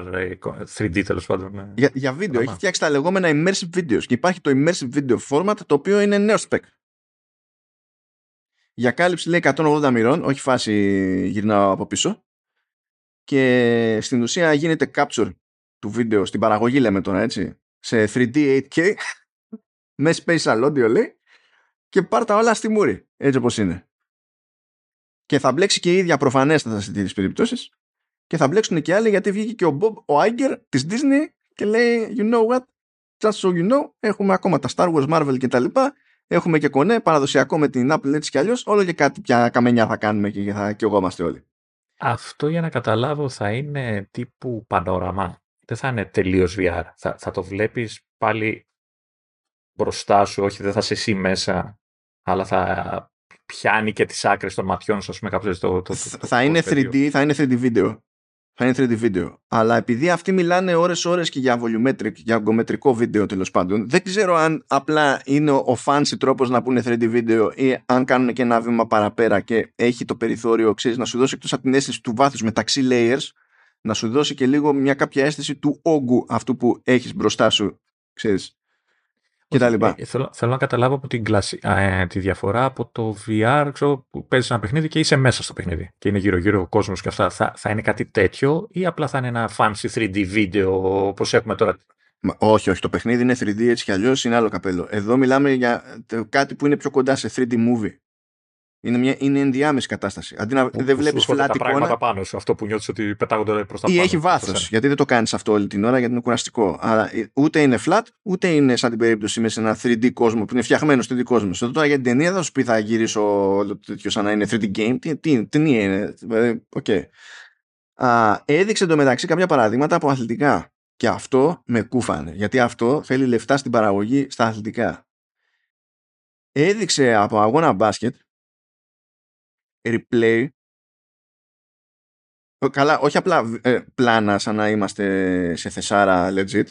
3D 0.74 0.96
ε, 0.96 1.02
τέλος 1.02 1.26
πάντων. 1.26 1.58
Ε, 1.58 1.72
για, 1.76 1.90
για 1.94 2.12
βίντεο. 2.12 2.40
Έχει 2.40 2.54
φτιάξει 2.54 2.80
τα 2.80 2.90
λεγόμενα 2.90 3.28
immersive 3.32 3.78
videos 3.78 4.04
και 4.04 4.14
υπάρχει 4.14 4.40
το 4.40 4.50
immersive 4.54 4.90
video 4.94 5.18
format 5.28 5.56
το 5.66 5.74
οποίο 5.74 6.00
είναι 6.00 6.18
νέο 6.18 6.36
spec. 6.48 6.60
Για 8.80 8.90
κάλυψη 8.90 9.28
λέει 9.28 9.40
180 9.42 9.90
μοιρών, 9.92 10.24
όχι 10.24 10.40
φάση 10.40 10.72
γυρνάω 11.28 11.72
από 11.72 11.86
πίσω. 11.86 12.24
Και 13.24 13.98
στην 14.02 14.22
ουσία 14.22 14.52
γίνεται 14.52 14.90
capture 14.94 15.34
του 15.78 15.90
βίντεο, 15.90 16.24
στην 16.24 16.40
παραγωγή 16.40 16.80
λέμε 16.80 17.00
τώρα 17.00 17.20
έτσι, 17.20 17.60
σε 17.78 18.04
3D 18.14 18.62
8K, 18.68 18.94
με 20.02 20.14
spatial 20.24 20.64
audio 20.64 20.88
λέει, 20.88 21.18
και 21.88 22.02
πάρ 22.02 22.24
τα 22.24 22.36
όλα 22.36 22.54
στη 22.54 22.68
μούρη, 22.68 23.08
έτσι 23.16 23.38
όπως 23.38 23.58
είναι. 23.58 23.88
Και 25.26 25.38
θα 25.38 25.52
μπλέξει 25.52 25.80
και 25.80 25.92
η 25.92 25.96
ίδια 25.96 26.16
προφανέστατα 26.16 26.80
σε 26.80 26.92
τέτοιες 26.92 27.12
περιπτώσεις 27.12 27.70
και 28.26 28.36
θα 28.36 28.48
μπλέξουν 28.48 28.82
και 28.82 28.94
άλλοι 28.94 29.08
γιατί 29.08 29.32
βγήκε 29.32 29.52
και 29.52 29.64
ο 29.64 29.78
Bob 29.80 29.94
ο 29.94 30.20
Iger 30.20 30.60
της 30.68 30.86
Disney 30.90 31.26
και 31.54 31.64
λέει 31.64 32.14
you 32.16 32.34
know 32.34 32.46
what, 32.46 32.62
just 33.18 33.48
so 33.48 33.48
you 33.48 33.70
know, 33.70 33.90
έχουμε 34.00 34.32
ακόμα 34.32 34.58
τα 34.58 34.68
Star 34.76 34.94
Wars, 34.94 35.08
Marvel 35.08 35.36
και 35.38 35.48
τα 35.48 35.60
λοιπά, 35.60 35.94
έχουμε 36.32 36.58
και 36.58 36.68
κονέ 36.68 37.00
παραδοσιακό 37.00 37.58
με 37.58 37.68
την 37.68 37.92
Apple 37.92 38.12
έτσι 38.12 38.30
κι 38.30 38.38
αλλιώς, 38.38 38.66
όλο 38.66 38.84
και 38.84 38.92
κάτι 38.92 39.20
πια 39.20 39.48
καμενιά 39.48 39.86
θα 39.86 39.96
κάνουμε 39.96 40.30
και 40.30 40.52
θα 40.52 40.72
και 40.72 40.84
εγώ 40.84 40.98
είμαστε 40.98 41.22
όλοι. 41.22 41.44
Αυτό 41.98 42.48
για 42.48 42.60
να 42.60 42.68
καταλάβω 42.68 43.28
θα 43.28 43.52
είναι 43.52 44.08
τύπου 44.10 44.64
πανόραμα. 44.66 45.38
Δεν 45.66 45.76
θα 45.76 45.88
είναι 45.88 46.04
τελείως 46.04 46.56
VR. 46.58 46.82
Θα, 46.96 47.16
θα 47.18 47.30
το 47.30 47.42
βλέπεις 47.42 48.00
πάλι 48.18 48.66
μπροστά 49.72 50.24
σου, 50.24 50.42
όχι 50.42 50.62
δεν 50.62 50.72
θα 50.72 50.78
είσαι 50.78 50.92
εσύ 50.92 51.14
μέσα, 51.14 51.80
αλλά 52.22 52.44
θα 52.44 53.12
πιάνει 53.46 53.92
και 53.92 54.04
τις 54.04 54.24
άκρες 54.24 54.54
των 54.54 54.64
ματιών 54.64 55.02
σου, 55.02 55.10
ας 55.10 55.18
πούμε, 55.18 55.30
κάπως 55.30 55.58
το, 55.58 55.82
το, 55.82 55.94
το, 56.18 56.26
θα, 56.26 56.42
είναι 56.44 56.62
3D, 56.64 57.08
θα 57.08 57.22
είναι 57.22 57.34
3D 57.36 57.56
βίντεο. 57.56 58.04
Θα 58.62 58.68
είναι 58.68 58.74
3D 58.78 58.96
βίντεο. 58.96 59.40
Αλλά 59.48 59.76
επειδή 59.76 60.10
αυτοί 60.10 60.32
μιλάνε 60.32 60.74
ώρες-ώρες 60.74 61.30
και 61.30 61.38
για 61.38 61.60
volumetric, 61.62 62.14
για 62.14 62.34
αγκομετρικό 62.34 62.94
βίντεο 62.94 63.26
τέλος 63.26 63.50
πάντων, 63.50 63.88
δεν 63.88 64.02
ξέρω 64.02 64.34
αν 64.36 64.64
απλά 64.66 65.20
είναι 65.24 65.50
ο 65.50 65.76
fancy 65.84 66.16
τρόπος 66.18 66.50
να 66.50 66.62
πούνε 66.62 66.82
3D 66.84 67.08
βίντεο 67.08 67.52
ή 67.54 67.76
αν 67.86 68.04
κάνουν 68.04 68.32
και 68.32 68.42
ένα 68.42 68.60
βήμα 68.60 68.86
παραπέρα 68.86 69.40
και 69.40 69.72
έχει 69.76 70.04
το 70.04 70.14
περιθώριο, 70.14 70.74
ξέρεις, 70.74 70.98
να 70.98 71.04
σου 71.04 71.18
δώσει 71.18 71.34
εκτός 71.34 71.52
από 71.52 71.62
την 71.62 71.74
αίσθηση 71.74 72.02
του 72.02 72.12
βάθους 72.16 72.42
μεταξύ 72.42 72.86
layers, 72.90 73.28
να 73.80 73.94
σου 73.94 74.08
δώσει 74.08 74.34
και 74.34 74.46
λίγο 74.46 74.72
μια 74.72 74.94
κάποια 74.94 75.24
αίσθηση 75.24 75.56
του 75.56 75.78
όγκου 75.82 76.26
αυτού 76.28 76.56
που 76.56 76.80
έχεις 76.84 77.14
μπροστά 77.14 77.50
σου, 77.50 77.80
ξέρεις, 78.12 78.59
ε, 79.96 80.04
θέλω, 80.04 80.30
θέλω 80.32 80.50
να 80.50 80.56
καταλάβω 80.56 80.94
από 80.94 81.08
την 81.08 81.24
κλάση, 81.24 81.58
ε, 81.62 82.06
τη 82.06 82.18
διαφορά 82.18 82.64
από 82.64 82.90
το 82.92 83.16
VR 83.26 83.70
ξέρω, 83.72 84.06
που 84.10 84.26
παίζεις 84.26 84.50
ένα 84.50 84.60
παιχνίδι 84.60 84.88
και 84.88 84.98
είσαι 84.98 85.16
μέσα 85.16 85.42
στο 85.42 85.52
παιχνίδι 85.52 85.90
και 85.98 86.08
είναι 86.08 86.18
γύρω-γύρω 86.18 86.60
ο 86.60 86.66
κόσμος 86.66 87.00
και 87.00 87.08
αυτά. 87.08 87.30
Θα, 87.30 87.52
θα 87.56 87.70
είναι 87.70 87.82
κάτι 87.82 88.06
τέτοιο 88.06 88.66
ή 88.70 88.86
απλά 88.86 89.08
θα 89.08 89.18
είναι 89.18 89.28
ένα 89.28 89.50
fancy 89.56 89.88
3D 89.94 90.24
βίντεο 90.26 91.06
όπως 91.08 91.34
έχουμε 91.34 91.54
τώρα; 91.54 91.76
Μα, 92.20 92.36
όχι, 92.38 92.70
όχι. 92.70 92.80
Το 92.80 92.88
παιχνίδι 92.88 93.22
είναι 93.22 93.36
3D 93.38 93.60
έτσι 93.60 93.84
κι 93.84 93.92
αλλιώς 93.92 94.24
είναι 94.24 94.36
άλλο 94.36 94.48
καπέλο. 94.48 94.86
Εδώ 94.90 95.16
μιλάμε 95.16 95.52
για 95.52 95.82
κάτι 96.28 96.54
που 96.54 96.66
είναι 96.66 96.76
πιο 96.76 96.90
κοντά 96.90 97.16
σε 97.16 97.30
3D 97.36 97.52
movie. 97.52 97.94
Είναι, 98.82 98.98
μια, 98.98 99.14
είναι 99.18 99.38
ενδιάμεση 99.38 99.86
κατάσταση. 99.86 100.36
Αντί 100.38 100.54
να 100.54 100.68
δεν 100.72 100.96
βλέπεις 100.96 101.24
φλάτη 101.24 101.56
εικόνα. 101.56 101.70
πράγματα 101.70 101.96
πάνω 101.96 102.24
σου, 102.24 102.36
αυτό 102.36 102.54
που 102.54 102.66
νιώθεις 102.66 102.88
ότι 102.88 103.14
πετάγονται 103.14 103.64
προς 103.64 103.80
τα 103.80 103.86
ή 103.88 103.90
πάνω. 103.90 104.02
Ή 104.02 104.06
έχει 104.06 104.18
βάθος. 104.18 104.68
Γιατί 104.68 104.88
δεν 104.88 104.96
το 104.96 105.04
κάνεις 105.04 105.34
αυτό 105.34 105.52
όλη 105.52 105.66
την 105.66 105.84
ώρα, 105.84 105.98
γιατί 105.98 106.12
είναι 106.12 106.22
κουραστικό. 106.22 106.78
Αλλά 106.80 107.10
ούτε 107.32 107.60
είναι 107.60 107.78
flat, 107.86 108.02
ούτε 108.22 108.48
είναι 108.48 108.76
σαν 108.76 108.90
την 108.90 108.98
περίπτωση 108.98 109.40
μέσα 109.40 109.54
σε 109.54 109.60
ένα 109.60 109.78
3D 109.82 110.12
κόσμο 110.12 110.44
που 110.44 110.54
είναι 110.54 110.62
φτιαγμένο 110.62 111.02
3D 111.08 111.22
κόσμος. 111.22 111.62
Εδώ 111.62 111.72
τώρα 111.72 111.86
για 111.86 111.94
την 111.94 112.04
ταινία 112.04 112.32
θα 112.32 112.42
σου 112.42 112.52
πει 112.52 112.62
θα 112.62 112.78
γυρίσω 112.78 113.54
όλο 113.54 113.76
τέτοιο 113.78 114.10
σαν 114.10 114.24
να 114.24 114.30
είναι 114.30 114.46
3D 114.50 114.70
game. 114.76 114.96
Τι, 115.00 115.16
τι, 115.16 115.46
ταινία 115.46 115.82
είναι. 115.82 116.14
Okay. 116.82 117.02
Α, 117.94 118.40
έδειξε 118.44 118.84
εντωμεταξύ 118.84 119.26
κάποια 119.26 119.46
παραδείγματα 119.46 119.96
από 119.96 120.08
αθλητικά. 120.08 120.72
Και 120.96 121.08
αυτό 121.08 121.62
με 121.66 121.82
κούφανε. 121.82 122.32
Γιατί 122.34 122.60
αυτό 122.60 123.02
θέλει 123.04 123.26
λεφτά 123.26 123.56
στην 123.56 123.70
παραγωγή 123.70 124.26
στα 124.30 124.44
αθλητικά. 124.44 125.06
Έδειξε 126.52 127.14
από 127.14 127.40
αγώνα 127.40 127.72
μπάσκετ 127.72 128.14
replay 129.82 130.48
Καλά, 132.68 132.98
όχι 132.98 133.16
απλά 133.16 133.60
ε, 133.62 133.80
πλάνα 133.94 134.38
σαν 134.38 134.56
να 134.56 134.68
είμαστε 134.68 135.54
σε 135.56 135.68
θεσάρα 135.70 136.32
legit. 136.32 136.64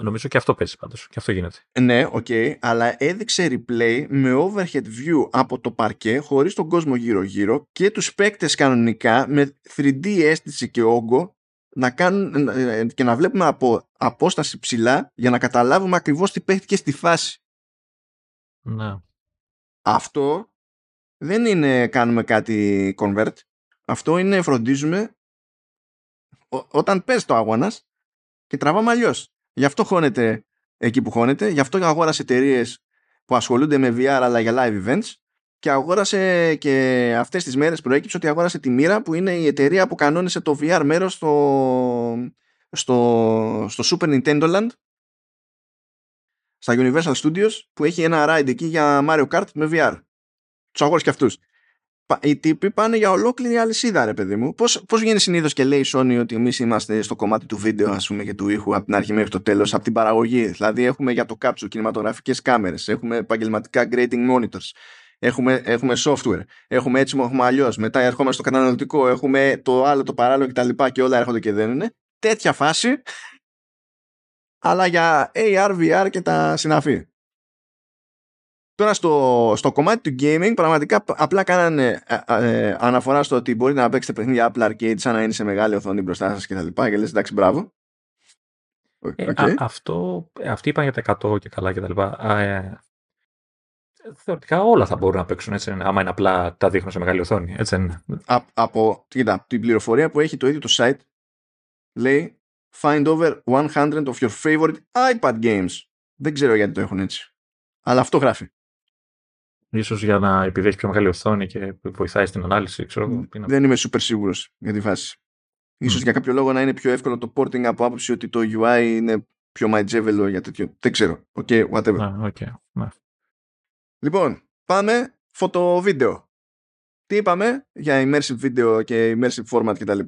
Νομίζω 0.00 0.28
και 0.28 0.36
αυτό 0.36 0.54
παίζει 0.54 0.76
πάντως. 0.76 1.06
Και 1.08 1.14
αυτό 1.16 1.32
γίνεται. 1.32 1.58
Ναι, 1.80 2.04
OK. 2.04 2.26
Okay, 2.28 2.54
αλλά 2.60 3.02
έδειξε 3.02 3.48
replay 3.50 4.06
με 4.08 4.32
overhead 4.34 4.84
view 4.84 5.28
από 5.30 5.60
το 5.60 5.72
παρκέ 5.72 6.18
χωρίς 6.18 6.54
τον 6.54 6.68
κόσμο 6.68 6.94
γύρω-γύρω 6.94 7.68
και 7.72 7.90
τους 7.90 8.14
παίκτες 8.14 8.54
κανονικά 8.54 9.28
με 9.28 9.56
3D 9.76 10.06
αίσθηση 10.06 10.70
και 10.70 10.82
όγκο 10.82 11.36
να 11.74 11.90
κάνουν, 11.90 12.48
ε, 12.48 12.86
και 12.86 13.04
να 13.04 13.16
βλέπουμε 13.16 13.44
από 13.44 13.88
απόσταση 13.98 14.58
ψηλά 14.58 15.10
για 15.14 15.30
να 15.30 15.38
καταλάβουμε 15.38 15.96
ακριβώς 15.96 16.32
τι 16.32 16.40
παίχτηκε 16.40 16.76
στη 16.76 16.92
φάση. 16.92 17.42
Ναι. 18.60 18.96
Αυτό 19.82 20.51
δεν 21.22 21.46
είναι 21.46 21.88
κάνουμε 21.88 22.22
κάτι 22.22 22.94
convert. 22.98 23.32
Αυτό 23.84 24.18
είναι 24.18 24.42
φροντίζουμε 24.42 25.16
όταν 26.68 27.04
πες 27.04 27.24
το 27.24 27.34
αγώνας 27.34 27.86
και 28.46 28.56
τραβάμε 28.56 28.90
αλλιώς. 28.90 29.32
Γι' 29.52 29.64
αυτό 29.64 29.84
χώνεται 29.84 30.44
εκεί 30.76 31.02
που 31.02 31.10
χώνεται. 31.10 31.48
Γι' 31.48 31.60
αυτό 31.60 31.84
αγόρασε 31.84 32.22
εταιρείες 32.22 32.84
που 33.24 33.36
ασχολούνται 33.36 33.78
με 33.78 33.88
VR 33.88 34.06
αλλά 34.06 34.40
για 34.40 34.52
live 34.56 34.86
events 34.86 35.12
και 35.58 35.70
αγόρασε 35.70 36.54
και 36.54 37.14
αυτές 37.18 37.44
τις 37.44 37.56
μέρες 37.56 37.80
προέκυψε 37.80 38.16
ότι 38.16 38.28
αγόρασε 38.28 38.58
τη 38.58 38.70
Μοίρα 38.70 39.02
που 39.02 39.14
είναι 39.14 39.34
η 39.34 39.46
εταιρεία 39.46 39.86
που 39.86 39.94
κανόνισε 39.94 40.40
το 40.40 40.58
VR 40.60 40.82
μέρος 40.84 41.12
στο, 41.12 42.32
στο, 42.70 43.66
στο 43.68 43.96
Super 43.96 44.08
Nintendo 44.08 44.54
Land 44.54 44.68
στα 46.58 46.74
Universal 46.76 47.14
Studios 47.14 47.50
που 47.72 47.84
έχει 47.84 48.02
ένα 48.02 48.26
ride 48.28 48.48
εκεί 48.48 48.66
για 48.66 49.04
Mario 49.08 49.28
Kart 49.28 49.52
με 49.54 49.68
VR 49.72 50.00
τους 50.72 50.82
αγόρες 50.82 51.02
και 51.02 51.10
αυτούς. 51.10 51.38
Οι 52.20 52.36
τύποι 52.36 52.70
πάνε 52.70 52.96
για 52.96 53.10
ολόκληρη 53.10 53.56
αλυσίδα, 53.56 54.04
ρε 54.04 54.14
παιδί 54.14 54.36
μου. 54.36 54.54
Πώς 54.54 54.84
πώς 54.88 55.00
βγαίνει 55.00 55.18
συνήθως 55.18 55.52
και 55.52 55.64
λέει 55.64 55.80
η 55.80 55.84
Sony 55.92 56.18
ότι 56.20 56.34
εμείς 56.34 56.58
είμαστε 56.58 57.02
στο 57.02 57.16
κομμάτι 57.16 57.46
του 57.46 57.56
βίντεο, 57.56 57.90
ας 57.90 58.06
πούμε, 58.06 58.24
και 58.24 58.34
του 58.34 58.48
ήχου 58.48 58.74
από 58.74 58.84
την 58.84 58.94
αρχή 58.94 59.12
μέχρι 59.12 59.30
το 59.30 59.42
τέλος, 59.42 59.74
από 59.74 59.84
την 59.84 59.92
παραγωγή. 59.92 60.46
Δηλαδή, 60.46 60.84
έχουμε 60.84 61.12
για 61.12 61.26
το 61.26 61.36
capsule 61.42 61.68
κινηματογραφικές 61.68 62.42
κάμερες, 62.42 62.88
έχουμε 62.88 63.16
επαγγελματικά 63.16 63.88
grading 63.90 64.30
monitors, 64.30 64.70
έχουμε, 65.18 65.62
έχουμε 65.64 65.94
software, 65.96 66.40
έχουμε 66.68 67.00
έτσι, 67.00 67.18
έχουμε 67.18 67.44
αλλιώς. 67.44 67.76
Μετά 67.76 68.00
ερχόμαστε 68.00 68.42
στο 68.42 68.50
καταναλωτικό, 68.50 69.08
έχουμε 69.08 69.60
το 69.64 69.84
άλλο, 69.84 70.02
το 70.02 70.14
παράλληλο 70.14 70.48
κτλ. 70.48 70.68
Και, 70.68 70.90
και 70.90 71.02
όλα 71.02 71.18
έρχονται 71.18 71.40
και 71.40 71.52
δένουν. 71.52 71.82
Τέτοια 72.18 72.52
φάση, 72.52 73.02
αλλά 74.58 74.86
για 74.86 75.30
AR, 75.34 75.76
VR 75.78 76.06
και 76.10 76.20
τα 76.20 76.56
συναφή. 76.56 77.06
Τώρα 78.74 78.94
στο, 78.94 79.52
στο 79.56 79.72
κομμάτι 79.72 80.10
του 80.10 80.24
gaming 80.24 80.52
πραγματικά 80.54 81.04
απλά 81.06 81.42
κάνανε 81.42 82.02
ε, 82.06 82.18
ε, 82.26 82.76
αναφορά 82.80 83.22
στο 83.22 83.36
ότι 83.36 83.54
μπορείτε 83.54 83.80
να 83.80 83.88
παίξετε 83.88 84.12
παιχνίδια 84.12 84.52
Apple 84.54 84.70
Arcade 84.70 84.98
σαν 84.98 85.14
να 85.14 85.22
είναι 85.22 85.32
σε 85.32 85.44
μεγάλη 85.44 85.74
οθόνη 85.74 86.02
μπροστά 86.02 86.30
σας 86.30 86.46
και 86.46 86.54
τα 86.54 86.62
λοιπά 86.62 86.90
και 86.90 86.96
λες 86.96 87.10
εντάξει 87.10 87.32
μπράβο. 87.32 87.72
Ε, 89.16 89.24
α, 89.24 89.54
αυτό, 89.58 90.26
αυτοί 90.46 90.68
είπαν 90.68 90.84
για 90.84 91.02
τα 91.02 91.18
100 91.22 91.40
και 91.40 91.48
καλά 91.48 91.72
και 91.72 91.80
τα 91.80 91.88
λοιπά. 91.88 92.38
Ε, 92.40 92.80
θεωρητικά 94.14 94.62
όλα 94.62 94.86
θα 94.86 94.96
μπορούν 94.96 95.16
να 95.16 95.24
παίξουν 95.24 95.52
έτσι, 95.52 95.70
άμα 95.70 96.00
είναι 96.00 96.10
απλά 96.10 96.56
τα 96.56 96.70
δείχνουν 96.70 96.90
σε 96.90 96.98
μεγάλη 96.98 97.20
οθόνη. 97.20 97.54
Έτσι, 97.58 98.00
Α, 98.26 98.44
από 98.54 99.04
κοίτα, 99.08 99.44
την 99.48 99.60
πληροφορία 99.60 100.10
που 100.10 100.20
έχει 100.20 100.36
το 100.36 100.46
ίδιο 100.46 100.60
το 100.60 100.68
site 100.70 100.98
λέει 101.92 102.40
find 102.80 103.06
over 103.06 103.42
100 103.44 104.04
of 104.06 104.14
your 104.14 104.30
favorite 104.42 104.76
iPad 104.92 105.42
games. 105.42 105.70
Δεν 106.14 106.34
ξέρω 106.34 106.54
γιατί 106.54 106.72
το 106.72 106.80
έχουν 106.80 106.98
έτσι. 106.98 107.34
Αλλά 107.82 108.00
αυτό 108.00 108.18
γράφει. 108.18 108.48
Ίσως 109.74 110.02
για 110.02 110.18
να 110.18 110.44
επειδή 110.44 110.68
έχει 110.68 110.76
πιο 110.76 110.88
μεγάλη 110.88 111.06
οθόνη 111.06 111.46
και 111.46 111.74
βοηθάει 111.82 112.26
στην 112.26 112.42
ανάλυση. 112.42 112.84
Ξέρω, 112.84 113.26
Δεν 113.30 113.64
είμαι 113.64 113.74
super 113.78 114.00
σίγουρος 114.00 114.54
για 114.58 114.72
τη 114.72 114.80
βάση. 114.80 115.16
Ίσως 115.76 116.02
για 116.02 116.12
κάποιο 116.12 116.32
λόγο 116.32 116.52
να 116.52 116.62
είναι 116.62 116.74
πιο 116.74 116.90
εύκολο 116.90 117.18
το 117.18 117.32
porting 117.36 117.62
από 117.62 117.84
άποψη 117.84 118.12
ότι 118.12 118.28
το 118.28 118.40
UI 118.40 118.82
είναι 118.96 119.26
πιο 119.52 119.68
manageable 119.68 120.28
για 120.28 120.40
τέτοιο. 120.40 120.76
Δεν 120.78 120.92
ξέρω. 120.92 121.26
OK, 121.32 121.46
okay, 121.50 121.70
whatever. 121.70 121.98
Ah, 121.98 122.30
okay. 122.32 122.52
Ναι. 122.72 122.88
Λοιπόν, 123.98 124.42
πάμε 124.64 125.18
φωτοβίδεο. 125.32 126.30
Τι 127.06 127.16
είπαμε; 127.16 127.66
Για 127.72 128.02
immersive 128.04 128.40
video 128.40 128.84
και 128.84 129.16
immersive 129.18 129.44
format 129.50 129.74
κτλ. 129.78 129.98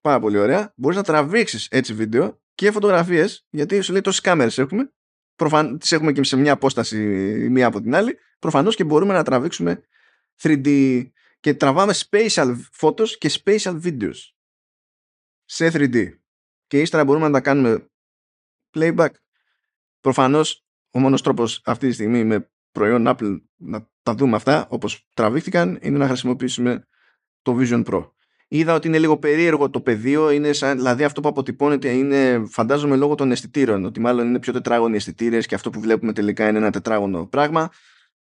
Πάρα 0.00 0.20
πολύ 0.20 0.38
ωραία. 0.38 0.72
Μπορείς 0.76 0.96
να 0.96 1.02
τραβήξεις 1.02 1.68
έτσι 1.70 1.94
βίντεο 1.94 2.40
και 2.54 2.70
φωτογραφίες, 2.70 3.46
γιατί 3.50 3.80
σου 3.80 3.92
λέει 3.92 4.00
τόσες 4.00 4.20
κάμερες 4.20 4.58
έχουμε 4.58 4.92
προφαν... 5.36 5.78
τις 5.78 5.92
έχουμε 5.92 6.12
και 6.12 6.24
σε 6.24 6.36
μια 6.36 6.52
απόσταση 6.52 6.96
μία 7.50 7.66
από 7.66 7.80
την 7.80 7.94
άλλη, 7.94 8.18
προφανώς 8.38 8.76
και 8.76 8.84
μπορούμε 8.84 9.12
να 9.12 9.22
τραβήξουμε 9.22 9.82
3D 10.42 11.02
και 11.40 11.54
τραβάμε 11.54 11.94
spatial 12.10 12.56
photos 12.80 13.08
και 13.08 13.30
spatial 13.32 13.80
videos 13.82 14.16
σε 15.44 15.70
3D. 15.72 16.08
Και 16.66 16.80
ύστερα 16.80 17.04
μπορούμε 17.04 17.26
να 17.26 17.32
τα 17.32 17.40
κάνουμε 17.40 17.90
playback. 18.74 19.10
Προφανώς 20.00 20.66
ο 20.90 20.98
μόνος 20.98 21.22
τρόπος 21.22 21.62
αυτή 21.64 21.86
τη 21.88 21.92
στιγμή 21.92 22.24
με 22.24 22.50
προϊόν 22.72 23.04
Apple 23.06 23.40
να 23.56 23.90
τα 24.02 24.14
δούμε 24.14 24.36
αυτά 24.36 24.66
όπως 24.70 25.08
τραβήχτηκαν 25.14 25.78
είναι 25.82 25.98
να 25.98 26.06
χρησιμοποιήσουμε 26.06 26.86
το 27.42 27.56
Vision 27.60 27.84
Pro. 27.84 28.10
Είδα 28.54 28.74
ότι 28.74 28.88
είναι 28.88 28.98
λίγο 28.98 29.18
περίεργο 29.18 29.70
το 29.70 29.80
πεδίο, 29.80 30.30
είναι 30.30 30.52
σαν, 30.52 30.76
δηλαδή 30.76 31.04
αυτό 31.04 31.20
που 31.20 31.28
αποτυπώνεται 31.28 31.90
είναι 31.90 32.44
φαντάζομαι 32.48 32.96
λόγω 32.96 33.14
των 33.14 33.30
αισθητήρων, 33.30 33.84
ότι 33.84 34.00
μάλλον 34.00 34.26
είναι 34.26 34.38
πιο 34.38 34.52
τετράγωνοι 34.52 34.96
αισθητήρες 34.96 35.46
και 35.46 35.54
αυτό 35.54 35.70
που 35.70 35.80
βλέπουμε 35.80 36.12
τελικά 36.12 36.48
είναι 36.48 36.58
ένα 36.58 36.70
τετράγωνο 36.70 37.26
πράγμα. 37.26 37.70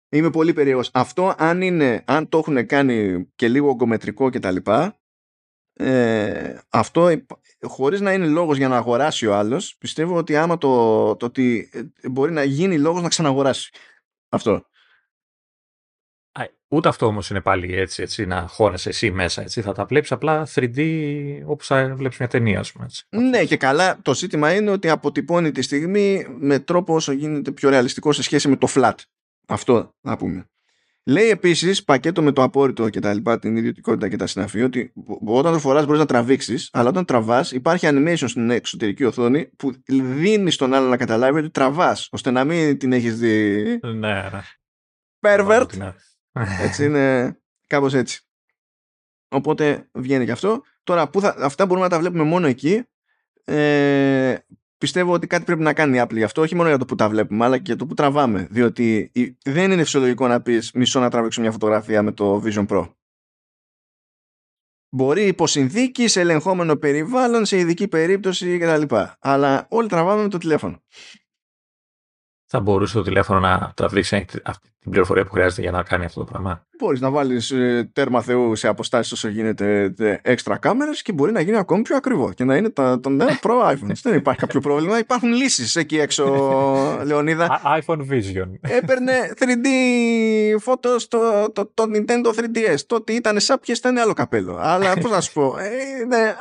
Είμαι 0.09 0.29
πολύ 0.29 0.53
περίεργος. 0.53 0.89
Αυτό 0.93 1.35
αν, 1.37 1.61
είναι, 1.61 2.03
αν 2.07 2.29
το 2.29 2.37
έχουν 2.37 2.65
κάνει 2.65 3.25
και 3.35 3.47
λίγο 3.47 3.69
ογκομετρικό 3.69 4.29
κτλ. 4.29 4.55
Ε, 5.73 6.57
αυτό 6.69 7.09
χωρίς 7.61 8.01
να 8.01 8.13
είναι 8.13 8.27
λόγος 8.27 8.57
για 8.57 8.67
να 8.67 8.77
αγοράσει 8.77 9.27
ο 9.27 9.35
άλλος 9.35 9.75
πιστεύω 9.77 10.17
ότι 10.17 10.35
άμα 10.35 10.57
το, 10.57 11.15
το 11.15 11.25
ότι 11.25 11.69
ε, 11.73 12.09
μπορεί 12.09 12.31
να 12.31 12.43
γίνει 12.43 12.77
λόγος 12.77 13.01
να 13.01 13.07
ξαναγοράσει 13.07 13.71
αυτό 14.29 14.65
Ούτε 16.67 16.87
αυτό 16.87 17.05
όμως 17.05 17.29
είναι 17.29 17.41
πάλι 17.41 17.75
έτσι, 17.75 18.01
έτσι 18.01 18.25
να 18.25 18.47
χώνεσαι 18.47 18.89
εσύ 18.89 19.11
μέσα. 19.11 19.41
Έτσι. 19.41 19.61
Θα 19.61 19.71
τα 19.71 19.85
βλέπεις 19.85 20.11
απλά 20.11 20.47
3D 20.55 20.79
όπω 21.45 21.63
θα 21.63 21.93
βλέπεις 21.95 22.17
μια 22.17 22.27
ταινία, 22.27 22.59
ας 22.59 22.71
πούμε. 22.71 22.85
Έτσι. 22.85 23.05
Ναι, 23.09 23.45
και 23.45 23.57
καλά. 23.57 23.99
Το 24.01 24.13
ζήτημα 24.13 24.53
είναι 24.53 24.71
ότι 24.71 24.89
αποτυπώνει 24.89 25.51
τη 25.51 25.61
στιγμή 25.61 26.25
με 26.39 26.59
τρόπο 26.59 26.95
όσο 26.95 27.11
γίνεται 27.11 27.51
πιο 27.51 27.69
ρεαλιστικό 27.69 28.11
σε 28.11 28.23
σχέση 28.23 28.47
με 28.47 28.55
το 28.55 28.67
flat. 28.75 28.93
Αυτό 29.47 29.95
να 30.01 30.17
πούμε. 30.17 30.49
Λέει 31.03 31.29
επίσης 31.29 31.83
πακέτο 31.83 32.21
με 32.21 32.31
το 32.31 32.43
απόρριτο 32.43 32.89
και 32.89 32.99
τα 32.99 33.13
λοιπά, 33.13 33.39
την 33.39 33.55
ιδιωτικότητα 33.55 34.09
και 34.09 34.15
τα 34.15 34.27
συναφή, 34.27 34.61
ότι 34.61 34.93
όταν 35.25 35.53
το 35.53 35.59
φοράς 35.59 35.85
μπορείς 35.85 35.99
να 35.99 36.05
τραβήξεις, 36.05 36.69
αλλά 36.73 36.89
όταν 36.89 37.05
τραβάς 37.05 37.51
υπάρχει 37.51 37.87
animation 37.89 38.23
στην 38.25 38.49
εξωτερική 38.49 39.03
οθόνη 39.03 39.45
που 39.45 39.73
δίνει 39.87 40.51
στον 40.51 40.73
άλλο 40.73 40.87
να 40.87 40.97
καταλάβει 40.97 41.39
ότι 41.39 41.49
τραβάς, 41.49 42.07
ώστε 42.11 42.31
να 42.31 42.43
μην 42.43 42.77
την 42.77 42.93
έχεις 42.93 43.19
δει. 43.19 43.63
Ναι, 43.83 44.29
ναι. 44.31 44.41
Pervert. 45.19 45.65
Έτσι 46.61 46.85
είναι 46.85 47.37
κάπως 47.67 47.93
έτσι. 47.93 48.21
Οπότε 49.27 49.89
βγαίνει 49.93 50.25
και 50.25 50.31
αυτό. 50.31 50.63
Τώρα 50.83 51.09
που 51.09 51.21
θα, 51.21 51.35
αυτά 51.39 51.65
μπορούμε 51.65 51.85
να 51.85 51.91
τα 51.91 51.99
βλέπουμε 51.99 52.23
μόνο 52.23 52.47
εκεί. 52.47 52.83
Ε, 53.43 54.37
πιστεύω 54.77 55.13
ότι 55.13 55.27
κάτι 55.27 55.43
πρέπει 55.43 55.61
να 55.61 55.73
κάνει 55.73 55.97
η 55.97 56.01
Apple 56.03 56.15
γι' 56.15 56.23
αυτό, 56.23 56.41
όχι 56.41 56.55
μόνο 56.55 56.67
για 56.67 56.77
το 56.77 56.85
που 56.85 56.95
τα 56.95 57.09
βλέπουμε, 57.09 57.45
αλλά 57.45 57.57
και 57.57 57.63
για 57.65 57.75
το 57.75 57.85
που 57.85 57.93
τραβάμε. 57.93 58.47
Διότι 58.51 59.11
δεν 59.43 59.71
είναι 59.71 59.83
φυσιολογικό 59.83 60.27
να 60.27 60.41
πεις 60.41 60.71
μισό 60.71 60.99
να 60.99 61.09
τραβήξω 61.09 61.41
μια 61.41 61.51
φωτογραφία 61.51 62.03
με 62.03 62.11
το 62.11 62.43
Vision 62.45 62.65
Pro. 62.67 62.89
Μπορεί 64.89 65.27
υπό 65.27 65.47
συνθήκη, 65.47 66.07
σε 66.07 66.19
ελεγχόμενο 66.19 66.75
περιβάλλον, 66.75 67.45
σε 67.45 67.57
ειδική 67.57 67.87
περίπτωση 67.87 68.57
κτλ. 68.57 68.95
Αλλά 69.19 69.65
όλοι 69.69 69.87
τραβάμε 69.87 70.21
με 70.21 70.29
το 70.29 70.37
τηλέφωνο 70.37 70.81
θα 72.47 72.59
μπορούσε 72.59 72.93
το 72.93 73.01
τηλέφωνο 73.01 73.39
να 73.39 73.71
τραβήξει 73.75 74.25
αυτή 74.43 74.69
την 74.79 74.91
πληροφορία 74.91 75.25
που 75.25 75.31
χρειάζεται 75.31 75.61
για 75.61 75.71
να 75.71 75.83
κάνει 75.83 76.05
αυτό 76.05 76.19
το 76.19 76.25
πράγμα. 76.25 76.65
Μπορείς 76.79 76.99
να 76.99 77.09
βάλεις 77.09 77.51
ε, 77.51 77.89
τέρμα 77.93 78.21
Θεού 78.21 78.55
σε 78.55 78.67
αποστάσεις 78.67 79.11
όσο 79.11 79.27
γίνεται 79.27 79.93
έξτρα 80.21 80.57
κάμερες 80.57 81.01
και 81.01 81.11
μπορεί 81.11 81.31
να 81.31 81.39
γίνει 81.41 81.57
ακόμη 81.57 81.81
πιο 81.81 81.95
ακριβό 81.95 82.33
και 82.33 82.43
να 82.43 82.55
είναι 82.55 82.69
το, 82.69 82.99
το 82.99 83.09
νέο 83.09 83.27
Pro 83.43 83.71
iPhone. 83.71 83.91
Δεν 84.01 84.13
υπάρχει 84.13 84.39
κάποιο 84.39 84.59
πρόβλημα. 84.59 84.99
Υπάρχουν 84.99 85.31
λύσεις 85.31 85.75
εκεί 85.75 85.97
έξω, 85.97 86.25
Λεωνίδα. 87.05 87.61
iPhone 87.79 87.99
Vision. 87.99 88.49
Έπαιρνε 88.61 89.13
3D 89.39 89.67
photos 90.65 91.01
το, 91.07 91.51
το, 91.51 91.71
το 91.73 91.83
Nintendo 91.93 92.39
3DS. 92.39 92.79
Τότε 92.87 93.13
ήταν 93.13 93.39
σάπιε, 93.39 93.75
ήταν 93.77 93.97
άλλο 93.97 94.13
καπέλο. 94.13 94.57
Αλλά 94.59 94.93
πώς 94.93 95.11
να 95.11 95.21
σου 95.21 95.33
πω. 95.33 95.55
Ε, 95.57 96.05
ναι, 96.05 96.35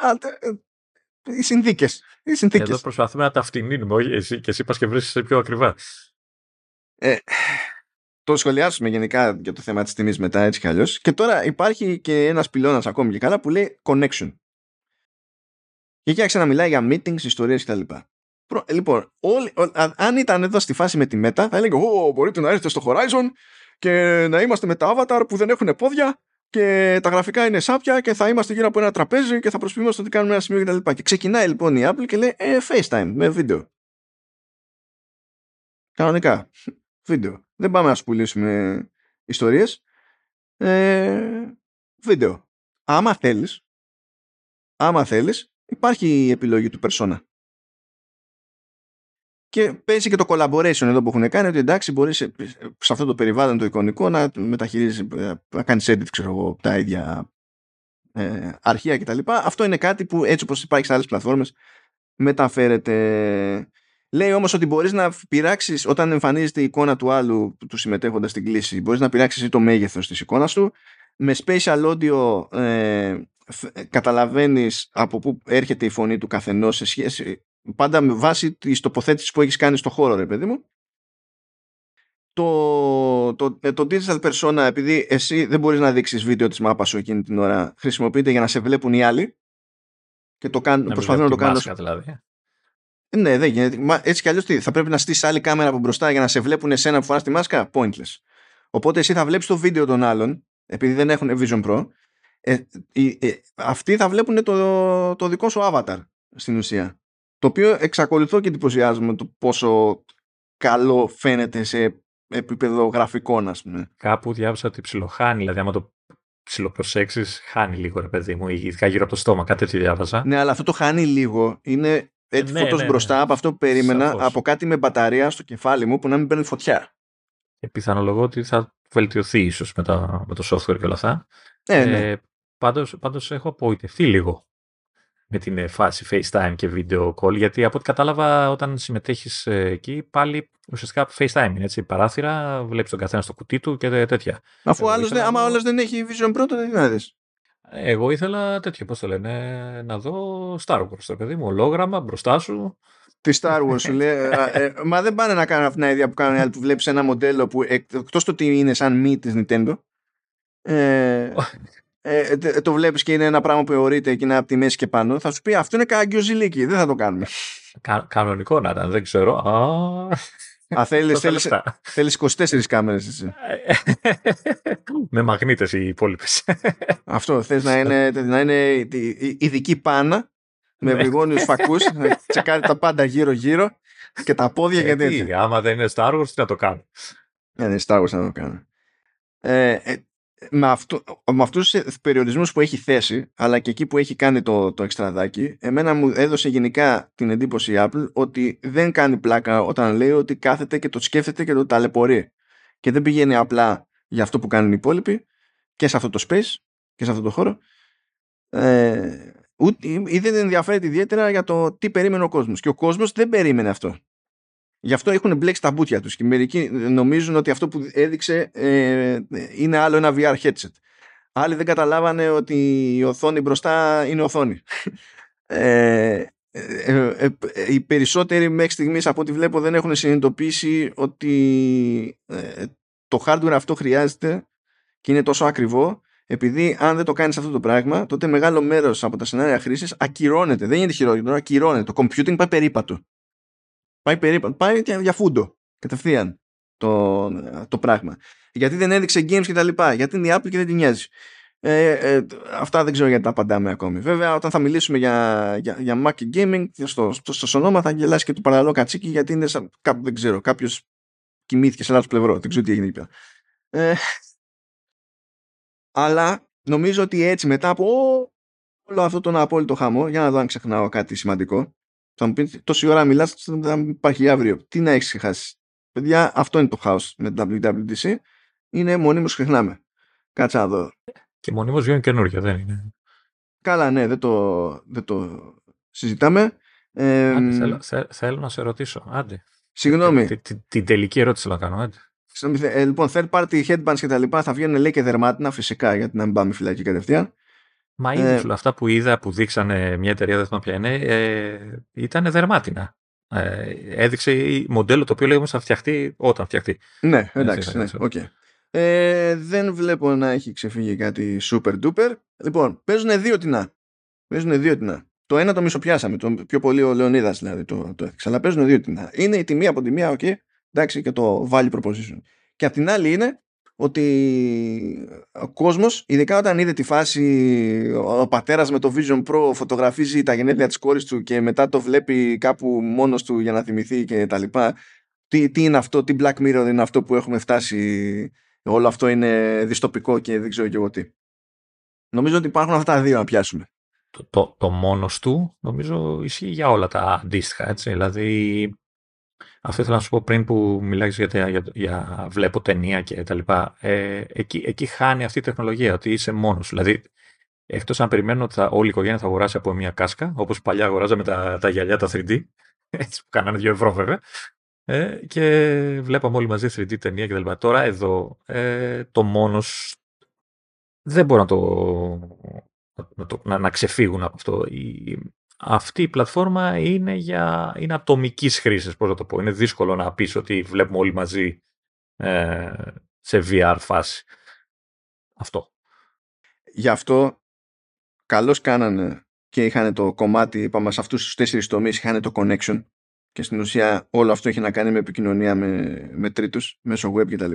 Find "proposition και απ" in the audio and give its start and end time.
321.71-322.73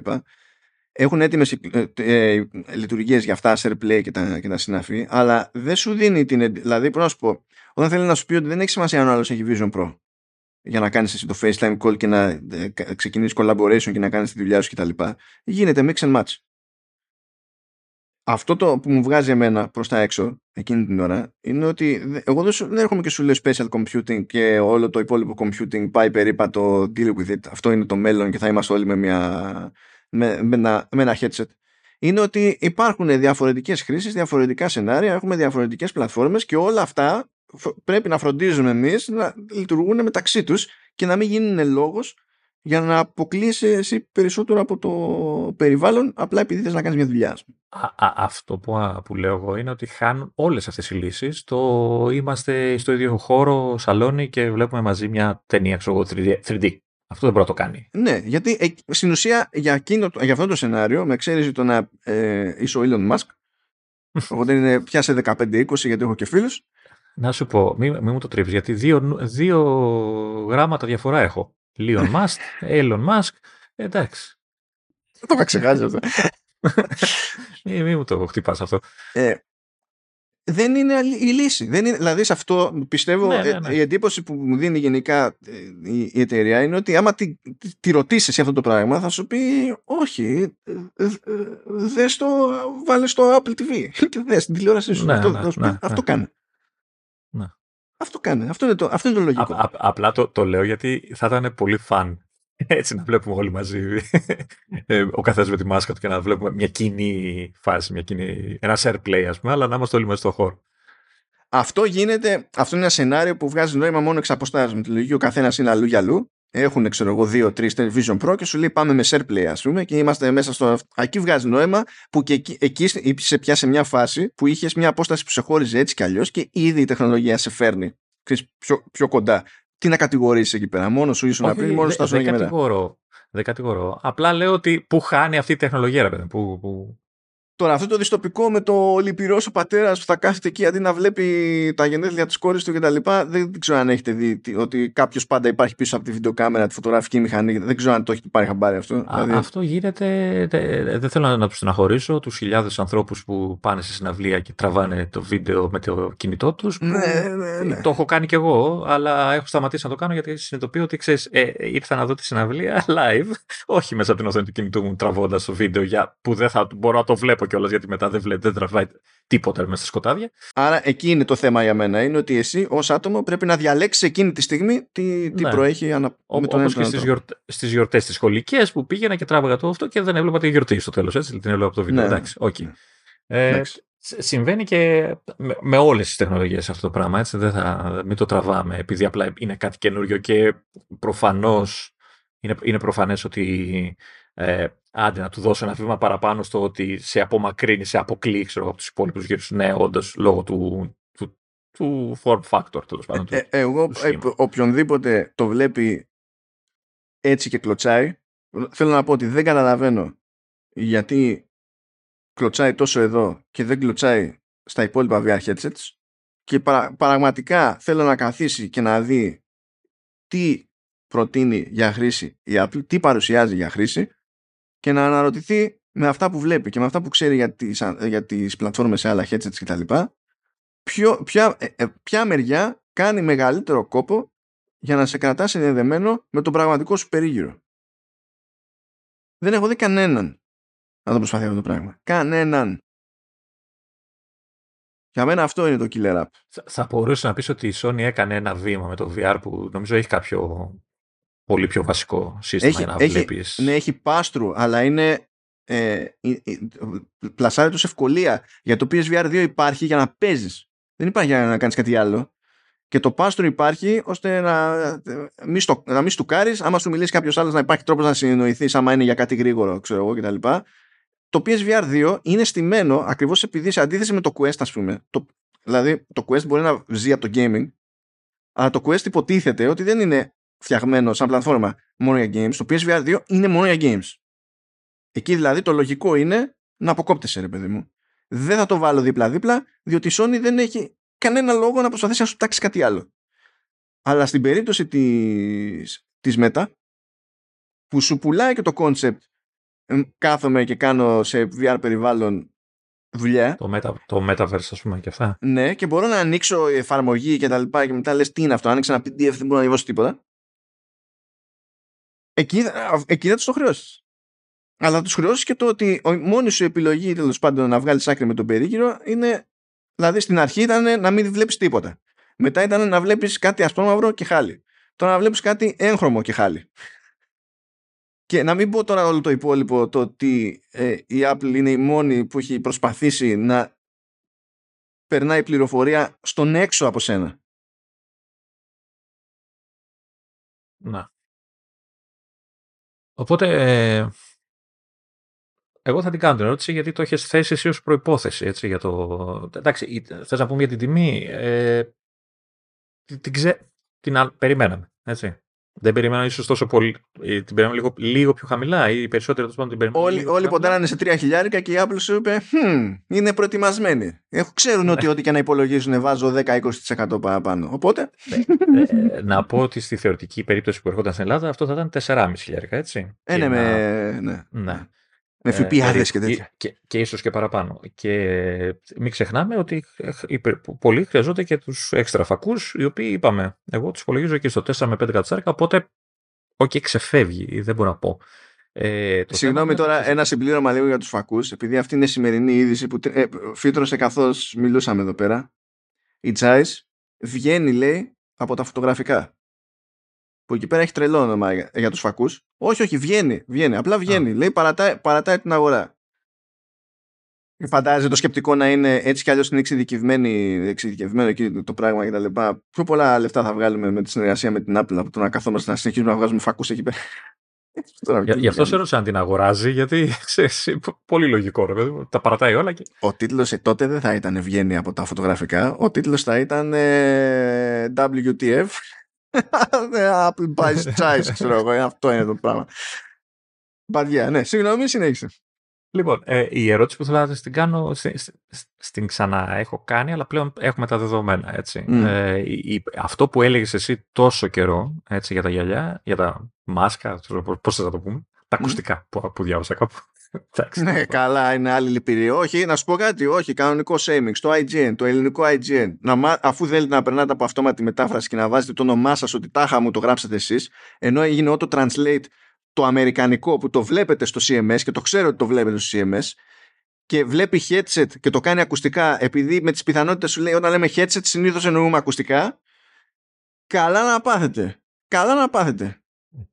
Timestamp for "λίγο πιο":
357.98-358.48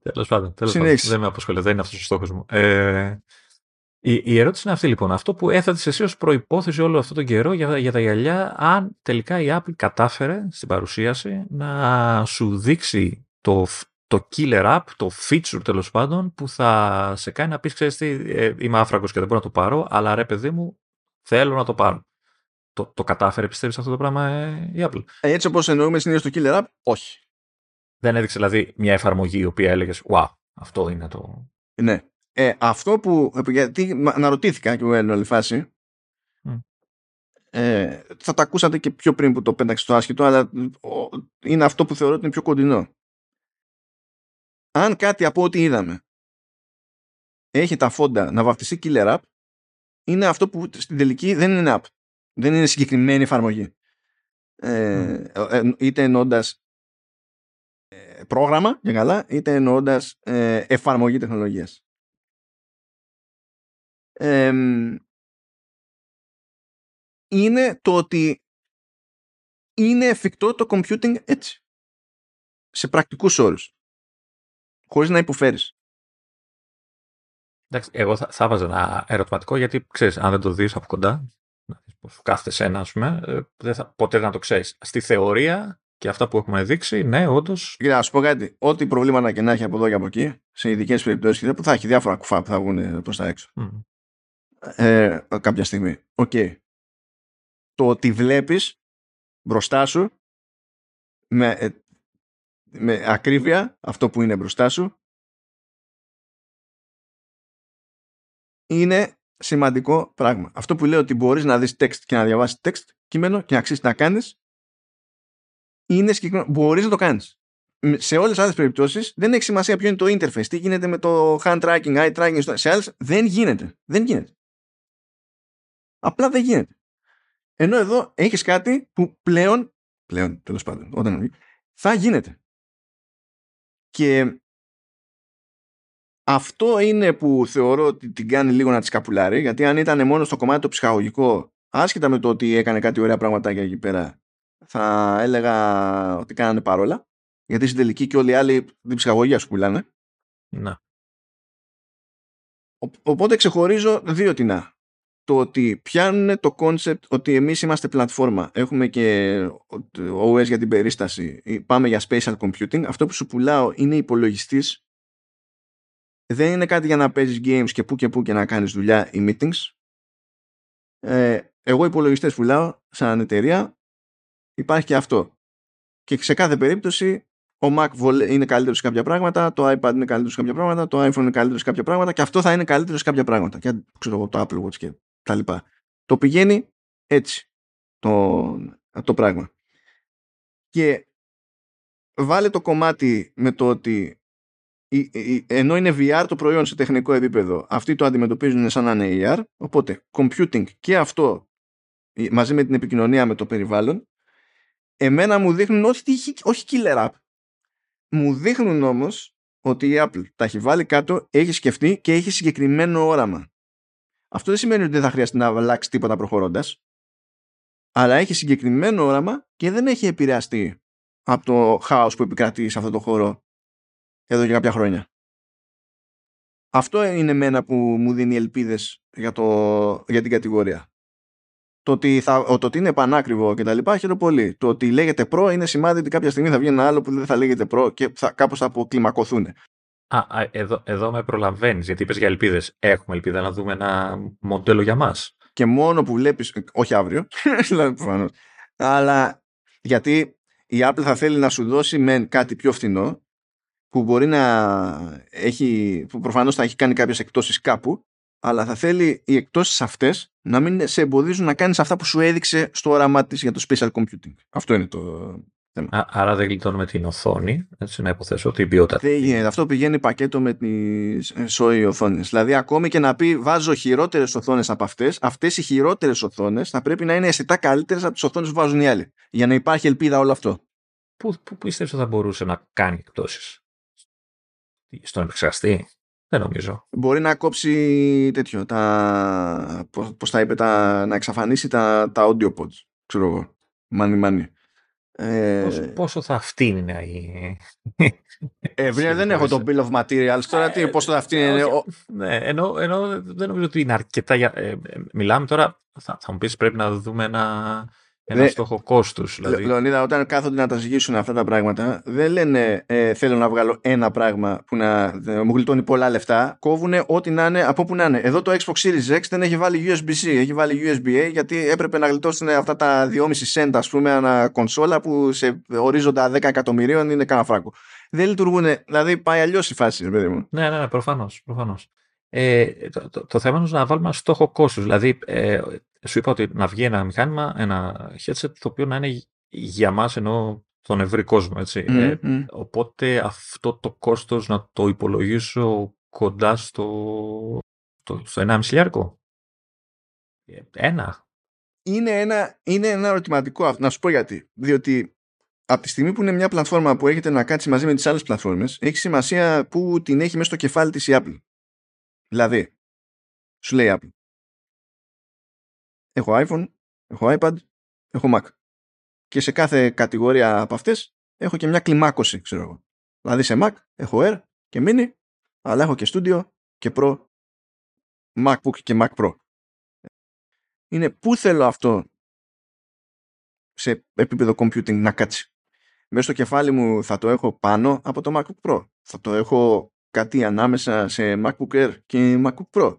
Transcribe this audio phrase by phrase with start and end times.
[0.02, 0.96] Τέλος πάντων, τέλος πάντων.
[0.96, 3.16] δεν με απασχολεί, δεν είναι αυτός ο στόχος μου ε,
[4.08, 7.24] η, η, ερώτηση είναι αυτή λοιπόν αυτό που έθετες εσύ ως προϋπόθεση όλο αυτόν τον
[7.24, 13.26] καιρό για, για τα γυαλιά αν τελικά η Apple κατάφερε στην παρουσίαση να σου δείξει
[13.40, 13.66] το
[14.06, 18.06] το killer app, το feature τέλος πάντων, που θα σε κάνει να πεις: Ξέρεις τι,
[18.06, 20.78] ε, είμαι άφραγκο και δεν μπορώ να το πάρω, αλλά ρε παιδί μου,
[21.22, 22.00] θέλω να το πάρω.
[22.72, 26.22] Το, το κατάφερε, πιστεύεις αυτό το πράγμα ε, η Apple; Ε, έτσι όπως εννοούμε συνήθως
[26.22, 27.18] το killer app, όχι.
[27.98, 31.48] Δεν έδειξε δηλαδή μια εφαρμογή η οποία έλεγες: Wow, αυτό είναι το.
[31.82, 32.02] Ναι.
[32.38, 33.32] Ε, αυτό που.
[33.48, 35.70] Γιατί αναρωτήθηκα και εγώ εν όλη φάση.
[37.50, 40.50] Ε, θα τα ακούσατε και πιο πριν που το πέταξε στο άσχητο, αλλά
[41.44, 42.96] είναι αυτό που θεωρώ ότι είναι πιο κοντινό
[44.76, 46.00] αν κάτι από ό,τι είδαμε
[47.50, 49.18] έχει τα φόντα να βαφτιστεί killer app,
[50.04, 51.84] είναι αυτό που στην τελική δεν είναι app.
[52.38, 53.74] Δεν είναι συγκεκριμένη εφαρμογή.
[54.56, 55.74] Ε, mm.
[55.78, 56.64] είτε εννοώντας
[57.88, 61.85] ε, πρόγραμμα για καλά, είτε εννοώντας ε, εφαρμογή τεχνολογίας.
[67.28, 68.42] Είναι το ότι
[69.74, 71.64] είναι εφικτό το computing έτσι.
[72.70, 73.76] Σε πρακτικούς όρους
[74.88, 75.76] χωρίς να υποφέρεις.
[77.68, 81.28] Εντάξει, εγώ θα, θα βάζα ένα ερωτηματικό γιατί ξέρεις, αν δεν το δεις από κοντά,
[82.08, 84.78] σου κάθεται ένα, ας πούμε, ε, δεν θα, ποτέ δεν το ξέρεις.
[84.80, 87.76] Στη θεωρία και αυτά που έχουμε δείξει, ναι, όντως.
[87.76, 88.56] Κοίτα, να σου πω κάτι.
[88.58, 91.72] Ό,τι προβλήματα και να έχει από εδώ και από εκεί, σε ειδικές περιπτώσεις, που θα
[91.72, 93.50] έχει διάφορα κουφά που θα βγουν προς τα έξω.
[93.54, 93.82] Mm.
[94.76, 95.96] Ε, κάποια στιγμή.
[96.14, 96.30] OK.
[96.32, 96.56] Okay.
[97.74, 98.80] Το ότι βλέπεις
[99.48, 100.10] μπροστά σου
[101.28, 101.68] με ε,
[102.70, 104.98] με ακρίβεια αυτό που είναι μπροστά σου
[108.66, 110.50] είναι σημαντικό πράγμα.
[110.54, 113.60] Αυτό που λέω ότι μπορείς να δεις text και να διαβάσεις text κείμενο και να
[113.60, 114.40] αξίζει να κάνεις
[115.86, 116.52] είναι συγκεκριμένο.
[116.52, 117.40] Μπορείς να το κάνεις.
[117.96, 120.98] Σε όλες τις άλλες περιπτώσεις δεν έχει σημασία ποιο είναι το interface, τι γίνεται με
[120.98, 123.78] το hand tracking, eye tracking, σε άλλες δεν γίνεται.
[123.84, 124.35] Δεν γίνεται.
[125.98, 126.76] Απλά δεν γίνεται.
[127.56, 129.74] Ενώ εδώ έχεις κάτι που πλέον,
[130.06, 131.34] πλέον τέλος πάντων, όταν
[131.72, 132.40] θα γίνεται.
[133.90, 134.40] Και
[136.26, 140.24] αυτό είναι που θεωρώ ότι την κάνει λίγο να της καπουλάρει, γιατί αν ήταν μόνο
[140.24, 144.20] στο κομμάτι το ψυχαγωγικό, άσχετα με το ότι έκανε κάτι ωραία πραγματάκια εκεί πέρα,
[144.66, 147.08] θα έλεγα ότι κάνανε παρόλα.
[147.44, 149.90] Γιατί στην τελική και όλοι οι άλλοι την ψυχαγωγία σου πουλάνε.
[150.48, 150.82] Να.
[153.02, 154.75] Οπότε ξεχωρίζω δύο τεινά
[155.26, 159.38] το ότι πιάνουν το concept ότι εμείς είμαστε πλατφόρμα, έχουμε και
[159.96, 164.86] OS για την περίσταση, πάμε για spatial computing, αυτό που σου πουλάω είναι υπολογιστής,
[166.26, 169.10] δεν είναι κάτι για να παίζεις games και που και που και να κάνεις δουλειά
[169.12, 169.70] ή meetings.
[171.00, 173.78] Ε, εγώ υπολογιστές πουλάω σαν εταιρεία,
[174.54, 175.38] υπάρχει και αυτό.
[176.04, 177.26] Και σε κάθε περίπτωση
[177.58, 177.88] ο Mac
[178.28, 181.30] είναι καλύτερο σε κάποια πράγματα, το iPad είναι καλύτερο σε κάποια πράγματα, το iPhone είναι
[181.30, 183.58] καλύτερο σε κάποια πράγματα και αυτό θα είναι καλύτερο σε κάποια πράγματα.
[183.58, 184.92] Και ξέρω εγώ το Apple Watch και
[185.26, 185.64] τα λοιπά.
[186.04, 186.68] Το πηγαίνει
[187.06, 187.50] έτσι
[187.98, 189.50] το, το πράγμα.
[190.68, 191.06] Και
[192.14, 194.20] βάλε το κομμάτι με το ότι
[195.46, 199.42] ενώ είναι VR το προϊόν σε τεχνικό επίπεδο, αυτοί το αντιμετωπίζουν σαν να είναι AR,
[199.56, 201.48] οπότε computing και αυτό
[202.30, 204.08] μαζί με την επικοινωνία με το περιβάλλον,
[204.96, 206.02] εμένα μου δείχνουν όχι,
[206.42, 207.10] όχι killer app.
[208.08, 213.06] Μου δείχνουν όμως ότι η Apple τα έχει βάλει κάτω, έχει σκεφτεί και έχει συγκεκριμένο
[213.06, 213.50] όραμα.
[214.28, 216.80] Αυτό δεν σημαίνει ότι δεν θα χρειαστεί να αλλάξει τίποτα προχωρώντας,
[217.92, 220.80] αλλά έχει συγκεκριμένο όραμα και δεν έχει επηρεαστεί
[221.22, 223.44] από το χάος που επικρατεί σε αυτό το χώρο
[224.26, 225.10] εδώ και κάποια χρόνια.
[226.70, 230.90] Αυτό είναι εμένα που μου δίνει ελπίδες για, το, για την κατηγορία.
[231.82, 234.54] Το ότι, θα, το ότι είναι πανάκριβο και τα λοιπά χαίρομαι πολύ.
[234.54, 237.26] Το ότι λέγεται προ είναι σημάδι ότι κάποια στιγμή θα βγει ένα άλλο που δεν
[237.26, 239.46] θα λέγεται προ και θα, κάπως θα αποκλιμακωθούν.
[240.06, 242.76] Α, α, εδώ, εδώ με προλαβαίνεις, γιατί είπες για ελπίδες.
[242.78, 245.36] Έχουμε ελπίδα να δούμε ένα μοντέλο για μας.
[245.52, 246.52] Και μόνο που βλέπεις.
[246.72, 247.26] Όχι αύριο,
[247.68, 248.30] δηλαδή προφανώς.
[248.76, 249.42] Αλλά
[249.82, 250.36] γιατί
[250.66, 253.22] η Apple θα θέλει να σου δώσει με κάτι πιο φθηνό
[253.88, 258.06] που μπορεί να έχει, που προφανώς θα έχει κάνει κάποιες εκτόσεις κάπου
[258.38, 262.20] αλλά θα θέλει οι εκτόσεις αυτές να μην σε εμποδίζουν να κάνεις αυτά που σου
[262.20, 264.34] έδειξε στο όραμά της για το spatial computing.
[264.50, 265.44] Αυτό είναι το θέμα.
[265.90, 268.98] Α, άρα δεν γλιτώνουμε την οθόνη, έτσι να υποθέσω, την ποιότητα.
[269.02, 269.46] Δεν γίνεται.
[269.46, 272.28] Αυτό πηγαίνει πακέτο με τις σόι οθόνες.
[272.28, 276.82] Δηλαδή ακόμη και να πει βάζω χειρότερες οθόνες από αυτές, αυτές οι χειρότερες οθόνες θα
[276.82, 279.12] πρέπει να είναι αισθητά καλύτερες από τις οθόνες που βάζουν οι άλλοι.
[279.30, 280.58] Για να υπάρχει ελπίδα όλο αυτό.
[281.16, 283.60] Πού, πού πιστεύεις ότι θα μπορούσε να κάνει εκτόσεις
[285.02, 285.86] στον επεξεργαστή;
[286.28, 286.86] Δεν νομίζω.
[286.90, 292.84] Μπορεί να κόψει τέτοιο, τα, πώς, θα είπε, τα, να εξαφανίσει τα, τα audio pods,
[293.06, 293.56] ξέρω εγώ.
[293.88, 294.50] Μάνι, μάνι.
[295.18, 295.62] Ε...
[295.64, 297.56] Πόσο, πόσο, θα φτύνει η...
[298.74, 301.62] Ε, δεν έχω το bill of materials τώρα, τι, πόσο θα φτύνει.
[302.12, 304.34] ναι, ενώ, ενώ δεν νομίζω ότι είναι αρκετά.
[304.34, 304.74] Για, ε,
[305.12, 307.88] μιλάμε τώρα, θα, θα μου πεις πρέπει να δούμε ένα
[308.28, 309.36] ένα Δε, στόχο κόστους.
[309.36, 309.64] Δηλαδή.
[309.64, 313.78] Λεωνίδα, όταν κάθονται να τα ζυγίσουν αυτά τα πράγματα, δεν λένε ε, θέλω να βγάλω
[313.80, 315.12] ένα πράγμα που να
[315.44, 316.56] μου γλιτώνει πολλά λεφτά.
[316.58, 318.18] Κόβουν ό,τι να είναι από που να είναι.
[318.18, 322.08] Εδώ το Xbox Series X δεν έχει βάλει USB-C, έχει βάλει USB-A γιατί έπρεπε να
[322.08, 327.24] γλιτώσουν αυτά τα 2,5 cent, ας πούμε, ανά κονσόλα που σε ορίζοντα 10 εκατομμυρίων είναι
[327.24, 327.72] κανένα φράγκο.
[328.10, 328.66] Δεν λειτουργούν.
[328.86, 330.46] Δηλαδή πάει αλλιώς η φάση, παιδί μου.
[330.50, 331.42] Ναι, ναι, ναι προφανώς.
[331.44, 331.88] Προφανώς.
[332.28, 334.82] Ε, το, το, το, θέμα είναι να βάλουμε ένα στόχο κόστους.
[334.82, 335.60] Δηλαδή, ε,
[336.06, 340.16] σου είπα ότι να βγει ένα μηχάνημα, ένα headset το οποίο να είναι για μας
[340.16, 341.84] ενώ τον ευρύ κόσμο, έτσι.
[341.88, 342.18] Ε,
[342.50, 347.58] οπότε αυτό το κόστος να το υπολογίσω κοντά στο,
[348.00, 349.20] στο, στο 1,5 χιλιάρικο.
[350.44, 351.26] Ε, ένα.
[351.82, 353.82] Είναι ένα, είναι ένα ερωτηματικό αυτό.
[353.82, 354.50] Να σου πω γιατί.
[354.54, 355.16] Διότι
[355.64, 358.22] από τη στιγμή που είναι μια πλατφόρμα που έχετε να κάτσει μαζί με τις άλλες
[358.22, 361.40] πλατφόρμες, έχει σημασία που την έχει μέσα στο κεφάλι της η Apple.
[362.28, 362.76] Δηλαδή,
[363.64, 364.08] σου λέει Apple,
[366.16, 366.66] έχω iPhone,
[367.06, 367.56] έχω iPad,
[368.10, 368.46] έχω Mac.
[369.28, 372.84] Και σε κάθε κατηγορία από αυτές έχω και μια κλιμάκωση, ξέρω εγώ.
[373.20, 375.12] Δηλαδή σε Mac έχω Air και Mini,
[375.60, 376.44] αλλά έχω και Studio
[376.78, 377.18] και Pro,
[378.32, 379.34] MacBook και Mac Pro.
[380.88, 382.04] Είναι πού θέλω αυτό
[383.72, 385.52] σε επίπεδο computing να κάτσει.
[386.08, 388.88] Μέσα στο κεφάλι μου θα το έχω πάνω από το MacBook Pro.
[389.02, 392.96] Θα το έχω κάτι ανάμεσα σε MacBook Air και MacBook Pro.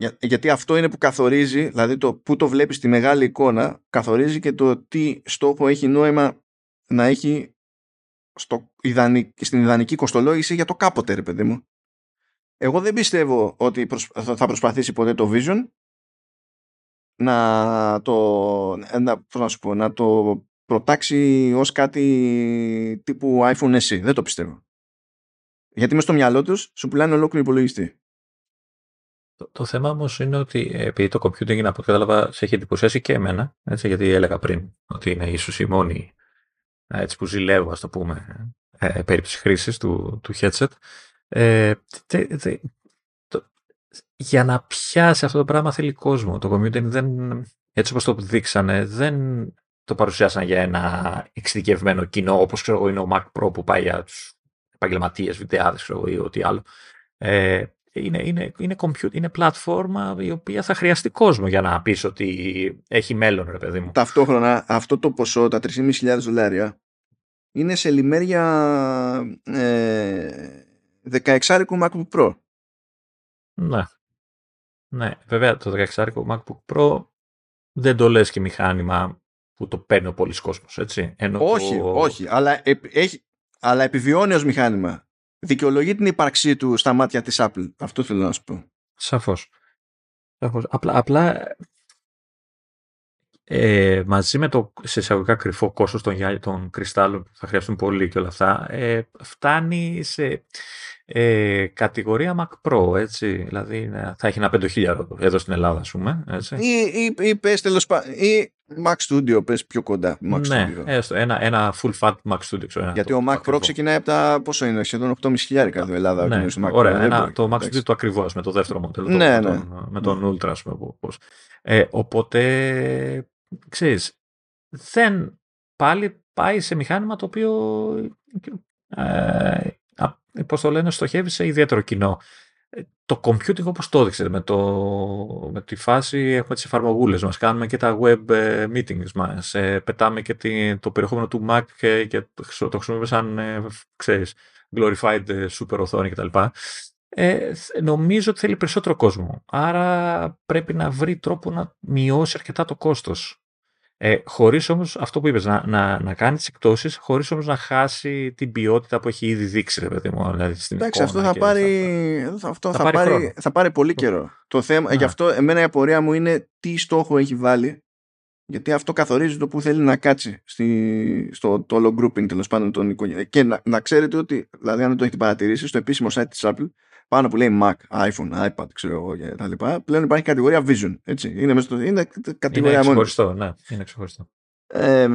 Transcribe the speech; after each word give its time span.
Για, 0.00 0.16
γιατί 0.20 0.50
αυτό 0.50 0.76
είναι 0.76 0.90
που 0.90 0.98
καθορίζει, 0.98 1.68
δηλαδή 1.68 1.98
το 1.98 2.14
που 2.14 2.36
το 2.36 2.48
βλέπεις 2.48 2.76
στη 2.76 2.88
μεγάλη 2.88 3.24
εικόνα, 3.24 3.82
καθορίζει 3.90 4.40
και 4.40 4.52
το 4.52 4.76
τι 4.76 5.22
στόχο 5.24 5.68
έχει 5.68 5.88
νόημα 5.88 6.42
να 6.86 7.04
έχει 7.04 7.54
στο 8.34 8.70
στην 9.34 9.60
ιδανική 9.60 9.94
κοστολόγηση 9.94 10.54
για 10.54 10.64
το 10.64 10.74
κάποτε, 10.74 11.14
ρε 11.14 11.22
παιδί 11.22 11.42
μου. 11.42 11.66
Εγώ 12.56 12.80
δεν 12.80 12.94
πιστεύω 12.94 13.54
ότι 13.58 13.86
θα 14.14 14.46
προσπαθήσει 14.46 14.92
ποτέ 14.92 15.14
το 15.14 15.30
Vision 15.32 15.68
να 17.20 18.00
το, 18.02 18.76
να, 18.76 19.24
να, 19.34 19.48
σου 19.48 19.58
πω, 19.58 19.74
να 19.74 19.92
το 19.92 20.38
προτάξει 20.64 21.52
ως 21.56 21.72
κάτι 21.72 23.02
τύπου 23.04 23.40
iPhone 23.42 23.80
SE. 23.80 24.00
Δεν 24.02 24.14
το 24.14 24.22
πιστεύω. 24.22 24.66
Γιατί 25.68 25.94
με 25.94 26.00
στο 26.00 26.12
μυαλό 26.12 26.42
τους 26.42 26.72
σου 26.74 26.88
πουλάνε 26.88 27.14
ολόκληρο 27.14 27.44
υπολογιστή. 27.44 27.97
Το, 29.38 29.48
το 29.52 29.64
θέμα 29.64 29.90
όμως 29.90 30.18
είναι 30.18 30.36
ότι 30.36 30.70
επειδή 30.74 31.08
το 31.08 31.18
computing 31.22 31.58
από 31.58 31.68
ό,τι 31.68 31.82
κατάλαβα 31.82 32.32
σε 32.32 32.44
έχει 32.44 32.54
εντυπωσιάσει 32.54 33.00
και 33.00 33.12
εμένα, 33.12 33.56
έτσι, 33.64 33.88
γιατί 33.88 34.10
έλεγα 34.10 34.38
πριν 34.38 34.70
ότι 34.86 35.10
είναι 35.10 35.30
ίσως 35.30 35.58
η 35.60 35.66
μόνη 35.66 36.12
έτσι, 36.86 37.16
που 37.16 37.26
ζηλεύω, 37.26 37.70
ας 37.70 37.80
το 37.80 37.88
πούμε, 37.88 38.26
ε, 38.78 39.02
περίπτωση 39.02 39.38
χρήσης 39.38 39.78
του, 39.78 40.20
του 40.22 40.34
headset. 40.34 40.68
Ε, 41.28 41.74
τε, 42.06 42.24
τε, 42.26 42.60
το, 43.28 43.50
για 44.16 44.44
να 44.44 44.62
πιάσει 44.62 45.24
αυτό 45.24 45.38
το 45.38 45.44
πράγμα 45.44 45.72
θέλει 45.72 45.92
κόσμο. 45.92 46.38
Το 46.38 46.54
computing 46.54 46.82
δεν, 46.82 47.30
έτσι 47.72 47.92
όπως 47.92 48.04
το 48.04 48.14
δείξανε, 48.14 48.84
δεν 48.84 49.46
το 49.84 49.94
παρουσιάσαν 49.94 50.44
για 50.44 50.60
ένα 50.60 51.26
εξειδικευμένο 51.32 52.04
κοινό, 52.04 52.40
όπως 52.40 52.62
ξέρω 52.62 52.78
εγώ 52.78 52.88
είναι 52.88 53.00
ο 53.00 53.08
Mac 53.12 53.24
Pro 53.32 53.52
που 53.52 53.64
πάει 53.64 53.82
για 53.82 54.04
τους 54.04 54.32
επαγγελματίες, 54.74 55.36
βιντεάδες 55.36 55.82
ξέρω 55.82 56.06
ή 56.06 56.18
ό,τι 56.18 56.42
άλλο. 56.42 56.62
Ε, 57.16 57.64
είναι, 57.92 58.22
είναι, 58.26 58.52
είναι, 58.58 58.74
compute, 58.78 59.12
είναι 59.12 59.28
πλατφόρμα 59.28 60.16
η 60.18 60.30
οποία 60.30 60.62
θα 60.62 60.74
χρειαστεί 60.74 61.10
κόσμο 61.10 61.48
για 61.48 61.60
να 61.60 61.82
πεις 61.82 62.04
ότι 62.04 62.82
έχει 62.88 63.14
μέλλον, 63.14 63.50
ρε 63.50 63.58
παιδί 63.58 63.80
μου. 63.80 63.90
Ταυτόχρονα 63.92 64.64
αυτό 64.68 64.98
το 64.98 65.10
ποσό, 65.10 65.48
τα 65.48 65.58
3.500 65.62 66.16
δολάρια, 66.18 66.80
είναι 67.52 67.74
σε 67.74 67.90
λιμέρια 67.90 69.38
ε, 69.42 70.64
16 71.10 71.64
MacBook 71.68 72.08
Pro. 72.10 72.34
Ναι. 73.54 73.82
Ναι, 74.88 75.14
βέβαια 75.26 75.56
το 75.56 75.72
16 75.94 76.06
MacBook 76.28 76.58
Pro 76.74 77.04
δεν 77.72 77.96
το 77.96 78.08
λες 78.08 78.30
και 78.30 78.40
μηχάνημα 78.40 79.22
που 79.54 79.68
το 79.68 79.78
παίρνει 79.78 80.08
ο 80.08 80.14
πολλής 80.14 80.40
κόσμος, 80.40 80.78
έτσι. 80.78 81.16
όχι, 81.38 81.80
όχι, 81.80 82.28
αλλά, 82.28 82.60
έχει, 82.92 83.24
αλλά 83.60 83.82
επιβιώνει 83.82 84.34
ως 84.34 84.44
μηχάνημα 84.44 85.07
δικαιολογεί 85.38 85.94
την 85.94 86.06
ύπαρξή 86.06 86.56
του 86.56 86.76
στα 86.76 86.92
μάτια 86.92 87.22
της 87.22 87.36
Apple. 87.40 87.72
Αυτό 87.78 88.02
θέλω 88.02 88.22
να 88.24 88.32
σου 88.32 88.44
πω. 88.44 88.64
Σαφώς. 88.94 89.50
Σαφώς. 90.38 90.66
Απλά, 90.68 90.96
απλά 90.96 91.56
ε, 93.50 94.02
μαζί 94.06 94.38
με 94.38 94.48
το 94.48 94.72
σε 94.82 95.00
εισαγωγικά 95.00 95.34
κρυφό 95.34 95.72
κόστος 95.72 96.02
των, 96.02 96.40
των 96.40 96.70
κρυστάλλων 96.70 97.22
που 97.22 97.30
θα 97.34 97.46
χρειαστούν 97.46 97.76
πολύ 97.76 98.08
και 98.08 98.18
όλα 98.18 98.28
αυτά, 98.28 98.66
ε, 98.70 99.08
φτάνει 99.22 100.02
σε 100.02 100.44
ε, 101.10 101.66
κατηγορία 101.66 102.34
Mac 102.38 102.70
Pro, 102.70 102.96
έτσι. 102.96 103.32
Δηλαδή 103.36 103.90
θα 104.18 104.28
έχει 104.28 104.38
ένα 104.38 104.50
5.000 104.52 105.06
εδώ 105.18 105.38
στην 105.38 105.52
Ελλάδα, 105.52 105.80
ας 105.80 105.90
πούμε. 105.90 106.24
Έτσι. 106.28 106.56
Ή, 106.56 106.92
ή, 106.94 107.28
ή 107.28 107.36
πες 107.36 107.60
τέλος 107.60 107.86
πάντων, 107.86 108.12
ή 108.12 108.52
Mac 108.84 108.94
Studio, 109.08 109.44
πες 109.44 109.66
πιο 109.66 109.82
κοντά. 109.82 110.18
Mac 110.32 110.46
ναι, 110.46 110.74
Studio. 110.76 110.82
έστω, 110.86 111.14
ένα, 111.14 111.42
ένα 111.42 111.74
full 111.82 111.90
fat 112.00 112.14
Mac 112.30 112.38
Studio. 112.50 112.66
Ξέρω, 112.66 112.90
Γιατί 112.94 113.12
ο 113.12 113.22
Mac 113.28 113.40
Pro 113.42 113.58
ξεκινάει 113.60 113.94
από 113.94 114.04
τα, 114.04 114.40
πόσο 114.44 114.66
είναι, 114.66 114.84
σχεδόν 114.84 115.14
8.500 115.22 115.34
εδώ 115.74 115.94
Ελλάδα. 115.94 116.26
Ναι, 116.26 116.44
Mac 116.60 116.70
ωραία, 116.72 116.98
Pro, 116.98 117.04
ένα, 117.04 117.32
το 117.32 117.48
Mac 117.52 117.64
Studio 117.64 117.82
το 117.82 117.92
ακριβώς, 117.92 118.34
με 118.34 118.42
το 118.42 118.50
δεύτερο 118.50 118.80
μοντέλο, 118.80 119.08
ναι, 119.08 119.40
το, 119.40 119.48
ναι. 119.48 119.56
Τον, 119.56 119.88
με 119.90 120.00
τον 120.00 120.34
Ultra, 120.34 120.48
ας 120.48 120.62
πούμε. 120.62 120.76
Πώς. 121.00 121.18
Ε, 121.62 121.84
οπότε, 121.90 123.28
ξέρεις, 123.68 124.12
δεν 124.68 125.40
πάλι 125.76 126.22
πάει 126.32 126.60
σε 126.60 126.74
μηχάνημα 126.74 127.16
το 127.16 127.24
οποίο 127.24 127.50
ε, 128.88 129.68
πώς 130.44 130.60
το 130.60 130.70
λένε, 130.70 130.90
στοχεύει 130.90 131.30
σε 131.30 131.46
ιδιαίτερο 131.46 131.80
κοινό. 131.80 132.20
Ε, 132.70 132.82
το 133.06 133.20
computing 133.24 133.64
όπως 133.64 133.88
το 133.88 134.00
έδειξες 134.00 134.28
με, 134.28 134.40
το, 134.40 134.58
με 135.52 135.62
τη 135.62 135.76
φάση 135.76 136.18
έχουμε 136.18 136.54
τις 136.54 136.64
εφαρμογούλες 136.64 137.22
μας, 137.22 137.38
κάνουμε 137.38 137.66
και 137.66 137.76
τα 137.76 137.98
web 138.02 138.30
ε, 138.30 138.66
meetings 138.74 139.12
μας, 139.14 139.54
ε, 139.54 139.80
πετάμε 139.80 140.22
και 140.22 140.34
το 140.80 140.90
περιεχόμενο 140.90 141.28
του 141.28 141.46
Mac 141.48 141.62
και, 141.78 142.04
και 142.04 142.20
το 142.20 142.42
χρησιμοποιούμε 142.42 143.06
σαν, 143.06 143.40
ξέρεις, 143.96 144.34
glorified 144.76 145.48
super 145.48 145.78
οθόνη 145.78 146.10
κτλ. 146.10 146.26
Ε, 147.08 147.52
νομίζω 147.82 148.30
ότι 148.30 148.40
θέλει 148.40 148.56
περισσότερο 148.56 148.96
κόσμο. 148.96 149.42
Άρα 149.46 150.38
πρέπει 150.46 150.74
να 150.74 150.90
βρει 150.90 151.16
τρόπο 151.16 151.50
να 151.50 151.74
μειώσει 151.78 152.36
αρκετά 152.38 152.64
το 152.64 152.76
κόστος. 152.76 153.42
Ε, 154.00 154.16
χωρίς 154.24 154.68
όμως 154.68 154.96
αυτό 154.96 155.20
που 155.20 155.28
είπες, 155.28 155.44
να, 155.44 155.62
να, 155.66 156.02
να 156.02 156.14
κάνεις 156.14 156.38
τις 156.38 156.48
εκτόσεις, 156.48 156.96
χωρίς 156.96 157.30
όμως 157.30 157.46
να 157.46 157.56
χάσει 157.56 158.32
την 158.32 158.52
ποιότητα 158.52 159.00
που 159.00 159.08
έχει 159.08 159.26
ήδη 159.26 159.44
δείξει, 159.44 159.80
ρε 159.80 159.88
παιδί 159.88 160.10
μου. 160.10 160.30
Δηλαδή, 160.30 160.54
στην 160.54 160.76
Εντάξει, 160.76 161.02
αυτό 161.02 161.20
θα 161.20 161.34
πάρει, 161.34 162.24
αυτό 162.42 162.72
θα, 162.72 162.84
θα, 162.84 162.90
πάρει, 162.90 163.32
θα 163.40 163.52
πάρει 163.52 163.70
πολύ 163.70 163.94
καιρό. 163.94 164.30
Το 164.48 164.62
θέμα, 164.62 164.94
γι' 164.94 165.04
αυτό 165.04 165.28
εμένα 165.28 165.60
η 165.60 165.62
απορία 165.62 166.00
μου 166.00 166.12
είναι 166.12 166.48
τι 166.60 166.76
στόχο 166.76 167.18
έχει 167.18 167.34
βάλει, 167.34 167.84
γιατί 168.46 168.72
αυτό 168.72 168.92
καθορίζει 168.92 169.36
το 169.36 169.48
που 169.48 169.60
θέλει 169.60 169.80
να 169.80 169.96
κάτσει 169.96 170.42
στη, 170.44 171.30
στο 171.32 171.60
το 171.62 171.76
όλο 171.76 171.94
grouping 172.00 172.28
τέλος 172.28 172.46
πάντων 172.46 172.72
των 172.72 172.90
οικογενειών. 172.90 173.28
Και 173.28 173.42
να, 173.42 173.60
να 173.64 173.80
ξέρετε 173.80 174.16
ότι, 174.16 174.48
δηλαδή 174.60 174.82
αν 174.82 174.88
δεν 174.88 174.96
το 174.96 175.04
έχετε 175.04 175.18
παρατηρήσει, 175.18 175.66
στο 175.66 175.78
επίσημο 175.78 176.08
site 176.12 176.28
της 176.30 176.40
Apple 176.42 176.68
πάνω 177.08 177.28
που 177.28 177.36
λέει 177.36 177.58
Mac, 177.62 177.74
iPhone, 177.88 178.48
iPad, 178.48 178.66
ξέρω 178.72 178.94
εγώ 178.94 179.16
και 179.16 179.34
τα 179.34 179.48
λοιπά, 179.48 179.80
πλέον 179.80 180.04
υπάρχει 180.04 180.24
κατηγορία 180.24 180.64
Vision. 180.66 180.98
Έτσι. 181.02 181.34
Είναι, 181.36 181.54
μέσα 181.54 181.66
στο, 181.66 181.80
είναι 181.80 182.08
κατηγορία 182.38 182.76
είναι 182.76 182.86
ξεχωριστό, 182.86 183.32
ναι, 183.32 183.54
είναι 183.68 183.84
ξεχωριστό. 183.84 184.30
Ε, 184.66 185.08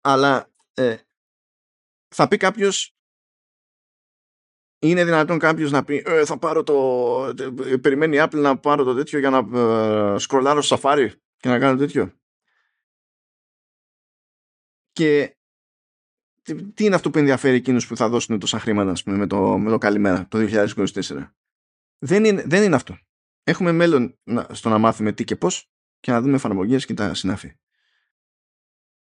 αλλά 0.00 0.50
ε, 0.74 0.96
θα 2.08 2.28
πει 2.28 2.36
κάποιος. 2.36 2.94
Είναι 4.82 5.04
δυνατόν 5.04 5.38
κάποιος 5.38 5.70
να 5.70 5.84
πει 5.84 6.02
ε, 6.06 6.24
θα 6.24 6.38
πάρω 6.38 6.62
το. 6.62 7.34
Ε, 7.64 7.76
περιμένει 7.76 8.16
η 8.16 8.20
Apple 8.22 8.40
να 8.40 8.58
πάρω 8.58 8.84
το 8.84 8.94
τέτοιο 8.94 9.18
για 9.18 9.30
να 9.30 9.58
ε, 9.58 10.18
σκρολάρω 10.18 10.62
στο 10.62 10.78
Safari 10.82 11.10
και 11.36 11.48
να 11.48 11.58
κάνω 11.58 11.78
τέτοιο. 11.78 12.14
Και 14.92 15.39
τι 16.54 16.84
είναι 16.84 16.94
αυτό 16.94 17.10
που 17.10 17.18
ενδιαφέρει 17.18 17.56
εκείνους 17.56 17.86
που 17.86 17.96
θα 17.96 18.08
δώσουν 18.08 18.38
τόσα 18.38 18.58
χρήματα 18.58 18.92
πούμε, 19.04 19.16
με, 19.16 19.26
το, 19.26 19.58
με 19.58 19.70
το 19.70 19.78
καλημέρα 19.78 20.28
το 20.28 20.38
2024. 20.38 21.30
Δεν 21.98 22.24
είναι, 22.24 22.42
δεν 22.46 22.62
είναι 22.62 22.74
αυτό. 22.74 22.98
Έχουμε 23.42 23.72
μέλλον 23.72 24.18
στο 24.50 24.68
να 24.68 24.78
μάθουμε 24.78 25.12
τι 25.12 25.24
και 25.24 25.36
πώς 25.36 25.70
και 26.00 26.10
να 26.10 26.20
δούμε 26.20 26.34
εφαρμογές 26.34 26.86
και 26.86 26.94
τα 26.94 27.14
συνάφη. 27.14 27.52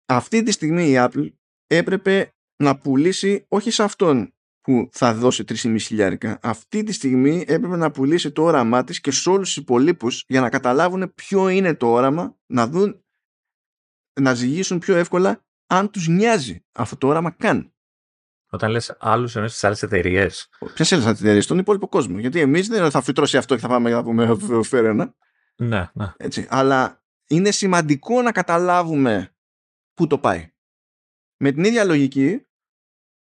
Αυτή 0.07 0.43
τη 0.43 0.51
στιγμή 0.53 0.91
η 0.91 0.95
Apple 0.97 1.29
έπρεπε 1.67 2.35
να 2.57 2.79
πουλήσει 2.79 3.45
όχι 3.49 3.71
σε 3.71 3.83
αυτόν 3.83 4.35
που 4.61 4.89
θα 4.93 5.15
δώσει 5.15 5.45
3,5 5.49 5.77
χιλιάρικα. 5.81 6.39
Αυτή 6.43 6.83
τη 6.83 6.93
στιγμή 6.93 7.45
έπρεπε 7.47 7.77
να 7.77 7.91
πουλήσει 7.91 8.33
το 8.33 8.43
όραμά 8.43 8.85
της 8.85 9.01
και 9.01 9.11
σε 9.11 9.31
όλους 9.31 9.47
τους 9.47 9.57
υπολείπους 9.57 10.25
για 10.29 10.41
να 10.41 10.49
καταλάβουν 10.49 11.13
ποιο 11.15 11.49
είναι 11.49 11.75
το 11.75 11.93
όραμα, 11.93 12.39
να 12.47 12.67
δουν 12.67 13.05
να 14.21 14.35
ζυγίσουν 14.35 14.79
πιο 14.79 14.97
εύκολα 14.97 15.44
αν 15.67 15.91
τους 15.91 16.09
νοιάζει 16.09 16.65
αυτό 16.73 16.97
το 16.97 17.07
όραμα 17.07 17.31
καν. 17.31 17.75
Όταν 18.51 18.71
λες 18.71 18.97
άλλους 18.99 19.35
εννοείς 19.35 19.51
στις 19.51 19.65
άλλες 19.65 19.83
εταιρείες. 19.83 20.49
Ποιες 20.75 20.93
άλλες 20.93 21.07
εταιρείες, 21.07 21.45
στον 21.45 21.59
υπόλοιπο 21.59 21.89
κόσμο. 21.89 22.19
Γιατί 22.19 22.41
εμείς 22.41 22.69
δεν 22.69 22.91
θα 22.91 23.03
φυτρώσει 23.03 23.37
αυτό 23.37 23.55
και 23.55 23.61
θα 23.61 23.69
πάμε 23.69 23.89
για 23.89 23.97
να 23.97 24.05
πούμε 24.05 24.37
φέρενα. 24.71 25.15
Ναι, 25.57 25.91
ναι. 25.93 26.13
Έτσι. 26.17 26.47
Αλλά 26.51 27.03
είναι 27.27 27.51
σημαντικό 27.51 28.23
να 28.23 28.33
καταλάβουμε 28.33 29.35
πού 29.95 30.07
το 30.07 30.19
πάει. 30.19 30.53
Με 31.37 31.53
την 31.53 31.65
ίδια 31.65 31.85
λογική 31.85 32.47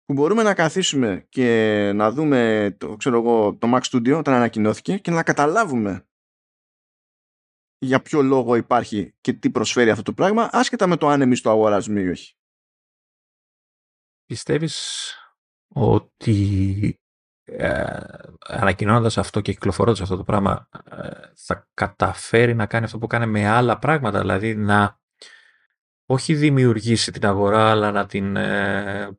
που 0.05 0.12
μπορούμε 0.12 0.42
να 0.42 0.55
καθίσουμε 0.55 1.26
και 1.28 1.92
να 1.94 2.10
δούμε 2.10 2.75
το, 2.78 2.97
ξέρω 2.97 3.18
εγώ, 3.18 3.55
το 3.55 3.68
Mac 3.75 3.81
Studio 3.81 4.18
όταν 4.18 4.34
ανακοινώθηκε 4.34 4.99
και 4.99 5.10
να 5.10 5.23
καταλάβουμε 5.23 6.08
για 7.78 8.02
ποιο 8.02 8.23
λόγο 8.23 8.55
υπάρχει 8.55 9.15
και 9.20 9.32
τι 9.32 9.50
προσφέρει 9.50 9.90
αυτό 9.90 10.02
το 10.02 10.12
πράγμα, 10.12 10.48
άσχετα 10.52 10.86
με 10.86 10.97
το 10.97 11.08
αν 11.08 11.20
εμείς 11.20 11.40
το 11.40 11.50
αγοράζουμε 11.50 12.00
ή 12.00 12.08
όχι. 12.08 12.34
Πιστεύεις 14.26 15.15
ότι 15.68 17.00
ε, 17.44 17.97
ανακοινώνοντας 18.47 19.18
αυτό 19.18 19.40
και 19.40 19.52
κυκλοφορώντας 19.52 20.00
αυτό 20.00 20.16
το 20.16 20.24
πράγμα 20.24 20.68
ε, 20.90 21.10
θα 21.34 21.68
καταφέρει 21.74 22.55
να 22.55 22.66
κάνει 22.66 22.84
αυτό 22.84 22.98
που 22.98 23.07
κάνει 23.07 23.26
με 23.26 23.48
άλλα 23.48 23.78
πράγματα, 23.78 24.20
δηλαδή 24.20 24.55
να 24.55 25.00
όχι 26.10 26.34
δημιουργήσει 26.34 27.12
την 27.12 27.26
αγορά, 27.26 27.70
αλλά 27.70 27.90
να 27.90 28.07
την 28.07 28.36
ε, 28.36 29.18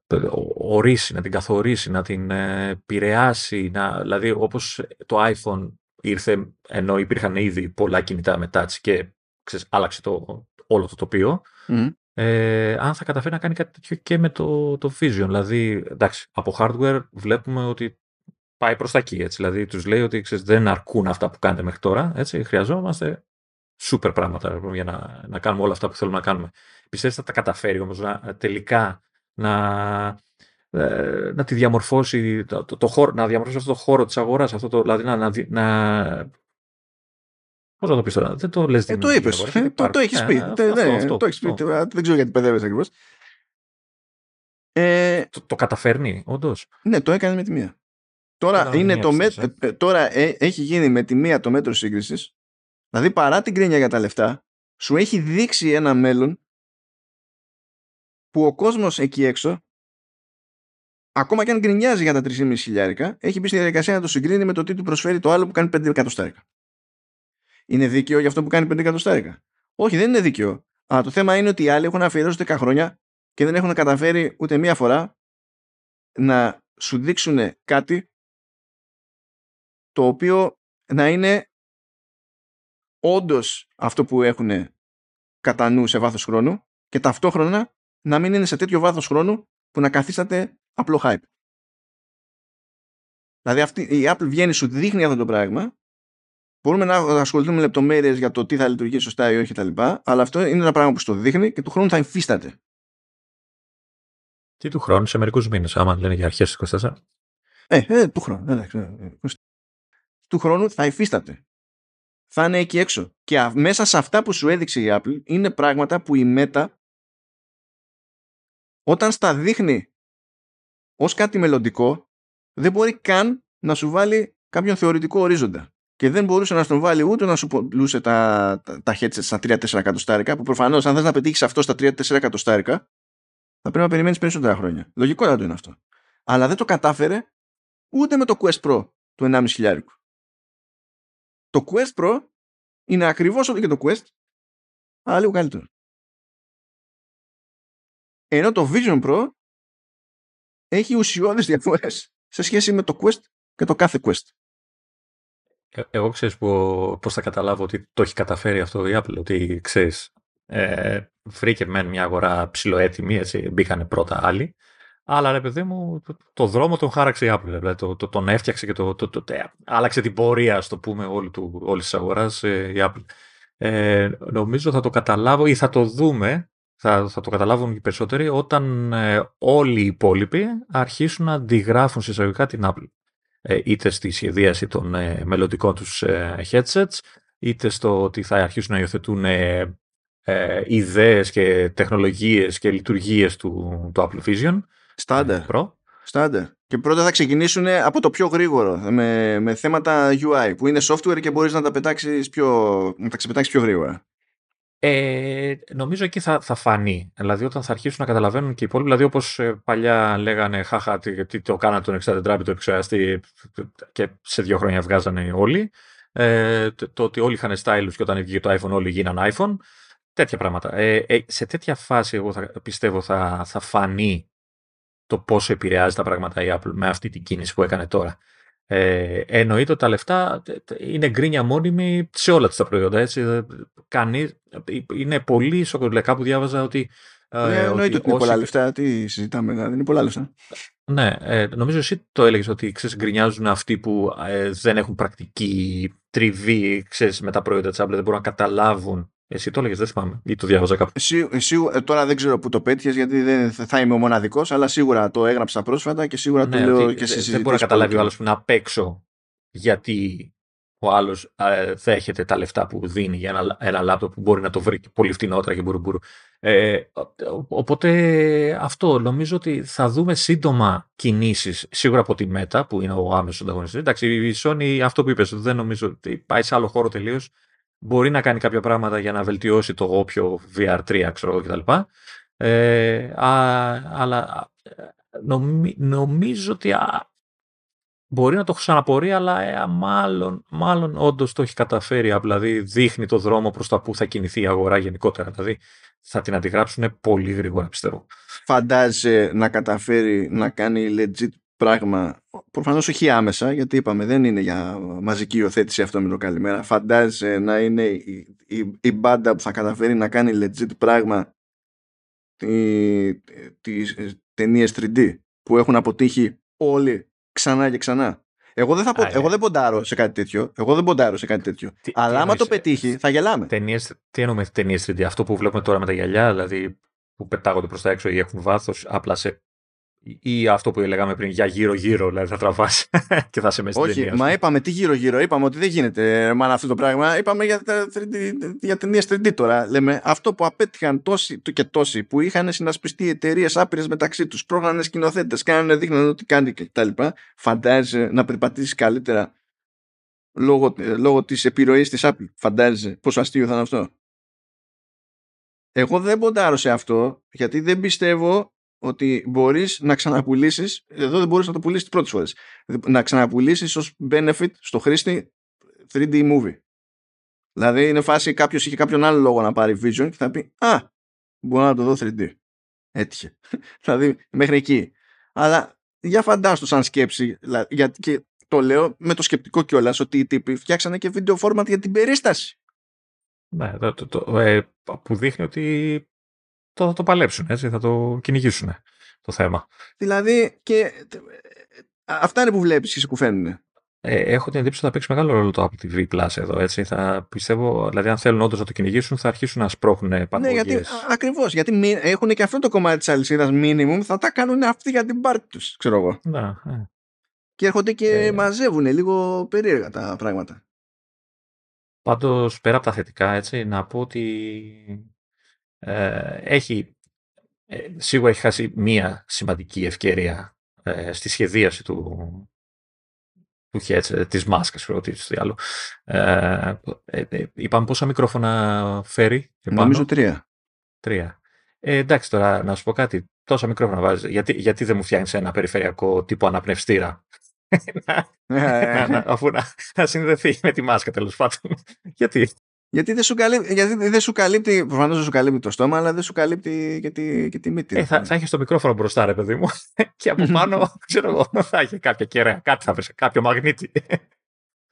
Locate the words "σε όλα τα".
232.14-232.66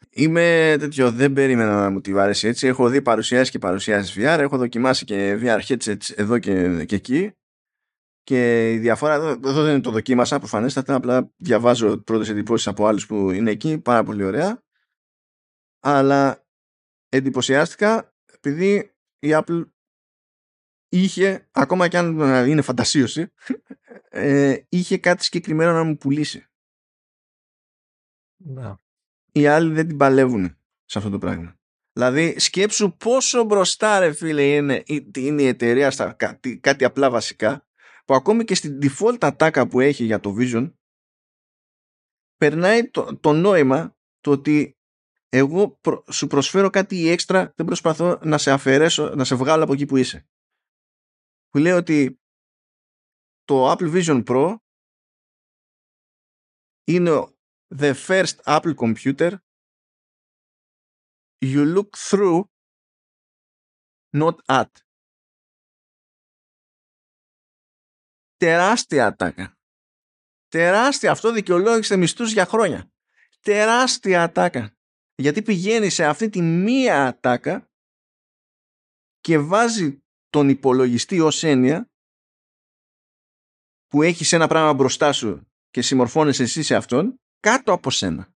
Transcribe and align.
Είμαι 0.10 0.76
τέτοιο, 0.80 1.12
δεν 1.12 1.34
περίμενα 1.34 1.82
να 1.82 1.90
μου 1.90 2.02
τη 2.02 2.14
βάρεσει 2.14 2.48
έτσι. 2.48 2.68
Έχω 2.68 2.90
δει 2.90 3.02
παρουσιάσεις 3.02 3.50
και 3.50 3.60
παρουσιάσεις 3.60 4.16
VR, 4.18 4.40
έχω 4.40 4.58
δοκιμάσει 4.58 5.06
και 5.06 5.40
VR 5.42 5.60
headsets 5.68 6.14
εδώ 6.16 6.40
και, 6.40 6.86
και 6.86 6.96
εκεί. 6.96 7.32
Και 8.24 8.72
η 8.72 8.78
διαφορά 8.78 9.14
εδώ, 9.14 9.28
εδώ 9.28 9.64
δεν 9.64 9.82
το 9.82 9.92
δοκίμασα 9.92 10.40
προφανέστατα, 10.40 10.96
απλά 10.96 11.32
διαβάζω 11.38 11.98
πρώτες 11.98 12.30
εντυπώσεις 12.30 12.68
από 12.68 12.86
άλλους 12.86 13.06
που 13.06 13.32
είναι 13.32 13.52
εκεί, 13.52 13.78
πάρα 13.78 14.04
πολύ 14.04 14.24
ωραία. 14.24 14.64
Αλλά 15.80 16.47
εντυπωσιάστηκα 17.18 18.16
επειδή 18.34 18.96
η 19.20 19.30
Apple 19.32 19.70
είχε, 20.90 21.48
ακόμα 21.52 21.88
και 21.88 21.98
αν 21.98 22.20
είναι 22.48 22.62
φαντασίωση, 22.62 23.34
ε, 24.10 24.58
είχε 24.70 24.98
κάτι 24.98 25.24
συγκεκριμένο 25.24 25.74
να 25.74 25.84
μου 25.84 25.98
πουλήσει. 25.98 26.48
Να. 28.38 28.80
Οι 29.32 29.48
άλλοι 29.48 29.74
δεν 29.74 29.88
την 29.88 29.98
παλεύουν 29.98 30.58
σε 30.86 30.98
αυτό 30.98 31.10
το 31.10 31.18
πράγμα. 31.18 31.56
Δηλαδή 31.94 32.40
σκέψου 32.40 32.98
πόσο 32.98 33.44
μπροστά 33.44 34.00
ρε 34.00 34.14
φίλε 34.14 34.56
είναι, 34.56 34.84
είναι 35.18 35.42
η 35.42 35.48
εταιρεία 35.48 35.92
στα 35.92 36.14
κάτι, 36.14 36.60
κάτι 36.60 36.86
απλά 36.86 37.10
βασικά 37.10 37.68
που 38.06 38.14
ακόμη 38.14 38.44
και 38.44 38.56
στην 38.56 38.80
default 38.82 39.18
ατάκα 39.20 39.68
που 39.68 39.80
έχει 39.80 40.04
για 40.04 40.20
το 40.20 40.36
Vision 40.40 40.74
περνάει 42.38 42.90
το, 42.90 43.18
το 43.18 43.34
νόημα 43.34 43.98
το 44.20 44.32
ότι 44.32 44.77
εγώ 45.30 45.80
σου 46.12 46.28
προσφέρω 46.28 46.70
κάτι 46.70 47.08
έξτρα, 47.08 47.54
δεν 47.56 47.66
προσπαθώ 47.66 48.20
να 48.24 48.38
σε 48.38 48.52
αφαιρέσω, 48.52 49.16
να 49.16 49.24
σε 49.24 49.36
βγάλω 49.36 49.64
από 49.64 49.74
εκεί 49.74 49.86
που 49.86 49.98
είσαι. 49.98 50.28
Που 51.50 51.58
λέει 51.58 51.72
ότι 51.72 52.22
το 53.44 53.72
Apple 53.72 53.94
Vision 53.94 54.24
Pro 54.26 54.56
είναι 56.84 57.12
the 57.76 57.94
first 58.08 58.36
Apple 58.44 58.76
computer 58.76 59.38
you 61.46 61.66
look 61.76 61.98
through, 61.98 62.44
not 64.18 64.36
at. 64.46 64.72
Τεράστια 68.38 69.06
ατάκα. 69.06 69.58
Τεράστια. 70.48 71.12
Αυτό 71.12 71.32
δικαιολόγησε 71.32 71.96
μισθούς 71.96 72.32
για 72.32 72.46
χρόνια. 72.46 72.92
Τεράστια 73.40 74.24
ατάκα 74.24 74.77
γιατί 75.18 75.42
πηγαίνει 75.42 75.90
σε 75.90 76.06
αυτή 76.06 76.30
τη 76.30 76.42
μία 76.42 77.08
ατάκα 77.08 77.70
και 79.20 79.38
βάζει 79.40 80.04
τον 80.30 80.50
υπολογιστή 80.50 81.20
ως 81.20 81.44
έννοια 81.44 81.90
που 83.88 84.02
έχει 84.02 84.36
ένα 84.36 84.48
πράγμα 84.48 84.74
μπροστά 84.74 85.12
σου 85.12 85.48
και 85.70 85.82
συμμορφώνεσαι 85.82 86.44
εσύ 86.44 86.64
σε 86.64 86.76
αυτόν 86.76 87.20
κάτω 87.40 87.72
από 87.72 87.92
σένα. 87.92 88.36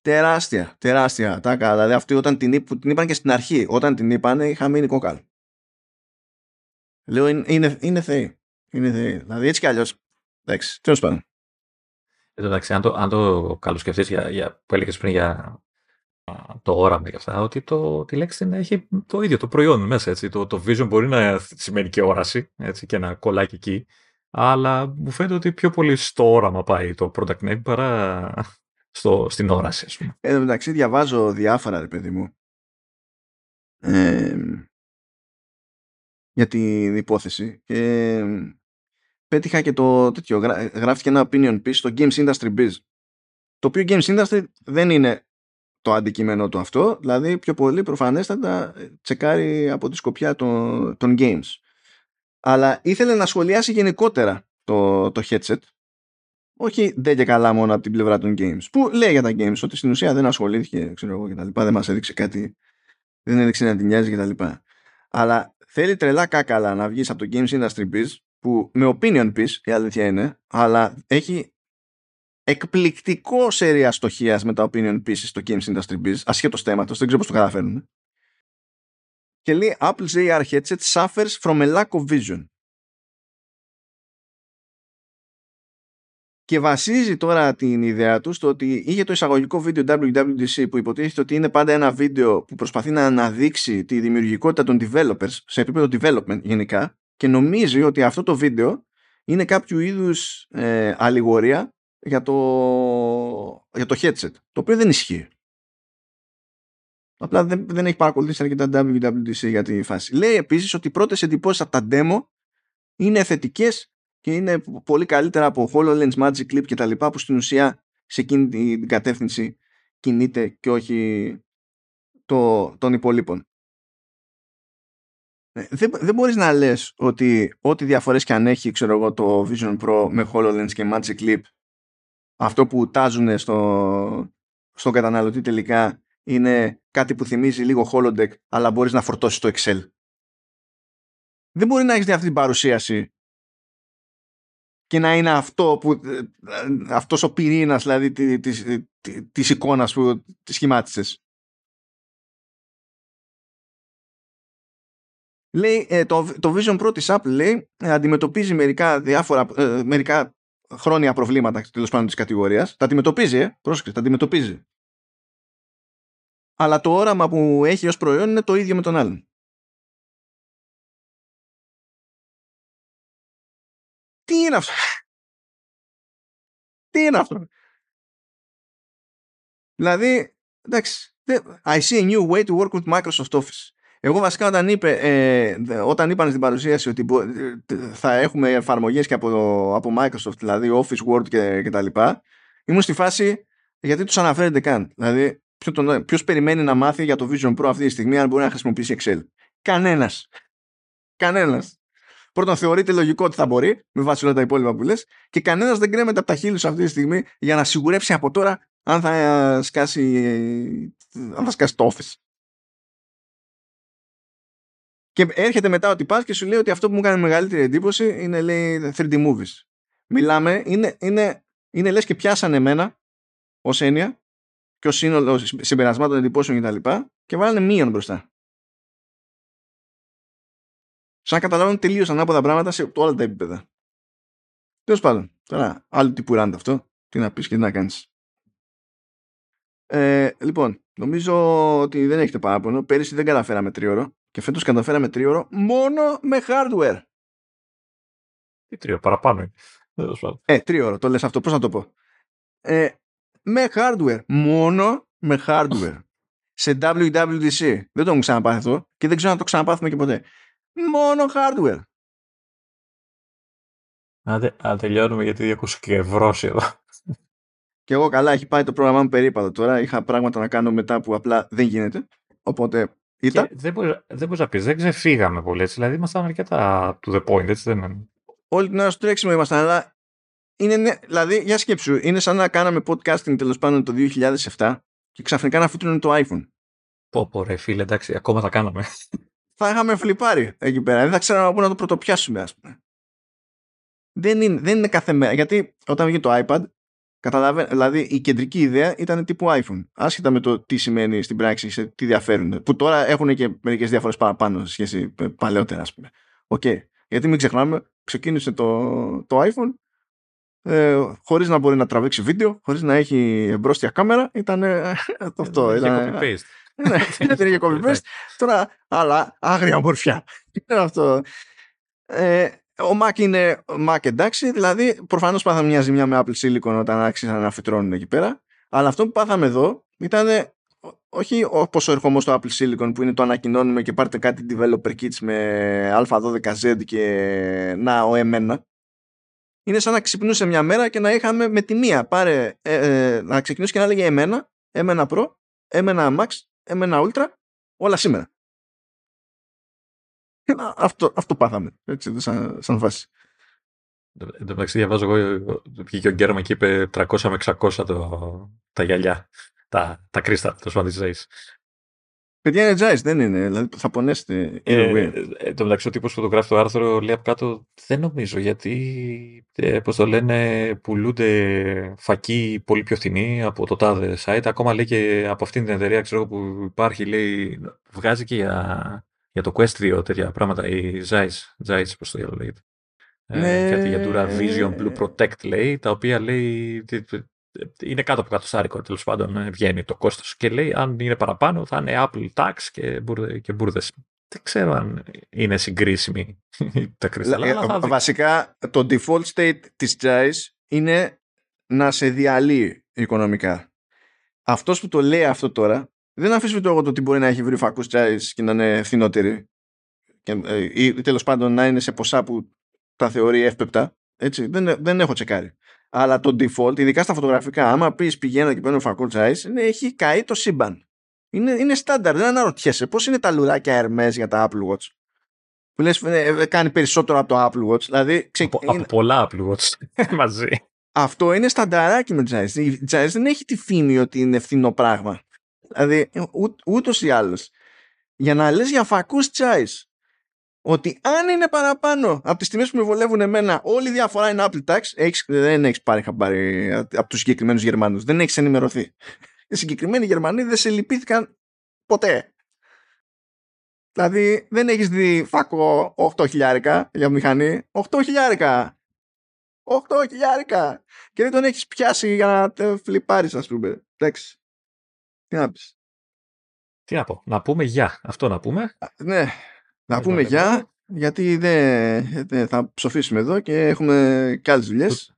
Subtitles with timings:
[0.00, 1.72] Τεράστια, τεράστια ατάκα.
[1.72, 4.86] Δηλαδή αυτή όταν την, είπ, την είπαν και στην αρχή, όταν την είπαν είχα μείνει
[4.86, 5.20] κόκαλ.
[7.04, 8.38] Λέω είναι, είναι, είναι θεοί.
[8.70, 9.18] Είναι θεοί.
[9.18, 9.94] Δηλαδή έτσι κι αλλιώς.
[10.44, 11.24] Εντάξει, τέλος πάντων.
[12.34, 15.60] Εντάξει, αν το, αν το καλοσκεφτείς για, για, που έλεγες πριν για
[16.62, 20.10] το όραμα και αυτά, ότι το, τη λέξη την έχει το ίδιο, το προϊόν μέσα.
[20.10, 20.28] Έτσι.
[20.28, 23.86] Το, το vision μπορεί να σημαίνει και όραση έτσι, και να κολλάει και εκεί,
[24.30, 28.32] αλλά μου φαίνεται ότι πιο πολύ στο όραμα πάει το product name παρά
[28.98, 30.16] στο, στην όραση, ας πούμε.
[30.20, 32.36] Ε, εντάξει, διαβάζω διάφορα, ρε παιδί μου,
[33.78, 34.36] ε,
[36.32, 38.22] για την υπόθεση και
[39.28, 40.38] πέτυχα και το τέτοιο,
[40.74, 42.70] γράφτηκε ένα opinion piece στο Games Industry Biz
[43.58, 45.25] το οποίο Games Industry δεν είναι
[45.86, 51.44] το αντικείμενο του αυτό, δηλαδή πιο πολύ προφανέστατα τσεκάρει από τη σκοπιά των, των games.
[52.40, 55.58] Αλλά ήθελε να σχολιάσει γενικότερα το, το headset,
[56.56, 58.62] όχι δεν και καλά μόνο από την πλευρά των games.
[58.72, 61.88] Που λέει για τα games ότι στην ουσία δεν ασχολήθηκε, ξέρω εγώ και δεν μας
[61.88, 62.56] έδειξε κάτι,
[63.22, 64.62] δεν έδειξε να την νοιάζει και τα λοιπά.
[65.10, 68.06] Αλλά θέλει τρελά κάκαλα να βγεις από το Games Industry Biz,
[68.38, 71.52] που με opinion piece η αλήθεια είναι, αλλά έχει
[72.48, 77.22] εκπληκτικό σερί αστοχίας με τα opinion pieces στο Games Industry Biz, ασχέτως θέματος, δεν ξέρω
[77.22, 77.88] πώς το καταφέρνουν.
[79.42, 82.46] Και λέει Apple's AR headset suffers from a lack of vision.
[86.44, 91.20] Και βασίζει τώρα την ιδέα τους στο ότι είχε το εισαγωγικό βίντεο WWDC που υποτίθεται
[91.20, 95.88] ότι είναι πάντα ένα βίντεο που προσπαθεί να αναδείξει τη δημιουργικότητα των developers σε επίπεδο
[95.90, 98.86] development γενικά και νομίζει ότι αυτό το βίντεο
[99.24, 101.75] είναι κάποιο είδους ε, αλληγορία
[102.06, 102.32] για το,
[103.72, 105.28] για το headset, το οποίο δεν ισχύει.
[107.18, 110.14] Απλά δεν, δεν έχει παρακολουθήσει αρκετά WWDC για τη φάση.
[110.14, 112.26] Λέει επίσης ότι οι πρώτες εντυπώσεις από τα demo
[112.96, 117.36] είναι θετικές και είναι πολύ καλύτερα από HoloLens, Magic Clip και τα λοιπά που στην
[117.36, 119.58] ουσία σε εκείνη την κατεύθυνση
[120.00, 121.32] κινείται και όχι
[122.24, 123.46] το, των υπολείπων.
[125.52, 129.48] Ε, δεν, δεν μπορείς να λες ότι ό,τι διαφορές και αν έχει ξέρω εγώ, το
[129.50, 131.40] Vision Pro με HoloLens και Magic Clip
[132.36, 134.32] αυτό που τάζουν στο,
[134.72, 139.90] στον καταναλωτή τελικά είναι κάτι που θυμίζει λίγο holodeck αλλά μπορείς να φορτώσεις το Excel.
[141.52, 143.10] Δεν μπορεί να έχεις αυτή την παρουσίαση
[144.86, 146.20] και να είναι αυτό που, ε,
[146.88, 148.82] αυτός ο πυρήνας δηλαδή της, της,
[149.32, 151.20] της εικόνας που τη σχημάτισες.
[155.56, 160.35] Λέει, ε, το, το Vision Pro της Apple λέει, αντιμετωπίζει μερικά, διάφορα, ε, μερικά
[160.72, 162.76] χρόνια προβλήματα τέλος πάντων της κατηγορίας.
[162.76, 164.66] Τα αντιμετωπίζει, ε, πρόσεξε, τα αντιμετωπίζει.
[166.58, 169.28] αλλά το όραμα που έχει ως προϊόν είναι το ίδιο με τον άλλον.
[174.24, 174.72] Τι είναι αυτό;
[176.90, 177.46] Τι είναι αυτό;
[179.74, 181.14] Δηλαδή, εντάξει,
[181.64, 183.75] I see a new way to work with Microsoft Office.
[184.06, 187.06] Εγώ βασικά όταν, είπε, ε, όταν είπαν στην παρουσίαση ότι
[187.92, 189.28] θα έχουμε εφαρμογές και από,
[189.76, 192.22] από Microsoft, δηλαδή Office, Word και, και τα λοιπά,
[192.64, 193.46] ήμουν στη φάση
[193.80, 194.92] γιατί τους αναφέρεται καν.
[194.96, 195.42] Δηλαδή,
[196.04, 198.96] ποιος περιμένει να μάθει για το Vision Pro αυτή τη στιγμή αν μπορεί να χρησιμοποιήσει
[198.98, 199.20] Excel.
[199.62, 200.28] Κανένας.
[201.16, 201.80] Κανένας.
[202.32, 205.78] Πρώτον, θεωρείται λογικό ότι θα μπορεί, με βάση όλα τα υπόλοιπα που λες, και κανένας
[205.78, 209.62] δεν κρέμεται από τα χείλη αυτή τη στιγμή για να σιγουρέψει από τώρα αν θα
[209.62, 210.94] σκάσει,
[211.36, 212.12] αν θα σκάσει το office.
[215.16, 218.22] Και έρχεται μετά ότι πας και σου λέει ότι αυτό που μου έκανε μεγαλύτερη εντύπωση
[218.22, 219.62] είναι λέει 3D movies.
[220.06, 222.98] Μιλάμε, είναι, είναι, είναι λες και πιάσανε εμένα
[223.60, 224.22] ως έννοια
[224.78, 226.76] και ως σύνολο συμπερασμάτων εντυπώσεων κτλ.
[226.76, 228.30] Και, και βάλανε μείον μπροστά.
[231.22, 233.68] Σαν να καταλάβουν τελείως ανάποδα πράγματα σε όλα τα επίπεδα.
[234.84, 236.90] Τέλος πάντων, τώρα άλλο τύπου ράντα αυτό.
[237.08, 238.10] Τι να πεις και τι να κάνεις.
[239.86, 241.34] Ε, λοιπόν, νομίζω
[241.80, 242.84] ότι δεν έχετε παράπονο.
[242.84, 247.02] Πέρυσι δεν καταφέραμε τρίωρο και φέτος καταφέραμε τρίωρο μόνο με hardware.
[248.66, 249.52] Τι τρίωρο, παραπάνω είναι.
[250.44, 251.92] Ε, τρίωρο, το λες αυτό, πώς να το πω.
[252.60, 252.90] Ε,
[253.42, 256.02] με hardware, μόνο με hardware.
[256.52, 257.82] σε WWDC.
[257.92, 260.24] Δεν το έχουν ξαναπάθει αυτό και δεν ξέρω να το ξαναπάθουμε και ποτέ.
[260.90, 261.80] Μόνο hardware.
[264.56, 266.60] Αν τελειώνουμε γιατί ακούσει και ευρώς εδώ.
[267.84, 269.80] Και εγώ καλά, έχει πάει το πρόγραμμά μου περίπατο τώρα.
[269.80, 272.06] Είχα πράγματα να κάνω μετά που απλά δεν γίνεται.
[272.42, 273.48] Οπότε ήταν.
[273.52, 275.74] Δεν μπορείς δεν να πεις, δεν ξεφύγαμε πολύ έτσι.
[275.74, 278.08] Δηλαδή ήμασταν αρκετά to the point, έτσι δεν είναι.
[278.48, 279.94] Όλη την ώρα στο τρέξιμο ήμασταν, αλλά.
[280.58, 283.92] Είναι, ναι, δηλαδή, για σκέψου, είναι σαν να κάναμε podcasting τέλος πάντων το
[284.56, 284.76] 2007
[285.12, 286.48] και ξαφνικά να φύτρωνε το iPhone.
[287.08, 288.84] Πω, πω, ρε φίλε, εντάξει, ακόμα θα κάναμε.
[289.58, 291.02] θα είχαμε φλιπάρει εκεί πέρα.
[291.02, 292.80] Δεν θα ξέραμε πού να το πρωτοπιάσουμε, ας πούμε.
[294.12, 295.32] Δεν είναι, δεν είναι κάθε μέρα.
[295.32, 296.64] Γιατί όταν βγήκε το iPad,
[297.26, 299.84] Καταλαβαίνω, δηλαδή η κεντρική ιδέα ήταν τύπου iPhone.
[299.94, 302.62] Άσχετα με το τι σημαίνει στην πράξη, σε τι διαφέρουν.
[302.62, 306.10] Που τώρα έχουν και μερικές διαφορές παραπάνω σε σχέση με παλαιότερα, ας πούμε.
[306.46, 306.62] OK.
[306.64, 306.76] Okay.
[307.08, 309.74] Γιατί μην ξεχνάμε, ξεκίνησε το, το iPhone
[310.62, 314.64] ε, χωρίς να μπορεί να τραβήξει βίντεο, χωρίς να έχει εμπρόσθια κάμερα, ήταν
[315.36, 315.76] αυτό.
[315.76, 316.36] Ήταν copy-paste.
[317.26, 318.00] ναι, δεν είχε copy-paste.
[318.36, 320.24] Τώρα, αλλά άγρια ομορφιά.
[320.68, 321.22] αυτό.
[322.06, 322.48] Ε,
[322.78, 327.40] ο Mac είναι Mac εντάξει, δηλαδή προφανώς πάθαμε μια ζημιά με Apple Silicon όταν άρχισαν
[327.40, 330.26] να φυτρώνουν εκεί πέρα, αλλά αυτό που πάθαμε εδώ ήταν
[331.08, 334.94] όχι όπως ο ερχομός στο Apple Silicon που είναι το ανακοινώνουμε και πάρτε κάτι developer
[335.00, 338.64] kits με α12z και να ο εμένα.
[339.64, 343.22] Είναι σαν να ξυπνούσε μια μέρα και να είχαμε με τη μία πάρε, ε, ε,
[343.22, 345.26] να ξεκινούσε και να λέγε εμένα, εμένα Pro,
[345.68, 346.26] εμένα Max,
[346.62, 347.26] εμένα Ultra,
[347.76, 348.30] όλα σήμερα.
[350.76, 353.06] Αυτό, αυτό πάθαμε, έτσι, σαν, σαν βάση.
[354.20, 358.82] Εν τω μεταξύ διαβάζω εγώ, βγήκε ο Γκέρμα και είπε 300 με 600 το, τα
[358.82, 359.28] γυαλιά,
[359.68, 361.26] τα, τα κρίστα, το σπάνι της ζωής.
[362.40, 364.60] Παιδιά είναι Jace, δεν είναι, δηλαδή θα πονέσετε.
[364.64, 368.00] Ε, εν τω μεταξύ ο τύπος που το γράφει το άρθρο λέει από κάτω, δεν
[368.00, 374.42] νομίζω, γιατί, ε, πώς το λένε, πουλούνται φακοί πολύ πιο φθηνοί από το τάδε site,
[374.44, 377.60] ακόμα λέει και από αυτήν την εταιρεία, ξέρω που υπάρχει, λέει,
[377.92, 381.28] βγάζει και για για το Quest 2 τέτοια πράγματα, η Zeiss,
[381.66, 382.60] Zeiss πώς το λέγεται.
[383.26, 383.70] Ε, ναι.
[383.70, 386.84] κάτι για Dura Vision Blue Protect λέει, τα οποία λέει
[387.82, 391.16] είναι κάτω από κάτω σάρικο τέλος πάντων ε, βγαίνει το κόστος και λέει αν είναι
[391.16, 393.92] παραπάνω θα είναι Apple Tax και, μπουρδε, και μπουρδες.
[394.28, 396.42] Δεν ξέρω αν είναι συγκρίσιμη
[396.98, 397.46] τα κρυστάλλα.
[397.46, 400.34] Ε, βασικά το default state της Zeiss
[400.68, 401.20] είναι
[401.66, 403.72] να σε διαλύει οικονομικά.
[404.42, 407.56] Αυτός που το λέει αυτό τώρα δεν αμφισβητώ εγώ το ότι μπορεί να έχει βρει
[407.56, 409.48] φακούς τσάι και να είναι φθηνότεροι
[410.22, 412.50] ε, ή τέλος πάντων να είναι σε ποσά που
[412.96, 413.96] τα θεωρεί εύπεπτα.
[414.16, 415.56] Έτσι, δεν, δεν έχω τσεκάρει.
[415.90, 420.24] Αλλά το default, ειδικά στα φωτογραφικά, άμα πεις πηγαίνω και παίρνω φακού τσάι, έχει καεί
[420.24, 420.88] το σύμπαν.
[421.30, 422.86] Είναι, είναι στάνταρ, δεν αναρωτιέσαι.
[422.86, 424.86] Πώς είναι τα λουράκια Hermes για τα Apple Watch.
[425.74, 427.80] Που λες ε, ε, κάνει περισσότερο από το Apple Watch.
[427.80, 428.44] Δηλαδή, ξε...
[428.44, 428.72] από, είναι...
[428.72, 429.76] από πολλά Apple Watch
[430.20, 430.48] μαζί.
[430.92, 432.50] Αυτό είναι στανταράκι με Jazz.
[432.54, 435.20] Η Jazz δεν έχει τη φήμη ότι είναι φθηνό πράγμα.
[435.74, 437.50] Δηλαδή, ού, ούτως ή άλλως,
[438.16, 439.90] για να λες για φακούς τσάις,
[440.60, 444.44] ότι αν είναι παραπάνω από τις τιμές που με βολεύουν εμένα, όλη η διαφορά είναι
[444.46, 448.04] Apple Tax, έχεις, δεν έχεις πάρει χαμπάρι από τους συγκεκριμένους Γερμανούς.
[448.04, 448.94] Δεν έχεις ενημερωθεί.
[449.48, 451.38] Οι συγκεκριμένοι Γερμανοί δεν σε λυπήθηκαν
[451.86, 452.34] ποτέ.
[453.92, 457.62] Δηλαδή δεν έχεις δει φακό 8 χιλιάρικα για μηχανή.
[457.70, 458.78] 8 χιλιάρικα.
[459.64, 460.84] 8 χιλιάρικα.
[461.12, 463.84] Και δεν τον έχεις πιάσει για να φλιπάρεις ας πούμε.
[463.96, 464.40] Εντάξει.
[465.28, 465.76] Τι να πεις.
[466.84, 468.00] Τι να πω, να πούμε γεια.
[468.02, 468.74] Αυτό να πούμε.
[468.96, 469.26] Ναι,
[469.84, 475.16] να πούμε γεια, γιατί δεν, θα ψοφήσουμε εδώ και έχουμε και άλλες δουλειές.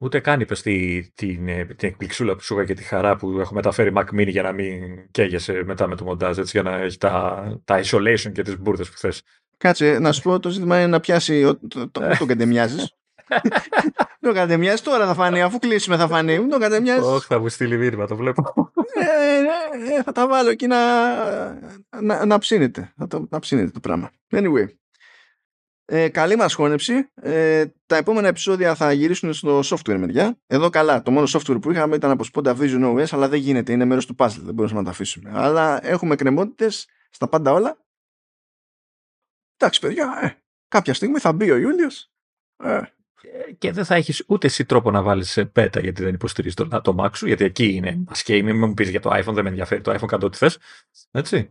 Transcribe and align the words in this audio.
Ούτε 0.00 0.20
καν 0.20 0.40
είπες 0.40 0.62
την, 0.62 1.10
την, 1.14 1.46
την 1.76 1.88
εκπληξούλα 1.88 2.34
που 2.34 2.42
σου 2.42 2.64
και 2.64 2.74
τη 2.74 2.82
χαρά 2.82 3.16
που 3.16 3.40
έχω 3.40 3.54
μεταφέρει 3.54 3.92
Mac 3.96 4.04
Mini 4.04 4.28
για 4.28 4.42
να 4.42 4.52
μην 4.52 5.10
καίγεσαι 5.10 5.62
μετά 5.64 5.86
με 5.86 5.96
το 5.96 6.04
μοντάζ, 6.04 6.38
έτσι, 6.38 6.60
για 6.60 6.70
να 6.70 6.76
έχει 6.76 6.98
τα, 6.98 7.60
τα 7.64 7.80
isolation 7.84 8.32
και 8.32 8.42
τις 8.42 8.58
μπουρδες 8.58 8.90
που 8.90 8.96
θες. 8.96 9.22
Κάτσε, 9.56 9.98
να 9.98 10.12
σου 10.12 10.22
πω, 10.22 10.40
το 10.40 10.48
ζήτημα 10.48 10.78
είναι 10.78 10.86
να 10.86 11.00
πιάσει, 11.00 11.42
το, 11.42 11.58
το, 11.68 11.88
το, 11.90 12.00
τον 12.18 12.26
κατεμοιάζεις. 12.26 12.94
το 14.20 14.32
κατεμοιάζει 14.32 14.82
τώρα 14.82 15.06
θα 15.06 15.14
φανεί, 15.14 15.42
αφού 15.42 15.58
κλείσουμε 15.58 15.96
θα 15.96 16.08
φανεί. 16.08 16.38
Μην 16.38 16.50
το 16.50 16.58
κατεμοιάζει. 16.58 17.06
Όχι, 17.06 17.26
θα 17.26 17.38
μου 17.38 17.48
στείλει 17.48 17.76
μήνυμα, 17.76 18.06
το 18.06 18.16
βλέπω. 18.16 18.72
Ε, 18.94 19.04
ε, 19.90 19.94
ε, 19.94 20.02
θα 20.02 20.12
τα 20.12 20.26
βάλω 20.26 20.50
εκεί 20.50 20.66
να, 20.66 20.80
να, 22.00 22.24
να 22.24 22.38
ψήνεται. 22.38 22.92
Να, 22.96 23.06
το, 23.06 23.26
να 23.30 23.38
ψήνεται 23.38 23.70
το 23.70 23.80
πράγμα. 23.80 24.10
Anyway. 24.30 24.66
Ε, 25.88 26.08
καλή 26.08 26.36
μας 26.36 26.54
χώνεψη. 26.54 27.10
Ε, 27.14 27.64
τα 27.86 27.96
επόμενα 27.96 28.28
επεισόδια 28.28 28.74
θα 28.74 28.92
γυρίσουν 28.92 29.32
στο 29.32 29.60
software 29.64 29.96
μεριά. 29.98 30.38
Εδώ 30.46 30.70
καλά. 30.70 31.02
Το 31.02 31.10
μόνο 31.10 31.26
software 31.30 31.60
που 31.60 31.70
είχαμε 31.70 31.96
ήταν 31.96 32.10
από 32.10 32.24
Sponda 32.32 32.56
Vision 32.56 32.94
OS, 32.94 33.06
αλλά 33.10 33.28
δεν 33.28 33.38
γίνεται. 33.38 33.72
Είναι 33.72 33.84
μέρος 33.84 34.06
του 34.06 34.14
puzzle. 34.18 34.40
Δεν 34.42 34.54
μπορούσαμε 34.54 34.80
να 34.80 34.86
τα 34.86 34.92
αφήσουμε. 34.92 35.30
Αλλά 35.34 35.86
έχουμε 35.86 36.16
κρεμότητες 36.16 36.88
στα 37.10 37.28
πάντα 37.28 37.52
όλα. 37.52 37.78
Εντάξει, 39.56 39.80
παιδιά, 39.80 40.18
ε, 40.22 40.42
κάποια 40.68 40.94
στιγμή 40.94 41.18
θα 41.18 41.32
μπει 41.32 41.50
ο 41.50 41.56
Ιούλιος. 41.56 42.12
Ε, 42.64 42.80
και 43.58 43.72
δεν 43.72 43.84
θα 43.84 43.94
έχεις 43.94 44.24
ούτε 44.26 44.46
εσύ 44.46 44.64
τρόπο 44.64 44.90
να 44.90 45.02
βάλεις 45.02 45.30
σε 45.30 45.52
beta 45.56 45.80
γιατί 45.80 46.02
δεν 46.02 46.14
υποστηρίζει 46.14 46.54
το, 46.54 46.80
το 46.80 46.96
Mac 46.98 47.10
σου, 47.12 47.26
γιατί 47.26 47.44
εκεί 47.44 47.74
είναι. 47.74 48.02
Μας 48.06 48.24
μην 48.26 48.58
μου 48.58 48.74
πεις 48.74 48.90
για 48.90 49.00
το 49.00 49.10
iPhone, 49.10 49.32
δεν 49.32 49.42
με 49.42 49.48
ενδιαφέρει 49.48 49.80
το 49.80 49.92
iPhone, 49.92 50.06
κάτω 50.06 50.26
ό,τι 50.26 50.36
θες. 50.36 50.58
Έτσι. 51.10 51.50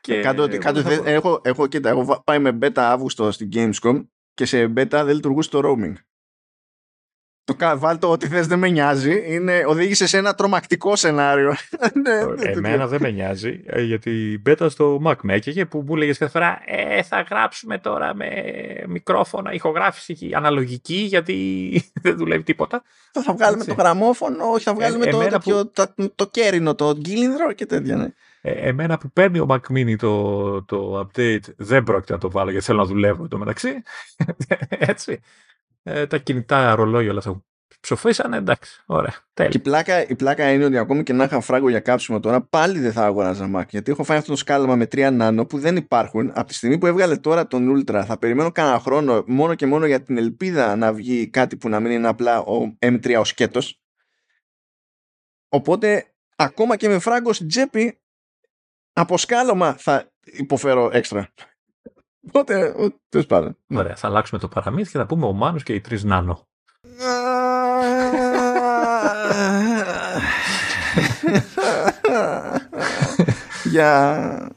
Και 0.00 0.20
κάτω, 0.20 0.48
κάτω 0.58 0.80
θα... 0.80 1.10
έχω, 1.10 1.40
έχω, 1.44 1.66
κοίτα, 1.66 1.88
έχω 1.88 2.22
πάει 2.24 2.38
με 2.38 2.58
beta 2.60 2.70
Αύγουστο 2.74 3.30
στην 3.30 3.48
Gamescom 3.52 4.04
και 4.34 4.44
σε 4.44 4.64
beta 4.64 4.86
δεν 4.90 5.14
λειτουργούσε 5.14 5.50
το 5.50 5.60
roaming. 5.64 5.94
Το 7.44 7.78
βάλ 7.78 7.98
το 7.98 8.10
ότι 8.10 8.28
θες 8.28 8.46
δεν 8.46 8.58
με 8.58 8.68
νοιάζει 8.68 9.34
είναι, 9.34 9.64
οδήγησε 9.66 10.06
σε 10.06 10.18
ένα 10.18 10.34
τρομακτικό 10.34 10.96
σενάριο. 10.96 11.54
Ναι, 12.02 12.50
Εμένα 12.50 12.86
δεν 12.86 13.00
με 13.02 13.10
νοιάζει 13.10 13.62
ε, 13.66 13.82
γιατί 13.82 14.42
beta 14.46 14.66
στο 14.70 15.02
Mac 15.06 15.14
με 15.22 15.34
έκαιγε 15.34 15.64
που 15.64 15.84
μου 15.86 15.96
λέγες 15.96 16.18
κάθε 16.18 16.32
φορά 16.32 16.60
ε, 16.64 17.02
θα 17.02 17.20
γράψουμε 17.30 17.78
τώρα 17.78 18.14
με 18.14 18.26
μικρόφωνα, 18.86 19.52
ηχογράφηση 19.52 20.30
αναλογική 20.34 20.94
γιατί 20.94 21.34
δεν 22.02 22.16
δουλεύει 22.16 22.42
τίποτα. 22.42 22.82
Θα 23.12 23.32
βγάλουμε 23.32 23.64
το 23.64 23.74
γραμμόφωνο, 23.74 24.50
όχι 24.50 24.64
θα 24.64 24.74
βγάλουμε 24.74 25.06
ε, 25.06 25.10
το, 25.10 25.28
το, 25.42 25.70
το, 25.72 26.12
το, 26.14 26.26
κέρινο, 26.26 26.74
το 26.74 26.96
γκίλινδρο 26.96 27.52
και 27.52 27.66
τέτοια. 27.66 27.96
Ναι. 27.96 28.08
Ε, 28.46 28.68
εμένα 28.68 28.98
που 28.98 29.10
παίρνει 29.10 29.38
ο 29.38 29.46
Mac 29.48 29.72
Mini 29.72 29.96
το, 29.96 30.62
το 30.62 30.98
update 31.00 31.54
δεν 31.56 31.82
πρόκειται 31.82 32.12
να 32.12 32.18
το 32.18 32.30
βάλω 32.30 32.50
γιατί 32.50 32.66
θέλω 32.66 32.78
να 32.78 32.84
δουλεύω 32.84 33.28
το 33.28 33.38
μεταξύ. 33.38 33.82
Έτσι. 34.68 35.20
Ε, 35.86 36.06
τα 36.06 36.18
κινητά 36.18 36.74
ρολόγια 36.74 37.10
όλα 37.10 37.18
αυτά 37.18 37.44
ψοφήσανε, 37.84 38.36
εντάξει, 38.36 38.82
ωραία, 38.86 39.14
τέλεια. 39.34 39.50
Και 39.50 39.56
η 39.56 39.60
πλάκα, 39.60 40.06
η 40.08 40.14
πλάκα 40.14 40.52
είναι 40.52 40.64
ότι 40.64 40.78
ακόμη 40.78 41.02
και 41.02 41.12
να 41.12 41.24
είχα 41.24 41.40
φράγκο 41.40 41.68
για 41.68 41.80
κάψιμο 41.80 42.20
τώρα, 42.20 42.42
πάλι 42.42 42.78
δεν 42.78 42.92
θα 42.92 43.04
αγοράζα 43.04 43.50
Mac. 43.56 43.68
Γιατί 43.68 43.90
έχω 43.90 44.04
φάει 44.04 44.18
αυτό 44.18 44.30
το 44.30 44.36
σκάλαμα 44.36 44.76
με 44.76 44.84
3 44.84 45.12
νάνο 45.12 45.46
που 45.46 45.58
δεν 45.58 45.76
υπάρχουν. 45.76 46.30
Από 46.34 46.48
τη 46.48 46.54
στιγμή 46.54 46.78
που 46.78 46.86
έβγαλε 46.86 47.16
τώρα 47.16 47.46
τον 47.46 47.76
Ultra, 47.76 48.02
θα 48.06 48.18
περιμένω 48.18 48.52
κανένα 48.52 48.78
χρόνο 48.78 49.24
μόνο 49.26 49.54
και 49.54 49.66
μόνο 49.66 49.86
για 49.86 50.02
την 50.02 50.16
ελπίδα 50.16 50.76
να 50.76 50.92
βγει 50.92 51.28
κάτι 51.28 51.56
που 51.56 51.68
να 51.68 51.80
μην 51.80 51.92
είναι 51.92 52.08
απλά 52.08 52.38
ο 52.40 52.76
M3 52.78 53.16
ο 53.20 53.24
σκέτος. 53.24 53.80
Οπότε, 55.48 56.14
ακόμα 56.36 56.76
και 56.76 56.88
με 56.88 56.98
φράγκο 56.98 57.32
στην 57.32 57.48
τσέπη, 57.48 58.00
από 58.92 59.18
σκάλωμα 59.18 59.74
θα 59.78 60.12
υποφέρω 60.24 60.90
έξτρα. 60.92 61.32
Οπότε, 62.26 62.74
τέλος 63.08 63.26
πάντων. 63.26 63.56
Ωραία, 63.74 63.96
θα 63.96 64.06
αλλάξουμε 64.06 64.40
το 64.40 64.48
παραμύθι 64.48 64.90
και 64.90 64.98
θα 64.98 65.06
πούμε 65.06 65.26
ο 65.26 65.32
Μάνος 65.32 65.62
και 65.62 65.74
οι 65.74 65.80
τρεις 65.80 66.04
νάνο. 66.04 66.46
Για 73.72 74.48